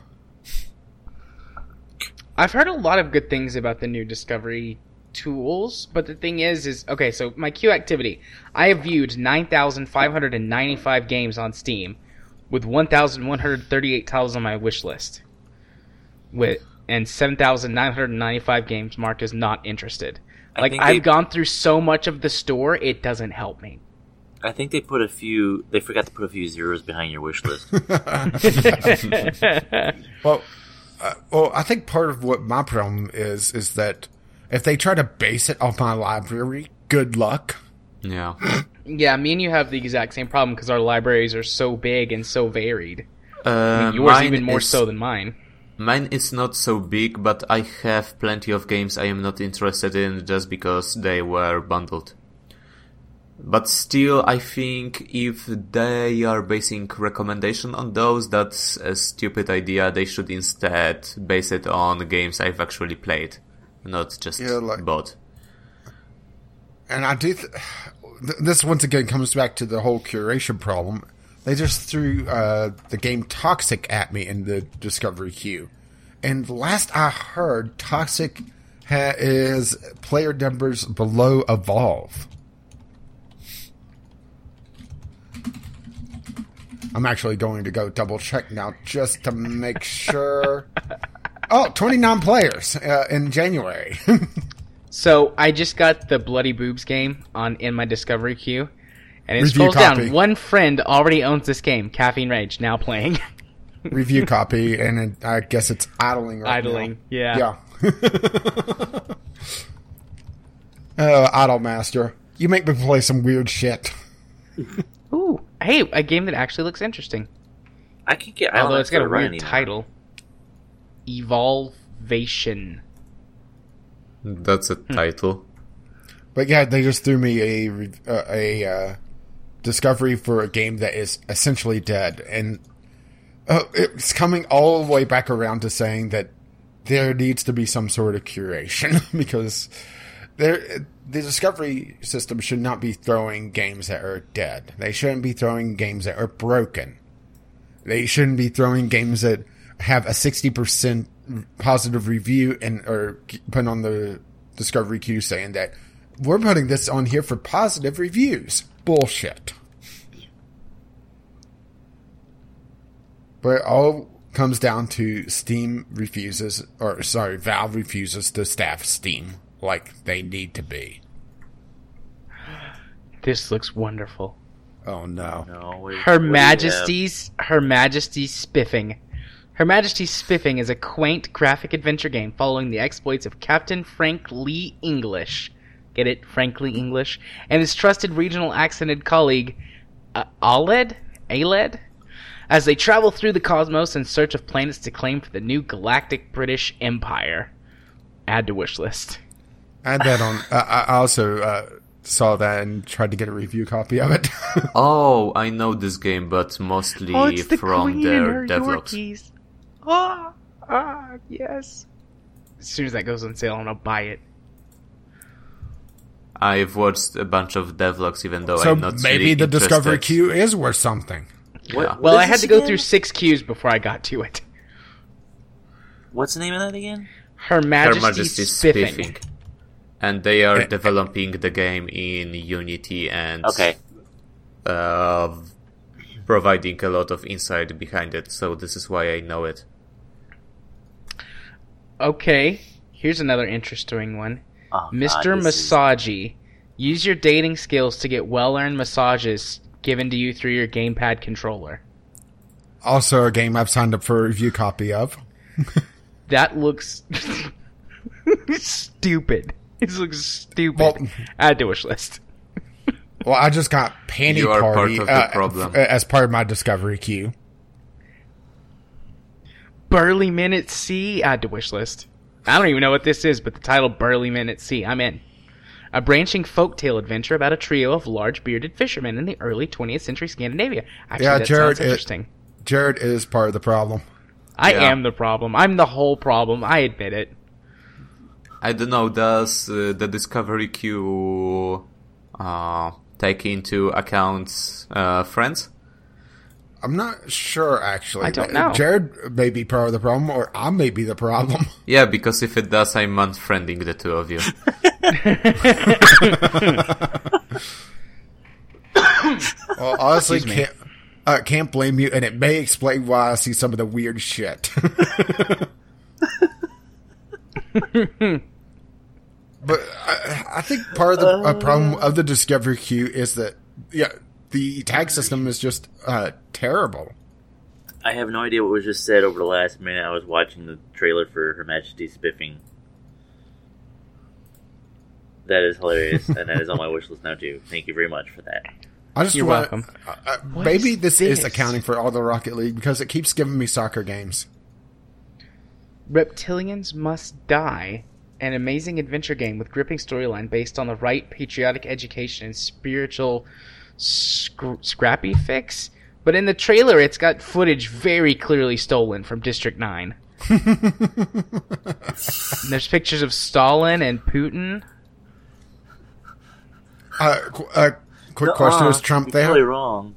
I've 2.39 2.53
heard 2.53 2.69
a 2.69 2.73
lot 2.73 2.99
of 2.99 3.11
good 3.13 3.29
things 3.29 3.57
about 3.57 3.81
the 3.81 3.87
new 3.89 4.05
Discovery 4.05 4.79
tools, 5.13 5.89
but 5.93 6.07
the 6.07 6.15
thing 6.15 6.39
is, 6.39 6.67
is 6.67 6.85
okay. 6.89 7.11
So 7.11 7.33
my 7.37 7.51
queue 7.51 7.71
activity, 7.73 8.21
I 8.55 8.69
have 8.69 8.85
viewed 8.85 9.19
nine 9.19 9.47
thousand 9.47 9.89
five 9.89 10.13
hundred 10.13 10.33
and 10.35 10.49
ninety-five 10.49 11.09
games 11.09 11.37
on 11.37 11.53
Steam, 11.53 11.97
with 12.49 12.65
one 12.65 12.87
thousand 12.87 13.27
one 13.27 13.41
hundred 13.41 13.65
thirty-eight 13.69 14.07
titles 14.07 14.37
on 14.37 14.43
my 14.43 14.57
wish 14.57 14.85
list, 14.85 15.23
with 16.33 16.63
and 16.89 17.09
seven 17.09 17.35
thousand 17.37 17.75
nine 17.75 17.93
hundred 17.93 18.11
ninety-five 18.13 18.67
games 18.69 18.97
marked 18.97 19.23
as 19.23 19.33
not 19.35 19.67
interested. 19.67 20.21
I 20.55 20.61
Like 20.61 20.73
I've 20.79 20.95
they- 20.97 21.01
gone 21.01 21.29
through 21.29 21.47
so 21.47 21.81
much 21.81 22.07
of 22.07 22.21
the 22.21 22.29
store, 22.29 22.77
it 22.77 23.03
doesn't 23.03 23.33
help 23.33 23.61
me. 23.61 23.81
I 24.41 24.53
think 24.53 24.71
they 24.71 24.81
put 24.81 25.03
a 25.03 25.09
few. 25.09 25.65
They 25.73 25.81
forgot 25.81 26.07
to 26.07 26.13
put 26.13 26.25
a 26.25 26.29
few 26.29 26.47
zeros 26.47 26.83
behind 26.83 27.11
your 27.11 27.21
wish 27.23 27.43
list. 27.45 27.67
Well, 30.25 30.43
uh, 31.01 31.15
well, 31.31 31.51
I 31.55 31.63
think 31.63 31.87
part 31.87 32.11
of 32.11 32.25
what 32.25 32.43
my 32.43 32.63
problem 32.63 33.11
is 33.15 33.53
is 33.53 33.75
that 33.75 34.09
if 34.51 34.63
they 34.63 34.77
try 34.77 34.95
to 34.95 35.05
base 35.05 35.49
it 35.49 35.61
off 35.61 35.79
my 35.79 35.93
library, 35.93 36.69
good 36.89 37.17
luck. 37.17 37.57
yeah 38.03 38.35
yeah, 38.87 39.17
me 39.17 39.33
and 39.33 39.43
you 39.43 39.51
have 39.51 39.71
the 39.71 39.79
exact 39.79 40.15
same 40.15 40.27
problem 40.29 40.55
because 40.55 40.71
our 40.71 40.81
libraries 40.81 41.35
are 41.35 41.43
so 41.43 41.77
big 41.77 42.13
and 42.13 42.25
so 42.27 42.49
varied. 42.49 43.07
uh, 43.45 43.93
Yours 43.95 44.11
mine 44.13 44.27
even 44.27 44.45
more 44.45 44.59
is- 44.59 44.69
so 44.69 44.85
than 44.87 44.97
mine. 44.97 45.35
Mine 45.81 46.09
is 46.11 46.33
not 46.33 46.57
so 46.57 46.81
big, 46.81 47.23
but 47.23 47.45
I 47.49 47.61
have 47.85 48.19
plenty 48.19 48.51
of 48.51 48.67
games 48.67 48.99
I 48.99 49.05
am 49.05 49.23
not 49.23 49.41
interested 49.41 49.95
in 49.95 50.27
just 50.27 50.51
because 50.51 50.95
they 50.95 51.23
were 51.23 51.61
bundled. 51.61 52.15
But 53.41 53.69
still, 53.69 54.25
I 54.27 54.39
think 54.41 55.15
if 55.15 55.47
they 55.47 56.25
are 56.25 56.43
basing 56.43 56.91
recommendation 56.99 57.75
on 57.75 57.93
those, 57.93 58.29
that's 58.29 58.77
a 58.79 58.97
stupid 58.97 59.49
idea. 59.49 59.93
They 59.93 60.05
should 60.07 60.29
instead 60.29 61.09
base 61.25 61.53
it 61.53 61.67
on 61.67 61.99
games 62.09 62.41
I've 62.41 62.61
actually 62.61 62.97
played, 62.97 63.37
not 63.85 64.19
just 64.21 64.41
Yeah, 64.41 64.55
like- 64.59 64.85
bought. 64.85 65.15
And 66.91 67.05
I 67.05 67.15
do. 67.15 67.35
Th- 67.35 67.47
th- 68.21 68.39
this 68.41 68.65
once 68.65 68.83
again 68.83 69.07
comes 69.07 69.35
back 69.35 69.55
to 69.57 69.67
the 69.67 69.81
whole 69.83 70.01
curation 70.01 70.59
problem. 70.59 71.05
They 71.45 71.55
just 71.55 71.89
threw 71.89 72.27
uh, 72.27 72.71
the 72.89 72.97
game 72.97 73.25
Toxikk 73.25 73.87
at 73.89 74.13
me 74.13 74.27
in 74.27 74.45
the 74.47 74.63
Discovery 74.63 75.31
queue, 75.31 75.71
and 76.23 76.49
last 76.49 76.95
I 76.97 77.11
heard, 77.11 77.79
Toxikk 77.79 78.45
ha- 78.89 79.15
is 79.19 79.77
player 80.03 80.33
numbers 80.33 80.85
below 80.87 81.45
Evolve. 81.49 82.27
I'm 86.95 87.07
actually 87.07 87.37
going 87.37 87.65
to 87.65 87.71
go 87.71 87.89
double 87.91 88.19
check 88.19 88.51
now 88.51 88.73
just 88.85 89.25
to 89.25 89.33
make 89.33 89.83
sure. 89.83 90.67
Oh, 91.51 91.71
29 91.75 92.21
players 92.21 92.77
uh, 92.77 93.05
in 93.11 93.31
January. 93.31 93.99
So 94.91 95.35
I 95.37 95.53
just 95.53 95.77
got 95.77 96.09
the 96.09 96.19
Bloody 96.19 96.53
Boobs 96.53 96.85
game 96.85 97.25
on 97.35 97.57
in 97.57 97.75
my 97.75 97.85
Discovery 97.85 98.35
queue, 98.35 98.69
and 99.29 99.37
it 99.39 99.43
Review 99.43 99.71
scrolls 99.71 99.75
copy. 99.75 100.05
down. 100.07 100.13
One 100.13 100.35
friend 100.35 100.81
already 100.81 101.23
owns 101.23 101.47
this 101.47 101.61
game, 101.61 101.91
Caffeine 101.91 102.31
Rage, 102.31 102.61
now 102.61 102.77
playing, 102.77 103.19
review 103.85 104.27
copy, 104.27 104.81
and 104.81 104.99
it, 104.99 105.25
I 105.25 105.41
guess 105.41 105.71
it's 105.71 105.87
idling 106.01 106.41
right 106.41 106.65
idling. 106.65 106.93
now. 106.93 106.97
Yeah. 107.11 107.57
Yeah. 107.83 107.91
oh, 110.99 111.29
Idle 111.33 111.59
Master. 111.59 112.15
You 112.39 112.49
make 112.49 112.67
me 112.67 112.75
play 112.75 113.01
some 113.01 113.23
weird 113.23 113.51
shit. 113.51 113.93
Ooh, 115.13 115.41
hey, 115.63 115.81
a 115.93 116.03
game 116.03 116.27
that 116.27 116.35
actually 116.35 116.65
looks 116.65 116.83
interesting. 116.83 117.29
I 118.07 118.15
can 118.15 118.33
get. 118.35 118.53
I 118.53 118.59
don't 118.59 118.65
Although 118.67 118.75
know 118.77 118.81
it's 118.81 118.89
if 118.91 118.93
got 118.93 118.99
a 118.99 119.01
they're 119.03 119.09
weird 119.09 119.27
anymore. 119.27 119.49
title. 119.51 119.87
Evolvation. 121.07 122.81
That's 124.25 124.71
a 124.71 124.75
Hmm. 124.75 124.93
title. 124.95 125.45
But 126.35 126.49
yeah, 126.49 126.65
they 126.65 126.83
just 126.83 127.05
threw 127.05 127.19
me 127.19 127.41
a 127.41 127.69
re- 127.69 127.93
uh, 128.07 128.23
a 128.29 128.65
uh, 128.65 128.95
discovery 129.63 130.15
for 130.17 130.41
a 130.43 130.49
game 130.49 130.79
that 130.79 130.95
is 130.95 131.19
essentially 131.29 131.81
dead, 131.81 132.21
and 132.29 132.61
uh, 133.49 133.65
it's 133.75 134.13
coming 134.13 134.45
all 134.47 134.85
the 134.85 134.93
way 134.93 135.05
back 135.05 135.31
around 135.31 135.61
to 135.61 135.71
saying 135.71 136.11
that 136.11 136.31
there 136.85 137.13
needs 137.15 137.43
to 137.45 137.53
be 137.53 137.67
some 137.67 137.89
sort 137.89 138.15
of 138.15 138.25
curation 138.25 139.03
because 139.19 139.69
there 140.37 140.87
the 141.09 141.23
discovery 141.23 141.97
system 142.03 142.39
should 142.39 142.61
not 142.61 142.81
be 142.81 142.93
throwing 142.93 143.51
games 143.51 143.87
that 143.87 144.05
are 144.05 144.21
dead. 144.35 144.75
They 144.79 144.93
shouldn't 144.93 145.23
be 145.23 145.33
throwing 145.33 145.75
games 145.75 146.05
that 146.05 146.19
are 146.19 146.27
broken. 146.27 146.99
They 147.85 148.05
shouldn't 148.05 148.37
be 148.37 148.51
throwing 148.51 148.89
games 148.89 149.23
that 149.23 149.45
have 149.81 150.05
a 150.07 150.13
sixty 150.13 150.51
percent 150.51 151.09
positive 151.59 152.09
review 152.09 152.59
and 152.61 152.81
or 152.87 153.21
put 153.51 153.67
on 153.67 153.83
the 153.83 154.21
discovery 154.57 154.99
queue 154.99 155.21
saying 155.21 155.53
that 155.53 155.73
we're 156.19 156.39
putting 156.39 156.67
this 156.67 156.89
on 156.89 157.07
here 157.07 157.23
for 157.23 157.37
positive 157.37 157.99
reviews. 157.99 158.65
Bullshit. 158.85 159.55
But 163.41 163.61
it 163.61 163.63
all 163.63 164.11
comes 164.33 164.59
down 164.59 164.89
to 164.89 165.29
Steam 165.29 165.87
refuses, 165.91 166.67
or 166.81 167.03
sorry, 167.03 167.39
Valve 167.39 167.77
refuses 167.77 168.31
to 168.33 168.45
staff 168.45 168.85
Steam 168.85 169.35
like 169.61 170.05
they 170.05 170.23
need 170.23 170.55
to 170.55 170.63
be. 170.63 171.01
This 173.23 173.51
looks 173.51 173.75
wonderful. 173.75 174.37
Oh 174.87 175.07
no. 175.07 175.45
No, 175.49 175.79
what- 175.79 175.95
Her 175.95 176.13
what 176.13 176.19
do 176.19 176.25
you 176.27 176.31
Majesty's 176.33 177.31
Her 177.39 177.61
Majesty's 177.61 178.35
Spiffing. 178.35 178.99
Her 179.55 179.65
Majesty's 179.65 180.11
Spiffing 180.11 180.59
is 180.59 180.71
a 180.71 180.75
quaint 180.75 181.33
graphic 181.33 181.73
adventure 181.73 182.09
game 182.09 182.33
following 182.33 182.71
the 182.71 182.79
exploits 182.79 183.27
of 183.27 183.41
Captain 183.41 183.83
Frank 183.85 184.31
Lee 184.31 184.77
English. 184.83 185.53
get 185.95 186.07
it, 186.07 186.25
frankly 186.25 186.71
English, 186.77 187.19
and 187.51 187.59
his 187.61 187.75
trusted 187.75 188.13
regional 188.13 188.53
accented 188.55 189.05
colleague, 189.05 189.57
uh, 190.15 190.23
Aled? 190.41 190.95
Aled? 191.29 191.81
As 192.49 192.65
they 192.65 192.77
travel 192.77 193.11
through 193.11 193.33
the 193.33 193.41
cosmos 193.41 193.97
in 193.97 194.05
search 194.05 194.33
of 194.37 194.47
planets 194.47 194.79
to 194.79 194.93
claim 194.93 195.21
for 195.21 195.31
the 195.31 195.41
new 195.41 195.61
galactic 195.61 196.33
British 196.33 196.73
Empire. 196.81 197.51
Add 198.29 198.47
to 198.47 198.55
wish 198.55 198.79
list. 198.79 199.19
Add 199.85 200.03
that 200.05 200.21
on. 200.21 200.37
Uh, 200.51 200.65
I 200.67 200.97
also 200.97 201.39
uh, 201.41 201.69
saw 202.03 202.37
that 202.37 202.63
and 202.63 202.87
tried 202.87 203.11
to 203.13 203.17
get 203.17 203.29
a 203.29 203.33
review 203.33 203.65
copy 203.67 204.01
of 204.01 204.11
it. 204.11 204.29
Oh, 204.75 205.33
I 205.37 205.51
know 205.51 205.75
this 205.75 205.97
game, 205.97 206.29
but 206.29 206.59
mostly 206.59 207.15
Oh, 207.15 207.25
it's 207.25 207.47
the 207.47 207.57
from 207.57 207.93
Queen 207.93 208.03
their 208.03 208.41
and 208.41 208.51
devlogs. 208.51 208.93
Yorkies. 208.93 209.31
Ah, 209.87 210.33
ah, 210.69 211.13
yes. 211.29 211.87
As 212.59 212.67
soon 212.69 212.87
as 212.87 212.93
that 212.93 213.05
goes 213.05 213.23
on 213.25 213.35
sale, 213.37 213.55
I'm 213.55 213.61
gonna 213.61 213.75
buy 213.75 214.03
it. 214.03 214.21
I've 216.41 216.77
watched 216.77 217.17
a 217.17 217.25
bunch 217.25 217.57
of 217.57 217.77
devlogs, 217.77 218.25
even 218.25 218.47
though 218.47 218.59
so 218.59 218.73
I'm 218.73 218.81
not 218.81 218.95
maybe 219.03 219.25
really 219.25 219.35
the 219.35 219.47
Discovery. 219.47 219.99
Queue 219.99 220.31
is 220.31 220.55
worth 220.55 220.77
something. 220.77 221.27
Yeah. 221.65 221.97
Well, 221.99 222.15
is 222.15 222.21
I 222.21 222.25
had 222.27 222.41
to 222.41 222.47
go 222.47 222.57
again? 222.57 222.67
through 222.69 222.77
six 222.79 223.11
queues 223.13 223.43
before 223.43 223.73
I 223.73 223.79
got 223.79 224.05
to 224.05 224.23
it. 224.23 224.41
What's 226.13 226.35
the 226.35 226.41
name 226.41 226.55
of 226.55 226.61
that 226.61 226.75
again? 226.77 227.09
Her 227.37 227.57
Her 227.57 227.63
Majesty's, 227.63 228.03
Majesty's 228.03 228.51
spiffing. 228.57 228.95
Spiffing. 228.95 229.17
And 230.01 230.23
they 230.23 230.45
are 230.45 230.61
Eh. 230.61 230.67
developing 230.67 231.33
the 231.33 231.51
game 231.51 231.89
in 231.89 232.33
Unity 232.35 233.11
and 233.11 233.45
Okay. 233.47 233.77
uh, 234.67 235.35
providing 236.27 236.83
a 236.85 236.89
lot 236.89 237.11
of 237.11 237.25
insight 237.27 237.79
behind 237.79 238.15
it, 238.15 238.31
so 238.31 238.55
this 238.55 238.77
is 238.77 238.89
why 238.91 239.11
I 239.13 239.21
know 239.21 239.45
it. 239.45 239.65
Okay, 242.01 242.61
here's 242.93 243.21
another 243.21 243.47
interesting 243.47 244.17
one. 244.19 244.41
Oh, 244.71 244.89
Mr. 244.93 245.25
God, 245.35 245.43
this 245.43 245.57
is- 245.57 245.71
Massagey. 245.73 246.35
Use 246.77 247.05
your 247.05 247.17
dating 247.17 247.57
skills 247.57 247.97
to 247.99 248.09
get 248.09 248.27
well-earned 248.29 248.77
massages 248.77 249.61
given 249.83 250.11
to 250.11 250.17
you 250.17 250.33
through 250.33 250.53
your 250.53 250.69
gamepad 250.69 251.21
controller. 251.21 251.81
Also, 252.85 253.25
a 253.25 253.33
game 253.33 253.57
I've 253.57 253.69
signed 253.71 253.95
up 253.95 254.05
for 254.05 254.21
a 254.21 254.29
review 254.29 254.51
copy 254.53 254.93
of. 254.93 255.17
That 256.29 256.59
looks 256.59 257.05
stupid. 258.59 259.55
It 259.81 259.93
looks 259.93 260.19
stupid. 260.25 260.79
Well- 260.81 261.09
Add 261.39 261.59
to 261.61 261.65
wish 261.67 261.85
list. 261.85 262.21
Well, 263.27 263.35
I 263.35 263.51
just 263.51 263.69
got 263.71 263.93
Panty 264.07 264.37
You 264.37 264.51
are 264.53 264.61
part 264.61 264.77
Party 264.77 264.99
of 264.99 265.07
the 265.07 265.13
uh, 265.13 265.31
problem. 265.33 265.75
as 265.75 266.05
part 266.05 266.25
of 266.25 266.31
my 266.31 266.45
Discovery 266.45 266.97
Queue. 266.99 267.33
Burly 269.91 270.31
Men 270.31 270.53
at 270.53 270.71
Sea. 270.71 271.23
Add 271.23 271.43
to 271.43 271.49
wish 271.49 271.73
list. 271.73 272.07
I 272.47 272.57
don't 272.59 272.69
even 272.69 272.81
know 272.81 272.91
what 272.93 273.05
this 273.05 273.25
is, 273.25 273.41
but 273.41 273.55
the 273.55 273.61
title 273.61 273.89
Burly 273.89 274.31
Men 274.31 274.49
at 274.49 274.61
Sea. 274.61 274.85
I'm 274.87 275.01
in. 275.01 275.21
A 275.93 276.01
branching 276.01 276.45
folktale 276.45 276.99
adventure 276.99 277.35
about 277.35 277.53
a 277.53 277.57
trio 277.57 277.93
of 277.93 278.07
large 278.07 278.45
bearded 278.45 278.77
fishermen 278.77 279.19
in 279.19 279.25
the 279.25 279.37
early 279.41 279.67
20th 279.67 280.03
century 280.03 280.29
Scandinavia. 280.29 280.85
Actually, 281.11 281.25
Yeah, 281.25 281.39
that 281.39 281.47
Jared, 281.47 281.77
sounds 281.77 281.81
it- 281.81 281.85
interesting. 281.91 282.27
Jared 282.65 282.99
is 282.99 283.25
part 283.25 283.49
of 283.49 283.53
the 283.55 283.61
problem. 283.61 284.03
I 284.57 284.73
Yeah. 284.73 284.91
am 284.91 285.03
the 285.03 285.13
problem. 285.13 285.57
I'm 285.57 285.77
the 285.77 285.87
whole 285.87 286.17
problem. 286.17 286.63
I 286.63 286.79
admit 286.79 287.13
it. 287.15 287.33
I 288.61 288.73
don't 288.73 288.91
know, 288.91 289.09
does 289.09 289.69
uh, 289.71 289.93
the 289.97 290.09
Discovery 290.09 290.69
Queue 290.69 291.87
uh, 292.39 292.91
take 293.19 293.47
into 293.47 293.89
account 293.91 294.87
uh, 294.91 295.23
friends? 295.25 295.69
I'm 296.83 296.97
not 296.97 297.31
sure, 297.31 297.83
actually. 297.83 298.27
I 298.27 298.31
don't 298.31 298.53
know. 298.53 298.73
Jared 298.73 299.37
may 299.37 299.51
be 299.51 299.65
part 299.65 299.89
of 299.89 299.93
the 299.93 300.01
problem, 300.01 300.31
or 300.31 300.51
I 300.55 300.71
may 300.71 300.91
be 300.91 301.05
the 301.05 301.17
problem. 301.17 301.67
Yeah, 301.87 302.05
because 302.05 302.43
if 302.43 302.57
it 302.59 302.69
does, 302.71 302.95
I'm 302.95 303.17
unfriending 303.17 303.85
the 303.85 303.95
two 303.95 304.13
of 304.13 304.31
you. 304.31 304.41
Well, 309.79 309.97
honestly, 310.01 310.39
Excuse 310.39 310.55
can't 310.55 310.77
uh, 311.27 311.41
can't 311.43 311.71
blame 311.71 312.01
you, 312.01 312.11
and 312.13 312.25
it 312.25 312.35
may 312.35 312.59
explain 312.59 313.07
why 313.07 313.33
I 313.33 313.35
see 313.35 313.53
some 313.53 313.73
of 313.73 313.79
the 313.79 313.87
weird 313.87 314.21
shit. 314.21 314.73
but 319.65 319.81
I, 320.07 320.45
I 320.57 320.63
think 320.63 320.83
part 320.95 321.15
of 321.15 321.21
the 321.21 321.29
uh, 321.29 321.55
problem 321.55 321.95
of 322.01 322.15
the 322.15 322.23
Discovery 322.23 322.77
Queue 322.77 323.07
is 323.07 323.35
that 323.35 323.55
yeah, 323.93 324.09
the 324.51 324.83
tag 324.83 325.11
system 325.11 325.47
is 325.47 325.59
just 325.59 325.89
uh, 326.07 326.33
terrible. 326.53 327.13
I 328.05 328.13
have 328.15 328.31
no 328.31 328.41
idea 328.41 328.63
what 328.63 328.73
was 328.73 328.85
just 328.85 329.05
said 329.05 329.25
over 329.25 329.39
the 329.39 329.45
last 329.45 329.81
minute. 329.81 330.05
I 330.05 330.11
was 330.11 330.25
watching 330.25 330.67
the 330.67 330.79
trailer 330.95 331.27
for 331.27 331.55
Her 331.55 331.65
Majesty's 331.65 332.15
Spiffing. 332.15 332.59
That 335.47 335.63
is 335.65 335.79
hilarious, 335.79 336.29
and 336.29 336.49
that 336.49 336.61
is 336.61 336.69
on 336.69 336.79
my 336.79 336.89
wish 336.89 337.09
list 337.11 337.25
now 337.25 337.35
too. 337.35 337.61
Thank 337.67 337.87
you 337.87 337.95
very 337.95 338.09
much 338.09 338.31
for 338.31 338.43
that. 338.43 338.67
I 339.17 339.25
just 339.25 339.35
You're 339.35 339.47
want, 339.47 339.73
welcome. 339.73 339.97
Uh, 340.07 340.15
uh, 340.27 340.37
maybe 340.63 340.91
is 340.91 341.01
this, 341.01 341.21
is 341.21 341.45
accounting 341.45 341.83
for 341.83 341.99
all 341.99 342.11
the 342.11 342.23
Rocket 342.23 342.55
League 342.55 342.77
because 342.77 343.01
it 343.01 343.07
keeps 343.07 343.33
giving 343.33 343.59
me 343.59 343.67
soccer 343.67 344.03
games. 344.03 344.47
Reptilians 346.11 346.95
Must 346.95 347.47
Die, 347.47 348.05
an 348.41 348.53
amazing 348.53 348.99
adventure 348.99 349.35
game 349.35 349.59
with 349.59 349.71
gripping 349.71 349.99
storyline 349.99 350.49
based 350.49 350.79
on 350.79 350.87
the 350.87 350.97
right 350.97 351.29
patriotic 351.29 351.87
education 351.87 352.47
and 352.47 352.57
spiritual 352.57 353.45
scr- 353.97 354.75
scrappy 354.81 355.35
fix. 355.35 355.91
But 356.25 356.35
in 356.35 356.47
the 356.47 356.55
trailer, 356.55 356.99
it's 356.99 357.19
got 357.19 357.43
footage 357.43 357.89
very 357.89 358.35
clearly 358.35 358.77
stolen 358.77 359.25
from 359.25 359.41
District 359.41 359.79
9. 359.79 360.15
And 362.63 362.73
there's 362.73 362.89
pictures 362.89 363.23
of 363.23 363.33
Stalin 363.33 364.03
and 364.03 364.21
Putin. 364.21 364.83
Uh, 367.21 367.39
qu- 367.53 367.67
uh, 367.75 367.91
quick 368.35 368.55
question: 368.55 368.85
Uh-uh, 368.85 368.91
Is 368.91 369.01
Trump 369.01 369.33
there? 369.33 369.47
Totally 369.47 369.63
wrong. 369.63 370.15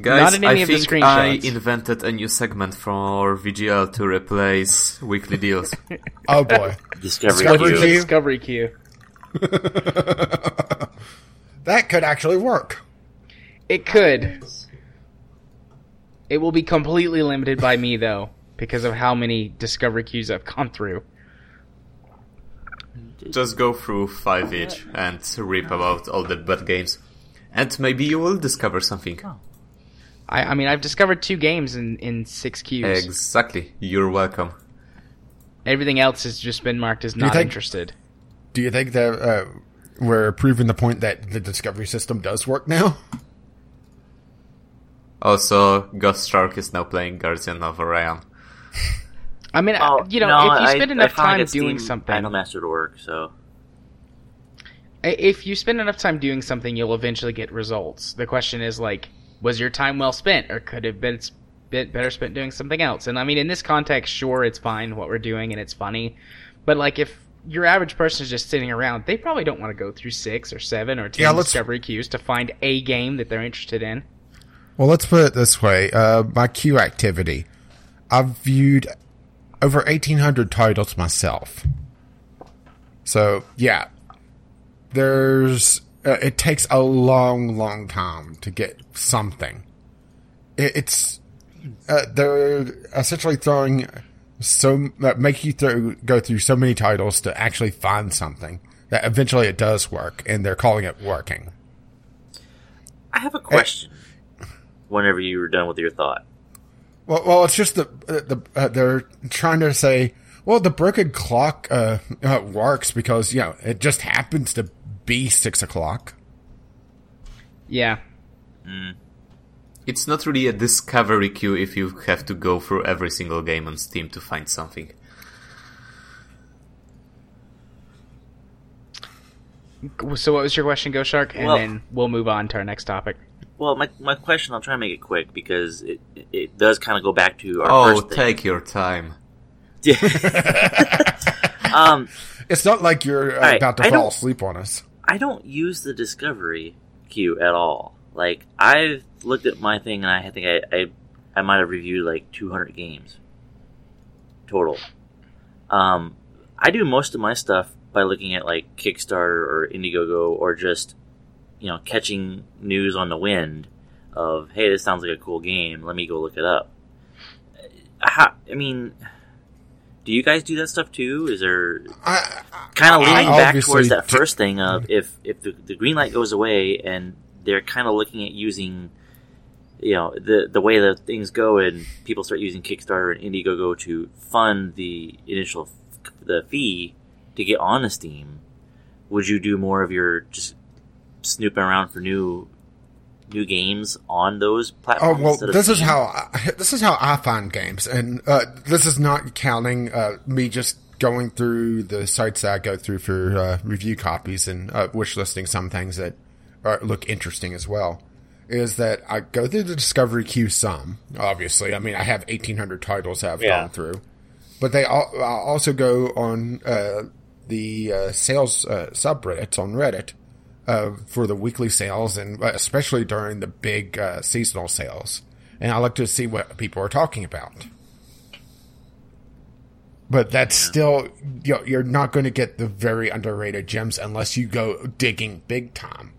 Guys, 0.00 0.34
in 0.34 0.44
any 0.44 0.60
I 0.60 0.62
of 0.62 0.68
the 0.68 0.78
think 0.78 1.04
I 1.04 1.26
invented 1.42 2.02
a 2.02 2.10
new 2.10 2.26
segment 2.26 2.74
for 2.74 3.36
VGL 3.36 3.92
to 3.92 4.06
replace 4.06 5.00
weekly 5.00 5.36
deals. 5.36 5.74
Oh 6.26 6.42
boy, 6.42 6.74
Discovery, 7.00 7.44
Discovery 7.44 7.68
Queue. 7.68 7.78
Queue. 7.78 7.94
Discovery 7.94 8.38
Queue. 8.38 8.76
that 11.64 11.88
could 11.90 12.02
actually 12.02 12.38
work. 12.38 12.82
It 13.68 13.84
could. 13.84 14.42
It 16.30 16.38
will 16.38 16.52
be 16.52 16.62
completely 16.62 17.22
limited 17.22 17.60
by 17.60 17.76
me, 17.76 17.98
though, 17.98 18.30
because 18.56 18.84
of 18.84 18.94
how 18.94 19.14
many 19.14 19.50
Discovery 19.58 20.02
Queues 20.02 20.30
I've 20.30 20.46
gone 20.46 20.70
through. 20.70 21.02
Just 23.30 23.58
go 23.58 23.74
through 23.74 24.08
five 24.08 24.54
each 24.54 24.86
and 24.94 25.20
rip 25.38 25.66
about 25.66 26.08
all 26.08 26.24
the 26.24 26.36
bad 26.36 26.66
games. 26.66 26.98
And 27.52 27.78
maybe 27.78 28.04
you 28.06 28.18
will 28.18 28.38
discover 28.38 28.80
something. 28.80 29.20
Oh. 29.24 29.40
I, 30.34 30.50
I 30.50 30.54
mean, 30.54 30.66
I've 30.66 30.80
discovered 30.80 31.22
two 31.22 31.36
games 31.36 31.76
in, 31.76 31.96
in 31.98 32.24
six 32.26 32.60
queues. 32.60 33.04
Exactly. 33.04 33.72
You're 33.78 34.10
welcome. 34.10 34.50
Everything 35.64 36.00
else 36.00 36.24
has 36.24 36.40
just 36.40 36.64
been 36.64 36.78
marked 36.80 37.04
as 37.04 37.14
you 37.14 37.22
not 37.22 37.32
think- 37.34 37.46
interested. 37.46 37.92
Do 38.52 38.60
you 38.60 38.70
think 38.70 38.92
that 38.92 39.12
uh, 39.20 39.44
we're 40.00 40.32
proving 40.32 40.66
the 40.66 40.74
point 40.74 41.00
that 41.00 41.30
the 41.30 41.40
Discovery 41.40 41.86
system 41.86 42.20
does 42.20 42.46
work 42.46 42.66
now? 42.68 42.96
Also, 45.22 45.82
Ghost 45.98 46.28
Shark 46.28 46.58
is 46.58 46.72
now 46.72 46.84
playing 46.84 47.18
Guardian 47.18 47.62
of 47.62 47.80
Orion. 47.80 48.20
I 49.52 49.60
mean, 49.60 49.76
Oh, 49.80 50.04
you 50.08 50.20
know, 50.20 50.26
no, 50.28 50.52
if 50.54 50.60
you 50.62 50.68
spend 50.68 50.90
I 50.90 50.94
enough 50.94 51.12
finally 51.12 51.44
time 51.46 51.52
doing 51.52 51.78
something, 51.78 52.14
Idle 52.14 52.30
Master 52.30 52.60
to 52.60 52.68
work, 52.68 52.98
so 52.98 53.32
if 55.04 55.46
you 55.46 55.54
spend 55.54 55.80
enough 55.80 55.96
time 55.96 56.18
doing 56.18 56.42
something, 56.42 56.76
you'll 56.76 56.94
eventually 56.94 57.32
get 57.32 57.52
results. 57.52 58.14
The 58.14 58.26
question 58.26 58.60
is 58.60 58.80
like, 58.80 59.08
was 59.44 59.60
your 59.60 59.68
time 59.68 59.98
well 59.98 60.12
spent, 60.12 60.50
or 60.50 60.58
could 60.58 60.86
it 60.86 60.94
have 60.94 61.00
been 61.02 61.20
better 61.70 62.10
spent 62.10 62.32
doing 62.32 62.50
something 62.50 62.80
else? 62.80 63.06
And 63.06 63.18
I 63.18 63.24
mean, 63.24 63.36
in 63.36 63.46
this 63.46 63.60
context, 63.60 64.12
sure, 64.12 64.42
it's 64.42 64.58
fine 64.58 64.96
what 64.96 65.08
we're 65.08 65.18
doing 65.18 65.52
and 65.52 65.60
it's 65.60 65.74
funny, 65.74 66.16
but 66.64 66.78
like 66.78 66.98
if 66.98 67.20
your 67.46 67.66
average 67.66 67.98
person 67.98 68.24
is 68.24 68.30
just 68.30 68.48
sitting 68.48 68.70
around, 68.70 69.04
they 69.04 69.18
probably 69.18 69.44
don't 69.44 69.60
want 69.60 69.70
to 69.70 69.74
go 69.74 69.92
through 69.92 70.12
six 70.12 70.50
or 70.50 70.58
seven 70.58 70.98
or 70.98 71.10
ten 71.10 71.22
Yeah, 71.24 71.32
discovery 71.34 71.78
queues 71.78 72.08
to 72.08 72.18
find 72.18 72.52
a 72.62 72.80
game 72.80 73.18
that 73.18 73.28
they're 73.28 73.44
interested 73.44 73.82
in. 73.82 74.02
Well, 74.78 74.88
let's 74.88 75.04
put 75.04 75.20
it 75.26 75.34
this 75.34 75.60
way: 75.60 75.90
uh, 75.90 76.22
my 76.34 76.48
queue 76.48 76.78
activity. 76.78 77.44
I've 78.10 78.38
viewed 78.38 78.86
over 79.60 79.84
eighteen 79.86 80.18
hundred 80.18 80.50
titles 80.50 80.96
myself. 80.96 81.66
So 83.04 83.44
yeah, 83.56 83.88
there's. 84.94 85.82
Uh, 86.04 86.18
it 86.20 86.36
takes 86.36 86.66
a 86.70 86.80
long, 86.80 87.56
long 87.56 87.88
time 87.88 88.36
to 88.36 88.50
get 88.50 88.80
something. 88.92 89.64
It, 90.56 90.76
it's 90.76 91.20
uh, 91.88 92.02
they're 92.12 92.62
essentially 92.94 93.36
throwing 93.36 93.86
so 94.40 94.90
uh, 95.02 95.14
make 95.16 95.44
you 95.44 95.52
through, 95.52 95.96
go 96.04 96.20
through 96.20 96.40
so 96.40 96.56
many 96.56 96.74
titles 96.74 97.20
to 97.22 97.38
actually 97.38 97.70
find 97.70 98.12
something 98.12 98.60
that 98.90 99.04
eventually 99.04 99.46
it 99.46 99.56
does 99.56 99.90
work, 99.90 100.22
and 100.26 100.44
they're 100.44 100.54
calling 100.54 100.84
it 100.84 101.00
working. 101.00 101.50
I 103.12 103.20
have 103.20 103.34
a 103.34 103.40
question. 103.40 103.90
Whenever 104.88 105.20
you 105.20 105.38
were 105.38 105.48
done 105.48 105.66
with 105.66 105.78
your 105.78 105.90
thought, 105.90 106.24
Well, 107.06 107.22
well, 107.26 107.44
it's 107.44 107.56
just 107.56 107.74
the 107.74 107.84
the 108.06 108.42
uh, 108.54 108.68
they're 108.68 109.02
trying 109.30 109.60
to 109.60 109.72
say, 109.72 110.14
Well, 110.44 110.60
the 110.60 110.70
broken 110.70 111.10
clock 111.10 111.66
uh, 111.70 111.98
uh, 112.22 112.42
works 112.44 112.90
because 112.90 113.32
you 113.32 113.40
know 113.40 113.56
it 113.62 113.80
just 113.80 114.02
happens 114.02 114.52
to 114.54 114.68
be 115.06 115.28
six 115.28 115.62
o'clock. 115.62 116.14
Yeah. 117.68 117.98
It's 119.86 120.06
not 120.06 120.24
really 120.26 120.46
a 120.46 120.52
discovery 120.52 121.28
queue 121.28 121.54
if 121.54 121.76
you 121.76 121.90
have 122.06 122.24
to 122.26 122.34
go 122.34 122.58
through 122.60 122.84
every 122.84 123.10
single 123.10 123.42
game 123.42 123.66
on 123.66 123.76
Steam 123.76 124.08
to 124.10 124.20
find 124.20 124.48
something. 124.48 124.90
So 130.14 130.32
what 130.32 130.42
was 130.42 130.56
your 130.56 130.64
question, 130.64 130.92
Ghost 130.92 131.10
Shark? 131.10 131.34
And 131.34 131.46
Well- 131.46 131.56
then 131.58 131.82
we'll 131.90 132.08
move 132.08 132.26
on 132.28 132.48
to 132.48 132.56
our 132.58 132.64
next 132.64 132.84
topic. 132.84 133.16
Well, 133.58 133.76
my, 133.76 133.88
my 134.00 134.14
question, 134.16 134.52
I'll 134.54 134.60
try 134.60 134.74
and 134.74 134.80
make 134.80 134.92
it 134.92 135.00
quick 135.00 135.32
because 135.32 135.82
it 135.82 136.00
it 136.32 136.58
does 136.58 136.80
kind 136.80 136.98
of 136.98 137.04
go 137.04 137.12
back 137.12 137.38
to 137.38 137.62
our 137.62 137.70
Oh, 137.70 137.94
first 137.94 138.08
thing. 138.08 138.16
take 138.16 138.42
your 138.44 138.60
time. 138.60 139.14
um, 141.72 142.08
It's 142.48 142.64
not 142.64 142.82
like 142.82 143.04
you're 143.04 143.36
uh, 143.36 143.40
right, 143.40 143.56
about 143.56 143.76
to 143.76 143.84
I 143.84 143.90
fall 143.90 144.08
asleep 144.08 144.42
on 144.42 144.56
us. 144.56 144.82
I 145.06 145.18
don't 145.18 145.44
use 145.44 145.82
the 145.82 145.92
discovery 145.92 146.76
queue 147.08 147.38
at 147.40 147.54
all. 147.54 147.96
Like 148.14 148.46
I've 148.58 149.04
looked 149.22 149.46
at 149.46 149.60
my 149.60 149.78
thing 149.78 150.04
and 150.04 150.10
I 150.10 150.30
think 150.30 150.46
I 150.46 150.76
I, 150.76 150.86
I 151.36 151.42
might 151.42 151.58
have 151.58 151.68
reviewed 151.68 152.04
like 152.04 152.30
200 152.32 152.74
games 152.74 153.18
total. 154.46 154.78
Um, 155.70 156.16
I 156.58 156.70
do 156.70 156.84
most 156.84 157.14
of 157.14 157.20
my 157.20 157.34
stuff 157.34 157.72
by 157.92 158.02
looking 158.02 158.34
at 158.34 158.44
like 158.44 158.76
Kickstarter 158.76 159.46
or 159.48 159.68
Indiegogo 159.72 160.30
or 160.30 160.54
just 160.54 160.94
you 161.60 161.68
know 161.68 161.78
catching 161.84 162.44
news 162.60 162.96
on 162.96 163.08
the 163.08 163.16
wind 163.16 163.68
of 164.12 164.50
hey 164.52 164.68
this 164.68 164.84
sounds 164.84 165.02
like 165.02 165.16
a 165.16 165.20
cool 165.20 165.40
game 165.40 165.82
let 165.82 165.96
me 165.96 166.06
go 166.06 166.20
look 166.20 166.36
it 166.36 166.44
up. 166.44 166.70
How, 168.00 168.34
I 168.50 168.54
mean, 168.54 168.92
do 170.04 170.12
you 170.12 170.22
guys 170.22 170.42
do 170.42 170.56
that 170.56 170.68
stuff 170.68 170.92
too? 170.92 171.28
Is 171.28 171.40
there 171.40 171.80
kind 172.74 172.94
of 172.94 173.08
I 173.08 173.20
leaning 173.20 173.32
back 173.32 173.60
towards 173.60 173.88
that 173.88 174.06
do- 174.06 174.16
first 174.16 174.36
thing 174.36 174.60
of 174.60 174.90
if 174.90 175.12
if 175.24 175.40
the, 175.40 175.52
the 175.52 175.74
green 175.74 175.96
light 175.96 176.12
goes 176.12 176.32
away 176.32 176.78
and 176.78 177.16
they're 177.44 177.62
kind 177.62 177.86
of 177.88 177.94
looking 177.94 178.24
at 178.24 178.32
using 178.32 178.90
you 179.80 179.94
know 179.94 180.14
the 180.14 180.48
the 180.50 180.60
way 180.60 180.78
that 180.80 181.00
things 181.00 181.30
go 181.30 181.58
and 181.58 181.86
people 182.04 182.24
start 182.24 182.40
using 182.40 182.62
Kickstarter 182.62 183.14
and 183.14 183.22
Indiegogo 183.22 183.78
to 183.80 184.08
fund 184.18 184.74
the 184.76 185.14
initial 185.26 185.68
f- 186.04 186.12
the 186.22 186.44
fee 186.48 186.94
to 187.36 187.44
get 187.44 187.58
on 187.58 187.82
the 187.82 187.90
Steam, 187.90 188.40
would 189.08 189.26
you 189.28 189.40
do 189.40 189.56
more 189.58 189.82
of 189.82 189.90
your 189.90 190.20
just 190.30 190.54
snooping 191.22 191.62
around 191.62 191.88
for 191.88 192.00
new 192.00 192.48
new 193.32 193.44
games 193.46 193.96
on 194.08 194.38
those 194.38 194.70
platforms. 194.70 195.20
Oh 195.20 195.22
well, 195.22 195.52
this 195.52 195.68
is 195.68 195.76
Steam? 195.78 195.88
how 195.88 196.02
I, 196.32 196.50
this 196.58 196.72
is 196.72 196.80
how 196.80 196.96
I 197.00 197.16
find 197.16 197.52
games, 197.52 197.86
and 197.86 198.20
uh, 198.26 198.44
this 198.66 198.86
is 198.86 198.98
not 198.98 199.34
counting 199.34 199.92
uh, 199.92 200.18
me 200.26 200.48
just 200.48 200.78
going 200.98 201.30
through 201.30 201.82
the 201.82 202.06
sites 202.06 202.42
that 202.42 202.52
I 202.52 202.58
go 202.58 202.76
through 202.76 202.98
for 202.98 203.36
uh, 203.36 203.58
review 203.64 203.96
copies 203.96 204.46
and 204.46 204.70
uh, 204.70 204.88
wish 204.94 205.16
listing 205.16 205.44
some 205.46 205.68
things 205.68 205.96
that 205.96 206.14
are, 206.64 206.78
look 206.82 207.08
interesting 207.08 207.52
as 207.52 207.66
well. 207.66 208.00
Is 208.48 208.76
that 208.76 209.02
I 209.08 209.20
go 209.20 209.46
through 209.46 209.64
the 209.64 209.74
discovery 209.74 210.22
queue 210.22 210.48
some, 210.50 210.98
obviously. 211.18 211.74
I 211.74 211.78
mean, 211.78 211.94
I 211.94 212.02
have 212.02 212.24
eighteen 212.28 212.58
hundred 212.58 212.82
titles 212.82 213.24
I've 213.24 213.42
Yeah. 213.42 213.62
gone 213.62 213.70
through, 213.70 214.00
but 214.60 214.72
they 214.72 214.84
all, 214.84 215.10
I 215.16 215.22
also 215.24 215.72
go 215.72 216.08
on 216.14 216.60
uh, 216.64 217.04
the 217.48 217.92
uh, 217.92 218.12
sales 218.12 218.64
uh, 218.66 218.90
subreddits 218.92 219.58
on 219.58 219.72
Reddit 219.72 220.12
uh, 220.66 220.92
for 221.06 221.26
the 221.26 221.34
weekly 221.34 221.68
sales 221.68 222.16
and 222.16 222.42
uh, 222.42 222.46
especially 222.54 223.04
during 223.04 223.40
the 223.40 223.46
big 223.46 223.98
uh, 223.98 224.22
seasonal 224.22 224.68
sales. 224.68 225.22
And 225.60 225.70
I 225.72 225.78
like 225.78 225.94
to 225.96 226.06
see 226.06 226.26
what 226.26 226.56
people 226.56 226.82
are 226.82 226.88
talking 226.88 227.24
about. 227.24 227.52
But 230.10 230.30
that's 230.30 230.54
still, 230.54 231.08
you 231.42 231.54
know, 231.54 231.62
you're 231.64 231.82
not 231.82 232.12
going 232.12 232.24
to 232.24 232.30
get 232.30 232.58
the 232.58 232.66
very 232.66 233.08
underrated 233.08 233.66
gems 233.66 233.98
unless 233.98 234.36
you 234.36 234.46
go 234.46 234.86
digging 234.98 235.42
big 235.48 235.74
time. 235.74 236.12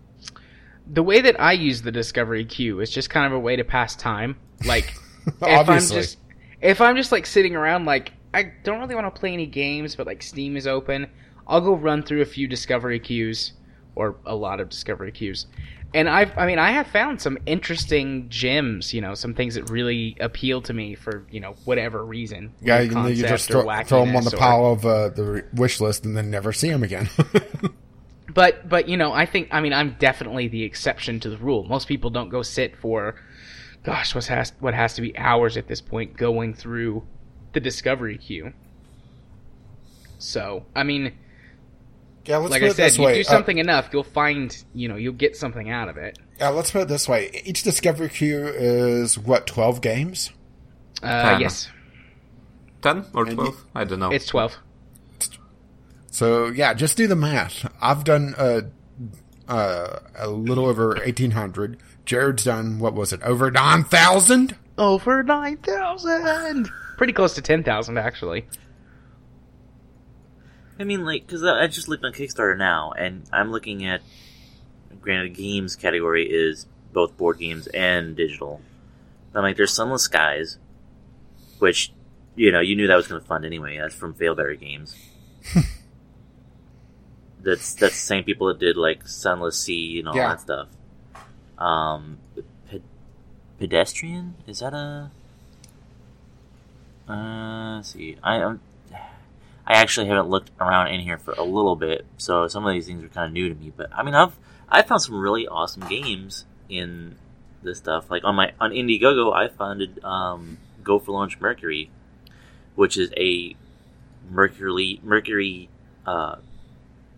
The 0.86 1.02
way 1.02 1.20
that 1.20 1.40
I 1.40 1.52
use 1.52 1.82
the 1.82 1.92
discovery 1.92 2.44
queue 2.44 2.80
is 2.80 2.90
just 2.90 3.10
kind 3.10 3.26
of 3.26 3.32
a 3.32 3.38
way 3.38 3.56
to 3.56 3.64
pass 3.64 3.94
time. 3.94 4.36
Like 4.64 4.94
if 5.26 5.42
I'm 5.42 5.60
Obviously. 5.60 5.96
just 5.96 6.18
if 6.60 6.80
I'm 6.80 6.96
just 6.96 7.12
like 7.12 7.26
sitting 7.26 7.54
around 7.56 7.84
like 7.84 8.12
I 8.34 8.52
don't 8.64 8.80
really 8.80 8.94
want 8.94 9.12
to 9.12 9.18
play 9.18 9.32
any 9.32 9.46
games, 9.46 9.96
but 9.96 10.06
like 10.06 10.22
Steam 10.22 10.56
is 10.56 10.66
open, 10.66 11.08
I'll 11.46 11.60
go 11.60 11.74
run 11.74 12.02
through 12.02 12.22
a 12.22 12.26
few 12.26 12.48
discovery 12.48 13.00
queues 13.00 13.52
or 13.96 14.16
a 14.24 14.36
lot 14.36 14.60
of 14.60 14.68
discovery 14.68 15.10
queues. 15.10 15.46
And 15.94 16.08
I've 16.08 16.36
I 16.38 16.46
mean 16.46 16.58
I 16.58 16.70
have 16.70 16.86
found 16.86 17.20
some 17.20 17.38
interesting 17.46 18.28
gems, 18.28 18.94
you 18.94 19.00
know, 19.00 19.14
some 19.14 19.34
things 19.34 19.54
that 19.56 19.70
really 19.70 20.16
appeal 20.20 20.62
to 20.62 20.72
me 20.72 20.94
for, 20.94 21.26
you 21.30 21.40
know, 21.40 21.54
whatever 21.64 22.04
reason. 22.04 22.52
Yeah, 22.60 22.80
and 22.80 23.16
you 23.16 23.26
just 23.26 23.48
throw, 23.48 23.62
throw 23.84 24.04
them 24.04 24.14
on 24.14 24.24
the 24.24 24.36
pile 24.36 24.66
of 24.66 24.86
uh, 24.86 25.08
the 25.08 25.44
wish 25.54 25.80
list 25.80 26.04
and 26.04 26.16
then 26.16 26.30
never 26.30 26.52
see 26.52 26.70
them 26.70 26.82
again. 26.82 27.08
But 28.36 28.68
but 28.68 28.86
you 28.86 28.98
know, 28.98 29.14
I 29.14 29.24
think 29.24 29.48
I 29.50 29.60
mean 29.60 29.72
I'm 29.72 29.96
definitely 29.98 30.48
the 30.48 30.62
exception 30.64 31.20
to 31.20 31.30
the 31.30 31.38
rule. 31.38 31.64
Most 31.64 31.88
people 31.88 32.10
don't 32.10 32.28
go 32.28 32.42
sit 32.42 32.76
for 32.76 33.14
gosh, 33.82 34.14
what 34.14 34.26
has 34.26 34.52
what 34.60 34.74
has 34.74 34.92
to 34.94 35.00
be 35.00 35.16
hours 35.16 35.56
at 35.56 35.68
this 35.68 35.80
point 35.80 36.18
going 36.18 36.52
through 36.52 37.06
the 37.54 37.60
discovery 37.60 38.18
queue. 38.18 38.52
So, 40.18 40.66
I 40.74 40.82
mean, 40.82 41.14
yeah, 42.26 42.36
let's 42.38 42.50
like 42.50 42.60
put 42.62 42.66
I 42.66 42.70
it 42.70 42.74
said, 42.76 42.84
this 42.86 42.98
you 42.98 43.04
way. 43.04 43.14
do 43.14 43.20
Uh, 43.20 43.24
something 43.24 43.58
enough, 43.58 43.88
you'll 43.92 44.02
find, 44.04 44.56
you 44.74 44.88
know, 44.88 44.96
you'll 44.96 45.12
get 45.14 45.36
something 45.36 45.70
out 45.70 45.88
of 45.88 45.96
it. 45.96 46.18
yeah, 46.38 46.48
let's 46.50 46.70
put 46.70 46.82
it 46.82 46.88
this 46.88 47.08
way. 47.08 47.30
Each 47.44 47.62
discovery 47.62 48.08
queue 48.08 48.46
is 48.46 49.18
what 49.18 49.46
twelve 49.46 49.80
games. 49.80 50.30
Uh, 51.02 51.30
Ten. 51.32 51.40
yes, 51.40 51.68
10 52.82 53.04
or 53.14 53.26
And 53.26 53.34
12? 53.36 53.64
I 53.74 53.84
don't 53.84 53.98
know. 54.00 54.10
it's 54.10 54.26
12. 54.26 54.56
So 56.10 56.46
yeah, 56.46 56.72
just 56.74 56.96
do 56.96 57.06
the 57.06 57.16
math. 57.16 57.70
I've 57.80 58.04
done 58.04 58.34
uh, 58.38 58.62
uh, 59.48 59.98
a 60.16 60.28
little 60.28 60.66
over 60.66 60.98
eighteen 61.02 61.32
hundred. 61.32 61.78
Jared's 62.06 62.44
done 62.44 62.78
what 62.78 62.94
was 62.94 63.12
it? 63.12 63.22
Over 63.22 63.50
nine 63.50 63.84
thousand. 63.84 64.56
Over 64.78 65.22
9,000. 65.22 66.70
Pretty 66.98 67.14
close 67.14 67.32
to 67.34 67.40
10,000 67.40 67.96
actually. 67.96 68.46
I 70.78 70.84
mean, 70.84 71.04
like, 71.04 71.26
because 71.26 71.42
I 71.42 71.66
just 71.68 71.88
looked 71.88 72.04
on 72.04 72.12
Kickstarter 72.12 72.56
now, 72.56 72.92
and 72.92 73.24
I'm 73.32 73.50
looking 73.52 73.84
at. 73.86 74.02
Granted, 75.00 75.34
games 75.34 75.76
category 75.76 76.26
is 76.28 76.66
both 76.92 77.16
board 77.16 77.38
games 77.38 77.66
and 77.68 78.16
digital. 78.16 78.60
I'm 79.34 79.42
like, 79.42 79.56
there's 79.56 79.72
Sunless 79.72 80.02
Skies, 80.02 80.58
which, 81.60 81.92
you 82.34 82.50
know, 82.50 82.58
you 82.60 82.74
knew 82.74 82.88
that 82.88 82.96
was 82.96 83.06
going 83.06 83.20
to 83.20 83.26
fund 83.26 83.44
anyway. 83.44 83.78
That's 83.78 83.94
from 83.94 84.14
Failbetter 84.14 84.58
Games. 84.58 84.96
that's 87.42 87.74
that's 87.74 87.94
the 87.94 88.00
same 88.00 88.24
people 88.24 88.48
that 88.48 88.58
did 88.58 88.76
like 88.76 89.06
Sunless 89.06 89.58
Sea 89.60 89.98
and 90.00 90.08
all 90.08 90.16
Yeah. 90.16 90.28
that 90.30 90.40
stuff. 90.40 90.68
Um, 91.58 92.18
Pe- 92.70 92.80
pedestrian 93.58 94.34
is 94.46 94.58
that 94.60 94.74
a? 94.74 95.10
Uh, 97.08 97.76
let's 97.76 97.90
see, 97.92 98.16
I 98.22 98.40
um, 98.42 98.60
I 99.66 99.74
actually 99.74 100.06
haven't 100.06 100.28
looked 100.28 100.50
around 100.60 100.88
in 100.88 101.00
here 101.00 101.18
for 101.18 101.32
a 101.32 101.42
little 101.42 101.74
bit, 101.74 102.06
so 102.18 102.46
some 102.46 102.64
of 102.64 102.72
these 102.72 102.86
things 102.86 103.02
are 103.02 103.08
kind 103.08 103.26
of 103.26 103.32
new 103.32 103.48
to 103.48 103.54
me. 103.54 103.72
But 103.76 103.90
I 103.92 104.02
mean, 104.02 104.14
I've 104.14 104.36
I 104.68 104.82
found 104.82 105.02
some 105.02 105.18
really 105.18 105.48
awesome 105.48 105.86
games 105.88 106.44
in 106.68 107.16
this 107.62 107.78
stuff. 107.78 108.10
Like 108.10 108.24
on 108.24 108.36
my 108.36 108.52
on 108.60 108.70
Indiegogo, 108.70 109.34
I 109.34 109.48
founded 109.48 110.02
um, 110.04 110.58
Go 110.84 110.98
for 110.98 111.12
Launch 111.12 111.40
Mercury, 111.40 111.90
which 112.76 112.96
is 112.96 113.12
a 113.16 113.56
Mercury 114.30 115.00
Mercury 115.02 115.68
uh, 116.06 116.36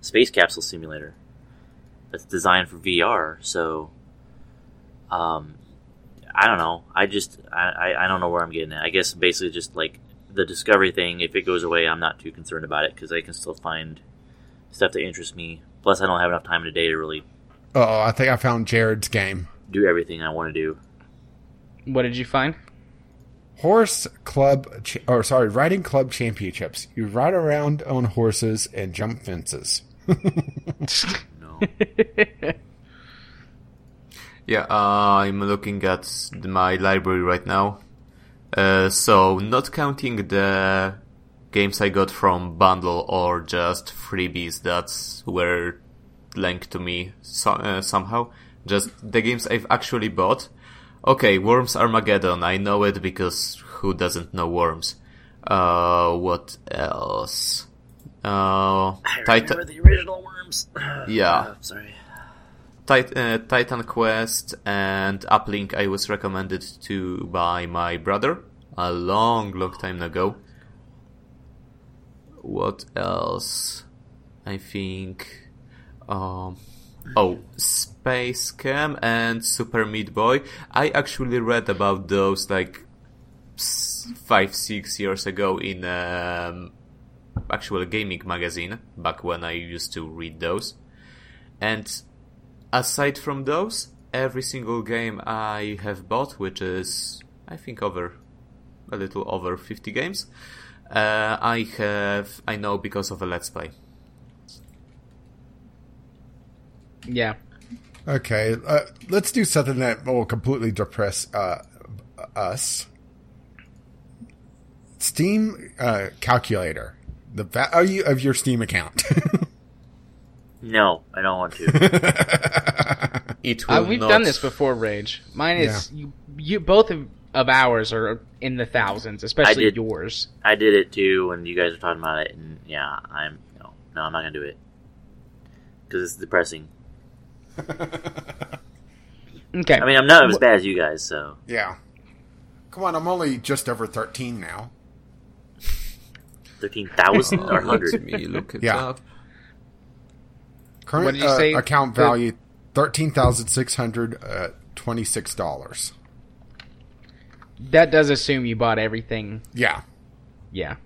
space 0.00 0.30
capsule 0.30 0.62
simulator 0.62 1.14
that's 2.10 2.24
designed 2.24 2.68
for 2.68 2.78
VR. 2.78 3.36
So, 3.40 3.90
um, 5.10 5.54
I 6.34 6.46
don't 6.46 6.58
know. 6.58 6.84
I 6.94 7.06
just 7.06 7.38
I, 7.52 7.68
I, 7.68 8.04
I 8.04 8.08
don't 8.08 8.20
know 8.20 8.30
where 8.30 8.42
I'm 8.42 8.50
getting 8.50 8.72
at. 8.72 8.82
I 8.82 8.88
guess 8.88 9.12
basically 9.12 9.50
just 9.50 9.76
like 9.76 10.00
the 10.32 10.44
discovery 10.44 10.90
thing. 10.92 11.20
If 11.20 11.34
it 11.34 11.42
goes 11.42 11.62
away, 11.62 11.86
I'm 11.88 12.00
not 12.00 12.18
too 12.18 12.30
concerned 12.32 12.64
about 12.64 12.84
it 12.84 12.94
because 12.94 13.12
I 13.12 13.20
can 13.20 13.34
still 13.34 13.54
find 13.54 14.00
stuff 14.70 14.92
that 14.92 15.00
interests 15.02 15.34
me. 15.34 15.62
Plus, 15.82 16.00
I 16.00 16.06
don't 16.06 16.20
have 16.20 16.30
enough 16.30 16.44
time 16.44 16.62
in 16.62 16.68
a 16.68 16.72
day 16.72 16.88
to 16.88 16.96
really 16.96 17.22
Oh, 17.74 18.00
I 18.00 18.12
think 18.12 18.28
I 18.30 18.36
found 18.36 18.66
Jared's 18.66 19.08
game. 19.08 19.48
do 19.70 19.86
everything 19.86 20.22
I 20.22 20.30
want 20.30 20.52
to 20.54 20.60
do. 20.60 20.78
What 21.84 22.02
did 22.02 22.16
you 22.16 22.24
find? 22.24 22.54
Horse 23.58 24.06
Club, 24.24 24.84
ch- 24.84 24.98
or 25.08 25.22
sorry, 25.22 25.48
riding 25.48 25.82
club 25.82 26.10
championships. 26.12 26.86
You 26.94 27.06
ride 27.06 27.34
around 27.34 27.82
on 27.82 28.04
horses 28.04 28.68
and 28.72 28.92
jump 28.94 29.22
fences. 29.22 29.82
No. 31.40 31.60
Yeah, 34.46 34.62
uh, 34.70 35.18
I'm 35.28 35.40
looking 35.40 35.84
at 35.84 36.30
my 36.42 36.76
library 36.76 37.20
right 37.20 37.44
now. 37.44 37.80
Uh, 38.52 38.88
so, 38.88 39.38
not 39.38 39.72
counting 39.72 40.28
the 40.28 40.94
games 41.52 41.80
I 41.80 41.88
got 41.88 42.10
from 42.10 42.56
bundle 42.56 43.04
or 43.08 43.40
just 43.40 43.86
freebies 43.94 44.62
that 44.62 44.90
were 45.30 45.80
linked 46.36 46.70
to 46.70 46.78
me 46.78 47.12
so, 47.22 47.52
uh, 47.52 47.82
somehow, 47.82 48.30
just 48.66 48.90
the 49.12 49.20
games 49.20 49.46
I've 49.46 49.66
actually 49.70 50.08
bought. 50.08 50.48
Okay, 51.06 51.38
Worms 51.38 51.76
Armageddon, 51.76 52.42
I 52.42 52.56
know 52.56 52.84
it 52.84 53.00
because 53.00 53.62
who 53.66 53.94
doesn't 53.94 54.34
know 54.34 54.48
Worms? 54.48 54.96
Uh, 55.46 56.16
what 56.16 56.56
else? 56.70 57.66
Uh, 58.24 58.96
I 59.04 59.22
Titan, 59.24 59.66
the 59.66 59.80
original 59.80 60.22
worms. 60.22 60.68
Yeah. 61.08 61.32
Uh, 61.32 61.54
sorry. 61.60 61.94
Uh, 62.90 63.36
Titan 63.36 63.82
Quest 63.82 64.54
and 64.64 65.20
Uplink 65.30 65.74
I 65.74 65.88
was 65.88 66.08
recommended 66.08 66.64
to 66.84 67.18
by 67.24 67.66
my 67.66 67.98
brother 67.98 68.44
a 68.78 68.90
long, 68.90 69.50
long 69.50 69.72
time 69.74 70.00
ago. 70.00 70.36
What 72.40 72.86
else? 72.96 73.84
I 74.46 74.56
think. 74.56 75.50
Um, 76.08 76.56
oh, 77.14 77.40
SpaceChem 77.58 78.98
and 79.02 79.44
Super 79.44 79.84
Meat 79.84 80.14
Boy. 80.14 80.40
I 80.70 80.88
actually 80.88 81.40
read 81.40 81.68
about 81.68 82.08
those 82.08 82.48
like 82.48 82.86
five, 84.24 84.54
six 84.54 84.98
years 84.98 85.26
ago 85.26 85.58
in 85.58 85.84
um, 85.84 86.72
actual 87.50 87.84
gaming 87.84 88.22
magazine 88.24 88.78
back 88.96 89.22
when 89.22 89.44
I 89.44 89.52
used 89.52 89.92
to 89.92 90.08
read 90.08 90.40
those. 90.40 90.72
And 91.60 92.02
aside 92.72 93.18
from 93.18 93.44
those, 93.44 93.88
every 94.12 94.42
single 94.42 94.82
game 94.82 95.20
I 95.26 95.78
have 95.82 96.08
bought, 96.08 96.32
which 96.38 96.60
is 96.60 97.22
I 97.46 97.56
think 97.56 97.82
over 97.82 98.14
a 98.90 98.96
little 98.96 99.24
over 99.26 99.56
50 99.56 99.92
games, 99.92 100.26
uh, 100.90 101.36
I 101.40 101.68
have 101.76 102.40
I 102.46 102.56
know 102.56 102.78
because 102.78 103.10
of 103.10 103.22
a 103.22 103.26
let's 103.26 103.50
play. 103.50 103.70
Yeah. 107.06 107.34
Okay, 108.06 108.56
uh, 108.66 108.80
let's 109.10 109.30
do 109.32 109.44
something 109.44 109.78
that 109.80 110.06
will 110.06 110.24
completely 110.24 110.72
depress 110.72 111.32
uh, 111.34 111.62
us. 112.34 112.86
Steam 114.98 115.72
uh, 115.78 116.08
calculator, 116.20 116.96
the 117.34 117.44
value 117.44 118.02
of 118.04 118.20
your 118.20 118.34
Steam 118.34 118.62
account. 118.62 119.04
No, 120.60 121.02
I 121.14 121.22
don't 121.22 121.38
want 121.38 121.54
to. 121.54 123.24
It 123.44 123.66
will 123.68 123.74
Uh, 123.76 123.82
we've 123.84 124.00
not, 124.00 124.08
done 124.08 124.22
this 124.24 124.38
before, 124.40 124.74
Rage. 124.74 125.22
Mine 125.32 125.58
is 125.58 125.92
you, 125.92 126.12
you. 126.36 126.58
Both 126.58 126.90
of, 126.90 127.06
of 127.32 127.48
ours 127.48 127.92
are 127.92 128.20
in 128.40 128.56
the 128.56 128.66
thousands, 128.66 129.22
especially 129.22 129.62
I 129.62 129.70
did- 129.70 129.76
yours. 129.76 130.26
I 130.44 130.56
did 130.56 130.74
it 130.74 130.90
too 130.92 131.28
when 131.28 131.46
you 131.46 131.54
guys 131.54 131.70
were 131.72 131.78
talking 131.78 132.02
about 132.02 132.26
it, 132.26 132.34
and 132.34 132.58
yeah, 132.66 132.98
I'm 133.10 133.38
no, 133.60 133.70
no, 133.94 134.02
I'm 134.02 134.12
not 134.12 134.20
gonna 134.22 134.32
do 134.32 134.42
it 134.42 134.56
because 135.86 136.02
it's 136.02 136.16
depressing. 136.20 136.68
Okay. 139.54 139.80
I 139.80 139.86
mean, 139.86 139.96
I'm 139.96 140.06
not 140.06 140.28
as 140.28 140.36
bad 140.38 140.56
as 140.56 140.64
you 140.66 140.76
guys, 140.76 141.02
so 141.02 141.36
yeah. 141.46 141.76
Come 142.70 142.84
on, 142.84 142.94
I'm 142.94 143.08
only 143.08 143.38
just 143.38 143.66
over 143.68 143.86
13 143.86 144.38
now. 144.38 144.70
thirteen 146.60 146.88
thousand 146.88 147.40
or 147.40 147.54
Let 147.54 147.64
hundred. 147.64 148.04
me 148.04 148.26
look 148.26 148.54
it 148.54 148.62
Yeah. 148.62 148.76
up. 148.76 149.00
Current 150.88 151.04
What 151.04 151.14
did 151.14 151.22
you 151.22 151.28
uh, 151.28 151.36
say? 151.36 151.52
account 151.52 151.94
The- 151.94 152.02
value 152.02 152.32
thirteen 152.74 153.10
thousand 153.12 153.48
six 153.48 153.74
hundred 153.76 154.16
uh, 154.24 154.48
twenty 154.74 155.04
six 155.04 155.34
dollars. 155.34 155.92
that 157.60 157.90
does 157.90 158.08
assume 158.10 158.46
you 158.46 158.56
bought 158.56 158.78
everything. 158.78 159.42
Yeah, 159.52 159.82
Yeah. 160.50 160.76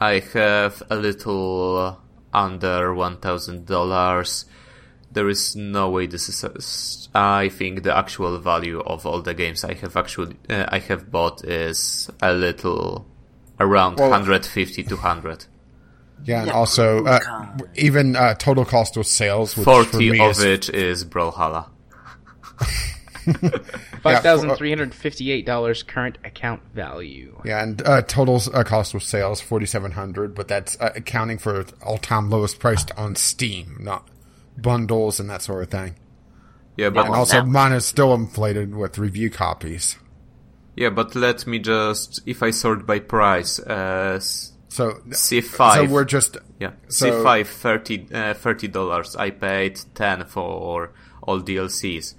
I 0.00 0.18
have 0.34 0.82
a 0.90 0.96
little 0.96 2.00
under 2.34 2.92
one 2.92 3.16
thousand 3.18 3.66
dollars. 3.66 4.44
There 5.12 5.28
is 5.28 5.54
no 5.56 5.88
way 5.90 6.06
this 6.06 6.28
is. 6.28 7.08
A, 7.14 7.18
I 7.18 7.48
think 7.48 7.82
the 7.84 7.96
actual 7.96 8.36
value 8.38 8.80
of 8.80 9.06
all 9.06 9.22
the 9.22 9.34
games 9.34 9.62
I 9.64 9.74
have 9.74 9.96
actually 9.96 10.36
uh, 10.50 10.66
I 10.68 10.78
have 10.80 11.10
bought 11.10 11.44
is 11.44 12.10
a 12.20 12.32
little 12.34 13.06
around 13.60 13.98
Well- 14.00 14.10
150 14.10 14.82
to 14.84 14.94
100. 14.96 15.46
Yeah, 16.24 16.38
and 16.40 16.46
Yeah, 16.48 16.52
also 16.54 17.04
uh, 17.04 17.58
even 17.76 18.16
uh, 18.16 18.34
total 18.34 18.64
cost 18.64 18.96
of 18.96 19.06
sales, 19.06 19.56
which 19.56 19.64
for 19.64 19.84
40 19.84 20.10
me 20.10 20.20
of 20.20 20.30
is 20.32 20.42
it 20.42 20.68
is 20.70 21.04
Brawlhalla. 21.04 21.68
Five 24.02 24.22
thousand 24.24 24.56
three 24.56 24.70
hundred 24.70 24.94
fifty-eight 24.94 25.46
dollars 25.46 25.82
current 25.84 26.18
account 26.24 26.60
value. 26.74 27.40
yeah, 27.44 27.62
and 27.62 27.80
uh, 27.86 28.02
total 28.02 28.40
uh, 28.52 28.64
cost 28.64 28.94
of 28.94 29.02
sales 29.02 29.40
forty 29.40 29.66
seven 29.66 29.92
hundred, 29.92 30.34
but 30.34 30.48
that's 30.48 30.76
uh, 30.80 30.90
accounting 30.96 31.38
for 31.38 31.64
all 31.84 31.98
time 31.98 32.30
lowest 32.30 32.58
priced 32.58 32.90
on 32.98 33.14
Steam, 33.14 33.76
not 33.80 34.08
bundles 34.58 35.20
and 35.20 35.30
that 35.30 35.42
sort 35.42 35.62
of 35.62 35.70
thing. 35.70 35.94
Yeah, 36.76 36.90
but 36.90 37.06
And 37.06 37.14
also, 37.14 37.38
now- 37.42 37.46
mine 37.50 37.72
is 37.72 37.84
still 37.86 38.12
inflated 38.12 38.74
with 38.74 38.98
review 38.98 39.30
copies. 39.30 39.98
yeah, 40.74 40.90
but 40.90 41.14
let 41.14 41.46
me 41.46 41.60
just 41.60 42.20
if 42.26 42.42
I 42.42 42.50
sort 42.50 42.86
by 42.86 42.98
price, 42.98 43.60
uh, 43.60 44.14
s- 44.16 44.51
So, 44.72 45.02
Civ 45.10 45.46
5. 45.48 45.74
so 45.88 45.92
we're 45.92 46.04
just 46.06 46.38
Yeah, 46.58 46.72
So- 46.88 47.10
Civ 47.10 47.22
5 47.22 47.48
30 47.48 48.06
uh, 48.14 48.32
thirty 48.34 48.68
dollars. 48.68 49.14
I 49.16 49.28
paid 49.30 49.78
ten 49.94 50.24
for 50.24 50.92
all 51.22 51.40
DLCs. 51.40 52.14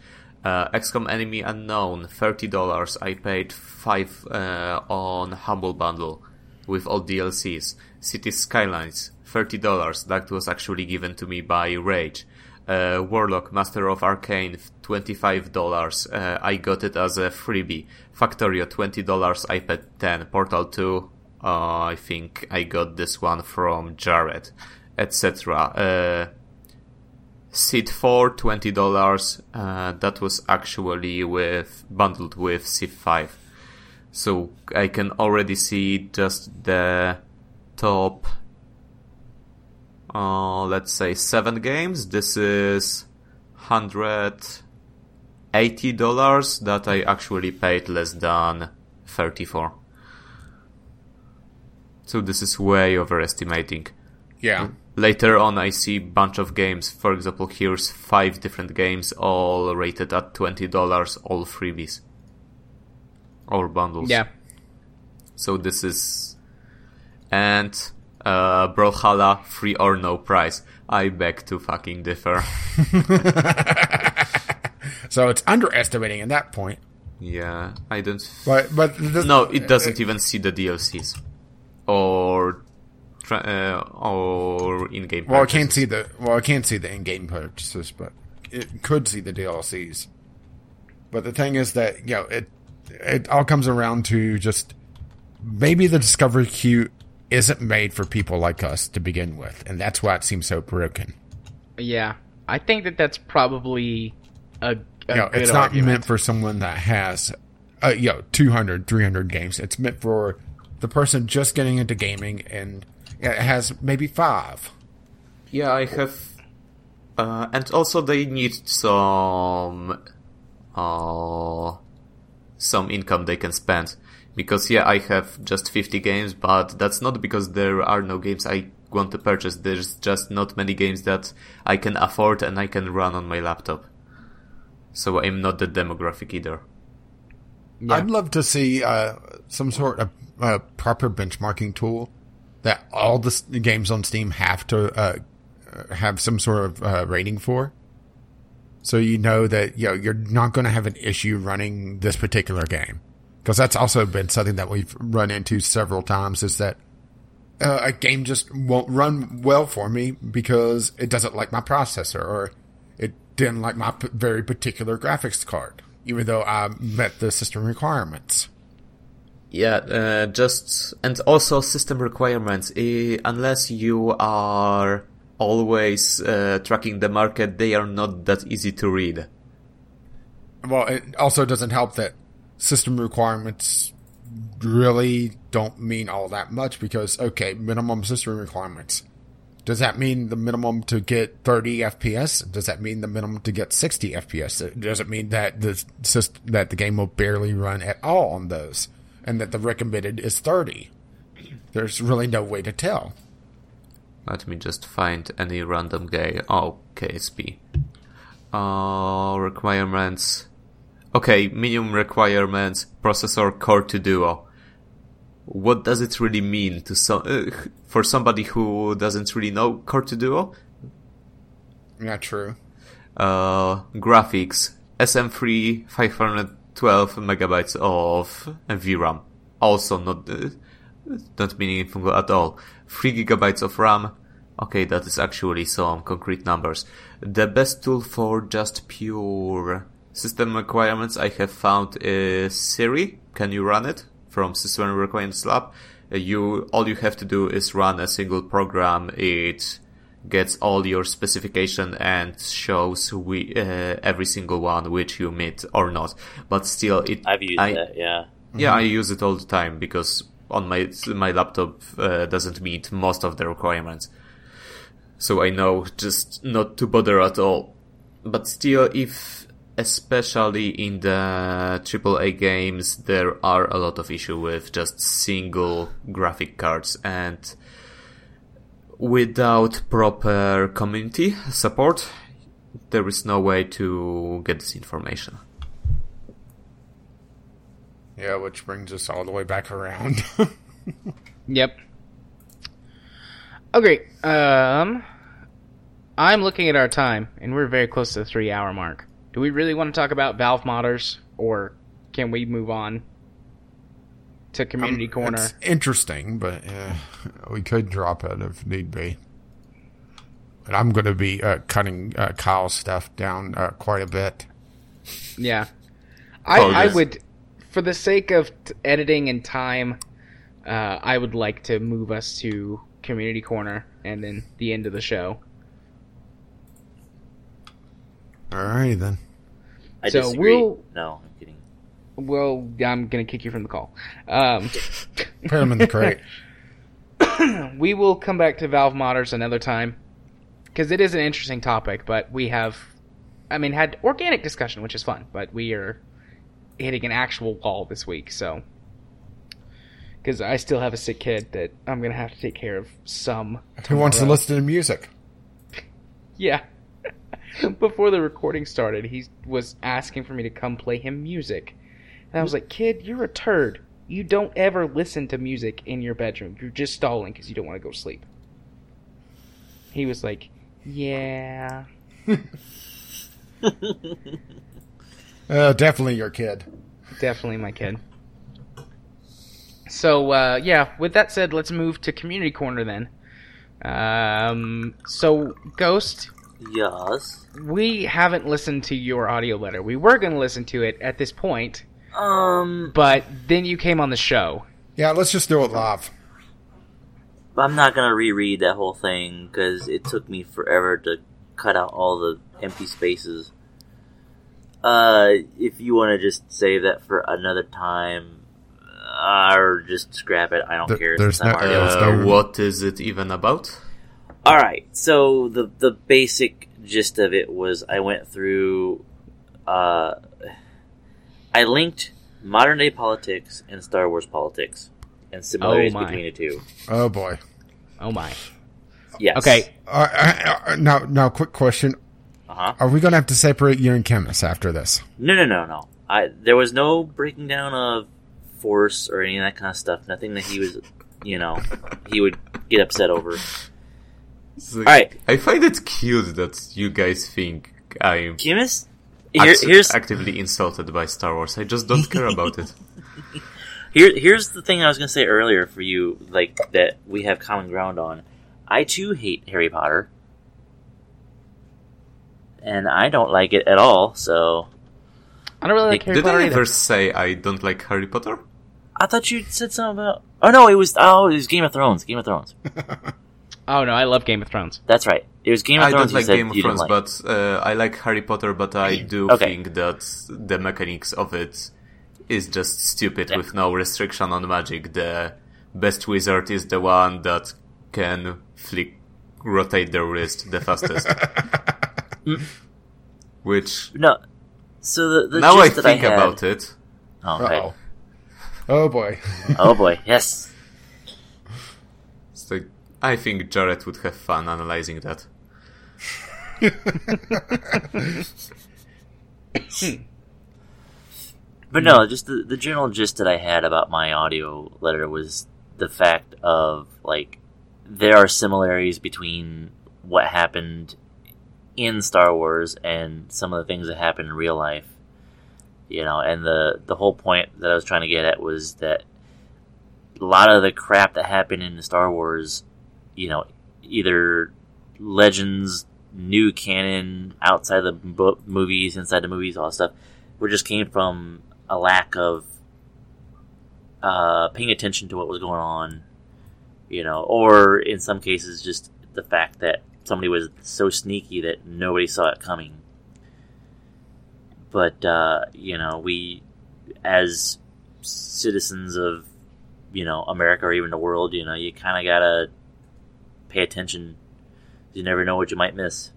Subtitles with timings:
[0.46, 2.96] Uh, XCOM Enemy Unknown thirty dollars.
[3.02, 6.22] I paid five uh, on Humble Bundle
[6.68, 7.76] with all DLCs.
[8.00, 10.04] Cities Skylines thirty dollars.
[10.04, 12.28] That was actually given to me by Rage.
[12.68, 16.06] Uh, Warlock Master of Arcane twenty five dollars.
[16.06, 17.88] Uh, I got it as a freebie.
[18.16, 19.44] Factorio twenty dollars.
[19.50, 20.26] I paid ten.
[20.26, 21.10] Portal two.
[21.44, 24.52] Uh, I think I got this one from Jared,
[24.98, 25.56] etc.
[25.56, 26.28] Uh,
[27.52, 29.42] Civ 4, $20.
[29.54, 33.38] Uh, that was actually with bundled with Civ 5.
[34.12, 37.18] So I can already see just the
[37.76, 38.26] top,
[40.14, 42.08] uh, let's say seven games.
[42.08, 43.06] This is
[43.68, 48.70] $180 that I actually paid less than
[49.08, 49.83] 34.
[52.06, 53.88] So this is way overestimating.
[54.42, 54.70] yeah.
[54.96, 56.92] Later on, I see bunch of games.
[56.92, 62.02] For example, here's five different games, all rated at twenty dollars, all freebies,
[63.48, 64.10] or bundles.
[64.12, 64.28] Yeah.
[65.36, 66.36] So this is,
[67.32, 67.74] and
[68.24, 70.62] uh, Brawlhalla free or no price.
[70.88, 72.44] I beg to fucking differ.
[75.10, 76.80] So it's underestimating at that point.
[77.20, 78.22] yeah, I don't.
[78.46, 81.20] But but this, No, it doesn't even see the DLCs,
[81.88, 82.64] or
[83.32, 85.26] uh, or in-game.
[85.28, 85.74] Well, I can't purchases.
[85.76, 88.14] see the well, I can't see the in-game purchases, but
[88.52, 90.08] it could see the DLCs.
[91.12, 92.50] But the thing is that you know it
[92.90, 94.74] it all comes around to just
[95.44, 96.90] maybe the discovery queue
[97.30, 100.62] isn't made for people like us to begin with, and that's why it seems so
[100.62, 101.14] broken.
[101.78, 102.16] Yeah.
[102.48, 104.14] I think that that's probably
[104.62, 104.76] a, a
[105.08, 105.88] You know, good it's not argument.
[105.88, 107.34] meant for someone that has
[107.82, 110.38] uh, you know 200 300 games it's meant for
[110.84, 112.86] the person just getting into gaming and
[113.22, 114.70] has maybe five
[115.50, 116.14] Yeah, I have,
[117.18, 120.04] uh, and also they need some,
[120.76, 121.72] uh,
[122.58, 123.96] some income they can spend.
[124.36, 128.46] Because yeah, I have just 50 games, but that's not because there are no games
[128.46, 129.56] I want to purchase.
[129.56, 131.32] There's just not many games that
[131.66, 133.86] I can afford and I can run on my laptop.
[134.92, 136.60] So I'm not the demographic either.
[137.80, 137.96] Yeah.
[137.96, 139.14] I'd love to see uh,
[139.48, 142.10] some sort of uh, proper benchmarking tool
[142.64, 145.16] that all the games on Steam have to uh,
[145.94, 147.74] have some sort of uh, rating for.
[148.82, 152.16] So you know that you know you're not going to have an issue running this
[152.16, 153.00] particular game,
[153.42, 156.44] because that's also been something that we've run into several times.
[156.44, 156.78] Is that
[157.62, 162.22] uh, a game just won't run well for me because it doesn't like my processor
[162.22, 162.52] or
[162.98, 167.64] it didn't like my p- very particular graphics card, even though I met the system
[167.64, 168.50] requirements.
[169.54, 172.72] Yeah, uh, just and also system requirements.
[172.76, 175.06] Eh, unless you are
[175.38, 179.28] always uh, tracking the market, they are not that easy to read.
[180.68, 182.14] Well, it also doesn't help that
[182.58, 183.94] system requirements
[184.64, 189.04] really don't mean all that much because, okay, minimum system requirements.
[189.66, 192.52] Does that mean the minimum to get 30 FPS?
[192.52, 194.80] Does that mean the minimum to get 60 FPS?
[194.80, 195.86] Does it mean that the
[196.46, 198.90] that the game will barely run at all on those,
[199.24, 200.90] and that the recommended is 30?
[201.74, 203.14] There's really no way to tell.
[204.28, 206.42] Let me just find any random gay.
[206.48, 207.58] Oh, KSP.
[208.54, 210.48] Uh, requirements.
[211.16, 214.48] Okay, minimum requirements, processor Core 2 Duo.
[215.46, 217.52] What does it really mean to some, uh,
[217.86, 220.54] for somebody who doesn't really know Core 2 Duo?
[222.00, 222.56] Not true.
[223.16, 225.88] Uh, graphics, SM3,
[226.76, 229.22] 512 megabytes of VRAM.
[229.62, 230.50] Also not, uh,
[231.38, 232.60] not meaningful at all.
[232.88, 234.12] 3 gigabytes of RAM.
[234.62, 236.86] Okay, that is actually some concrete numbers.
[237.22, 243.20] The best tool for just pure system requirements I have found is Siri.
[243.34, 245.72] Can you run it from System Requirements Lab?
[246.12, 249.10] Uh, You, all you have to do is run a single program.
[249.18, 249.80] It
[250.30, 255.92] gets all your specification and shows we, uh, every single one which you meet or
[255.92, 256.14] not.
[256.50, 257.96] But still, it I've used I- that.
[257.98, 258.26] Yeah.
[258.56, 262.92] yeah, I use it all the time because on my my laptop uh, doesn't meet
[262.92, 264.10] most of the requirements.
[265.18, 267.76] So I know just not to bother at all.
[268.24, 274.72] But still, if especially in the AAA games, there are a lot of issue with
[274.72, 277.56] just single graphic cards and
[278.98, 282.10] without proper community support,
[282.90, 285.38] there is no way to get this information.
[288.18, 290.24] Yeah, which brings us all the way back around.
[291.48, 291.78] Yep.
[293.74, 294.08] Okay.
[294.24, 295.04] Um,
[296.18, 299.08] I'm looking at our time, and we're very close to the three-hour mark.
[299.34, 301.76] Do we really want to talk about Valve modders, or
[302.14, 303.04] can we move on
[304.54, 305.44] to Community Corner?
[305.44, 306.94] It's interesting, but uh,
[307.52, 309.18] we could drop it if need be.
[310.64, 314.46] But I'm going to be uh, cutting uh, Kyle's stuff down uh, quite a bit.
[315.38, 315.66] Yeah.
[316.46, 317.20] I, Oh, I would,
[317.70, 320.00] for the sake of t- editing and time,
[320.66, 320.70] uh,
[321.04, 325.02] I would like to move us to Community Corner and then the end of the
[325.02, 325.40] show.
[328.52, 329.18] All right, then.
[330.02, 330.56] I So disagree.
[330.56, 331.33] we'll- No, I'm kidding.
[332.16, 333.94] Well, I'm going to kick you from the call.
[334.28, 334.70] Um,
[335.48, 336.20] Put him in the crate.
[337.78, 339.96] we will come back to Valve modders another time
[340.66, 342.78] because it is an interesting topic, but we have,
[343.50, 346.00] I mean, had organic discussion, which is fun, but we are
[346.78, 348.64] hitting an actual wall this week, so
[350.24, 352.88] because I still have a sick kid that I'm gonna have to take care of
[353.04, 353.60] some.
[353.90, 355.10] Who wants to listen to music?
[356.36, 356.64] Yeah.
[357.80, 361.76] Before the recording started, he was asking for me to come play him music.
[362.34, 363.80] And I was like, kid, you're a turd.
[364.08, 366.58] You don't ever listen to music in your bedroom.
[366.60, 368.26] You're just stalling because you don't want to go sleep.
[369.92, 370.50] He was like,
[370.84, 371.86] yeah.
[375.48, 376.66] Uh, definitely your kid.
[377.20, 377.98] Definitely my kid.
[379.88, 383.10] So, uh, yeah, with that said, let's move to Community Corner then.
[383.86, 386.32] Um, so, Ghost,
[386.72, 387.46] Yes.
[387.64, 389.84] we haven't listened to your audio letter.
[389.84, 391.84] We were going to listen to it at this point,
[392.16, 394.66] Um, but then you came on the show.
[394.96, 396.10] Yeah, let's just do it live.
[397.58, 401.18] I'm not gonna reread that whole thing because it took me forever to
[401.56, 403.52] cut out all the empty spaces.
[404.84, 408.42] Uh, if you want to just save that for another time,
[409.08, 411.18] uh, or just scrap it, I don't There- care.
[411.18, 413.80] there's since no- uh, on Uh, what is it even about?
[414.46, 414.86] All right.
[414.92, 419.06] So the the basic gist of it was I went through.
[419.66, 420.16] Uh,
[421.54, 424.90] I linked modern day politics and Star Wars politics
[425.32, 426.62] and similarities Oh, between the two.
[426.90, 427.38] Oh boy.
[428.00, 428.34] Oh my.
[429.20, 429.38] Yes.
[429.38, 429.74] Okay.
[429.88, 431.96] Uh, uh, uh, now, now, quick question:
[432.50, 432.74] Uh huh.
[432.80, 435.02] Are we going to have to separate you and Kmiss after this?
[435.18, 435.88] No, no, no, no.
[436.10, 438.08] I there was no breaking down of
[438.60, 440.08] force or any of that kind of stuff.
[440.08, 440.80] Nothing that he was,
[441.24, 441.62] you know,
[442.12, 442.38] he would
[442.70, 443.38] get upset over.
[444.58, 445.20] So, Alright.
[445.28, 448.88] I find it cute that you guys think I'm Kmiss,
[449.34, 451.58] here, act- here's actively insulted by Star Wars.
[451.58, 452.74] I just don't care about it.
[453.94, 457.24] Here, here's the thing I was going to say earlier for you, like that we
[457.24, 458.24] have common ground on.
[458.68, 460.10] I too hate Harry Potter,
[462.62, 464.16] and I don't like it at all.
[464.16, 464.68] So
[465.62, 466.54] I don't really like Harry Did Potter I either.
[466.54, 468.40] ever say I don't like Harry Potter?
[469.00, 470.24] I thought you said something about.
[470.42, 472.04] Oh no, it was oh it was Game of Thrones.
[472.04, 472.56] Game of Thrones.
[473.66, 474.82] Oh no, I love Game of Thrones.
[474.88, 475.24] That's right.
[475.44, 476.12] It was Game of I Thrones.
[476.12, 476.90] don't like Game of Thrones, like.
[476.90, 478.54] but uh, I like Harry Potter.
[478.54, 479.46] But I do Okay.
[479.46, 480.00] think that
[480.30, 481.70] the mechanics of it
[482.30, 483.38] is just stupid Yeah.
[483.38, 484.94] with no restriction on magic.
[484.94, 485.34] The
[485.76, 487.54] best wizard is the one that
[487.92, 488.96] can flick,
[489.44, 491.08] rotate their wrist the fastest.
[493.44, 494.18] Which no.
[494.80, 496.74] So the, the now I that think I had, about it,
[497.24, 497.58] Oh, okay.
[497.58, 497.74] Uh-oh.
[498.70, 499.20] Oh boy.
[499.60, 500.52] oh boy, yes.
[502.32, 502.66] it's like
[503.02, 505.26] I think Jared would have fun analyzing that.
[511.74, 515.48] But no, just the, the general gist that I had about my audio letter was
[515.78, 517.40] the fact of like
[517.84, 519.72] there are similarities between
[520.04, 520.96] what happened
[521.76, 524.86] in Star Wars and some of the things that happen in real life.
[525.90, 528.76] You know, and the the whole point that I was trying to get at was
[528.76, 529.04] that
[530.22, 532.64] a lot of the crap that happened in Star Wars,
[533.16, 533.46] you know,
[533.82, 534.54] either
[535.00, 539.92] legends, new canon, outside the bo- movies, inside the movies, all that stuff,
[540.40, 542.46] were just came from a lack of
[544.02, 546.04] uh, paying attention to what was going on,
[546.90, 551.66] you know, or in some cases, just the fact that somebody was so sneaky that
[551.66, 552.74] nobody saw it coming.
[554.72, 556.42] But uh, you know, we
[557.04, 557.58] as
[558.02, 559.26] citizens of
[559.92, 562.50] you know America or even the world, you know, you kind of gotta
[563.50, 564.18] pay attention.
[564.94, 566.12] You never know what you might miss.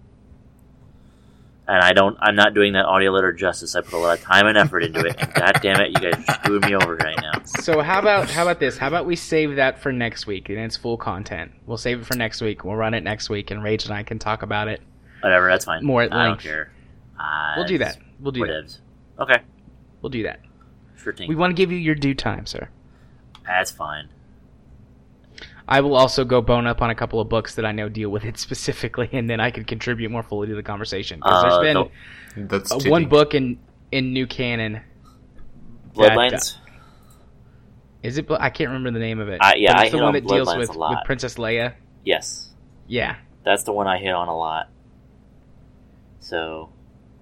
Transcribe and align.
And 1.67 1.83
I 1.83 1.91
don't. 1.91 2.15
I'm 2.21 2.35
not 2.35 2.53
doing 2.53 2.73
that 2.73 2.85
audio 2.85 3.11
letter 3.11 3.33
justice. 3.33 3.75
I 3.75 3.81
put 3.81 3.93
a 3.93 3.97
lot 3.97 4.17
of 4.17 4.23
time 4.23 4.47
and 4.47 4.57
effort 4.57 4.83
into 4.85 5.01
it. 5.05 5.17
And 5.19 5.33
God 5.33 5.59
damn 5.61 5.81
it, 5.81 5.89
you 5.89 5.95
guys 6.11 6.23
are 6.29 6.33
screwing 6.35 6.61
me 6.61 6.75
over 6.75 6.95
right 6.95 7.17
now. 7.21 7.41
So 7.43 7.81
how 7.81 7.99
about 7.99 8.29
how 8.29 8.43
about 8.43 8.59
this? 8.61 8.77
How 8.77 8.87
about 8.87 9.05
we 9.05 9.17
save 9.17 9.57
that 9.57 9.79
for 9.79 9.91
next 9.91 10.27
week 10.27 10.47
and 10.47 10.57
it's 10.59 10.77
full 10.77 10.95
content. 10.95 11.51
We'll 11.65 11.77
save 11.77 11.99
it 11.99 12.05
for 12.05 12.15
next 12.15 12.39
week. 12.39 12.63
We'll 12.63 12.77
run 12.77 12.93
it 12.93 13.03
next 13.03 13.29
week, 13.29 13.51
and 13.51 13.61
Rage 13.61 13.83
and 13.83 13.93
I 13.93 14.03
can 14.03 14.17
talk 14.17 14.43
about 14.43 14.69
it. 14.69 14.79
Whatever, 15.21 15.49
that's 15.49 15.65
fine. 15.65 15.83
More 15.83 16.03
at 16.03 16.13
I 16.13 16.19
don't 16.23 16.27
length. 16.31 16.43
care. 16.43 16.71
Uh, 17.19 17.53
We'll 17.57 17.65
do 17.65 17.79
that. 17.79 17.97
We'll 18.21 18.31
do 18.31 18.45
that. 18.45 18.63
Whatevs. 18.65 18.79
Okay, 19.19 19.41
We'll 20.01 20.09
do 20.11 20.23
that. 20.23 20.39
sure 21.01 21.11
thing. 21.11 21.27
We 21.27 21.35
want 21.35 21.51
to 21.51 21.55
give 21.55 21.71
you 21.71 21.77
your 21.79 21.95
due 21.95 22.13
time, 22.13 22.45
sir. 22.45 22.69
that's 23.45 23.71
fine. 23.71 24.07
I 25.67 25.81
will 25.81 25.95
also 25.95 26.23
go 26.23 26.41
bone 26.41 26.65
up 26.65 26.81
on 26.81 26.89
a 26.89 26.95
couple 26.95 27.19
of 27.19 27.27
books 27.27 27.55
that 27.55 27.65
I 27.65 27.71
know 27.73 27.89
deal 27.89 28.09
with 28.09 28.23
it 28.25 28.37
specifically, 28.47 29.09
and 29.11 29.29
then 29.29 29.39
I 29.39 29.51
can 29.51 29.65
contribute 29.65 30.09
more 30.11 30.23
fully 30.23 30.47
to 30.47 30.55
the 30.55 30.63
conversation. 30.63 31.19
Because 31.19 31.43
Uh, 31.43 31.61
there's 31.61 31.75
the 31.75 31.89
been 32.35 32.47
That's 32.47 32.71
uh, 32.71 32.77
cheating. 32.77 32.91
one 32.91 33.05
book 33.05 33.33
in 33.35 33.59
in 33.91 34.13
new 34.13 34.27
canon. 34.27 34.81
That, 35.95 36.11
uh, 36.11 36.15
Bloodlines. 36.15 36.57
Is 38.03 38.17
it? 38.17 38.27
I 38.29 38.49
can't 38.49 38.69
remember 38.69 38.91
the 38.91 38.99
name 39.03 39.19
of 39.19 39.27
it. 39.27 39.39
I- 39.41 39.55
yeah, 39.55 39.81
it's 39.81 39.91
the 39.91 39.97
one 39.97 40.07
on 40.07 40.13
that 40.13 40.27
deals 40.27 40.55
with, 40.55 40.69
with 40.75 40.97
Princess 41.05 41.35
Leia. 41.35 41.73
yes, 42.05 42.53
Yeah. 42.87 43.15
that's 43.43 43.63
the 43.63 43.73
one 43.73 43.87
I 43.87 43.97
hit 43.97 44.13
on 44.13 44.27
a 44.27 44.37
lot. 44.37 44.69
So 46.19 46.69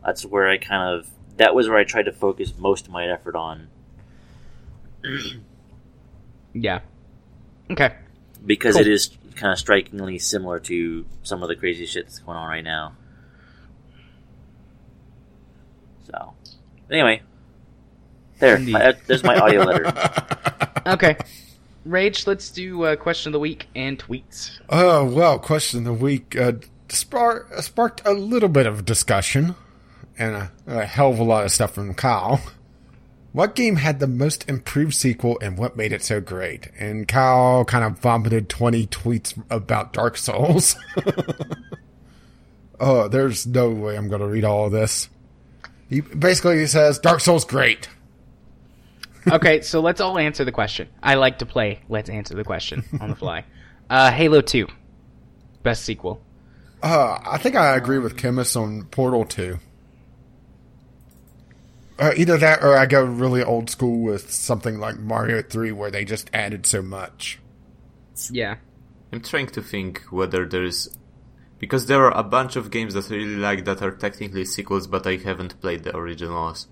that's 0.06 0.26
where 0.26 0.50
I 0.50 0.58
kind 0.58 1.00
of 1.00 1.08
that 1.38 1.56
was 1.56 1.68
where 1.70 1.78
I 1.78 1.84
tried 1.84 2.04
to 2.04 2.12
focus 2.12 2.54
most 2.58 2.86
of 2.88 2.92
my 2.94 3.08
effort 3.08 3.36
on 3.36 3.70
Yeah. 6.54 6.80
Okay. 7.72 7.94
Because 8.46 8.74
Cool. 8.76 8.82
it 8.82 8.88
is 8.88 9.10
kind 9.36 9.52
of 9.52 9.60
strikingly 9.60 10.20
similar 10.20 10.60
to 10.62 11.06
some 11.24 11.44
of 11.44 11.50
the 11.50 11.56
crazy 11.56 11.86
shit 11.86 12.06
that's 12.06 12.20
going 12.20 12.38
on 12.38 12.48
right 12.48 12.64
now. 12.64 12.96
So, 16.10 16.34
anyway, 16.92 17.22
there. 18.40 18.60
My- 18.60 18.90
uh, 18.90 18.94
there's 19.08 19.24
my 19.24 19.38
audio 19.38 19.64
letter. 19.64 19.92
Okay. 20.88 21.18
Rage, 21.84 22.28
let's 22.28 22.52
do 22.52 22.84
uh, 22.84 22.96
question 22.96 23.30
of 23.30 23.34
the 23.34 23.40
week 23.40 23.66
and 23.76 23.98
tweets. 23.98 24.52
Oh, 24.70 25.04
well, 25.04 25.40
question 25.40 25.80
of 25.80 25.86
the 25.86 25.94
week 25.94 26.36
uh, 26.36 26.52
spark, 26.90 27.52
sparked 27.64 28.04
a 28.06 28.12
little 28.12 28.50
bit 28.50 28.68
of 28.68 28.86
discussion 28.86 29.56
and 30.20 30.36
a, 30.36 30.52
a 30.68 30.86
hell 30.86 31.10
of 31.10 31.18
a 31.18 31.24
lot 31.24 31.44
of 31.44 31.52
stuff 31.52 31.74
from 31.74 31.96
Kyle. 31.96 32.40
What 33.36 33.54
game 33.54 33.76
had 33.76 34.00
the 34.00 34.08
most 34.08 34.48
improved 34.48 34.94
sequel 34.94 35.38
and 35.42 35.58
what 35.58 35.76
made 35.76 35.92
it 35.92 36.02
so 36.02 36.22
great? 36.22 36.70
And 36.80 37.06
Kyle 37.06 37.66
kind 37.66 37.84
of 37.84 38.00
vomited 38.00 38.48
20 38.48 38.88
tweets 38.88 39.38
about 39.50 39.92
Dark 39.92 40.16
Souls. 40.16 40.78
oh, 42.80 43.10
there's 43.10 43.46
no 43.46 43.72
way 43.72 43.98
I'm 43.98 44.08
going 44.08 44.22
to 44.22 44.28
read 44.28 44.46
all 44.46 44.68
of 44.68 44.72
this. 44.72 45.10
He 45.90 46.00
basically 46.00 46.60
he 46.60 46.66
says 46.66 46.98
Dark 46.98 47.20
Souls 47.20 47.44
great. 47.44 47.90
Okay, 49.28 49.62
so 49.62 49.80
let's 49.80 50.02
all 50.02 50.20
answer 50.20 50.46
the 50.46 50.52
question. 50.52 50.88
I 51.02 51.16
like 51.16 51.40
to 51.40 51.48
play. 51.48 51.80
Let's 51.90 52.12
answer 52.12 52.36
the 52.36 52.44
question 52.44 52.84
on 53.02 53.10
the 53.10 53.16
fly. 53.16 53.44
Uh, 53.90 54.12
Halo 54.12 54.42
2. 54.42 54.68
Best 55.64 55.84
sequel. 55.84 56.22
Uh, 56.82 57.20
I 57.24 57.38
think 57.40 57.56
I 57.56 57.76
agree 57.76 57.98
with 57.98 58.18
Kmiss 58.18 58.60
on 58.60 58.84
Portal 58.86 59.26
2. 59.26 59.60
Uh, 61.98 62.12
either 62.18 62.38
that 62.38 62.62
or 62.62 62.78
I 62.78 62.86
go 62.86 63.04
really 63.04 63.42
old 63.44 63.70
school 63.70 64.02
with 64.02 64.30
something 64.32 64.80
like 64.80 65.00
Mario 65.00 65.42
3 65.42 65.72
where 65.72 65.90
they 65.92 66.04
just 66.04 66.30
added 66.34 66.66
so 66.66 66.82
much. 66.82 67.40
Yeah. 68.30 68.56
I'm 69.14 69.22
trying 69.22 69.48
to 69.48 69.62
think 69.62 70.02
whether 70.10 70.46
there's 70.46 70.90
because 71.58 71.86
there 71.86 72.04
are 72.04 72.18
a 72.18 72.24
bunch 72.24 72.58
of 72.58 72.70
games 72.70 72.96
that 72.96 73.10
I 73.10 73.16
really 73.16 73.38
like 73.38 73.64
that 73.66 73.82
are 73.82 73.92
technically 73.92 74.44
sequels, 74.44 74.88
but 74.88 75.08
I 75.08 75.16
haven't 75.16 75.60
played 75.62 75.84
the 75.86 75.96
originals. 75.96 76.68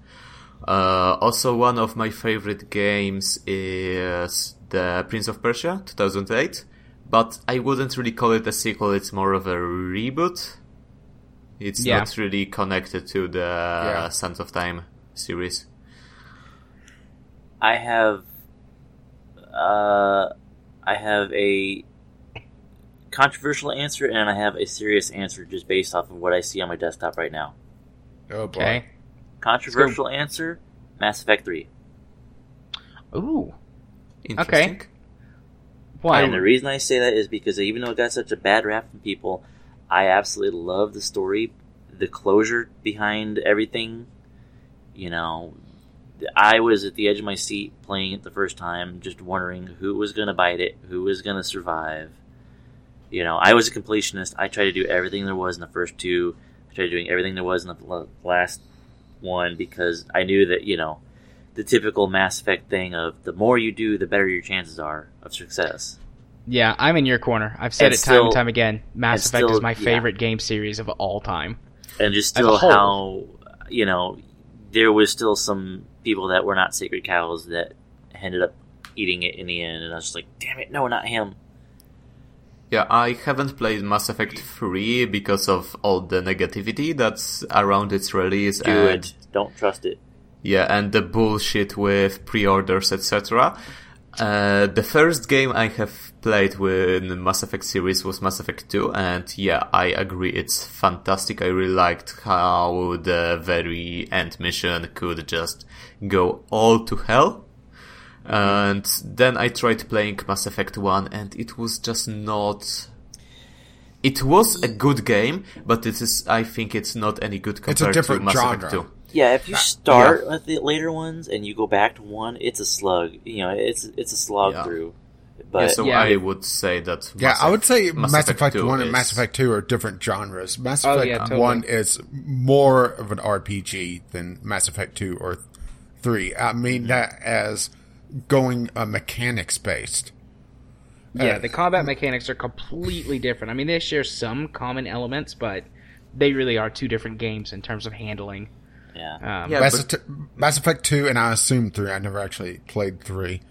Uh, 0.67 1.17
also, 1.21 1.55
one 1.55 1.79
of 1.79 1.95
my 1.95 2.09
favorite 2.09 2.69
games 2.69 3.39
is 3.47 4.55
the 4.69 5.05
Prince 5.07 5.29
of 5.29 5.41
Persia 5.41 5.81
2008, 5.85 6.65
but 7.09 7.39
I 7.47 7.59
wouldn't 7.59 7.95
really 7.95 8.11
call 8.11 8.33
it 8.33 8.45
a 8.45 8.51
sequel. 8.51 8.91
It's 8.91 9.13
more 9.13 9.31
of 9.33 9.47
a 9.47 9.55
reboot. 9.55 10.57
It's 11.61 11.85
Yeah. 11.85 11.99
not 11.99 12.17
really 12.17 12.45
connected 12.45 13.07
to 13.07 13.29
the 13.29 13.39
Yeah. 13.39 14.09
Sands 14.09 14.39
of 14.41 14.51
Time 14.51 14.81
series. 15.13 15.65
I 17.61 17.75
have, 17.77 18.23
uh, 19.53 20.29
I 20.83 20.95
have 20.95 21.31
a 21.33 21.85
controversial 23.11 23.71
answer 23.71 24.05
and 24.05 24.29
I 24.29 24.35
have 24.35 24.55
a 24.55 24.65
serious 24.65 25.11
answer 25.11 25.45
just 25.45 25.67
based 25.67 25.93
off 25.93 26.09
of 26.09 26.17
what 26.17 26.33
I 26.33 26.41
see 26.41 26.59
on 26.61 26.69
my 26.69 26.75
desktop 26.75 27.17
right 27.17 27.31
now. 27.31 27.53
Oh 28.31 28.47
boy. 28.47 28.61
Okay. 28.61 28.85
Controversial 29.39 30.07
answer: 30.07 30.59
Mass 30.99 31.21
Effect 31.21 31.45
Three. 31.45 31.67
Ooh. 33.15 33.53
Interesting. 34.23 34.81
Why? 36.01 36.21
And 36.21 36.33
the 36.33 36.41
reason 36.41 36.67
I 36.67 36.77
say 36.77 36.99
that 36.99 37.13
is 37.13 37.27
because 37.27 37.59
even 37.59 37.81
though 37.81 37.91
it 37.91 37.97
got 37.97 38.11
such 38.11 38.31
a 38.31 38.37
bad 38.37 38.65
rap 38.65 38.89
from 38.89 38.99
people, 38.99 39.43
I 39.89 40.07
absolutely 40.07 40.59
love 40.59 40.93
the 40.93 41.01
story, 41.01 41.53
the 41.91 42.07
closure 42.07 42.69
behind 42.83 43.37
everything. 43.39 44.07
You 44.95 45.09
know, 45.09 45.53
I 46.35 46.59
was 46.59 46.85
at 46.85 46.95
the 46.95 47.07
edge 47.07 47.19
of 47.19 47.25
my 47.25 47.35
seat 47.35 47.73
playing 47.83 48.13
it 48.13 48.23
the 48.23 48.31
first 48.31 48.57
time, 48.57 48.99
just 49.01 49.21
wondering 49.21 49.65
who 49.67 49.95
was 49.95 50.13
going 50.13 50.27
to 50.27 50.33
bite 50.33 50.59
it, 50.59 50.77
who 50.89 51.01
was 51.03 51.21
going 51.21 51.37
to 51.37 51.43
survive. 51.43 52.11
You 53.09 53.23
know, 53.23 53.37
I 53.37 53.53
was 53.53 53.67
a 53.67 53.71
completionist. 53.71 54.33
I 54.37 54.47
tried 54.47 54.65
to 54.65 54.71
do 54.71 54.85
everything 54.85 55.25
there 55.25 55.35
was 55.35 55.55
in 55.57 55.61
the 55.61 55.67
first 55.67 55.97
two. 55.97 56.35
I 56.71 56.73
tried 56.75 56.89
doing 56.89 57.09
everything 57.09 57.35
there 57.35 57.43
was 57.43 57.65
in 57.65 57.75
the 57.75 58.07
last 58.23 58.61
one 59.21 59.55
because 59.55 60.05
I 60.13 60.23
knew 60.23 60.47
that 60.47 60.63
you 60.63 60.77
know 60.77 60.99
the 61.53 61.63
typical 61.63 62.07
Mass 62.07 62.41
Effect 62.41 62.69
thing 62.69 62.95
of 62.95 63.23
the 63.23 63.31
more 63.31 63.57
you 63.57 63.71
do, 63.71 63.97
the 63.97 64.07
better 64.07 64.27
your 64.27 64.41
chances 64.41 64.79
are 64.79 65.07
of 65.21 65.33
success. 65.35 65.99
Yeah, 66.47 66.75
I'm 66.77 66.97
in 66.97 67.05
your 67.05 67.19
corner. 67.19 67.55
I've 67.59 67.73
said 67.73 67.85
And 67.85 67.93
it 67.93 67.97
still- 67.97 68.15
time 68.15 68.25
and 68.25 68.33
time 68.33 68.47
again. 68.49 68.83
Mass 68.95 69.27
Effect 69.27 69.43
still- 69.45 69.55
is 69.55 69.61
my 69.61 69.69
yeah. 69.71 69.75
favorite 69.77 70.17
game 70.17 70.39
series 70.39 70.79
of 70.79 70.89
all 70.89 71.21
time. 71.21 71.57
and 71.99 72.13
just 72.13 72.29
still 72.29 72.57
how 72.57 73.23
you 73.69 73.85
know 73.85 74.17
there 74.73 74.91
was 74.91 75.11
still 75.11 75.35
some 75.35 75.85
people 76.03 76.27
that 76.29 76.43
were 76.45 76.55
not 76.55 76.75
sacred 76.75 77.03
cows 77.03 77.45
that 77.47 77.73
ended 78.13 78.41
up 78.41 78.53
eating 78.95 79.23
it 79.23 79.35
in 79.35 79.47
the 79.47 79.63
end, 79.63 79.83
and 79.83 79.93
I 79.93 79.95
was 79.95 80.05
just 80.05 80.15
like, 80.15 80.25
damn 80.39 80.59
it, 80.59 80.71
no, 80.71 80.87
not 80.87 81.07
him. 81.07 81.35
Yeah, 82.71 82.87
I 82.89 83.13
haven't 83.13 83.57
played 83.57 83.83
Mass 83.83 84.09
Effect 84.09 84.39
3 84.39 85.05
because 85.05 85.47
of 85.47 85.75
all 85.83 86.01
the 86.01 86.21
negativity 86.21 86.95
that's 86.97 87.43
around 87.51 87.93
its 87.93 88.13
release 88.15 88.59
Do 88.59 88.71
and 88.71 89.05
it. 89.05 89.13
Don't 89.31 89.55
trust 89.55 89.85
it. 89.85 89.99
yeah, 90.41 90.65
and 90.69 90.91
the 90.91 91.01
bullshit 91.03 91.77
with 91.77 92.25
pre-orders, 92.25 92.91
etc. 92.91 93.55
Uh, 94.19 94.67
the 94.67 94.83
first 94.83 95.29
game 95.29 95.51
I 95.51 95.67
have 95.67 96.12
played 96.23 96.55
with 96.57 97.07
the 97.09 97.17
Mass 97.17 97.43
Effect 97.43 97.65
series 97.65 98.05
was 98.05 98.21
Mass 98.21 98.39
Effect 98.39 98.69
2, 98.69 98.93
and 98.93 99.37
yeah, 99.37 99.63
I 99.73 99.87
agree, 99.87 100.31
it's 100.31 100.65
fantastic. 100.65 101.41
I 101.41 101.47
really 101.47 101.73
liked 101.73 102.15
how 102.23 102.95
the 102.99 103.39
very 103.43 104.07
end 104.09 104.39
mission 104.39 104.89
could 104.95 105.27
just 105.27 105.65
go 106.07 106.43
all 106.49 106.85
to 106.85 106.95
hell. 106.95 107.45
Mm-hmm. 108.25 108.33
And 108.33 108.85
then 109.03 109.37
I 109.37 109.49
tried 109.49 109.87
playing 109.89 110.19
Mass 110.25 110.45
Effect 110.45 110.77
1, 110.77 111.09
and 111.11 111.35
it 111.35 111.57
was 111.57 111.77
just 111.77 112.07
not. 112.07 112.87
It 114.01 114.23
was 114.23 114.61
a 114.63 114.67
good 114.69 115.05
game, 115.05 115.43
but 115.65 115.85
it 115.85 116.01
is. 116.01 116.25
I 116.27 116.43
think 116.43 116.73
it's 116.73 116.95
not 116.95 117.21
any 117.21 117.37
good 117.37 117.57
compared 117.57 117.75
It's 117.75 117.81
a 117.81 117.91
different 117.91 118.21
to 118.21 118.25
Mass 118.25 118.35
genre. 118.35 118.67
Effect 118.67 118.71
2. 118.71 118.91
Yeah, 119.11 119.35
if 119.35 119.47
you 119.47 119.55
uh, 119.55 119.59
start 119.59 120.25
with 120.25 120.45
the 120.45 120.59
later 120.59 120.91
ones 120.91 121.27
and 121.27 121.45
you 121.45 121.53
go 121.53 121.67
back 121.67 121.95
to 121.95 122.01
one, 122.01 122.37
it's 122.39 122.61
a 122.61 122.65
slug. 122.65 123.11
You 123.25 123.43
know, 123.43 123.49
it's 123.55 123.83
it's 123.97 124.13
a 124.13 124.17
slog 124.17 124.53
Yeah. 124.53 124.63
through. 124.63 124.93
Yeah, 125.53 125.67
so 125.67 125.85
Yeah. 125.85 125.99
I 126.01 126.15
would 126.15 126.43
say 126.43 126.79
that. 126.81 127.11
Yeah, 127.15 127.29
Mass 127.29 127.41
I 127.41 127.49
would 127.49 127.63
say 127.63 127.87
Effect- 127.87 127.97
Mass, 128.11 128.29
Effect, 128.29 128.55
2 128.55 128.65
One 128.65 128.79
and 128.79 128.87
is- 128.87 128.91
Mass 128.93 129.11
Effect 129.11 129.35
Two 129.35 129.51
are 129.51 129.61
different 129.61 130.01
genres. 130.03 130.57
Mass 130.57 130.83
Oh, 130.85 130.93
Effect 130.95 131.07
yeah, 131.07 131.17
totally. 131.19 131.39
One 131.39 131.63
is 131.63 131.99
more 132.11 132.85
of 132.85 133.11
an 133.11 133.19
RPG 133.19 134.01
than 134.11 134.39
Mass 134.41 134.67
Effect 134.67 134.95
Two 134.95 135.17
or 135.21 135.37
Three. 136.01 136.35
I 136.35 136.53
mean 136.53 136.87
that 136.87 137.19
as 137.23 137.69
going 138.27 138.69
uh, 138.75 138.85
mechanics 138.85 139.57
based. 139.57 140.11
Yeah, 141.13 141.35
Uh, 141.35 141.39
the 141.39 141.49
combat 141.49 141.85
mechanics 141.85 142.27
are 142.29 142.35
completely 142.35 143.19
different. 143.19 143.51
I 143.51 143.53
mean, 143.53 143.67
they 143.67 143.77
share 143.79 144.03
some 144.03 144.47
common 144.47 144.87
elements, 144.87 145.33
but 145.35 145.63
they 146.15 146.33
really 146.33 146.57
are 146.57 146.69
two 146.71 146.87
different 146.87 147.19
games 147.19 147.53
in 147.53 147.61
terms 147.61 147.85
of 147.85 147.93
handling. 147.93 148.49
yeah, 148.95 149.43
Um, 149.45 149.51
Yeah, 149.51 149.59
Mass, 149.59 149.71
but- 149.83 149.93
Effect- 149.93 150.09
Mass 150.35 150.57
Effect 150.57 150.83
Two, 150.83 151.07
and 151.07 151.17
I 151.17 151.31
assume 151.33 151.71
Three. 151.71 151.89
I 151.91 151.99
never 151.99 152.19
actually 152.19 152.59
played 152.67 153.01
Three. 153.03 153.41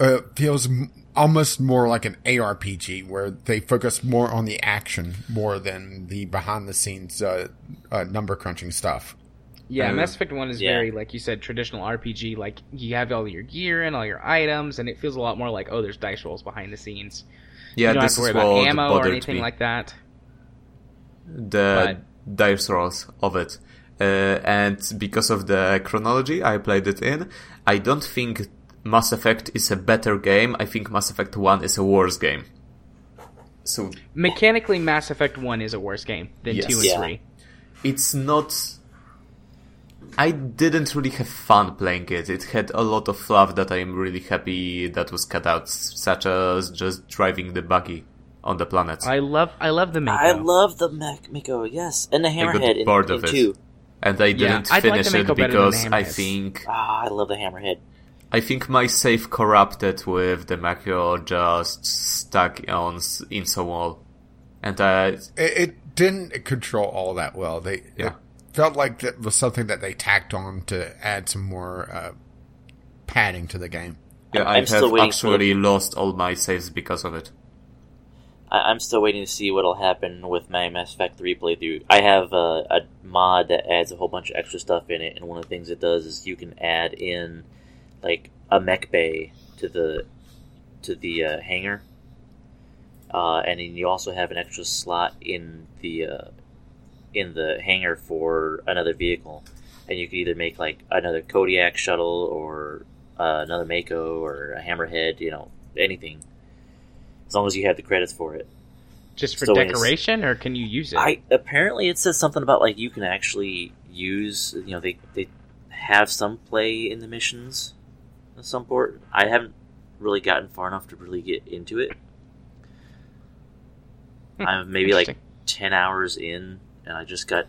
Uh, 0.00 0.18
feels 0.36 0.66
m- 0.66 0.90
almost 1.16 1.60
more 1.60 1.88
like 1.88 2.04
an 2.04 2.16
ARPG 2.24 3.06
where 3.06 3.30
they 3.30 3.60
focus 3.60 4.02
more 4.02 4.30
on 4.30 4.44
the 4.44 4.60
action 4.62 5.14
more 5.28 5.58
than 5.58 6.08
the 6.08 6.24
behind 6.26 6.68
the 6.68 6.74
scenes 6.74 7.22
uh, 7.22 7.48
uh, 7.90 8.04
number 8.04 8.36
crunching 8.36 8.70
stuff. 8.70 9.16
Yeah, 9.68 9.90
Uh, 9.90 9.94
Mass 9.94 10.14
Effect 10.14 10.32
One 10.32 10.50
is 10.50 10.60
yeah. 10.60 10.72
very, 10.72 10.90
like 10.90 11.14
you 11.14 11.18
said, 11.18 11.40
traditional 11.40 11.82
RPG. 11.82 12.36
Like 12.36 12.58
you 12.72 12.94
have 12.96 13.10
all 13.12 13.26
your 13.26 13.42
gear 13.42 13.82
and 13.82 13.96
all 13.96 14.04
your 14.04 14.24
items, 14.26 14.78
and 14.78 14.88
it 14.88 14.98
feels 14.98 15.16
a 15.16 15.20
lot 15.20 15.38
more 15.38 15.50
like 15.50 15.68
oh, 15.70 15.80
there's 15.82 15.96
dice 15.96 16.24
rolls 16.24 16.42
behind 16.42 16.72
the 16.72 16.76
scenes. 16.76 17.24
Yeah, 17.76 17.88
you 17.88 17.94
don't 17.94 18.02
have 18.02 18.10
this 18.10 18.16
to 18.16 18.20
worry 18.20 18.30
is 18.30 18.36
about 18.36 18.66
ammo 18.66 18.94
or 18.94 19.06
anything 19.06 19.36
me. 19.36 19.40
like 19.40 19.58
that. 19.58 19.94
the 21.26 21.98
dice 22.34 22.68
rolls 22.68 23.08
of 23.22 23.36
it. 23.36 23.58
Uh, 24.00 24.40
and 24.44 24.92
because 24.98 25.30
of 25.30 25.46
the 25.46 25.80
chronology 25.84 26.42
I 26.42 26.58
played 26.58 26.86
it 26.86 27.00
in, 27.00 27.30
I 27.66 27.78
don't 27.78 28.02
think 28.02 28.48
Mass 28.84 29.12
Effect 29.12 29.50
is 29.54 29.70
a 29.70 29.76
better 29.76 30.18
game. 30.18 30.54
I 30.58 30.66
think 30.66 30.90
Mass 30.90 31.10
Effect 31.10 31.36
1 31.36 31.64
is 31.64 31.78
a 31.78 31.84
worse 31.84 32.16
game. 32.18 32.44
So 33.64 33.90
Mechanically, 34.14 34.78
Mass 34.78 35.10
Effect 35.10 35.38
One 35.38 35.62
is 35.62 35.72
a 35.72 35.80
worse 35.80 36.04
game 36.04 36.28
than 36.42 36.56
Yes. 36.56 36.66
two 36.66 36.76
and 36.76 36.84
Yeah. 36.84 36.98
three. 36.98 37.20
it's 37.82 38.14
not. 38.14 38.54
I 40.18 40.30
didn't 40.30 40.94
really 40.94 41.10
have 41.10 41.28
fun 41.28 41.74
playing 41.76 42.08
it. 42.10 42.28
It 42.28 42.44
had 42.44 42.70
a 42.74 42.82
lot 42.82 43.08
of 43.08 43.16
fluff 43.18 43.54
that 43.56 43.72
I'm 43.72 43.94
really 43.94 44.20
happy 44.20 44.86
that 44.88 45.10
was 45.10 45.24
cut 45.24 45.46
out, 45.46 45.68
such 45.68 46.26
as 46.26 46.70
just 46.70 47.08
driving 47.08 47.54
the 47.54 47.62
buggy 47.62 48.04
on 48.44 48.58
the 48.58 48.66
planet. 48.66 49.04
I 49.06 49.18
love, 49.20 49.50
I 49.60 49.70
love 49.70 49.92
the 49.94 50.00
Mako. 50.02 50.24
I 50.24 50.32
love 50.32 50.78
the 50.78 50.90
Mech 50.90 51.32
Miko, 51.32 51.64
yes, 51.64 52.06
and 52.12 52.22
the 52.24 52.28
got 52.28 52.36
Hammerhead 52.54 52.76
in, 52.80 52.84
bored 52.84 53.08
in 53.10 53.16
of 53.16 53.24
it. 53.24 53.30
two. 53.30 53.54
and 54.02 54.20
I 54.20 54.32
didn't 54.32 54.70
I'd 54.70 54.84
like 54.84 54.92
finish 54.92 55.06
it 55.14 55.22
Mako 55.22 55.34
better 55.34 55.52
than 55.52 55.70
the 55.70 55.70
because 55.70 55.86
I 55.92 56.02
think 56.04 56.64
Ah, 56.68 57.04
I 57.04 57.08
love 57.08 57.28
the 57.28 57.36
Hammerhead. 57.36 57.78
I 58.34 58.40
think 58.40 58.68
my 58.68 58.86
save 58.88 59.30
corrupted 59.30 60.04
with 60.06 60.46
the 60.48 60.56
Mako 60.56 61.18
just 61.18 61.86
stuck 61.86 62.60
on 62.68 62.96
s- 62.96 63.22
Insowall. 63.30 63.98
And 64.62 64.80
I, 64.80 65.06
It, 65.08 65.22
it 65.36 65.94
didn't 65.94 66.44
control 66.44 66.86
all 66.86 67.14
that 67.14 67.36
well. 67.36 67.60
They 67.60 67.82
Yeah. 67.96 68.08
it 68.08 68.14
felt 68.52 68.74
like 68.76 68.98
that 69.00 69.20
was 69.20 69.34
something 69.36 69.66
that 69.68 69.80
they 69.80 69.92
tacked 69.94 70.34
on 70.34 70.62
to 70.66 70.78
add 71.06 71.28
some 71.28 71.42
more 71.42 71.88
uh, 71.92 72.12
padding 73.06 73.46
to 73.48 73.58
the 73.58 73.68
game. 73.68 73.98
yeah, 74.32 74.40
I'm- 74.40 74.48
I 74.48 74.56
I'm 74.58 74.66
still 74.66 74.80
have 74.86 74.90
waiting 74.90 75.12
for- 75.12 75.28
actually 75.34 75.54
lost 75.54 75.94
all 75.94 76.12
my 76.12 76.34
saves 76.34 76.70
because 76.70 77.04
of 77.04 77.14
it. 77.14 77.30
I, 78.50 78.58
I'm 78.70 78.80
still 78.80 79.00
waiting 79.00 79.24
to 79.24 79.30
see 79.30 79.52
what'll 79.52 79.76
happen 79.76 80.28
with 80.28 80.50
my 80.50 80.68
Mass 80.70 80.92
Effect 80.94 81.18
3 81.18 81.36
playthrough. 81.36 81.84
I 81.88 82.00
have 82.00 82.32
a, 82.32 82.66
a 82.68 82.80
mod 83.04 83.46
that 83.48 83.70
adds 83.70 83.92
a 83.92 83.96
whole 83.96 84.08
bunch 84.08 84.30
of 84.30 84.36
extra 84.36 84.58
stuff 84.58 84.90
in 84.90 85.00
it, 85.02 85.16
and 85.16 85.26
one 85.28 85.38
of 85.38 85.44
the 85.44 85.48
things 85.48 85.70
it 85.70 85.78
does 85.80 86.04
is 86.04 86.26
you 86.26 86.34
can 86.34 86.58
add 86.58 86.94
in 86.94 87.44
like 88.04 88.30
a 88.50 88.60
mech 88.60 88.90
bay 88.90 89.32
to 89.56 89.68
the 89.68 90.04
to 90.82 90.94
the 90.94 91.24
uh, 91.24 91.40
hangar, 91.40 91.82
uh, 93.10 93.38
and 93.38 93.58
then 93.58 93.74
you 93.74 93.88
also 93.88 94.12
have 94.12 94.30
an 94.30 94.36
extra 94.36 94.64
slot 94.64 95.14
in 95.20 95.66
the 95.80 96.06
uh, 96.06 96.28
in 97.14 97.34
the 97.34 97.60
hangar 97.64 97.96
for 97.96 98.62
another 98.66 98.94
vehicle, 98.94 99.42
and 99.88 99.98
you 99.98 100.06
can 100.06 100.18
either 100.18 100.34
make 100.34 100.58
like 100.58 100.78
another 100.90 101.22
Kodiak 101.22 101.76
shuttle 101.76 102.28
or 102.30 102.84
uh, 103.18 103.44
another 103.46 103.64
Mako 103.64 104.22
or 104.22 104.52
a 104.52 104.62
Hammerhead, 104.62 105.20
you 105.20 105.30
know, 105.30 105.50
anything 105.76 106.20
as 107.26 107.34
long 107.34 107.46
as 107.46 107.56
you 107.56 107.66
have 107.66 107.76
the 107.76 107.82
credits 107.82 108.12
for 108.12 108.34
it. 108.34 108.46
Just 109.16 109.38
for 109.38 109.46
So 109.46 109.54
decoration, 109.54 110.24
or 110.24 110.34
can 110.34 110.54
you 110.54 110.66
use 110.66 110.92
it? 110.92 110.98
I 110.98 111.20
apparently 111.30 111.88
it 111.88 111.98
says 111.98 112.18
something 112.18 112.42
about 112.42 112.60
like 112.60 112.78
you 112.78 112.90
can 112.90 113.04
actually 113.04 113.72
use 113.90 114.54
you 114.66 114.72
know 114.72 114.80
they 114.80 114.98
they 115.14 115.28
have 115.68 116.10
some 116.10 116.38
play 116.38 116.90
in 116.90 116.98
the 116.98 117.06
missions 117.06 117.73
of 118.36 118.44
some 118.46 118.64
port. 118.64 119.00
I 119.12 119.26
haven't 119.28 119.54
really 119.98 120.20
gotten 120.20 120.48
far 120.48 120.68
enough 120.68 120.88
to 120.88 120.96
really 120.96 121.22
get 121.22 121.46
into 121.46 121.78
it. 121.78 121.92
Hmm, 124.38 124.46
I'm 124.46 124.72
maybe 124.72 124.92
like 124.94 125.16
ten 125.46 125.72
hours 125.72 126.16
in, 126.16 126.60
and 126.84 126.96
I 126.96 127.04
just 127.04 127.28
got. 127.28 127.46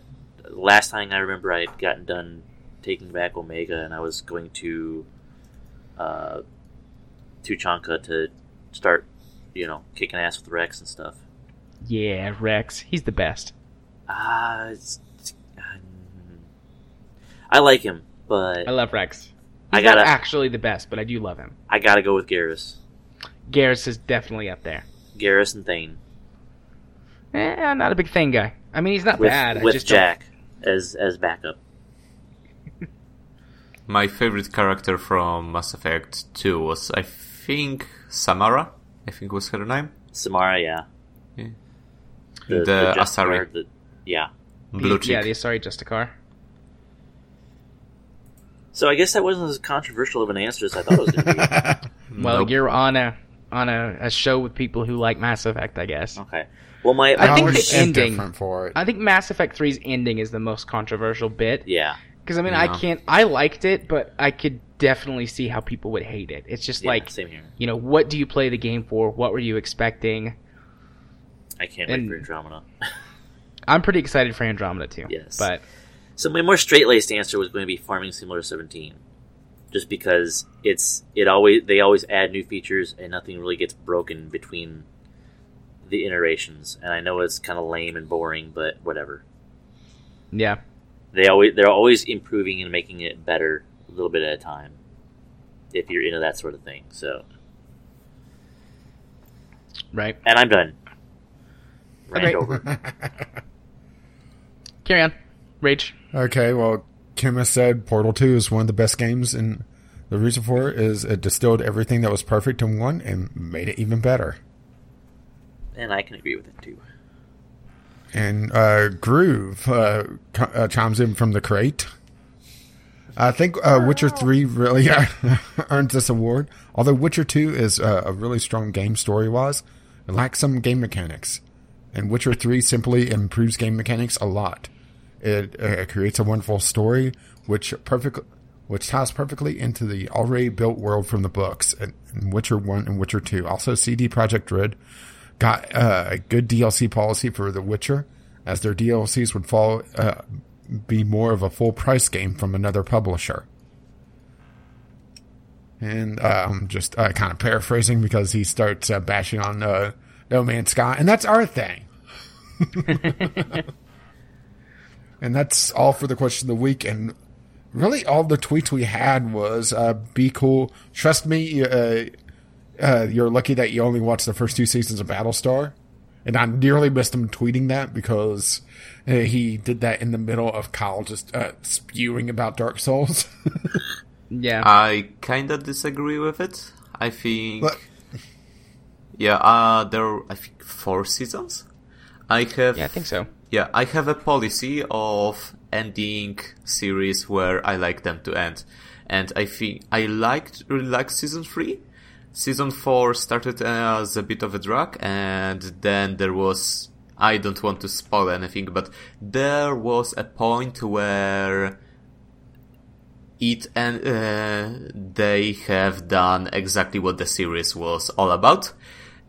Last 0.48 0.90
time 0.90 1.10
I 1.10 1.18
remember, 1.18 1.52
I 1.52 1.60
had 1.60 1.78
gotten 1.78 2.04
done 2.04 2.42
taking 2.82 3.08
back 3.10 3.36
Omega, 3.36 3.82
and 3.84 3.92
I 3.92 3.98
was 3.98 4.20
going 4.20 4.50
to 4.50 5.04
uh, 5.98 6.42
Tuchanka 7.42 8.00
to 8.04 8.28
start, 8.70 9.04
you 9.54 9.66
know, 9.66 9.82
kicking 9.96 10.20
ass 10.20 10.38
with 10.40 10.48
Wrex 10.48 10.78
and 10.78 10.86
stuff. 10.86 11.16
yeah, 11.88 12.32
Wrex, 12.38 12.78
he's 12.78 13.02
the 13.02 13.10
best. 13.12 13.52
Ah, 14.08 14.68
it's, 14.68 15.00
it's- 15.16 15.34
um, 15.58 15.80
I 17.50 17.58
like 17.58 17.80
him, 17.80 18.02
but 18.28 18.68
I 18.68 18.70
love 18.70 18.92
Wrex. 18.92 19.32
He's 19.76 19.86
I 19.86 19.94
gotta- 19.94 20.06
actually 20.08 20.48
the 20.48 20.58
best, 20.58 20.90
but 20.90 20.98
I 20.98 21.04
do 21.04 21.18
love 21.20 21.38
him. 21.38 21.56
I 21.68 21.78
gotta 21.78 22.02
go 22.02 22.14
with 22.14 22.26
Garrus. 22.26 22.76
Garrus 23.50 23.86
is 23.88 23.96
definitely 23.98 24.50
up 24.50 24.62
there. 24.62 24.84
Garrus 25.16 25.54
and 25.54 25.64
Thane 25.64 25.98
Eh, 27.34 27.54
I'm 27.54 27.78
not 27.78 27.92
a 27.92 27.94
big 27.94 28.08
thing 28.08 28.30
guy. 28.30 28.54
I 28.72 28.80
mean, 28.80 28.94
he's 28.94 29.04
not 29.04 29.18
with, 29.18 29.30
bad. 29.30 29.58
I 29.58 29.62
with 29.62 29.74
just 29.74 29.88
don't- 29.88 29.96
Jack 29.98 30.24
as 30.62 30.94
as 30.94 31.18
backup. 31.18 31.56
My 33.86 34.06
favorite 34.08 34.52
character 34.52 34.98
from 34.98 35.52
Mass 35.52 35.72
Effect 35.74 36.32
2 36.34 36.58
was, 36.58 36.90
I 36.92 37.02
think, 37.02 37.86
Samara. 38.08 38.72
I 39.06 39.10
think 39.12 39.32
was 39.32 39.48
her 39.50 39.64
name. 39.64 39.90
Samara, 40.12 40.58
yeah. 40.60 40.80
Yeah. 41.36 41.48
The, 42.48 42.54
The 42.64 42.94
Justicar, 42.96 42.98
Asari. 42.98 43.52
the- 43.52 43.66
yeah. 44.04 44.28
Blue 44.72 44.98
the, 44.98 45.06
yeah, 45.06 45.22
the 45.22 45.30
Asari 45.30 45.62
Justicar. 45.62 46.10
So 48.76 48.90
I 48.90 48.94
guess 48.94 49.14
that 49.14 49.24
wasn't 49.24 49.48
as 49.48 49.58
controversial 49.58 50.22
of 50.22 50.28
an 50.28 50.36
answer 50.36 50.66
as 50.66 50.76
I 50.76 50.82
thought 50.82 50.98
it 50.98 51.00
was 51.00 51.10
going 51.12 51.24
to 51.36 51.80
be. 51.82 51.88
Well, 52.22 52.40
Nope. 52.40 52.50
you're 52.50 52.68
on 52.68 52.94
a 52.96 53.16
on 53.50 53.68
a, 53.70 53.96
a 54.02 54.10
show 54.10 54.38
with 54.38 54.54
people 54.54 54.84
who 54.84 54.96
like 54.96 55.18
Mass 55.18 55.46
Effect, 55.46 55.78
I 55.78 55.86
guess. 55.86 56.18
Okay. 56.18 56.46
Well, 56.84 56.92
my 56.94 57.14
I 57.18 57.34
think 57.34 57.52
the 57.52 57.70
ending- 57.74 58.32
for 58.32 58.66
it. 58.68 58.72
I 58.76 58.84
think 58.84 58.98
Mass 58.98 59.30
Effect 59.30 59.58
3's 59.58 59.78
ending 59.82 60.18
is 60.18 60.30
the 60.30 60.38
most 60.38 60.66
controversial 60.66 61.28
bit, 61.30 61.62
yeah. 61.66 61.96
Because 62.22 62.36
I 62.38 62.42
mean, 62.42 62.52
I 62.54 62.68
can't. 62.78 63.00
I 63.08 63.22
liked 63.22 63.64
it, 63.64 63.88
but 63.88 64.12
I 64.18 64.30
could 64.30 64.60
definitely 64.78 65.26
see 65.26 65.48
how 65.48 65.60
people 65.60 65.90
would 65.92 66.02
hate 66.02 66.30
it. 66.30 66.44
It's 66.48 66.64
just 66.64 66.82
Yeah, 66.84 66.88
like, 66.90 67.08
same 67.10 67.28
here. 67.28 67.42
you 67.56 67.66
know, 67.66 67.76
what 67.76 68.10
do 68.10 68.18
you 68.18 68.26
play 68.26 68.50
the 68.50 68.58
game 68.58 68.84
for? 68.84 69.10
What 69.10 69.32
were 69.32 69.38
you 69.38 69.56
expecting? 69.56 70.34
I 71.58 71.66
can't 71.66 71.90
And- 71.90 72.10
wait 72.10 72.26
for 72.26 72.34
Andromeda. 72.34 72.62
I'm 73.68 73.82
pretty 73.82 73.98
excited 73.98 74.36
for 74.36 74.44
Andromeda 74.44 74.86
too. 74.86 75.06
Yes. 75.08 75.38
but 75.38 75.60
So 76.16 76.30
my 76.30 76.42
more 76.42 76.56
straight 76.56 76.88
laced 76.88 77.12
answer 77.12 77.38
was 77.38 77.48
going 77.50 77.62
to 77.62 77.66
be 77.66 77.76
Farming 77.76 78.10
Simulator 78.12 78.42
17, 78.42 78.94
just 79.72 79.88
because 79.88 80.46
it's 80.64 81.04
it 81.14 81.28
always 81.28 81.64
they 81.66 81.80
always 81.80 82.04
add 82.08 82.32
new 82.32 82.42
features 82.44 82.94
and 82.98 83.10
nothing 83.10 83.38
really 83.38 83.56
gets 83.56 83.74
broken 83.74 84.28
between 84.30 84.84
the 85.88 86.06
iterations. 86.06 86.78
And 86.82 86.92
I 86.92 87.00
know 87.00 87.20
it's 87.20 87.38
kind 87.38 87.58
of 87.58 87.66
lame 87.66 87.96
and 87.96 88.08
boring, 88.08 88.50
but 88.54 88.78
whatever. 88.82 89.24
yeah, 90.32 90.56
They 91.12 91.28
always 91.28 91.54
they're 91.54 91.68
always 91.70 92.04
improving 92.04 92.62
and 92.62 92.72
making 92.72 93.00
it 93.02 93.24
better 93.24 93.64
a 93.88 93.92
little 93.92 94.08
bit 94.10 94.22
at 94.22 94.32
a 94.32 94.38
time. 94.38 94.72
If 95.74 95.90
you're 95.90 96.02
into 96.02 96.20
that 96.20 96.38
sort 96.38 96.54
of 96.54 96.62
thing, 96.62 96.84
so 96.90 97.24
right. 99.92 100.16
and 100.24 100.38
I'm 100.38 100.48
done. 100.48 100.72
Rant 102.08 102.24
Okay. 102.24 102.34
over. 102.34 102.62
Carry 104.84 105.02
on, 105.02 105.12
Rage. 105.60 105.94
Okay, 106.16 106.54
well, 106.54 106.82
Kmiss 107.16 107.48
said 107.48 107.84
Portal 107.84 108.14
2 108.14 108.36
is 108.36 108.50
one 108.50 108.62
of 108.62 108.66
the 108.66 108.72
best 108.72 108.96
games, 108.96 109.34
and 109.34 109.64
the 110.08 110.18
reason 110.18 110.42
for 110.42 110.70
it 110.70 110.80
is 110.80 111.04
it 111.04 111.20
distilled 111.20 111.60
everything 111.60 112.00
that 112.00 112.10
was 112.10 112.22
perfect 112.22 112.62
in 112.62 112.78
one 112.78 113.02
and 113.02 113.34
made 113.36 113.68
it 113.68 113.78
even 113.78 114.00
better. 114.00 114.36
And 115.76 115.92
I 115.92 116.00
can 116.00 116.16
agree 116.16 116.36
with 116.36 116.46
it 116.46 116.54
too. 116.62 116.78
And 118.14 118.50
uh, 118.52 118.88
Groove 118.88 119.68
uh, 119.68 120.04
co- 120.32 120.50
uh, 120.54 120.68
chimes 120.68 121.00
in 121.00 121.14
from 121.14 121.32
the 121.32 121.40
crate. 121.42 121.86
I 123.14 123.30
think 123.30 123.56
uh, 123.62 123.84
Witcher 123.86 124.08
3 124.08 124.46
really 124.46 124.88
earns 125.70 125.92
this 125.92 126.08
award. 126.08 126.48
Although 126.74 126.94
Witcher 126.94 127.24
2 127.24 127.54
is 127.54 127.78
uh, 127.78 128.04
a 128.06 128.12
really 128.12 128.38
strong 128.38 128.70
game 128.70 128.96
story 128.96 129.28
wise, 129.28 129.62
it 130.08 130.12
lacks 130.12 130.38
some 130.38 130.60
game 130.60 130.80
mechanics. 130.80 131.42
And 131.92 132.08
Witcher 132.08 132.32
3 132.32 132.62
simply 132.62 133.10
improves 133.10 133.58
game 133.58 133.76
mechanics 133.76 134.16
a 134.16 134.26
lot. 134.26 134.70
It 135.20 135.60
uh, 135.60 135.86
creates 135.86 136.18
a 136.18 136.24
wonderful 136.24 136.60
story, 136.60 137.12
which 137.46 137.74
perfect, 137.84 138.20
which 138.66 138.88
ties 138.88 139.10
perfectly 139.10 139.58
into 139.58 139.84
the 139.84 140.08
already 140.10 140.48
built 140.48 140.78
world 140.78 141.06
from 141.06 141.22
the 141.22 141.28
books 141.28 141.72
in, 141.74 141.94
in 142.14 142.30
Witcher 142.30 142.58
1 142.58 142.86
and 142.86 142.98
Witcher 142.98 143.20
2. 143.20 143.46
Also, 143.46 143.74
CD 143.74 144.08
Projekt 144.08 144.50
Red 144.50 144.76
got 145.38 145.74
uh, 145.74 146.06
a 146.10 146.18
good 146.18 146.48
DLC 146.48 146.90
policy 146.90 147.30
for 147.30 147.50
The 147.50 147.62
Witcher, 147.62 148.06
as 148.44 148.60
their 148.60 148.74
DLCs 148.74 149.34
would 149.34 149.46
fall 149.46 149.82
uh, 149.96 150.22
be 150.86 151.04
more 151.04 151.32
of 151.32 151.42
a 151.42 151.50
full 151.50 151.72
price 151.72 152.08
game 152.08 152.34
from 152.34 152.54
another 152.54 152.82
publisher. 152.82 153.46
And 155.80 156.18
I'm 156.20 156.68
just 156.68 156.98
uh, 156.98 157.12
kind 157.12 157.32
of 157.32 157.38
paraphrasing 157.38 158.00
because 158.00 158.32
he 158.32 158.44
starts 158.44 158.88
uh, 158.88 159.00
bashing 159.00 159.40
on 159.40 159.62
uh, 159.62 159.92
No 160.30 160.42
Man's 160.42 160.70
Sky, 160.70 160.96
and 160.98 161.06
that's 161.08 161.24
our 161.24 161.44
thing. 161.44 161.84
and 165.20 165.34
that's 165.34 165.70
all 165.72 165.92
for 165.92 166.06
the 166.06 166.16
question 166.16 166.50
of 166.50 166.56
the 166.56 166.62
week. 166.62 166.84
And 166.84 167.14
really, 167.72 168.04
all 168.06 168.24
the 168.24 168.38
tweets 168.38 168.70
we 168.72 168.84
had 168.84 169.32
was 169.32 169.72
uh, 169.72 169.94
"Be 170.14 170.30
cool, 170.30 170.72
trust 170.92 171.26
me." 171.26 171.62
Uh, 171.62 172.06
uh, 172.80 173.06
you're 173.10 173.30
lucky 173.30 173.54
that 173.54 173.70
you 173.70 173.82
only 173.82 174.00
watched 174.00 174.26
the 174.26 174.34
first 174.34 174.56
two 174.56 174.66
seasons 174.66 175.00
of 175.00 175.06
Battlestar. 175.06 175.72
And 176.26 176.36
I 176.36 176.44
nearly 176.44 176.90
missed 176.90 177.14
him 177.14 177.28
tweeting 177.28 177.68
that 177.68 177.94
because 177.94 178.60
uh, 179.06 179.12
he 179.12 179.56
did 179.56 179.80
that 179.82 180.02
in 180.02 180.10
the 180.10 180.18
middle 180.18 180.48
of 180.52 180.72
Kyle 180.72 181.04
just 181.04 181.34
uh, 181.36 181.52
spewing 181.62 182.28
about 182.28 182.56
Dark 182.56 182.78
Souls. 182.80 183.28
Yeah, 184.28 184.62
I 184.66 185.10
kind 185.20 185.52
of 185.52 185.62
disagree 185.62 186.18
with 186.18 186.40
it. 186.40 186.72
I 186.98 187.10
think, 187.10 187.62
But- 187.62 187.78
yeah, 189.16 189.36
uh, 189.36 189.84
there 189.84 190.04
are, 190.04 190.22
I 190.28 190.34
think 190.34 190.64
four 190.64 191.04
seasons. 191.04 191.64
I 192.28 192.42
have, 192.42 192.76
yeah, 192.76 192.86
I 192.86 192.88
think 192.88 193.06
so. 193.06 193.28
Yeah, 193.50 193.68
I 193.72 193.84
have 193.84 194.08
a 194.08 194.14
policy 194.14 194.82
of 194.90 195.54
ending 195.72 196.38
series 196.64 197.28
where 197.28 197.64
I 197.66 197.76
like 197.76 198.02
them 198.02 198.20
to 198.24 198.34
end, 198.34 198.64
and 199.06 199.32
I 199.36 199.46
think 199.46 199.82
I 199.92 200.06
liked 200.06 200.64
really 200.68 201.08
season 201.08 201.44
three. 201.44 201.80
Season 202.32 202.70
four 202.70 203.14
started 203.14 203.62
as 203.62 204.16
a 204.16 204.22
bit 204.22 204.42
of 204.42 204.54
a 204.54 204.58
drag, 204.58 204.96
and 205.00 205.62
then 205.80 206.16
there 206.16 206.34
was 206.34 206.90
I 207.18 207.38
don't 207.38 207.62
want 207.62 207.80
to 207.80 207.88
spoil 207.88 208.28
anything, 208.28 208.66
but 208.66 208.90
there 209.22 209.74
was 209.74 210.12
a 210.16 210.24
point 210.24 210.82
where 210.82 211.78
it 213.40 213.66
and 213.74 214.06
uh, 214.06 214.88
they 214.94 215.52
have 215.52 216.08
done 216.08 216.48
exactly 216.52 217.00
what 217.00 217.18
the 217.18 217.26
series 217.26 217.76
was 217.76 218.10
all 218.10 218.30
about 218.30 218.72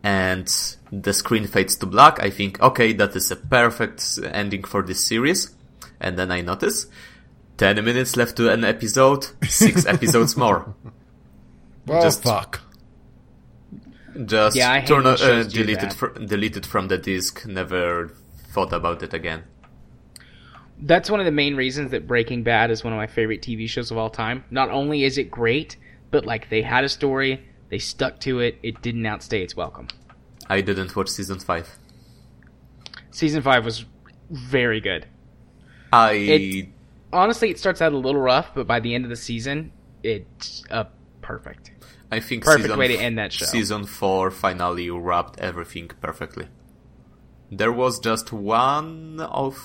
and 0.02 0.76
the 0.92 1.12
screen 1.12 1.46
fades 1.46 1.76
to 1.76 1.86
black 1.86 2.22
i 2.22 2.30
think 2.30 2.60
okay 2.60 2.92
that 2.92 3.14
is 3.16 3.30
a 3.30 3.36
perfect 3.36 4.18
ending 4.32 4.62
for 4.62 4.82
this 4.82 5.04
series 5.04 5.54
and 6.00 6.16
then 6.18 6.30
i 6.30 6.40
notice 6.40 6.86
10 7.56 7.84
minutes 7.84 8.16
left 8.16 8.36
to 8.36 8.48
an 8.50 8.64
episode 8.64 9.26
6 9.44 9.86
episodes 9.94 10.36
more 10.36 10.74
well, 11.86 12.02
Just- 12.02 12.22
fuck. 12.22 12.60
just 14.26 14.56
Yeah, 14.56 14.72
I 14.72 14.80
hate 14.80 14.88
turn 14.88 15.06
uh, 15.06 15.16
shows 15.16 15.48
do 15.48 15.60
delete 15.60 15.78
it 15.78 15.80
that. 15.80 15.92
fr- 15.94 16.18
delete 16.18 16.56
it 16.56 16.66
from 16.66 16.88
the 16.88 16.98
disk 16.98 17.46
never 17.46 18.12
thought 18.52 18.72
about 18.72 19.02
it 19.02 19.12
again 19.14 19.42
That's 20.80 21.10
one 21.10 21.18
of 21.20 21.26
the 21.26 21.32
main 21.32 21.56
reasons 21.56 21.90
that 21.90 22.06
Breaking 22.06 22.42
Bad 22.44 22.70
is 22.70 22.84
one 22.84 22.92
of 22.92 22.96
my 22.96 23.06
favorite 23.08 23.42
TV 23.42 23.68
shows 23.68 23.90
of 23.90 23.98
all 23.98 24.10
time. 24.10 24.44
Not 24.50 24.70
only 24.70 25.02
is 25.02 25.18
it 25.18 25.28
great, 25.28 25.76
but 26.12 26.24
like 26.24 26.48
they 26.50 26.62
had 26.62 26.84
a 26.84 26.88
story, 26.88 27.42
they 27.70 27.78
stuck 27.78 28.18
to 28.20 28.40
it, 28.40 28.58
it 28.62 28.80
didn't 28.82 29.04
outstay 29.06 29.42
its 29.42 29.54
welcome. 29.56 29.88
i 30.48 30.60
didn't 30.60 30.94
watch 30.96 31.08
season 31.08 31.38
5 31.38 31.78
Season 33.10 33.42
5 33.42 33.64
was 33.64 33.84
very 34.30 34.80
good. 34.80 35.06
i 35.92 36.12
It- 36.12 36.68
Honestly, 37.10 37.48
it 37.50 37.58
starts 37.58 37.80
out 37.80 37.94
a 37.94 37.96
little 37.96 38.20
rough, 38.20 38.54
but 38.54 38.66
by 38.66 38.80
the 38.80 38.94
end 38.94 39.04
of 39.04 39.08
the 39.08 39.16
season, 39.16 39.72
it's 40.02 40.62
uh, 40.70 40.84
perfect. 41.22 41.70
I 42.12 42.20
think 42.20 42.44
Perfect 42.44 42.76
way 42.76 42.88
to 42.88 42.96
end 42.98 43.16
that 43.18 43.32
show. 43.32 43.46
Season 43.46 43.84
four 43.86 44.30
finally 44.30 44.90
wrapped 44.90 45.40
everything 45.40 45.88
perfectly. 46.02 46.48
There 47.50 47.72
was 47.72 47.98
just 47.98 48.30
one 48.30 49.20
of, 49.20 49.58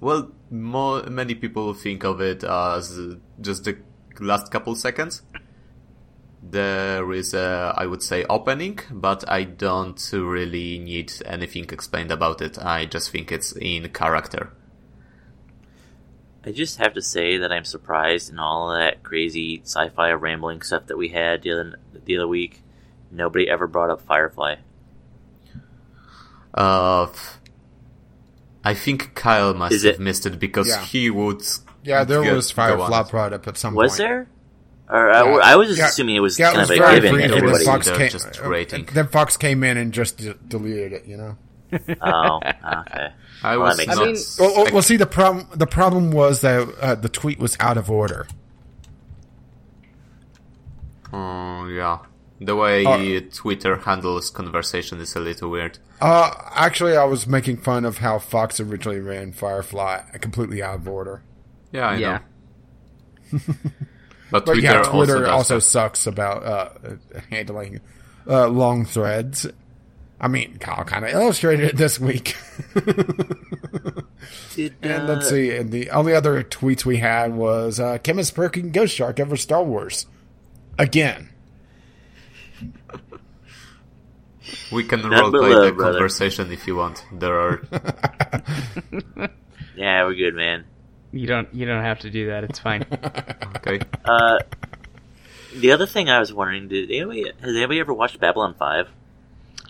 well, 0.00 0.32
more, 0.50 1.02
many 1.04 1.34
people 1.34 1.72
think 1.72 2.04
of 2.04 2.20
it 2.20 2.44
as 2.44 2.98
just 3.40 3.64
the 3.64 3.78
last 4.20 4.52
couple 4.52 4.74
seconds. 4.74 5.22
There 6.42 7.12
is 7.12 7.34
a, 7.34 7.74
I 7.76 7.84
would 7.86 8.02
say, 8.02 8.24
opening, 8.24 8.78
but 8.90 9.28
I 9.28 9.44
don't 9.44 10.00
really 10.12 10.78
need 10.78 11.12
anything 11.26 11.64
explained 11.70 12.10
about 12.10 12.40
it. 12.40 12.58
I 12.58 12.86
just 12.86 13.10
think 13.10 13.30
it's 13.30 13.52
in 13.52 13.88
character. 13.90 14.50
I 16.44 16.52
just 16.52 16.78
have 16.78 16.94
to 16.94 17.02
say 17.02 17.36
that 17.36 17.52
I'm 17.52 17.66
surprised 17.66 18.30
in 18.30 18.38
all 18.38 18.72
of 18.72 18.78
that 18.80 19.02
crazy 19.02 19.60
sci-fi 19.64 20.12
rambling 20.12 20.62
stuff 20.62 20.86
that 20.86 20.96
we 20.96 21.08
had 21.10 21.42
the 21.42 21.50
other, 21.52 21.78
the 22.06 22.16
other 22.16 22.26
week. 22.28 22.62
Nobody 23.10 23.46
ever 23.50 23.66
brought 23.66 23.90
up 23.90 24.00
Firefly. 24.00 24.56
Uh, 26.54 27.06
I 28.64 28.74
think 28.74 29.14
Kyle 29.14 29.52
must 29.54 29.74
Is 29.74 29.82
have 29.84 29.94
it- 29.96 30.00
missed 30.00 30.24
it 30.26 30.38
because 30.38 30.68
Yeah. 30.68 30.82
he 30.84 31.10
would. 31.10 31.42
Yeah, 31.84 32.04
there 32.04 32.22
go- 32.24 32.34
was 32.36 32.50
Firefly 32.50 33.00
it. 33.00 33.10
brought 33.10 33.32
up 33.34 33.46
at 33.46 33.56
some 33.58 33.74
Was 33.74 33.92
point. 33.92 33.98
there? 33.98 34.28
Or 34.92 35.10
I, 35.10 35.22
Yeah. 35.24 35.38
I 35.44 35.56
was 35.56 35.68
just 35.68 35.78
Yeah. 35.78 35.86
assuming 35.88 36.16
it 36.16 36.20
was 36.20 36.38
Yeah, 36.38 36.48
it 36.48 36.54
kind 36.54 36.60
was 36.62 36.70
of 36.70 36.76
a 36.76 36.78
very 36.80 36.94
given. 36.96 37.10
brief, 37.12 37.24
and 37.24 37.32
and 37.34 37.42
then 37.42 37.48
everybody. 37.50 37.64
Fox 37.64 37.90
came, 37.90 38.10
just 38.10 38.40
uh, 38.42 38.48
rating. 38.48 38.88
Then 38.92 39.06
Fox 39.06 39.36
came 39.36 39.62
in 39.64 39.76
and 39.76 39.92
just 39.92 40.18
de- 40.18 40.34
deleted 40.34 40.92
it. 40.92 41.04
You 41.06 41.16
know. 41.16 41.36
oh, 42.02 42.36
okay. 42.38 43.08
I 43.42 43.56
Well, 43.56 43.60
was 43.68 43.80
I 43.80 43.94
mean, 44.04 44.16
Well, 44.38 44.64
well, 44.64 44.72
well, 44.74 44.82
see, 44.82 44.96
the 44.96 45.06
problem 45.06 45.46
the 45.54 45.66
problem 45.66 46.10
was 46.10 46.40
that 46.40 46.68
uh, 46.80 46.94
the 46.96 47.08
tweet 47.08 47.38
was 47.38 47.56
out 47.60 47.76
of 47.78 47.90
order. 47.90 48.26
Oh, 51.12 51.66
yeah. 51.66 51.98
The 52.40 52.56
way 52.56 52.84
Uh, 52.84 53.20
Twitter 53.32 53.76
handles 53.76 54.30
conversation 54.30 55.00
is 55.00 55.14
a 55.14 55.20
little 55.20 55.50
weird. 55.50 55.78
Uh, 56.00 56.30
actually, 56.54 56.96
I 56.96 57.04
was 57.04 57.26
making 57.26 57.58
fun 57.58 57.84
of 57.84 57.98
how 57.98 58.18
Fox 58.18 58.58
originally 58.60 59.00
ran 59.00 59.32
Firefly 59.32 60.00
completely 60.20 60.62
out 60.62 60.76
of 60.76 60.88
order. 60.88 61.22
Yeah, 61.72 61.88
I 61.88 61.96
yeah. 61.96 62.18
know. 63.32 63.40
But, 64.30 64.46
But 64.46 64.52
Twitter, 64.52 64.60
yeah, 64.62 64.78
also, 64.78 64.90
Twitter 64.92 65.18
does 65.20 65.28
also, 65.28 65.58
sucks 65.58 66.06
about 66.06 66.44
uh, 66.44 66.68
handling 67.30 67.80
uh, 68.26 68.48
long 68.48 68.84
threads. 68.84 69.46
I 70.20 70.28
mean, 70.28 70.58
Kyle 70.58 70.84
kind 70.84 71.04
of 71.04 71.12
illustrated 71.12 71.64
it 71.70 71.76
this 71.76 71.98
week. 71.98 72.36
Did, 74.54 74.74
and 74.82 75.02
uh, 75.04 75.14
let's 75.14 75.28
see, 75.30 75.56
and 75.56 75.72
the 75.72 75.90
only 75.90 76.14
other 76.14 76.42
tweets 76.44 76.84
we 76.84 76.98
had 76.98 77.34
was 77.34 77.80
uh, 77.80 77.98
Kim 77.98 78.18
is 78.18 78.30
perking 78.30 78.70
Ghost 78.70 78.94
Shark 78.94 79.18
over 79.18 79.36
Star 79.36 79.64
Wars 79.64 80.06
again. 80.78 81.30
We 84.72 84.84
can 84.84 85.00
Nothing 85.00 85.10
but 85.10 85.40
roleplay 85.40 85.66
the 85.68 85.72
brother. 85.72 85.92
conversation 85.94 86.52
if 86.52 86.66
you 86.66 86.76
want. 86.76 87.04
There 87.12 87.34
are. 87.40 87.62
Yeah, 89.76 90.04
we're 90.04 90.14
good, 90.14 90.34
man. 90.34 90.64
You 91.12 91.26
don't. 91.26 91.52
You 91.54 91.66
don't 91.66 91.82
have 91.82 92.00
to 92.00 92.10
do 92.10 92.28
that. 92.28 92.44
It's 92.44 92.58
fine. 92.58 92.84
Okay. 93.62 93.80
Uh, 94.06 94.38
the 95.54 95.72
other 95.72 95.84
thing 95.86 96.08
I 96.08 96.18
was 96.18 96.32
wondering, 96.32 96.68
did 96.68 96.90
anybody 96.90 97.24
has 97.40 97.54
anybody 97.54 97.78
ever 97.80 97.92
watched 97.92 98.18
Babylon 98.20 98.54
Five? 98.58 98.88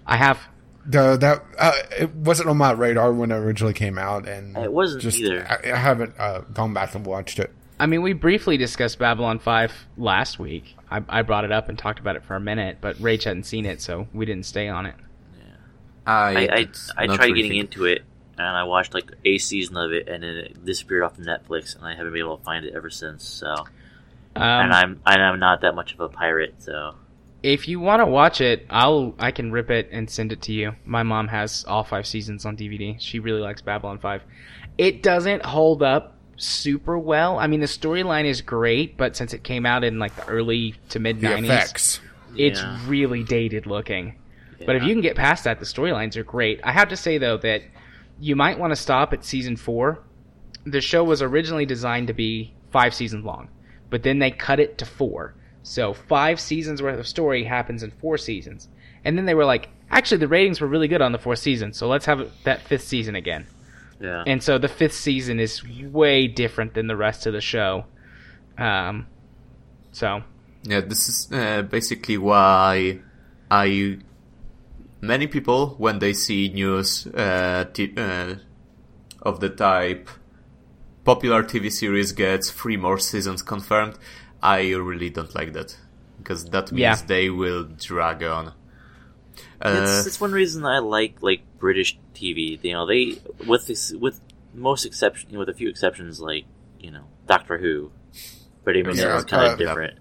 I 0.07 0.17
have. 0.17 0.39
The, 0.87 1.17
that 1.17 1.45
uh, 1.59 1.73
it 1.99 2.15
wasn't 2.15 2.49
on 2.51 2.57
my 2.57 2.71
radar 2.73 3.13
when 3.13 3.31
it 3.33 3.35
originally 3.35 3.75
came 3.75 3.99
out, 3.99 4.29
and 4.29 4.57
It 4.57 4.73
wasn't 4.73 5.03
just, 5.03 5.19
either. 5.19 5.45
I, 5.47 5.73
I 5.73 5.77
haven't 5.77 6.15
uh, 6.19 6.41
gone 6.53 6.73
back 6.73 6.95
and 6.95 7.05
watched 7.05 7.39
it. 7.39 7.53
I 7.79 7.87
mean, 7.87 8.01
we 8.03 8.13
briefly 8.13 8.57
discussed 8.57 8.99
Babylon 8.99 9.39
5 9.39 9.73
last 9.99 10.39
week. 10.39 10.77
I, 10.91 11.03
I 11.09 11.23
brought 11.23 11.45
it 11.45 11.53
up 11.53 11.69
and 11.69 11.79
talked 11.79 11.99
about 11.99 12.15
it 12.17 12.23
for 12.25 12.37
a 12.37 12.41
minute, 12.41 12.79
but 12.81 12.97
Rach 12.97 13.25
hadn't 13.25 13.45
seen 13.45 13.67
it, 13.67 13.81
so 13.83 14.07
we 14.15 14.25
didn't 14.25 14.47
stay 14.47 14.69
on 14.69 14.87
it. 14.87 14.95
I 16.07 16.13
I 16.13 16.33
I, 16.37 16.69
I 16.97 17.07
tried 17.07 17.21
really 17.27 17.43
getting 17.43 17.51
think- 17.53 17.65
into 17.75 17.85
it, 17.87 18.03
and 18.47 18.57
I 18.57 18.65
watched 18.65 18.95
like 18.95 19.11
a 19.25 19.39
season 19.39 19.77
of 19.77 19.93
it, 19.93 20.09
and 20.09 20.23
then 20.23 20.37
it 20.37 20.65
disappeared 20.65 21.03
off 21.03 21.19
of 21.19 21.25
Netflix, 21.25 21.77
and 21.77 21.85
I 21.85 21.95
haven't 21.95 22.13
been 22.13 22.21
able 22.23 22.39
to 22.39 22.45
find 22.45 22.65
it 22.65 22.75
ever 22.75 22.91
since. 22.91 23.25
So, 23.25 23.47
Um, 24.37 24.43
and 24.43 24.73
I'm 24.73 25.01
and 25.07 25.23
I'm 25.23 25.39
not 25.39 25.61
that 25.63 25.75
much 25.75 25.93
of 25.95 26.01
a 26.01 26.09
pirate, 26.09 26.55
so 26.59 26.95
if 27.43 27.69
you 27.69 27.81
want 27.81 28.01
to 28.01 28.07
watch 28.07 28.41
it, 28.41 28.67
I'll 28.71 29.15
I 29.19 29.31
can 29.31 29.51
rip 29.51 29.71
it 29.71 29.89
and 29.93 30.09
send 30.11 30.33
it 30.33 30.43
to 30.43 30.53
you. 30.53 30.75
My 30.85 31.03
mom 31.03 31.29
has 31.29 31.65
all 31.67 31.85
five 31.85 32.07
seasons 32.07 32.45
on 32.45 32.57
DVD. 32.57 32.97
She 33.01 33.19
really 33.19 33.41
likes 33.41 33.63
Babylon 33.63 33.99
5. 33.99 34.23
It 34.79 35.03
doesn't 35.03 35.45
hold 35.45 35.83
up 35.83 36.17
super 36.37 36.99
well. 36.99 37.39
I 37.39 37.47
mean, 37.47 37.61
the 37.61 37.67
storyline 37.67 38.25
is 38.25 38.41
great, 38.41 38.97
but 38.97 39.17
since 39.17 39.33
it 39.35 39.43
came 39.43 39.67
out 39.67 39.85
in 39.85 39.99
like 39.99 40.15
the 40.17 40.27
early 40.27 40.75
to 40.91 40.99
mid 40.99 41.21
90s, 41.21 42.01
it's 42.37 42.61
Yeah. 42.61 42.79
really 42.87 43.25
dated 43.25 43.67
looking. 43.67 44.17
But 44.67 44.77
if 44.77 44.83
you 44.83 44.95
can 44.95 45.01
get 45.01 45.17
past 45.17 45.45
that, 45.45 45.59
the 45.59 45.65
storylines 45.65 46.17
are 46.17 46.23
great. 46.23 46.61
I 46.63 46.73
have 46.73 46.91
to 46.91 46.97
say 46.97 47.17
though 47.19 47.39
that 47.39 47.63
you 48.21 48.37
might 48.37 48.59
want 48.59 48.71
to 48.71 48.77
stop 48.77 49.13
at 49.13 49.25
season 49.25 49.57
four. 49.57 50.03
The 50.65 50.81
show 50.81 51.03
was 51.03 51.23
originally 51.23 51.67
designed 51.67 52.09
to 52.09 52.13
be 52.13 52.55
five 52.71 52.95
seasons 52.95 53.25
long, 53.25 53.49
but 53.89 54.03
then 54.03 54.19
they 54.19 54.31
cut 54.31 54.61
it 54.61 54.79
to 54.79 54.87
four. 54.87 55.35
So 55.63 55.95
five 55.95 56.39
seasons 56.39 56.83
worth 56.83 56.99
of 56.99 57.07
story 57.07 57.45
happens 57.45 57.83
in 57.83 57.91
four 57.91 58.19
seasons, 58.19 58.69
and 59.05 59.17
then 59.17 59.25
they 59.25 59.35
were 59.35 59.45
like, 59.45 59.71
actually, 59.91 60.19
the 60.19 60.29
ratings 60.29 60.61
were 60.61 60.67
really 60.67 60.89
good 60.89 61.03
on 61.03 61.13
the 61.13 61.19
fourth 61.19 61.39
season, 61.39 61.73
so 61.73 61.89
let's 61.89 62.07
have 62.07 62.31
that 62.45 62.61
fifth 62.63 62.85
season 62.85 63.17
again. 63.17 63.47
yeah. 64.01 64.23
And 64.27 64.43
so 64.43 64.59
the 64.59 64.69
fifth 64.69 64.95
season 64.95 65.41
is 65.41 65.67
way 65.67 66.27
different 66.27 66.75
than 66.75 66.87
the 66.87 66.97
rest 66.97 67.27
of 67.27 67.33
the 67.33 67.41
show. 67.41 67.87
Um, 68.59 69.07
so 69.93 70.23
Yeah, 70.65 70.81
this 70.81 71.09
is 71.09 71.33
uh, 71.33 71.63
basically 71.63 72.19
why 72.19 73.01
I. 73.51 73.99
Many 75.01 75.27
people, 75.27 75.75
when 75.79 75.99
they 75.99 76.13
see 76.13 76.49
news 76.49 77.07
uh, 77.07 77.65
t- 77.73 77.95
uh, 77.97 78.35
of 79.23 79.41
the 79.41 79.49
type 79.49 80.09
popular 81.05 81.43
TV 81.43 81.73
series 81.73 82.13
gets 82.13 82.51
three 82.51 82.77
more 82.77 82.99
seasons 82.99 83.43
confirmed, 83.43 83.99
I 84.43 84.73
really 84.73 85.11
don't 85.11 85.35
like 85.35 85.53
that 85.55 85.77
because 86.19 86.45
that 86.47 86.71
means 86.71 86.81
Yeah. 86.83 87.07
they 87.07 87.31
will 87.31 87.65
drag 87.65 88.23
on. 88.23 88.53
Uh, 89.63 89.83
it's, 89.83 90.07
it's 90.07 90.21
one 90.21 90.33
reason 90.33 90.65
I 90.67 90.79
like 90.79 91.23
like 91.23 91.43
British 91.59 91.99
TV. 92.15 92.63
You 92.63 92.73
know, 92.75 92.87
they 92.87 93.19
with 93.47 93.67
this, 93.67 93.93
with 93.93 94.21
most 94.55 94.85
exception 94.85 95.39
with 95.39 95.49
a 95.49 95.55
few 95.55 95.69
exceptions 95.69 96.21
like 96.21 96.45
you 96.79 96.91
know 96.91 97.05
Doctor 97.27 97.57
Who, 97.59 97.91
but 98.65 98.77
even 98.77 98.97
Yeah, 98.97 99.17
it's 99.17 99.25
kind 99.25 99.47
uh, 99.49 99.53
of 99.53 99.59
different. 99.59 99.99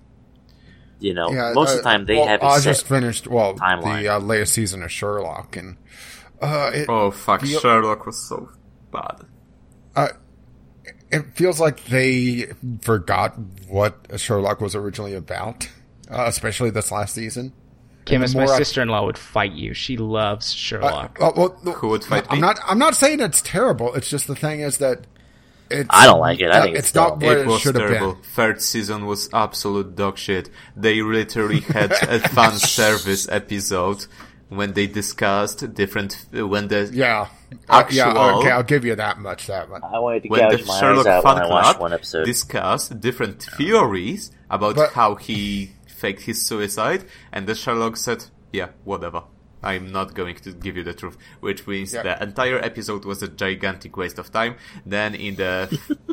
You 1.00 1.14
know, 1.14 1.30
Yeah, 1.32 1.54
most 1.54 1.70
uh, 1.70 1.72
of 1.72 1.78
the 1.78 1.84
time 1.84 2.06
they 2.06 2.16
well, 2.16 2.28
have 2.28 2.42
it 2.42 2.46
I 2.46 2.58
set. 2.60 2.64
just 2.64 2.88
finished 2.88 3.28
well 3.28 3.56
timeline. 3.56 4.02
the 4.02 4.10
uh, 4.10 4.20
latest 4.20 4.54
season 4.54 4.84
of 4.84 4.92
Sherlock, 4.92 5.56
and 5.56 5.78
uh, 6.42 6.72
it 6.74 6.88
oh 6.90 7.12
fuck, 7.12 7.42
feel- 7.42 7.60
Sherlock 7.62 8.06
was 8.06 8.18
so 8.22 8.50
bad. 8.92 9.22
uh, 9.96 10.10
it 11.12 11.26
feels 11.36 11.60
like 11.60 11.84
they 11.86 12.52
forgot 12.82 13.36
what 13.68 13.96
Sherlock 14.18 14.62
was 14.62 14.76
originally 14.76 15.16
about, 15.16 15.68
uh, 16.12 16.26
especially 16.28 16.70
this 16.70 16.92
last 16.92 17.16
season. 17.16 17.54
Kim, 18.06 18.22
the 18.22 18.38
my 18.38 18.46
sister-in-law 18.46 19.06
would 19.06 19.18
fight 19.18 19.52
you. 19.54 19.74
She 19.74 19.96
loves 19.98 20.52
Uh, 20.52 20.56
Sherlock. 20.56 21.18
uh, 21.22 21.32
well, 21.36 21.50
Who 21.76 21.90
would 21.90 22.04
fight 22.04 22.26
I'm 22.30 22.38
me? 22.38 22.42
not. 22.42 22.60
I'm 22.68 22.80
not 22.80 22.96
saying 22.96 23.20
it's 23.22 23.42
terrible. 23.42 23.94
It's 23.96 24.10
just 24.10 24.28
the 24.28 24.36
thing 24.36 24.62
is 24.62 24.78
that 24.80 25.06
it's. 25.70 25.90
I 25.92 26.06
don't 26.06 26.20
like 26.20 26.40
it. 26.40 26.50
I 26.52 26.60
uh, 26.60 26.64
think 26.64 26.78
it's 26.78 26.88
it's 26.90 26.96
not 26.96 27.20
dumb. 27.20 27.28
what 27.30 27.38
it 27.38 27.42
it, 27.42 27.48
was 27.48 27.62
should 27.62 27.76
have 27.76 27.90
terrible. 27.90 28.14
been. 28.14 28.24
Third 28.24 28.62
season 28.62 29.06
was 29.06 29.30
absolute 29.34 29.96
dog 29.96 30.18
shit. 30.18 30.50
They 30.76 31.02
literally 31.02 31.60
had 31.62 31.92
a 31.92 32.20
fan 32.30 32.58
service 32.80 33.28
episode 33.30 34.06
when 34.50 34.74
they 34.74 34.88
discussed 34.88 35.74
different 35.76 36.26
when 36.32 36.68
the 36.70 36.90
Yeah, 36.92 37.28
Uh, 37.70 37.84
yeah. 37.92 38.12
Okay, 38.40 38.50
I'll 38.52 38.64
give 38.64 38.84
you 38.84 38.96
that 38.96 39.20
much. 39.20 39.48
That 39.48 39.70
one. 39.70 39.84
I 39.84 40.00
wanted 40.00 40.24
to 40.24 40.30
when 40.30 40.50
the 40.50 40.58
gouge 40.58 40.66
my 40.68 40.80
Sherlock 40.80 41.06
eyes 41.08 41.14
out 41.14 41.24
when 41.24 41.36
fan 41.36 41.44
I 41.46 41.50
watched 41.50 41.66
club 41.70 41.82
one 41.82 41.94
episode. 41.94 42.26
discussed 42.26 43.00
different 43.00 43.44
theories 43.44 44.32
about 44.50 44.76
But- 44.76 44.94
how 44.94 45.16
he 45.16 45.72
faked 45.88 46.22
his 46.22 46.42
suicide, 46.42 47.04
and 47.32 47.46
the 47.46 47.54
Sherlock 47.54 47.98
said, 47.98 48.26
"Yeah, 48.54 48.70
whatever." 48.86 49.24
I'm 49.62 49.92
not 49.92 50.14
going 50.14 50.36
to 50.36 50.52
give 50.54 50.78
you 50.78 50.84
the 50.84 50.94
truth, 50.94 51.18
which 51.42 51.68
means 51.68 51.94
Yeah. 51.94 52.04
the 52.04 52.24
entire 52.24 52.60
episode 52.60 53.04
was 53.06 53.22
a 53.24 53.28
gigantic 53.28 53.98
waste 53.98 54.18
of 54.20 54.32
time. 54.32 54.56
Then 54.86 55.16
in 55.16 55.36
the 55.36 55.68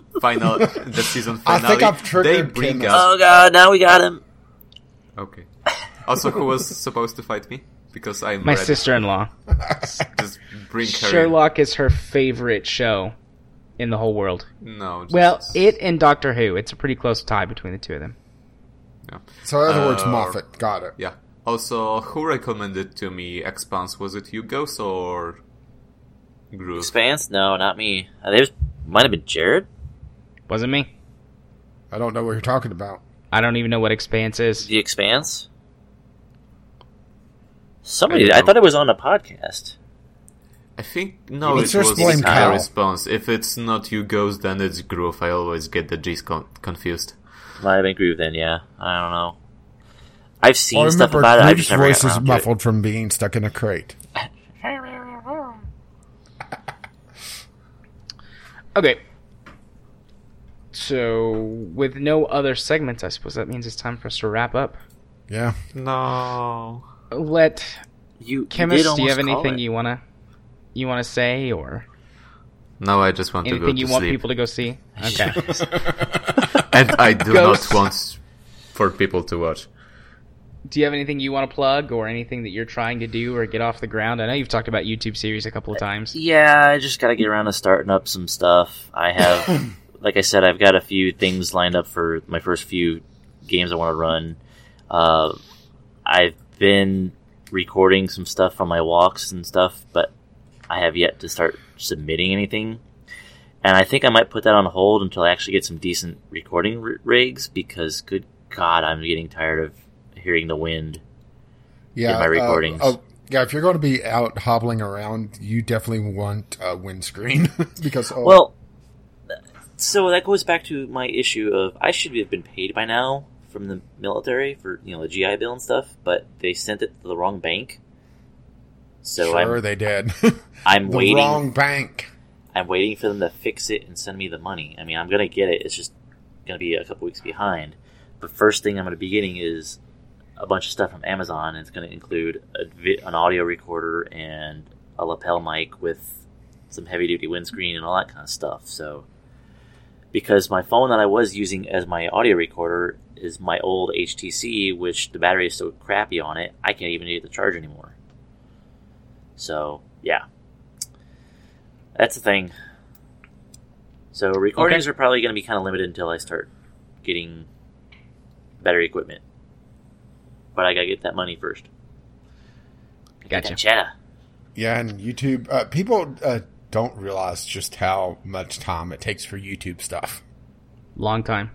final, 0.21 0.59
the 0.59 1.03
season 1.03 1.41
I 1.47 1.59
finale, 1.59 1.77
think 1.79 1.83
I've 1.83 2.25
they 2.25 2.43
bring 2.43 2.81
Kim. 2.81 2.91
up 2.91 2.97
oh 2.99 3.19
god, 3.19 3.53
now 3.53 3.71
we 3.71 3.79
got 3.79 4.01
him. 4.01 4.23
Okay. 5.17 5.45
Also, 6.09 6.31
who 6.31 6.45
was 6.47 6.67
supposed 6.67 7.17
to 7.17 7.23
fight 7.23 7.49
me? 7.51 7.63
Because 7.93 8.23
I'm 8.23 8.45
my 8.45 8.55
sister-in-law. 8.57 9.29
Just 10.21 10.39
bring 10.71 10.87
her. 10.87 10.93
Sherlock 10.93 11.59
is 11.59 11.75
her 11.75 11.89
favorite 11.89 12.67
show 12.67 13.13
in 13.79 13.91
the 13.91 13.97
whole 13.99 14.13
world. 14.15 14.47
No. 14.61 15.05
Just, 15.05 15.15
Well, 15.15 15.41
it 15.55 15.77
and 15.81 15.99
Doctor 15.99 16.35
Who. 16.35 16.57
It's 16.57 16.73
a 16.73 16.77
pretty 16.77 16.95
close 16.95 17.23
tie 17.23 17.47
between 17.47 17.73
the 17.73 17.79
two 17.79 17.95
of 17.95 18.01
them. 18.01 18.17
Yeah. 19.11 19.19
So 19.45 19.63
in 19.63 19.71
other 19.71 19.87
words, 19.87 20.03
Uh, 20.03 20.07
Moffat 20.09 20.59
got 20.59 20.83
it. 20.83 20.93
Yeah. 20.99 21.15
Also, 21.47 22.01
who 22.01 22.27
recommended 22.27 22.97
to 22.97 23.11
me 23.11 23.45
Expanse? 23.45 24.01
Was 24.01 24.15
it 24.17 24.33
you, 24.33 24.43
Ghost, 24.43 24.81
or 24.81 25.41
Groove? 26.55 26.79
Expanse? 26.79 27.31
No, 27.31 27.57
not 27.57 27.77
me. 27.77 28.09
Uh, 28.23 28.31
There's 28.31 28.51
might 28.87 29.03
have 29.03 29.13
been 29.13 29.25
Jared. 29.25 29.67
Wasn't 30.51 30.73
me. 30.73 30.99
I 31.93 31.99
don't 31.99 32.15
know 32.15 32.25
what 32.25 32.33
you're 32.33 32.41
talking 32.41 32.73
about. 32.73 33.01
I 33.33 33.41
don't 33.41 33.57
even 33.57 33.71
know 33.71 33.81
what 33.81 33.93
Expanse 33.93 34.41
is. 34.41 34.67
The 34.67 34.79
Expanse. 34.79 35.49
Somebody, 37.83 38.33
I 38.33 38.39
I, 38.39 38.43
thought 38.43 38.57
it 38.57 38.63
was 38.63 38.75
on 38.75 38.91
a 38.91 38.95
podcast. 38.97 39.77
I 40.77 40.83
think 40.83 41.31
no, 41.31 41.55
Let's 41.55 41.73
it 41.73 41.79
was 41.79 41.93
blame 41.93 42.21
the 42.21 42.51
response. 42.53 43.07
If 43.07 43.29
it's 43.29 43.57
not 43.57 43.93
you, 43.93 44.03
Ghost, 44.03 44.43
then 44.43 44.61
it's 44.61 44.83
Groove. 44.83 45.23
I 45.23 45.31
always 45.31 45.69
get 45.69 45.89
the 45.89 45.97
G's 45.97 46.23
con- 46.23 46.47
confused. 46.61 47.15
Might 47.63 47.77
have 47.77 47.85
been 47.85 47.95
Groove 47.95 48.19
then. 48.19 48.35
Yeah, 48.35 48.59
I 48.81 49.01
don't 49.01 49.13
know. 49.13 49.37
I've 50.43 50.57
seen 50.57 50.81
Well, 50.81 50.91
stuff 50.91 51.11
remember, 51.15 51.19
about 51.21 51.39
it. 51.41 51.45
I 51.51 51.55
just 51.55 51.71
never 51.71 51.85
voice 51.85 51.99
is 51.99 52.05
around 52.05 52.15
to 52.15 52.21
it. 52.21 52.35
muffled 52.35 52.63
from 52.63 52.83
being 52.83 53.11
stuck 53.11 53.37
in 53.37 53.45
a 53.45 53.51
crate. 53.51 53.95
Okay. 58.77 59.01
So, 60.73 61.33
with 61.75 61.97
no 61.97 62.27
other 62.27 62.55
segments, 62.55 63.03
I 63.03 63.09
suppose 63.09 63.35
that 63.35 63.49
means 63.49 63.67
it's 63.67 63.77
time 63.77 63.97
for 63.97 64.09
us 64.09 64.19
to 64.19 64.29
wrap 64.29 64.55
up. 64.55 64.77
Yeah. 65.29 65.55
No. 65.75 66.85
Let 67.11 67.65
You, 68.21 68.41
you 68.41 68.47
chemist, 68.47 68.85
did 68.85 68.97
do 68.97 69.03
you 69.03 69.09
have 69.09 69.19
anything 69.19 69.59
you 69.59 69.73
wanna 69.73 70.03
you 70.75 70.87
wanna 70.87 71.05
say 71.05 71.51
or 71.53 71.87
No, 72.79 73.01
I 73.01 73.13
just 73.13 73.33
want 73.33 73.47
to 73.47 73.59
go 73.59 73.67
anything 73.67 73.77
to 73.77 73.81
you 73.81 73.89
want 73.91 74.03
sleep. 74.03 74.13
people 74.13 74.29
to 74.29 74.35
go 74.35 74.45
see? 74.45 74.79
Okay. 75.03 75.33
and 76.73 76.93
I 76.99 77.13
do 77.15 77.33
Ghost. 77.33 77.73
not 77.73 77.77
want 77.79 78.19
for 78.75 78.91
people 78.91 79.23
to 79.25 79.39
watch. 79.39 79.67
Do 80.69 80.81
you 80.81 80.85
have 80.85 80.95
anything 80.95 81.21
you 81.21 81.33
want 81.33 81.49
to 81.49 81.55
plug 81.55 81.93
or 81.93 82.09
anything 82.09 82.43
that 82.43 82.51
you're 82.51 82.65
trying 82.65 83.01
to 83.01 83.07
do 83.07 83.37
or 83.37 83.47
get 83.47 83.61
off 83.61 83.81
the 83.81 83.87
ground? 83.87 84.23
I 84.23 84.27
know 84.27 84.33
you've 84.33 84.49
talked 84.49 84.69
about 84.69 84.85
YouTube 84.85 85.17
series 85.17 85.47
a 85.47 85.51
couple 85.51 85.73
of 85.73 85.79
times. 85.79 86.15
Yeah, 86.15 86.69
I 86.69 86.79
just 86.79 87.01
got 87.01 87.09
to 87.09 87.17
get 87.17 87.27
around 87.27 87.47
to 87.47 87.53
starting 87.53 87.91
up 87.91 88.09
some 88.09 88.29
stuff. 88.29 88.91
I 88.93 89.13
have, 89.13 89.73
like 90.01 90.17
I 90.17 90.23
said, 90.23 90.45
I've 90.45 90.59
got 90.59 90.75
a 90.75 90.81
few 90.81 91.13
things 91.13 91.55
lined 91.55 91.77
up 91.77 91.87
for 91.87 92.23
my 92.27 92.41
first 92.41 92.65
few 92.65 93.03
games 93.47 93.73
I 93.73 93.77
want 93.77 93.93
to 93.93 93.97
run. 93.97 94.37
Uh, 94.91 95.37
I've 96.05 96.37
been 96.59 97.13
recording 97.51 98.09
some 98.09 98.27
stuff 98.27 98.61
on 98.61 98.69
my 98.69 98.81
walks 98.81 99.33
and 99.33 99.47
stuff, 99.47 99.85
but 99.93 100.13
I 100.69 100.81
have 100.81 100.97
yet 100.97 101.21
to 101.21 101.29
start 101.29 101.59
submitting 101.77 102.33
anything. 102.33 102.81
And 103.63 103.77
I 103.77 103.85
think 103.85 104.05
I 104.05 104.11
might 104.11 104.31
put 104.31 104.45
that 104.45 104.55
on 104.55 104.67
hold 104.67 105.03
until 105.03 105.23
I 105.23 105.31
actually 105.31 105.55
get 105.55 105.65
some 105.65 105.79
decent 105.79 106.19
recording 106.31 106.81
r- 106.81 107.01
rigs 107.05 107.49
because, 107.49 108.01
good 108.01 108.25
God, 108.49 108.85
I'm 108.85 109.03
getting 109.03 109.29
tired 109.29 109.65
of 109.65 109.73
hearing 110.27 110.49
the 110.49 110.57
wind. 110.57 111.01
Yeah. 111.95 112.19
my 112.19 112.27
uh, 112.27 112.29
recordings. 112.29 112.81
oh, 112.83 113.01
yeah, 113.31 113.43
if 113.43 113.53
you're 113.53 113.63
going 113.63 113.75
to 113.75 113.79
be 113.79 114.05
out 114.05 114.39
hobbling 114.39 114.83
around, 114.83 115.39
you 115.41 115.63
definitely 115.63 116.13
want 116.13 116.57
a 116.61 116.77
windscreen 116.77 117.51
because 117.83 118.13
oh, 118.13 118.23
Well, 118.23 118.55
so 119.77 120.11
that 120.11 120.25
goes 120.25 120.43
back 120.43 120.65
to 120.65 120.87
my 120.89 121.07
issue 121.07 121.51
of 121.55 121.77
I 121.81 121.93
should 121.93 122.15
have 122.17 122.29
been 122.29 122.43
paid 122.43 122.75
by 122.75 122.85
now 122.85 123.27
from 123.49 123.69
the 123.69 123.81
military 123.99 124.55
for 124.55 124.81
you 124.85 124.97
know 124.97 125.03
the 125.03 125.09
GI 125.09 125.37
Bill 125.37 125.53
and 125.53 125.63
stuff, 125.63 125.97
but 126.03 126.27
they 126.41 126.53
sent 126.53 126.83
it 126.83 127.01
to 127.03 127.09
the 127.09 127.17
wrong 127.17 127.39
bank. 127.39 127.81
So 129.03 129.31
sure 129.31 129.57
I'm 129.57 129.63
they 129.63 129.77
did. 129.77 130.13
I'm 130.67 130.91
the 130.91 130.97
waiting. 130.97 131.17
wrong 131.17 131.53
bank. 131.53 132.11
I'm 132.55 132.67
waiting 132.67 132.97
for 132.97 133.09
them 133.09 133.21
to 133.21 133.31
fix 133.31 133.71
it 133.71 133.87
and 133.87 133.97
send 133.97 134.19
me 134.19 134.29
the 134.29 134.39
money. 134.39 134.75
I 134.79 134.85
mean, 134.85 134.97
I'm 134.97 135.09
gonna 135.09 135.29
get 135.29 135.49
it. 135.49 135.63
It's 135.63 135.77
just 135.77 135.93
gonna 136.47 136.59
be 136.59 136.75
a 136.75 136.85
couple 136.85 137.07
weeks 137.07 137.21
behind. 137.21 137.77
But 138.19 138.31
first 138.31 138.63
thing 138.63 138.79
I'm 138.79 138.85
gonna 138.85 138.97
be 138.97 139.11
getting 139.11 139.37
is 139.37 139.79
a 140.37 140.47
bunch 140.47 140.67
of 140.67 140.73
stuff 140.73 140.91
from 140.91 141.05
Amazon. 141.05 141.57
And 141.57 141.59
it's 141.59 141.71
gonna 141.71 141.87
include 141.87 142.43
a 142.55 142.65
vi- 142.67 142.99
an 143.05 143.15
audio 143.15 143.43
recorder 143.45 144.03
and 144.13 144.65
a 144.99 145.05
lapel 145.05 145.41
mic 145.41 145.81
with 145.81 146.13
some 146.69 146.87
heavy 146.87 147.07
duty 147.07 147.27
windscreen 147.27 147.77
and 147.77 147.85
all 147.85 147.97
that 147.97 148.09
kind 148.09 148.23
of 148.23 148.29
stuff. 148.29 148.67
So, 148.67 149.05
because 150.13 150.51
my 150.51 150.63
phone 150.63 150.91
that 150.91 150.99
I 151.01 151.07
was 151.07 151.37
using 151.37 151.69
as 151.69 151.87
my 151.87 152.09
audio 152.09 152.37
recorder 152.37 152.99
is 153.17 153.41
my 153.41 153.59
old 153.61 153.91
HTC, 153.97 154.77
which 154.77 155.13
the 155.13 155.19
battery 155.19 155.47
is 155.47 155.55
so 155.55 155.71
crappy 155.73 156.21
on 156.21 156.37
it, 156.37 156.53
I 156.63 156.73
can't 156.73 156.91
even 156.93 157.09
get 157.09 157.23
the 157.23 157.29
charge 157.29 157.57
anymore. 157.57 157.95
So, 159.37 159.83
yeah. 160.03 160.25
That's 161.97 162.15
the 162.15 162.21
thing. 162.21 162.53
So, 164.13 164.31
recordings 164.33 164.85
Okay. 164.85 164.91
are 164.91 164.95
probably 164.95 165.21
going 165.21 165.35
to 165.35 165.41
be 165.41 165.47
kind 165.47 165.57
of 165.59 165.65
limited 165.65 165.87
until 165.89 166.09
I 166.09 166.17
start 166.19 166.49
getting 167.03 167.47
better 168.63 168.81
equipment. 168.81 169.23
But 170.57 170.67
I 170.67 170.75
gotta 170.75 170.87
get 170.87 171.03
that 171.03 171.15
money 171.15 171.37
first. 171.37 171.65
Get 173.21 173.31
Gotcha. 173.31 173.49
That 173.51 173.59
cheddar. 173.59 173.93
Yeah, 174.57 174.81
and 174.81 174.99
YouTube, 174.99 175.53
uh, 175.53 175.67
people 175.67 176.17
uh, 176.25 176.41
don't 176.71 176.97
realize 176.97 177.45
just 177.45 177.77
how 177.77 178.19
much 178.25 178.59
time 178.59 178.91
it 178.91 179.01
takes 179.01 179.25
for 179.25 179.39
YouTube 179.39 179.83
stuff. 179.83 180.23
Long 180.97 181.23
time. 181.23 181.51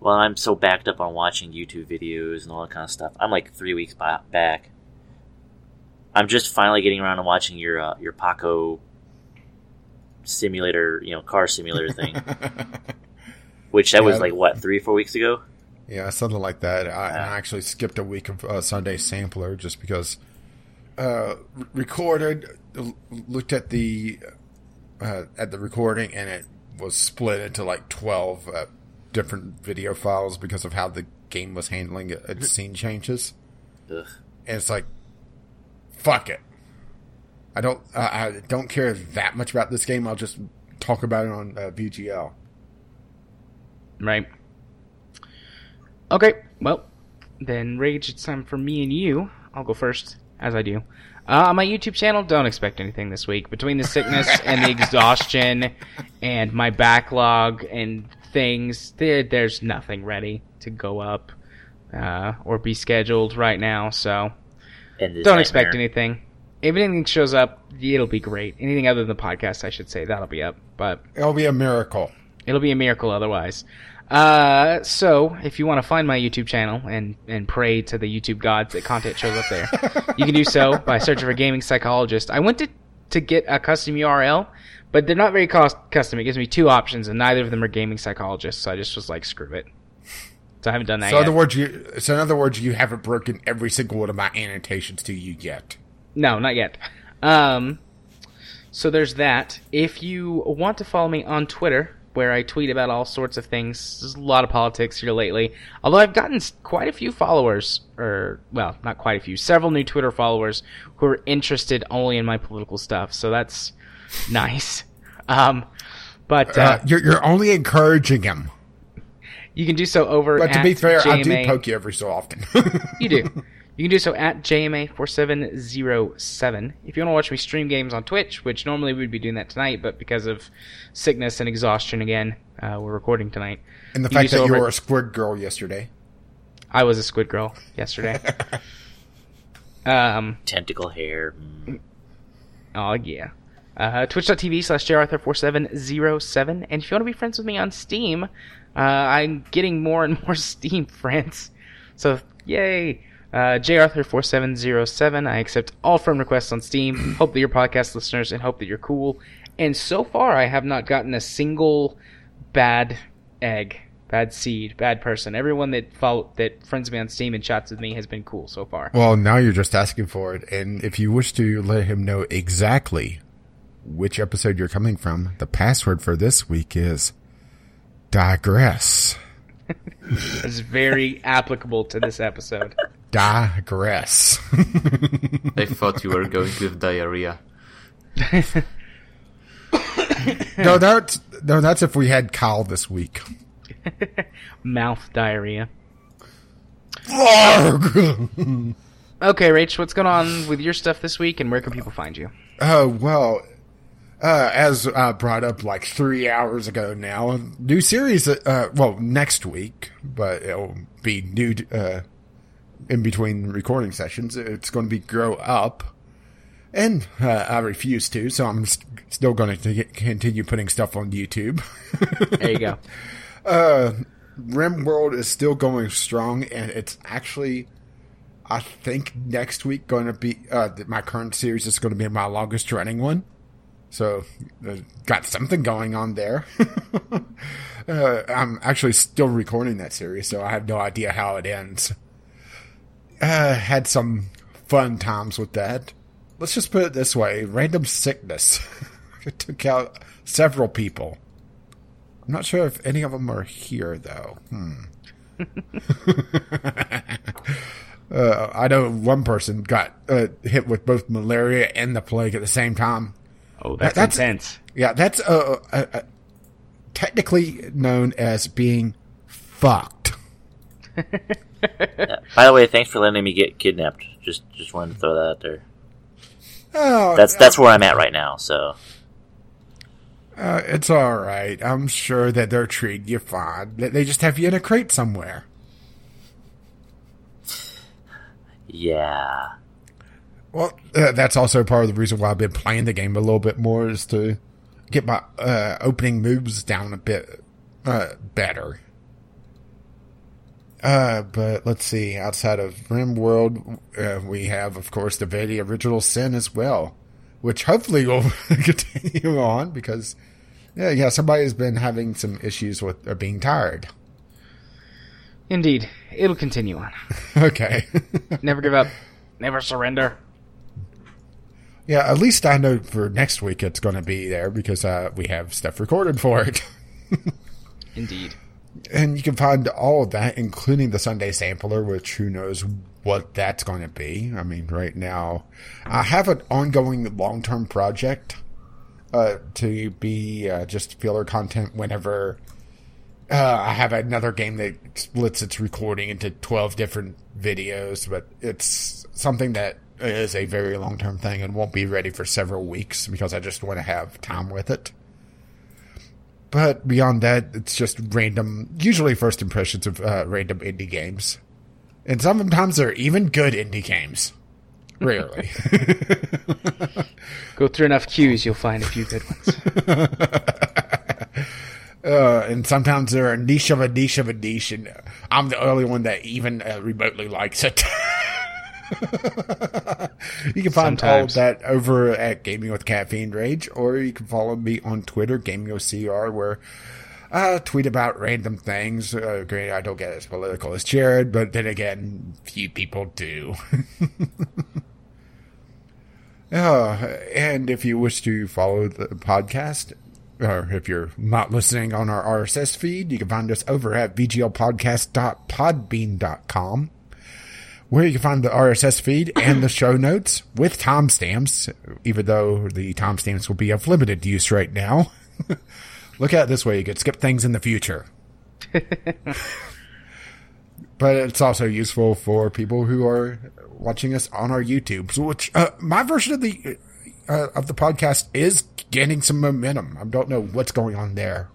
Well, 0.00 0.14
I'm 0.14 0.36
so 0.36 0.54
backed 0.54 0.86
up 0.86 1.00
on 1.00 1.14
watching 1.14 1.52
YouTube 1.52 1.86
videos 1.86 2.42
and 2.42 2.52
all 2.52 2.60
that 2.62 2.70
kind 2.70 2.84
of 2.84 2.90
stuff. 2.90 3.14
I'm 3.18 3.30
like 3.30 3.54
three 3.54 3.74
weeks 3.74 3.94
back. 3.94 4.70
I'm 6.14 6.28
just 6.28 6.52
finally 6.52 6.82
getting 6.82 7.00
around 7.00 7.16
to 7.16 7.22
watching 7.22 7.58
your 7.58 7.80
uh, 7.80 7.94
your 7.98 8.12
PAKO 8.12 8.78
simulator, 10.24 11.00
you 11.04 11.12
know, 11.12 11.22
car 11.22 11.46
simulator 11.46 11.92
thing, 11.92 12.14
which 13.70 13.92
that 13.92 14.04
was 14.04 14.20
like 14.20 14.34
what 14.34 14.58
three, 14.58 14.78
four 14.78 14.94
weeks 14.94 15.14
ago. 15.14 15.40
Yeah, 15.88 16.10
something 16.10 16.40
like 16.40 16.60
that. 16.60 16.86
I, 16.88 16.90
Yeah. 17.10 17.30
I 17.30 17.36
actually 17.36 17.60
skipped 17.60 17.98
a 17.98 18.04
week 18.04 18.28
of 18.28 18.44
uh, 18.44 18.60
Sunday 18.60 18.96
Sampler 18.96 19.54
just 19.56 19.80
because 19.80 20.18
uh, 20.98 21.02
r- 21.02 21.36
recorded, 21.74 22.58
looked 23.28 23.52
at 23.52 23.70
the 23.70 24.18
uh, 25.00 25.24
at 25.38 25.50
the 25.50 25.58
recording, 25.58 26.12
and 26.14 26.28
it 26.28 26.44
was 26.78 26.96
split 26.96 27.40
into 27.40 27.62
like 27.62 27.88
twelve 27.88 28.48
uh, 28.48 28.66
different 29.12 29.62
video 29.62 29.94
files 29.94 30.38
because 30.38 30.64
of 30.64 30.72
how 30.72 30.88
the 30.88 31.06
game 31.30 31.54
was 31.54 31.68
handling 31.68 32.10
it- 32.10 32.24
its 32.28 32.50
scene 32.50 32.74
changes. 32.74 33.34
Ugh. 33.90 34.06
And 34.46 34.56
it's 34.56 34.70
like, 34.70 34.86
fuck 35.92 36.28
it. 36.28 36.40
I 37.54 37.60
don't. 37.60 37.80
Uh, 37.94 38.08
I 38.12 38.40
don't 38.48 38.68
care 38.68 38.92
that 38.92 39.36
much 39.36 39.50
about 39.52 39.70
this 39.70 39.84
game. 39.86 40.06
I'll 40.08 40.16
just 40.16 40.38
talk 40.80 41.02
about 41.02 41.26
it 41.26 41.32
on 41.32 41.56
uh, 41.56 41.70
VGL. 41.70 42.32
Right. 44.00 44.26
Okay, 46.10 46.34
well, 46.60 46.84
then 47.40 47.78
Rage, 47.78 48.08
it's 48.08 48.22
time 48.22 48.44
for 48.44 48.56
me 48.56 48.82
and 48.82 48.92
you. 48.92 49.30
I'll 49.54 49.64
go 49.64 49.74
first, 49.74 50.16
as 50.38 50.54
I 50.54 50.62
do. 50.62 50.82
Uh, 51.28 51.46
on 51.48 51.56
my 51.56 51.66
YouTube 51.66 51.94
channel, 51.94 52.22
don't 52.22 52.46
expect 52.46 52.80
anything 52.80 53.10
this 53.10 53.26
week. 53.26 53.50
Between 53.50 53.78
the 53.78 53.84
sickness 53.84 54.28
and 54.44 54.64
the 54.64 54.70
exhaustion 54.70 55.74
and 56.22 56.52
my 56.52 56.70
backlog 56.70 57.64
and 57.64 58.08
things, 58.32 58.92
there, 58.92 59.24
there's 59.24 59.62
nothing 59.62 60.04
ready 60.04 60.42
to 60.60 60.70
go 60.70 61.00
up 61.00 61.32
uh, 61.92 62.34
or 62.44 62.58
be 62.58 62.74
scheduled 62.74 63.36
right 63.36 63.58
now, 63.58 63.90
so 63.90 64.30
don't 64.98 65.38
expect 65.40 65.74
nightmare. 65.74 65.74
anything. 65.74 66.22
If 66.62 66.76
anything 66.76 67.04
shows 67.04 67.34
up, 67.34 67.64
it'll 67.80 68.06
be 68.06 68.20
great. 68.20 68.54
Anything 68.60 68.86
other 68.86 69.04
than 69.04 69.16
the 69.16 69.20
podcast, 69.20 69.64
I 69.64 69.70
should 69.70 69.90
say, 69.90 70.04
that'll 70.04 70.26
be 70.26 70.42
up. 70.42 70.56
But 70.76 71.02
It'll 71.14 71.32
be 71.32 71.46
a 71.46 71.52
miracle. 71.52 72.12
It'll 72.46 72.60
be 72.60 72.70
a 72.70 72.76
miracle 72.76 73.10
otherwise. 73.10 73.64
Uh, 74.10 74.82
so 74.84 75.36
if 75.42 75.58
you 75.58 75.66
want 75.66 75.82
to 75.82 75.86
find 75.86 76.06
my 76.06 76.18
YouTube 76.18 76.46
channel 76.46 76.80
and 76.88 77.16
and 77.26 77.48
pray 77.48 77.82
to 77.82 77.98
the 77.98 78.06
YouTube 78.20 78.38
gods 78.38 78.72
that 78.74 78.84
content 78.84 79.18
shows 79.18 79.36
up 79.36 79.44
there, 79.50 79.68
you 80.16 80.24
can 80.24 80.34
do 80.34 80.44
so 80.44 80.78
by 80.78 80.98
searching 80.98 81.26
for 81.26 81.32
gaming 81.34 81.60
psychologist. 81.60 82.30
I 82.30 82.40
went 82.40 82.58
to 82.58 82.68
to 83.10 83.20
get 83.20 83.44
a 83.48 83.58
custom 83.58 83.94
URL, 83.96 84.46
but 84.92 85.06
they're 85.06 85.16
not 85.16 85.32
very 85.32 85.46
cost 85.48 85.76
custom. 85.90 86.18
It 86.20 86.24
gives 86.24 86.38
me 86.38 86.46
two 86.46 86.68
options, 86.68 87.08
and 87.08 87.18
neither 87.18 87.40
of 87.42 87.50
them 87.50 87.64
are 87.64 87.68
gaming 87.68 87.98
psychologists. 87.98 88.62
So 88.62 88.70
I 88.70 88.76
just 88.76 88.94
was 88.94 89.08
like, 89.08 89.24
screw 89.24 89.52
it. 89.54 89.66
So 90.62 90.70
I 90.70 90.72
haven't 90.72 90.86
done 90.86 91.00
that 91.00 91.10
So 91.10 91.16
in 91.16 91.22
yet. 91.22 91.28
other 91.28 91.36
words, 91.36 91.54
you 91.56 91.86
so 91.98 92.14
in 92.14 92.20
other 92.20 92.36
words, 92.36 92.60
you 92.60 92.74
haven't 92.74 93.02
broken 93.02 93.40
every 93.46 93.70
single 93.70 93.98
one 93.98 94.10
of 94.10 94.16
my 94.16 94.30
annotations 94.34 95.02
to 95.04 95.12
you 95.12 95.36
yet. 95.40 95.76
No, 96.14 96.38
not 96.38 96.54
yet. 96.54 96.78
Um, 97.22 97.78
so 98.70 98.90
there's 98.90 99.14
that. 99.14 99.58
If 99.72 100.02
you 100.02 100.42
want 100.46 100.78
to 100.78 100.84
follow 100.84 101.08
me 101.08 101.24
on 101.24 101.46
Twitter, 101.46 101.95
where 102.16 102.32
I 102.32 102.42
tweet 102.42 102.70
about 102.70 102.90
all 102.90 103.04
sorts 103.04 103.36
of 103.36 103.44
things, 103.46 104.00
there's 104.00 104.14
a 104.14 104.20
lot 104.20 104.42
of 104.42 104.50
politics 104.50 105.00
here 105.00 105.12
lately. 105.12 105.52
Although 105.84 105.98
I've 105.98 106.14
gotten 106.14 106.40
quite 106.62 106.88
a 106.88 106.92
few 106.92 107.12
followers, 107.12 107.82
or 107.98 108.40
well, 108.52 108.76
not 108.82 108.98
quite 108.98 109.20
a 109.20 109.24
few, 109.24 109.36
several 109.36 109.70
new 109.70 109.84
Twitter 109.84 110.10
followers 110.10 110.62
who 110.96 111.06
are 111.06 111.20
interested 111.26 111.84
only 111.90 112.16
in 112.16 112.24
my 112.24 112.38
political 112.38 112.78
stuff. 112.78 113.12
So 113.12 113.30
that's 113.30 113.72
nice. 114.30 114.84
Um, 115.28 115.64
but 116.28 116.56
uh, 116.58 116.62
Uh, 116.62 116.78
you're 116.86 117.02
you're 117.04 117.24
only 117.24 117.50
encouraging 117.52 118.22
him. 118.22 118.50
you 119.54 119.66
can 119.66 119.76
do 119.76 119.86
so 119.86 120.06
over. 120.08 120.38
But 120.38 120.52
to 120.54 120.62
be 120.62 120.74
fair, 120.74 121.06
I 121.06 121.22
do 121.22 121.44
poke 121.44 121.66
you 121.66 121.74
every 121.74 121.92
so 121.92 122.10
often. 122.10 122.44
You 123.00 123.08
do. 123.08 123.44
You 123.76 123.84
can 123.84 123.90
do 123.90 123.98
so 123.98 124.14
at 124.14 124.42
JMA4707. 124.42 126.72
If 126.86 126.96
you 126.96 127.02
want 127.02 127.10
to 127.10 127.12
watch 127.12 127.30
me 127.30 127.36
stream 127.36 127.68
games 127.68 127.92
on 127.92 128.04
Twitch, 128.04 128.42
which 128.44 128.64
normally 128.64 128.94
we'd 128.94 129.10
be 129.10 129.18
doing 129.18 129.34
that 129.34 129.50
tonight, 129.50 129.82
but 129.82 129.98
because 129.98 130.24
of 130.26 130.48
sickness 130.94 131.40
and 131.40 131.48
exhaustion 131.48 132.00
again, 132.00 132.36
uh, 132.62 132.78
we're 132.80 132.94
recording 132.94 133.30
tonight. 133.30 133.60
and 133.94 134.02
the 134.04 134.08
You 134.08 134.14
fact 134.14 134.24
do 134.24 134.28
so 134.28 134.36
that 134.38 134.46
you 134.46 134.52
over- 134.54 134.62
were 134.62 134.68
a 134.68 134.72
squid 134.72 135.12
girl 135.12 135.36
yesterday. 135.38 135.90
I 136.70 136.84
was 136.84 136.96
a 136.98 137.02
squid 137.02 137.28
girl 137.28 137.54
yesterday. 137.76 138.18
um, 139.86 140.38
Tentacle 140.46 140.88
hair. 140.88 141.34
oh, 142.74 142.94
yeah. 142.94 143.30
Uh, 143.76 144.06
Twitch.tv 144.06 144.64
slash 144.64 144.86
jarthur4707. 144.86 146.66
And 146.70 146.82
if 146.82 146.90
you 146.90 146.94
want 146.94 147.02
to 147.02 147.04
be 147.04 147.12
friends 147.12 147.36
with 147.38 147.46
me 147.46 147.58
on 147.58 147.70
Steam, 147.70 148.24
uh, 148.24 148.28
I'm 148.78 149.44
getting 149.50 149.82
more 149.82 150.02
and 150.04 150.20
more 150.22 150.34
Steam 150.34 150.86
friends. 150.86 151.50
So, 151.94 152.20
yay. 152.46 153.02
Uh, 153.36 153.58
jarthur4707. 153.58 155.28
I 155.28 155.36
accept 155.40 155.72
all 155.84 155.98
friend 155.98 156.18
requests 156.18 156.52
on 156.52 156.62
Steam. 156.62 157.14
hope 157.18 157.34
that 157.34 157.38
you're 157.38 157.50
podcast 157.50 157.94
listeners 157.94 158.32
and 158.32 158.40
hope 158.40 158.60
that 158.60 158.64
you're 158.64 158.78
cool. 158.78 159.18
And 159.58 159.76
so 159.76 160.04
far, 160.04 160.34
I 160.34 160.46
have 160.46 160.64
not 160.64 160.86
gotten 160.86 161.12
a 161.12 161.20
single 161.20 161.98
bad 162.54 162.96
egg, 163.42 163.78
bad 164.08 164.32
seed, 164.32 164.78
bad 164.78 165.02
person. 165.02 165.34
Everyone 165.34 165.70
that 165.72 165.92
follow, 165.92 166.32
that 166.36 166.66
friends 166.66 166.90
me 166.90 166.96
on 166.96 167.10
Steam 167.10 167.34
and 167.34 167.44
chats 167.44 167.70
with 167.70 167.78
me 167.78 167.92
has 167.92 168.06
been 168.06 168.24
cool 168.24 168.48
so 168.48 168.64
far. 168.64 168.90
Well, 168.94 169.18
now 169.18 169.36
you're 169.36 169.52
just 169.52 169.74
asking 169.74 170.06
for 170.06 170.34
it, 170.34 170.50
and 170.50 170.82
if 170.82 170.98
you 170.98 171.12
wish 171.12 171.34
to 171.34 171.60
let 171.60 171.84
him 171.84 172.04
know 172.04 172.24
exactly 172.30 173.20
which 173.84 174.18
episode 174.18 174.58
you're 174.58 174.66
coming 174.66 174.96
from, 174.96 175.34
the 175.36 175.46
password 175.46 176.00
for 176.00 176.16
this 176.16 176.48
week 176.48 176.74
is 176.74 177.12
digress. 178.10 179.18
It's 180.08 180.60
very 180.60 181.20
applicable 181.24 181.86
to 181.86 181.98
this 181.98 182.20
episode. 182.20 182.76
Digress. 183.16 184.38
I 185.56 185.64
thought 185.64 186.04
you 186.04 186.10
were 186.10 186.28
going 186.28 186.52
with 186.60 186.78
diarrhea. 186.78 187.38
no, 190.58 190.76
that's 190.76 191.18
no, 191.42 191.62
that's 191.62 191.80
if 191.80 191.96
we 191.96 192.08
had 192.08 192.34
Kyle 192.34 192.62
this 192.62 192.90
week. 192.90 193.22
Mouth 194.62 195.08
diarrhea. 195.14 195.70
Okay, 199.22 199.48
Rach, 199.48 199.78
what's 199.78 199.94
going 199.94 200.06
on 200.06 200.46
with 200.46 200.60
your 200.60 200.74
stuff 200.74 201.00
this 201.00 201.18
week, 201.18 201.40
and 201.40 201.50
where 201.50 201.62
can 201.62 201.72
people 201.72 201.92
find 201.92 202.18
you? 202.18 202.30
Oh 202.60 202.86
well, 202.86 203.40
uh, 204.22 204.50
as 204.52 204.86
I 204.86 205.12
brought 205.12 205.42
up 205.42 205.64
like 205.64 205.86
three 205.86 206.28
hours 206.28 206.68
ago 206.68 206.92
now, 206.92 207.30
a 207.30 207.38
new 207.58 207.80
series. 207.80 208.28
Uh, 208.28 208.68
well, 208.74 208.98
next 209.00 209.46
week, 209.46 209.92
but 210.04 210.42
it'll 210.42 210.76
be 211.02 211.22
new 211.22 211.54
uh, 211.72 212.00
in 212.88 213.02
between 213.02 213.48
recording 213.48 213.92
sessions. 213.92 214.36
It's 214.36 214.70
going 214.70 214.86
to 214.86 214.90
be 214.90 214.98
Grow 215.00 215.34
Up. 215.34 215.84
And 216.72 217.06
uh, 217.20 217.28
I 217.48 217.58
refuse 217.60 218.08
to, 218.10 218.28
so 218.28 218.44
I'm 218.46 218.64
s- 218.64 218.78
still 219.08 219.32
going 219.32 219.56
to 219.56 219.84
continue 219.84 220.44
putting 220.44 220.68
stuff 220.68 220.96
on 220.96 221.10
YouTube. 221.10 221.62
There 222.38 222.50
you 222.50 222.58
go. 222.58 222.78
RimWorld 224.40 225.14
is 225.14 225.28
still 225.28 225.54
going 225.54 225.88
strong, 225.90 226.44
and 226.44 226.70
it's 226.70 226.98
actually, 227.04 227.68
I 228.44 228.60
think 228.60 229.14
next 229.16 229.64
week 229.64 229.86
going 229.86 230.06
to 230.06 230.12
be 230.12 230.38
uh, 230.50 230.70
my 230.86 231.00
current 231.00 231.34
series 231.34 231.66
is 231.66 231.78
going 231.78 231.92
to 231.92 231.98
be 231.98 232.06
my 232.08 232.26
longest 232.26 232.70
running 232.70 232.98
one. 232.98 233.24
So, 233.88 234.24
uh, 234.68 234.76
got 235.06 235.24
something 235.24 235.62
going 235.62 235.94
on 235.94 236.14
there. 236.14 236.44
uh, 237.88 238.22
I'm 238.28 238.58
actually 238.62 238.92
still 238.92 239.28
recording 239.28 239.78
that 239.78 239.92
series, 239.94 240.28
so 240.28 240.42
I 240.42 240.50
have 240.50 240.68
no 240.68 240.76
idea 240.78 241.12
how 241.12 241.36
it 241.36 241.46
ends. 241.46 241.94
Uh, 243.20 243.54
had 243.54 243.86
some 243.86 244.26
fun 244.66 244.98
times 244.98 245.38
with 245.38 245.52
that. 245.52 245.92
Let's 246.38 246.54
just 246.54 246.70
put 246.70 246.84
it 246.84 246.92
this 246.92 247.16
way: 247.16 247.44
random 247.44 247.84
sickness 247.84 248.60
it 249.24 249.38
took 249.38 249.64
out 249.64 249.98
several 250.24 250.68
people. 250.68 251.18
I'm 252.26 252.32
not 252.32 252.44
sure 252.44 252.66
if 252.66 252.84
any 252.84 253.02
of 253.02 253.12
them 253.12 253.30
are 253.30 253.42
here, 253.42 253.96
though. 253.98 254.38
Hmm. 254.50 254.72
uh, 258.10 258.50
I 258.54 258.68
know 258.68 258.90
one 258.90 259.24
person 259.24 259.62
got 259.62 259.94
uh, 260.08 260.26
hit 260.42 260.66
with 260.66 260.84
both 260.84 261.08
malaria 261.08 261.70
and 261.74 261.94
the 261.94 262.00
plague 262.02 262.34
at 262.34 262.40
the 262.40 262.46
same 262.46 262.74
time. 262.74 263.14
Oh, 263.62 263.76
that's, 263.76 263.94
That's- 263.94 264.18
intense. 264.18 264.58
Yeah, 264.74 264.92
that's 264.92 265.20
uh, 265.20 265.60
uh, 265.72 265.86
uh, 265.94 266.00
technically 266.92 267.70
known 267.72 268.12
as 268.18 268.46
being 268.46 268.94
fucked. 269.26 270.12
By 272.36 272.44
the 272.46 272.52
way, 272.52 272.66
thanks 272.66 272.90
for 272.90 272.98
letting 273.00 273.24
me 273.24 273.32
get 273.32 273.58
kidnapped. 273.58 274.04
Just 274.22 274.42
just 274.54 274.74
wanted 274.74 274.94
to 274.94 275.00
throw 275.00 275.14
that 275.14 275.30
out 275.30 275.40
there. 275.40 275.62
Oh, 276.74 277.16
That's 277.16 277.34
that's 277.36 277.58
where 277.58 277.70
I'm 277.70 277.82
at 277.82 277.96
right 277.96 278.12
now. 278.12 278.36
So 278.36 278.74
Uh, 280.36 280.60
it's 280.66 280.90
all 280.90 281.16
right. 281.16 281.62
I'm 281.64 281.88
sure 281.88 282.30
that 282.32 282.50
they're 282.50 282.66
treating 282.66 283.08
you 283.08 283.18
fine. 283.18 283.72
They- 283.76 283.88
They 283.88 284.04
just 284.04 284.20
have 284.22 284.38
you 284.38 284.48
in 284.48 284.54
a 284.54 284.60
crate 284.60 284.92
somewhere. 284.92 285.44
yeah, 288.68 289.52
Well, 290.52 290.78
uh, 290.94 291.12
that's 291.12 291.36
also 291.36 291.62
part 291.64 291.84
of 291.84 291.94
the 291.94 291.98
reason 292.00 292.18
why 292.18 292.30
I've 292.30 292.38
been 292.38 292.52
playing 292.52 292.84
the 292.84 292.92
game 292.92 293.16
a 293.16 293.20
little 293.20 293.38
bit 293.38 293.58
more 293.58 293.88
is 293.88 294.04
to 294.06 294.38
get 294.90 295.06
my 295.06 295.22
uh, 295.38 295.78
opening 295.80 296.20
moves 296.20 296.62
down 296.62 296.92
a 296.92 296.96
bit 296.96 297.42
uh, 297.84 298.08
better. 298.34 298.80
Uh, 300.86 301.22
but 301.22 301.66
let's 301.66 301.84
see. 301.84 302.16
Outside 302.16 302.60
of 302.60 302.76
RimWorld, 302.88 303.80
uh, 303.98 304.20
we 304.24 304.44
have, 304.44 304.76
of 304.76 304.92
course, 304.92 305.16
the 305.16 305.26
very 305.26 305.58
original 305.58 306.00
Sin 306.00 306.32
as 306.32 306.54
well, 306.54 306.94
which 307.40 307.64
hopefully 307.64 308.06
will 308.06 308.22
continue 308.48 309.40
on 309.40 309.72
because, 309.72 310.14
yeah, 310.76 310.90
yeah, 310.90 311.08
somebody's 311.08 311.54
been 311.54 311.74
having 311.74 312.14
some 312.14 312.38
issues 312.40 312.82
with 312.82 313.08
uh, 313.08 313.14
being 313.14 313.40
tired. 313.40 313.88
Indeed, 315.50 315.88
it'll 316.14 316.36
continue 316.36 316.78
on. 316.78 316.92
okay. 317.36 317.86
Never 318.42 318.60
give 318.60 318.74
up. 318.74 318.86
Never 319.40 319.60
surrender. 319.60 320.16
yeah, 321.88 322.08
at 322.08 322.18
least 322.18 322.46
I 322.46 322.58
know 322.58 322.78
for 322.78 323.10
next 323.10 323.42
week 323.42 323.64
it's 323.64 323.80
going 323.80 323.96
to 323.96 324.02
be 324.02 324.28
there 324.28 324.50
because 324.50 324.84
uh, 324.84 325.10
we 325.16 325.26
have 325.26 325.52
stuff 325.52 325.80
recorded 325.80 326.20
for 326.20 326.42
it. 326.42 326.62
Indeed. 327.96 328.36
And 328.92 329.16
you 329.16 329.22
can 329.22 329.36
find 329.36 329.68
all 329.68 330.02
of 330.04 330.10
that, 330.10 330.36
including 330.38 330.90
the 330.90 330.98
Sunday 330.98 331.32
sampler, 331.32 331.82
which 331.82 332.16
who 332.16 332.30
knows 332.30 332.64
what 333.02 333.34
that's 333.34 333.64
going 333.64 333.82
to 333.82 333.88
be. 333.88 334.32
I 334.36 334.42
mean, 334.42 334.66
right 334.66 334.94
now, 334.94 335.44
I 335.84 336.02
have 336.02 336.28
an 336.28 336.42
ongoing 336.50 337.16
long 337.16 337.42
term 337.42 337.66
project 337.66 338.36
uh, 339.12 339.36
to 339.54 339.90
be 339.90 340.50
uh, 340.50 340.66
just 340.66 340.98
filler 341.00 341.24
content 341.24 341.74
whenever 341.74 342.38
uh, 343.30 343.56
I 343.60 343.72
have 343.72 343.92
another 343.92 344.32
game 344.32 344.56
that 344.56 344.74
splits 344.94 345.42
its 345.42 345.58
recording 345.58 346.10
into 346.10 346.30
12 346.30 346.76
different 346.76 347.16
videos, 347.38 348.08
but 348.08 348.26
it's 348.40 349.06
something 349.12 349.54
that 349.54 349.78
is 350.00 350.34
a 350.34 350.44
very 350.44 350.76
long 350.76 350.98
term 350.98 351.18
thing 351.18 351.42
and 351.42 351.54
won't 351.54 351.72
be 351.72 351.86
ready 351.86 352.10
for 352.10 352.24
several 352.24 352.64
weeks 352.64 353.06
because 353.08 353.34
I 353.34 353.40
just 353.40 353.62
want 353.62 353.78
to 353.78 353.82
have 353.82 354.20
time 354.20 354.50
with 354.50 354.70
it. 354.70 354.92
But 356.50 356.86
beyond 356.86 357.22
that, 357.22 357.48
it's 357.54 357.76
just 357.76 357.98
random, 358.10 358.68
usually 358.78 359.14
first 359.14 359.42
impressions 359.42 359.86
of 359.86 360.00
uh, 360.00 360.24
random 360.26 360.60
indie 360.60 360.88
games. 360.88 361.38
And 362.04 362.22
sometimes 362.22 362.76
they're 362.76 362.92
even 362.92 363.28
good 363.28 363.52
indie 363.52 363.84
games. 363.84 364.32
Rarely. 365.00 365.50
Go 367.56 367.68
through 367.68 367.86
enough 367.86 368.06
queues, 368.06 368.46
you'll 368.46 368.54
find 368.54 368.82
a 368.82 368.86
few 368.86 369.04
good 369.04 369.22
ones. 369.24 369.88
uh, 372.04 372.46
and 372.48 372.66
sometimes 372.66 373.12
they're 373.12 373.32
a 373.32 373.36
niche 373.36 373.70
of 373.70 373.80
a 373.80 373.88
niche 373.88 374.18
of 374.18 374.28
a 374.28 374.32
niche, 374.32 374.72
and 374.72 374.92
I'm 375.30 375.48
the 375.48 375.60
only 375.60 375.84
one 375.84 376.04
that 376.04 376.24
even 376.24 376.62
uh, 376.62 376.80
remotely 376.80 377.28
likes 377.28 377.64
it. 377.64 377.82
you 380.54 380.62
can 380.62 380.72
find 380.72 381.02
all 381.02 381.24
of 381.24 381.34
that 381.34 381.62
over 381.64 382.12
at 382.12 382.42
Gaming 382.42 382.70
with 382.70 382.84
Caffeine 382.84 383.30
Rage, 383.30 383.68
or 383.74 383.98
you 383.98 384.12
can 384.12 384.26
follow 384.26 384.56
me 384.56 384.80
on 384.84 385.02
Twitter, 385.02 385.38
GamingOCR, 385.38 386.32
where 386.32 386.58
I 387.30 387.58
tweet 387.58 387.86
about 387.86 388.18
random 388.18 388.56
things. 388.56 389.14
Uh, 389.14 389.44
granted, 389.46 389.72
I 389.72 389.80
don't 389.80 389.96
get 389.96 390.12
as 390.12 390.26
political 390.26 390.74
as 390.74 390.84
Jared, 390.84 391.32
but 391.32 391.52
then 391.52 391.66
again, 391.66 392.34
few 392.44 392.70
people 392.70 393.06
do. 393.16 393.54
Uh, 396.52 397.16
and 397.34 397.68
if 397.68 397.84
you 397.84 397.98
wish 397.98 398.22
to 398.22 398.46
follow 398.46 398.86
the 398.88 399.08
podcast, 399.08 399.92
or 400.40 400.68
if 400.70 400.88
you're 400.88 401.10
not 401.16 401.50
listening 401.50 401.92
on 401.92 402.08
our 402.08 402.22
RSS 402.22 402.76
feed, 402.76 403.10
you 403.10 403.18
can 403.18 403.28
find 403.28 403.50
us 403.50 403.64
over 403.66 403.94
at 403.94 404.14
vglpodcast.podbean.com, 404.14 406.90
where 407.88 408.04
you 408.04 408.12
can 408.12 408.20
find 408.20 408.42
the 408.42 408.48
RSS 408.48 409.00
feed 409.00 409.32
and 409.36 409.62
the 409.62 409.68
show 409.68 409.96
notes 409.96 410.42
with 410.56 410.78
timestamps, 410.78 411.72
even 412.04 412.26
though 412.26 412.68
the 412.68 412.94
timestamps 412.94 413.48
will 413.48 413.56
be 413.56 413.70
of 413.70 413.86
limited 413.86 414.26
use 414.26 414.50
right 414.50 414.72
now. 414.72 415.12
Look 416.18 416.34
at 416.34 416.44
it 416.44 416.48
this 416.48 416.66
way, 416.66 416.78
you 416.78 416.84
could 416.84 416.98
skip 416.98 417.16
things 417.16 417.44
in 417.44 417.52
the 417.52 417.60
future. 417.60 418.06
but 418.72 419.36
it's 421.16 421.40
also 421.40 421.64
useful 421.64 422.14
for 422.14 422.50
people 422.50 422.84
who 422.84 423.06
are 423.06 423.38
watching 423.70 424.14
us 424.14 424.30
on 424.32 424.50
our 424.50 424.62
YouTubes, 424.62 425.18
which 425.18 425.52
uh, 425.54 425.70
my 425.78 426.02
version 426.02 426.32
of 426.32 426.40
the 426.40 426.78
uh, 427.28 427.48
of 427.54 427.66
the 427.66 427.74
podcast 427.74 428.26
is 428.32 428.64
gaining 428.90 429.22
some 429.22 429.40
momentum. 429.40 429.98
I 430.00 430.04
don't 430.04 430.28
know 430.28 430.42
what's 430.42 430.72
going 430.72 430.96
on 430.96 431.14
there. 431.14 431.48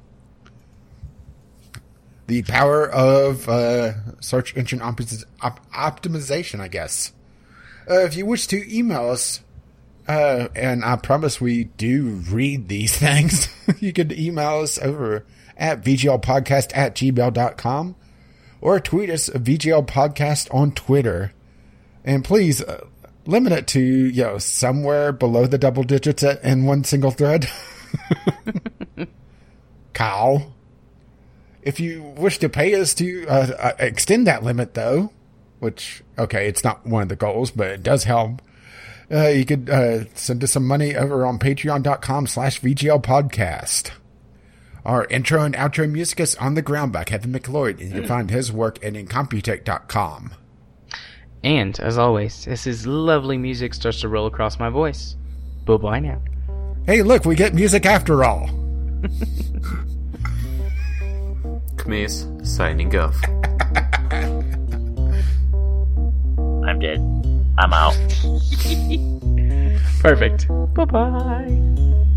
The 2.28 2.44
power 2.44 2.90
of 2.90 3.50
uh, 3.50 3.94
search 4.22 4.56
engine 4.56 4.80
opti- 4.80 5.26
op- 5.42 5.72
optimization, 5.72 6.60
I 6.60 6.68
guess. 6.68 7.12
Uh, 7.90 8.06
if 8.06 8.16
you 8.16 8.26
wish 8.26 8.48
to 8.48 8.78
email 8.78 9.10
us, 9.10 9.42
uh, 10.08 10.48
and 10.56 10.86
I 10.86 10.96
promise 10.96 11.42
we 11.42 11.66
do 11.66 12.22
read 12.30 12.68
these 12.68 12.98
things, 12.98 13.50
you 13.80 13.92
can 13.92 14.18
email 14.18 14.60
us 14.62 14.78
over 14.80 15.26
at 15.58 15.84
vglpodcast 15.84 16.76
at 16.76 16.96
gmail.com 16.96 17.96
or 18.62 18.80
tweet 18.80 19.10
us 19.10 19.28
a 19.28 19.40
VGL 19.40 19.88
podcast 19.88 20.54
on 20.54 20.72
Twitter. 20.72 21.34
And 22.04 22.24
please 22.24 22.62
uh, 22.64 22.86
limit 23.26 23.52
it 23.54 23.68
to, 23.68 23.82
you 23.82 24.24
know, 24.24 24.38
somewhere 24.38 25.12
below 25.12 25.48
the 25.48 25.58
double 25.58 25.84
digits 25.84 26.24
in 26.24 26.66
one 26.66 26.84
single 26.84 27.12
thread. 27.12 27.50
Kyle. 29.94 30.54
If 31.64 31.80
you 31.80 32.02
wish 32.02 32.40
to 32.40 32.50
pay 32.50 32.74
us 32.80 32.94
to 32.96 33.28
uh, 33.28 33.48
uh, 33.58 33.72
extend 33.80 34.26
that 34.28 34.44
limit, 34.44 34.74
though, 34.74 35.12
which, 35.60 36.04
okay, 36.18 36.48
it's 36.48 36.64
not 36.64 36.86
one 36.86 37.04
of 37.04 37.10
the 37.10 37.16
goals, 37.16 37.52
but 37.52 37.68
it 37.68 37.84
does 37.84 38.06
help. 38.06 38.42
Uh, 39.12 39.28
you 39.28 39.46
could 39.46 39.70
uh, 39.70 40.06
send 40.16 40.44
us 40.44 40.52
some 40.52 40.66
money 40.66 40.96
over 40.96 41.26
on 41.26 41.38
patreon.com 41.38 42.28
slash 42.28 42.62
VGL 42.62 43.04
podcast. 43.04 43.92
Our 44.84 45.06
intro 45.06 45.44
and 45.44 45.54
outro 45.54 45.90
music 45.90 46.20
is 46.20 46.36
On 46.38 46.56
the 46.56 46.62
Ground 46.64 46.92
by 46.94 47.04
Kevin 47.04 47.32
MacLeod, 47.32 47.80
and 47.80 47.90
you 47.90 48.00
can 48.00 48.08
find 48.08 48.32
his 48.32 48.52
work 48.52 48.84
at 48.84 48.94
incompetech.com. 48.94 50.34
And, 51.44 51.80
as 51.80 51.98
always, 51.98 52.48
as 52.48 52.64
his 52.64 52.88
lovely 52.88 53.38
music 53.38 53.74
starts 53.74 54.02
to 54.02 54.08
roll 54.08 54.28
across 54.28 54.58
my 54.60 54.70
voice. 54.70 55.16
Bye 55.66 55.78
bye 55.78 56.00
now. 56.00 56.22
Hey, 56.88 57.04
look, 57.04 57.26
we 57.26 57.36
get 57.36 57.54
music 57.54 57.86
after 57.86 58.24
all. 58.24 58.50
Kmiss 61.82 62.46
signing 62.46 62.96
off. 62.96 63.18
I'm 66.64 66.80
dead. 66.80 67.00
I'm 67.58 67.74
out. 67.74 67.98
Perfect. 70.02 70.48
Bye 70.76 70.86
bye. 70.86 72.08